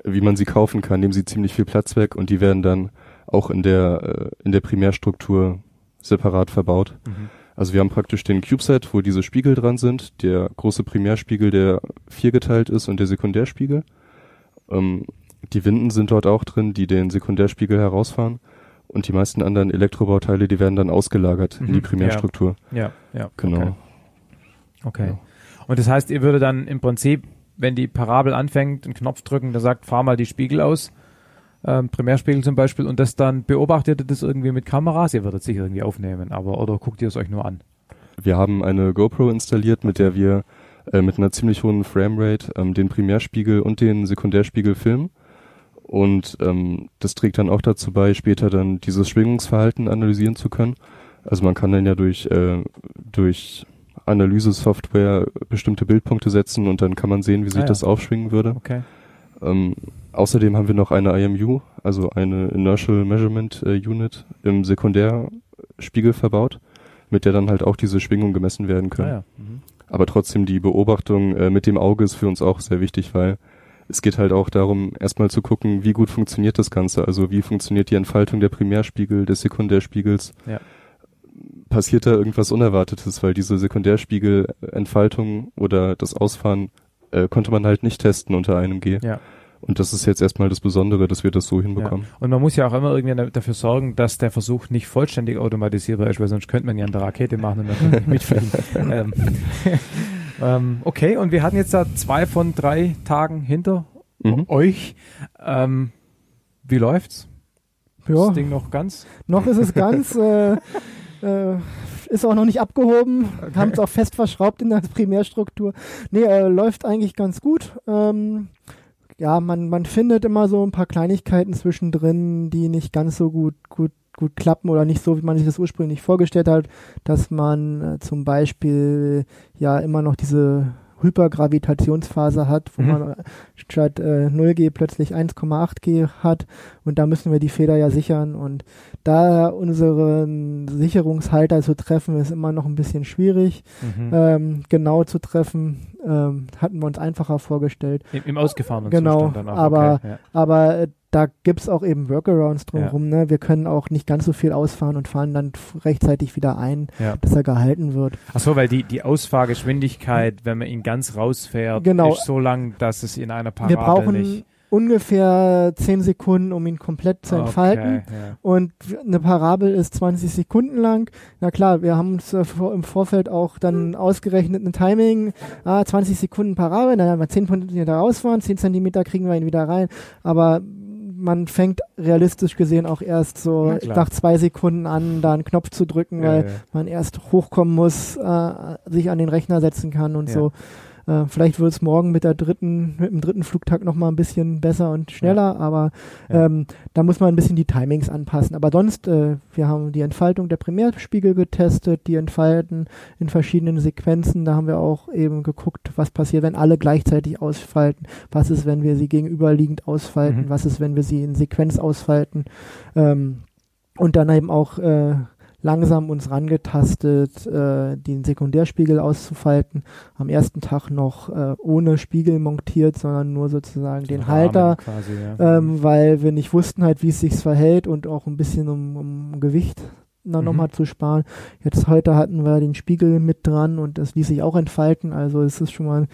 wie 0.03 0.21
man 0.21 0.35
sie 0.35 0.45
kaufen 0.45 0.81
kann, 0.81 0.99
nehmen 0.99 1.13
sie 1.13 1.25
ziemlich 1.25 1.53
viel 1.53 1.65
Platz 1.65 1.95
weg 1.95 2.15
und 2.15 2.29
die 2.29 2.41
werden 2.41 2.61
dann 2.61 2.89
auch 3.27 3.49
in 3.49 3.63
der, 3.63 4.31
äh, 4.43 4.43
in 4.45 4.51
der 4.51 4.61
Primärstruktur 4.61 5.59
separat 6.01 6.51
verbaut. 6.51 6.95
Mhm. 7.07 7.29
Also 7.55 7.73
wir 7.73 7.79
haben 7.79 7.89
praktisch 7.89 8.23
den 8.23 8.41
CubeSat, 8.41 8.93
wo 8.93 9.01
diese 9.01 9.23
Spiegel 9.23 9.55
dran 9.55 9.77
sind, 9.77 10.21
der 10.23 10.49
große 10.55 10.83
Primärspiegel, 10.83 11.51
der 11.51 11.81
viergeteilt 12.07 12.69
ist 12.69 12.89
und 12.89 12.99
der 12.99 13.07
Sekundärspiegel. 13.07 13.83
Ähm, 14.69 15.05
die 15.53 15.63
Winden 15.63 15.89
sind 15.89 16.11
dort 16.11 16.25
auch 16.25 16.43
drin, 16.43 16.73
die 16.73 16.87
den 16.87 17.09
Sekundärspiegel 17.09 17.79
herausfahren. 17.79 18.39
Und 18.87 19.07
die 19.07 19.13
meisten 19.13 19.41
anderen 19.41 19.71
Elektrobauteile, 19.71 20.47
die 20.47 20.59
werden 20.59 20.75
dann 20.75 20.89
ausgelagert 20.89 21.59
in 21.59 21.67
Mhm, 21.67 21.73
die 21.73 21.81
Primärstruktur. 21.81 22.55
Ja, 22.71 22.91
ja. 23.13 23.29
Genau. 23.37 23.57
Okay. 23.57 23.73
okay. 24.83 25.07
Ja. 25.07 25.19
Und 25.67 25.79
das 25.79 25.89
heißt, 25.89 26.11
ihr 26.11 26.21
würdet 26.21 26.41
dann 26.41 26.67
im 26.67 26.79
Prinzip, 26.79 27.23
wenn 27.57 27.75
die 27.75 27.87
Parabel 27.87 28.33
anfängt, 28.33 28.85
einen 28.85 28.93
Knopf 28.93 29.21
drücken, 29.23 29.51
der 29.51 29.61
sagt, 29.61 29.85
fahr 29.85 30.03
mal 30.03 30.17
die 30.17 30.25
Spiegel 30.25 30.61
aus. 30.61 30.91
Ähm, 31.65 31.89
Primärspiegel 31.89 32.43
zum 32.43 32.55
Beispiel, 32.55 32.85
und 32.85 32.99
das 32.99 33.15
dann 33.15 33.43
beobachtet 33.43 34.01
ihr 34.01 34.05
das 34.05 34.23
irgendwie 34.23 34.51
mit 34.51 34.65
Kameras? 34.65 35.13
Ihr 35.13 35.23
würdet 35.23 35.43
sicher 35.43 35.63
irgendwie 35.63 35.83
aufnehmen, 35.83 36.31
aber 36.31 36.59
oder 36.59 36.77
guckt 36.77 37.01
ihr 37.01 37.07
es 37.07 37.17
euch 37.17 37.29
nur 37.29 37.45
an? 37.45 37.61
Wir 38.21 38.37
haben 38.37 38.63
eine 38.63 38.93
GoPro 38.93 39.29
installiert, 39.29 39.83
mit 39.83 39.99
der 39.99 40.15
wir 40.15 40.43
äh, 40.91 41.01
mit 41.01 41.17
einer 41.17 41.31
ziemlich 41.31 41.63
hohen 41.63 41.83
Framerate 41.83 42.51
ähm, 42.55 42.73
den 42.73 42.89
Primärspiegel 42.89 43.61
und 43.61 43.81
den 43.81 44.05
Sekundärspiegel 44.05 44.75
filmen. 44.75 45.09
Und 45.83 46.37
ähm, 46.41 46.89
das 46.99 47.13
trägt 47.13 47.37
dann 47.37 47.49
auch 47.49 47.61
dazu 47.61 47.91
bei, 47.91 48.13
später 48.13 48.49
dann 48.49 48.79
dieses 48.79 49.09
Schwingungsverhalten 49.09 49.87
analysieren 49.87 50.35
zu 50.35 50.49
können. 50.49 50.75
Also 51.23 51.43
man 51.43 51.53
kann 51.53 51.71
dann 51.71 51.85
ja 51.85 51.95
durch, 51.95 52.25
äh, 52.27 52.63
durch 53.11 53.65
Analyse-Software 54.05 55.27
bestimmte 55.49 55.85
Bildpunkte 55.85 56.29
setzen 56.29 56.67
und 56.67 56.81
dann 56.81 56.95
kann 56.95 57.09
man 57.09 57.21
sehen, 57.21 57.45
wie 57.45 57.49
sich 57.49 57.57
Ah 57.57 57.61
ja. 57.61 57.67
das 57.67 57.83
aufschwingen 57.83 58.31
würde. 58.31 58.53
Okay. 58.55 58.81
Ähm, 59.41 59.75
außerdem 60.15 60.55
haben 60.55 60.67
wir 60.67 60.75
noch 60.75 60.91
eine 60.91 61.19
IMU, 61.21 61.61
also 61.83 62.09
eine 62.09 62.47
Inertial 62.49 63.05
Measurement 63.05 63.63
äh, 63.65 63.79
Unit 63.87 64.25
im 64.43 64.63
Sekundärspiegel 64.63 66.13
verbaut, 66.13 66.59
mit 67.09 67.25
der 67.25 67.33
dann 67.33 67.49
halt 67.49 67.63
auch 67.63 67.75
diese 67.75 67.99
Schwingung 67.99 68.33
gemessen 68.33 68.67
werden 68.67 68.89
können. 68.89 69.09
Ah 69.09 69.13
ja. 69.13 69.23
Mhm. 69.37 69.61
Aber 69.87 70.05
trotzdem 70.05 70.45
die 70.45 70.59
Beobachtung 70.59 71.35
äh, 71.35 71.49
mit 71.49 71.67
dem 71.67 71.77
Auge 71.77 72.03
ist 72.03 72.15
für 72.15 72.27
uns 72.27 72.41
auch 72.41 72.59
sehr 72.59 72.81
wichtig, 72.81 73.13
weil 73.13 73.37
es 73.87 74.01
geht 74.01 74.17
halt 74.17 74.31
auch 74.31 74.49
darum, 74.49 74.93
erstmal 74.99 75.29
zu 75.29 75.41
gucken, 75.41 75.83
wie 75.83 75.93
gut 75.93 76.09
funktioniert 76.09 76.57
das 76.57 76.71
Ganze. 76.71 77.07
Also 77.07 77.29
wie 77.29 77.41
funktioniert 77.41 77.91
die 77.91 77.95
Entfaltung 77.95 78.39
der 78.39 78.49
Primärspiegel, 78.49 79.25
des 79.25 79.41
Sekundärspiegels. 79.41 80.33
Ja. 80.47 80.59
Passiert 81.69 82.05
da 82.05 82.11
irgendwas 82.11 82.51
Unerwartetes, 82.51 83.21
weil 83.21 83.33
diese 83.33 83.57
Sekundärspiegelentfaltung 83.57 85.51
oder 85.55 85.95
das 85.95 86.15
Ausfahren 86.15 86.71
äh, 87.11 87.27
konnte 87.27 87.51
man 87.51 87.65
halt 87.65 87.83
nicht 87.83 88.01
testen 88.01 88.35
unter 88.35 88.57
einem 88.57 88.79
G. 88.79 88.99
Ja. 89.03 89.19
Und 89.67 89.79
das 89.79 89.93
ist 89.93 90.05
jetzt 90.05 90.21
erstmal 90.21 90.47
das 90.49 90.59
Besondere, 90.59 91.07
dass 91.07 91.23
wir 91.23 91.31
das 91.31 91.47
so 91.47 91.61
hinbekommen. 91.61 92.05
Ja. 92.09 92.15
Und 92.19 92.29
man 92.29 92.39
muss 92.41 92.55
ja 92.55 92.67
auch 92.67 92.73
immer 92.73 92.93
irgendwie 92.95 93.15
da- 93.15 93.29
dafür 93.29 93.53
sorgen, 93.55 93.95
dass 93.95 94.17
der 94.17 94.29
Versuch 94.31 94.69
nicht 94.69 94.87
vollständig 94.87 95.37
automatisierbar 95.37 96.07
ist, 96.07 96.19
weil 96.19 96.27
sonst 96.27 96.47
könnte 96.47 96.65
man 96.67 96.77
ja 96.77 96.85
eine 96.85 97.01
Rakete 97.01 97.37
machen 97.37 97.61
und 97.61 97.69
dann 97.69 98.01
ich 98.01 98.07
mitfliegen. 98.07 98.51
ähm, 98.91 99.13
ähm, 100.41 100.77
okay, 100.83 101.17
und 101.17 101.31
wir 101.31 101.41
hatten 101.43 101.55
jetzt 101.55 101.73
da 101.73 101.85
zwei 101.95 102.25
von 102.25 102.53
drei 102.55 102.95
Tagen 103.05 103.41
hinter 103.41 103.85
Mhm. 104.23 104.45
euch. 104.47 104.95
Ähm, 105.45 105.91
wie 106.63 106.77
läuft's? 106.77 107.27
Ja. 108.07 108.15
Das 108.27 108.33
Ding 108.33 108.49
noch 108.49 108.71
ganz? 108.71 109.05
Noch 109.27 109.45
ist 109.45 109.57
es 109.57 109.73
ganz, 109.73 110.15
äh, 110.15 110.53
äh, 111.21 111.57
ist 112.09 112.25
auch 112.25 112.33
noch 112.33 112.45
nicht 112.45 112.61
abgehoben, 112.61 113.27
haben 113.55 113.71
es 113.71 113.79
auch 113.79 113.89
fest 113.89 114.15
verschraubt 114.15 114.61
in 114.61 114.69
der 114.69 114.81
Primärstruktur. 114.81 115.73
Nee, 116.11 116.23
äh, 116.23 116.47
läuft 116.47 116.85
eigentlich 116.85 117.15
ganz 117.15 117.41
gut. 117.41 117.73
Ähm, 117.87 118.47
ja, 119.17 119.39
man, 119.39 119.69
man 119.69 119.85
findet 119.85 120.25
immer 120.25 120.47
so 120.47 120.65
ein 120.65 120.71
paar 120.71 120.85
Kleinigkeiten 120.85 121.53
zwischendrin, 121.53 122.49
die 122.49 122.69
nicht 122.69 122.91
ganz 122.93 123.17
so 123.17 123.31
gut, 123.31 123.55
gut, 123.69 123.91
gut 124.17 124.35
klappen 124.35 124.69
oder 124.69 124.85
nicht 124.85 125.01
so, 125.03 125.17
wie 125.17 125.21
man 125.25 125.37
sich 125.37 125.45
das 125.45 125.59
ursprünglich 125.59 126.01
vorgestellt 126.01 126.47
hat, 126.47 126.67
dass 127.03 127.31
man 127.31 127.81
äh, 127.95 127.99
zum 127.99 128.25
Beispiel 128.25 129.25
ja 129.57 129.79
immer 129.79 130.01
noch 130.01 130.15
diese 130.15 130.73
Hypergravitationsphase 131.01 132.47
hat, 132.47 132.71
wo 132.77 132.81
Mhm. 132.81 132.87
man 132.87 133.09
äh, 133.11 133.15
statt 133.55 133.99
äh, 133.99 134.27
0G 134.27 134.69
plötzlich 134.71 135.13
1,8G 135.13 136.07
hat 136.23 136.45
und 136.83 136.97
da 136.99 137.05
müssen 137.07 137.31
wir 137.31 137.39
die 137.39 137.49
Feder 137.49 137.75
ja 137.77 137.89
sichern 137.89 138.35
und 138.35 138.63
da 139.05 139.47
unseren 139.47 140.67
Sicherungshalter 140.67 141.61
zu 141.61 141.75
treffen, 141.75 142.19
ist 142.19 142.31
immer 142.31 142.51
noch 142.51 142.65
ein 142.65 142.75
bisschen 142.75 143.05
schwierig. 143.05 143.63
Mhm. 143.81 144.11
Ähm, 144.13 144.63
genau 144.67 145.03
zu 145.05 145.19
treffen, 145.19 145.95
ähm, 146.05 146.47
hatten 146.57 146.79
wir 146.79 146.87
uns 146.87 146.97
einfacher 146.97 147.39
vorgestellt. 147.39 148.03
Im, 148.11 148.23
im 148.25 148.37
ausgefahrenen 148.37 148.89
Genau, 148.89 149.27
Zustand 149.27 149.35
dann 149.37 149.49
auch. 149.49 149.57
aber, 149.57 149.93
okay, 149.95 150.07
ja. 150.09 150.19
aber 150.33 150.77
äh, 150.79 150.87
da 151.11 151.27
gibt's 151.43 151.69
auch 151.69 151.83
eben 151.83 152.09
Workarounds 152.09 152.65
drumherum. 152.65 153.07
Ne? 153.07 153.29
Wir 153.29 153.37
können 153.37 153.67
auch 153.67 153.89
nicht 153.89 154.05
ganz 154.05 154.25
so 154.25 154.33
viel 154.33 154.51
ausfahren 154.51 154.97
und 154.97 155.07
fahren 155.07 155.33
dann 155.33 155.53
rechtzeitig 155.85 156.35
wieder 156.35 156.57
ein, 156.57 156.87
Ja. 156.99 157.15
dass 157.21 157.33
er 157.33 157.43
gehalten 157.43 157.93
wird. 157.93 158.17
Ach 158.33 158.39
so, 158.41 158.57
weil 158.57 158.67
die, 158.67 158.83
die 158.83 159.01
Ausfahrgeschwindigkeit, 159.03 160.41
wenn 160.43 160.57
man 160.57 160.67
ihn 160.67 160.83
ganz 160.83 161.15
rausfährt, 161.15 161.83
Genau. 161.85 162.13
ist 162.13 162.25
so 162.25 162.39
lang, 162.39 162.73
dass 162.79 163.03
es 163.03 163.17
in 163.17 163.31
einer 163.31 163.51
Parabel 163.51 163.77
Wir 163.77 163.83
brauchen 163.83 164.13
nicht... 164.13 164.45
ungefähr 164.69 165.73
10 165.75 166.01
Sekunden, 166.01 166.51
um 166.53 166.65
ihn 166.67 166.79
komplett 166.79 167.25
zu 167.25 167.35
Okay, 167.35 167.43
entfalten. 167.45 167.93
ja. 168.07 168.37
Und 168.41 168.73
eine 169.05 169.19
Parabel 169.19 169.73
ist 169.73 169.93
20 169.95 170.31
Sekunden 170.31 170.77
lang. 170.77 171.09
Na 171.39 171.51
klar, 171.51 171.81
wir 171.81 171.95
haben 171.95 172.13
uns 172.13 172.33
äh, 172.33 172.43
im 172.73 172.83
Vorfeld 172.83 173.29
auch 173.29 173.57
dann 173.57 173.95
ausgerechnet 173.95 174.65
ein 174.65 174.73
Timing. 174.73 175.33
Ah, 175.63 175.83
20 175.85 176.17
Sekunden 176.19 176.55
Parabel, 176.55 176.97
dann 176.97 177.09
haben 177.09 177.19
wir 177.19 177.29
10 177.29 177.47
Zentimeter 177.47 177.95
rausfahren, 177.95 178.41
10 178.41 178.57
Zentimeter 178.57 179.03
kriegen 179.03 179.27
wir 179.27 179.35
ihn 179.35 179.45
wieder 179.45 179.67
rein. 179.67 179.87
Aber 180.23 180.61
man 181.17 181.47
fängt 181.47 181.79
realistisch 181.97 182.57
gesehen 182.57 182.85
auch 182.85 183.01
erst 183.01 183.37
so 183.37 183.77
Na 183.87 183.95
nach 183.95 184.09
zwei 184.09 184.37
Sekunden 184.37 184.85
an, 184.85 185.21
da 185.21 185.33
einen 185.33 185.45
Knopf 185.45 185.69
zu 185.69 185.85
drücken, 185.85 186.21
Ja, 186.21 186.27
weil 186.29 186.45
ja. 186.45 186.51
man 186.73 186.87
erst 186.87 187.31
hochkommen 187.31 187.73
muss, 187.73 188.17
äh, 188.17 188.51
sich 188.85 189.09
an 189.09 189.17
den 189.17 189.29
Rechner 189.29 189.61
setzen 189.61 189.91
kann 189.91 190.15
und 190.17 190.29
so. 190.29 190.51
Äh, 191.07 191.25
vielleicht 191.27 191.59
wird 191.59 191.71
es 191.71 191.81
morgen 191.81 192.11
mit 192.11 192.23
der 192.23 192.33
dritten, 192.33 192.95
mit 192.99 193.11
dem 193.11 193.21
dritten 193.21 193.43
Flugtag 193.43 193.83
noch 193.83 193.95
mal 193.95 194.07
ein 194.07 194.15
bisschen 194.15 194.61
besser 194.61 194.91
und 194.91 195.11
schneller, 195.11 195.59
aber 195.59 195.91
Ja. 196.29 196.45
ähm, 196.45 196.65
da 196.93 197.03
muss 197.03 197.19
man 197.19 197.29
ein 197.29 197.35
bisschen 197.35 197.55
die 197.55 197.65
Timings 197.65 198.09
anpassen. 198.09 198.55
Aber 198.55 198.69
sonst, 198.71 199.07
äh, 199.07 199.37
wir 199.53 199.67
haben 199.67 199.91
die 199.91 200.01
Entfaltung 200.01 200.49
der 200.49 200.57
Primärspiegel 200.57 201.35
getestet, 201.35 202.07
die 202.07 202.15
entfalten 202.15 202.87
in 203.19 203.29
verschiedenen 203.29 203.79
Sequenzen. 203.79 204.45
Da 204.45 204.55
haben 204.55 204.67
wir 204.67 204.79
auch 204.79 205.11
eben 205.13 205.43
geguckt, 205.43 205.91
was 205.95 206.11
passiert, 206.11 206.43
wenn 206.43 206.55
alle 206.55 206.77
gleichzeitig 206.77 207.41
ausfalten. 207.41 208.05
Was 208.31 208.49
ist, 208.49 208.65
wenn 208.65 208.81
wir 208.83 208.95
sie 208.95 209.07
gegenüberliegend 209.07 209.87
ausfalten? 209.87 210.41
Mhm. 210.45 210.49
Was 210.49 210.65
ist, 210.65 210.79
wenn 210.79 210.95
wir 210.95 211.03
sie 211.03 211.23
in 211.23 211.35
Sequenz 211.35 211.77
ausfalten? 211.77 212.45
Ähm, 212.95 213.43
und 213.97 214.15
dann 214.17 214.29
eben 214.29 214.51
auch 214.51 214.77
äh, 214.77 215.15
langsam 215.65 216.11
uns 216.11 216.29
rangetastet, 216.29 217.47
äh, 217.47 217.97
den 217.97 218.23
Sekundärspiegel 218.23 218.99
auszufalten. 218.99 219.83
Am 220.13 220.29
ersten 220.29 220.61
Tag 220.61 220.91
noch 220.91 221.29
äh, 221.29 221.55
ohne 221.57 221.97
Spiegel 221.97 222.37
montiert, 222.37 222.99
sondern 222.99 223.33
nur 223.33 223.49
sozusagen 223.49 224.05
den 224.05 224.21
Rahmen 224.21 224.27
Halter, 224.27 224.75
Quasi, 224.75 225.13
ja. 225.13 225.57
ähm, 225.57 225.81
weil 225.81 226.21
wir 226.21 226.31
nicht 226.31 226.53
wussten 226.53 226.83
halt, 226.83 227.01
wie 227.01 227.09
es 227.09 227.19
sich 227.19 227.35
verhält 227.35 227.87
und 227.87 228.05
auch 228.05 228.27
ein 228.27 228.37
bisschen 228.37 228.69
um, 228.69 228.95
um 228.95 229.39
Gewicht 229.39 229.81
dann 230.33 230.41
Mhm. 230.41 230.45
nochmal 230.45 230.69
zu 230.69 230.85
sparen. 230.85 231.23
Jetzt 231.63 231.87
heute 231.87 232.15
hatten 232.15 232.43
wir 232.43 232.59
den 232.59 232.75
Spiegel 232.75 233.19
mit 233.19 233.45
dran 233.47 233.79
und 233.79 233.97
das 233.97 234.15
ließ 234.15 234.27
sich 234.27 234.41
auch 234.41 234.55
entfalten. 234.55 235.13
Also 235.13 235.41
es 235.41 235.61
ist 235.61 235.71
schon 235.71 235.85
mal 235.85 236.07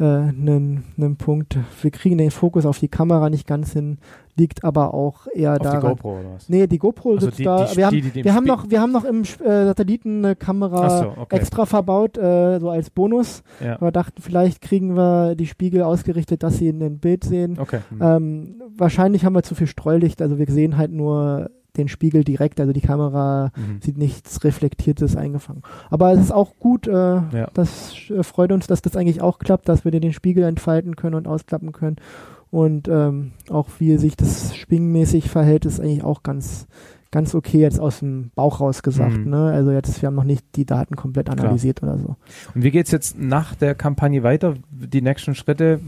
äh, 0.00 0.04
ein, 0.04 0.84
ein 0.96 1.16
Punkt. 1.16 1.58
Wir 1.82 1.90
kriegen 1.90 2.18
den 2.18 2.30
Fokus 2.30 2.64
auf 2.66 2.78
die 2.78 2.86
Kamera 2.86 3.30
nicht 3.30 3.48
ganz 3.48 3.72
hin, 3.72 3.98
liegt 4.36 4.62
aber 4.62 4.94
auch 4.94 5.26
eher 5.34 5.52
Auf 5.54 5.58
die 5.58 5.64
daran. 5.64 5.80
GoPro 5.80 6.20
oder 6.20 6.34
was? 6.36 6.48
Nee, 6.48 6.68
die 6.68 6.78
GoPro 6.78 7.14
Also 7.14 7.26
sitzt 7.26 7.40
die- 7.40 7.44
da. 7.44 7.64
die- 7.64 7.76
wir 7.76 7.86
haben, 7.86 7.94
die, 7.96 8.02
die 8.02 8.24
wir 8.24 8.32
haben 8.32 8.44
noch, 8.46 8.70
wir 8.70 8.80
haben 8.80 8.92
noch 8.92 9.04
im 9.04 9.22
äh, 9.22 9.24
Satelliten 9.64 10.24
eine 10.24 10.36
Kamera 10.36 10.98
so, 11.02 11.20
okay. 11.22 11.34
extra 11.36 11.66
verbaut, 11.66 12.16
äh, 12.16 12.60
so 12.60 12.70
als 12.70 12.90
Bonus. 12.90 13.42
Ja. 13.60 13.80
Wir 13.80 13.90
dachten, 13.90 14.22
vielleicht 14.22 14.60
kriegen 14.60 14.94
wir 14.96 15.34
die 15.34 15.46
Spiegel 15.46 15.82
ausgerichtet, 15.82 16.44
dass 16.44 16.58
sie 16.58 16.68
in 16.68 16.78
dem 16.78 16.98
Bild 17.00 17.24
sehen. 17.24 17.58
Okay. 17.58 17.80
Hm. 17.90 17.98
Ähm, 18.00 18.62
wahrscheinlich 18.76 19.24
haben 19.24 19.34
wir 19.34 19.42
zu 19.42 19.56
viel 19.56 19.66
Streulicht, 19.66 20.22
also 20.22 20.38
wir 20.38 20.46
sehen 20.46 20.76
halt 20.76 20.92
nur 20.92 21.50
den 21.78 21.88
Spiegel 21.88 22.24
direkt, 22.24 22.60
also 22.60 22.72
die 22.72 22.80
Kamera 22.80 23.50
Mhm. 23.56 23.80
sieht 23.82 23.96
nichts 23.96 24.44
Reflektiertes 24.44 25.16
eingefangen. 25.16 25.62
Aber 25.90 26.12
es 26.12 26.20
ist 26.20 26.32
auch 26.32 26.52
gut, 26.58 26.86
äh, 26.86 27.20
das 27.54 27.94
äh, 28.10 28.22
freut 28.22 28.52
uns, 28.52 28.66
dass 28.66 28.82
das 28.82 28.96
eigentlich 28.96 29.22
auch 29.22 29.38
klappt, 29.38 29.68
dass 29.68 29.84
wir 29.84 29.90
den 29.92 30.12
Spiegel 30.12 30.44
entfalten 30.44 30.96
können 30.96 31.14
und 31.14 31.26
ausklappen 31.28 31.72
können. 31.72 31.96
Und 32.50 32.88
ähm, 32.88 33.32
auch 33.50 33.68
wie 33.78 33.96
sich 33.98 34.16
das 34.16 34.56
schwingmäßig 34.56 35.30
verhält, 35.30 35.66
ist 35.66 35.80
eigentlich 35.80 36.02
auch 36.02 36.22
ganz, 36.22 36.66
ganz 37.10 37.34
okay 37.34 37.58
jetzt 37.58 37.78
aus 37.78 37.98
dem 38.00 38.30
Bauch 38.34 38.60
raus 38.60 38.82
gesagt. 38.82 39.18
Mhm. 39.18 39.30
Ne? 39.30 39.50
Also 39.52 39.70
jetzt, 39.70 40.00
wir 40.00 40.06
haben 40.06 40.14
noch 40.14 40.24
nicht 40.24 40.44
die 40.56 40.64
Daten 40.64 40.96
komplett 40.96 41.28
analysiert 41.28 41.82
oder 41.82 41.98
so. 41.98 42.16
Und 42.54 42.62
wie 42.62 42.70
geht's 42.70 42.90
jetzt 42.90 43.18
nach 43.18 43.54
der 43.54 43.74
Kampagne 43.74 44.22
weiter? 44.22 44.54
Die 44.70 45.02
nächsten 45.02 45.34
Schritte? 45.34 45.80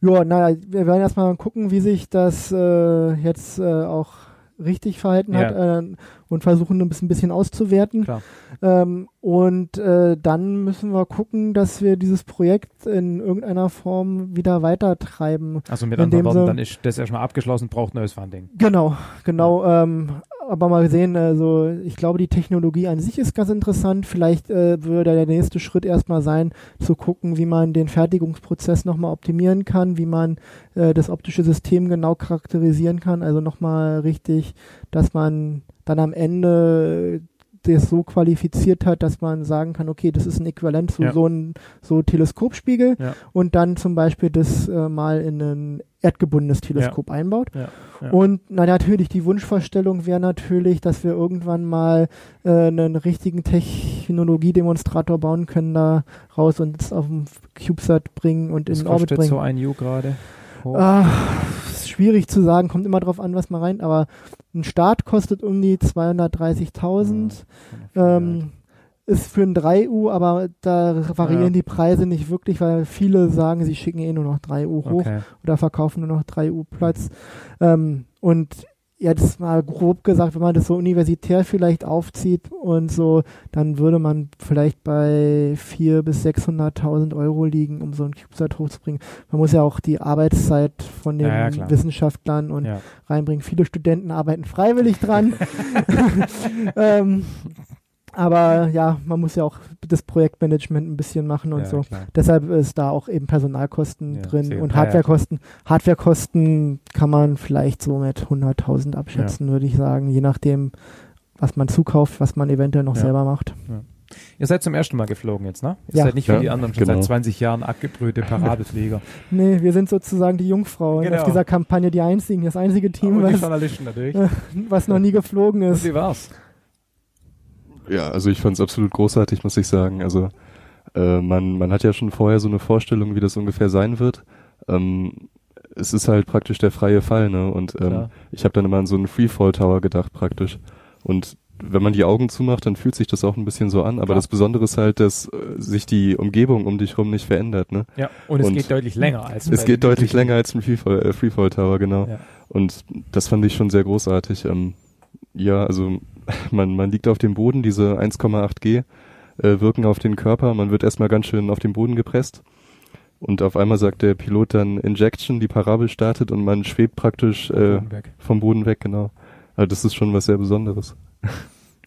Ja, 0.00 0.24
naja, 0.24 0.56
wir 0.68 0.86
werden 0.86 1.00
erstmal 1.00 1.36
gucken, 1.36 1.70
wie 1.70 1.80
sich 1.80 2.08
das 2.08 2.52
äh, 2.52 3.12
jetzt 3.14 3.58
äh, 3.58 3.64
auch 3.84 4.12
richtig 4.58 4.98
verhalten 5.00 5.32
Ja. 5.34 5.40
hat 5.40 5.54
äh, 5.54 5.92
und 6.28 6.42
versuchen 6.42 6.80
ein 6.80 6.88
bisschen, 6.88 7.06
ein 7.06 7.08
bisschen 7.08 7.30
auszuwerten. 7.30 8.06
Ähm, 8.62 9.08
und 9.20 9.78
äh, 9.78 10.16
dann 10.20 10.64
müssen 10.64 10.92
wir 10.92 11.06
gucken, 11.06 11.54
dass 11.54 11.82
wir 11.82 11.96
dieses 11.96 12.24
Projekt 12.24 12.86
in 12.86 13.20
irgendeiner 13.20 13.68
Form 13.68 14.36
wieder 14.36 14.62
weitertreiben. 14.62 15.62
Also 15.68 15.86
mit 15.86 15.98
anderen 15.98 16.24
Worten, 16.24 16.46
dann 16.46 16.58
ist 16.58 16.78
das 16.82 16.98
erstmal 16.98 17.22
abgeschlossen, 17.22 17.68
braucht 17.68 17.94
neues 17.94 18.12
Funding. 18.12 18.48
Genau, 18.56 18.96
genau. 19.24 19.64
Ähm, 19.64 20.22
aber 20.48 20.70
mal 20.70 20.88
sehen, 20.88 21.14
also 21.14 21.68
ich 21.84 21.94
glaube, 21.96 22.18
die 22.18 22.28
Technologie 22.28 22.88
an 22.88 23.00
sich 23.00 23.18
ist 23.18 23.34
ganz 23.34 23.50
interessant. 23.50 24.06
Vielleicht 24.06 24.48
äh, 24.48 24.82
würde 24.82 25.14
der 25.14 25.26
nächste 25.26 25.60
Schritt 25.60 25.84
erstmal 25.84 26.22
sein, 26.22 26.52
zu 26.80 26.94
gucken, 26.94 27.36
wie 27.36 27.44
man 27.44 27.74
den 27.74 27.88
Fertigungsprozess 27.88 28.86
nochmal 28.86 29.12
optimieren 29.12 29.66
kann, 29.66 29.98
wie 29.98 30.06
man 30.06 30.38
äh, 30.74 30.94
das 30.94 31.10
optische 31.10 31.44
System 31.44 31.88
genau 31.88 32.14
charakterisieren 32.14 32.98
kann. 32.98 33.22
Also 33.22 33.42
nochmal 33.42 34.00
richtig, 34.00 34.54
dass 34.90 35.12
man 35.12 35.62
dann 35.88 35.98
am 35.98 36.12
Ende 36.12 37.20
das 37.64 37.90
so 37.90 38.02
qualifiziert 38.04 38.86
hat, 38.86 39.02
dass 39.02 39.20
man 39.20 39.44
sagen 39.44 39.72
kann, 39.72 39.88
okay, 39.88 40.12
das 40.12 40.26
ist 40.26 40.38
ein 40.40 40.46
Äquivalent 40.46 40.90
zu 40.92 41.02
Ja. 41.02 41.12
so 41.12 41.26
ein 41.26 41.54
so 41.82 42.00
Teleskopspiegel 42.02 42.96
Ja. 42.98 43.14
und 43.32 43.54
dann 43.56 43.76
zum 43.76 43.94
Beispiel 43.94 44.30
das 44.30 44.68
äh, 44.68 44.88
mal 44.88 45.20
in 45.20 45.40
ein 45.42 45.82
erdgebundenes 46.00 46.60
Teleskop 46.60 47.10
einbaut. 47.10 47.48
Ja, 47.54 47.68
ja. 48.00 48.10
Und 48.10 48.42
na 48.48 48.64
natürlich, 48.64 49.08
die 49.08 49.24
Wunschvorstellung 49.24 50.06
wäre 50.06 50.20
natürlich, 50.20 50.80
dass 50.80 51.02
wir 51.02 51.10
irgendwann 51.10 51.64
mal 51.64 52.06
äh, 52.44 52.68
einen 52.68 52.94
richtigen 52.94 53.42
Technologiedemonstrator 53.42 55.18
bauen 55.18 55.46
können 55.46 55.74
da 55.74 56.04
raus 56.36 56.60
und 56.60 56.80
es 56.80 56.92
auf 56.92 57.06
dem 57.06 57.24
CubeSat 57.54 58.14
bringen 58.14 58.52
und 58.52 58.70
Was 58.70 58.78
in 58.78 58.84
den 58.84 58.92
Orbit 58.92 59.08
bringen. 59.16 59.28
so 59.28 59.38
ein 59.38 59.56
U 59.66 59.74
gerade? 59.74 60.14
Hoch? 60.64 60.76
Ah, 60.78 61.06
ist 61.70 61.88
schwierig 61.90 62.28
zu 62.28 62.42
sagen, 62.42 62.68
kommt 62.68 62.86
immer 62.86 63.00
drauf 63.00 63.20
an, 63.20 63.34
was 63.34 63.50
man 63.50 63.62
rein, 63.62 63.80
aber 63.80 64.06
ein 64.54 64.64
Start 64.64 65.04
kostet 65.04 65.42
um 65.42 65.60
die 65.62 65.76
230.000. 65.78 67.44
Ähm, 67.94 68.52
ist 69.06 69.32
für 69.32 69.42
ein 69.42 69.54
3U, 69.54 70.10
aber 70.10 70.48
da 70.60 71.02
variieren 71.16 71.44
Ja. 71.44 71.50
die 71.50 71.62
Preise 71.62 72.04
nicht 72.06 72.28
wirklich, 72.28 72.60
weil 72.60 72.84
viele 72.84 73.30
sagen, 73.30 73.64
sie 73.64 73.74
schicken 73.74 74.00
eh 74.00 74.12
nur 74.12 74.24
noch 74.24 74.38
3U 74.38 74.84
hoch 74.84 75.00
Okay. 75.00 75.20
oder 75.42 75.56
verkaufen 75.56 76.00
nur 76.06 76.14
noch 76.18 76.24
3U 76.24 76.64
Platz. 76.68 77.08
Ähm, 77.60 78.04
und 78.20 78.66
jetzt 78.98 79.38
mal 79.38 79.62
grob 79.62 80.02
gesagt, 80.02 80.34
wenn 80.34 80.42
man 80.42 80.54
das 80.54 80.66
so 80.66 80.74
universitär 80.74 81.44
vielleicht 81.44 81.84
aufzieht 81.84 82.50
und 82.50 82.90
so, 82.90 83.22
dann 83.52 83.78
würde 83.78 83.98
man 83.98 84.28
vielleicht 84.38 84.82
bei 84.82 85.54
400.000 85.56 86.02
bis 86.02 86.26
600.000 86.26 87.16
Euro 87.16 87.44
liegen, 87.44 87.80
um 87.80 87.92
so 87.92 88.04
ein 88.04 88.14
CubeSat 88.14 88.58
hochzubringen. 88.58 89.00
Man 89.30 89.40
muss 89.40 89.52
ja 89.52 89.62
auch 89.62 89.78
die 89.80 90.00
Arbeitszeit 90.00 90.82
von 90.82 91.18
den 91.18 91.28
Ja, 91.28 91.48
ja. 91.48 91.70
Wissenschaftlern 91.70 92.50
und 92.50 92.64
Ja. 92.64 92.80
reinbringen. 93.06 93.42
Viele 93.42 93.64
Studenten 93.64 94.10
arbeiten 94.10 94.44
freiwillig 94.44 94.98
dran. 94.98 95.34
ähm, 96.76 97.24
aber 98.12 98.68
ja, 98.68 98.98
man 99.04 99.20
muss 99.20 99.34
ja 99.34 99.44
auch 99.44 99.58
das 99.86 100.02
Projektmanagement 100.02 100.88
ein 100.88 100.96
bisschen 100.96 101.26
machen 101.26 101.52
und 101.52 101.60
Ja, 101.60 101.66
so. 101.66 101.80
klar. 101.82 102.06
Deshalb 102.14 102.48
ist 102.50 102.78
da 102.78 102.90
auch 102.90 103.08
eben 103.08 103.26
Personalkosten 103.26 104.16
Ja, 104.16 104.22
drin 104.22 104.46
und 104.60 104.70
ja, 104.70 104.74
ja, 104.74 104.74
Hardwarekosten. 104.76 105.40
Hardwarekosten 105.64 106.80
kann 106.94 107.10
man 107.10 107.36
vielleicht 107.36 107.82
so 107.82 107.98
mit 107.98 108.26
100.000 108.28 108.94
abschätzen, 108.96 109.48
würde 109.50 109.66
ich 109.66 109.76
sagen, 109.76 110.08
je 110.08 110.20
nachdem, 110.20 110.72
was 111.38 111.56
man 111.56 111.68
zukauft, 111.68 112.20
was 112.20 112.36
man 112.36 112.50
eventuell 112.50 112.84
noch 112.84 112.96
Ja. 112.96 113.02
selber 113.02 113.24
macht. 113.24 113.54
Ihr 114.38 114.46
seid 114.46 114.62
zum 114.62 114.72
ersten 114.72 114.96
Mal 114.96 115.04
geflogen 115.06 115.44
jetzt, 115.46 115.62
ne? 115.62 115.76
Ihr 115.88 115.98
Ja. 115.98 116.04
seid 116.04 116.14
nicht 116.14 116.28
wie 116.28 116.32
Ja, 116.32 116.40
die 116.40 116.48
anderen 116.50 116.72
schon 116.72 116.84
genau. 116.84 116.94
seit 116.94 117.04
20 117.04 117.40
Jahren 117.40 117.62
abgebrühte 117.62 118.22
Parabelflieger. 118.22 119.02
Nee, 119.30 119.60
wir 119.60 119.72
sind 119.74 119.88
sozusagen 119.90 120.38
die 120.38 120.48
Jungfrauen 120.48 121.04
Genau. 121.04 121.18
auf 121.18 121.24
dieser 121.24 121.44
Kampagne, 121.44 121.90
die 121.90 122.00
einzigen, 122.00 122.42
das 122.44 122.56
einzige 122.56 122.90
Team, 122.90 123.18
Und 123.18 123.28
die 123.28 123.34
was, 123.42 124.30
was 124.70 124.88
noch 124.88 124.98
nie 124.98 125.12
geflogen 125.12 125.62
Und 125.62 125.72
ist. 125.72 125.84
wie 125.84 125.92
war's? 125.94 126.30
Ja, 127.88 128.10
also 128.10 128.30
ich 128.30 128.40
fand 128.40 128.54
es 128.54 128.60
absolut 128.60 128.90
großartig, 128.90 129.44
muss 129.44 129.56
ich 129.56 129.66
sagen. 129.66 130.02
Also 130.02 130.28
äh, 130.94 131.20
man, 131.20 131.58
man 131.58 131.72
hat 131.72 131.82
ja 131.82 131.92
schon 131.92 132.10
vorher 132.10 132.40
so 132.40 132.48
eine 132.48 132.58
Vorstellung, 132.58 133.14
wie 133.14 133.20
das 133.20 133.36
ungefähr 133.36 133.68
sein 133.68 133.98
wird. 133.98 134.24
Ähm, 134.68 135.28
es 135.74 135.92
ist 135.92 136.08
halt 136.08 136.26
praktisch 136.26 136.58
der 136.58 136.70
freie 136.70 137.02
Fall, 137.02 137.30
ne? 137.30 137.50
Und 137.50 137.74
ähm, 137.80 137.88
Klar. 137.88 138.10
ich 138.32 138.44
habe 138.44 138.52
dann 138.52 138.64
immer 138.64 138.78
an 138.78 138.86
so 138.86 138.96
einen 138.96 139.06
Freefall 139.06 139.52
Tower 139.52 139.80
gedacht 139.80 140.12
praktisch. 140.12 140.58
Und 141.04 141.36
wenn 141.62 141.82
man 141.82 141.92
die 141.92 142.04
Augen 142.04 142.28
zumacht, 142.28 142.66
dann 142.66 142.76
fühlt 142.76 142.94
sich 142.94 143.06
das 143.06 143.24
auch 143.24 143.36
ein 143.36 143.44
bisschen 143.44 143.70
so 143.70 143.82
an. 143.82 143.98
Aber 143.98 144.06
Klar. 144.06 144.16
das 144.16 144.28
Besondere 144.28 144.64
ist 144.64 144.78
halt, 144.78 145.00
dass 145.00 145.26
äh, 145.26 145.60
sich 145.60 145.86
die 145.86 146.16
Umgebung 146.16 146.66
um 146.66 146.78
dich 146.78 146.98
rum 146.98 147.10
nicht 147.10 147.26
verändert, 147.26 147.72
ne? 147.72 147.84
Ja, 147.96 148.10
und 148.28 148.40
es 148.40 148.46
Und 148.46 148.54
geht 148.54 148.70
deutlich 148.70 148.94
länger 148.94 149.26
als 149.26 149.48
Es 149.48 149.60
bei 149.60 149.66
geht 149.66 149.84
deutlich 149.84 150.12
länger 150.12 150.34
als 150.34 150.54
ein 150.54 150.62
Freefall, 150.62 151.02
äh, 151.02 151.12
Freefall 151.12 151.50
Tower, 151.50 151.78
genau. 151.78 152.06
Ja. 152.06 152.18
Und 152.48 152.84
das 153.12 153.28
fand 153.28 153.44
ich 153.44 153.54
schon 153.54 153.70
sehr 153.70 153.84
großartig. 153.84 154.44
Ähm, 154.44 154.74
ja, 155.38 155.64
also 155.64 155.98
man, 156.50 156.76
man 156.76 156.90
liegt 156.90 157.08
auf 157.08 157.18
dem 157.18 157.34
Boden, 157.34 157.62
diese 157.62 157.98
1,8 157.98 158.60
G 158.60 158.82
äh, 159.38 159.60
wirken 159.60 159.84
auf 159.84 159.98
den 159.98 160.16
Körper, 160.16 160.54
man 160.54 160.70
wird 160.70 160.82
erstmal 160.82 161.08
ganz 161.08 161.26
schön 161.26 161.50
auf 161.50 161.58
den 161.58 161.72
Boden 161.72 161.96
gepresst. 161.96 162.42
Und 163.20 163.42
auf 163.42 163.56
einmal 163.56 163.78
sagt 163.78 164.02
der 164.02 164.14
Pilot 164.14 164.54
dann 164.54 164.78
Injection, 164.78 165.40
die 165.40 165.48
Parabel 165.48 165.88
startet 165.88 166.30
und 166.30 166.44
man 166.44 166.62
schwebt 166.64 166.94
praktisch 166.94 167.50
äh, 167.50 167.80
Boden 167.80 168.02
vom 168.18 168.40
Boden 168.40 168.64
weg, 168.66 168.80
genau. 168.80 169.10
Also 169.56 169.66
das 169.66 169.84
ist 169.84 169.94
schon 169.94 170.12
was 170.12 170.26
sehr 170.26 170.38
Besonderes. 170.38 170.96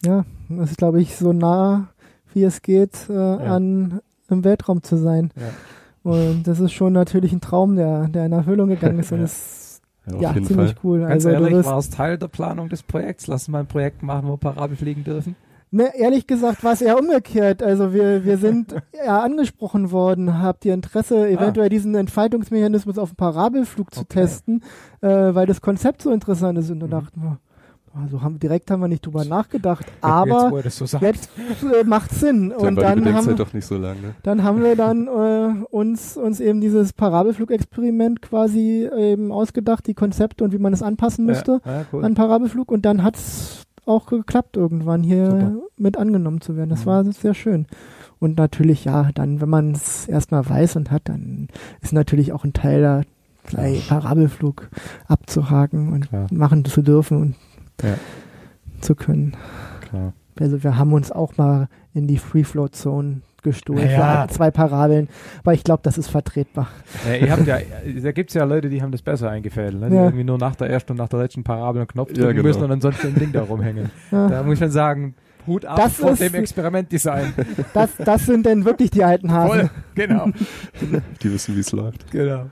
Ja, 0.03 0.25
das 0.49 0.71
ist, 0.71 0.77
glaube 0.79 0.99
ich, 0.99 1.15
so 1.15 1.31
nah, 1.31 1.89
wie 2.33 2.41
es 2.43 2.63
geht, 2.63 3.07
äh, 3.07 3.13
an 3.13 4.01
im 4.31 4.43
Weltraum 4.43 4.81
zu 4.81 4.97
sein. 4.97 5.31
Ja. 5.35 6.11
Und 6.11 6.47
das 6.47 6.59
ist 6.59 6.71
schon 6.71 6.93
natürlich 6.93 7.31
ein 7.33 7.39
Traum, 7.39 7.75
der, 7.75 8.07
der 8.07 8.25
in 8.25 8.31
Erfüllung 8.31 8.69
gegangen 8.69 8.97
ist. 8.99 9.11
Und 9.11 9.19
Ja. 9.19 9.25
Ja, 9.25 9.60
auf 10.15 10.21
ja, 10.21 10.33
jeden 10.33 10.45
ziemlich 10.45 10.71
Fall. 10.73 10.79
cool. 10.83 10.99
Ganz 11.01 11.11
also 11.25 11.29
ehrlich, 11.29 11.65
war 11.65 11.77
es 11.77 11.89
Teil 11.89 12.17
der 12.17 12.27
Planung 12.27 12.69
des 12.69 12.83
Projekts? 12.83 13.27
Lass 13.27 13.47
mal 13.47 13.59
ein 13.59 13.67
Projekt 13.67 14.03
machen, 14.03 14.27
wo 14.27 14.37
Parabel 14.37 14.75
fliegen 14.77 15.03
dürfen. 15.03 15.35
ne, 15.71 15.91
ehrlich 15.95 16.27
gesagt 16.27 16.63
war 16.63 16.73
es 16.73 16.81
eher 16.81 16.99
umgekehrt. 16.99 17.63
Also 17.63 17.93
wir, 17.93 18.25
wir 18.25 18.37
sind 18.37 18.75
ja 19.05 19.21
angesprochen 19.21 19.91
worden, 19.91 20.41
habt 20.41 20.65
ihr 20.65 20.73
Interesse, 20.73 21.27
eventuell 21.29 21.69
diesen 21.69 21.95
Entfaltungsmechanismus 21.95 22.97
auf 22.97 23.11
dem 23.11 23.15
Parabelflug 23.17 23.93
zu 23.93 24.01
Okay. 24.01 24.21
testen, 24.21 24.63
äh, 25.01 25.07
weil 25.07 25.45
das 25.47 25.61
Konzept 25.61 26.01
so 26.01 26.11
interessant 26.11 26.57
ist. 26.57 26.69
Und 26.69 26.79
da 26.81 26.87
dachten 26.87 27.21
wir, 27.21 27.39
also 27.93 28.21
haben, 28.21 28.39
direkt 28.39 28.71
haben 28.71 28.79
wir 28.81 28.87
nicht 28.87 29.05
drüber 29.05 29.25
nachgedacht, 29.25 29.85
Jetzt, 29.89 30.03
aber 30.03 30.61
das 30.63 30.77
so 30.77 30.85
jetzt 30.99 31.29
äh, 31.63 31.83
macht 31.83 32.11
Sinn. 32.11 32.51
Und 32.51 32.75
die 32.75 32.81
dann 32.81 33.13
haben, 33.13 33.35
nicht 33.53 33.65
so 33.65 33.77
lang, 33.77 34.01
ne? 34.01 34.15
dann 34.23 34.43
haben 34.43 34.63
wir 34.63 34.75
dann 34.75 35.07
äh, 35.07 35.63
uns, 35.69 36.15
uns 36.17 36.39
eben 36.39 36.61
dieses 36.61 36.93
Parabelflugexperiment 36.93 38.21
quasi 38.21 38.89
eben 38.97 39.31
ausgedacht, 39.31 39.87
die 39.87 39.93
Konzepte 39.93 40.43
und 40.43 40.53
wie 40.53 40.57
man 40.57 40.73
es 40.73 40.81
anpassen 40.81 41.25
müsste 41.25 41.61
Ja, 41.65 41.71
ja, 41.79 41.85
cool. 41.91 42.05
an 42.05 42.13
Parabelflug 42.15 42.71
und 42.71 42.85
dann 42.85 43.03
hat's 43.03 43.63
auch 43.85 44.05
geklappt, 44.05 44.57
irgendwann 44.57 45.03
hier 45.03 45.25
Super. 45.25 45.51
mit 45.77 45.97
angenommen 45.97 46.39
zu 46.41 46.55
werden. 46.55 46.69
Das 46.69 46.81
Mhm. 46.81 46.89
war 46.89 47.03
sehr 47.11 47.33
schön. 47.33 47.65
Und 48.19 48.37
natürlich, 48.37 48.85
ja, 48.85 49.09
dann, 49.15 49.41
wenn 49.41 49.49
man 49.49 49.71
es 49.71 50.07
erstmal 50.07 50.47
weiß 50.47 50.75
und 50.75 50.91
hat, 50.91 51.09
dann 51.09 51.47
ist 51.81 51.91
natürlich 51.91 52.31
auch 52.31 52.43
ein 52.43 52.53
Teil 52.53 52.81
da, 52.81 53.01
gleich 53.43 53.87
Parabelflug 53.89 54.69
abzuhaken 55.07 55.91
und 55.91 56.09
Klar. 56.09 56.27
machen 56.31 56.63
zu 56.63 56.83
dürfen 56.83 57.17
und 57.17 57.35
Ja. 57.83 57.95
zu 58.81 58.95
können. 58.95 59.35
Klar. 59.89 60.13
Also 60.39 60.63
wir 60.63 60.77
haben 60.77 60.93
uns 60.93 61.11
auch 61.11 61.37
mal 61.37 61.67
in 61.93 62.07
die 62.07 62.17
Free 62.17 62.43
Float 62.43 62.75
Zone 62.75 63.21
gestohlen. 63.43 63.89
Wir 63.89 63.97
hatten 64.07 64.31
zwei 64.33 64.49
Parabeln, 64.51 65.09
aber 65.39 65.53
ich 65.53 65.63
glaube, 65.63 65.81
das 65.83 65.97
ist 65.97 66.09
vertretbar. 66.09 66.67
Ja, 67.07 67.15
ihr 67.15 67.31
habt 67.31 67.47
ja, 67.47 67.57
da 68.01 68.11
gibt's 68.11 68.33
ja 68.35 68.43
Leute, 68.43 68.69
die 68.69 68.81
haben 68.81 68.91
das 68.91 69.01
besser 69.01 69.29
eingefädelt, 69.31 69.79
ne? 69.81 69.89
die 69.89 69.95
Ja. 69.95 70.03
irgendwie 70.05 70.23
nur 70.23 70.37
nach 70.37 70.55
der 70.55 70.69
ersten 70.69 70.91
und 70.93 70.97
nach 70.99 71.09
der 71.09 71.19
letzten 71.19 71.43
Parabel 71.43 71.81
einen 71.81 71.87
Knopf 71.87 72.09
Ja, 72.11 72.15
drücken 72.23 72.35
genau. 72.37 72.47
müssen 72.47 72.63
und 72.63 72.71
ansonsten 72.71 73.07
ein 73.07 73.15
Ding 73.15 73.31
da 73.31 73.41
rumhängen. 73.43 73.89
Ja. 74.11 74.27
Da 74.29 74.43
muss 74.43 74.53
ich 74.53 74.59
schon 74.59 74.69
sagen, 74.71 75.15
Hut 75.47 75.65
ab 75.65 75.75
Das 75.77 75.93
vor 75.95 76.11
ist- 76.11 76.21
dem 76.21 76.35
Experimentdesign. 76.35 77.33
Das, 77.73 77.89
das 77.97 78.25
sind 78.27 78.45
denn 78.45 78.63
wirklich 78.63 78.91
die 78.91 79.03
alten 79.03 79.31
Hasen. 79.31 79.49
Voll, 79.61 79.69
genau. 79.95 80.27
Die 81.23 81.33
wissen, 81.33 81.55
wie 81.55 81.61
es 81.61 81.71
läuft. 81.71 82.09
genau. 82.11 82.45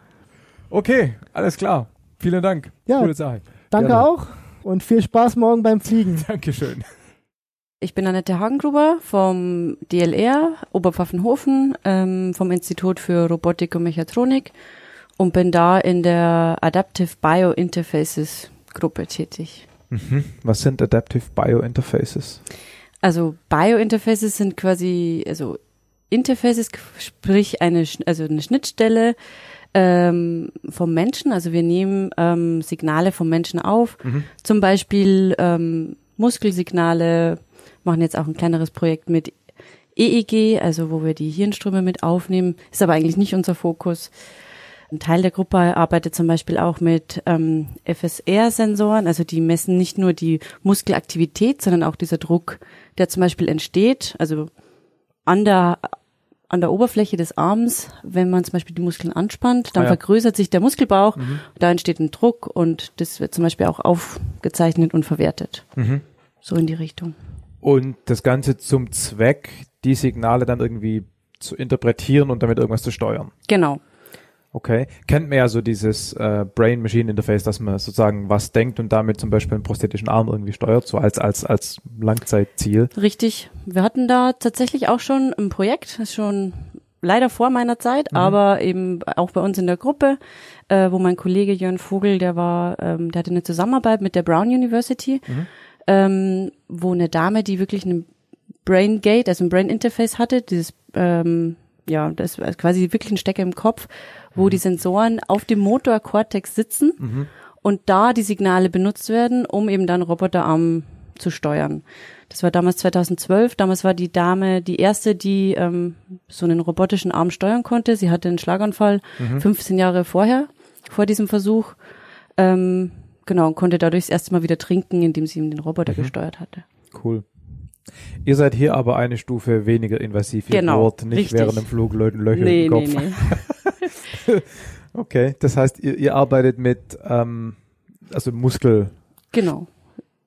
Okay, 0.71 1.13
alles 1.33 1.55
klar. 1.57 1.87
Vielen 2.17 2.41
Dank. 2.41 2.71
Ja. 2.87 2.99
Coole 2.99 3.13
Sache. 3.13 3.41
Danke 3.69 3.89
Gerne. 3.89 4.03
auch 4.07 4.27
und 4.63 4.83
viel 4.83 5.01
Spaß 5.01 5.35
morgen 5.35 5.63
beim 5.63 5.81
Fliegen. 5.81 6.23
Dankeschön. 6.27 6.83
Ich 7.81 7.93
bin 7.93 8.05
Annette 8.07 8.39
Hagengruber 8.39 8.97
vom 9.01 9.77
DLR 9.91 10.55
Oberpfaffenhofen, 10.73 11.77
ähm, 11.85 12.33
vom 12.33 12.51
Institut 12.51 12.99
für 12.99 13.29
Robotik 13.29 13.75
und 13.75 13.83
Mechatronik 13.83 14.51
und 15.17 15.33
bin 15.33 15.51
da 15.51 15.79
in 15.79 16.03
der 16.03 16.57
Adaptive 16.61 17.11
Biointerfaces 17.21 18.51
Gruppe 18.73 19.07
tätig. 19.07 19.67
Mhm. 19.89 20.25
Was 20.43 20.61
sind 20.61 20.81
Adaptive 20.81 21.23
Biointerfaces? 21.33 22.41
Also 23.01 23.35
Biointerfaces 23.47 24.35
sind 24.35 24.57
quasi, 24.57 25.23
also 25.27 25.57
Interfaces, 26.09 26.69
sprich 26.97 27.61
eine, 27.61 27.85
also 28.05 28.23
eine 28.23 28.41
Schnittstelle 28.41 29.15
ähm, 29.73 30.51
vom 30.67 30.93
Menschen. 30.93 31.31
Also 31.31 31.51
wir 31.51 31.63
nehmen 31.63 32.09
ähm, 32.17 32.61
Signale 32.61 33.11
vom 33.11 33.29
Menschen 33.29 33.59
auf, 33.59 33.97
Mhm. 34.03 34.23
zum 34.43 34.59
Beispiel 34.61 35.35
ähm, 35.37 35.95
Muskelsignale, 36.17 37.37
machen 37.83 38.01
jetzt 38.01 38.17
auch 38.17 38.27
ein 38.27 38.35
kleineres 38.35 38.71
Projekt 38.71 39.09
mit 39.09 39.33
EEG, 39.95 40.61
also 40.61 40.91
wo 40.91 41.03
wir 41.03 41.13
die 41.13 41.29
Hirnströme 41.29 41.81
mit 41.81 42.03
aufnehmen, 42.03 42.55
ist 42.71 42.81
aber 42.81 42.93
eigentlich 42.93 43.17
nicht 43.17 43.35
unser 43.35 43.55
Fokus. 43.55 44.11
Ein 44.91 44.99
Teil 44.99 45.21
der 45.21 45.31
Gruppe 45.31 45.57
arbeitet 45.77 46.15
zum 46.15 46.25
Beispiel 46.25 46.57
auch 46.57 46.79
mit 46.79 47.21
ähm, 47.27 47.67
FSR-Sensoren, 47.85 49.05
also 49.07 49.23
die 49.23 49.39
messen 49.41 49.77
nicht 49.77 49.97
nur 49.97 50.13
die 50.13 50.39
Muskelaktivität, 50.63 51.61
sondern 51.61 51.83
auch 51.83 51.95
dieser 51.95 52.17
Druck, 52.17 52.59
der 52.97 53.07
zum 53.07 53.21
Beispiel 53.21 53.47
entsteht, 53.49 54.15
also 54.17 54.47
an 55.25 55.45
der 55.45 55.77
an 56.49 56.61
der 56.61 56.71
Oberfläche 56.71 57.15
des 57.15 57.37
Arms, 57.37 57.89
wenn 58.03 58.29
man 58.29 58.43
zum 58.43 58.53
Beispiel 58.53 58.75
die 58.75 58.81
Muskeln 58.81 59.13
anspannt, 59.13 59.69
dann 59.73 59.83
Ah 59.83 59.85
ja. 59.85 59.89
vergrößert 59.91 60.35
sich 60.35 60.49
der 60.49 60.59
Muskelbauch, 60.59 61.15
Mhm. 61.15 61.39
da 61.59 61.69
entsteht 61.71 61.99
ein 61.99 62.11
Druck 62.11 62.47
und 62.47 62.91
das 62.97 63.19
wird 63.19 63.33
zum 63.33 63.43
Beispiel 63.43 63.67
auch 63.67 63.79
aufgezeichnet 63.79 64.93
und 64.93 65.05
verwertet. 65.05 65.65
Mhm. 65.75 66.01
So 66.41 66.55
in 66.55 66.65
die 66.67 66.73
Richtung. 66.73 67.15
Und 67.61 67.95
das 68.05 68.23
Ganze 68.23 68.57
zum 68.57 68.91
Zweck, 68.91 69.49
die 69.83 69.95
Signale 69.95 70.45
dann 70.45 70.59
irgendwie 70.59 71.03
zu 71.39 71.55
interpretieren 71.55 72.31
und 72.31 72.41
damit 72.43 72.57
irgendwas 72.57 72.81
zu 72.83 72.91
steuern. 72.91 73.31
Genau. 73.47 73.79
Okay. 74.51 74.87
Kennt 75.07 75.29
man 75.29 75.37
ja 75.37 75.47
so 75.47 75.61
dieses 75.61 76.13
äh, 76.13 76.45
Brain-Machine-Interface, 76.55 77.43
dass 77.43 77.59
man 77.59 77.77
sozusagen 77.77 78.29
was 78.29 78.51
denkt 78.51 78.79
und 78.79 78.91
damit 78.91 79.19
zum 79.19 79.29
Beispiel 79.29 79.53
einen 79.55 79.63
prosthetischen 79.63 80.09
Arm 80.09 80.27
irgendwie 80.27 80.53
steuert, 80.53 80.87
so 80.87 80.97
als, 80.97 81.19
als, 81.19 81.45
als 81.45 81.77
Langzeitziel. 82.01 82.89
Richtig. 82.97 83.51
Wir 83.65 83.83
hatten 83.83 84.07
da 84.07 84.33
tatsächlich 84.33 84.87
auch 84.89 84.99
schon 84.99 85.33
ein 85.37 85.49
Projekt, 85.49 85.99
schon 86.05 86.53
leider 87.01 87.29
vor 87.29 87.49
meiner 87.51 87.77
Zeit, 87.79 88.11
Mhm. 88.11 88.17
aber 88.17 88.61
eben 88.61 88.99
auch 89.15 89.31
bei 89.31 89.41
uns 89.41 89.57
in 89.59 89.67
der 89.67 89.77
Gruppe, 89.77 90.17
äh, 90.67 90.91
wo 90.91 90.97
mein 90.99 91.15
Kollege 91.15 91.53
Jörn 91.53 91.77
Vogel, 91.77 92.17
der 92.17 92.35
war, 92.35 92.77
ähm, 92.81 93.11
der 93.11 93.19
hatte 93.19 93.31
eine 93.31 93.43
Zusammenarbeit 93.43 94.01
mit 94.01 94.15
der 94.15 94.23
Brown 94.23 94.47
University, 94.47 95.21
Mhm. 95.27 95.47
ähm, 95.87 96.51
wo 96.67 96.91
eine 96.93 97.07
Dame, 97.07 97.43
die 97.43 97.59
wirklich 97.59 97.85
einen 97.85 98.05
Brain 98.65 98.99
Gate, 99.01 99.29
also 99.29 99.43
ein 99.45 99.49
Brain 99.49 99.69
Interface 99.69 100.17
hatte, 100.19 100.41
dieses 100.41 100.73
ähm, 100.95 101.55
ja, 101.89 102.09
das 102.11 102.37
ist 102.37 102.57
quasi 102.57 102.91
wirklich 102.91 103.11
ein 103.11 103.17
Stecker 103.17 103.43
im 103.43 103.55
Kopf, 103.55 103.87
wo 104.35 104.49
die 104.49 104.57
Sensoren 104.57 105.19
auf 105.27 105.45
dem 105.45 105.59
Motorkortex 105.59 106.55
sitzen 106.55 106.93
Mhm. 106.97 107.27
und 107.61 107.81
da 107.87 108.13
die 108.13 108.21
Signale 108.23 108.69
benutzt 108.69 109.09
werden, 109.09 109.45
um 109.45 109.69
eben 109.69 109.87
dann 109.87 110.01
Roboterarm 110.01 110.83
zu 111.17 111.29
steuern. 111.31 111.83
Das 112.29 112.43
war 112.43 112.51
damals 112.51 112.77
2012. 112.77 113.55
Damals 113.55 113.83
war 113.83 113.93
die 113.93 114.11
Dame 114.11 114.61
die 114.61 114.77
erste, 114.77 115.15
die 115.15 115.53
ähm, 115.55 115.95
so 116.29 116.45
einen 116.45 116.59
robotischen 116.61 117.11
Arm 117.11 117.29
steuern 117.31 117.63
konnte. 117.63 117.95
Sie 117.97 118.09
hatte 118.09 118.29
einen 118.29 118.37
Schlaganfall 118.37 119.01
Mhm. 119.19 119.41
15 119.41 119.77
Jahre 119.77 120.05
vorher, 120.05 120.47
vor 120.89 121.05
diesem 121.05 121.27
Versuch. 121.27 121.73
Ähm, 122.37 122.91
genau, 123.25 123.47
und 123.47 123.55
konnte 123.55 123.77
dadurch 123.77 124.03
das 124.05 124.09
erste 124.11 124.31
Mal 124.31 124.43
wieder 124.43 124.57
trinken, 124.57 125.01
indem 125.01 125.25
sie 125.27 125.39
eben 125.39 125.49
den 125.51 125.59
Roboter 125.59 125.91
Mhm. 125.93 125.97
gesteuert 125.97 126.39
hatte. 126.39 126.63
Cool. 127.03 127.23
Ihr 128.25 128.35
seid 128.35 128.53
hier 128.55 128.73
aber 128.75 128.95
eine 128.97 129.17
Stufe 129.17 129.65
weniger 129.65 129.99
invasiv. 130.01 130.49
Ihr 130.49 130.59
Genau, 130.59 130.79
bohrt 130.81 131.05
nicht 131.05 131.17
richtig. 131.17 131.39
während 131.39 131.57
dem 131.57 131.65
Flug 131.65 131.93
Leuten 131.93 132.19
Löcher 132.19 132.43
Nee, 132.43 132.65
im 132.65 132.71
Kopf. 132.71 132.95
nee, 134.27 134.35
okay, 134.93 135.35
das 135.39 135.57
heißt, 135.57 135.79
ihr, 135.79 135.97
ihr 135.97 136.15
arbeitet 136.15 136.57
mit 136.57 136.97
ähm, 137.03 137.55
also 138.13 138.31
Muskelspannung? 138.31 138.89
Genau. 139.31 139.67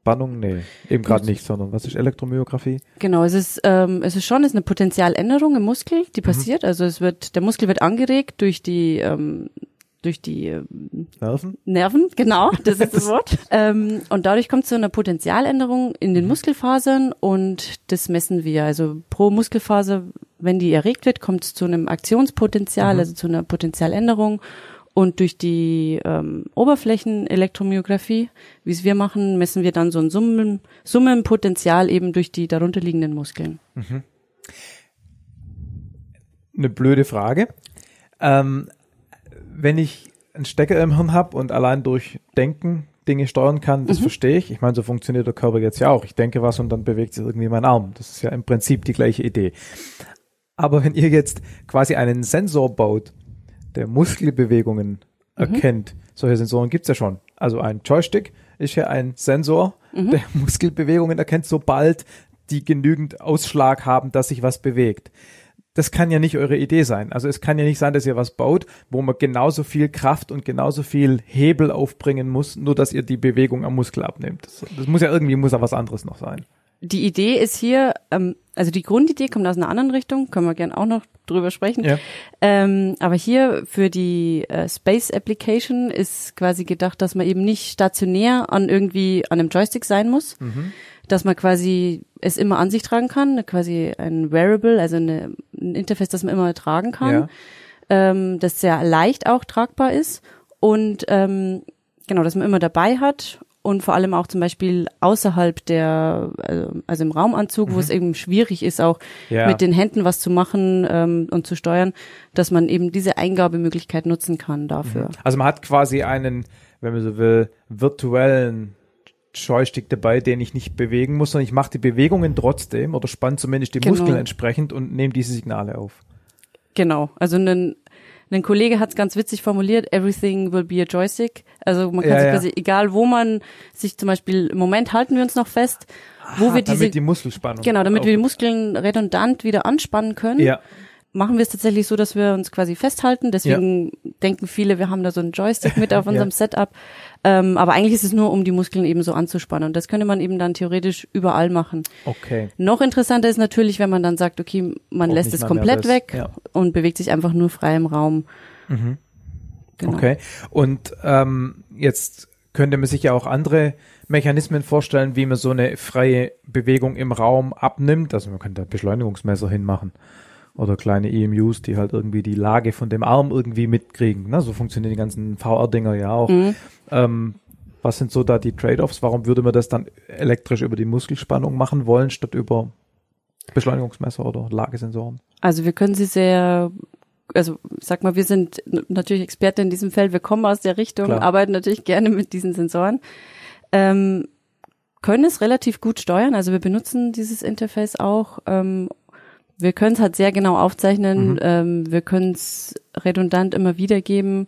Nee, 0.04 0.62
eben 0.90 1.04
gerade 1.04 1.24
nicht, 1.26 1.44
sondern 1.44 1.70
was 1.72 1.84
ist 1.84 1.94
Elektromyographie? 1.94 2.78
Genau, 2.98 3.22
es 3.22 3.34
ist, 3.34 3.60
ähm, 3.62 4.02
es 4.02 4.16
ist 4.16 4.24
schon 4.24 4.42
es 4.42 4.48
ist 4.48 4.54
eine 4.56 4.62
Potentialänderung 4.62 5.54
im 5.56 5.62
Muskel, 5.62 6.00
Mhm. 6.00 6.06
die 6.16 6.20
passiert. 6.22 6.64
Also 6.64 6.84
es 6.84 7.00
wird, 7.00 7.36
der 7.36 7.42
Muskel 7.42 7.68
wird 7.68 7.82
angeregt 7.82 8.40
durch 8.40 8.62
die, 8.62 8.98
ähm, 8.98 9.50
durch 10.02 10.20
die 10.20 10.48
ähm, 10.48 11.06
Nerven? 11.20 11.56
Nerven, 11.64 12.08
genau, 12.16 12.50
das 12.64 12.80
ist 12.80 12.92
das 12.94 13.06
Wort. 13.08 13.38
ähm, 13.50 14.02
und 14.10 14.26
dadurch 14.26 14.48
kommt 14.48 14.64
es 14.64 14.68
zu 14.70 14.74
einer 14.74 14.88
Potentialänderung 14.88 15.94
in 16.00 16.10
Mhm. 16.10 16.14
den 16.14 16.26
Muskelfasern 16.26 17.12
und 17.18 17.76
das 17.90 18.08
messen 18.08 18.44
wir. 18.44 18.64
Also 18.64 19.02
pro 19.10 19.30
Muskelfaser, 19.30 20.02
wenn 20.38 20.58
die 20.58 20.72
erregt 20.72 21.06
wird, 21.06 21.20
kommt 21.20 21.44
es 21.44 21.54
zu 21.54 21.64
einem 21.64 21.88
Aktionspotenzial, 21.88 22.94
Mhm. 22.94 23.00
also 23.00 23.14
zu 23.14 23.26
einer 23.28 23.42
Potentialänderung. 23.42 24.42
Und 24.94 25.20
durch 25.20 25.38
die 25.38 26.00
ähm, 26.04 26.44
Oberflächenelektromyographie, 26.54 28.28
wie 28.64 28.70
es 28.72 28.84
wir 28.84 28.94
machen, 28.94 29.38
messen 29.38 29.62
wir 29.62 29.72
dann 29.72 29.90
so 29.90 29.98
ein 30.00 30.10
Summen, 30.10 30.60
Summenpotenzial 30.84 31.88
eben 31.90 32.12
durch 32.12 32.30
die 32.30 32.46
darunterliegenden 32.46 33.14
Muskeln. 33.14 33.58
Mhm. 33.74 34.02
Eine 36.58 36.68
blöde 36.68 37.04
Frage. 37.04 37.48
Ähm, 38.20 38.68
wenn 39.54 39.78
ich 39.78 40.10
einen 40.34 40.44
Stecker 40.44 40.80
im 40.82 40.94
Hirn 40.96 41.12
habe 41.12 41.36
und 41.36 41.52
allein 41.52 41.82
durch 41.82 42.18
Denken 42.36 42.86
Dinge 43.08 43.26
steuern 43.26 43.60
kann, 43.60 43.86
das 43.86 43.98
Mhm. 43.98 44.02
verstehe 44.02 44.36
ich. 44.38 44.50
Ich 44.50 44.60
meine, 44.60 44.74
so 44.74 44.82
funktioniert 44.82 45.26
der 45.26 45.34
Körper 45.34 45.58
jetzt 45.58 45.80
ja 45.80 45.90
auch. 45.90 46.04
Ich 46.04 46.14
denke 46.14 46.40
was 46.40 46.60
und 46.60 46.68
dann 46.68 46.84
bewegt 46.84 47.14
sich 47.14 47.24
irgendwie 47.24 47.48
mein 47.48 47.64
Arm. 47.64 47.90
Das 47.94 48.10
ist 48.10 48.22
ja 48.22 48.30
im 48.30 48.44
Prinzip 48.44 48.84
die 48.84 48.92
gleiche 48.92 49.22
Idee. 49.24 49.52
Aber 50.56 50.84
wenn 50.84 50.94
ihr 50.94 51.08
jetzt 51.08 51.42
quasi 51.66 51.96
einen 51.96 52.22
Sensor 52.22 52.74
baut, 52.76 53.12
der 53.74 53.86
Muskelbewegungen 53.88 55.00
erkennt, 55.34 55.94
solche 56.14 56.36
Sensoren 56.36 56.70
gibt's 56.70 56.88
ja 56.88 56.94
schon. 56.94 57.18
Also 57.36 57.60
ein 57.60 57.80
Joystick 57.84 58.32
ist 58.58 58.74
ja 58.76 58.86
ein 58.86 59.14
Sensor, 59.16 59.74
Mhm. 59.92 60.10
der 60.10 60.20
Muskelbewegungen 60.34 61.18
erkennt, 61.18 61.46
sobald 61.46 62.04
die 62.50 62.64
genügend 62.64 63.20
Ausschlag 63.20 63.84
haben, 63.86 64.12
dass 64.12 64.28
sich 64.28 64.42
was 64.42 64.60
bewegt. 64.62 65.10
Das 65.74 65.90
kann 65.90 66.10
ja 66.10 66.18
nicht 66.18 66.36
eure 66.36 66.56
Idee 66.56 66.82
sein. 66.82 67.12
Also 67.12 67.28
es 67.28 67.40
kann 67.40 67.58
ja 67.58 67.64
nicht 67.64 67.78
sein, 67.78 67.94
dass 67.94 68.04
ihr 68.04 68.16
was 68.16 68.32
baut, 68.32 68.66
wo 68.90 69.00
man 69.00 69.16
genauso 69.18 69.64
viel 69.64 69.88
Kraft 69.88 70.30
und 70.30 70.44
genauso 70.44 70.82
viel 70.82 71.20
Hebel 71.24 71.70
aufbringen 71.70 72.28
muss, 72.28 72.56
nur 72.56 72.74
dass 72.74 72.92
ihr 72.92 73.02
die 73.02 73.16
Bewegung 73.16 73.64
am 73.64 73.74
Muskel 73.74 74.02
abnehmt. 74.02 74.44
Das, 74.44 74.64
das 74.76 74.86
muss 74.86 75.00
ja 75.00 75.10
irgendwie, 75.10 75.36
muss 75.36 75.52
da 75.52 75.60
was 75.60 75.72
anderes 75.72 76.04
noch 76.04 76.18
sein. 76.18 76.44
Die 76.84 77.06
Idee 77.06 77.38
ist 77.38 77.56
hier, 77.56 77.94
ähm, 78.10 78.34
also 78.56 78.72
die 78.72 78.82
Grundidee 78.82 79.28
kommt 79.28 79.46
aus 79.46 79.56
einer 79.56 79.68
anderen 79.68 79.92
Richtung, 79.92 80.30
können 80.30 80.46
wir 80.46 80.54
gern 80.54 80.72
auch 80.72 80.84
noch 80.84 81.02
drüber 81.26 81.52
sprechen. 81.52 81.84
Ja. 81.84 81.98
Ähm, 82.40 82.96
aber 82.98 83.14
hier 83.14 83.62
für 83.66 83.88
die 83.88 84.44
äh, 84.48 84.68
Space 84.68 85.12
Application 85.12 85.92
ist 85.92 86.34
quasi 86.34 86.64
gedacht, 86.64 87.00
dass 87.00 87.14
man 87.14 87.26
eben 87.26 87.44
nicht 87.44 87.70
stationär 87.70 88.52
an 88.52 88.68
irgendwie 88.68 89.22
an 89.30 89.38
einem 89.38 89.48
Joystick 89.48 89.84
sein 89.84 90.10
muss, 90.10 90.38
Mhm. 90.40 90.72
Dass 91.12 91.24
man 91.24 91.36
quasi 91.36 92.02
es 92.20 92.36
immer 92.36 92.58
an 92.58 92.70
sich 92.70 92.82
tragen 92.82 93.08
kann, 93.08 93.44
quasi 93.46 93.92
ein 93.98 94.32
Wearable, 94.32 94.80
also 94.80 94.96
eine, 94.96 95.32
ein 95.60 95.74
Interface, 95.74 96.08
das 96.08 96.22
man 96.24 96.32
immer 96.34 96.52
tragen 96.54 96.92
kann, 96.92 97.12
Ja. 97.12 97.28
ähm, 98.10 98.38
das 98.38 98.60
sehr 98.60 98.82
leicht 98.84 99.26
auch 99.26 99.44
tragbar 99.44 99.92
ist 99.92 100.22
und 100.60 101.04
ähm, 101.08 101.62
genau, 102.08 102.22
dass 102.22 102.34
man 102.34 102.46
immer 102.46 102.58
dabei 102.58 102.96
hat 102.98 103.38
und 103.64 103.82
vor 103.84 103.94
allem 103.94 104.12
auch 104.14 104.26
zum 104.26 104.40
Beispiel 104.40 104.86
außerhalb 105.00 105.64
der, 105.66 106.32
also, 106.38 106.70
also 106.88 107.04
im 107.04 107.12
Raumanzug, 107.12 107.68
wo 107.70 107.74
Mhm. 107.74 107.80
es 107.80 107.90
eben 107.90 108.14
schwierig 108.14 108.62
ist, 108.64 108.80
auch 108.80 108.98
Ja. 109.30 109.46
mit 109.46 109.60
den 109.60 109.72
Händen 109.72 110.04
was 110.04 110.18
zu 110.18 110.30
machen 110.30 110.84
ähm, 110.90 111.28
und 111.30 111.46
zu 111.46 111.54
steuern, 111.54 111.92
dass 112.34 112.50
man 112.50 112.68
eben 112.68 112.90
diese 112.90 113.18
Eingabemöglichkeit 113.18 114.04
nutzen 114.06 114.36
kann 114.38 114.66
dafür. 114.66 115.10
Also 115.22 115.38
man 115.38 115.46
hat 115.46 115.62
quasi 115.62 116.02
einen, 116.02 116.44
wenn 116.80 116.92
man 116.92 117.02
so 117.02 117.16
will, 117.18 117.50
virtuellen 117.68 118.74
Joystick 119.34 119.88
dabei, 119.88 120.20
den 120.20 120.40
ich 120.40 120.52
nicht 120.54 120.76
bewegen 120.76 121.16
muss, 121.16 121.30
sondern 121.32 121.44
ich 121.46 121.52
mache 121.52 121.70
die 121.70 121.78
Bewegungen 121.78 122.34
trotzdem 122.36 122.94
oder 122.94 123.08
spanne 123.08 123.36
zumindest 123.36 123.74
die 123.74 123.80
Genau. 123.80 123.96
Muskeln 123.96 124.16
entsprechend 124.18 124.72
und 124.72 124.92
nehme 124.94 125.12
diese 125.12 125.32
Signale 125.32 125.78
auf. 125.78 125.92
Genau. 126.74 127.10
Also 127.16 127.36
ein, 127.36 127.76
ein 128.30 128.42
Kollege 128.42 128.78
hat 128.80 128.90
es 128.90 128.94
ganz 128.96 129.16
witzig 129.16 129.42
formuliert, 129.42 129.92
everything 129.92 130.52
will 130.52 130.64
be 130.64 130.80
a 130.80 130.84
joystick. 130.84 131.44
Also 131.64 131.90
man 131.92 132.02
kann 132.02 132.10
Ja, 132.12 132.18
sich 132.18 132.26
ja. 132.26 132.32
quasi, 132.32 132.52
egal 132.56 132.92
wo 132.92 133.04
man 133.04 133.40
sich 133.74 133.96
zum 133.98 134.06
Beispiel, 134.06 134.46
im 134.48 134.58
Moment 134.58 134.92
halten 134.92 135.16
wir 135.16 135.22
uns 135.22 135.34
noch 135.34 135.46
fest, 135.46 135.86
wo 136.38 136.48
Ah, 136.50 136.54
wir 136.54 136.62
diese, 136.62 136.78
damit 136.78 136.94
die 136.94 137.00
Muskelspannung. 137.00 137.62
genau, 137.62 137.82
damit 137.84 138.04
wir 138.04 138.12
die 138.12 138.22
Muskeln 138.22 138.76
redundant 138.76 139.44
wieder 139.44 139.66
anspannen 139.66 140.14
können. 140.14 140.40
Ja. 140.40 140.60
Machen 141.14 141.36
wir 141.36 141.42
es 141.42 141.50
tatsächlich 141.50 141.86
so, 141.86 141.94
dass 141.94 142.16
wir 142.16 142.32
uns 142.32 142.50
quasi 142.50 142.74
festhalten. 142.74 143.30
Deswegen 143.32 143.92
denken 144.22 144.46
viele, 144.46 144.78
wir 144.78 144.88
haben 144.88 145.02
da 145.02 145.10
so 145.10 145.20
einen 145.20 145.32
Joystick 145.32 145.76
mit 145.76 145.92
auf 145.92 146.06
unserem 146.08 146.30
Ja. 146.30 146.34
Setup. 146.34 146.70
Ähm, 147.22 147.58
aber 147.58 147.74
eigentlich 147.74 147.92
ist 147.92 148.04
es 148.04 148.14
nur, 148.14 148.32
um 148.32 148.44
die 148.44 148.50
Muskeln 148.50 148.86
eben 148.86 149.02
so 149.02 149.12
anzuspannen. 149.12 149.66
Und 149.66 149.76
das 149.76 149.88
könnte 149.88 150.06
man 150.06 150.22
eben 150.22 150.38
dann 150.38 150.54
theoretisch 150.54 151.06
überall 151.12 151.50
machen. 151.50 151.82
Okay. 152.06 152.48
Noch 152.56 152.80
interessanter 152.80 153.28
ist 153.28 153.36
natürlich, 153.36 153.78
wenn 153.78 153.90
man 153.90 154.02
dann 154.02 154.16
sagt, 154.16 154.40
okay, 154.40 154.74
man 154.88 155.10
Auch 155.10 155.14
lässt 155.14 155.34
es 155.34 155.46
komplett 155.46 155.86
weg 155.86 156.14
ja. 156.16 156.30
und 156.52 156.72
bewegt 156.72 156.96
sich 156.96 157.10
einfach 157.10 157.34
nur 157.34 157.50
frei 157.50 157.76
im 157.76 157.84
Raum. 157.84 158.24
Mhm. 158.68 158.96
Genau. 159.76 159.92
Okay. 159.92 160.16
Und 160.48 160.94
ähm, 161.04 161.64
jetzt 161.76 162.28
könnte 162.54 162.78
man 162.78 162.86
sich 162.86 163.02
ja 163.02 163.12
auch 163.12 163.26
andere 163.26 163.74
Mechanismen 164.08 164.62
vorstellen, 164.62 165.14
wie 165.14 165.26
man 165.26 165.36
so 165.36 165.50
eine 165.50 165.76
freie 165.76 166.32
Bewegung 166.46 166.96
im 166.96 167.12
Raum 167.12 167.52
abnimmt. 167.52 168.14
Also 168.14 168.30
man 168.30 168.38
könnte 168.38 168.62
da 168.62 168.66
Beschleunigungsmesser 168.68 169.50
hinmachen 169.50 169.92
oder 170.54 170.76
kleine 170.76 171.10
EMUs, 171.10 171.62
die 171.62 171.76
halt 171.76 171.92
irgendwie 171.92 172.22
die 172.22 172.34
Lage 172.34 172.72
von 172.72 172.88
dem 172.88 173.02
Arm 173.02 173.30
irgendwie 173.30 173.66
mitkriegen. 173.66 174.28
Ne? 174.28 174.40
So 174.40 174.52
funktionieren 174.52 174.90
die 174.90 174.98
ganzen 174.98 175.36
VR-Dinger 175.38 175.94
ja 175.94 176.10
auch. 176.10 176.28
Mhm. 176.28 176.54
Ähm, 176.90 177.34
was 177.82 177.98
sind 177.98 178.12
so 178.12 178.22
da 178.22 178.38
die 178.38 178.52
Trade-offs? 178.52 179.02
Warum 179.02 179.26
würde 179.26 179.42
man 179.42 179.52
das 179.52 179.68
dann 179.68 179.86
elektrisch 180.06 180.62
über 180.62 180.76
die 180.76 180.84
Muskelspannung 180.84 181.56
machen 181.56 181.86
wollen, 181.86 182.10
statt 182.10 182.34
über 182.34 182.70
Beschleunigungsmesser 183.54 184.24
oder 184.24 184.48
Lagesensoren? 184.50 185.20
Also 185.40 185.64
wir 185.64 185.72
können 185.72 185.94
sie 185.94 186.04
sehr, 186.04 186.70
also 187.34 187.58
sag 187.80 188.04
mal, 188.04 188.14
wir 188.14 188.24
sind 188.24 188.62
natürlich 188.88 189.22
Experte 189.22 189.62
in 189.62 189.70
diesem 189.70 189.90
Feld, 189.90 190.12
wir 190.12 190.20
kommen 190.20 190.46
aus 190.46 190.60
der 190.60 190.76
Richtung, 190.76 191.06
Klar. 191.06 191.22
arbeiten 191.22 191.50
natürlich 191.50 191.84
gerne 191.84 192.10
mit 192.10 192.32
diesen 192.32 192.52
Sensoren, 192.52 193.00
ähm, 193.72 194.28
können 195.00 195.24
es 195.24 195.40
relativ 195.40 195.80
gut 195.80 195.98
steuern, 195.98 196.36
also 196.36 196.52
wir 196.52 196.60
benutzen 196.60 197.10
dieses 197.10 197.42
Interface 197.42 197.96
auch. 197.96 198.38
Ähm, 198.46 198.88
wir 199.58 199.72
können 199.72 199.94
es 199.94 200.00
halt 200.00 200.16
sehr 200.16 200.32
genau 200.32 200.56
aufzeichnen, 200.58 201.32
Mhm. 201.34 201.38
ähm, 201.42 201.92
wir 201.92 202.00
können 202.00 202.32
es 202.32 202.74
redundant 202.96 203.54
immer 203.54 203.76
wiedergeben. 203.78 204.46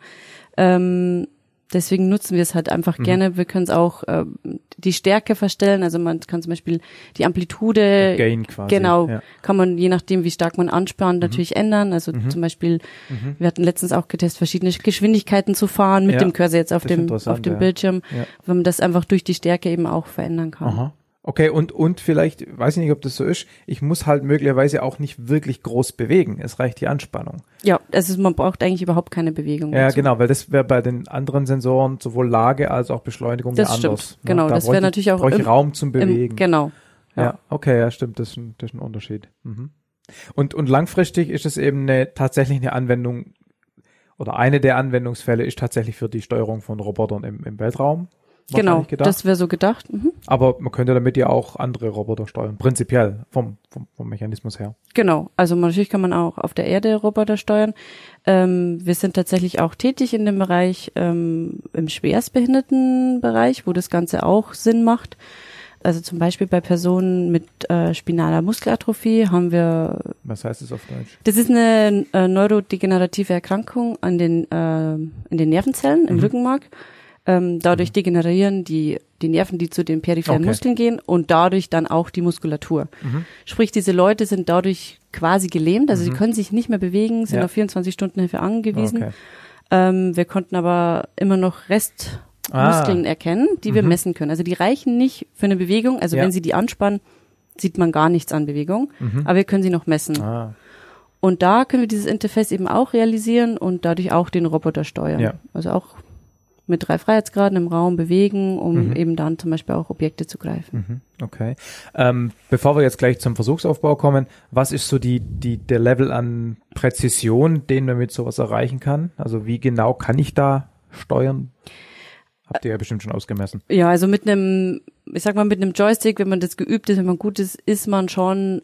Ähm, 0.57 1.27
deswegen 1.73 2.09
nutzen 2.09 2.35
wir 2.35 2.43
es 2.43 2.55
halt 2.55 2.69
einfach 2.71 2.99
Mhm. 2.99 3.03
gerne. 3.05 3.37
Wir 3.37 3.45
können 3.45 3.65
es 3.65 3.71
auch 3.71 4.05
ähm, 4.07 4.39
die 4.77 4.93
Stärke 4.93 5.35
verstellen. 5.35 5.83
Also 5.83 5.99
man 5.99 6.21
kann 6.21 6.43
zum 6.43 6.51
Beispiel 6.51 6.81
die 7.17 7.25
Amplitude, 7.25 8.15
Gain 8.17 8.47
quasi, 8.47 8.75
genau, 8.75 9.09
ja. 9.09 9.23
kann 9.43 9.57
man 9.57 9.79
je 9.79 9.89
nachdem, 9.89 10.25
wie 10.25 10.31
stark 10.31 10.59
man 10.59 10.69
anspannt, 10.69 11.21
natürlich 11.21 11.57
ändern. 11.57 11.93
Also 11.93 12.13
Mhm. 12.13 12.31
zum 12.31 12.41
Beispiel, 12.41 12.79
Mhm. 13.09 13.37
wir 13.39 13.47
hatten 13.47 13.65
letztens 13.65 13.93
auch 13.93 14.09
getestet, 14.09 14.39
verschiedene 14.39 14.73
Geschwindigkeiten 14.73 15.55
zu 15.55 15.67
fahren 15.67 16.07
mit 16.07 16.15
Ja, 16.15 16.21
dem 16.21 16.33
Cursor 16.33 16.59
jetzt 16.59 16.73
auf 16.73 16.83
das 16.85 16.97
dem 16.97 17.11
auf 17.11 17.41
dem 17.43 17.55
ja. 17.55 17.59
Bildschirm, 17.59 18.03
wenn 18.47 18.57
man 18.59 18.65
das 18.65 18.81
einfach 18.81 19.05
durch 19.05 19.25
die 19.25 19.35
Stärke 19.35 19.71
eben 19.71 19.87
auch 19.87 20.07
verändern 20.07 20.51
kann. 20.51 20.69
Aha. 20.69 20.93
Okay, 21.27 21.49
und, 21.49 21.73
und 21.73 22.01
vielleicht, 22.01 22.45
weiß 22.59 22.77
ich 22.77 22.83
nicht, 22.83 22.93
ob 22.93 23.01
das 23.01 23.17
so 23.17 23.25
ist, 23.25 23.47
ich 23.67 23.81
muss 23.81 24.05
halt 24.05 24.25
möglicherweise 24.25 24.83
auch 24.83 24.99
nicht 24.99 25.27
wirklich 25.27 25.63
groß 25.63 25.93
bewegen. 25.93 26.39
Es 26.39 26.59
reicht 26.61 26.83
die 26.83 26.87
Anspannung. 26.87 27.39
Ja, 27.63 27.81
also 27.95 28.21
man 28.21 28.35
braucht 28.35 28.63
eigentlich 28.63 28.83
überhaupt 28.83 29.11
keine 29.11 29.33
Bewegung. 29.33 29.73
Ja, 29.73 29.87
dazu. 29.87 29.97
genau, 29.97 30.19
weil 30.19 30.29
das 30.29 30.53
wäre 30.53 30.65
bei 30.65 30.83
den 30.83 31.09
anderen 31.09 31.47
Sensoren 31.47 31.99
sowohl 31.99 32.29
Lage 32.29 32.71
als 32.71 32.91
auch 32.91 33.01
Beschleunigung 33.01 33.55
Das 33.55 33.71
stimmt, 33.71 33.85
anders. 33.87 34.19
genau, 34.27 34.49
Da 34.49 34.57
das 34.57 34.67
wäre 34.67 34.77
ich- 34.77 34.83
natürlich 34.83 35.13
auch 35.13 35.19
bräuchte 35.21 35.39
ich 35.41 35.47
im- 35.47 35.51
Raum 35.51 35.73
zum 35.73 35.89
im- 35.89 35.93
Bewegen. 35.93 36.37
genau, 36.37 36.73
Ja. 37.17 37.23
ja. 37.23 37.39
okay, 37.49 37.79
ja, 37.79 37.91
stimmt, 37.91 38.19
das 38.19 38.29
ist 38.33 38.37
ein, 38.37 38.55
das 38.59 38.71
ist 38.71 38.75
ein 38.75 38.81
Unterschied. 38.81 39.31
Mhm. 39.45 39.71
Und, 40.35 40.53
und 40.53 40.69
langfristig 40.69 41.31
ist 41.31 41.47
es 41.47 41.57
eben 41.57 41.89
eine, 41.89 42.13
tatsächlich 42.13 42.59
eine 42.59 42.75
Anwendung 42.75 43.33
oder 44.19 44.37
eine 44.37 44.61
der 44.61 44.77
Anwendungsfälle 44.77 45.43
ist 45.45 45.59
tatsächlich 45.59 45.97
für 45.97 46.11
die 46.11 46.21
Steuerung 46.21 46.61
von 46.61 46.79
Robotern 46.81 47.25
im, 47.25 47.43
im 47.45 47.59
Weltraum. 47.59 48.09
Genau, 48.53 48.83
gedacht. 48.83 49.07
das 49.07 49.25
wäre 49.25 49.37
so 49.37 49.49
gedacht. 49.49 49.91
Mhm. 49.93 50.13
Aber 50.27 50.57
man 50.61 50.71
könnte 50.71 50.93
damit 50.93 51.17
ja 51.17 51.29
auch 51.29 51.57
andere 51.57 51.89
Roboter 51.89 52.27
steuern, 52.29 52.59
prinzipiell 52.59 53.25
vom, 53.31 53.57
vom, 53.71 53.87
vom 53.97 54.09
Mechanismus 54.09 54.59
her. 54.59 54.75
Genau, 54.93 55.31
also 55.37 55.55
natürlich 55.57 55.89
kann 55.89 56.03
man 56.03 56.13
auch 56.13 56.37
auf 56.37 56.53
der 56.53 56.67
Erde 56.67 56.95
Roboter 56.97 57.37
steuern. 57.39 57.73
Ähm, 58.27 58.79
wir 58.85 58.95
sind 58.95 59.15
tatsächlich 59.15 59.61
auch 59.61 59.75
tätig 59.75 60.13
in 60.13 60.27
dem 60.27 60.39
Bereich, 60.39 60.93
ähm, 60.95 61.61
im 61.73 61.89
Schwerstbehindertenbereich, 61.89 63.67
wo 63.67 63.73
das 63.73 63.91
Ganze 63.91 64.25
auch 64.25 64.55
Sinn 64.55 64.85
macht. 64.85 65.17
Also 65.83 66.01
zum 66.01 66.19
Beispiel 66.19 66.47
bei 66.47 66.63
Personen 66.63 67.31
mit 67.31 67.45
äh, 67.69 67.93
spinaler 67.93 68.41
Muskelatrophie 68.41 69.29
haben 69.29 69.53
wir, 69.53 69.99
Was 70.23 70.45
heißt 70.45 70.63
es 70.63 70.73
auf 70.73 70.81
Deutsch? 70.87 71.19
das 71.25 71.37
ist 71.37 71.51
eine 71.51 72.07
äh, 72.15 72.27
neurodegenerative 72.27 73.35
Erkrankung 73.35 73.99
an 74.01 74.17
den, 74.17 74.51
äh, 74.51 74.95
in 74.95 75.39
den 75.39 75.51
Nervenzellen 75.51 76.09
im 76.09 76.17
Mhm. 76.17 76.21
Rückenmark. 76.23 76.63
Ähm, 77.27 77.59
dadurch 77.59 77.91
degenerieren 77.93 78.65
die, 78.65 78.99
die 79.23 79.29
Nerven, 79.29 79.57
die 79.59 79.71
zu 79.71 79.83
den 79.83 80.03
peripheren 80.03 80.39
Okay. 80.43 80.47
Muskeln 80.47 80.75
gehen 80.75 81.01
und 81.05 81.31
dadurch 81.31 81.71
dann 81.71 81.87
auch 81.87 82.11
die 82.11 82.21
Muskulatur. 82.21 82.89
Mhm. 83.03 83.25
Sprich, 83.47 83.73
diese 83.73 83.93
Leute 83.93 84.27
sind 84.27 84.51
dadurch 84.51 84.99
quasi 85.11 85.47
gelähmt, 85.47 85.89
also 85.91 86.03
Mhm. 86.03 86.11
sie 86.11 86.17
können 86.19 86.33
sich 86.35 86.53
nicht 86.53 86.69
mehr 86.69 86.79
bewegen, 86.79 87.25
sind 87.25 87.39
Ja. 87.39 87.47
auf 87.47 87.51
24 87.53 87.95
Stunden 87.95 88.21
Hilfe 88.21 88.41
angewiesen. 88.41 88.99
Okay. 89.05 89.13
Ähm, 89.71 90.15
wir 90.17 90.27
konnten 90.27 90.55
aber 90.57 91.09
immer 91.17 91.39
noch 91.39 91.71
Restmuskeln 91.71 93.05
Ah. 93.05 93.09
erkennen, 93.09 93.49
die 93.65 93.75
wir 93.75 93.83
Mhm. 93.83 93.89
messen 93.89 94.15
können. 94.15 94.31
Also 94.31 94.43
die 94.43 94.53
reichen 94.53 94.99
nicht 94.99 95.27
für 95.35 95.47
eine 95.47 95.57
Bewegung. 95.57 96.01
Also 96.01 96.17
Ja. 96.17 96.23
wenn 96.25 96.33
sie 96.33 96.43
die 96.43 96.53
anspannen, 96.53 97.01
sieht 97.57 97.79
man 97.79 97.91
gar 97.93 98.11
nichts 98.11 98.33
an 98.33 98.45
Bewegung, 98.47 98.93
Mhm. 98.99 99.23
aber 99.25 99.37
wir 99.37 99.45
können 99.45 99.63
sie 99.63 99.71
noch 99.71 99.87
messen. 99.87 100.21
Ah, 100.21 100.55
Und 101.21 101.41
da 101.43 101.65
können 101.65 101.85
wir 101.85 101.89
dieses 101.89 102.05
Interface 102.05 102.53
eben 102.53 102.69
auch 102.69 102.93
realisieren 102.93 103.57
und 103.57 103.87
dadurch 103.87 104.13
auch 104.13 104.29
den 104.29 104.45
Roboter 104.45 104.85
steuern. 104.85 105.21
Ja. 105.21 105.33
Also 105.55 105.71
auch 105.71 105.87
mit 106.67 106.89
drei 106.89 106.99
Freiheitsgraden 106.99 107.57
im 107.57 107.69
Raum 107.69 107.97
bewegen, 107.97 108.59
um 108.59 108.89
Mhm. 108.89 108.97
eben 108.97 109.17
dann 109.17 109.39
zum 109.39 109.51
Beispiel 109.51 109.75
auch 109.75 109.91
Objekte 109.91 110.27
zu 110.27 110.39
greifen. 110.39 110.85
Mhm. 110.89 111.25
Okay. 111.25 111.57
Ähm, 111.95 112.33
bevor 112.51 112.75
wir 112.77 112.83
jetzt 112.83 112.99
gleich 112.99 113.19
zum 113.21 113.35
Versuchsaufbau 113.37 113.97
kommen, 113.97 114.27
was 114.51 114.73
ist 114.73 114.89
so 114.89 114.99
die, 114.99 115.21
die, 115.21 115.59
der 115.59 115.79
Level 115.79 116.11
an 116.11 116.57
Präzision, 116.75 117.67
den 117.67 117.85
man 117.85 117.99
mit 117.99 118.13
sowas 118.13 118.39
erreichen 118.39 118.81
kann? 118.81 119.11
Also 119.17 119.47
wie 119.47 119.59
genau 119.61 119.95
kann 119.95 120.19
ich 120.19 120.33
da 120.35 120.69
steuern? 120.91 121.51
Habt 122.47 122.65
ihr 122.65 122.73
ja 122.73 122.77
bestimmt 122.77 123.03
schon 123.03 123.13
ausgemessen. 123.13 123.63
Ja, 123.69 123.89
also 123.89 124.07
mit 124.07 124.29
einem, 124.29 124.83
ich 125.13 125.23
sag 125.23 125.35
mal, 125.35 125.45
mit 125.45 125.61
einem 125.63 125.73
Joystick, 125.73 126.19
wenn 126.19 126.29
man 126.29 126.41
das 126.41 126.57
geübt 126.57 126.91
ist, 126.91 126.99
wenn 126.99 127.07
man 127.07 127.19
gut 127.19 127.39
ist, 127.39 127.57
ist 127.67 127.89
man 127.89 128.09
schon 128.09 128.63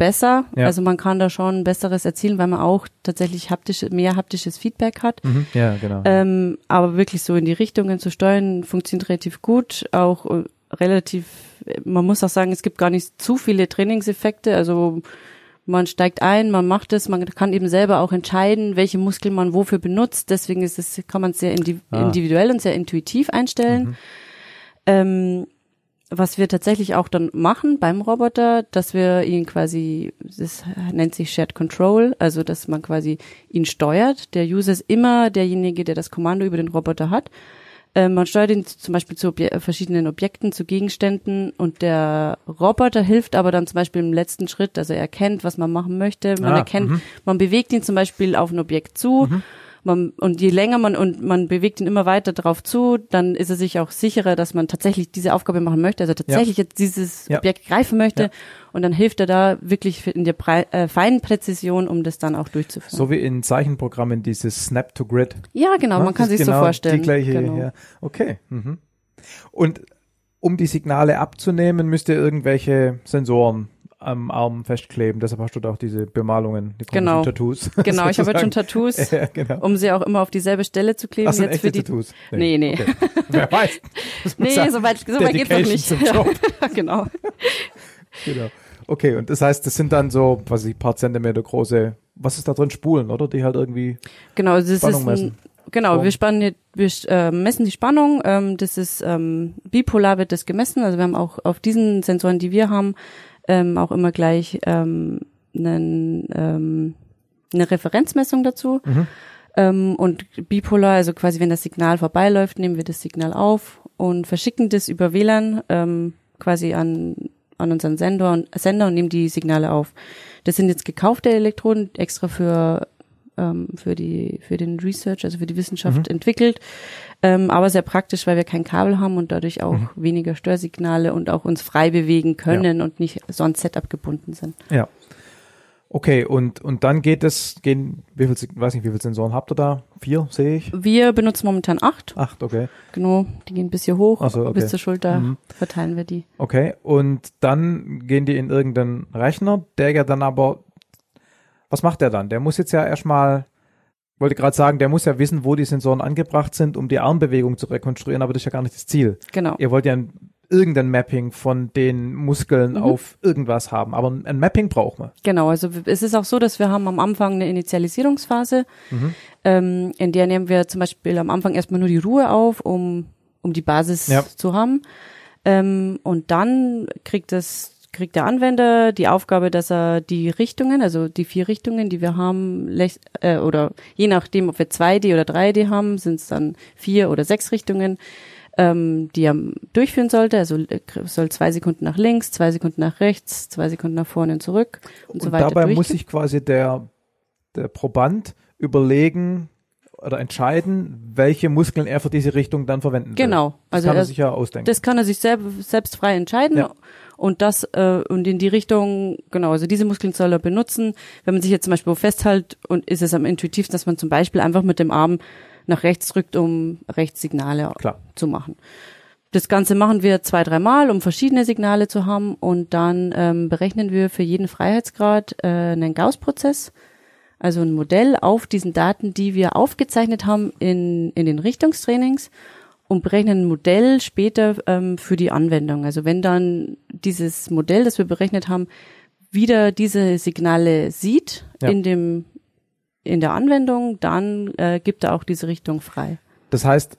besser. 0.00 0.46
Ja. 0.56 0.64
Also 0.64 0.80
man 0.80 0.96
kann 0.96 1.18
da 1.18 1.28
schon 1.28 1.62
Besseres 1.62 2.06
erzielen, 2.06 2.38
weil 2.38 2.46
man 2.46 2.58
auch 2.60 2.88
tatsächlich 3.02 3.50
haptische, 3.50 3.90
mehr 3.90 4.16
haptisches 4.16 4.56
Feedback 4.56 5.02
hat. 5.02 5.22
Mhm. 5.22 5.46
Ja, 5.52 5.76
genau. 5.78 6.00
Ähm, 6.06 6.56
aber 6.68 6.96
wirklich 6.96 7.22
so 7.22 7.36
in 7.36 7.44
die 7.44 7.52
Richtungen 7.52 7.98
zu 7.98 8.10
steuern, 8.10 8.64
funktioniert 8.64 9.10
relativ 9.10 9.42
gut. 9.42 9.84
Auch 9.92 10.24
äh, 10.24 10.44
relativ, 10.72 11.26
man 11.84 12.06
muss 12.06 12.24
auch 12.24 12.30
sagen, 12.30 12.50
es 12.50 12.62
gibt 12.62 12.78
gar 12.78 12.88
nicht 12.88 13.20
zu 13.20 13.36
viele 13.36 13.68
Trainingseffekte. 13.68 14.56
Also 14.56 15.02
man 15.66 15.86
steigt 15.86 16.22
ein, 16.22 16.50
man 16.50 16.66
macht 16.66 16.94
es, 16.94 17.10
man 17.10 17.22
kann 17.26 17.52
eben 17.52 17.68
selber 17.68 18.00
auch 18.00 18.12
entscheiden, 18.12 18.76
welche 18.76 18.96
Muskeln 18.96 19.34
man 19.34 19.52
wofür 19.52 19.78
benutzt. 19.78 20.30
Deswegen 20.30 20.62
ist 20.62 20.78
es, 20.78 21.02
kann 21.08 21.20
man 21.20 21.32
es 21.32 21.40
sehr 21.40 21.54
Ah. 21.90 22.00
individuell 22.06 22.50
und 22.50 22.62
sehr 22.62 22.74
intuitiv 22.74 23.28
einstellen. 23.28 23.84
Mhm. 23.84 23.96
Ähm, 24.86 25.46
was 26.10 26.38
wir 26.38 26.48
tatsächlich 26.48 26.94
auch 26.96 27.08
dann 27.08 27.30
machen 27.32 27.78
beim 27.78 28.00
Roboter, 28.00 28.64
dass 28.72 28.94
wir 28.94 29.22
ihn 29.22 29.46
quasi, 29.46 30.12
das 30.20 30.64
nennt 30.92 31.14
sich 31.14 31.32
Shared 31.32 31.54
Control, 31.54 32.16
also 32.18 32.42
dass 32.42 32.66
man 32.68 32.82
quasi 32.82 33.18
ihn 33.48 33.64
steuert. 33.64 34.34
Der 34.34 34.44
User 34.44 34.72
ist 34.72 34.84
immer 34.88 35.30
derjenige, 35.30 35.84
der 35.84 35.94
das 35.94 36.10
Kommando 36.10 36.44
über 36.44 36.56
den 36.56 36.68
Roboter 36.68 37.10
hat. 37.10 37.30
Ähm, 37.94 38.14
man 38.14 38.26
steuert 38.26 38.50
ihn 38.50 38.64
zum 38.66 38.92
Beispiel 38.92 39.16
zu 39.16 39.28
Obje 39.28 39.58
verschiedenen 39.58 40.06
Objekten, 40.06 40.52
zu 40.52 40.64
Gegenständen 40.64 41.52
und 41.56 41.82
der 41.82 42.38
Roboter 42.46 43.02
hilft 43.02 43.34
aber 43.34 43.50
dann 43.50 43.66
zum 43.66 43.74
Beispiel 43.74 44.02
im 44.02 44.12
letzten 44.12 44.46
Schritt, 44.46 44.78
also 44.78 44.92
er 44.92 45.00
erkennt, 45.00 45.42
was 45.42 45.58
man 45.58 45.72
machen 45.72 45.98
möchte. 45.98 46.36
Man 46.40 46.52
Ah, 46.52 46.58
erkennt, 46.58 46.90
mhm. 46.90 47.02
man 47.24 47.38
bewegt 47.38 47.72
ihn 47.72 47.82
zum 47.82 47.96
Beispiel 47.96 48.36
auf 48.36 48.52
ein 48.52 48.60
Objekt 48.60 48.96
zu. 48.96 49.28
Man, 49.82 50.10
und 50.18 50.40
je 50.40 50.50
länger 50.50 50.78
man 50.78 50.94
und 50.96 51.22
man 51.22 51.48
bewegt 51.48 51.80
ihn 51.80 51.86
immer 51.86 52.04
weiter 52.06 52.32
drauf 52.32 52.62
zu, 52.62 52.98
dann 52.98 53.34
ist 53.34 53.48
er 53.50 53.56
sich 53.56 53.78
auch 53.78 53.90
sicherer, 53.90 54.36
dass 54.36 54.52
man 54.52 54.68
tatsächlich 54.68 55.10
diese 55.10 55.32
Aufgabe 55.34 55.60
machen 55.60 55.80
möchte, 55.80 56.02
also 56.02 56.12
tatsächlich 56.14 56.56
jetzt 56.58 56.78
dieses 56.78 57.28
Ja. 57.28 57.38
Objekt 57.38 57.66
greifen 57.66 57.96
möchte. 57.96 58.24
Ja. 58.24 58.30
Und 58.72 58.82
dann 58.82 58.92
hilft 58.92 59.20
er 59.20 59.26
da 59.26 59.56
wirklich 59.62 60.06
in 60.06 60.24
der 60.24 60.34
Brei 60.34 60.66
äh, 60.70 60.86
feinen 60.86 61.20
Präzision, 61.20 61.88
um 61.88 62.02
das 62.04 62.18
dann 62.18 62.34
auch 62.36 62.48
durchzuführen. 62.48 62.96
So 62.96 63.10
wie 63.10 63.18
in 63.18 63.42
Zeichenprogrammen 63.42 64.22
dieses 64.22 64.66
Snap 64.66 64.94
to 64.94 65.04
Grid. 65.06 65.34
ja, 65.52 65.76
genau, 65.80 65.98
Ja, 65.98 66.04
man 66.04 66.14
kann 66.14 66.28
sich 66.28 66.40
so 66.40 66.46
genau 66.46 66.60
vorstellen. 66.60 66.96
Die 66.96 67.02
gleiche, 67.02 67.32
genau. 67.32 67.56
ja. 67.56 67.72
Okay. 68.00 68.38
Mhm. 68.50 68.78
Und 69.50 69.82
um 70.40 70.56
die 70.56 70.66
Signale 70.66 71.18
abzunehmen, 71.18 71.86
müsst 71.88 72.08
ihr 72.08 72.14
irgendwelche 72.16 72.98
Sensoren 73.04 73.68
am 74.00 74.30
Arm 74.30 74.64
festkleben. 74.64 75.20
Deshalb 75.20 75.40
hast 75.42 75.54
du 75.54 75.60
da 75.60 75.70
auch 75.70 75.76
diese 75.76 76.06
Bemalungen, 76.06 76.74
die 76.80 76.86
Genau. 76.86 77.22
Tattoos. 77.22 77.70
Genau, 77.84 78.08
ich 78.08 78.18
habe 78.18 78.30
jetzt 78.30 78.40
schon. 78.40 78.50
Tattoos, 78.50 79.10
Ja, 79.10 79.26
genau. 79.26 79.60
um 79.60 79.76
sie 79.76 79.92
auch 79.92 80.02
immer 80.02 80.20
auf 80.22 80.30
dieselbe 80.30 80.64
Stelle 80.64 80.96
zu 80.96 81.06
kleben. 81.06 81.28
Ach, 81.28 81.34
sind 81.34 81.50
jetzt 81.52 81.60
für 81.60 81.70
die 81.70 81.82
Tattoos? 81.82 82.12
Nee, 82.30 82.56
nee. 82.58 82.72
Okay. 82.74 82.94
Wer 83.28 83.52
weiß. 83.52 83.80
Nee, 84.38 84.50
sagen, 84.50 84.70
so 84.72 84.82
weit, 84.82 84.98
so 85.06 85.20
weit 85.20 85.32
geht's 85.34 85.50
noch 85.50 85.58
nicht. 85.58 85.86
zum 85.86 86.00
Job. 86.00 86.28
Ja, 86.62 86.68
genau. 86.68 87.06
Genau. 88.24 88.46
Okay, 88.86 89.16
und 89.16 89.30
das 89.30 89.40
heißt, 89.40 89.64
das 89.66 89.74
sind 89.76 89.92
dann 89.92 90.10
so, 90.10 90.42
was 90.46 90.62
weiß 90.62 90.70
ich, 90.70 90.78
paar 90.78 90.96
Zentimeter 90.96 91.42
große, 91.42 91.94
was 92.16 92.38
ist 92.38 92.48
da 92.48 92.54
drin, 92.54 92.70
Spulen, 92.70 93.10
oder? 93.10 93.28
Die 93.28 93.44
halt 93.44 93.54
irgendwie 93.54 93.98
Genau, 94.34 94.56
das 94.60 94.78
Spannung 94.78 95.00
ist 95.00 95.06
messen. 95.06 95.26
ein, 95.28 95.70
genau, 95.70 95.90
Strom. 95.92 96.04
wir 96.04 96.10
spannen, 96.10 96.54
wir 96.74 96.90
äh, 97.08 97.30
messen 97.30 97.64
die 97.66 97.70
Spannung. 97.70 98.20
Ähm, 98.24 98.56
das 98.56 98.78
ist 98.78 99.00
ähm, 99.06 99.54
bipolar 99.70 100.18
wird 100.18 100.32
das 100.32 100.44
gemessen. 100.44 100.82
Also 100.82 100.98
wir 100.98 101.04
haben 101.04 101.14
auch 101.14 101.38
auf 101.44 101.60
diesen 101.60 102.02
Sensoren, 102.02 102.38
die 102.40 102.50
wir 102.50 102.68
haben, 102.68 102.94
ähm, 103.48 103.78
auch 103.78 103.92
immer 103.92 104.12
gleich 104.12 104.58
ähm, 104.66 105.20
einen, 105.54 106.28
ähm, 106.34 106.94
eine 107.52 107.70
Referenzmessung 107.70 108.42
dazu. 108.42 108.80
Mhm. 108.84 109.06
Ähm, 109.56 109.96
und 109.96 110.26
bipolar, 110.48 110.94
also 110.94 111.12
quasi 111.12 111.40
wenn 111.40 111.50
das 111.50 111.62
Signal 111.62 111.98
vorbeiläuft, 111.98 112.58
nehmen 112.58 112.76
wir 112.76 112.84
das 112.84 113.02
Signal 113.02 113.32
auf 113.32 113.80
und 113.96 114.26
verschicken 114.26 114.68
das 114.68 114.88
über 114.88 115.12
WLAN 115.12 115.62
ähm, 115.68 116.14
quasi 116.38 116.72
an 116.74 117.16
an 117.60 117.72
unseren 117.72 117.96
Sender 117.96 118.32
und, 118.32 118.48
Sender 118.58 118.86
und 118.86 118.94
nehmen 118.94 119.08
die 119.08 119.28
Signale 119.28 119.70
auf. 119.70 119.92
Das 120.44 120.56
sind 120.56 120.68
jetzt 120.68 120.84
gekaufte 120.84 121.30
Elektroden 121.30 121.90
extra 121.94 122.28
für 122.28 122.88
ähm, 123.40 123.68
für 123.76 123.94
die 123.94 124.38
für 124.46 124.56
den 124.56 124.78
Research, 124.80 125.24
also 125.24 125.38
für 125.38 125.46
die 125.46 125.56
Wissenschaft 125.56 125.98
Mhm. 125.98 126.14
entwickelt, 126.16 126.60
ähm, 127.22 127.50
aber 127.50 127.70
sehr 127.70 127.82
praktisch, 127.82 128.26
weil 128.26 128.36
wir 128.36 128.44
kein 128.44 128.64
Kabel 128.64 128.98
haben 128.98 129.16
und 129.16 129.32
dadurch 129.32 129.62
auch 129.62 129.72
Mhm. 129.78 129.88
weniger 129.96 130.34
Störsignale 130.34 131.12
und 131.14 131.30
auch 131.30 131.44
uns 131.44 131.62
frei 131.62 131.90
bewegen 131.90 132.36
können 132.36 132.80
und 132.82 133.00
nicht 133.00 133.20
so 133.28 133.44
an 133.44 133.54
Setup 133.54 133.88
gebunden 133.88 134.32
sind. 134.34 134.54
Ja. 134.70 134.88
Okay, 135.92 136.24
und, 136.24 136.60
und 136.60 136.84
dann 136.84 137.02
geht 137.02 137.24
es, 137.24 137.56
gehen, 137.62 138.04
wie 138.14 138.28
viel, 138.28 138.36
weiß 138.54 138.74
nicht, 138.74 138.84
wie 138.84 138.90
viele 138.90 139.00
Sensoren 139.02 139.32
habt 139.32 139.50
ihr 139.50 139.56
da? 139.56 139.82
Vier, 140.00 140.28
sehe 140.30 140.54
ich? 140.58 140.70
Wir 140.72 141.12
benutzen 141.12 141.46
momentan 141.46 141.78
acht, 141.82 142.16
Acht, 142.16 142.44
okay. 142.44 142.68
genau, 142.92 143.26
die 143.48 143.54
gehen 143.54 143.70
bis 143.70 143.86
hier 143.86 143.96
hoch, 143.98 144.20
so, 144.30 144.42
okay. 144.42 144.52
bis 144.52 144.68
zur 144.68 144.78
Schulter 144.78 145.18
Mhm. 145.18 145.36
verteilen 145.48 145.96
wir 145.96 146.04
die. 146.04 146.26
Okay, 146.38 146.74
und 146.84 147.30
dann 147.40 148.06
gehen 148.06 148.24
die 148.24 148.36
in 148.36 148.50
irgendeinen 148.50 149.08
Rechner, 149.12 149.64
der 149.78 149.90
ja 149.90 150.04
dann 150.04 150.22
aber, 150.22 150.62
was 151.70 151.82
macht 151.82 152.00
der 152.02 152.10
dann? 152.10 152.28
Der 152.28 152.40
muss 152.40 152.58
jetzt 152.58 152.72
ja 152.72 152.84
erstmal, 152.86 153.46
wollte 154.18 154.34
gerade 154.34 154.54
sagen, 154.56 154.78
der 154.78 154.88
muss 154.88 155.04
ja 155.06 155.18
wissen, 155.18 155.44
wo 155.44 155.54
die 155.54 155.64
Sensoren 155.64 156.00
angebracht 156.00 156.54
sind, 156.54 156.76
um 156.76 156.88
die 156.88 156.98
Armbewegung 156.98 157.56
zu 157.56 157.66
rekonstruieren, 157.66 158.22
aber 158.22 158.32
das 158.32 158.40
ist 158.42 158.46
ja 158.46 158.50
gar 158.52 158.62
nicht 158.62 158.74
das 158.74 158.86
Ziel. 158.86 159.18
Genau. 159.32 159.54
Ihr 159.58 159.70
wollt 159.70 159.86
ja 159.86 159.94
ein, 159.94 160.10
irgendein 160.52 160.90
Mapping 160.90 161.30
von 161.30 161.72
den 161.74 162.12
Muskeln 162.12 162.72
Mhm. 162.72 162.82
auf 162.82 163.16
irgendwas 163.22 163.70
haben, 163.70 163.94
aber 163.94 164.10
ein 164.10 164.38
Mapping 164.40 164.68
braucht 164.68 164.98
man. 164.98 165.12
Genau, 165.22 165.48
also 165.48 165.70
es 165.84 166.02
ist 166.02 166.14
auch 166.16 166.24
so, 166.24 166.40
dass 166.40 166.58
wir 166.58 166.68
haben 166.68 166.88
am 166.88 166.98
Anfang 166.98 167.34
eine 167.34 167.48
Initialisierungsphase, 167.48 168.66
Mhm. 168.90 169.14
ähm, 169.44 169.92
in 169.96 170.10
der 170.12 170.26
nehmen 170.26 170.48
wir 170.48 170.66
zum 170.66 170.80
Beispiel 170.80 171.16
am 171.18 171.30
Anfang 171.30 171.54
erstmal 171.54 171.78
nur 171.78 171.88
die 171.88 171.98
Ruhe 171.98 172.30
auf, 172.30 172.60
um, 172.60 173.06
um 173.42 173.52
die 173.52 173.62
Basis 173.62 174.08
Ja. 174.08 174.24
zu 174.26 174.52
haben. 174.52 174.82
Ähm, 175.44 176.00
und 176.02 176.30
dann 176.32 176.88
kriegt 177.04 177.32
das 177.32 177.79
kriegt 177.92 178.14
der 178.16 178.24
Anwender 178.24 178.92
die 178.92 179.08
Aufgabe, 179.08 179.50
dass 179.50 179.70
er 179.70 180.00
die 180.00 180.30
Richtungen, 180.30 180.80
also 180.82 181.08
die 181.08 181.24
vier 181.24 181.48
Richtungen, 181.48 181.88
die 181.88 182.00
wir 182.00 182.16
haben, 182.16 182.68
äh, 183.20 183.38
oder 183.38 183.72
je 183.96 184.06
nachdem, 184.06 184.48
ob 184.48 184.58
wir 184.58 184.70
2D 184.70 185.12
oder 185.12 185.22
3D 185.24 185.68
haben, 185.68 185.98
sind 185.98 186.16
es 186.20 186.28
dann 186.28 186.56
vier 186.76 187.10
oder 187.10 187.24
sechs 187.24 187.50
Richtungen, 187.52 187.98
ähm, 188.58 189.10
die 189.14 189.22
er 189.24 189.34
durchführen 189.72 190.08
sollte. 190.08 190.38
Also 190.38 190.56
äh, 190.56 190.80
soll 191.04 191.28
zwei 191.30 191.50
Sekunden 191.52 191.84
nach 191.84 191.96
links, 191.96 192.30
zwei 192.30 192.50
Sekunden 192.50 192.80
nach 192.80 193.00
rechts, 193.00 193.48
zwei 193.48 193.68
Sekunden 193.68 193.94
nach 193.96 194.06
vorne 194.06 194.34
und 194.34 194.42
zurück 194.42 194.80
und, 195.08 195.14
Und 195.14 195.22
so 195.22 195.32
weiter. 195.32 195.48
dabei 195.48 195.66
muss 195.74 195.88
sich 195.88 196.06
quasi 196.06 196.44
der, 196.44 196.88
der 197.56 197.68
Proband 197.68 198.34
überlegen 198.58 199.48
oder 199.98 200.18
entscheiden, 200.18 201.12
welche 201.14 201.48
Muskeln 201.48 201.86
er 201.86 202.00
für 202.00 202.08
diese 202.10 202.34
Richtung 202.34 202.66
dann 202.66 202.80
verwenden 202.80 203.10
will. 203.10 203.14
Genau. 203.16 203.54
Das 203.70 203.78
Also 203.84 203.88
kann 203.88 203.96
er 203.96 204.00
er- 204.00 204.04
sich 204.06 204.16
ja 204.16 204.30
ausdenken. 204.30 204.64
Das 204.66 204.80
kann 204.80 204.96
er 204.96 205.04
sich 205.04 205.18
selb, 205.18 205.40
selbst 205.60 205.96
frei 205.96 206.14
entscheiden. 206.16 206.56
Ja. 206.56 206.70
Und 207.20 207.42
das, 207.42 207.64
äh, 207.74 208.02
und 208.08 208.26
in 208.26 208.38
die 208.38 208.48
Richtung, 208.48 209.18
genau, 209.30 209.52
also 209.52 209.66
diese 209.66 209.84
Muskeln 209.84 210.14
soll 210.14 210.32
er 210.32 210.38
benutzen. 210.38 210.94
Wenn 211.26 211.34
man 211.34 211.42
sich 211.42 211.50
jetzt 211.50 211.64
zum 211.64 211.70
Beispiel 211.70 211.94
festhält 211.94 212.56
und 212.66 212.88
ist 212.88 213.02
es 213.02 213.12
am 213.12 213.26
intuitivsten, 213.26 213.72
dass 213.72 213.84
man 213.84 213.98
zum 213.98 214.08
Beispiel 214.08 214.40
einfach 214.40 214.62
mit 214.62 214.78
dem 214.78 214.90
Arm 214.90 215.18
nach 215.66 215.82
rechts 215.82 216.08
drückt, 216.08 216.34
um 216.34 216.78
Rechtssignale 216.88 217.72
Klar. 217.78 218.00
zu 218.14 218.26
machen. 218.26 218.56
Das 219.32 219.48
Ganze 219.50 219.74
machen 219.74 220.02
wir 220.02 220.22
zwei, 220.22 220.44
dreimal, 220.44 220.90
um 220.90 221.02
verschiedene 221.02 221.44
Signale 221.44 221.88
zu 221.88 222.06
haben 222.06 222.36
und 222.40 222.72
dann 222.72 223.12
ähm, 223.14 223.50
berechnen 223.50 223.92
wir 223.92 224.08
für 224.08 224.22
jeden 224.22 224.48
Freiheitsgrad 224.48 225.36
äh, 225.42 225.46
einen 225.46 225.92
Gauss-Prozess, 225.92 226.72
also 227.38 227.60
ein 227.60 227.74
Modell 227.74 228.16
auf 228.18 228.46
diesen 228.46 228.72
Daten, 228.72 229.12
die 229.12 229.34
wir 229.34 229.56
aufgezeichnet 229.56 230.24
haben 230.24 230.54
in, 230.58 231.10
in 231.10 231.26
den 231.26 231.38
Richtungstrainings 231.38 232.30
und 232.90 233.04
berechnen 233.04 233.42
ein 233.42 233.44
Modell 233.44 234.00
später 234.00 234.56
ähm, 234.66 234.98
für 234.98 235.14
die 235.14 235.30
Anwendung. 235.30 235.84
Also 235.84 236.04
wenn 236.04 236.22
dann 236.22 236.76
dieses 236.88 237.48
Modell, 237.48 237.84
das 237.84 237.98
wir 237.98 238.04
berechnet 238.04 238.48
haben, 238.48 238.66
wieder 239.30 239.70
diese 239.70 240.18
Signale 240.18 240.90
sieht 240.90 241.44
Ja. 241.62 241.68
in 241.68 241.84
dem 241.84 242.24
in 243.04 243.20
der 243.20 243.30
Anwendung, 243.32 243.98
dann 244.00 244.52
äh, 244.58 244.80
gibt 244.82 245.04
er 245.04 245.14
auch 245.14 245.22
diese 245.22 245.46
Richtung 245.46 245.80
frei. 245.80 246.18
Das 246.50 246.64
heißt, 246.64 246.98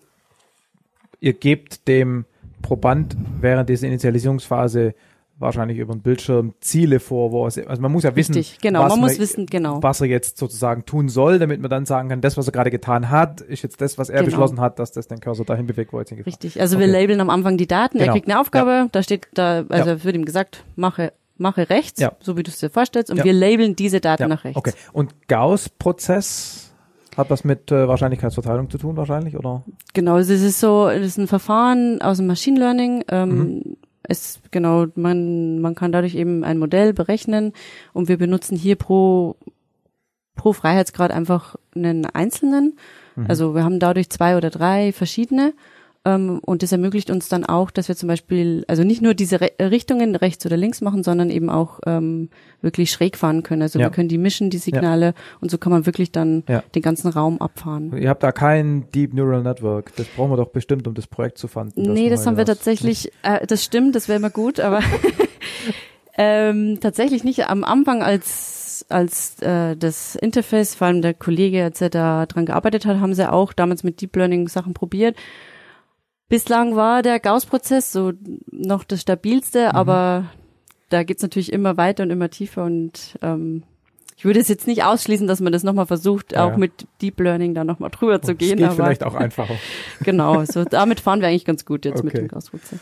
ihr 1.20 1.34
gebt 1.34 1.88
dem 1.90 2.24
Proband 2.62 3.18
während 3.42 3.68
dieser 3.68 3.88
Initialisierungsphase 3.88 4.96
wahrscheinlich 5.42 5.78
über 5.80 5.94
den 5.94 6.02
Bildschirm 6.02 6.54
Ziele 6.62 7.00
vor, 7.00 7.32
wo 7.32 7.46
er, 7.48 7.68
also 7.68 7.82
man 7.82 7.92
muss 7.92 8.04
ja 8.04 8.16
wissen, 8.16 8.34
Richtig, 8.36 8.60
genau, 8.62 8.84
was, 8.84 8.90
man 8.92 9.00
muss 9.02 9.20
wissen, 9.20 9.46
genau. 9.48 9.82
was 9.84 10.00
er 10.02 10.08
jetzt 10.08 10.38
sozusagen 10.38 10.86
tun 10.86 11.10
soll, 11.10 11.40
damit 11.40 11.60
man 11.62 11.70
dann 11.70 11.86
sagen 11.86 12.10
kann, 12.10 12.22
das, 12.22 12.38
was 12.38 12.48
er 12.48 12.52
gerade 12.54 12.72
getan 12.72 13.10
hat, 13.10 13.42
ist 13.42 13.64
jetzt 13.64 13.82
das, 13.82 13.98
was 13.98 14.10
er 14.10 14.20
Genau. 14.20 14.26
beschlossen 14.26 14.60
hat, 14.62 14.80
dass 14.80 14.92
das 14.92 15.08
den 15.08 15.20
Cursor 15.20 15.46
dahin 15.46 15.68
bewegt, 15.68 15.92
wo 15.94 15.98
er 15.98 16.02
jetzt 16.02 16.10
hingefahren 16.10 16.32
Richtig. 16.34 16.62
Also 16.62 16.78
Okay. 16.78 16.86
wir 16.86 16.94
labeln 16.94 17.20
am 17.20 17.30
Anfang 17.30 17.58
die 17.58 17.68
Daten. 17.68 17.98
Genau. 17.98 18.10
Er 18.10 18.14
kriegt 18.14 18.28
eine 18.30 18.40
Aufgabe, 18.40 18.70
Ja. 18.72 18.88
da 18.92 19.04
steht 19.04 19.28
da, 19.34 19.66
also 19.70 19.90
Ja. 19.92 20.04
wird 20.04 20.16
ihm 20.16 20.26
gesagt, 20.26 20.64
mache 20.76 21.12
mache 21.38 21.72
rechts, 21.72 22.00
Ja. 22.00 22.12
so 22.20 22.38
wie 22.38 22.44
du 22.44 22.52
es 22.52 22.60
dir 22.60 22.70
vorstellst, 22.70 23.10
und 23.10 23.24
wir 23.24 23.34
labeln 23.34 23.76
diese 23.76 24.00
Daten 24.00 24.30
nach 24.30 24.44
rechts. 24.44 24.58
Okay. 24.58 24.74
Und 24.94 25.28
Gauss-Prozess 25.28 26.72
hat 27.18 27.30
was 27.30 27.44
mit 27.44 27.72
äh, 27.72 27.88
Wahrscheinlichkeitsverteilung 27.88 28.70
zu 28.70 28.78
tun 28.78 28.96
wahrscheinlich, 28.96 29.36
oder? 29.38 29.64
Genau, 29.94 30.18
es 30.18 30.30
ist 30.30 30.60
so, 30.60 30.88
es 30.88 31.06
ist 31.06 31.18
ein 31.18 31.28
Verfahren 31.28 32.02
aus 32.02 32.18
dem 32.18 32.28
Machine 32.28 32.60
Learning. 32.60 33.04
Ähm, 33.10 33.30
Mhm. 33.30 33.78
Es 34.04 34.40
genau, 34.52 34.88
man 34.96 35.60
man 35.60 35.76
kann 35.76 35.92
dadurch 35.92 36.16
eben 36.16 36.44
ein 36.44 36.58
Modell 36.58 36.94
berechnen 36.94 37.54
und 37.94 38.08
wir 38.08 38.18
benutzen 38.18 38.58
hier 38.58 38.76
pro 38.76 39.36
pro 40.36 40.54
Freiheitsgrad 40.54 41.12
einfach 41.12 41.56
einen 41.76 42.06
einzelnen. 42.06 42.78
Mhm. 43.16 43.26
Also 43.28 43.54
wir 43.56 43.64
haben 43.64 43.80
dadurch 43.80 44.10
zwei 44.10 44.38
oder 44.38 44.50
drei 44.50 44.92
verschiedene. 44.92 45.54
Ähm, 46.04 46.40
und 46.44 46.64
das 46.64 46.72
ermöglicht 46.72 47.12
uns 47.12 47.30
dann 47.30 47.46
auch, 47.46 47.70
dass 47.70 47.88
wir 47.88 47.96
zum 47.96 48.08
Beispiel, 48.08 48.66
also 48.68 48.84
nicht 48.84 49.04
nur 49.04 49.14
diese 49.14 49.40
Re 49.40 49.52
Richtungen 49.60 50.16
rechts 50.16 50.44
oder 50.46 50.58
links 50.58 50.82
machen, 50.82 51.04
sondern 51.04 51.30
eben 51.30 51.50
auch 51.52 51.80
ähm, 51.86 52.30
wirklich 52.62 52.90
schräg 52.90 53.18
fahren 53.18 53.44
können. 53.44 53.62
Also 53.62 53.78
Ja. 53.78 53.86
wir 53.86 53.92
können 53.92 54.10
die 54.10 54.18
mischen, 54.18 54.50
die 54.50 54.58
Signale, 54.58 55.14
und 55.42 55.52
so 55.52 55.60
kann 55.60 55.72
man 55.72 55.86
wirklich 55.86 56.12
dann 56.12 56.44
Ja. 56.50 56.64
den 56.74 56.82
ganzen 56.82 57.10
Raum 57.10 57.40
abfahren. 57.40 57.96
Ihr 57.96 58.10
habt 58.10 58.24
da 58.24 58.32
kein 58.32 58.90
Deep 58.96 59.14
Neural 59.14 59.44
Network. 59.44 59.96
Das 59.96 60.08
brauchen 60.08 60.32
wir 60.32 60.38
doch 60.38 60.50
bestimmt, 60.50 60.88
um 60.88 60.96
das 60.96 61.06
Projekt 61.06 61.38
zu 61.38 61.48
fanden. 61.48 61.94
Nee, 61.94 62.10
das 62.10 62.26
haben 62.26 62.36
wir 62.38 62.46
das 62.46 62.58
tatsächlich, 62.58 63.12
äh, 63.22 63.46
das 63.46 63.64
stimmt, 63.64 63.94
das 63.96 64.08
wäre 64.08 64.18
immer 64.18 64.32
gut, 64.32 64.60
aber 64.60 64.80
ähm, 66.18 66.80
tatsächlich 66.82 67.24
nicht 67.24 67.48
am 67.48 67.64
Anfang, 67.64 68.02
als 68.02 68.86
als 68.90 69.40
äh, 69.42 69.78
das 69.78 70.16
Interface, 70.16 70.74
vor 70.74 70.88
allem 70.88 71.04
der 71.04 71.14
Kollege, 71.14 71.64
als 71.64 71.80
er 71.82 71.90
da 71.92 72.26
dran 72.26 72.48
gearbeitet 72.48 72.86
hat, 72.88 73.00
haben 73.00 73.14
sie 73.14 73.32
auch 73.32 73.54
damals 73.54 73.84
mit 73.84 74.02
Deep 74.02 74.16
Learning 74.16 74.48
Sachen 74.48 74.74
probiert. 74.74 75.16
Bislang 76.32 76.78
war 76.78 77.02
der 77.02 77.20
Gauss-Prozess 77.20 77.92
so 77.92 78.14
noch 78.52 78.86
das 78.86 79.02
stabilste, 79.02 79.76
aber 79.76 80.26
da 80.90 81.04
geht's 81.04 81.22
natürlich 81.22 81.52
immer 81.52 81.76
weiter 81.76 82.04
und 82.04 82.10
immer 82.10 82.30
tiefer 82.30 82.64
und 82.64 83.18
ähm, 83.22 83.64
ich 84.16 84.24
würde 84.24 84.40
es 84.40 84.48
jetzt 84.48 84.66
nicht 84.66 84.86
ausschließen, 84.86 85.28
dass 85.28 85.42
man 85.42 85.52
das 85.52 85.64
nochmal 85.64 85.88
versucht, 85.88 86.32
Ja, 86.32 86.46
auch 86.46 86.56
mit 86.56 86.88
Deep 87.02 87.20
Learning 87.20 87.54
da 87.54 87.66
nochmal 87.66 87.90
drüber 87.90 88.22
zu 88.22 88.34
Das 88.34 88.38
gehen. 88.38 88.58
geht 88.58 88.66
aber 88.66 88.76
vielleicht 88.76 89.04
auch 89.04 89.16
einfacher. 89.16 89.56
genau, 90.04 90.46
so 90.46 90.64
damit 90.64 91.02
fahren 91.02 91.20
wir 91.20 91.28
eigentlich 91.28 91.44
ganz 91.44 91.66
gut 91.66 91.84
jetzt 91.84 92.02
mit 92.04 92.14
Okay. 92.14 92.24
dem 92.24 92.28
Gauss-Prozess. 92.30 92.80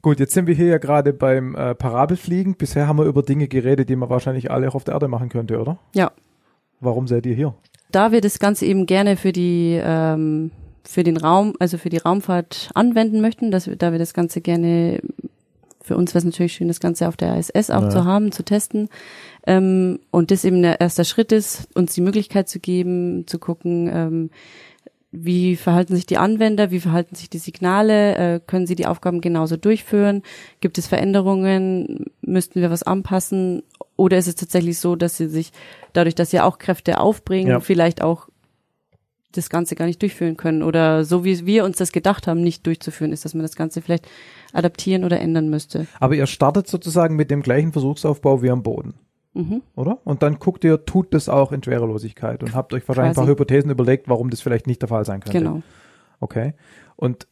Gut, 0.00 0.20
jetzt 0.20 0.32
sind 0.34 0.46
wir 0.46 0.54
hier 0.54 0.66
ja 0.66 0.78
gerade 0.78 1.12
beim 1.12 1.56
äh, 1.56 1.74
Parabelfliegen. 1.74 2.54
Bisher 2.54 2.86
haben 2.86 2.98
wir 2.98 3.06
über 3.06 3.22
Dinge 3.22 3.48
geredet, 3.48 3.88
die 3.88 3.96
man 3.96 4.10
wahrscheinlich 4.10 4.50
alle 4.50 4.68
auch 4.68 4.74
auf 4.76 4.84
der 4.84 4.94
Erde 4.94 5.08
machen 5.08 5.28
könnte, 5.28 5.60
oder? 5.60 5.78
Ja. 5.94 6.12
Warum 6.80 7.08
seid 7.08 7.26
ihr 7.26 7.34
hier? 7.34 7.54
Da 7.90 8.12
wir 8.12 8.20
das 8.20 8.38
Ganze 8.38 8.64
eben 8.66 8.86
gerne 8.86 9.16
für 9.16 9.32
die 9.32 9.80
ähm, 9.82 10.50
für 10.84 11.02
den 11.04 11.16
Raum, 11.16 11.54
also 11.58 11.78
für 11.78 11.88
die 11.90 11.98
Raumfahrt 11.98 12.70
anwenden 12.74 13.20
möchten, 13.20 13.50
dass 13.50 13.66
wir, 13.66 13.76
da 13.76 13.92
wir 13.92 13.98
das 13.98 14.14
Ganze 14.14 14.40
gerne 14.40 15.00
für 15.84 15.96
uns 15.96 16.12
wäre 16.14 16.18
es 16.20 16.24
natürlich 16.24 16.52
schön, 16.52 16.68
das 16.68 16.78
Ganze 16.78 17.08
auf 17.08 17.16
der 17.16 17.36
ISS 17.36 17.70
auch 17.70 17.82
Ja. 17.82 17.90
zu 17.90 18.04
haben, 18.04 18.30
zu 18.30 18.44
testen. 18.44 18.88
Ähm, 19.48 19.98
und 20.12 20.30
das 20.30 20.44
eben 20.44 20.62
der 20.62 20.80
erste 20.80 21.04
Schritt 21.04 21.32
ist, 21.32 21.66
uns 21.74 21.92
die 21.94 22.00
Möglichkeit 22.02 22.48
zu 22.48 22.60
geben, 22.60 23.26
zu 23.26 23.40
gucken, 23.40 23.90
ähm, 23.92 24.30
wie 25.10 25.56
verhalten 25.56 25.96
sich 25.96 26.06
die 26.06 26.18
Anwender, 26.18 26.70
wie 26.70 26.78
verhalten 26.78 27.16
sich 27.16 27.28
die 27.28 27.38
Signale, 27.38 28.14
äh, 28.14 28.40
können 28.46 28.68
sie 28.68 28.76
die 28.76 28.86
Aufgaben 28.86 29.20
genauso 29.20 29.56
durchführen, 29.56 30.22
gibt 30.60 30.78
es 30.78 30.86
Veränderungen, 30.86 32.06
müssten 32.22 32.60
wir 32.60 32.70
was 32.70 32.84
anpassen 32.84 33.64
oder 33.96 34.16
ist 34.18 34.28
es 34.28 34.36
tatsächlich 34.36 34.78
so, 34.78 34.94
dass 34.94 35.16
sie 35.16 35.26
sich 35.28 35.50
dadurch, 35.92 36.14
dass 36.14 36.30
sie 36.30 36.40
auch 36.40 36.58
Kräfte 36.58 37.00
aufbringen, 37.00 37.50
Ja. 37.50 37.60
vielleicht 37.60 38.02
auch 38.02 38.28
das 39.32 39.50
Ganze 39.50 39.74
gar 39.74 39.86
nicht 39.86 40.00
durchführen 40.02 40.36
können 40.36 40.62
oder 40.62 41.04
so 41.04 41.24
wie 41.24 41.44
wir 41.46 41.64
uns 41.64 41.76
das 41.78 41.92
gedacht 41.92 42.26
haben, 42.26 42.42
nicht 42.42 42.66
durchzuführen 42.66 43.12
ist, 43.12 43.24
dass 43.24 43.34
man 43.34 43.42
das 43.42 43.56
Ganze 43.56 43.82
vielleicht 43.82 44.08
adaptieren 44.52 45.04
oder 45.04 45.20
ändern 45.20 45.48
müsste. 45.50 45.86
Aber 46.00 46.14
ihr 46.14 46.26
startet 46.26 46.68
sozusagen 46.68 47.16
mit 47.16 47.30
dem 47.30 47.42
gleichen 47.42 47.72
Versuchsaufbau 47.72 48.42
wie 48.42 48.50
am 48.50 48.62
Boden, 48.62 48.94
Mhm. 49.34 49.62
oder? 49.76 49.98
Und 50.04 50.22
dann 50.22 50.38
guckt 50.38 50.62
ihr, 50.64 50.84
tut 50.84 51.14
das 51.14 51.28
auch 51.28 51.52
in 51.52 51.62
Schwerelosigkeit 51.62 52.42
und 52.42 52.54
habt 52.54 52.72
euch 52.74 52.86
wahrscheinlich 52.86 53.12
ein 53.12 53.14
paar 53.14 53.24
Quasi. 53.24 53.32
Hypothesen 53.32 53.70
überlegt, 53.70 54.08
warum 54.08 54.28
das 54.30 54.40
vielleicht 54.42 54.66
nicht 54.66 54.82
der 54.82 54.88
Fall 54.88 55.04
sein 55.06 55.20
könnte. 55.20 55.38
Genau. 55.38 55.62
Okay. 56.20 56.52
Und 56.96 57.26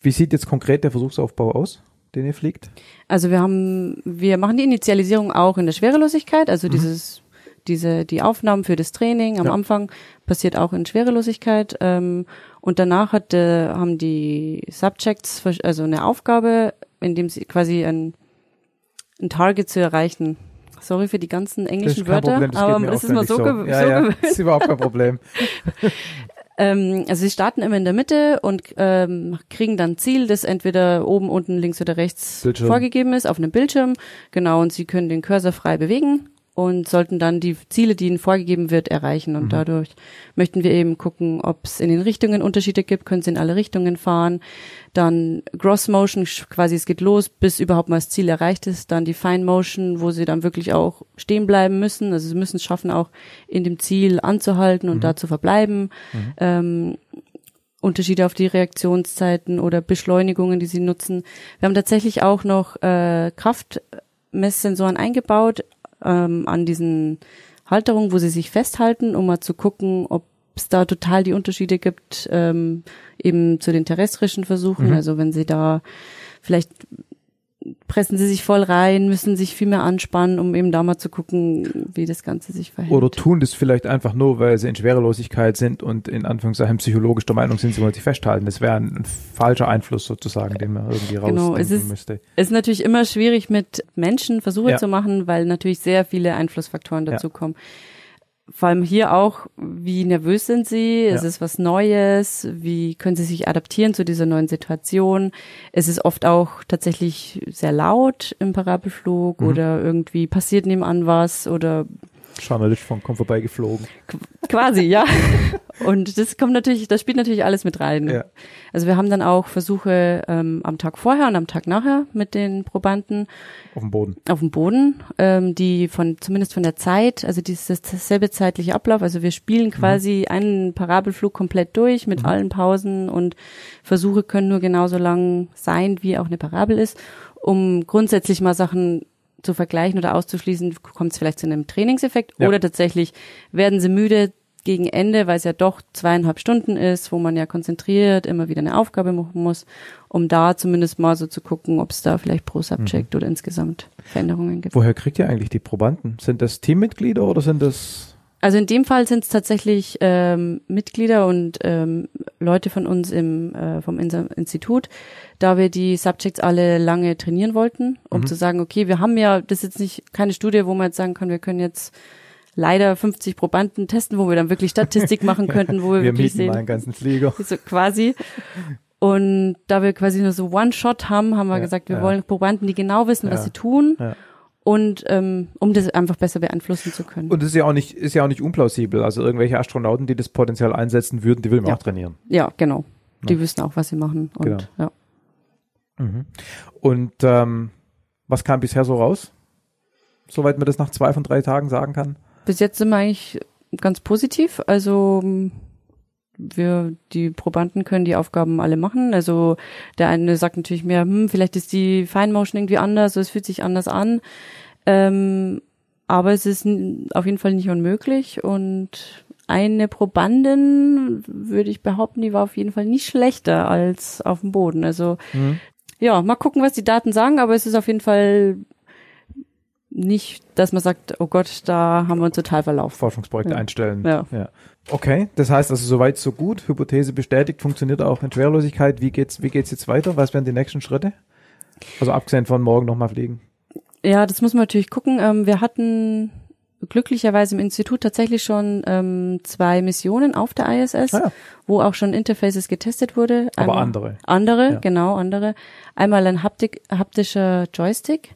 wie 0.00 0.12
sieht 0.12 0.32
jetzt 0.32 0.46
konkret 0.46 0.84
der 0.84 0.90
Versuchsaufbau 0.92 1.50
aus, 1.52 1.82
den 2.14 2.24
ihr 2.26 2.34
fliegt? 2.34 2.70
Also 3.08 3.30
wir 3.30 3.40
haben, 3.40 4.00
wir 4.04 4.38
machen 4.38 4.56
die 4.58 4.64
Initialisierung 4.64 5.32
auch 5.32 5.58
in 5.58 5.66
der 5.66 5.72
Schwerelosigkeit, 5.72 6.48
also 6.48 6.68
dieses, 6.68 7.20
diese, 7.66 8.04
die 8.04 8.22
Aufnahmen 8.22 8.64
für 8.64 8.76
das 8.76 8.92
Training 8.92 9.38
am 9.40 9.46
Ja. 9.46 9.52
Anfang 9.52 9.90
passiert 10.26 10.56
auch 10.56 10.72
in 10.72 10.86
Schwerelosigkeit 10.86 11.76
ähm, 11.80 12.26
und 12.60 12.78
danach 12.78 13.12
hat, 13.12 13.32
äh, 13.34 13.68
haben 13.68 13.98
die 13.98 14.62
Subjects 14.70 15.42
also 15.62 15.82
eine 15.84 16.04
Aufgabe, 16.04 16.74
in 17.00 17.14
dem 17.14 17.28
sie 17.28 17.44
quasi 17.44 17.84
ein, 17.84 18.14
ein 19.20 19.30
Target 19.30 19.68
zu 19.68 19.80
erreichen. 19.80 20.36
Sorry 20.80 21.08
für 21.08 21.18
die 21.18 21.28
ganzen 21.28 21.66
englischen 21.66 22.06
Wörter, 22.06 22.32
Problem, 22.32 22.50
das 22.50 22.60
aber 22.60 22.86
das 22.86 23.04
ist 23.04 23.12
mal 23.12 23.26
so, 23.26 23.38
gew 23.38 23.64
Ja, 23.66 23.82
so 23.82 23.88
ja, 23.88 24.00
gewöhnt. 24.00 24.16
ist 24.22 24.38
überhaupt 24.38 24.66
kein 24.68 24.76
Problem. 24.76 25.18
Ähm, 26.56 27.04
also 27.08 27.22
sie 27.22 27.30
starten 27.30 27.62
immer 27.62 27.76
in 27.76 27.82
der 27.84 27.92
Mitte 27.92 28.38
und 28.40 28.62
ähm, 28.76 29.40
kriegen 29.50 29.76
dann 29.76 29.92
ein 29.92 29.98
Ziel, 29.98 30.28
das 30.28 30.44
entweder 30.44 31.04
oben, 31.04 31.28
unten, 31.28 31.58
links 31.58 31.80
oder 31.80 31.96
rechts 31.96 32.42
Bildschirm. 32.44 32.68
vorgegeben 32.68 33.12
ist, 33.12 33.26
auf 33.26 33.38
einem 33.38 33.50
Bildschirm. 33.50 33.94
Genau, 34.30 34.60
und 34.62 34.72
sie 34.72 34.84
können 34.84 35.08
den 35.08 35.20
Cursor 35.20 35.50
frei 35.50 35.78
bewegen 35.78 36.28
und 36.54 36.88
sollten 36.88 37.18
dann 37.18 37.40
die 37.40 37.56
Ziele, 37.68 37.96
die 37.96 38.06
ihnen 38.06 38.18
vorgegeben 38.18 38.70
wird, 38.70 38.86
erreichen. 38.86 39.34
Und 39.34 39.44
Mhm. 39.46 39.48
dadurch 39.48 39.88
möchten 40.36 40.62
wir 40.62 40.70
eben 40.70 40.96
gucken, 40.98 41.40
ob 41.40 41.64
es 41.64 41.80
in 41.80 41.88
den 41.88 42.00
Richtungen 42.00 42.42
Unterschiede 42.42 42.84
gibt, 42.84 43.04
können 43.06 43.22
sie 43.22 43.30
in 43.32 43.38
alle 43.38 43.56
Richtungen 43.56 43.96
fahren. 43.96 44.38
Dann 44.92 45.42
Gross 45.58 45.88
Motion, 45.88 46.24
quasi 46.50 46.76
es 46.76 46.86
geht 46.86 47.00
los, 47.00 47.28
bis 47.28 47.58
überhaupt 47.58 47.88
mal 47.88 47.96
das 47.96 48.08
Ziel 48.08 48.28
erreicht 48.28 48.68
ist. 48.68 48.92
Dann 48.92 49.04
die 49.04 49.14
Fine 49.14 49.44
Motion, 49.44 50.00
wo 50.00 50.12
sie 50.12 50.24
dann 50.26 50.44
wirklich 50.44 50.72
auch 50.72 51.02
stehen 51.16 51.48
bleiben 51.48 51.80
müssen. 51.80 52.12
Also 52.12 52.28
sie 52.28 52.36
müssen 52.36 52.56
es 52.58 52.62
schaffen, 52.62 52.92
auch 52.92 53.10
in 53.48 53.64
dem 53.64 53.80
Ziel 53.80 54.20
anzuhalten 54.22 54.88
und 54.88 54.98
Mhm. 54.98 55.00
da 55.02 55.16
zu 55.16 55.26
verbleiben. 55.26 55.90
Ähm, 56.38 56.98
Unterschiede 57.80 58.24
auf 58.26 58.32
die 58.34 58.46
Reaktionszeiten 58.46 59.58
oder 59.60 59.80
Beschleunigungen, 59.82 60.58
die 60.60 60.66
sie 60.66 60.80
nutzen. 60.80 61.24
Wir 61.58 61.66
haben 61.66 61.74
tatsächlich 61.74 62.22
auch 62.22 62.42
noch 62.44 62.76
äh, 62.80 63.30
Kraftmesssensoren 63.34 64.96
eingebaut 64.96 65.64
ähm, 66.04 66.46
an 66.46 66.66
diesen 66.66 67.18
Halterungen, 67.66 68.12
wo 68.12 68.18
sie 68.18 68.28
sich 68.28 68.50
festhalten, 68.50 69.16
um 69.16 69.26
mal 69.26 69.40
zu 69.40 69.54
gucken, 69.54 70.06
ob 70.08 70.24
es 70.56 70.68
da 70.68 70.84
total 70.84 71.24
die 71.24 71.32
Unterschiede 71.32 71.78
gibt, 71.78 72.28
ähm, 72.30 72.84
eben 73.22 73.60
zu 73.60 73.72
den 73.72 73.84
terrestrischen 73.84 74.44
Versuchen. 74.44 74.88
Mhm. 74.88 74.92
Also 74.92 75.18
wenn 75.18 75.32
sie 75.32 75.46
da 75.46 75.82
vielleicht 76.40 76.70
pressen 77.88 78.18
sie 78.18 78.26
sich 78.28 78.44
voll 78.44 78.62
rein, 78.62 79.08
müssen 79.08 79.36
sich 79.36 79.54
viel 79.54 79.66
mehr 79.68 79.82
anspannen, 79.82 80.38
um 80.38 80.54
eben 80.54 80.70
da 80.72 80.82
mal 80.82 80.98
zu 80.98 81.08
gucken, 81.08 81.88
wie 81.94 82.04
das 82.04 82.22
Ganze 82.22 82.52
sich 82.52 82.72
verhält. 82.72 82.92
Oder 82.92 83.10
tun 83.10 83.40
das 83.40 83.54
vielleicht 83.54 83.86
einfach 83.86 84.12
nur, 84.14 84.38
weil 84.38 84.58
sie 84.58 84.68
in 84.68 84.74
Schwerelosigkeit 84.74 85.56
sind 85.56 85.82
und 85.82 86.08
in 86.08 86.26
Anführungszeichen 86.26 86.76
psychologisch 86.76 87.24
der 87.26 87.34
Meinung 87.36 87.58
sind, 87.58 87.74
sie 87.74 87.80
wollen 87.80 87.94
sich 87.94 88.02
festhalten. 88.02 88.44
Das 88.46 88.60
wäre 88.60 88.74
ein, 88.74 88.96
ein 88.96 89.04
falscher 89.04 89.68
Einfluss 89.68 90.04
sozusagen, 90.06 90.58
den 90.58 90.72
man 90.74 90.90
irgendwie 90.90 91.14
Genau, 91.14 91.56
es 91.56 91.70
ist, 91.70 91.88
müsste. 91.88 92.20
es 92.36 92.48
ist 92.48 92.52
natürlich 92.52 92.84
immer 92.84 93.04
schwierig 93.04 93.48
mit 93.50 93.84
Menschen 93.94 94.40
Versuche 94.40 94.72
Ja. 94.72 94.76
zu 94.76 94.88
machen, 94.88 95.26
weil 95.26 95.44
natürlich 95.46 95.78
sehr 95.78 96.04
viele 96.04 96.34
Einflussfaktoren 96.34 97.06
Ja. 97.06 97.12
dazukommen. 97.12 97.56
Vor 98.50 98.68
allem 98.68 98.82
hier 98.82 99.14
auch, 99.14 99.46
wie 99.56 100.04
nervös 100.04 100.44
sind 100.46 100.68
sie? 100.68 101.06
Es 101.06 101.22
Ja. 101.22 101.28
ist 101.28 101.40
was 101.40 101.58
Neues. 101.58 102.46
Wie 102.52 102.94
können 102.94 103.16
sie 103.16 103.24
sich 103.24 103.48
adaptieren 103.48 103.94
zu 103.94 104.04
dieser 104.04 104.26
neuen 104.26 104.48
Situation? 104.48 105.32
Es 105.72 105.88
ist 105.88 106.04
oft 106.04 106.26
auch 106.26 106.62
tatsächlich 106.68 107.40
sehr 107.50 107.72
laut 107.72 108.36
im 108.40 108.52
Parabelflug 108.52 109.40
Mhm. 109.40 109.48
oder 109.48 109.82
irgendwie 109.82 110.26
passiert 110.26 110.66
nebenan 110.66 111.06
was 111.06 111.46
oder 111.48 111.86
Journalist 112.40 112.82
von 112.82 113.02
kommt 113.02 113.16
vorbeigeflogen. 113.18 113.86
Quasi, 114.48 114.82
ja. 114.82 115.04
Und 115.84 116.18
das 116.18 116.36
kommt 116.36 116.52
natürlich, 116.52 116.86
das 116.86 117.00
spielt 117.00 117.16
natürlich 117.16 117.44
alles 117.44 117.64
mit 117.64 117.80
rein. 117.80 118.08
Ja. 118.08 118.24
Also 118.72 118.86
wir 118.86 118.96
haben 118.96 119.10
dann 119.10 119.22
auch 119.22 119.46
Versuche 119.48 120.22
ähm, 120.28 120.60
am 120.62 120.78
Tag 120.78 120.98
vorher 120.98 121.26
und 121.26 121.34
am 121.34 121.48
Tag 121.48 121.66
nachher 121.66 122.06
mit 122.12 122.34
den 122.34 122.62
Probanden 122.62 123.26
Auf 123.74 123.82
dem 123.82 123.90
Boden. 123.90 124.16
auf 124.28 124.38
dem 124.38 124.50
Boden, 124.52 125.02
ähm, 125.18 125.54
die 125.56 125.88
von 125.88 126.16
zumindest 126.20 126.54
von 126.54 126.62
der 126.62 126.76
Zeit, 126.76 127.24
also 127.24 127.40
dieses 127.40 127.66
dasselbe 127.82 128.30
zeitliche 128.30 128.74
Ablauf. 128.74 129.02
Also 129.02 129.22
wir 129.22 129.32
spielen 129.32 129.72
quasi 129.72 130.26
einen 130.28 130.74
Parabelflug 130.74 131.32
komplett 131.32 131.76
durch 131.76 132.06
mit 132.06 132.24
allen 132.24 132.50
Pausen 132.50 133.08
und 133.08 133.34
Versuche 133.82 134.22
können 134.22 134.48
nur 134.48 134.60
genauso 134.60 134.96
lang 134.96 135.48
sein, 135.54 135.98
wie 136.02 136.18
auch 136.18 136.26
eine 136.26 136.38
Parabel 136.38 136.78
ist, 136.78 136.98
um 137.42 137.84
grundsätzlich 137.86 138.40
mal 138.40 138.54
Sachen 138.54 139.06
zu 139.44 139.54
vergleichen 139.54 139.98
oder 139.98 140.14
auszuschließen, 140.14 140.74
kommt 140.82 141.12
es 141.12 141.18
vielleicht 141.18 141.38
zu 141.38 141.46
einem 141.46 141.66
Trainingseffekt 141.66 142.32
Ja. 142.38 142.48
oder 142.48 142.60
tatsächlich 142.60 143.12
werden 143.52 143.80
sie 143.80 143.88
müde 143.88 144.32
gegen 144.64 144.86
Ende, 144.86 145.26
weil 145.26 145.36
es 145.36 145.44
ja 145.44 145.52
doch 145.52 145.82
zweieinhalb 145.92 146.38
Stunden 146.40 146.78
ist, 146.78 147.12
wo 147.12 147.18
man 147.18 147.36
ja 147.36 147.44
konzentriert 147.44 148.24
immer 148.24 148.48
wieder 148.48 148.60
eine 148.60 148.78
Aufgabe 148.78 149.12
machen 149.12 149.42
muss, 149.42 149.66
um 150.08 150.26
da 150.26 150.56
zumindest 150.56 150.98
mal 150.98 151.16
so 151.16 151.26
zu 151.26 151.42
gucken, 151.42 151.80
ob 151.80 151.90
es 151.90 152.00
da 152.00 152.16
vielleicht 152.16 152.46
pro 152.46 152.62
Subject 152.62 153.14
oder 153.14 153.26
insgesamt 153.26 153.90
Veränderungen 154.02 154.62
gibt. 154.62 154.74
Woher 154.74 154.94
kriegt 154.94 155.18
ihr 155.18 155.28
eigentlich 155.28 155.50
die 155.50 155.58
Probanden? 155.58 156.16
Sind 156.18 156.40
das 156.40 156.62
Teammitglieder 156.62 157.22
oder 157.24 157.42
sind 157.42 157.60
das 157.60 158.13
Also 158.44 158.58
in 158.58 158.66
dem 158.66 158.84
Fall 158.84 159.06
sind 159.06 159.24
es 159.24 159.30
tatsächlich 159.30 159.96
ähm, 160.02 160.60
Mitglieder 160.68 161.26
und 161.26 161.58
ähm, 161.64 162.08
Leute 162.40 162.68
von 162.68 162.86
uns 162.86 163.10
im 163.10 163.54
äh, 163.54 163.80
vom 163.80 163.98
Insa- 163.98 164.30
Institut, 164.34 164.90
da 165.38 165.56
wir 165.56 165.70
die 165.70 165.96
Subjects 165.96 166.40
alle 166.40 166.76
lange 166.76 167.16
trainieren 167.16 167.54
wollten, 167.54 167.98
um 168.10 168.20
Mhm. 168.20 168.26
zu 168.26 168.34
sagen, 168.34 168.60
okay, 168.60 168.86
wir 168.86 168.98
haben 168.98 169.16
ja, 169.16 169.40
das 169.40 169.58
ist 169.58 169.62
jetzt 169.64 169.80
nicht 169.80 170.12
keine 170.12 170.34
Studie, 170.34 170.66
wo 170.66 170.74
man 170.74 170.88
jetzt 170.88 170.96
sagen 170.98 171.14
kann, 171.14 171.30
wir 171.30 171.38
können 171.38 171.58
jetzt 171.58 171.94
leider 172.54 172.96
50 172.96 173.34
Probanden 173.34 173.88
testen, 173.88 174.18
wo 174.18 174.28
wir 174.28 174.36
dann 174.36 174.50
wirklich 174.50 174.72
Statistik 174.72 175.22
machen 175.30 175.48
könnten, 175.48 175.82
wo 175.82 175.92
wir, 175.94 176.02
wir 176.02 176.12
wirklich 176.12 176.34
sehen, 176.34 176.48
mal 176.48 176.58
einen 176.58 176.66
ganzen 176.66 176.92
Flieger? 176.92 177.32
so 177.42 177.56
quasi. 177.56 178.14
Und 178.98 179.56
da 179.66 179.82
wir 179.82 179.92
quasi 179.94 180.20
nur 180.22 180.32
so 180.32 180.50
One-Shot 180.50 181.08
haben, 181.08 181.36
haben 181.36 181.48
wir 181.48 181.56
Ja, 181.56 181.62
gesagt, 181.62 181.88
wir 181.88 181.96
ja. 181.96 182.02
wollen 182.02 182.22
Probanden, 182.22 182.66
die 182.66 182.74
genau 182.74 183.06
wissen, 183.06 183.30
was 183.30 183.40
Ja, 183.40 183.44
sie 183.44 183.50
tun. 183.50 183.96
Und 184.64 185.04
ähm, 185.08 185.48
um 185.58 185.74
das 185.74 185.90
einfach 185.90 186.16
besser 186.16 186.40
beeinflussen 186.40 186.90
zu 186.92 187.04
können. 187.04 187.30
Und 187.30 187.42
das 187.42 187.50
ist 187.50 187.54
ja 187.54 187.64
auch 187.66 187.74
nicht, 187.74 187.92
ist 187.92 188.14
ja 188.14 188.24
auch 188.24 188.28
nicht 188.28 188.40
unplausibel. 188.40 189.02
Also 189.04 189.22
irgendwelche 189.22 189.58
Astronauten, 189.58 190.06
die 190.06 190.16
das 190.16 190.30
Potenzial 190.30 190.72
einsetzen 190.72 191.22
würden, 191.22 191.42
die 191.42 191.50
will 191.50 191.60
man 191.60 191.68
Ja. 191.68 191.74
auch 191.74 191.78
trainieren. 191.82 192.14
Ja, 192.28 192.50
genau. 192.56 192.84
Die 193.28 193.34
Ja. 193.34 193.40
wissen 193.40 193.60
auch, 193.60 193.72
was 193.76 193.88
sie 193.90 193.96
machen. 193.96 194.30
Und 194.36 194.44
Genau. 194.46 194.62
ja. 194.78 194.90
Mhm. 195.98 196.24
Und 196.80 197.12
ähm, 197.22 197.70
was 198.26 198.42
kam 198.42 198.60
bisher 198.60 198.84
so 198.84 198.96
raus? 198.96 199.32
Soweit 200.30 200.56
man 200.58 200.64
das 200.64 200.78
nach 200.78 200.88
zwei 200.90 201.12
von 201.12 201.22
drei 201.22 201.42
Tagen 201.42 201.68
sagen 201.68 201.92
kann. 201.92 202.16
Bis 202.46 202.58
jetzt 202.58 202.78
sind 202.78 202.88
wir 202.88 202.96
eigentlich 202.96 203.38
ganz 203.82 204.00
positiv. 204.00 204.62
Also 204.66 205.22
wir, 206.38 206.94
die 207.12 207.30
Probanden 207.30 207.84
können 207.84 208.04
die 208.04 208.16
Aufgaben 208.16 208.60
alle 208.60 208.76
machen. 208.76 209.14
Also 209.14 209.56
der 209.98 210.08
eine 210.08 210.36
sagt 210.36 210.56
natürlich 210.56 210.84
mehr, 210.84 211.02
hm, 211.02 211.28
vielleicht 211.28 211.56
ist 211.56 211.72
die 211.72 212.06
Fine 212.06 212.32
Motion 212.32 212.60
irgendwie 212.60 212.78
anders, 212.78 213.16
es 213.16 213.30
fühlt 213.30 213.46
sich 213.46 213.62
anders 213.62 213.88
an. 213.88 214.20
Ähm, 214.86 215.62
aber 216.06 216.32
es 216.32 216.44
ist 216.46 216.66
auf 217.14 217.24
jeden 217.24 217.38
Fall 217.38 217.54
nicht 217.54 217.70
unmöglich 217.70 218.44
und 218.44 219.24
eine 219.46 219.88
Probandin, 219.88 221.22
würde 221.26 221.70
ich 221.70 221.82
behaupten, 221.82 222.22
die 222.22 222.32
war 222.32 222.42
auf 222.42 222.56
jeden 222.56 222.72
Fall 222.72 222.84
nicht 222.84 223.06
schlechter 223.06 223.70
als 223.70 224.20
auf 224.22 224.40
dem 224.40 224.52
Boden. 224.52 224.84
Also 224.84 225.18
Mhm. 225.32 225.60
ja, 226.00 226.20
mal 226.22 226.36
gucken, 226.36 226.62
was 226.62 226.72
die 226.72 226.84
Daten 226.84 227.12
sagen, 227.12 227.38
aber 227.38 227.54
es 227.54 227.66
ist 227.66 227.74
auf 227.74 227.86
jeden 227.86 228.00
Fall 228.00 228.56
nicht, 229.96 230.42
dass 230.56 230.72
man 230.72 230.82
sagt, 230.82 231.14
oh 231.20 231.26
Gott, 231.28 231.62
da 231.66 232.06
haben 232.08 232.18
wir 232.18 232.24
uns 232.26 232.34
total 232.34 232.62
verlaufen. 232.64 232.96
Forschungsprojekte 232.98 233.52
Ja. 233.54 233.58
einstellen. 233.58 234.04
Ja. 234.04 234.48
Okay, 234.90 235.28
das 235.36 235.48
heißt 235.50 235.70
also 235.70 235.86
soweit 235.86 236.18
so 236.18 236.32
gut. 236.32 236.66
Hypothese 236.68 237.12
bestätigt, 237.12 237.62
funktioniert 237.62 238.02
auch 238.02 238.22
in 238.22 238.30
Schwerelosigkeit. 238.32 239.00
Wie 239.00 239.10
geht's, 239.12 239.40
wie 239.40 239.48
geht's 239.50 239.70
jetzt 239.70 239.86
weiter? 239.88 240.16
Was 240.16 240.34
wären 240.34 240.44
die 240.44 240.52
nächsten 240.52 240.80
Schritte? 240.80 241.12
Also 242.00 242.12
abgesehen 242.12 242.44
von 242.44 242.60
morgen 242.60 242.86
nochmal 242.86 243.08
fliegen. 243.08 243.40
Ja, 244.04 244.26
das 244.26 244.42
muss 244.42 244.52
man 244.52 244.62
natürlich 244.62 244.90
gucken. 244.90 245.18
Ähm, 245.20 245.46
wir 245.46 245.60
hatten 245.60 246.30
glücklicherweise 246.88 247.54
im 247.54 247.60
Institut 247.60 248.00
tatsächlich 248.02 248.42
schon 248.42 248.82
ähm, 248.86 249.40
zwei 249.44 249.80
Missionen 249.80 250.34
auf 250.34 250.52
der 250.54 250.68
ISS, 250.82 251.14
Ah 251.14 251.18
ja. 251.24 251.32
wo 251.66 251.80
auch 251.80 251.94
schon 251.94 252.12
Interfaces 252.12 252.68
getestet 252.68 253.16
wurde. 253.16 253.48
Aber 253.56 253.72
Einmal- 253.72 253.82
andere. 253.82 254.16
Andere, 254.26 254.72
Ja. 254.74 254.78
genau, 254.80 255.14
andere. 255.14 255.54
Einmal 255.94 256.26
ein 256.26 256.42
Haptik, 256.42 256.82
haptischer 256.90 257.64
Joystick, 257.72 258.34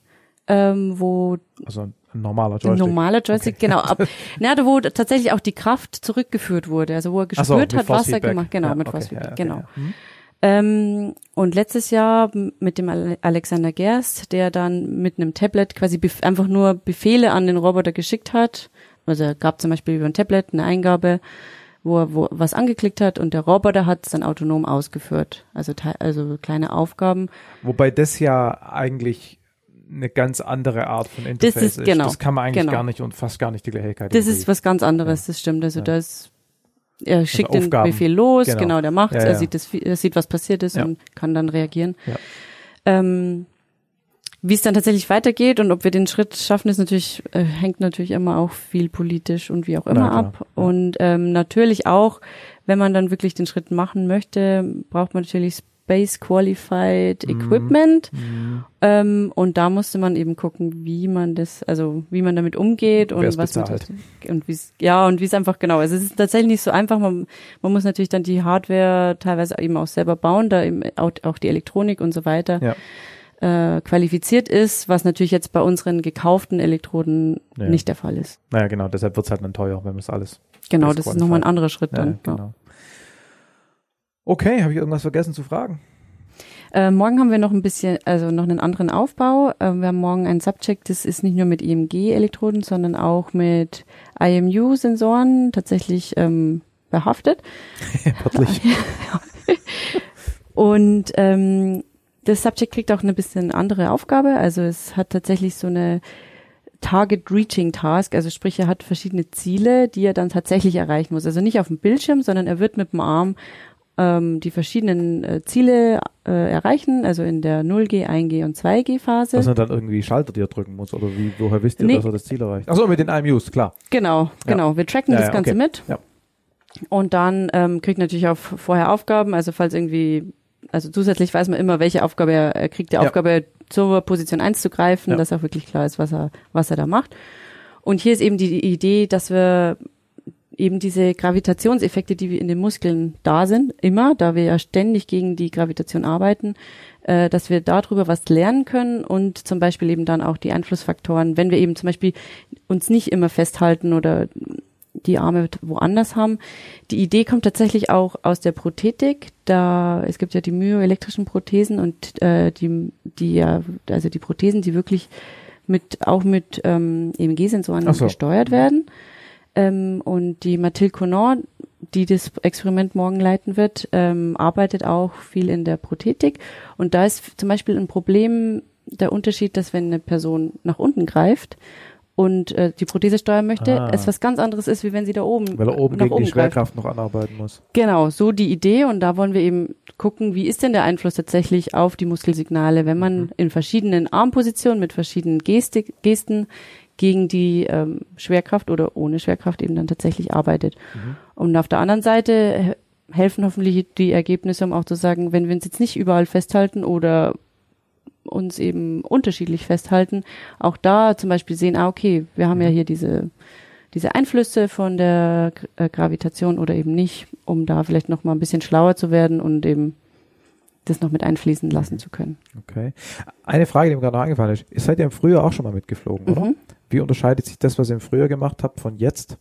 ähm, 0.49 0.99
wo 0.99 1.37
Also 1.67 1.83
ein 1.83 1.95
normaler 2.15 2.57
Joystick. 2.57 2.87
normaler 2.87 3.23
Joystick, 3.23 3.59
genau. 3.59 3.79
Ab, 3.79 4.03
na, 4.41 4.55
wo 4.65 4.81
tatsächlich 4.81 5.33
auch 5.33 5.41
die 5.41 5.53
Kraft 5.53 5.95
zurückgeführt 5.97 6.69
wurde, 6.69 6.95
also 6.95 7.13
wo 7.13 7.21
er 7.21 7.27
so, 7.27 7.57
gespürt 7.57 7.73
mit 7.73 7.77
hat, 7.77 7.89
was 7.89 8.09
er 8.09 8.21
gemacht, 8.21 8.51
genau, 8.51 8.69
Ja, 8.69 8.75
mit 8.75 8.89
okay, 8.89 9.01
Feedback, 9.03 9.21
ja, 9.25 9.33
okay, 9.33 9.43
genau. 9.43 9.57
ja. 9.57 9.69
Mhm. 9.77 9.95
Ähm, 10.41 11.15
und 11.35 11.55
letztes 11.57 11.91
Jahr 11.91 12.31
mit 12.61 12.79
dem 12.79 12.89
Ale- 12.89 13.19
Alexander 13.23 13.73
Gerst, 13.73 14.31
der 14.33 14.51
dann 14.53 15.03
mit 15.03 15.19
einem 15.19 15.35
Tablet 15.35 15.75
quasi 15.75 16.01
einfach 16.23 16.47
nur 16.47 16.75
Befehle 16.75 17.33
an 17.33 17.47
den 17.49 17.57
Roboter 17.57 17.91
geschickt 17.93 18.33
hat. 18.33 18.71
Also 19.05 19.25
er 19.25 19.35
gab 19.35 19.61
zum 19.61 19.71
Beispiel 19.71 19.97
über 19.97 20.05
ein 20.07 20.15
Tablet 20.15 20.53
eine 20.53 20.63
Eingabe, 20.63 21.21
wo 21.83 21.99
er 21.99 22.15
wo 22.15 22.29
was 22.31 22.55
angeklickt 22.55 23.01
hat 23.01 23.19
und 23.19 23.35
der 23.35 23.41
Roboter 23.41 23.85
hat 23.85 24.07
es 24.07 24.13
dann 24.13 24.23
autonom 24.23 24.65
ausgeführt. 24.65 25.45
Also 25.55 25.73
also 25.99 26.39
kleine 26.41 26.73
Aufgaben. 26.73 27.31
Wobei 27.63 27.91
das 27.91 28.21
ja 28.21 28.63
eigentlich 28.63 29.38
eine 29.91 30.09
ganz 30.09 30.41
andere 30.41 30.87
Art 30.87 31.09
von 31.09 31.27
Interface 31.27 31.63
ist- 31.79 31.85
genau, 31.85 32.05
Das 32.05 32.19
kann 32.19 32.35
man 32.35 32.47
eigentlich 32.47 32.63
genau. 32.63 32.73
gar 32.73 32.83
nicht 32.83 33.01
und 33.01 33.15
fast 33.15 33.39
gar 33.39 33.51
nicht 33.51 33.67
die 33.67 33.71
Gleichheit. 33.71 34.15
Das 34.15 34.27
ist 34.27 34.47
was 34.49 34.63
ganz 34.63 34.83
anderes, 34.83 35.27
das 35.27 35.41
stimmt. 35.41 35.65
Also 35.65 35.81
Ja. 35.81 35.85
das 35.85 36.31
er 37.05 37.25
schickt 37.27 37.55
den 37.55 37.65
Aufgaben. 37.65 37.91
Befehl 37.91 38.13
los, 38.13 38.47
Genau. 38.47 38.59
genau, 38.59 38.81
der 38.81 38.91
macht's, 38.91 39.15
Ja, 39.15 39.21
er 39.23 39.29
ja. 39.33 39.35
sieht 39.39 39.55
das, 39.55 39.73
er 39.73 39.95
sieht, 39.97 40.17
was 40.17 40.27
passiert 40.27 40.63
ist 40.65 40.77
Ja. 40.77 40.85
und 40.85 40.99
kann 41.15 41.33
dann 41.33 41.49
reagieren. 41.49 41.95
Ja. 42.07 42.17
Ähm, 42.85 43.47
wie 44.43 44.55
es 44.55 44.63
dann 44.63 44.75
tatsächlich 44.75 45.09
weitergeht 45.11 45.59
und 45.61 45.71
ob 45.73 45.83
wir 45.85 45.91
den 45.91 46.07
Schritt 46.07 46.37
schaffen, 46.37 46.69
ist 46.69 46.79
natürlich, 46.79 47.23
äh, 47.33 47.43
hängt 47.43 47.81
natürlich 47.81 48.13
immer 48.13 48.39
auch 48.39 48.51
viel 48.53 48.89
politisch 48.89 49.51
und 49.51 49.67
wie 49.67 49.79
auch 49.79 49.87
immer 49.87 50.11
Na 50.11 50.19
ab. 50.19 50.47
Und 50.55 50.97
ähm, 51.01 51.33
natürlich 51.33 51.87
auch, 51.87 52.21
wenn 52.67 52.79
man 52.79 52.95
dann 52.95 53.11
wirklich 53.11 53.35
den 53.35 53.47
Schritt 53.47 53.71
machen 53.71 54.07
möchte, 54.07 54.65
braucht 54.91 55.15
man 55.15 55.23
natürlich 55.25 55.61
Space 55.89 56.21
Qualified 56.21 57.25
Mhm. 57.27 57.41
Equipment. 57.41 58.11
Mhm. 58.13 58.65
Ähm, 58.83 59.33
und 59.35 59.57
da 59.57 59.71
musste 59.71 59.99
man 59.99 60.17
eben 60.17 60.37
gucken, 60.37 60.85
wie 60.85 61.09
man 61.09 61.35
das, 61.35 61.63
also 61.63 62.05
wie 62.11 62.21
man 62.23 62.37
damit 62.37 62.57
umgeht 62.57 63.11
und 63.11 63.23
Wer's 63.23 63.39
was 63.39 63.55
man 63.57 63.65
bezahlt. 63.65 63.89
tat- 64.21 64.31
und 64.31 64.47
wie 64.47 64.53
es 64.53 64.73
ja 64.81 65.07
und 65.07 65.21
wie 65.21 65.25
es 65.25 65.33
einfach 65.35 65.59
genau. 65.59 65.79
Also 65.79 65.97
es 65.97 66.03
ist 66.03 66.17
tatsächlich 66.19 66.49
nicht 66.49 66.61
so 66.63 66.71
einfach. 66.71 66.99
Man, 66.99 67.27
man 67.63 67.73
muss 67.73 67.85
natürlich 67.85 68.11
dann 68.11 68.23
die 68.23 68.43
Hardware 68.43 69.17
teilweise 69.19 69.57
eben 69.59 69.77
auch 69.79 69.87
selber 69.87 70.15
bauen, 70.15 70.51
da 70.51 70.63
eben 70.63 70.83
auch, 70.97 71.11
auch 71.23 71.39
die 71.39 71.49
Elektronik 71.49 72.01
und 72.03 72.13
so 72.13 72.25
weiter 72.27 72.61
Ja. 73.41 73.77
äh, 73.77 73.81
qualifiziert 73.81 74.49
ist, 74.49 74.89
was 74.91 75.05
natürlich 75.05 75.31
jetzt 75.31 75.53
bei 75.53 75.61
unseren 75.63 76.03
gekauften 76.03 76.61
Elektroden 76.61 77.41
Ja. 77.57 77.69
nicht 77.69 77.89
der 77.89 77.95
Fall 77.95 78.17
ist. 78.19 78.41
Naja, 78.53 78.67
genau, 78.69 78.89
deshalb 78.89 79.17
wird's 79.17 79.31
halt 79.31 79.43
dann 79.43 79.55
teuer, 79.55 79.79
wenn 79.85 79.93
man 79.93 80.01
es 80.01 80.11
alles. 80.11 80.39
Genau, 80.71 80.93
das 80.93 81.07
ist 81.07 81.17
nochmal 81.19 81.41
ein 81.41 81.45
anderer 81.45 81.71
Schritt 81.71 81.97
dann. 81.97 82.19
Ja, 82.27 82.33
genau. 82.35 82.55
Okay, 84.29 84.61
habe 84.61 84.73
ich 84.73 84.79
irgendwas 84.79 85.01
vergessen 85.01 85.33
zu 85.33 85.43
fragen? 85.43 85.81
Äh, 86.75 86.91
morgen 86.91 87.19
haben 87.19 87.31
wir 87.31 87.39
noch 87.39 87.51
ein 87.51 87.63
bisschen, 87.63 87.99
also 88.05 88.31
noch 88.31 88.43
einen 88.43 88.61
anderen 88.61 88.91
Aufbau. 88.91 89.53
Äh, 89.59 89.73
wir 89.73 89.89
haben 89.89 89.97
morgen 89.97 90.27
ein 90.27 90.41
Subject, 90.41 90.91
das 90.91 91.07
ist 91.07 91.23
nicht 91.23 91.35
nur 91.35 91.47
mit 91.47 91.63
EMG-Elektroden, 91.63 92.63
sondern 92.63 92.95
auch 92.95 93.33
mit 93.33 93.87
IMU-Sensoren 94.21 95.51
tatsächlich 95.51 96.13
ähm, 96.19 96.61
behaftet. 96.91 97.41
Wörtlich. 98.23 98.61
Und 100.55 101.11
ähm, 101.15 101.83
das 102.25 102.43
Subject 102.43 102.75
kriegt 102.75 102.93
auch 102.93 103.03
eine 103.03 103.15
bisschen 103.15 103.51
andere 103.51 103.91
Aufgabe. 103.91 104.35
Also 104.35 104.61
es 104.61 104.95
hat 104.95 105.09
tatsächlich 105.09 105.55
so 105.55 105.69
eine 105.69 106.03
Target 106.83 107.31
Reaching 107.31 107.73
Task, 107.73 108.15
also 108.15 108.29
sprich, 108.29 108.61
er 108.61 108.67
hat 108.67 108.83
verschiedene 108.83 109.31
Ziele, 109.31 109.89
die 109.89 110.05
er 110.05 110.13
dann 110.13 110.29
tatsächlich 110.29 110.77
erreichen 110.77 111.15
muss. 111.15 111.25
Also 111.25 111.41
nicht 111.41 111.59
auf 111.61 111.69
dem 111.69 111.79
Bildschirm, 111.79 112.21
sondern 112.21 112.47
er 112.47 112.59
wird 112.59 112.77
mit 112.77 112.93
dem 112.93 113.01
Arm 113.01 113.37
ähm, 113.99 114.41
die 114.41 114.51
verschiedenen 114.51 115.25
äh, 115.25 115.43
Ziele 115.45 116.01
äh, 116.27 116.51
erreichen, 116.53 117.05
also 117.05 117.23
in 117.23 117.43
der 117.43 117.63
0G, 117.65 118.07
1G 118.09 118.45
und 118.45 118.57
2G-Phase. 118.57 119.37
Dass 119.37 119.47
er 119.47 119.55
dann 119.55 119.71
irgendwie 119.71 120.03
Schalter, 120.03 120.33
die 120.33 120.41
er 120.41 120.47
drücken 120.47 120.77
muss, 120.77 120.95
oder 120.95 121.09
wie, 121.09 121.33
woher 121.39 121.63
wisst 121.63 121.81
ihr, 121.81 121.87
Nee. 121.87 121.97
dass 121.97 122.05
er 122.05 122.13
das 122.13 122.25
Ziel 122.25 122.41
erreicht? 122.41 122.69
Achso, 122.69 122.87
mit 122.87 122.99
den 122.99 123.09
IMUs, 123.09 123.51
klar. 123.51 123.75
Genau, 123.91 124.25
Ja. 124.47 124.53
genau. 124.53 124.77
Wir 124.77 124.87
tracken 124.87 125.13
Ja, 125.13 125.19
das 125.19 125.29
ja, 125.29 125.33
Ganze 125.35 125.51
okay. 125.51 125.59
mit. 125.59 125.83
Ja. 125.89 125.99
Und 126.91 127.13
dann 127.15 127.51
ähm, 127.53 127.83
kriegt 127.83 127.99
natürlich 127.99 128.29
auch 128.29 128.37
vorher 128.37 128.93
Aufgaben, 128.93 129.35
also 129.35 129.53
falls 129.53 129.75
irgendwie, 129.75 130.33
also 130.71 130.91
zusätzlich 130.91 131.33
weiß 131.35 131.49
man 131.49 131.59
immer, 131.59 131.81
welche 131.81 132.05
Aufgabe 132.05 132.33
er, 132.33 132.55
er 132.55 132.69
kriegt, 132.69 132.93
die 132.93 132.97
Ja. 132.97 133.01
Aufgabe 133.03 133.45
zur 133.69 134.01
Position 134.03 134.41
1 134.41 134.63
zu 134.63 134.71
greifen, 134.71 135.11
Ja. 135.11 135.17
dass 135.17 135.33
auch 135.33 135.43
wirklich 135.43 135.67
klar 135.67 135.85
ist, 135.87 135.99
was 135.99 136.13
er, 136.13 136.31
was 136.53 136.71
er 136.71 136.77
da 136.77 136.87
macht. 136.87 137.17
Und 137.83 138.01
hier 138.01 138.13
ist 138.13 138.21
eben 138.21 138.37
die 138.37 138.65
Idee, 138.65 139.07
dass 139.07 139.31
wir 139.31 139.77
eben 140.59 140.81
diese 140.81 141.15
Gravitationseffekte, 141.15 142.17
die 142.17 142.31
wir 142.31 142.41
in 142.41 142.49
den 142.49 142.59
Muskeln 142.59 143.15
da 143.23 143.47
sind, 143.47 143.73
immer, 143.81 144.15
da 144.15 144.35
wir 144.35 144.43
ja 144.45 144.59
ständig 144.59 145.07
gegen 145.07 145.37
die 145.37 145.51
Gravitation 145.51 146.05
arbeiten, 146.05 146.55
äh, 147.03 147.31
dass 147.31 147.49
wir 147.49 147.61
darüber 147.61 148.07
was 148.07 148.29
lernen 148.29 148.65
können 148.65 149.05
und 149.05 149.39
zum 149.39 149.61
Beispiel 149.61 149.89
eben 149.91 150.05
dann 150.05 150.21
auch 150.21 150.37
die 150.37 150.53
Einflussfaktoren, 150.53 151.37
wenn 151.37 151.51
wir 151.51 151.59
eben 151.59 151.77
zum 151.77 151.87
Beispiel 151.87 152.13
uns 152.67 152.91
nicht 152.91 153.13
immer 153.13 153.29
festhalten 153.29 153.93
oder 153.93 154.29
die 155.07 155.19
Arme 155.19 155.49
woanders 155.63 156.17
haben. 156.17 156.39
Die 156.91 156.99
Idee 156.99 157.25
kommt 157.25 157.45
tatsächlich 157.45 157.89
auch 157.89 158.17
aus 158.23 158.41
der 158.41 158.53
Prothetik. 158.53 159.29
Da 159.45 160.03
es 160.07 160.19
gibt 160.19 160.35
ja 160.35 160.41
die 160.41 160.51
myoelektrischen 160.51 161.25
Prothesen 161.25 161.79
und 161.79 162.21
äh, 162.21 162.51
die 162.51 162.93
die 163.05 163.35
ja 163.35 163.63
also 163.89 164.09
die 164.09 164.19
Prothesen, 164.19 164.61
die 164.61 164.75
wirklich 164.75 165.09
mit 165.67 166.07
auch 166.07 166.25
mit 166.25 166.61
ähm, 166.65 167.13
EMG-Sensoren 167.17 167.93
so. 167.93 168.07
gesteuert 168.07 168.51
werden. 168.51 168.87
Ähm, 169.59 170.01
und 170.05 170.45
die 170.45 170.57
Mathilde 170.57 170.93
Conan, 170.93 171.43
die 171.95 172.07
das 172.07 172.31
Experiment 172.43 172.95
morgen 172.95 173.19
leiten 173.19 173.57
wird, 173.57 173.89
ähm, 173.93 174.37
arbeitet 174.37 174.85
auch 174.85 175.13
viel 175.15 175.49
in 175.49 175.65
der 175.65 175.77
Prothetik. 175.77 176.39
Und 176.77 176.95
da 176.95 177.05
ist 177.05 177.39
zum 177.41 177.49
Beispiel 177.49 177.77
ein 177.77 177.89
Problem 177.89 178.63
der 178.87 179.11
Unterschied, 179.13 179.57
dass 179.57 179.73
wenn 179.73 179.87
eine 179.87 179.99
Person 179.99 180.53
nach 180.63 180.79
unten 180.79 181.07
greift 181.07 181.57
und 182.15 182.53
äh, 182.53 182.73
die 182.79 182.85
Prothese 182.85 183.19
steuern 183.19 183.47
möchte, 183.47 183.81
Ah. 183.81 183.91
es 183.93 184.07
was 184.07 184.19
ganz 184.21 184.39
anderes 184.39 184.67
ist, 184.69 184.83
wie 184.85 184.93
wenn 184.93 185.07
sie 185.07 185.13
da 185.13 185.23
oben 185.23 185.57
Weil 185.59 185.69
er 185.69 185.79
oben 185.79 185.99
gegen 185.99 186.09
die 186.17 186.23
greift. 186.23 186.33
Schwerkraft 186.33 186.77
noch 186.77 186.85
anarbeiten 186.87 187.37
muss. 187.37 187.63
Genau, 187.75 188.11
so 188.11 188.33
die 188.33 188.51
Idee 188.51 188.85
und 188.85 189.01
da 189.01 189.17
wollen 189.17 189.35
wir 189.35 189.41
eben 189.41 189.75
gucken, 189.99 190.35
wie 190.35 190.47
ist 190.49 190.63
denn 190.63 190.73
der 190.73 190.85
Einfluss 190.85 191.15
tatsächlich 191.15 191.75
auf 191.75 191.97
die 191.97 192.07
Muskelsignale, 192.07 192.87
wenn 192.87 192.99
man 192.99 193.31
in 193.37 193.51
verschiedenen 193.51 194.13
Armpositionen 194.13 194.81
mit 194.81 194.93
verschiedenen 194.93 195.39
Gestik, 195.41 195.95
Gesten 196.03 196.47
gegen 196.99 197.29
die 197.29 197.65
ähm, 197.65 198.01
Schwerkraft 198.17 198.71
oder 198.71 198.95
ohne 198.97 199.19
Schwerkraft 199.19 199.63
eben 199.63 199.75
dann 199.75 199.87
tatsächlich 199.87 200.35
arbeitet. 200.35 200.77
Und 201.35 201.57
auf 201.57 201.69
der 201.69 201.79
anderen 201.79 202.03
Seite 202.03 202.59
he- 203.11 203.15
helfen 203.15 203.45
hoffentlich 203.45 203.87
die 203.97 204.13
Ergebnisse, 204.13 204.65
um 204.65 204.75
auch 204.75 204.85
zu 204.85 204.97
sagen, 204.97 205.33
wenn 205.33 205.49
wir 205.49 205.55
uns 205.55 205.65
jetzt 205.65 205.81
nicht 205.81 205.97
überall 205.97 206.27
festhalten 206.27 206.85
oder 206.85 207.35
uns 208.25 208.59
eben 208.59 209.01
unterschiedlich 209.01 209.65
festhalten, 209.65 210.23
auch 210.59 210.77
da 210.77 211.17
zum 211.17 211.31
Beispiel 211.31 211.57
sehen, 211.57 211.77
ah, 211.77 211.89
okay, 211.89 212.27
wir 212.37 212.49
haben 212.49 212.61
ja 212.61 212.69
hier 212.69 212.85
diese, 212.85 213.31
diese 213.95 214.15
Einflüsse 214.15 214.69
von 214.69 214.99
der 214.99 215.53
äh, 215.77 215.89
Gravitation 215.89 216.59
oder 216.59 216.75
eben 216.75 216.95
nicht, 216.95 217.27
um 217.47 217.65
da 217.65 217.85
vielleicht 217.85 218.11
noch 218.11 218.25
mal 218.25 218.33
ein 218.33 218.41
bisschen 218.41 218.61
schlauer 218.61 218.97
zu 218.97 219.11
werden 219.11 219.41
und 219.41 219.65
eben 219.65 219.95
das 220.85 221.01
noch 221.01 221.11
mit 221.11 221.23
einfließen 221.23 221.71
lassen 221.71 221.99
zu 221.99 222.11
können. 222.11 222.37
Okay. 222.69 222.93
Eine 223.45 223.67
Frage, 223.67 223.91
die 223.91 223.97
mir 223.97 224.03
gerade 224.03 224.17
noch 224.17 224.25
eingefallen 224.25 224.53
ist. 224.53 224.67
Ihr 224.71 224.81
seid 224.81 224.99
ja 224.99 225.05
im 225.05 225.11
Frühjahr 225.11 225.45
auch 225.45 225.53
schon 225.53 225.65
mal 225.65 225.73
mitgeflogen, 225.73 226.27
oder? 226.27 226.55
Mhm. 226.91 226.97
Wie 226.97 227.01
unterscheidet 227.01 227.47
sich 227.47 227.59
das, 227.59 227.79
was 227.79 227.91
ihr 227.91 227.95
im 227.95 228.01
Frühjahr 228.01 228.29
gemacht 228.29 228.63
habt, 228.63 228.81
von 228.81 228.97
jetzt? 228.97 229.39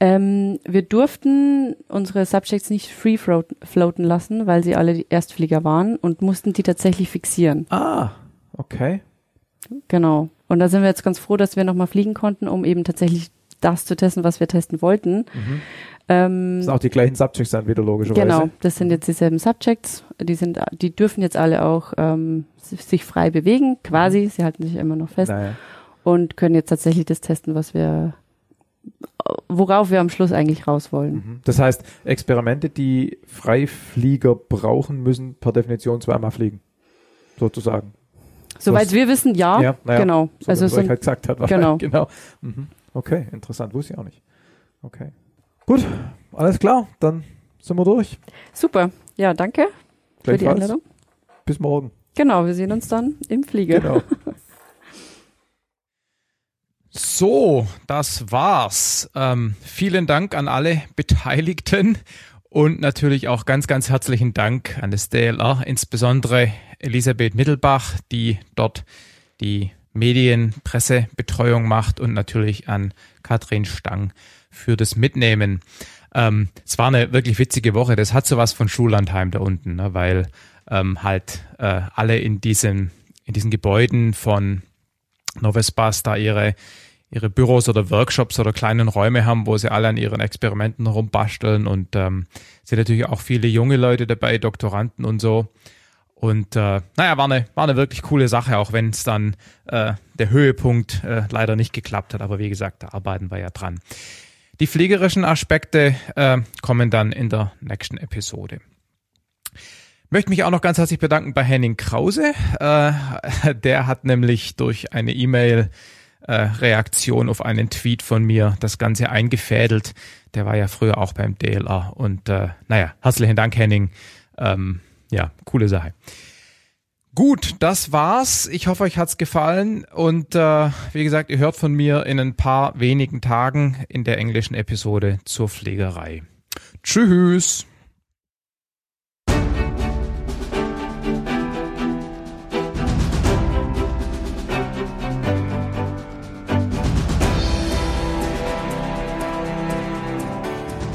Ähm, 0.00 0.58
wir 0.66 0.82
durften 0.82 1.76
unsere 1.88 2.26
Subjects 2.26 2.70
nicht 2.70 2.90
free 2.90 3.16
float- 3.16 3.54
floaten 3.64 4.02
lassen, 4.04 4.46
weil 4.46 4.64
sie 4.64 4.74
alle 4.74 4.94
die 4.94 5.06
Erstflieger 5.08 5.62
waren 5.64 5.96
und 5.96 6.20
mussten 6.22 6.52
die 6.52 6.62
tatsächlich 6.64 7.08
fixieren. 7.10 7.66
Ah, 7.70 8.10
okay. 8.56 9.02
Genau. 9.88 10.28
Und 10.48 10.58
da 10.58 10.68
sind 10.68 10.82
wir 10.82 10.88
jetzt 10.88 11.04
ganz 11.04 11.18
froh, 11.18 11.36
dass 11.36 11.56
wir 11.56 11.64
nochmal 11.64 11.86
fliegen 11.86 12.12
konnten, 12.14 12.48
um 12.48 12.64
eben 12.64 12.84
tatsächlich 12.84 13.30
das 13.60 13.84
zu 13.86 13.96
testen, 13.96 14.24
was 14.24 14.40
wir 14.40 14.48
testen 14.48 14.82
wollten. 14.82 15.18
Mhm. 15.32 15.60
Ähm, 16.08 16.56
Das 16.58 16.64
sind 16.66 16.74
auch 16.74 16.78
die 16.80 16.90
gleichen 16.90 17.14
Subjects 17.14 17.50
dann 17.52 17.66
wieder 17.66 17.82
logischerweise. 17.82 18.20
Genau, 18.26 18.50
das 18.60 18.76
sind 18.76 18.90
jetzt 18.90 19.06
dieselben 19.08 19.38
Subjects. 19.38 20.04
Die 20.20 20.34
sind, 20.34 20.58
die 20.72 20.94
dürfen 20.94 21.22
jetzt 21.22 21.36
alle 21.36 21.64
auch 21.64 21.94
ähm, 21.96 22.44
si- 22.56 22.76
sich 22.76 23.04
frei 23.04 23.30
bewegen, 23.30 23.78
quasi. 23.82 24.26
Sie 24.28 24.44
halten 24.44 24.64
sich 24.64 24.74
immer 24.76 24.96
noch 24.96 25.08
fest 25.08 25.30
Naja. 25.30 25.54
Und 26.04 26.36
können 26.36 26.54
jetzt 26.54 26.68
tatsächlich 26.68 27.06
das 27.06 27.20
testen, 27.20 27.54
was 27.54 27.74
wir, 27.74 28.14
worauf 29.48 29.90
wir 29.90 30.00
am 30.00 30.10
Schluss 30.10 30.32
eigentlich 30.32 30.68
raus 30.68 30.92
wollen. 30.92 31.14
Mhm. 31.14 31.40
Das 31.44 31.58
heißt, 31.58 31.82
Experimente, 32.04 32.68
die 32.68 33.18
Freiflieger 33.26 34.34
brauchen, 34.34 35.02
müssen 35.02 35.34
per 35.34 35.52
Definition 35.52 36.00
zweimal 36.00 36.30
fliegen. 36.30 36.60
Sozusagen. 37.38 37.94
Soweit 38.58 38.92
wir 38.92 39.08
wissen, 39.08 39.34
ja, 39.34 39.60
Ja, 39.60 39.76
naja, 39.84 40.00
genau. 40.00 40.28
So 40.38 40.50
also 40.50 40.68
sind, 40.68 40.88
halt 40.88 41.00
gesagt 41.00 41.28
hat. 41.28 41.38
genau. 41.48 41.78
genau. 41.78 42.06
Mhm. 42.40 42.68
Okay, 42.92 43.26
interessant. 43.32 43.74
Wusste 43.74 43.94
ich 43.94 43.98
auch 43.98 44.04
nicht. 44.04 44.22
Okay. 44.82 45.08
Gut, 45.66 45.84
alles 46.32 46.58
klar. 46.58 46.86
Dann 47.00 47.24
sind 47.60 47.76
wir 47.76 47.84
durch. 47.84 48.18
Super. 48.52 48.90
Ja, 49.16 49.34
danke 49.34 49.66
für 50.22 50.36
die. 50.36 50.46
Einladung. 50.46 50.82
Bis 51.44 51.58
morgen. 51.58 51.90
Genau, 52.14 52.46
wir 52.46 52.54
sehen 52.54 52.70
uns 52.70 52.86
dann 52.88 53.16
im 53.28 53.42
Flieger. 53.42 53.80
Genau. 53.80 54.02
So, 56.96 57.66
das 57.88 58.30
war's. 58.30 59.10
Ähm, 59.16 59.56
vielen 59.60 60.06
Dank 60.06 60.36
an 60.36 60.46
alle 60.46 60.82
Beteiligten 60.94 61.98
und 62.44 62.80
natürlich 62.80 63.26
auch 63.26 63.46
ganz, 63.46 63.66
ganz 63.66 63.90
herzlichen 63.90 64.32
Dank 64.32 64.78
an 64.80 64.92
das 64.92 65.08
DLR, 65.08 65.64
insbesondere 65.66 66.52
Elisabeth 66.78 67.34
Mittelbach, 67.34 67.94
die 68.12 68.38
dort 68.54 68.84
die 69.40 69.72
Medienpressebetreuung 69.92 71.66
macht 71.66 71.98
und 71.98 72.12
natürlich 72.12 72.68
an 72.68 72.94
Katrin 73.24 73.64
Stang 73.64 74.12
für 74.48 74.76
das 74.76 74.94
Mitnehmen. 74.94 75.62
Ähm, 76.14 76.50
es 76.64 76.78
war 76.78 76.86
eine 76.86 77.12
wirklich 77.12 77.40
witzige 77.40 77.74
Woche. 77.74 77.96
Das 77.96 78.12
hat 78.12 78.24
sowas 78.24 78.52
von 78.52 78.68
Schullandheim 78.68 79.32
da 79.32 79.40
unten, 79.40 79.74
ne, 79.74 79.94
weil 79.94 80.28
ähm, 80.70 81.02
halt 81.02 81.44
äh, 81.58 81.80
alle 81.92 82.18
in 82.18 82.40
diesen, 82.40 82.92
in 83.24 83.34
diesen 83.34 83.50
Gebäuden 83.50 84.14
von 84.14 84.62
Novespas 85.40 86.04
da 86.04 86.14
ihre, 86.14 86.54
ihre 87.14 87.30
Büros 87.30 87.68
oder 87.68 87.90
Workshops 87.90 88.40
oder 88.40 88.52
kleinen 88.52 88.88
Räume 88.88 89.24
haben, 89.24 89.46
wo 89.46 89.56
sie 89.56 89.70
alle 89.70 89.88
an 89.88 89.96
ihren 89.96 90.20
Experimenten 90.20 90.86
rumbasteln 90.86 91.66
und 91.66 91.94
ähm, 91.94 92.26
sind 92.64 92.78
natürlich 92.78 93.06
auch 93.06 93.20
viele 93.20 93.46
junge 93.46 93.76
Leute 93.76 94.06
dabei, 94.06 94.38
Doktoranden 94.38 95.04
und 95.04 95.20
so. 95.20 95.48
Und 96.14 96.56
äh, 96.56 96.80
naja, 96.96 97.16
war 97.16 97.26
eine, 97.26 97.44
war 97.54 97.64
eine 97.64 97.76
wirklich 97.76 98.02
coole 98.02 98.28
Sache, 98.28 98.58
auch 98.58 98.72
wenn 98.72 98.90
es 98.90 99.04
dann 99.04 99.36
äh, 99.66 99.92
der 100.14 100.30
Höhepunkt 100.30 101.04
äh, 101.04 101.24
leider 101.30 101.54
nicht 101.54 101.72
geklappt 101.72 102.14
hat. 102.14 102.22
Aber 102.22 102.38
wie 102.38 102.48
gesagt, 102.48 102.82
da 102.82 102.88
arbeiten 102.88 103.30
wir 103.30 103.38
ja 103.38 103.50
dran. 103.50 103.78
Die 104.58 104.66
fliegerischen 104.66 105.24
Aspekte 105.24 105.94
äh, 106.16 106.38
kommen 106.62 106.90
dann 106.90 107.12
in 107.12 107.28
der 107.28 107.52
nächsten 107.60 107.96
Episode. 107.98 108.60
Möchte 110.10 110.30
mich 110.30 110.44
auch 110.44 110.50
noch 110.50 110.60
ganz 110.60 110.78
herzlich 110.78 111.00
bedanken 111.00 111.34
bei 111.34 111.42
Henning 111.42 111.76
Krause. 111.76 112.32
Äh, 112.58 112.92
der 113.54 113.86
hat 113.86 114.04
nämlich 114.04 114.56
durch 114.56 114.92
eine 114.92 115.12
E-Mail 115.12 115.70
äh, 116.26 116.34
Reaktion 116.34 117.28
auf 117.28 117.44
einen 117.44 117.70
Tweet 117.70 118.02
von 118.02 118.24
mir 118.24 118.56
das 118.60 118.78
Ganze 118.78 119.10
eingefädelt. 119.10 119.94
Der 120.34 120.46
war 120.46 120.56
ja 120.56 120.68
früher 120.68 120.98
auch 120.98 121.12
beim 121.12 121.36
DLR. 121.38 121.92
Und 121.94 122.28
äh, 122.28 122.48
naja, 122.68 122.94
herzlichen 123.00 123.36
Dank, 123.36 123.56
Henning. 123.56 123.90
Ähm, 124.38 124.80
ja, 125.10 125.30
coole 125.44 125.68
Sache. 125.68 125.94
Gut, 127.14 127.54
das 127.60 127.92
war's. 127.92 128.48
Ich 128.48 128.66
hoffe, 128.66 128.82
euch 128.82 128.98
hat's 128.98 129.18
gefallen. 129.18 129.84
Und 129.84 130.34
äh, 130.34 130.70
wie 130.92 131.04
gesagt, 131.04 131.30
ihr 131.30 131.38
hört 131.38 131.54
von 131.54 131.72
mir 131.72 132.06
in 132.06 132.18
ein 132.18 132.34
paar 132.34 132.78
wenigen 132.78 133.20
Tagen 133.20 133.84
in 133.88 134.02
der 134.02 134.18
englischen 134.18 134.54
Episode 134.54 135.18
zur 135.24 135.48
Pflegerei. 135.48 136.24
Tschüss. 136.82 137.66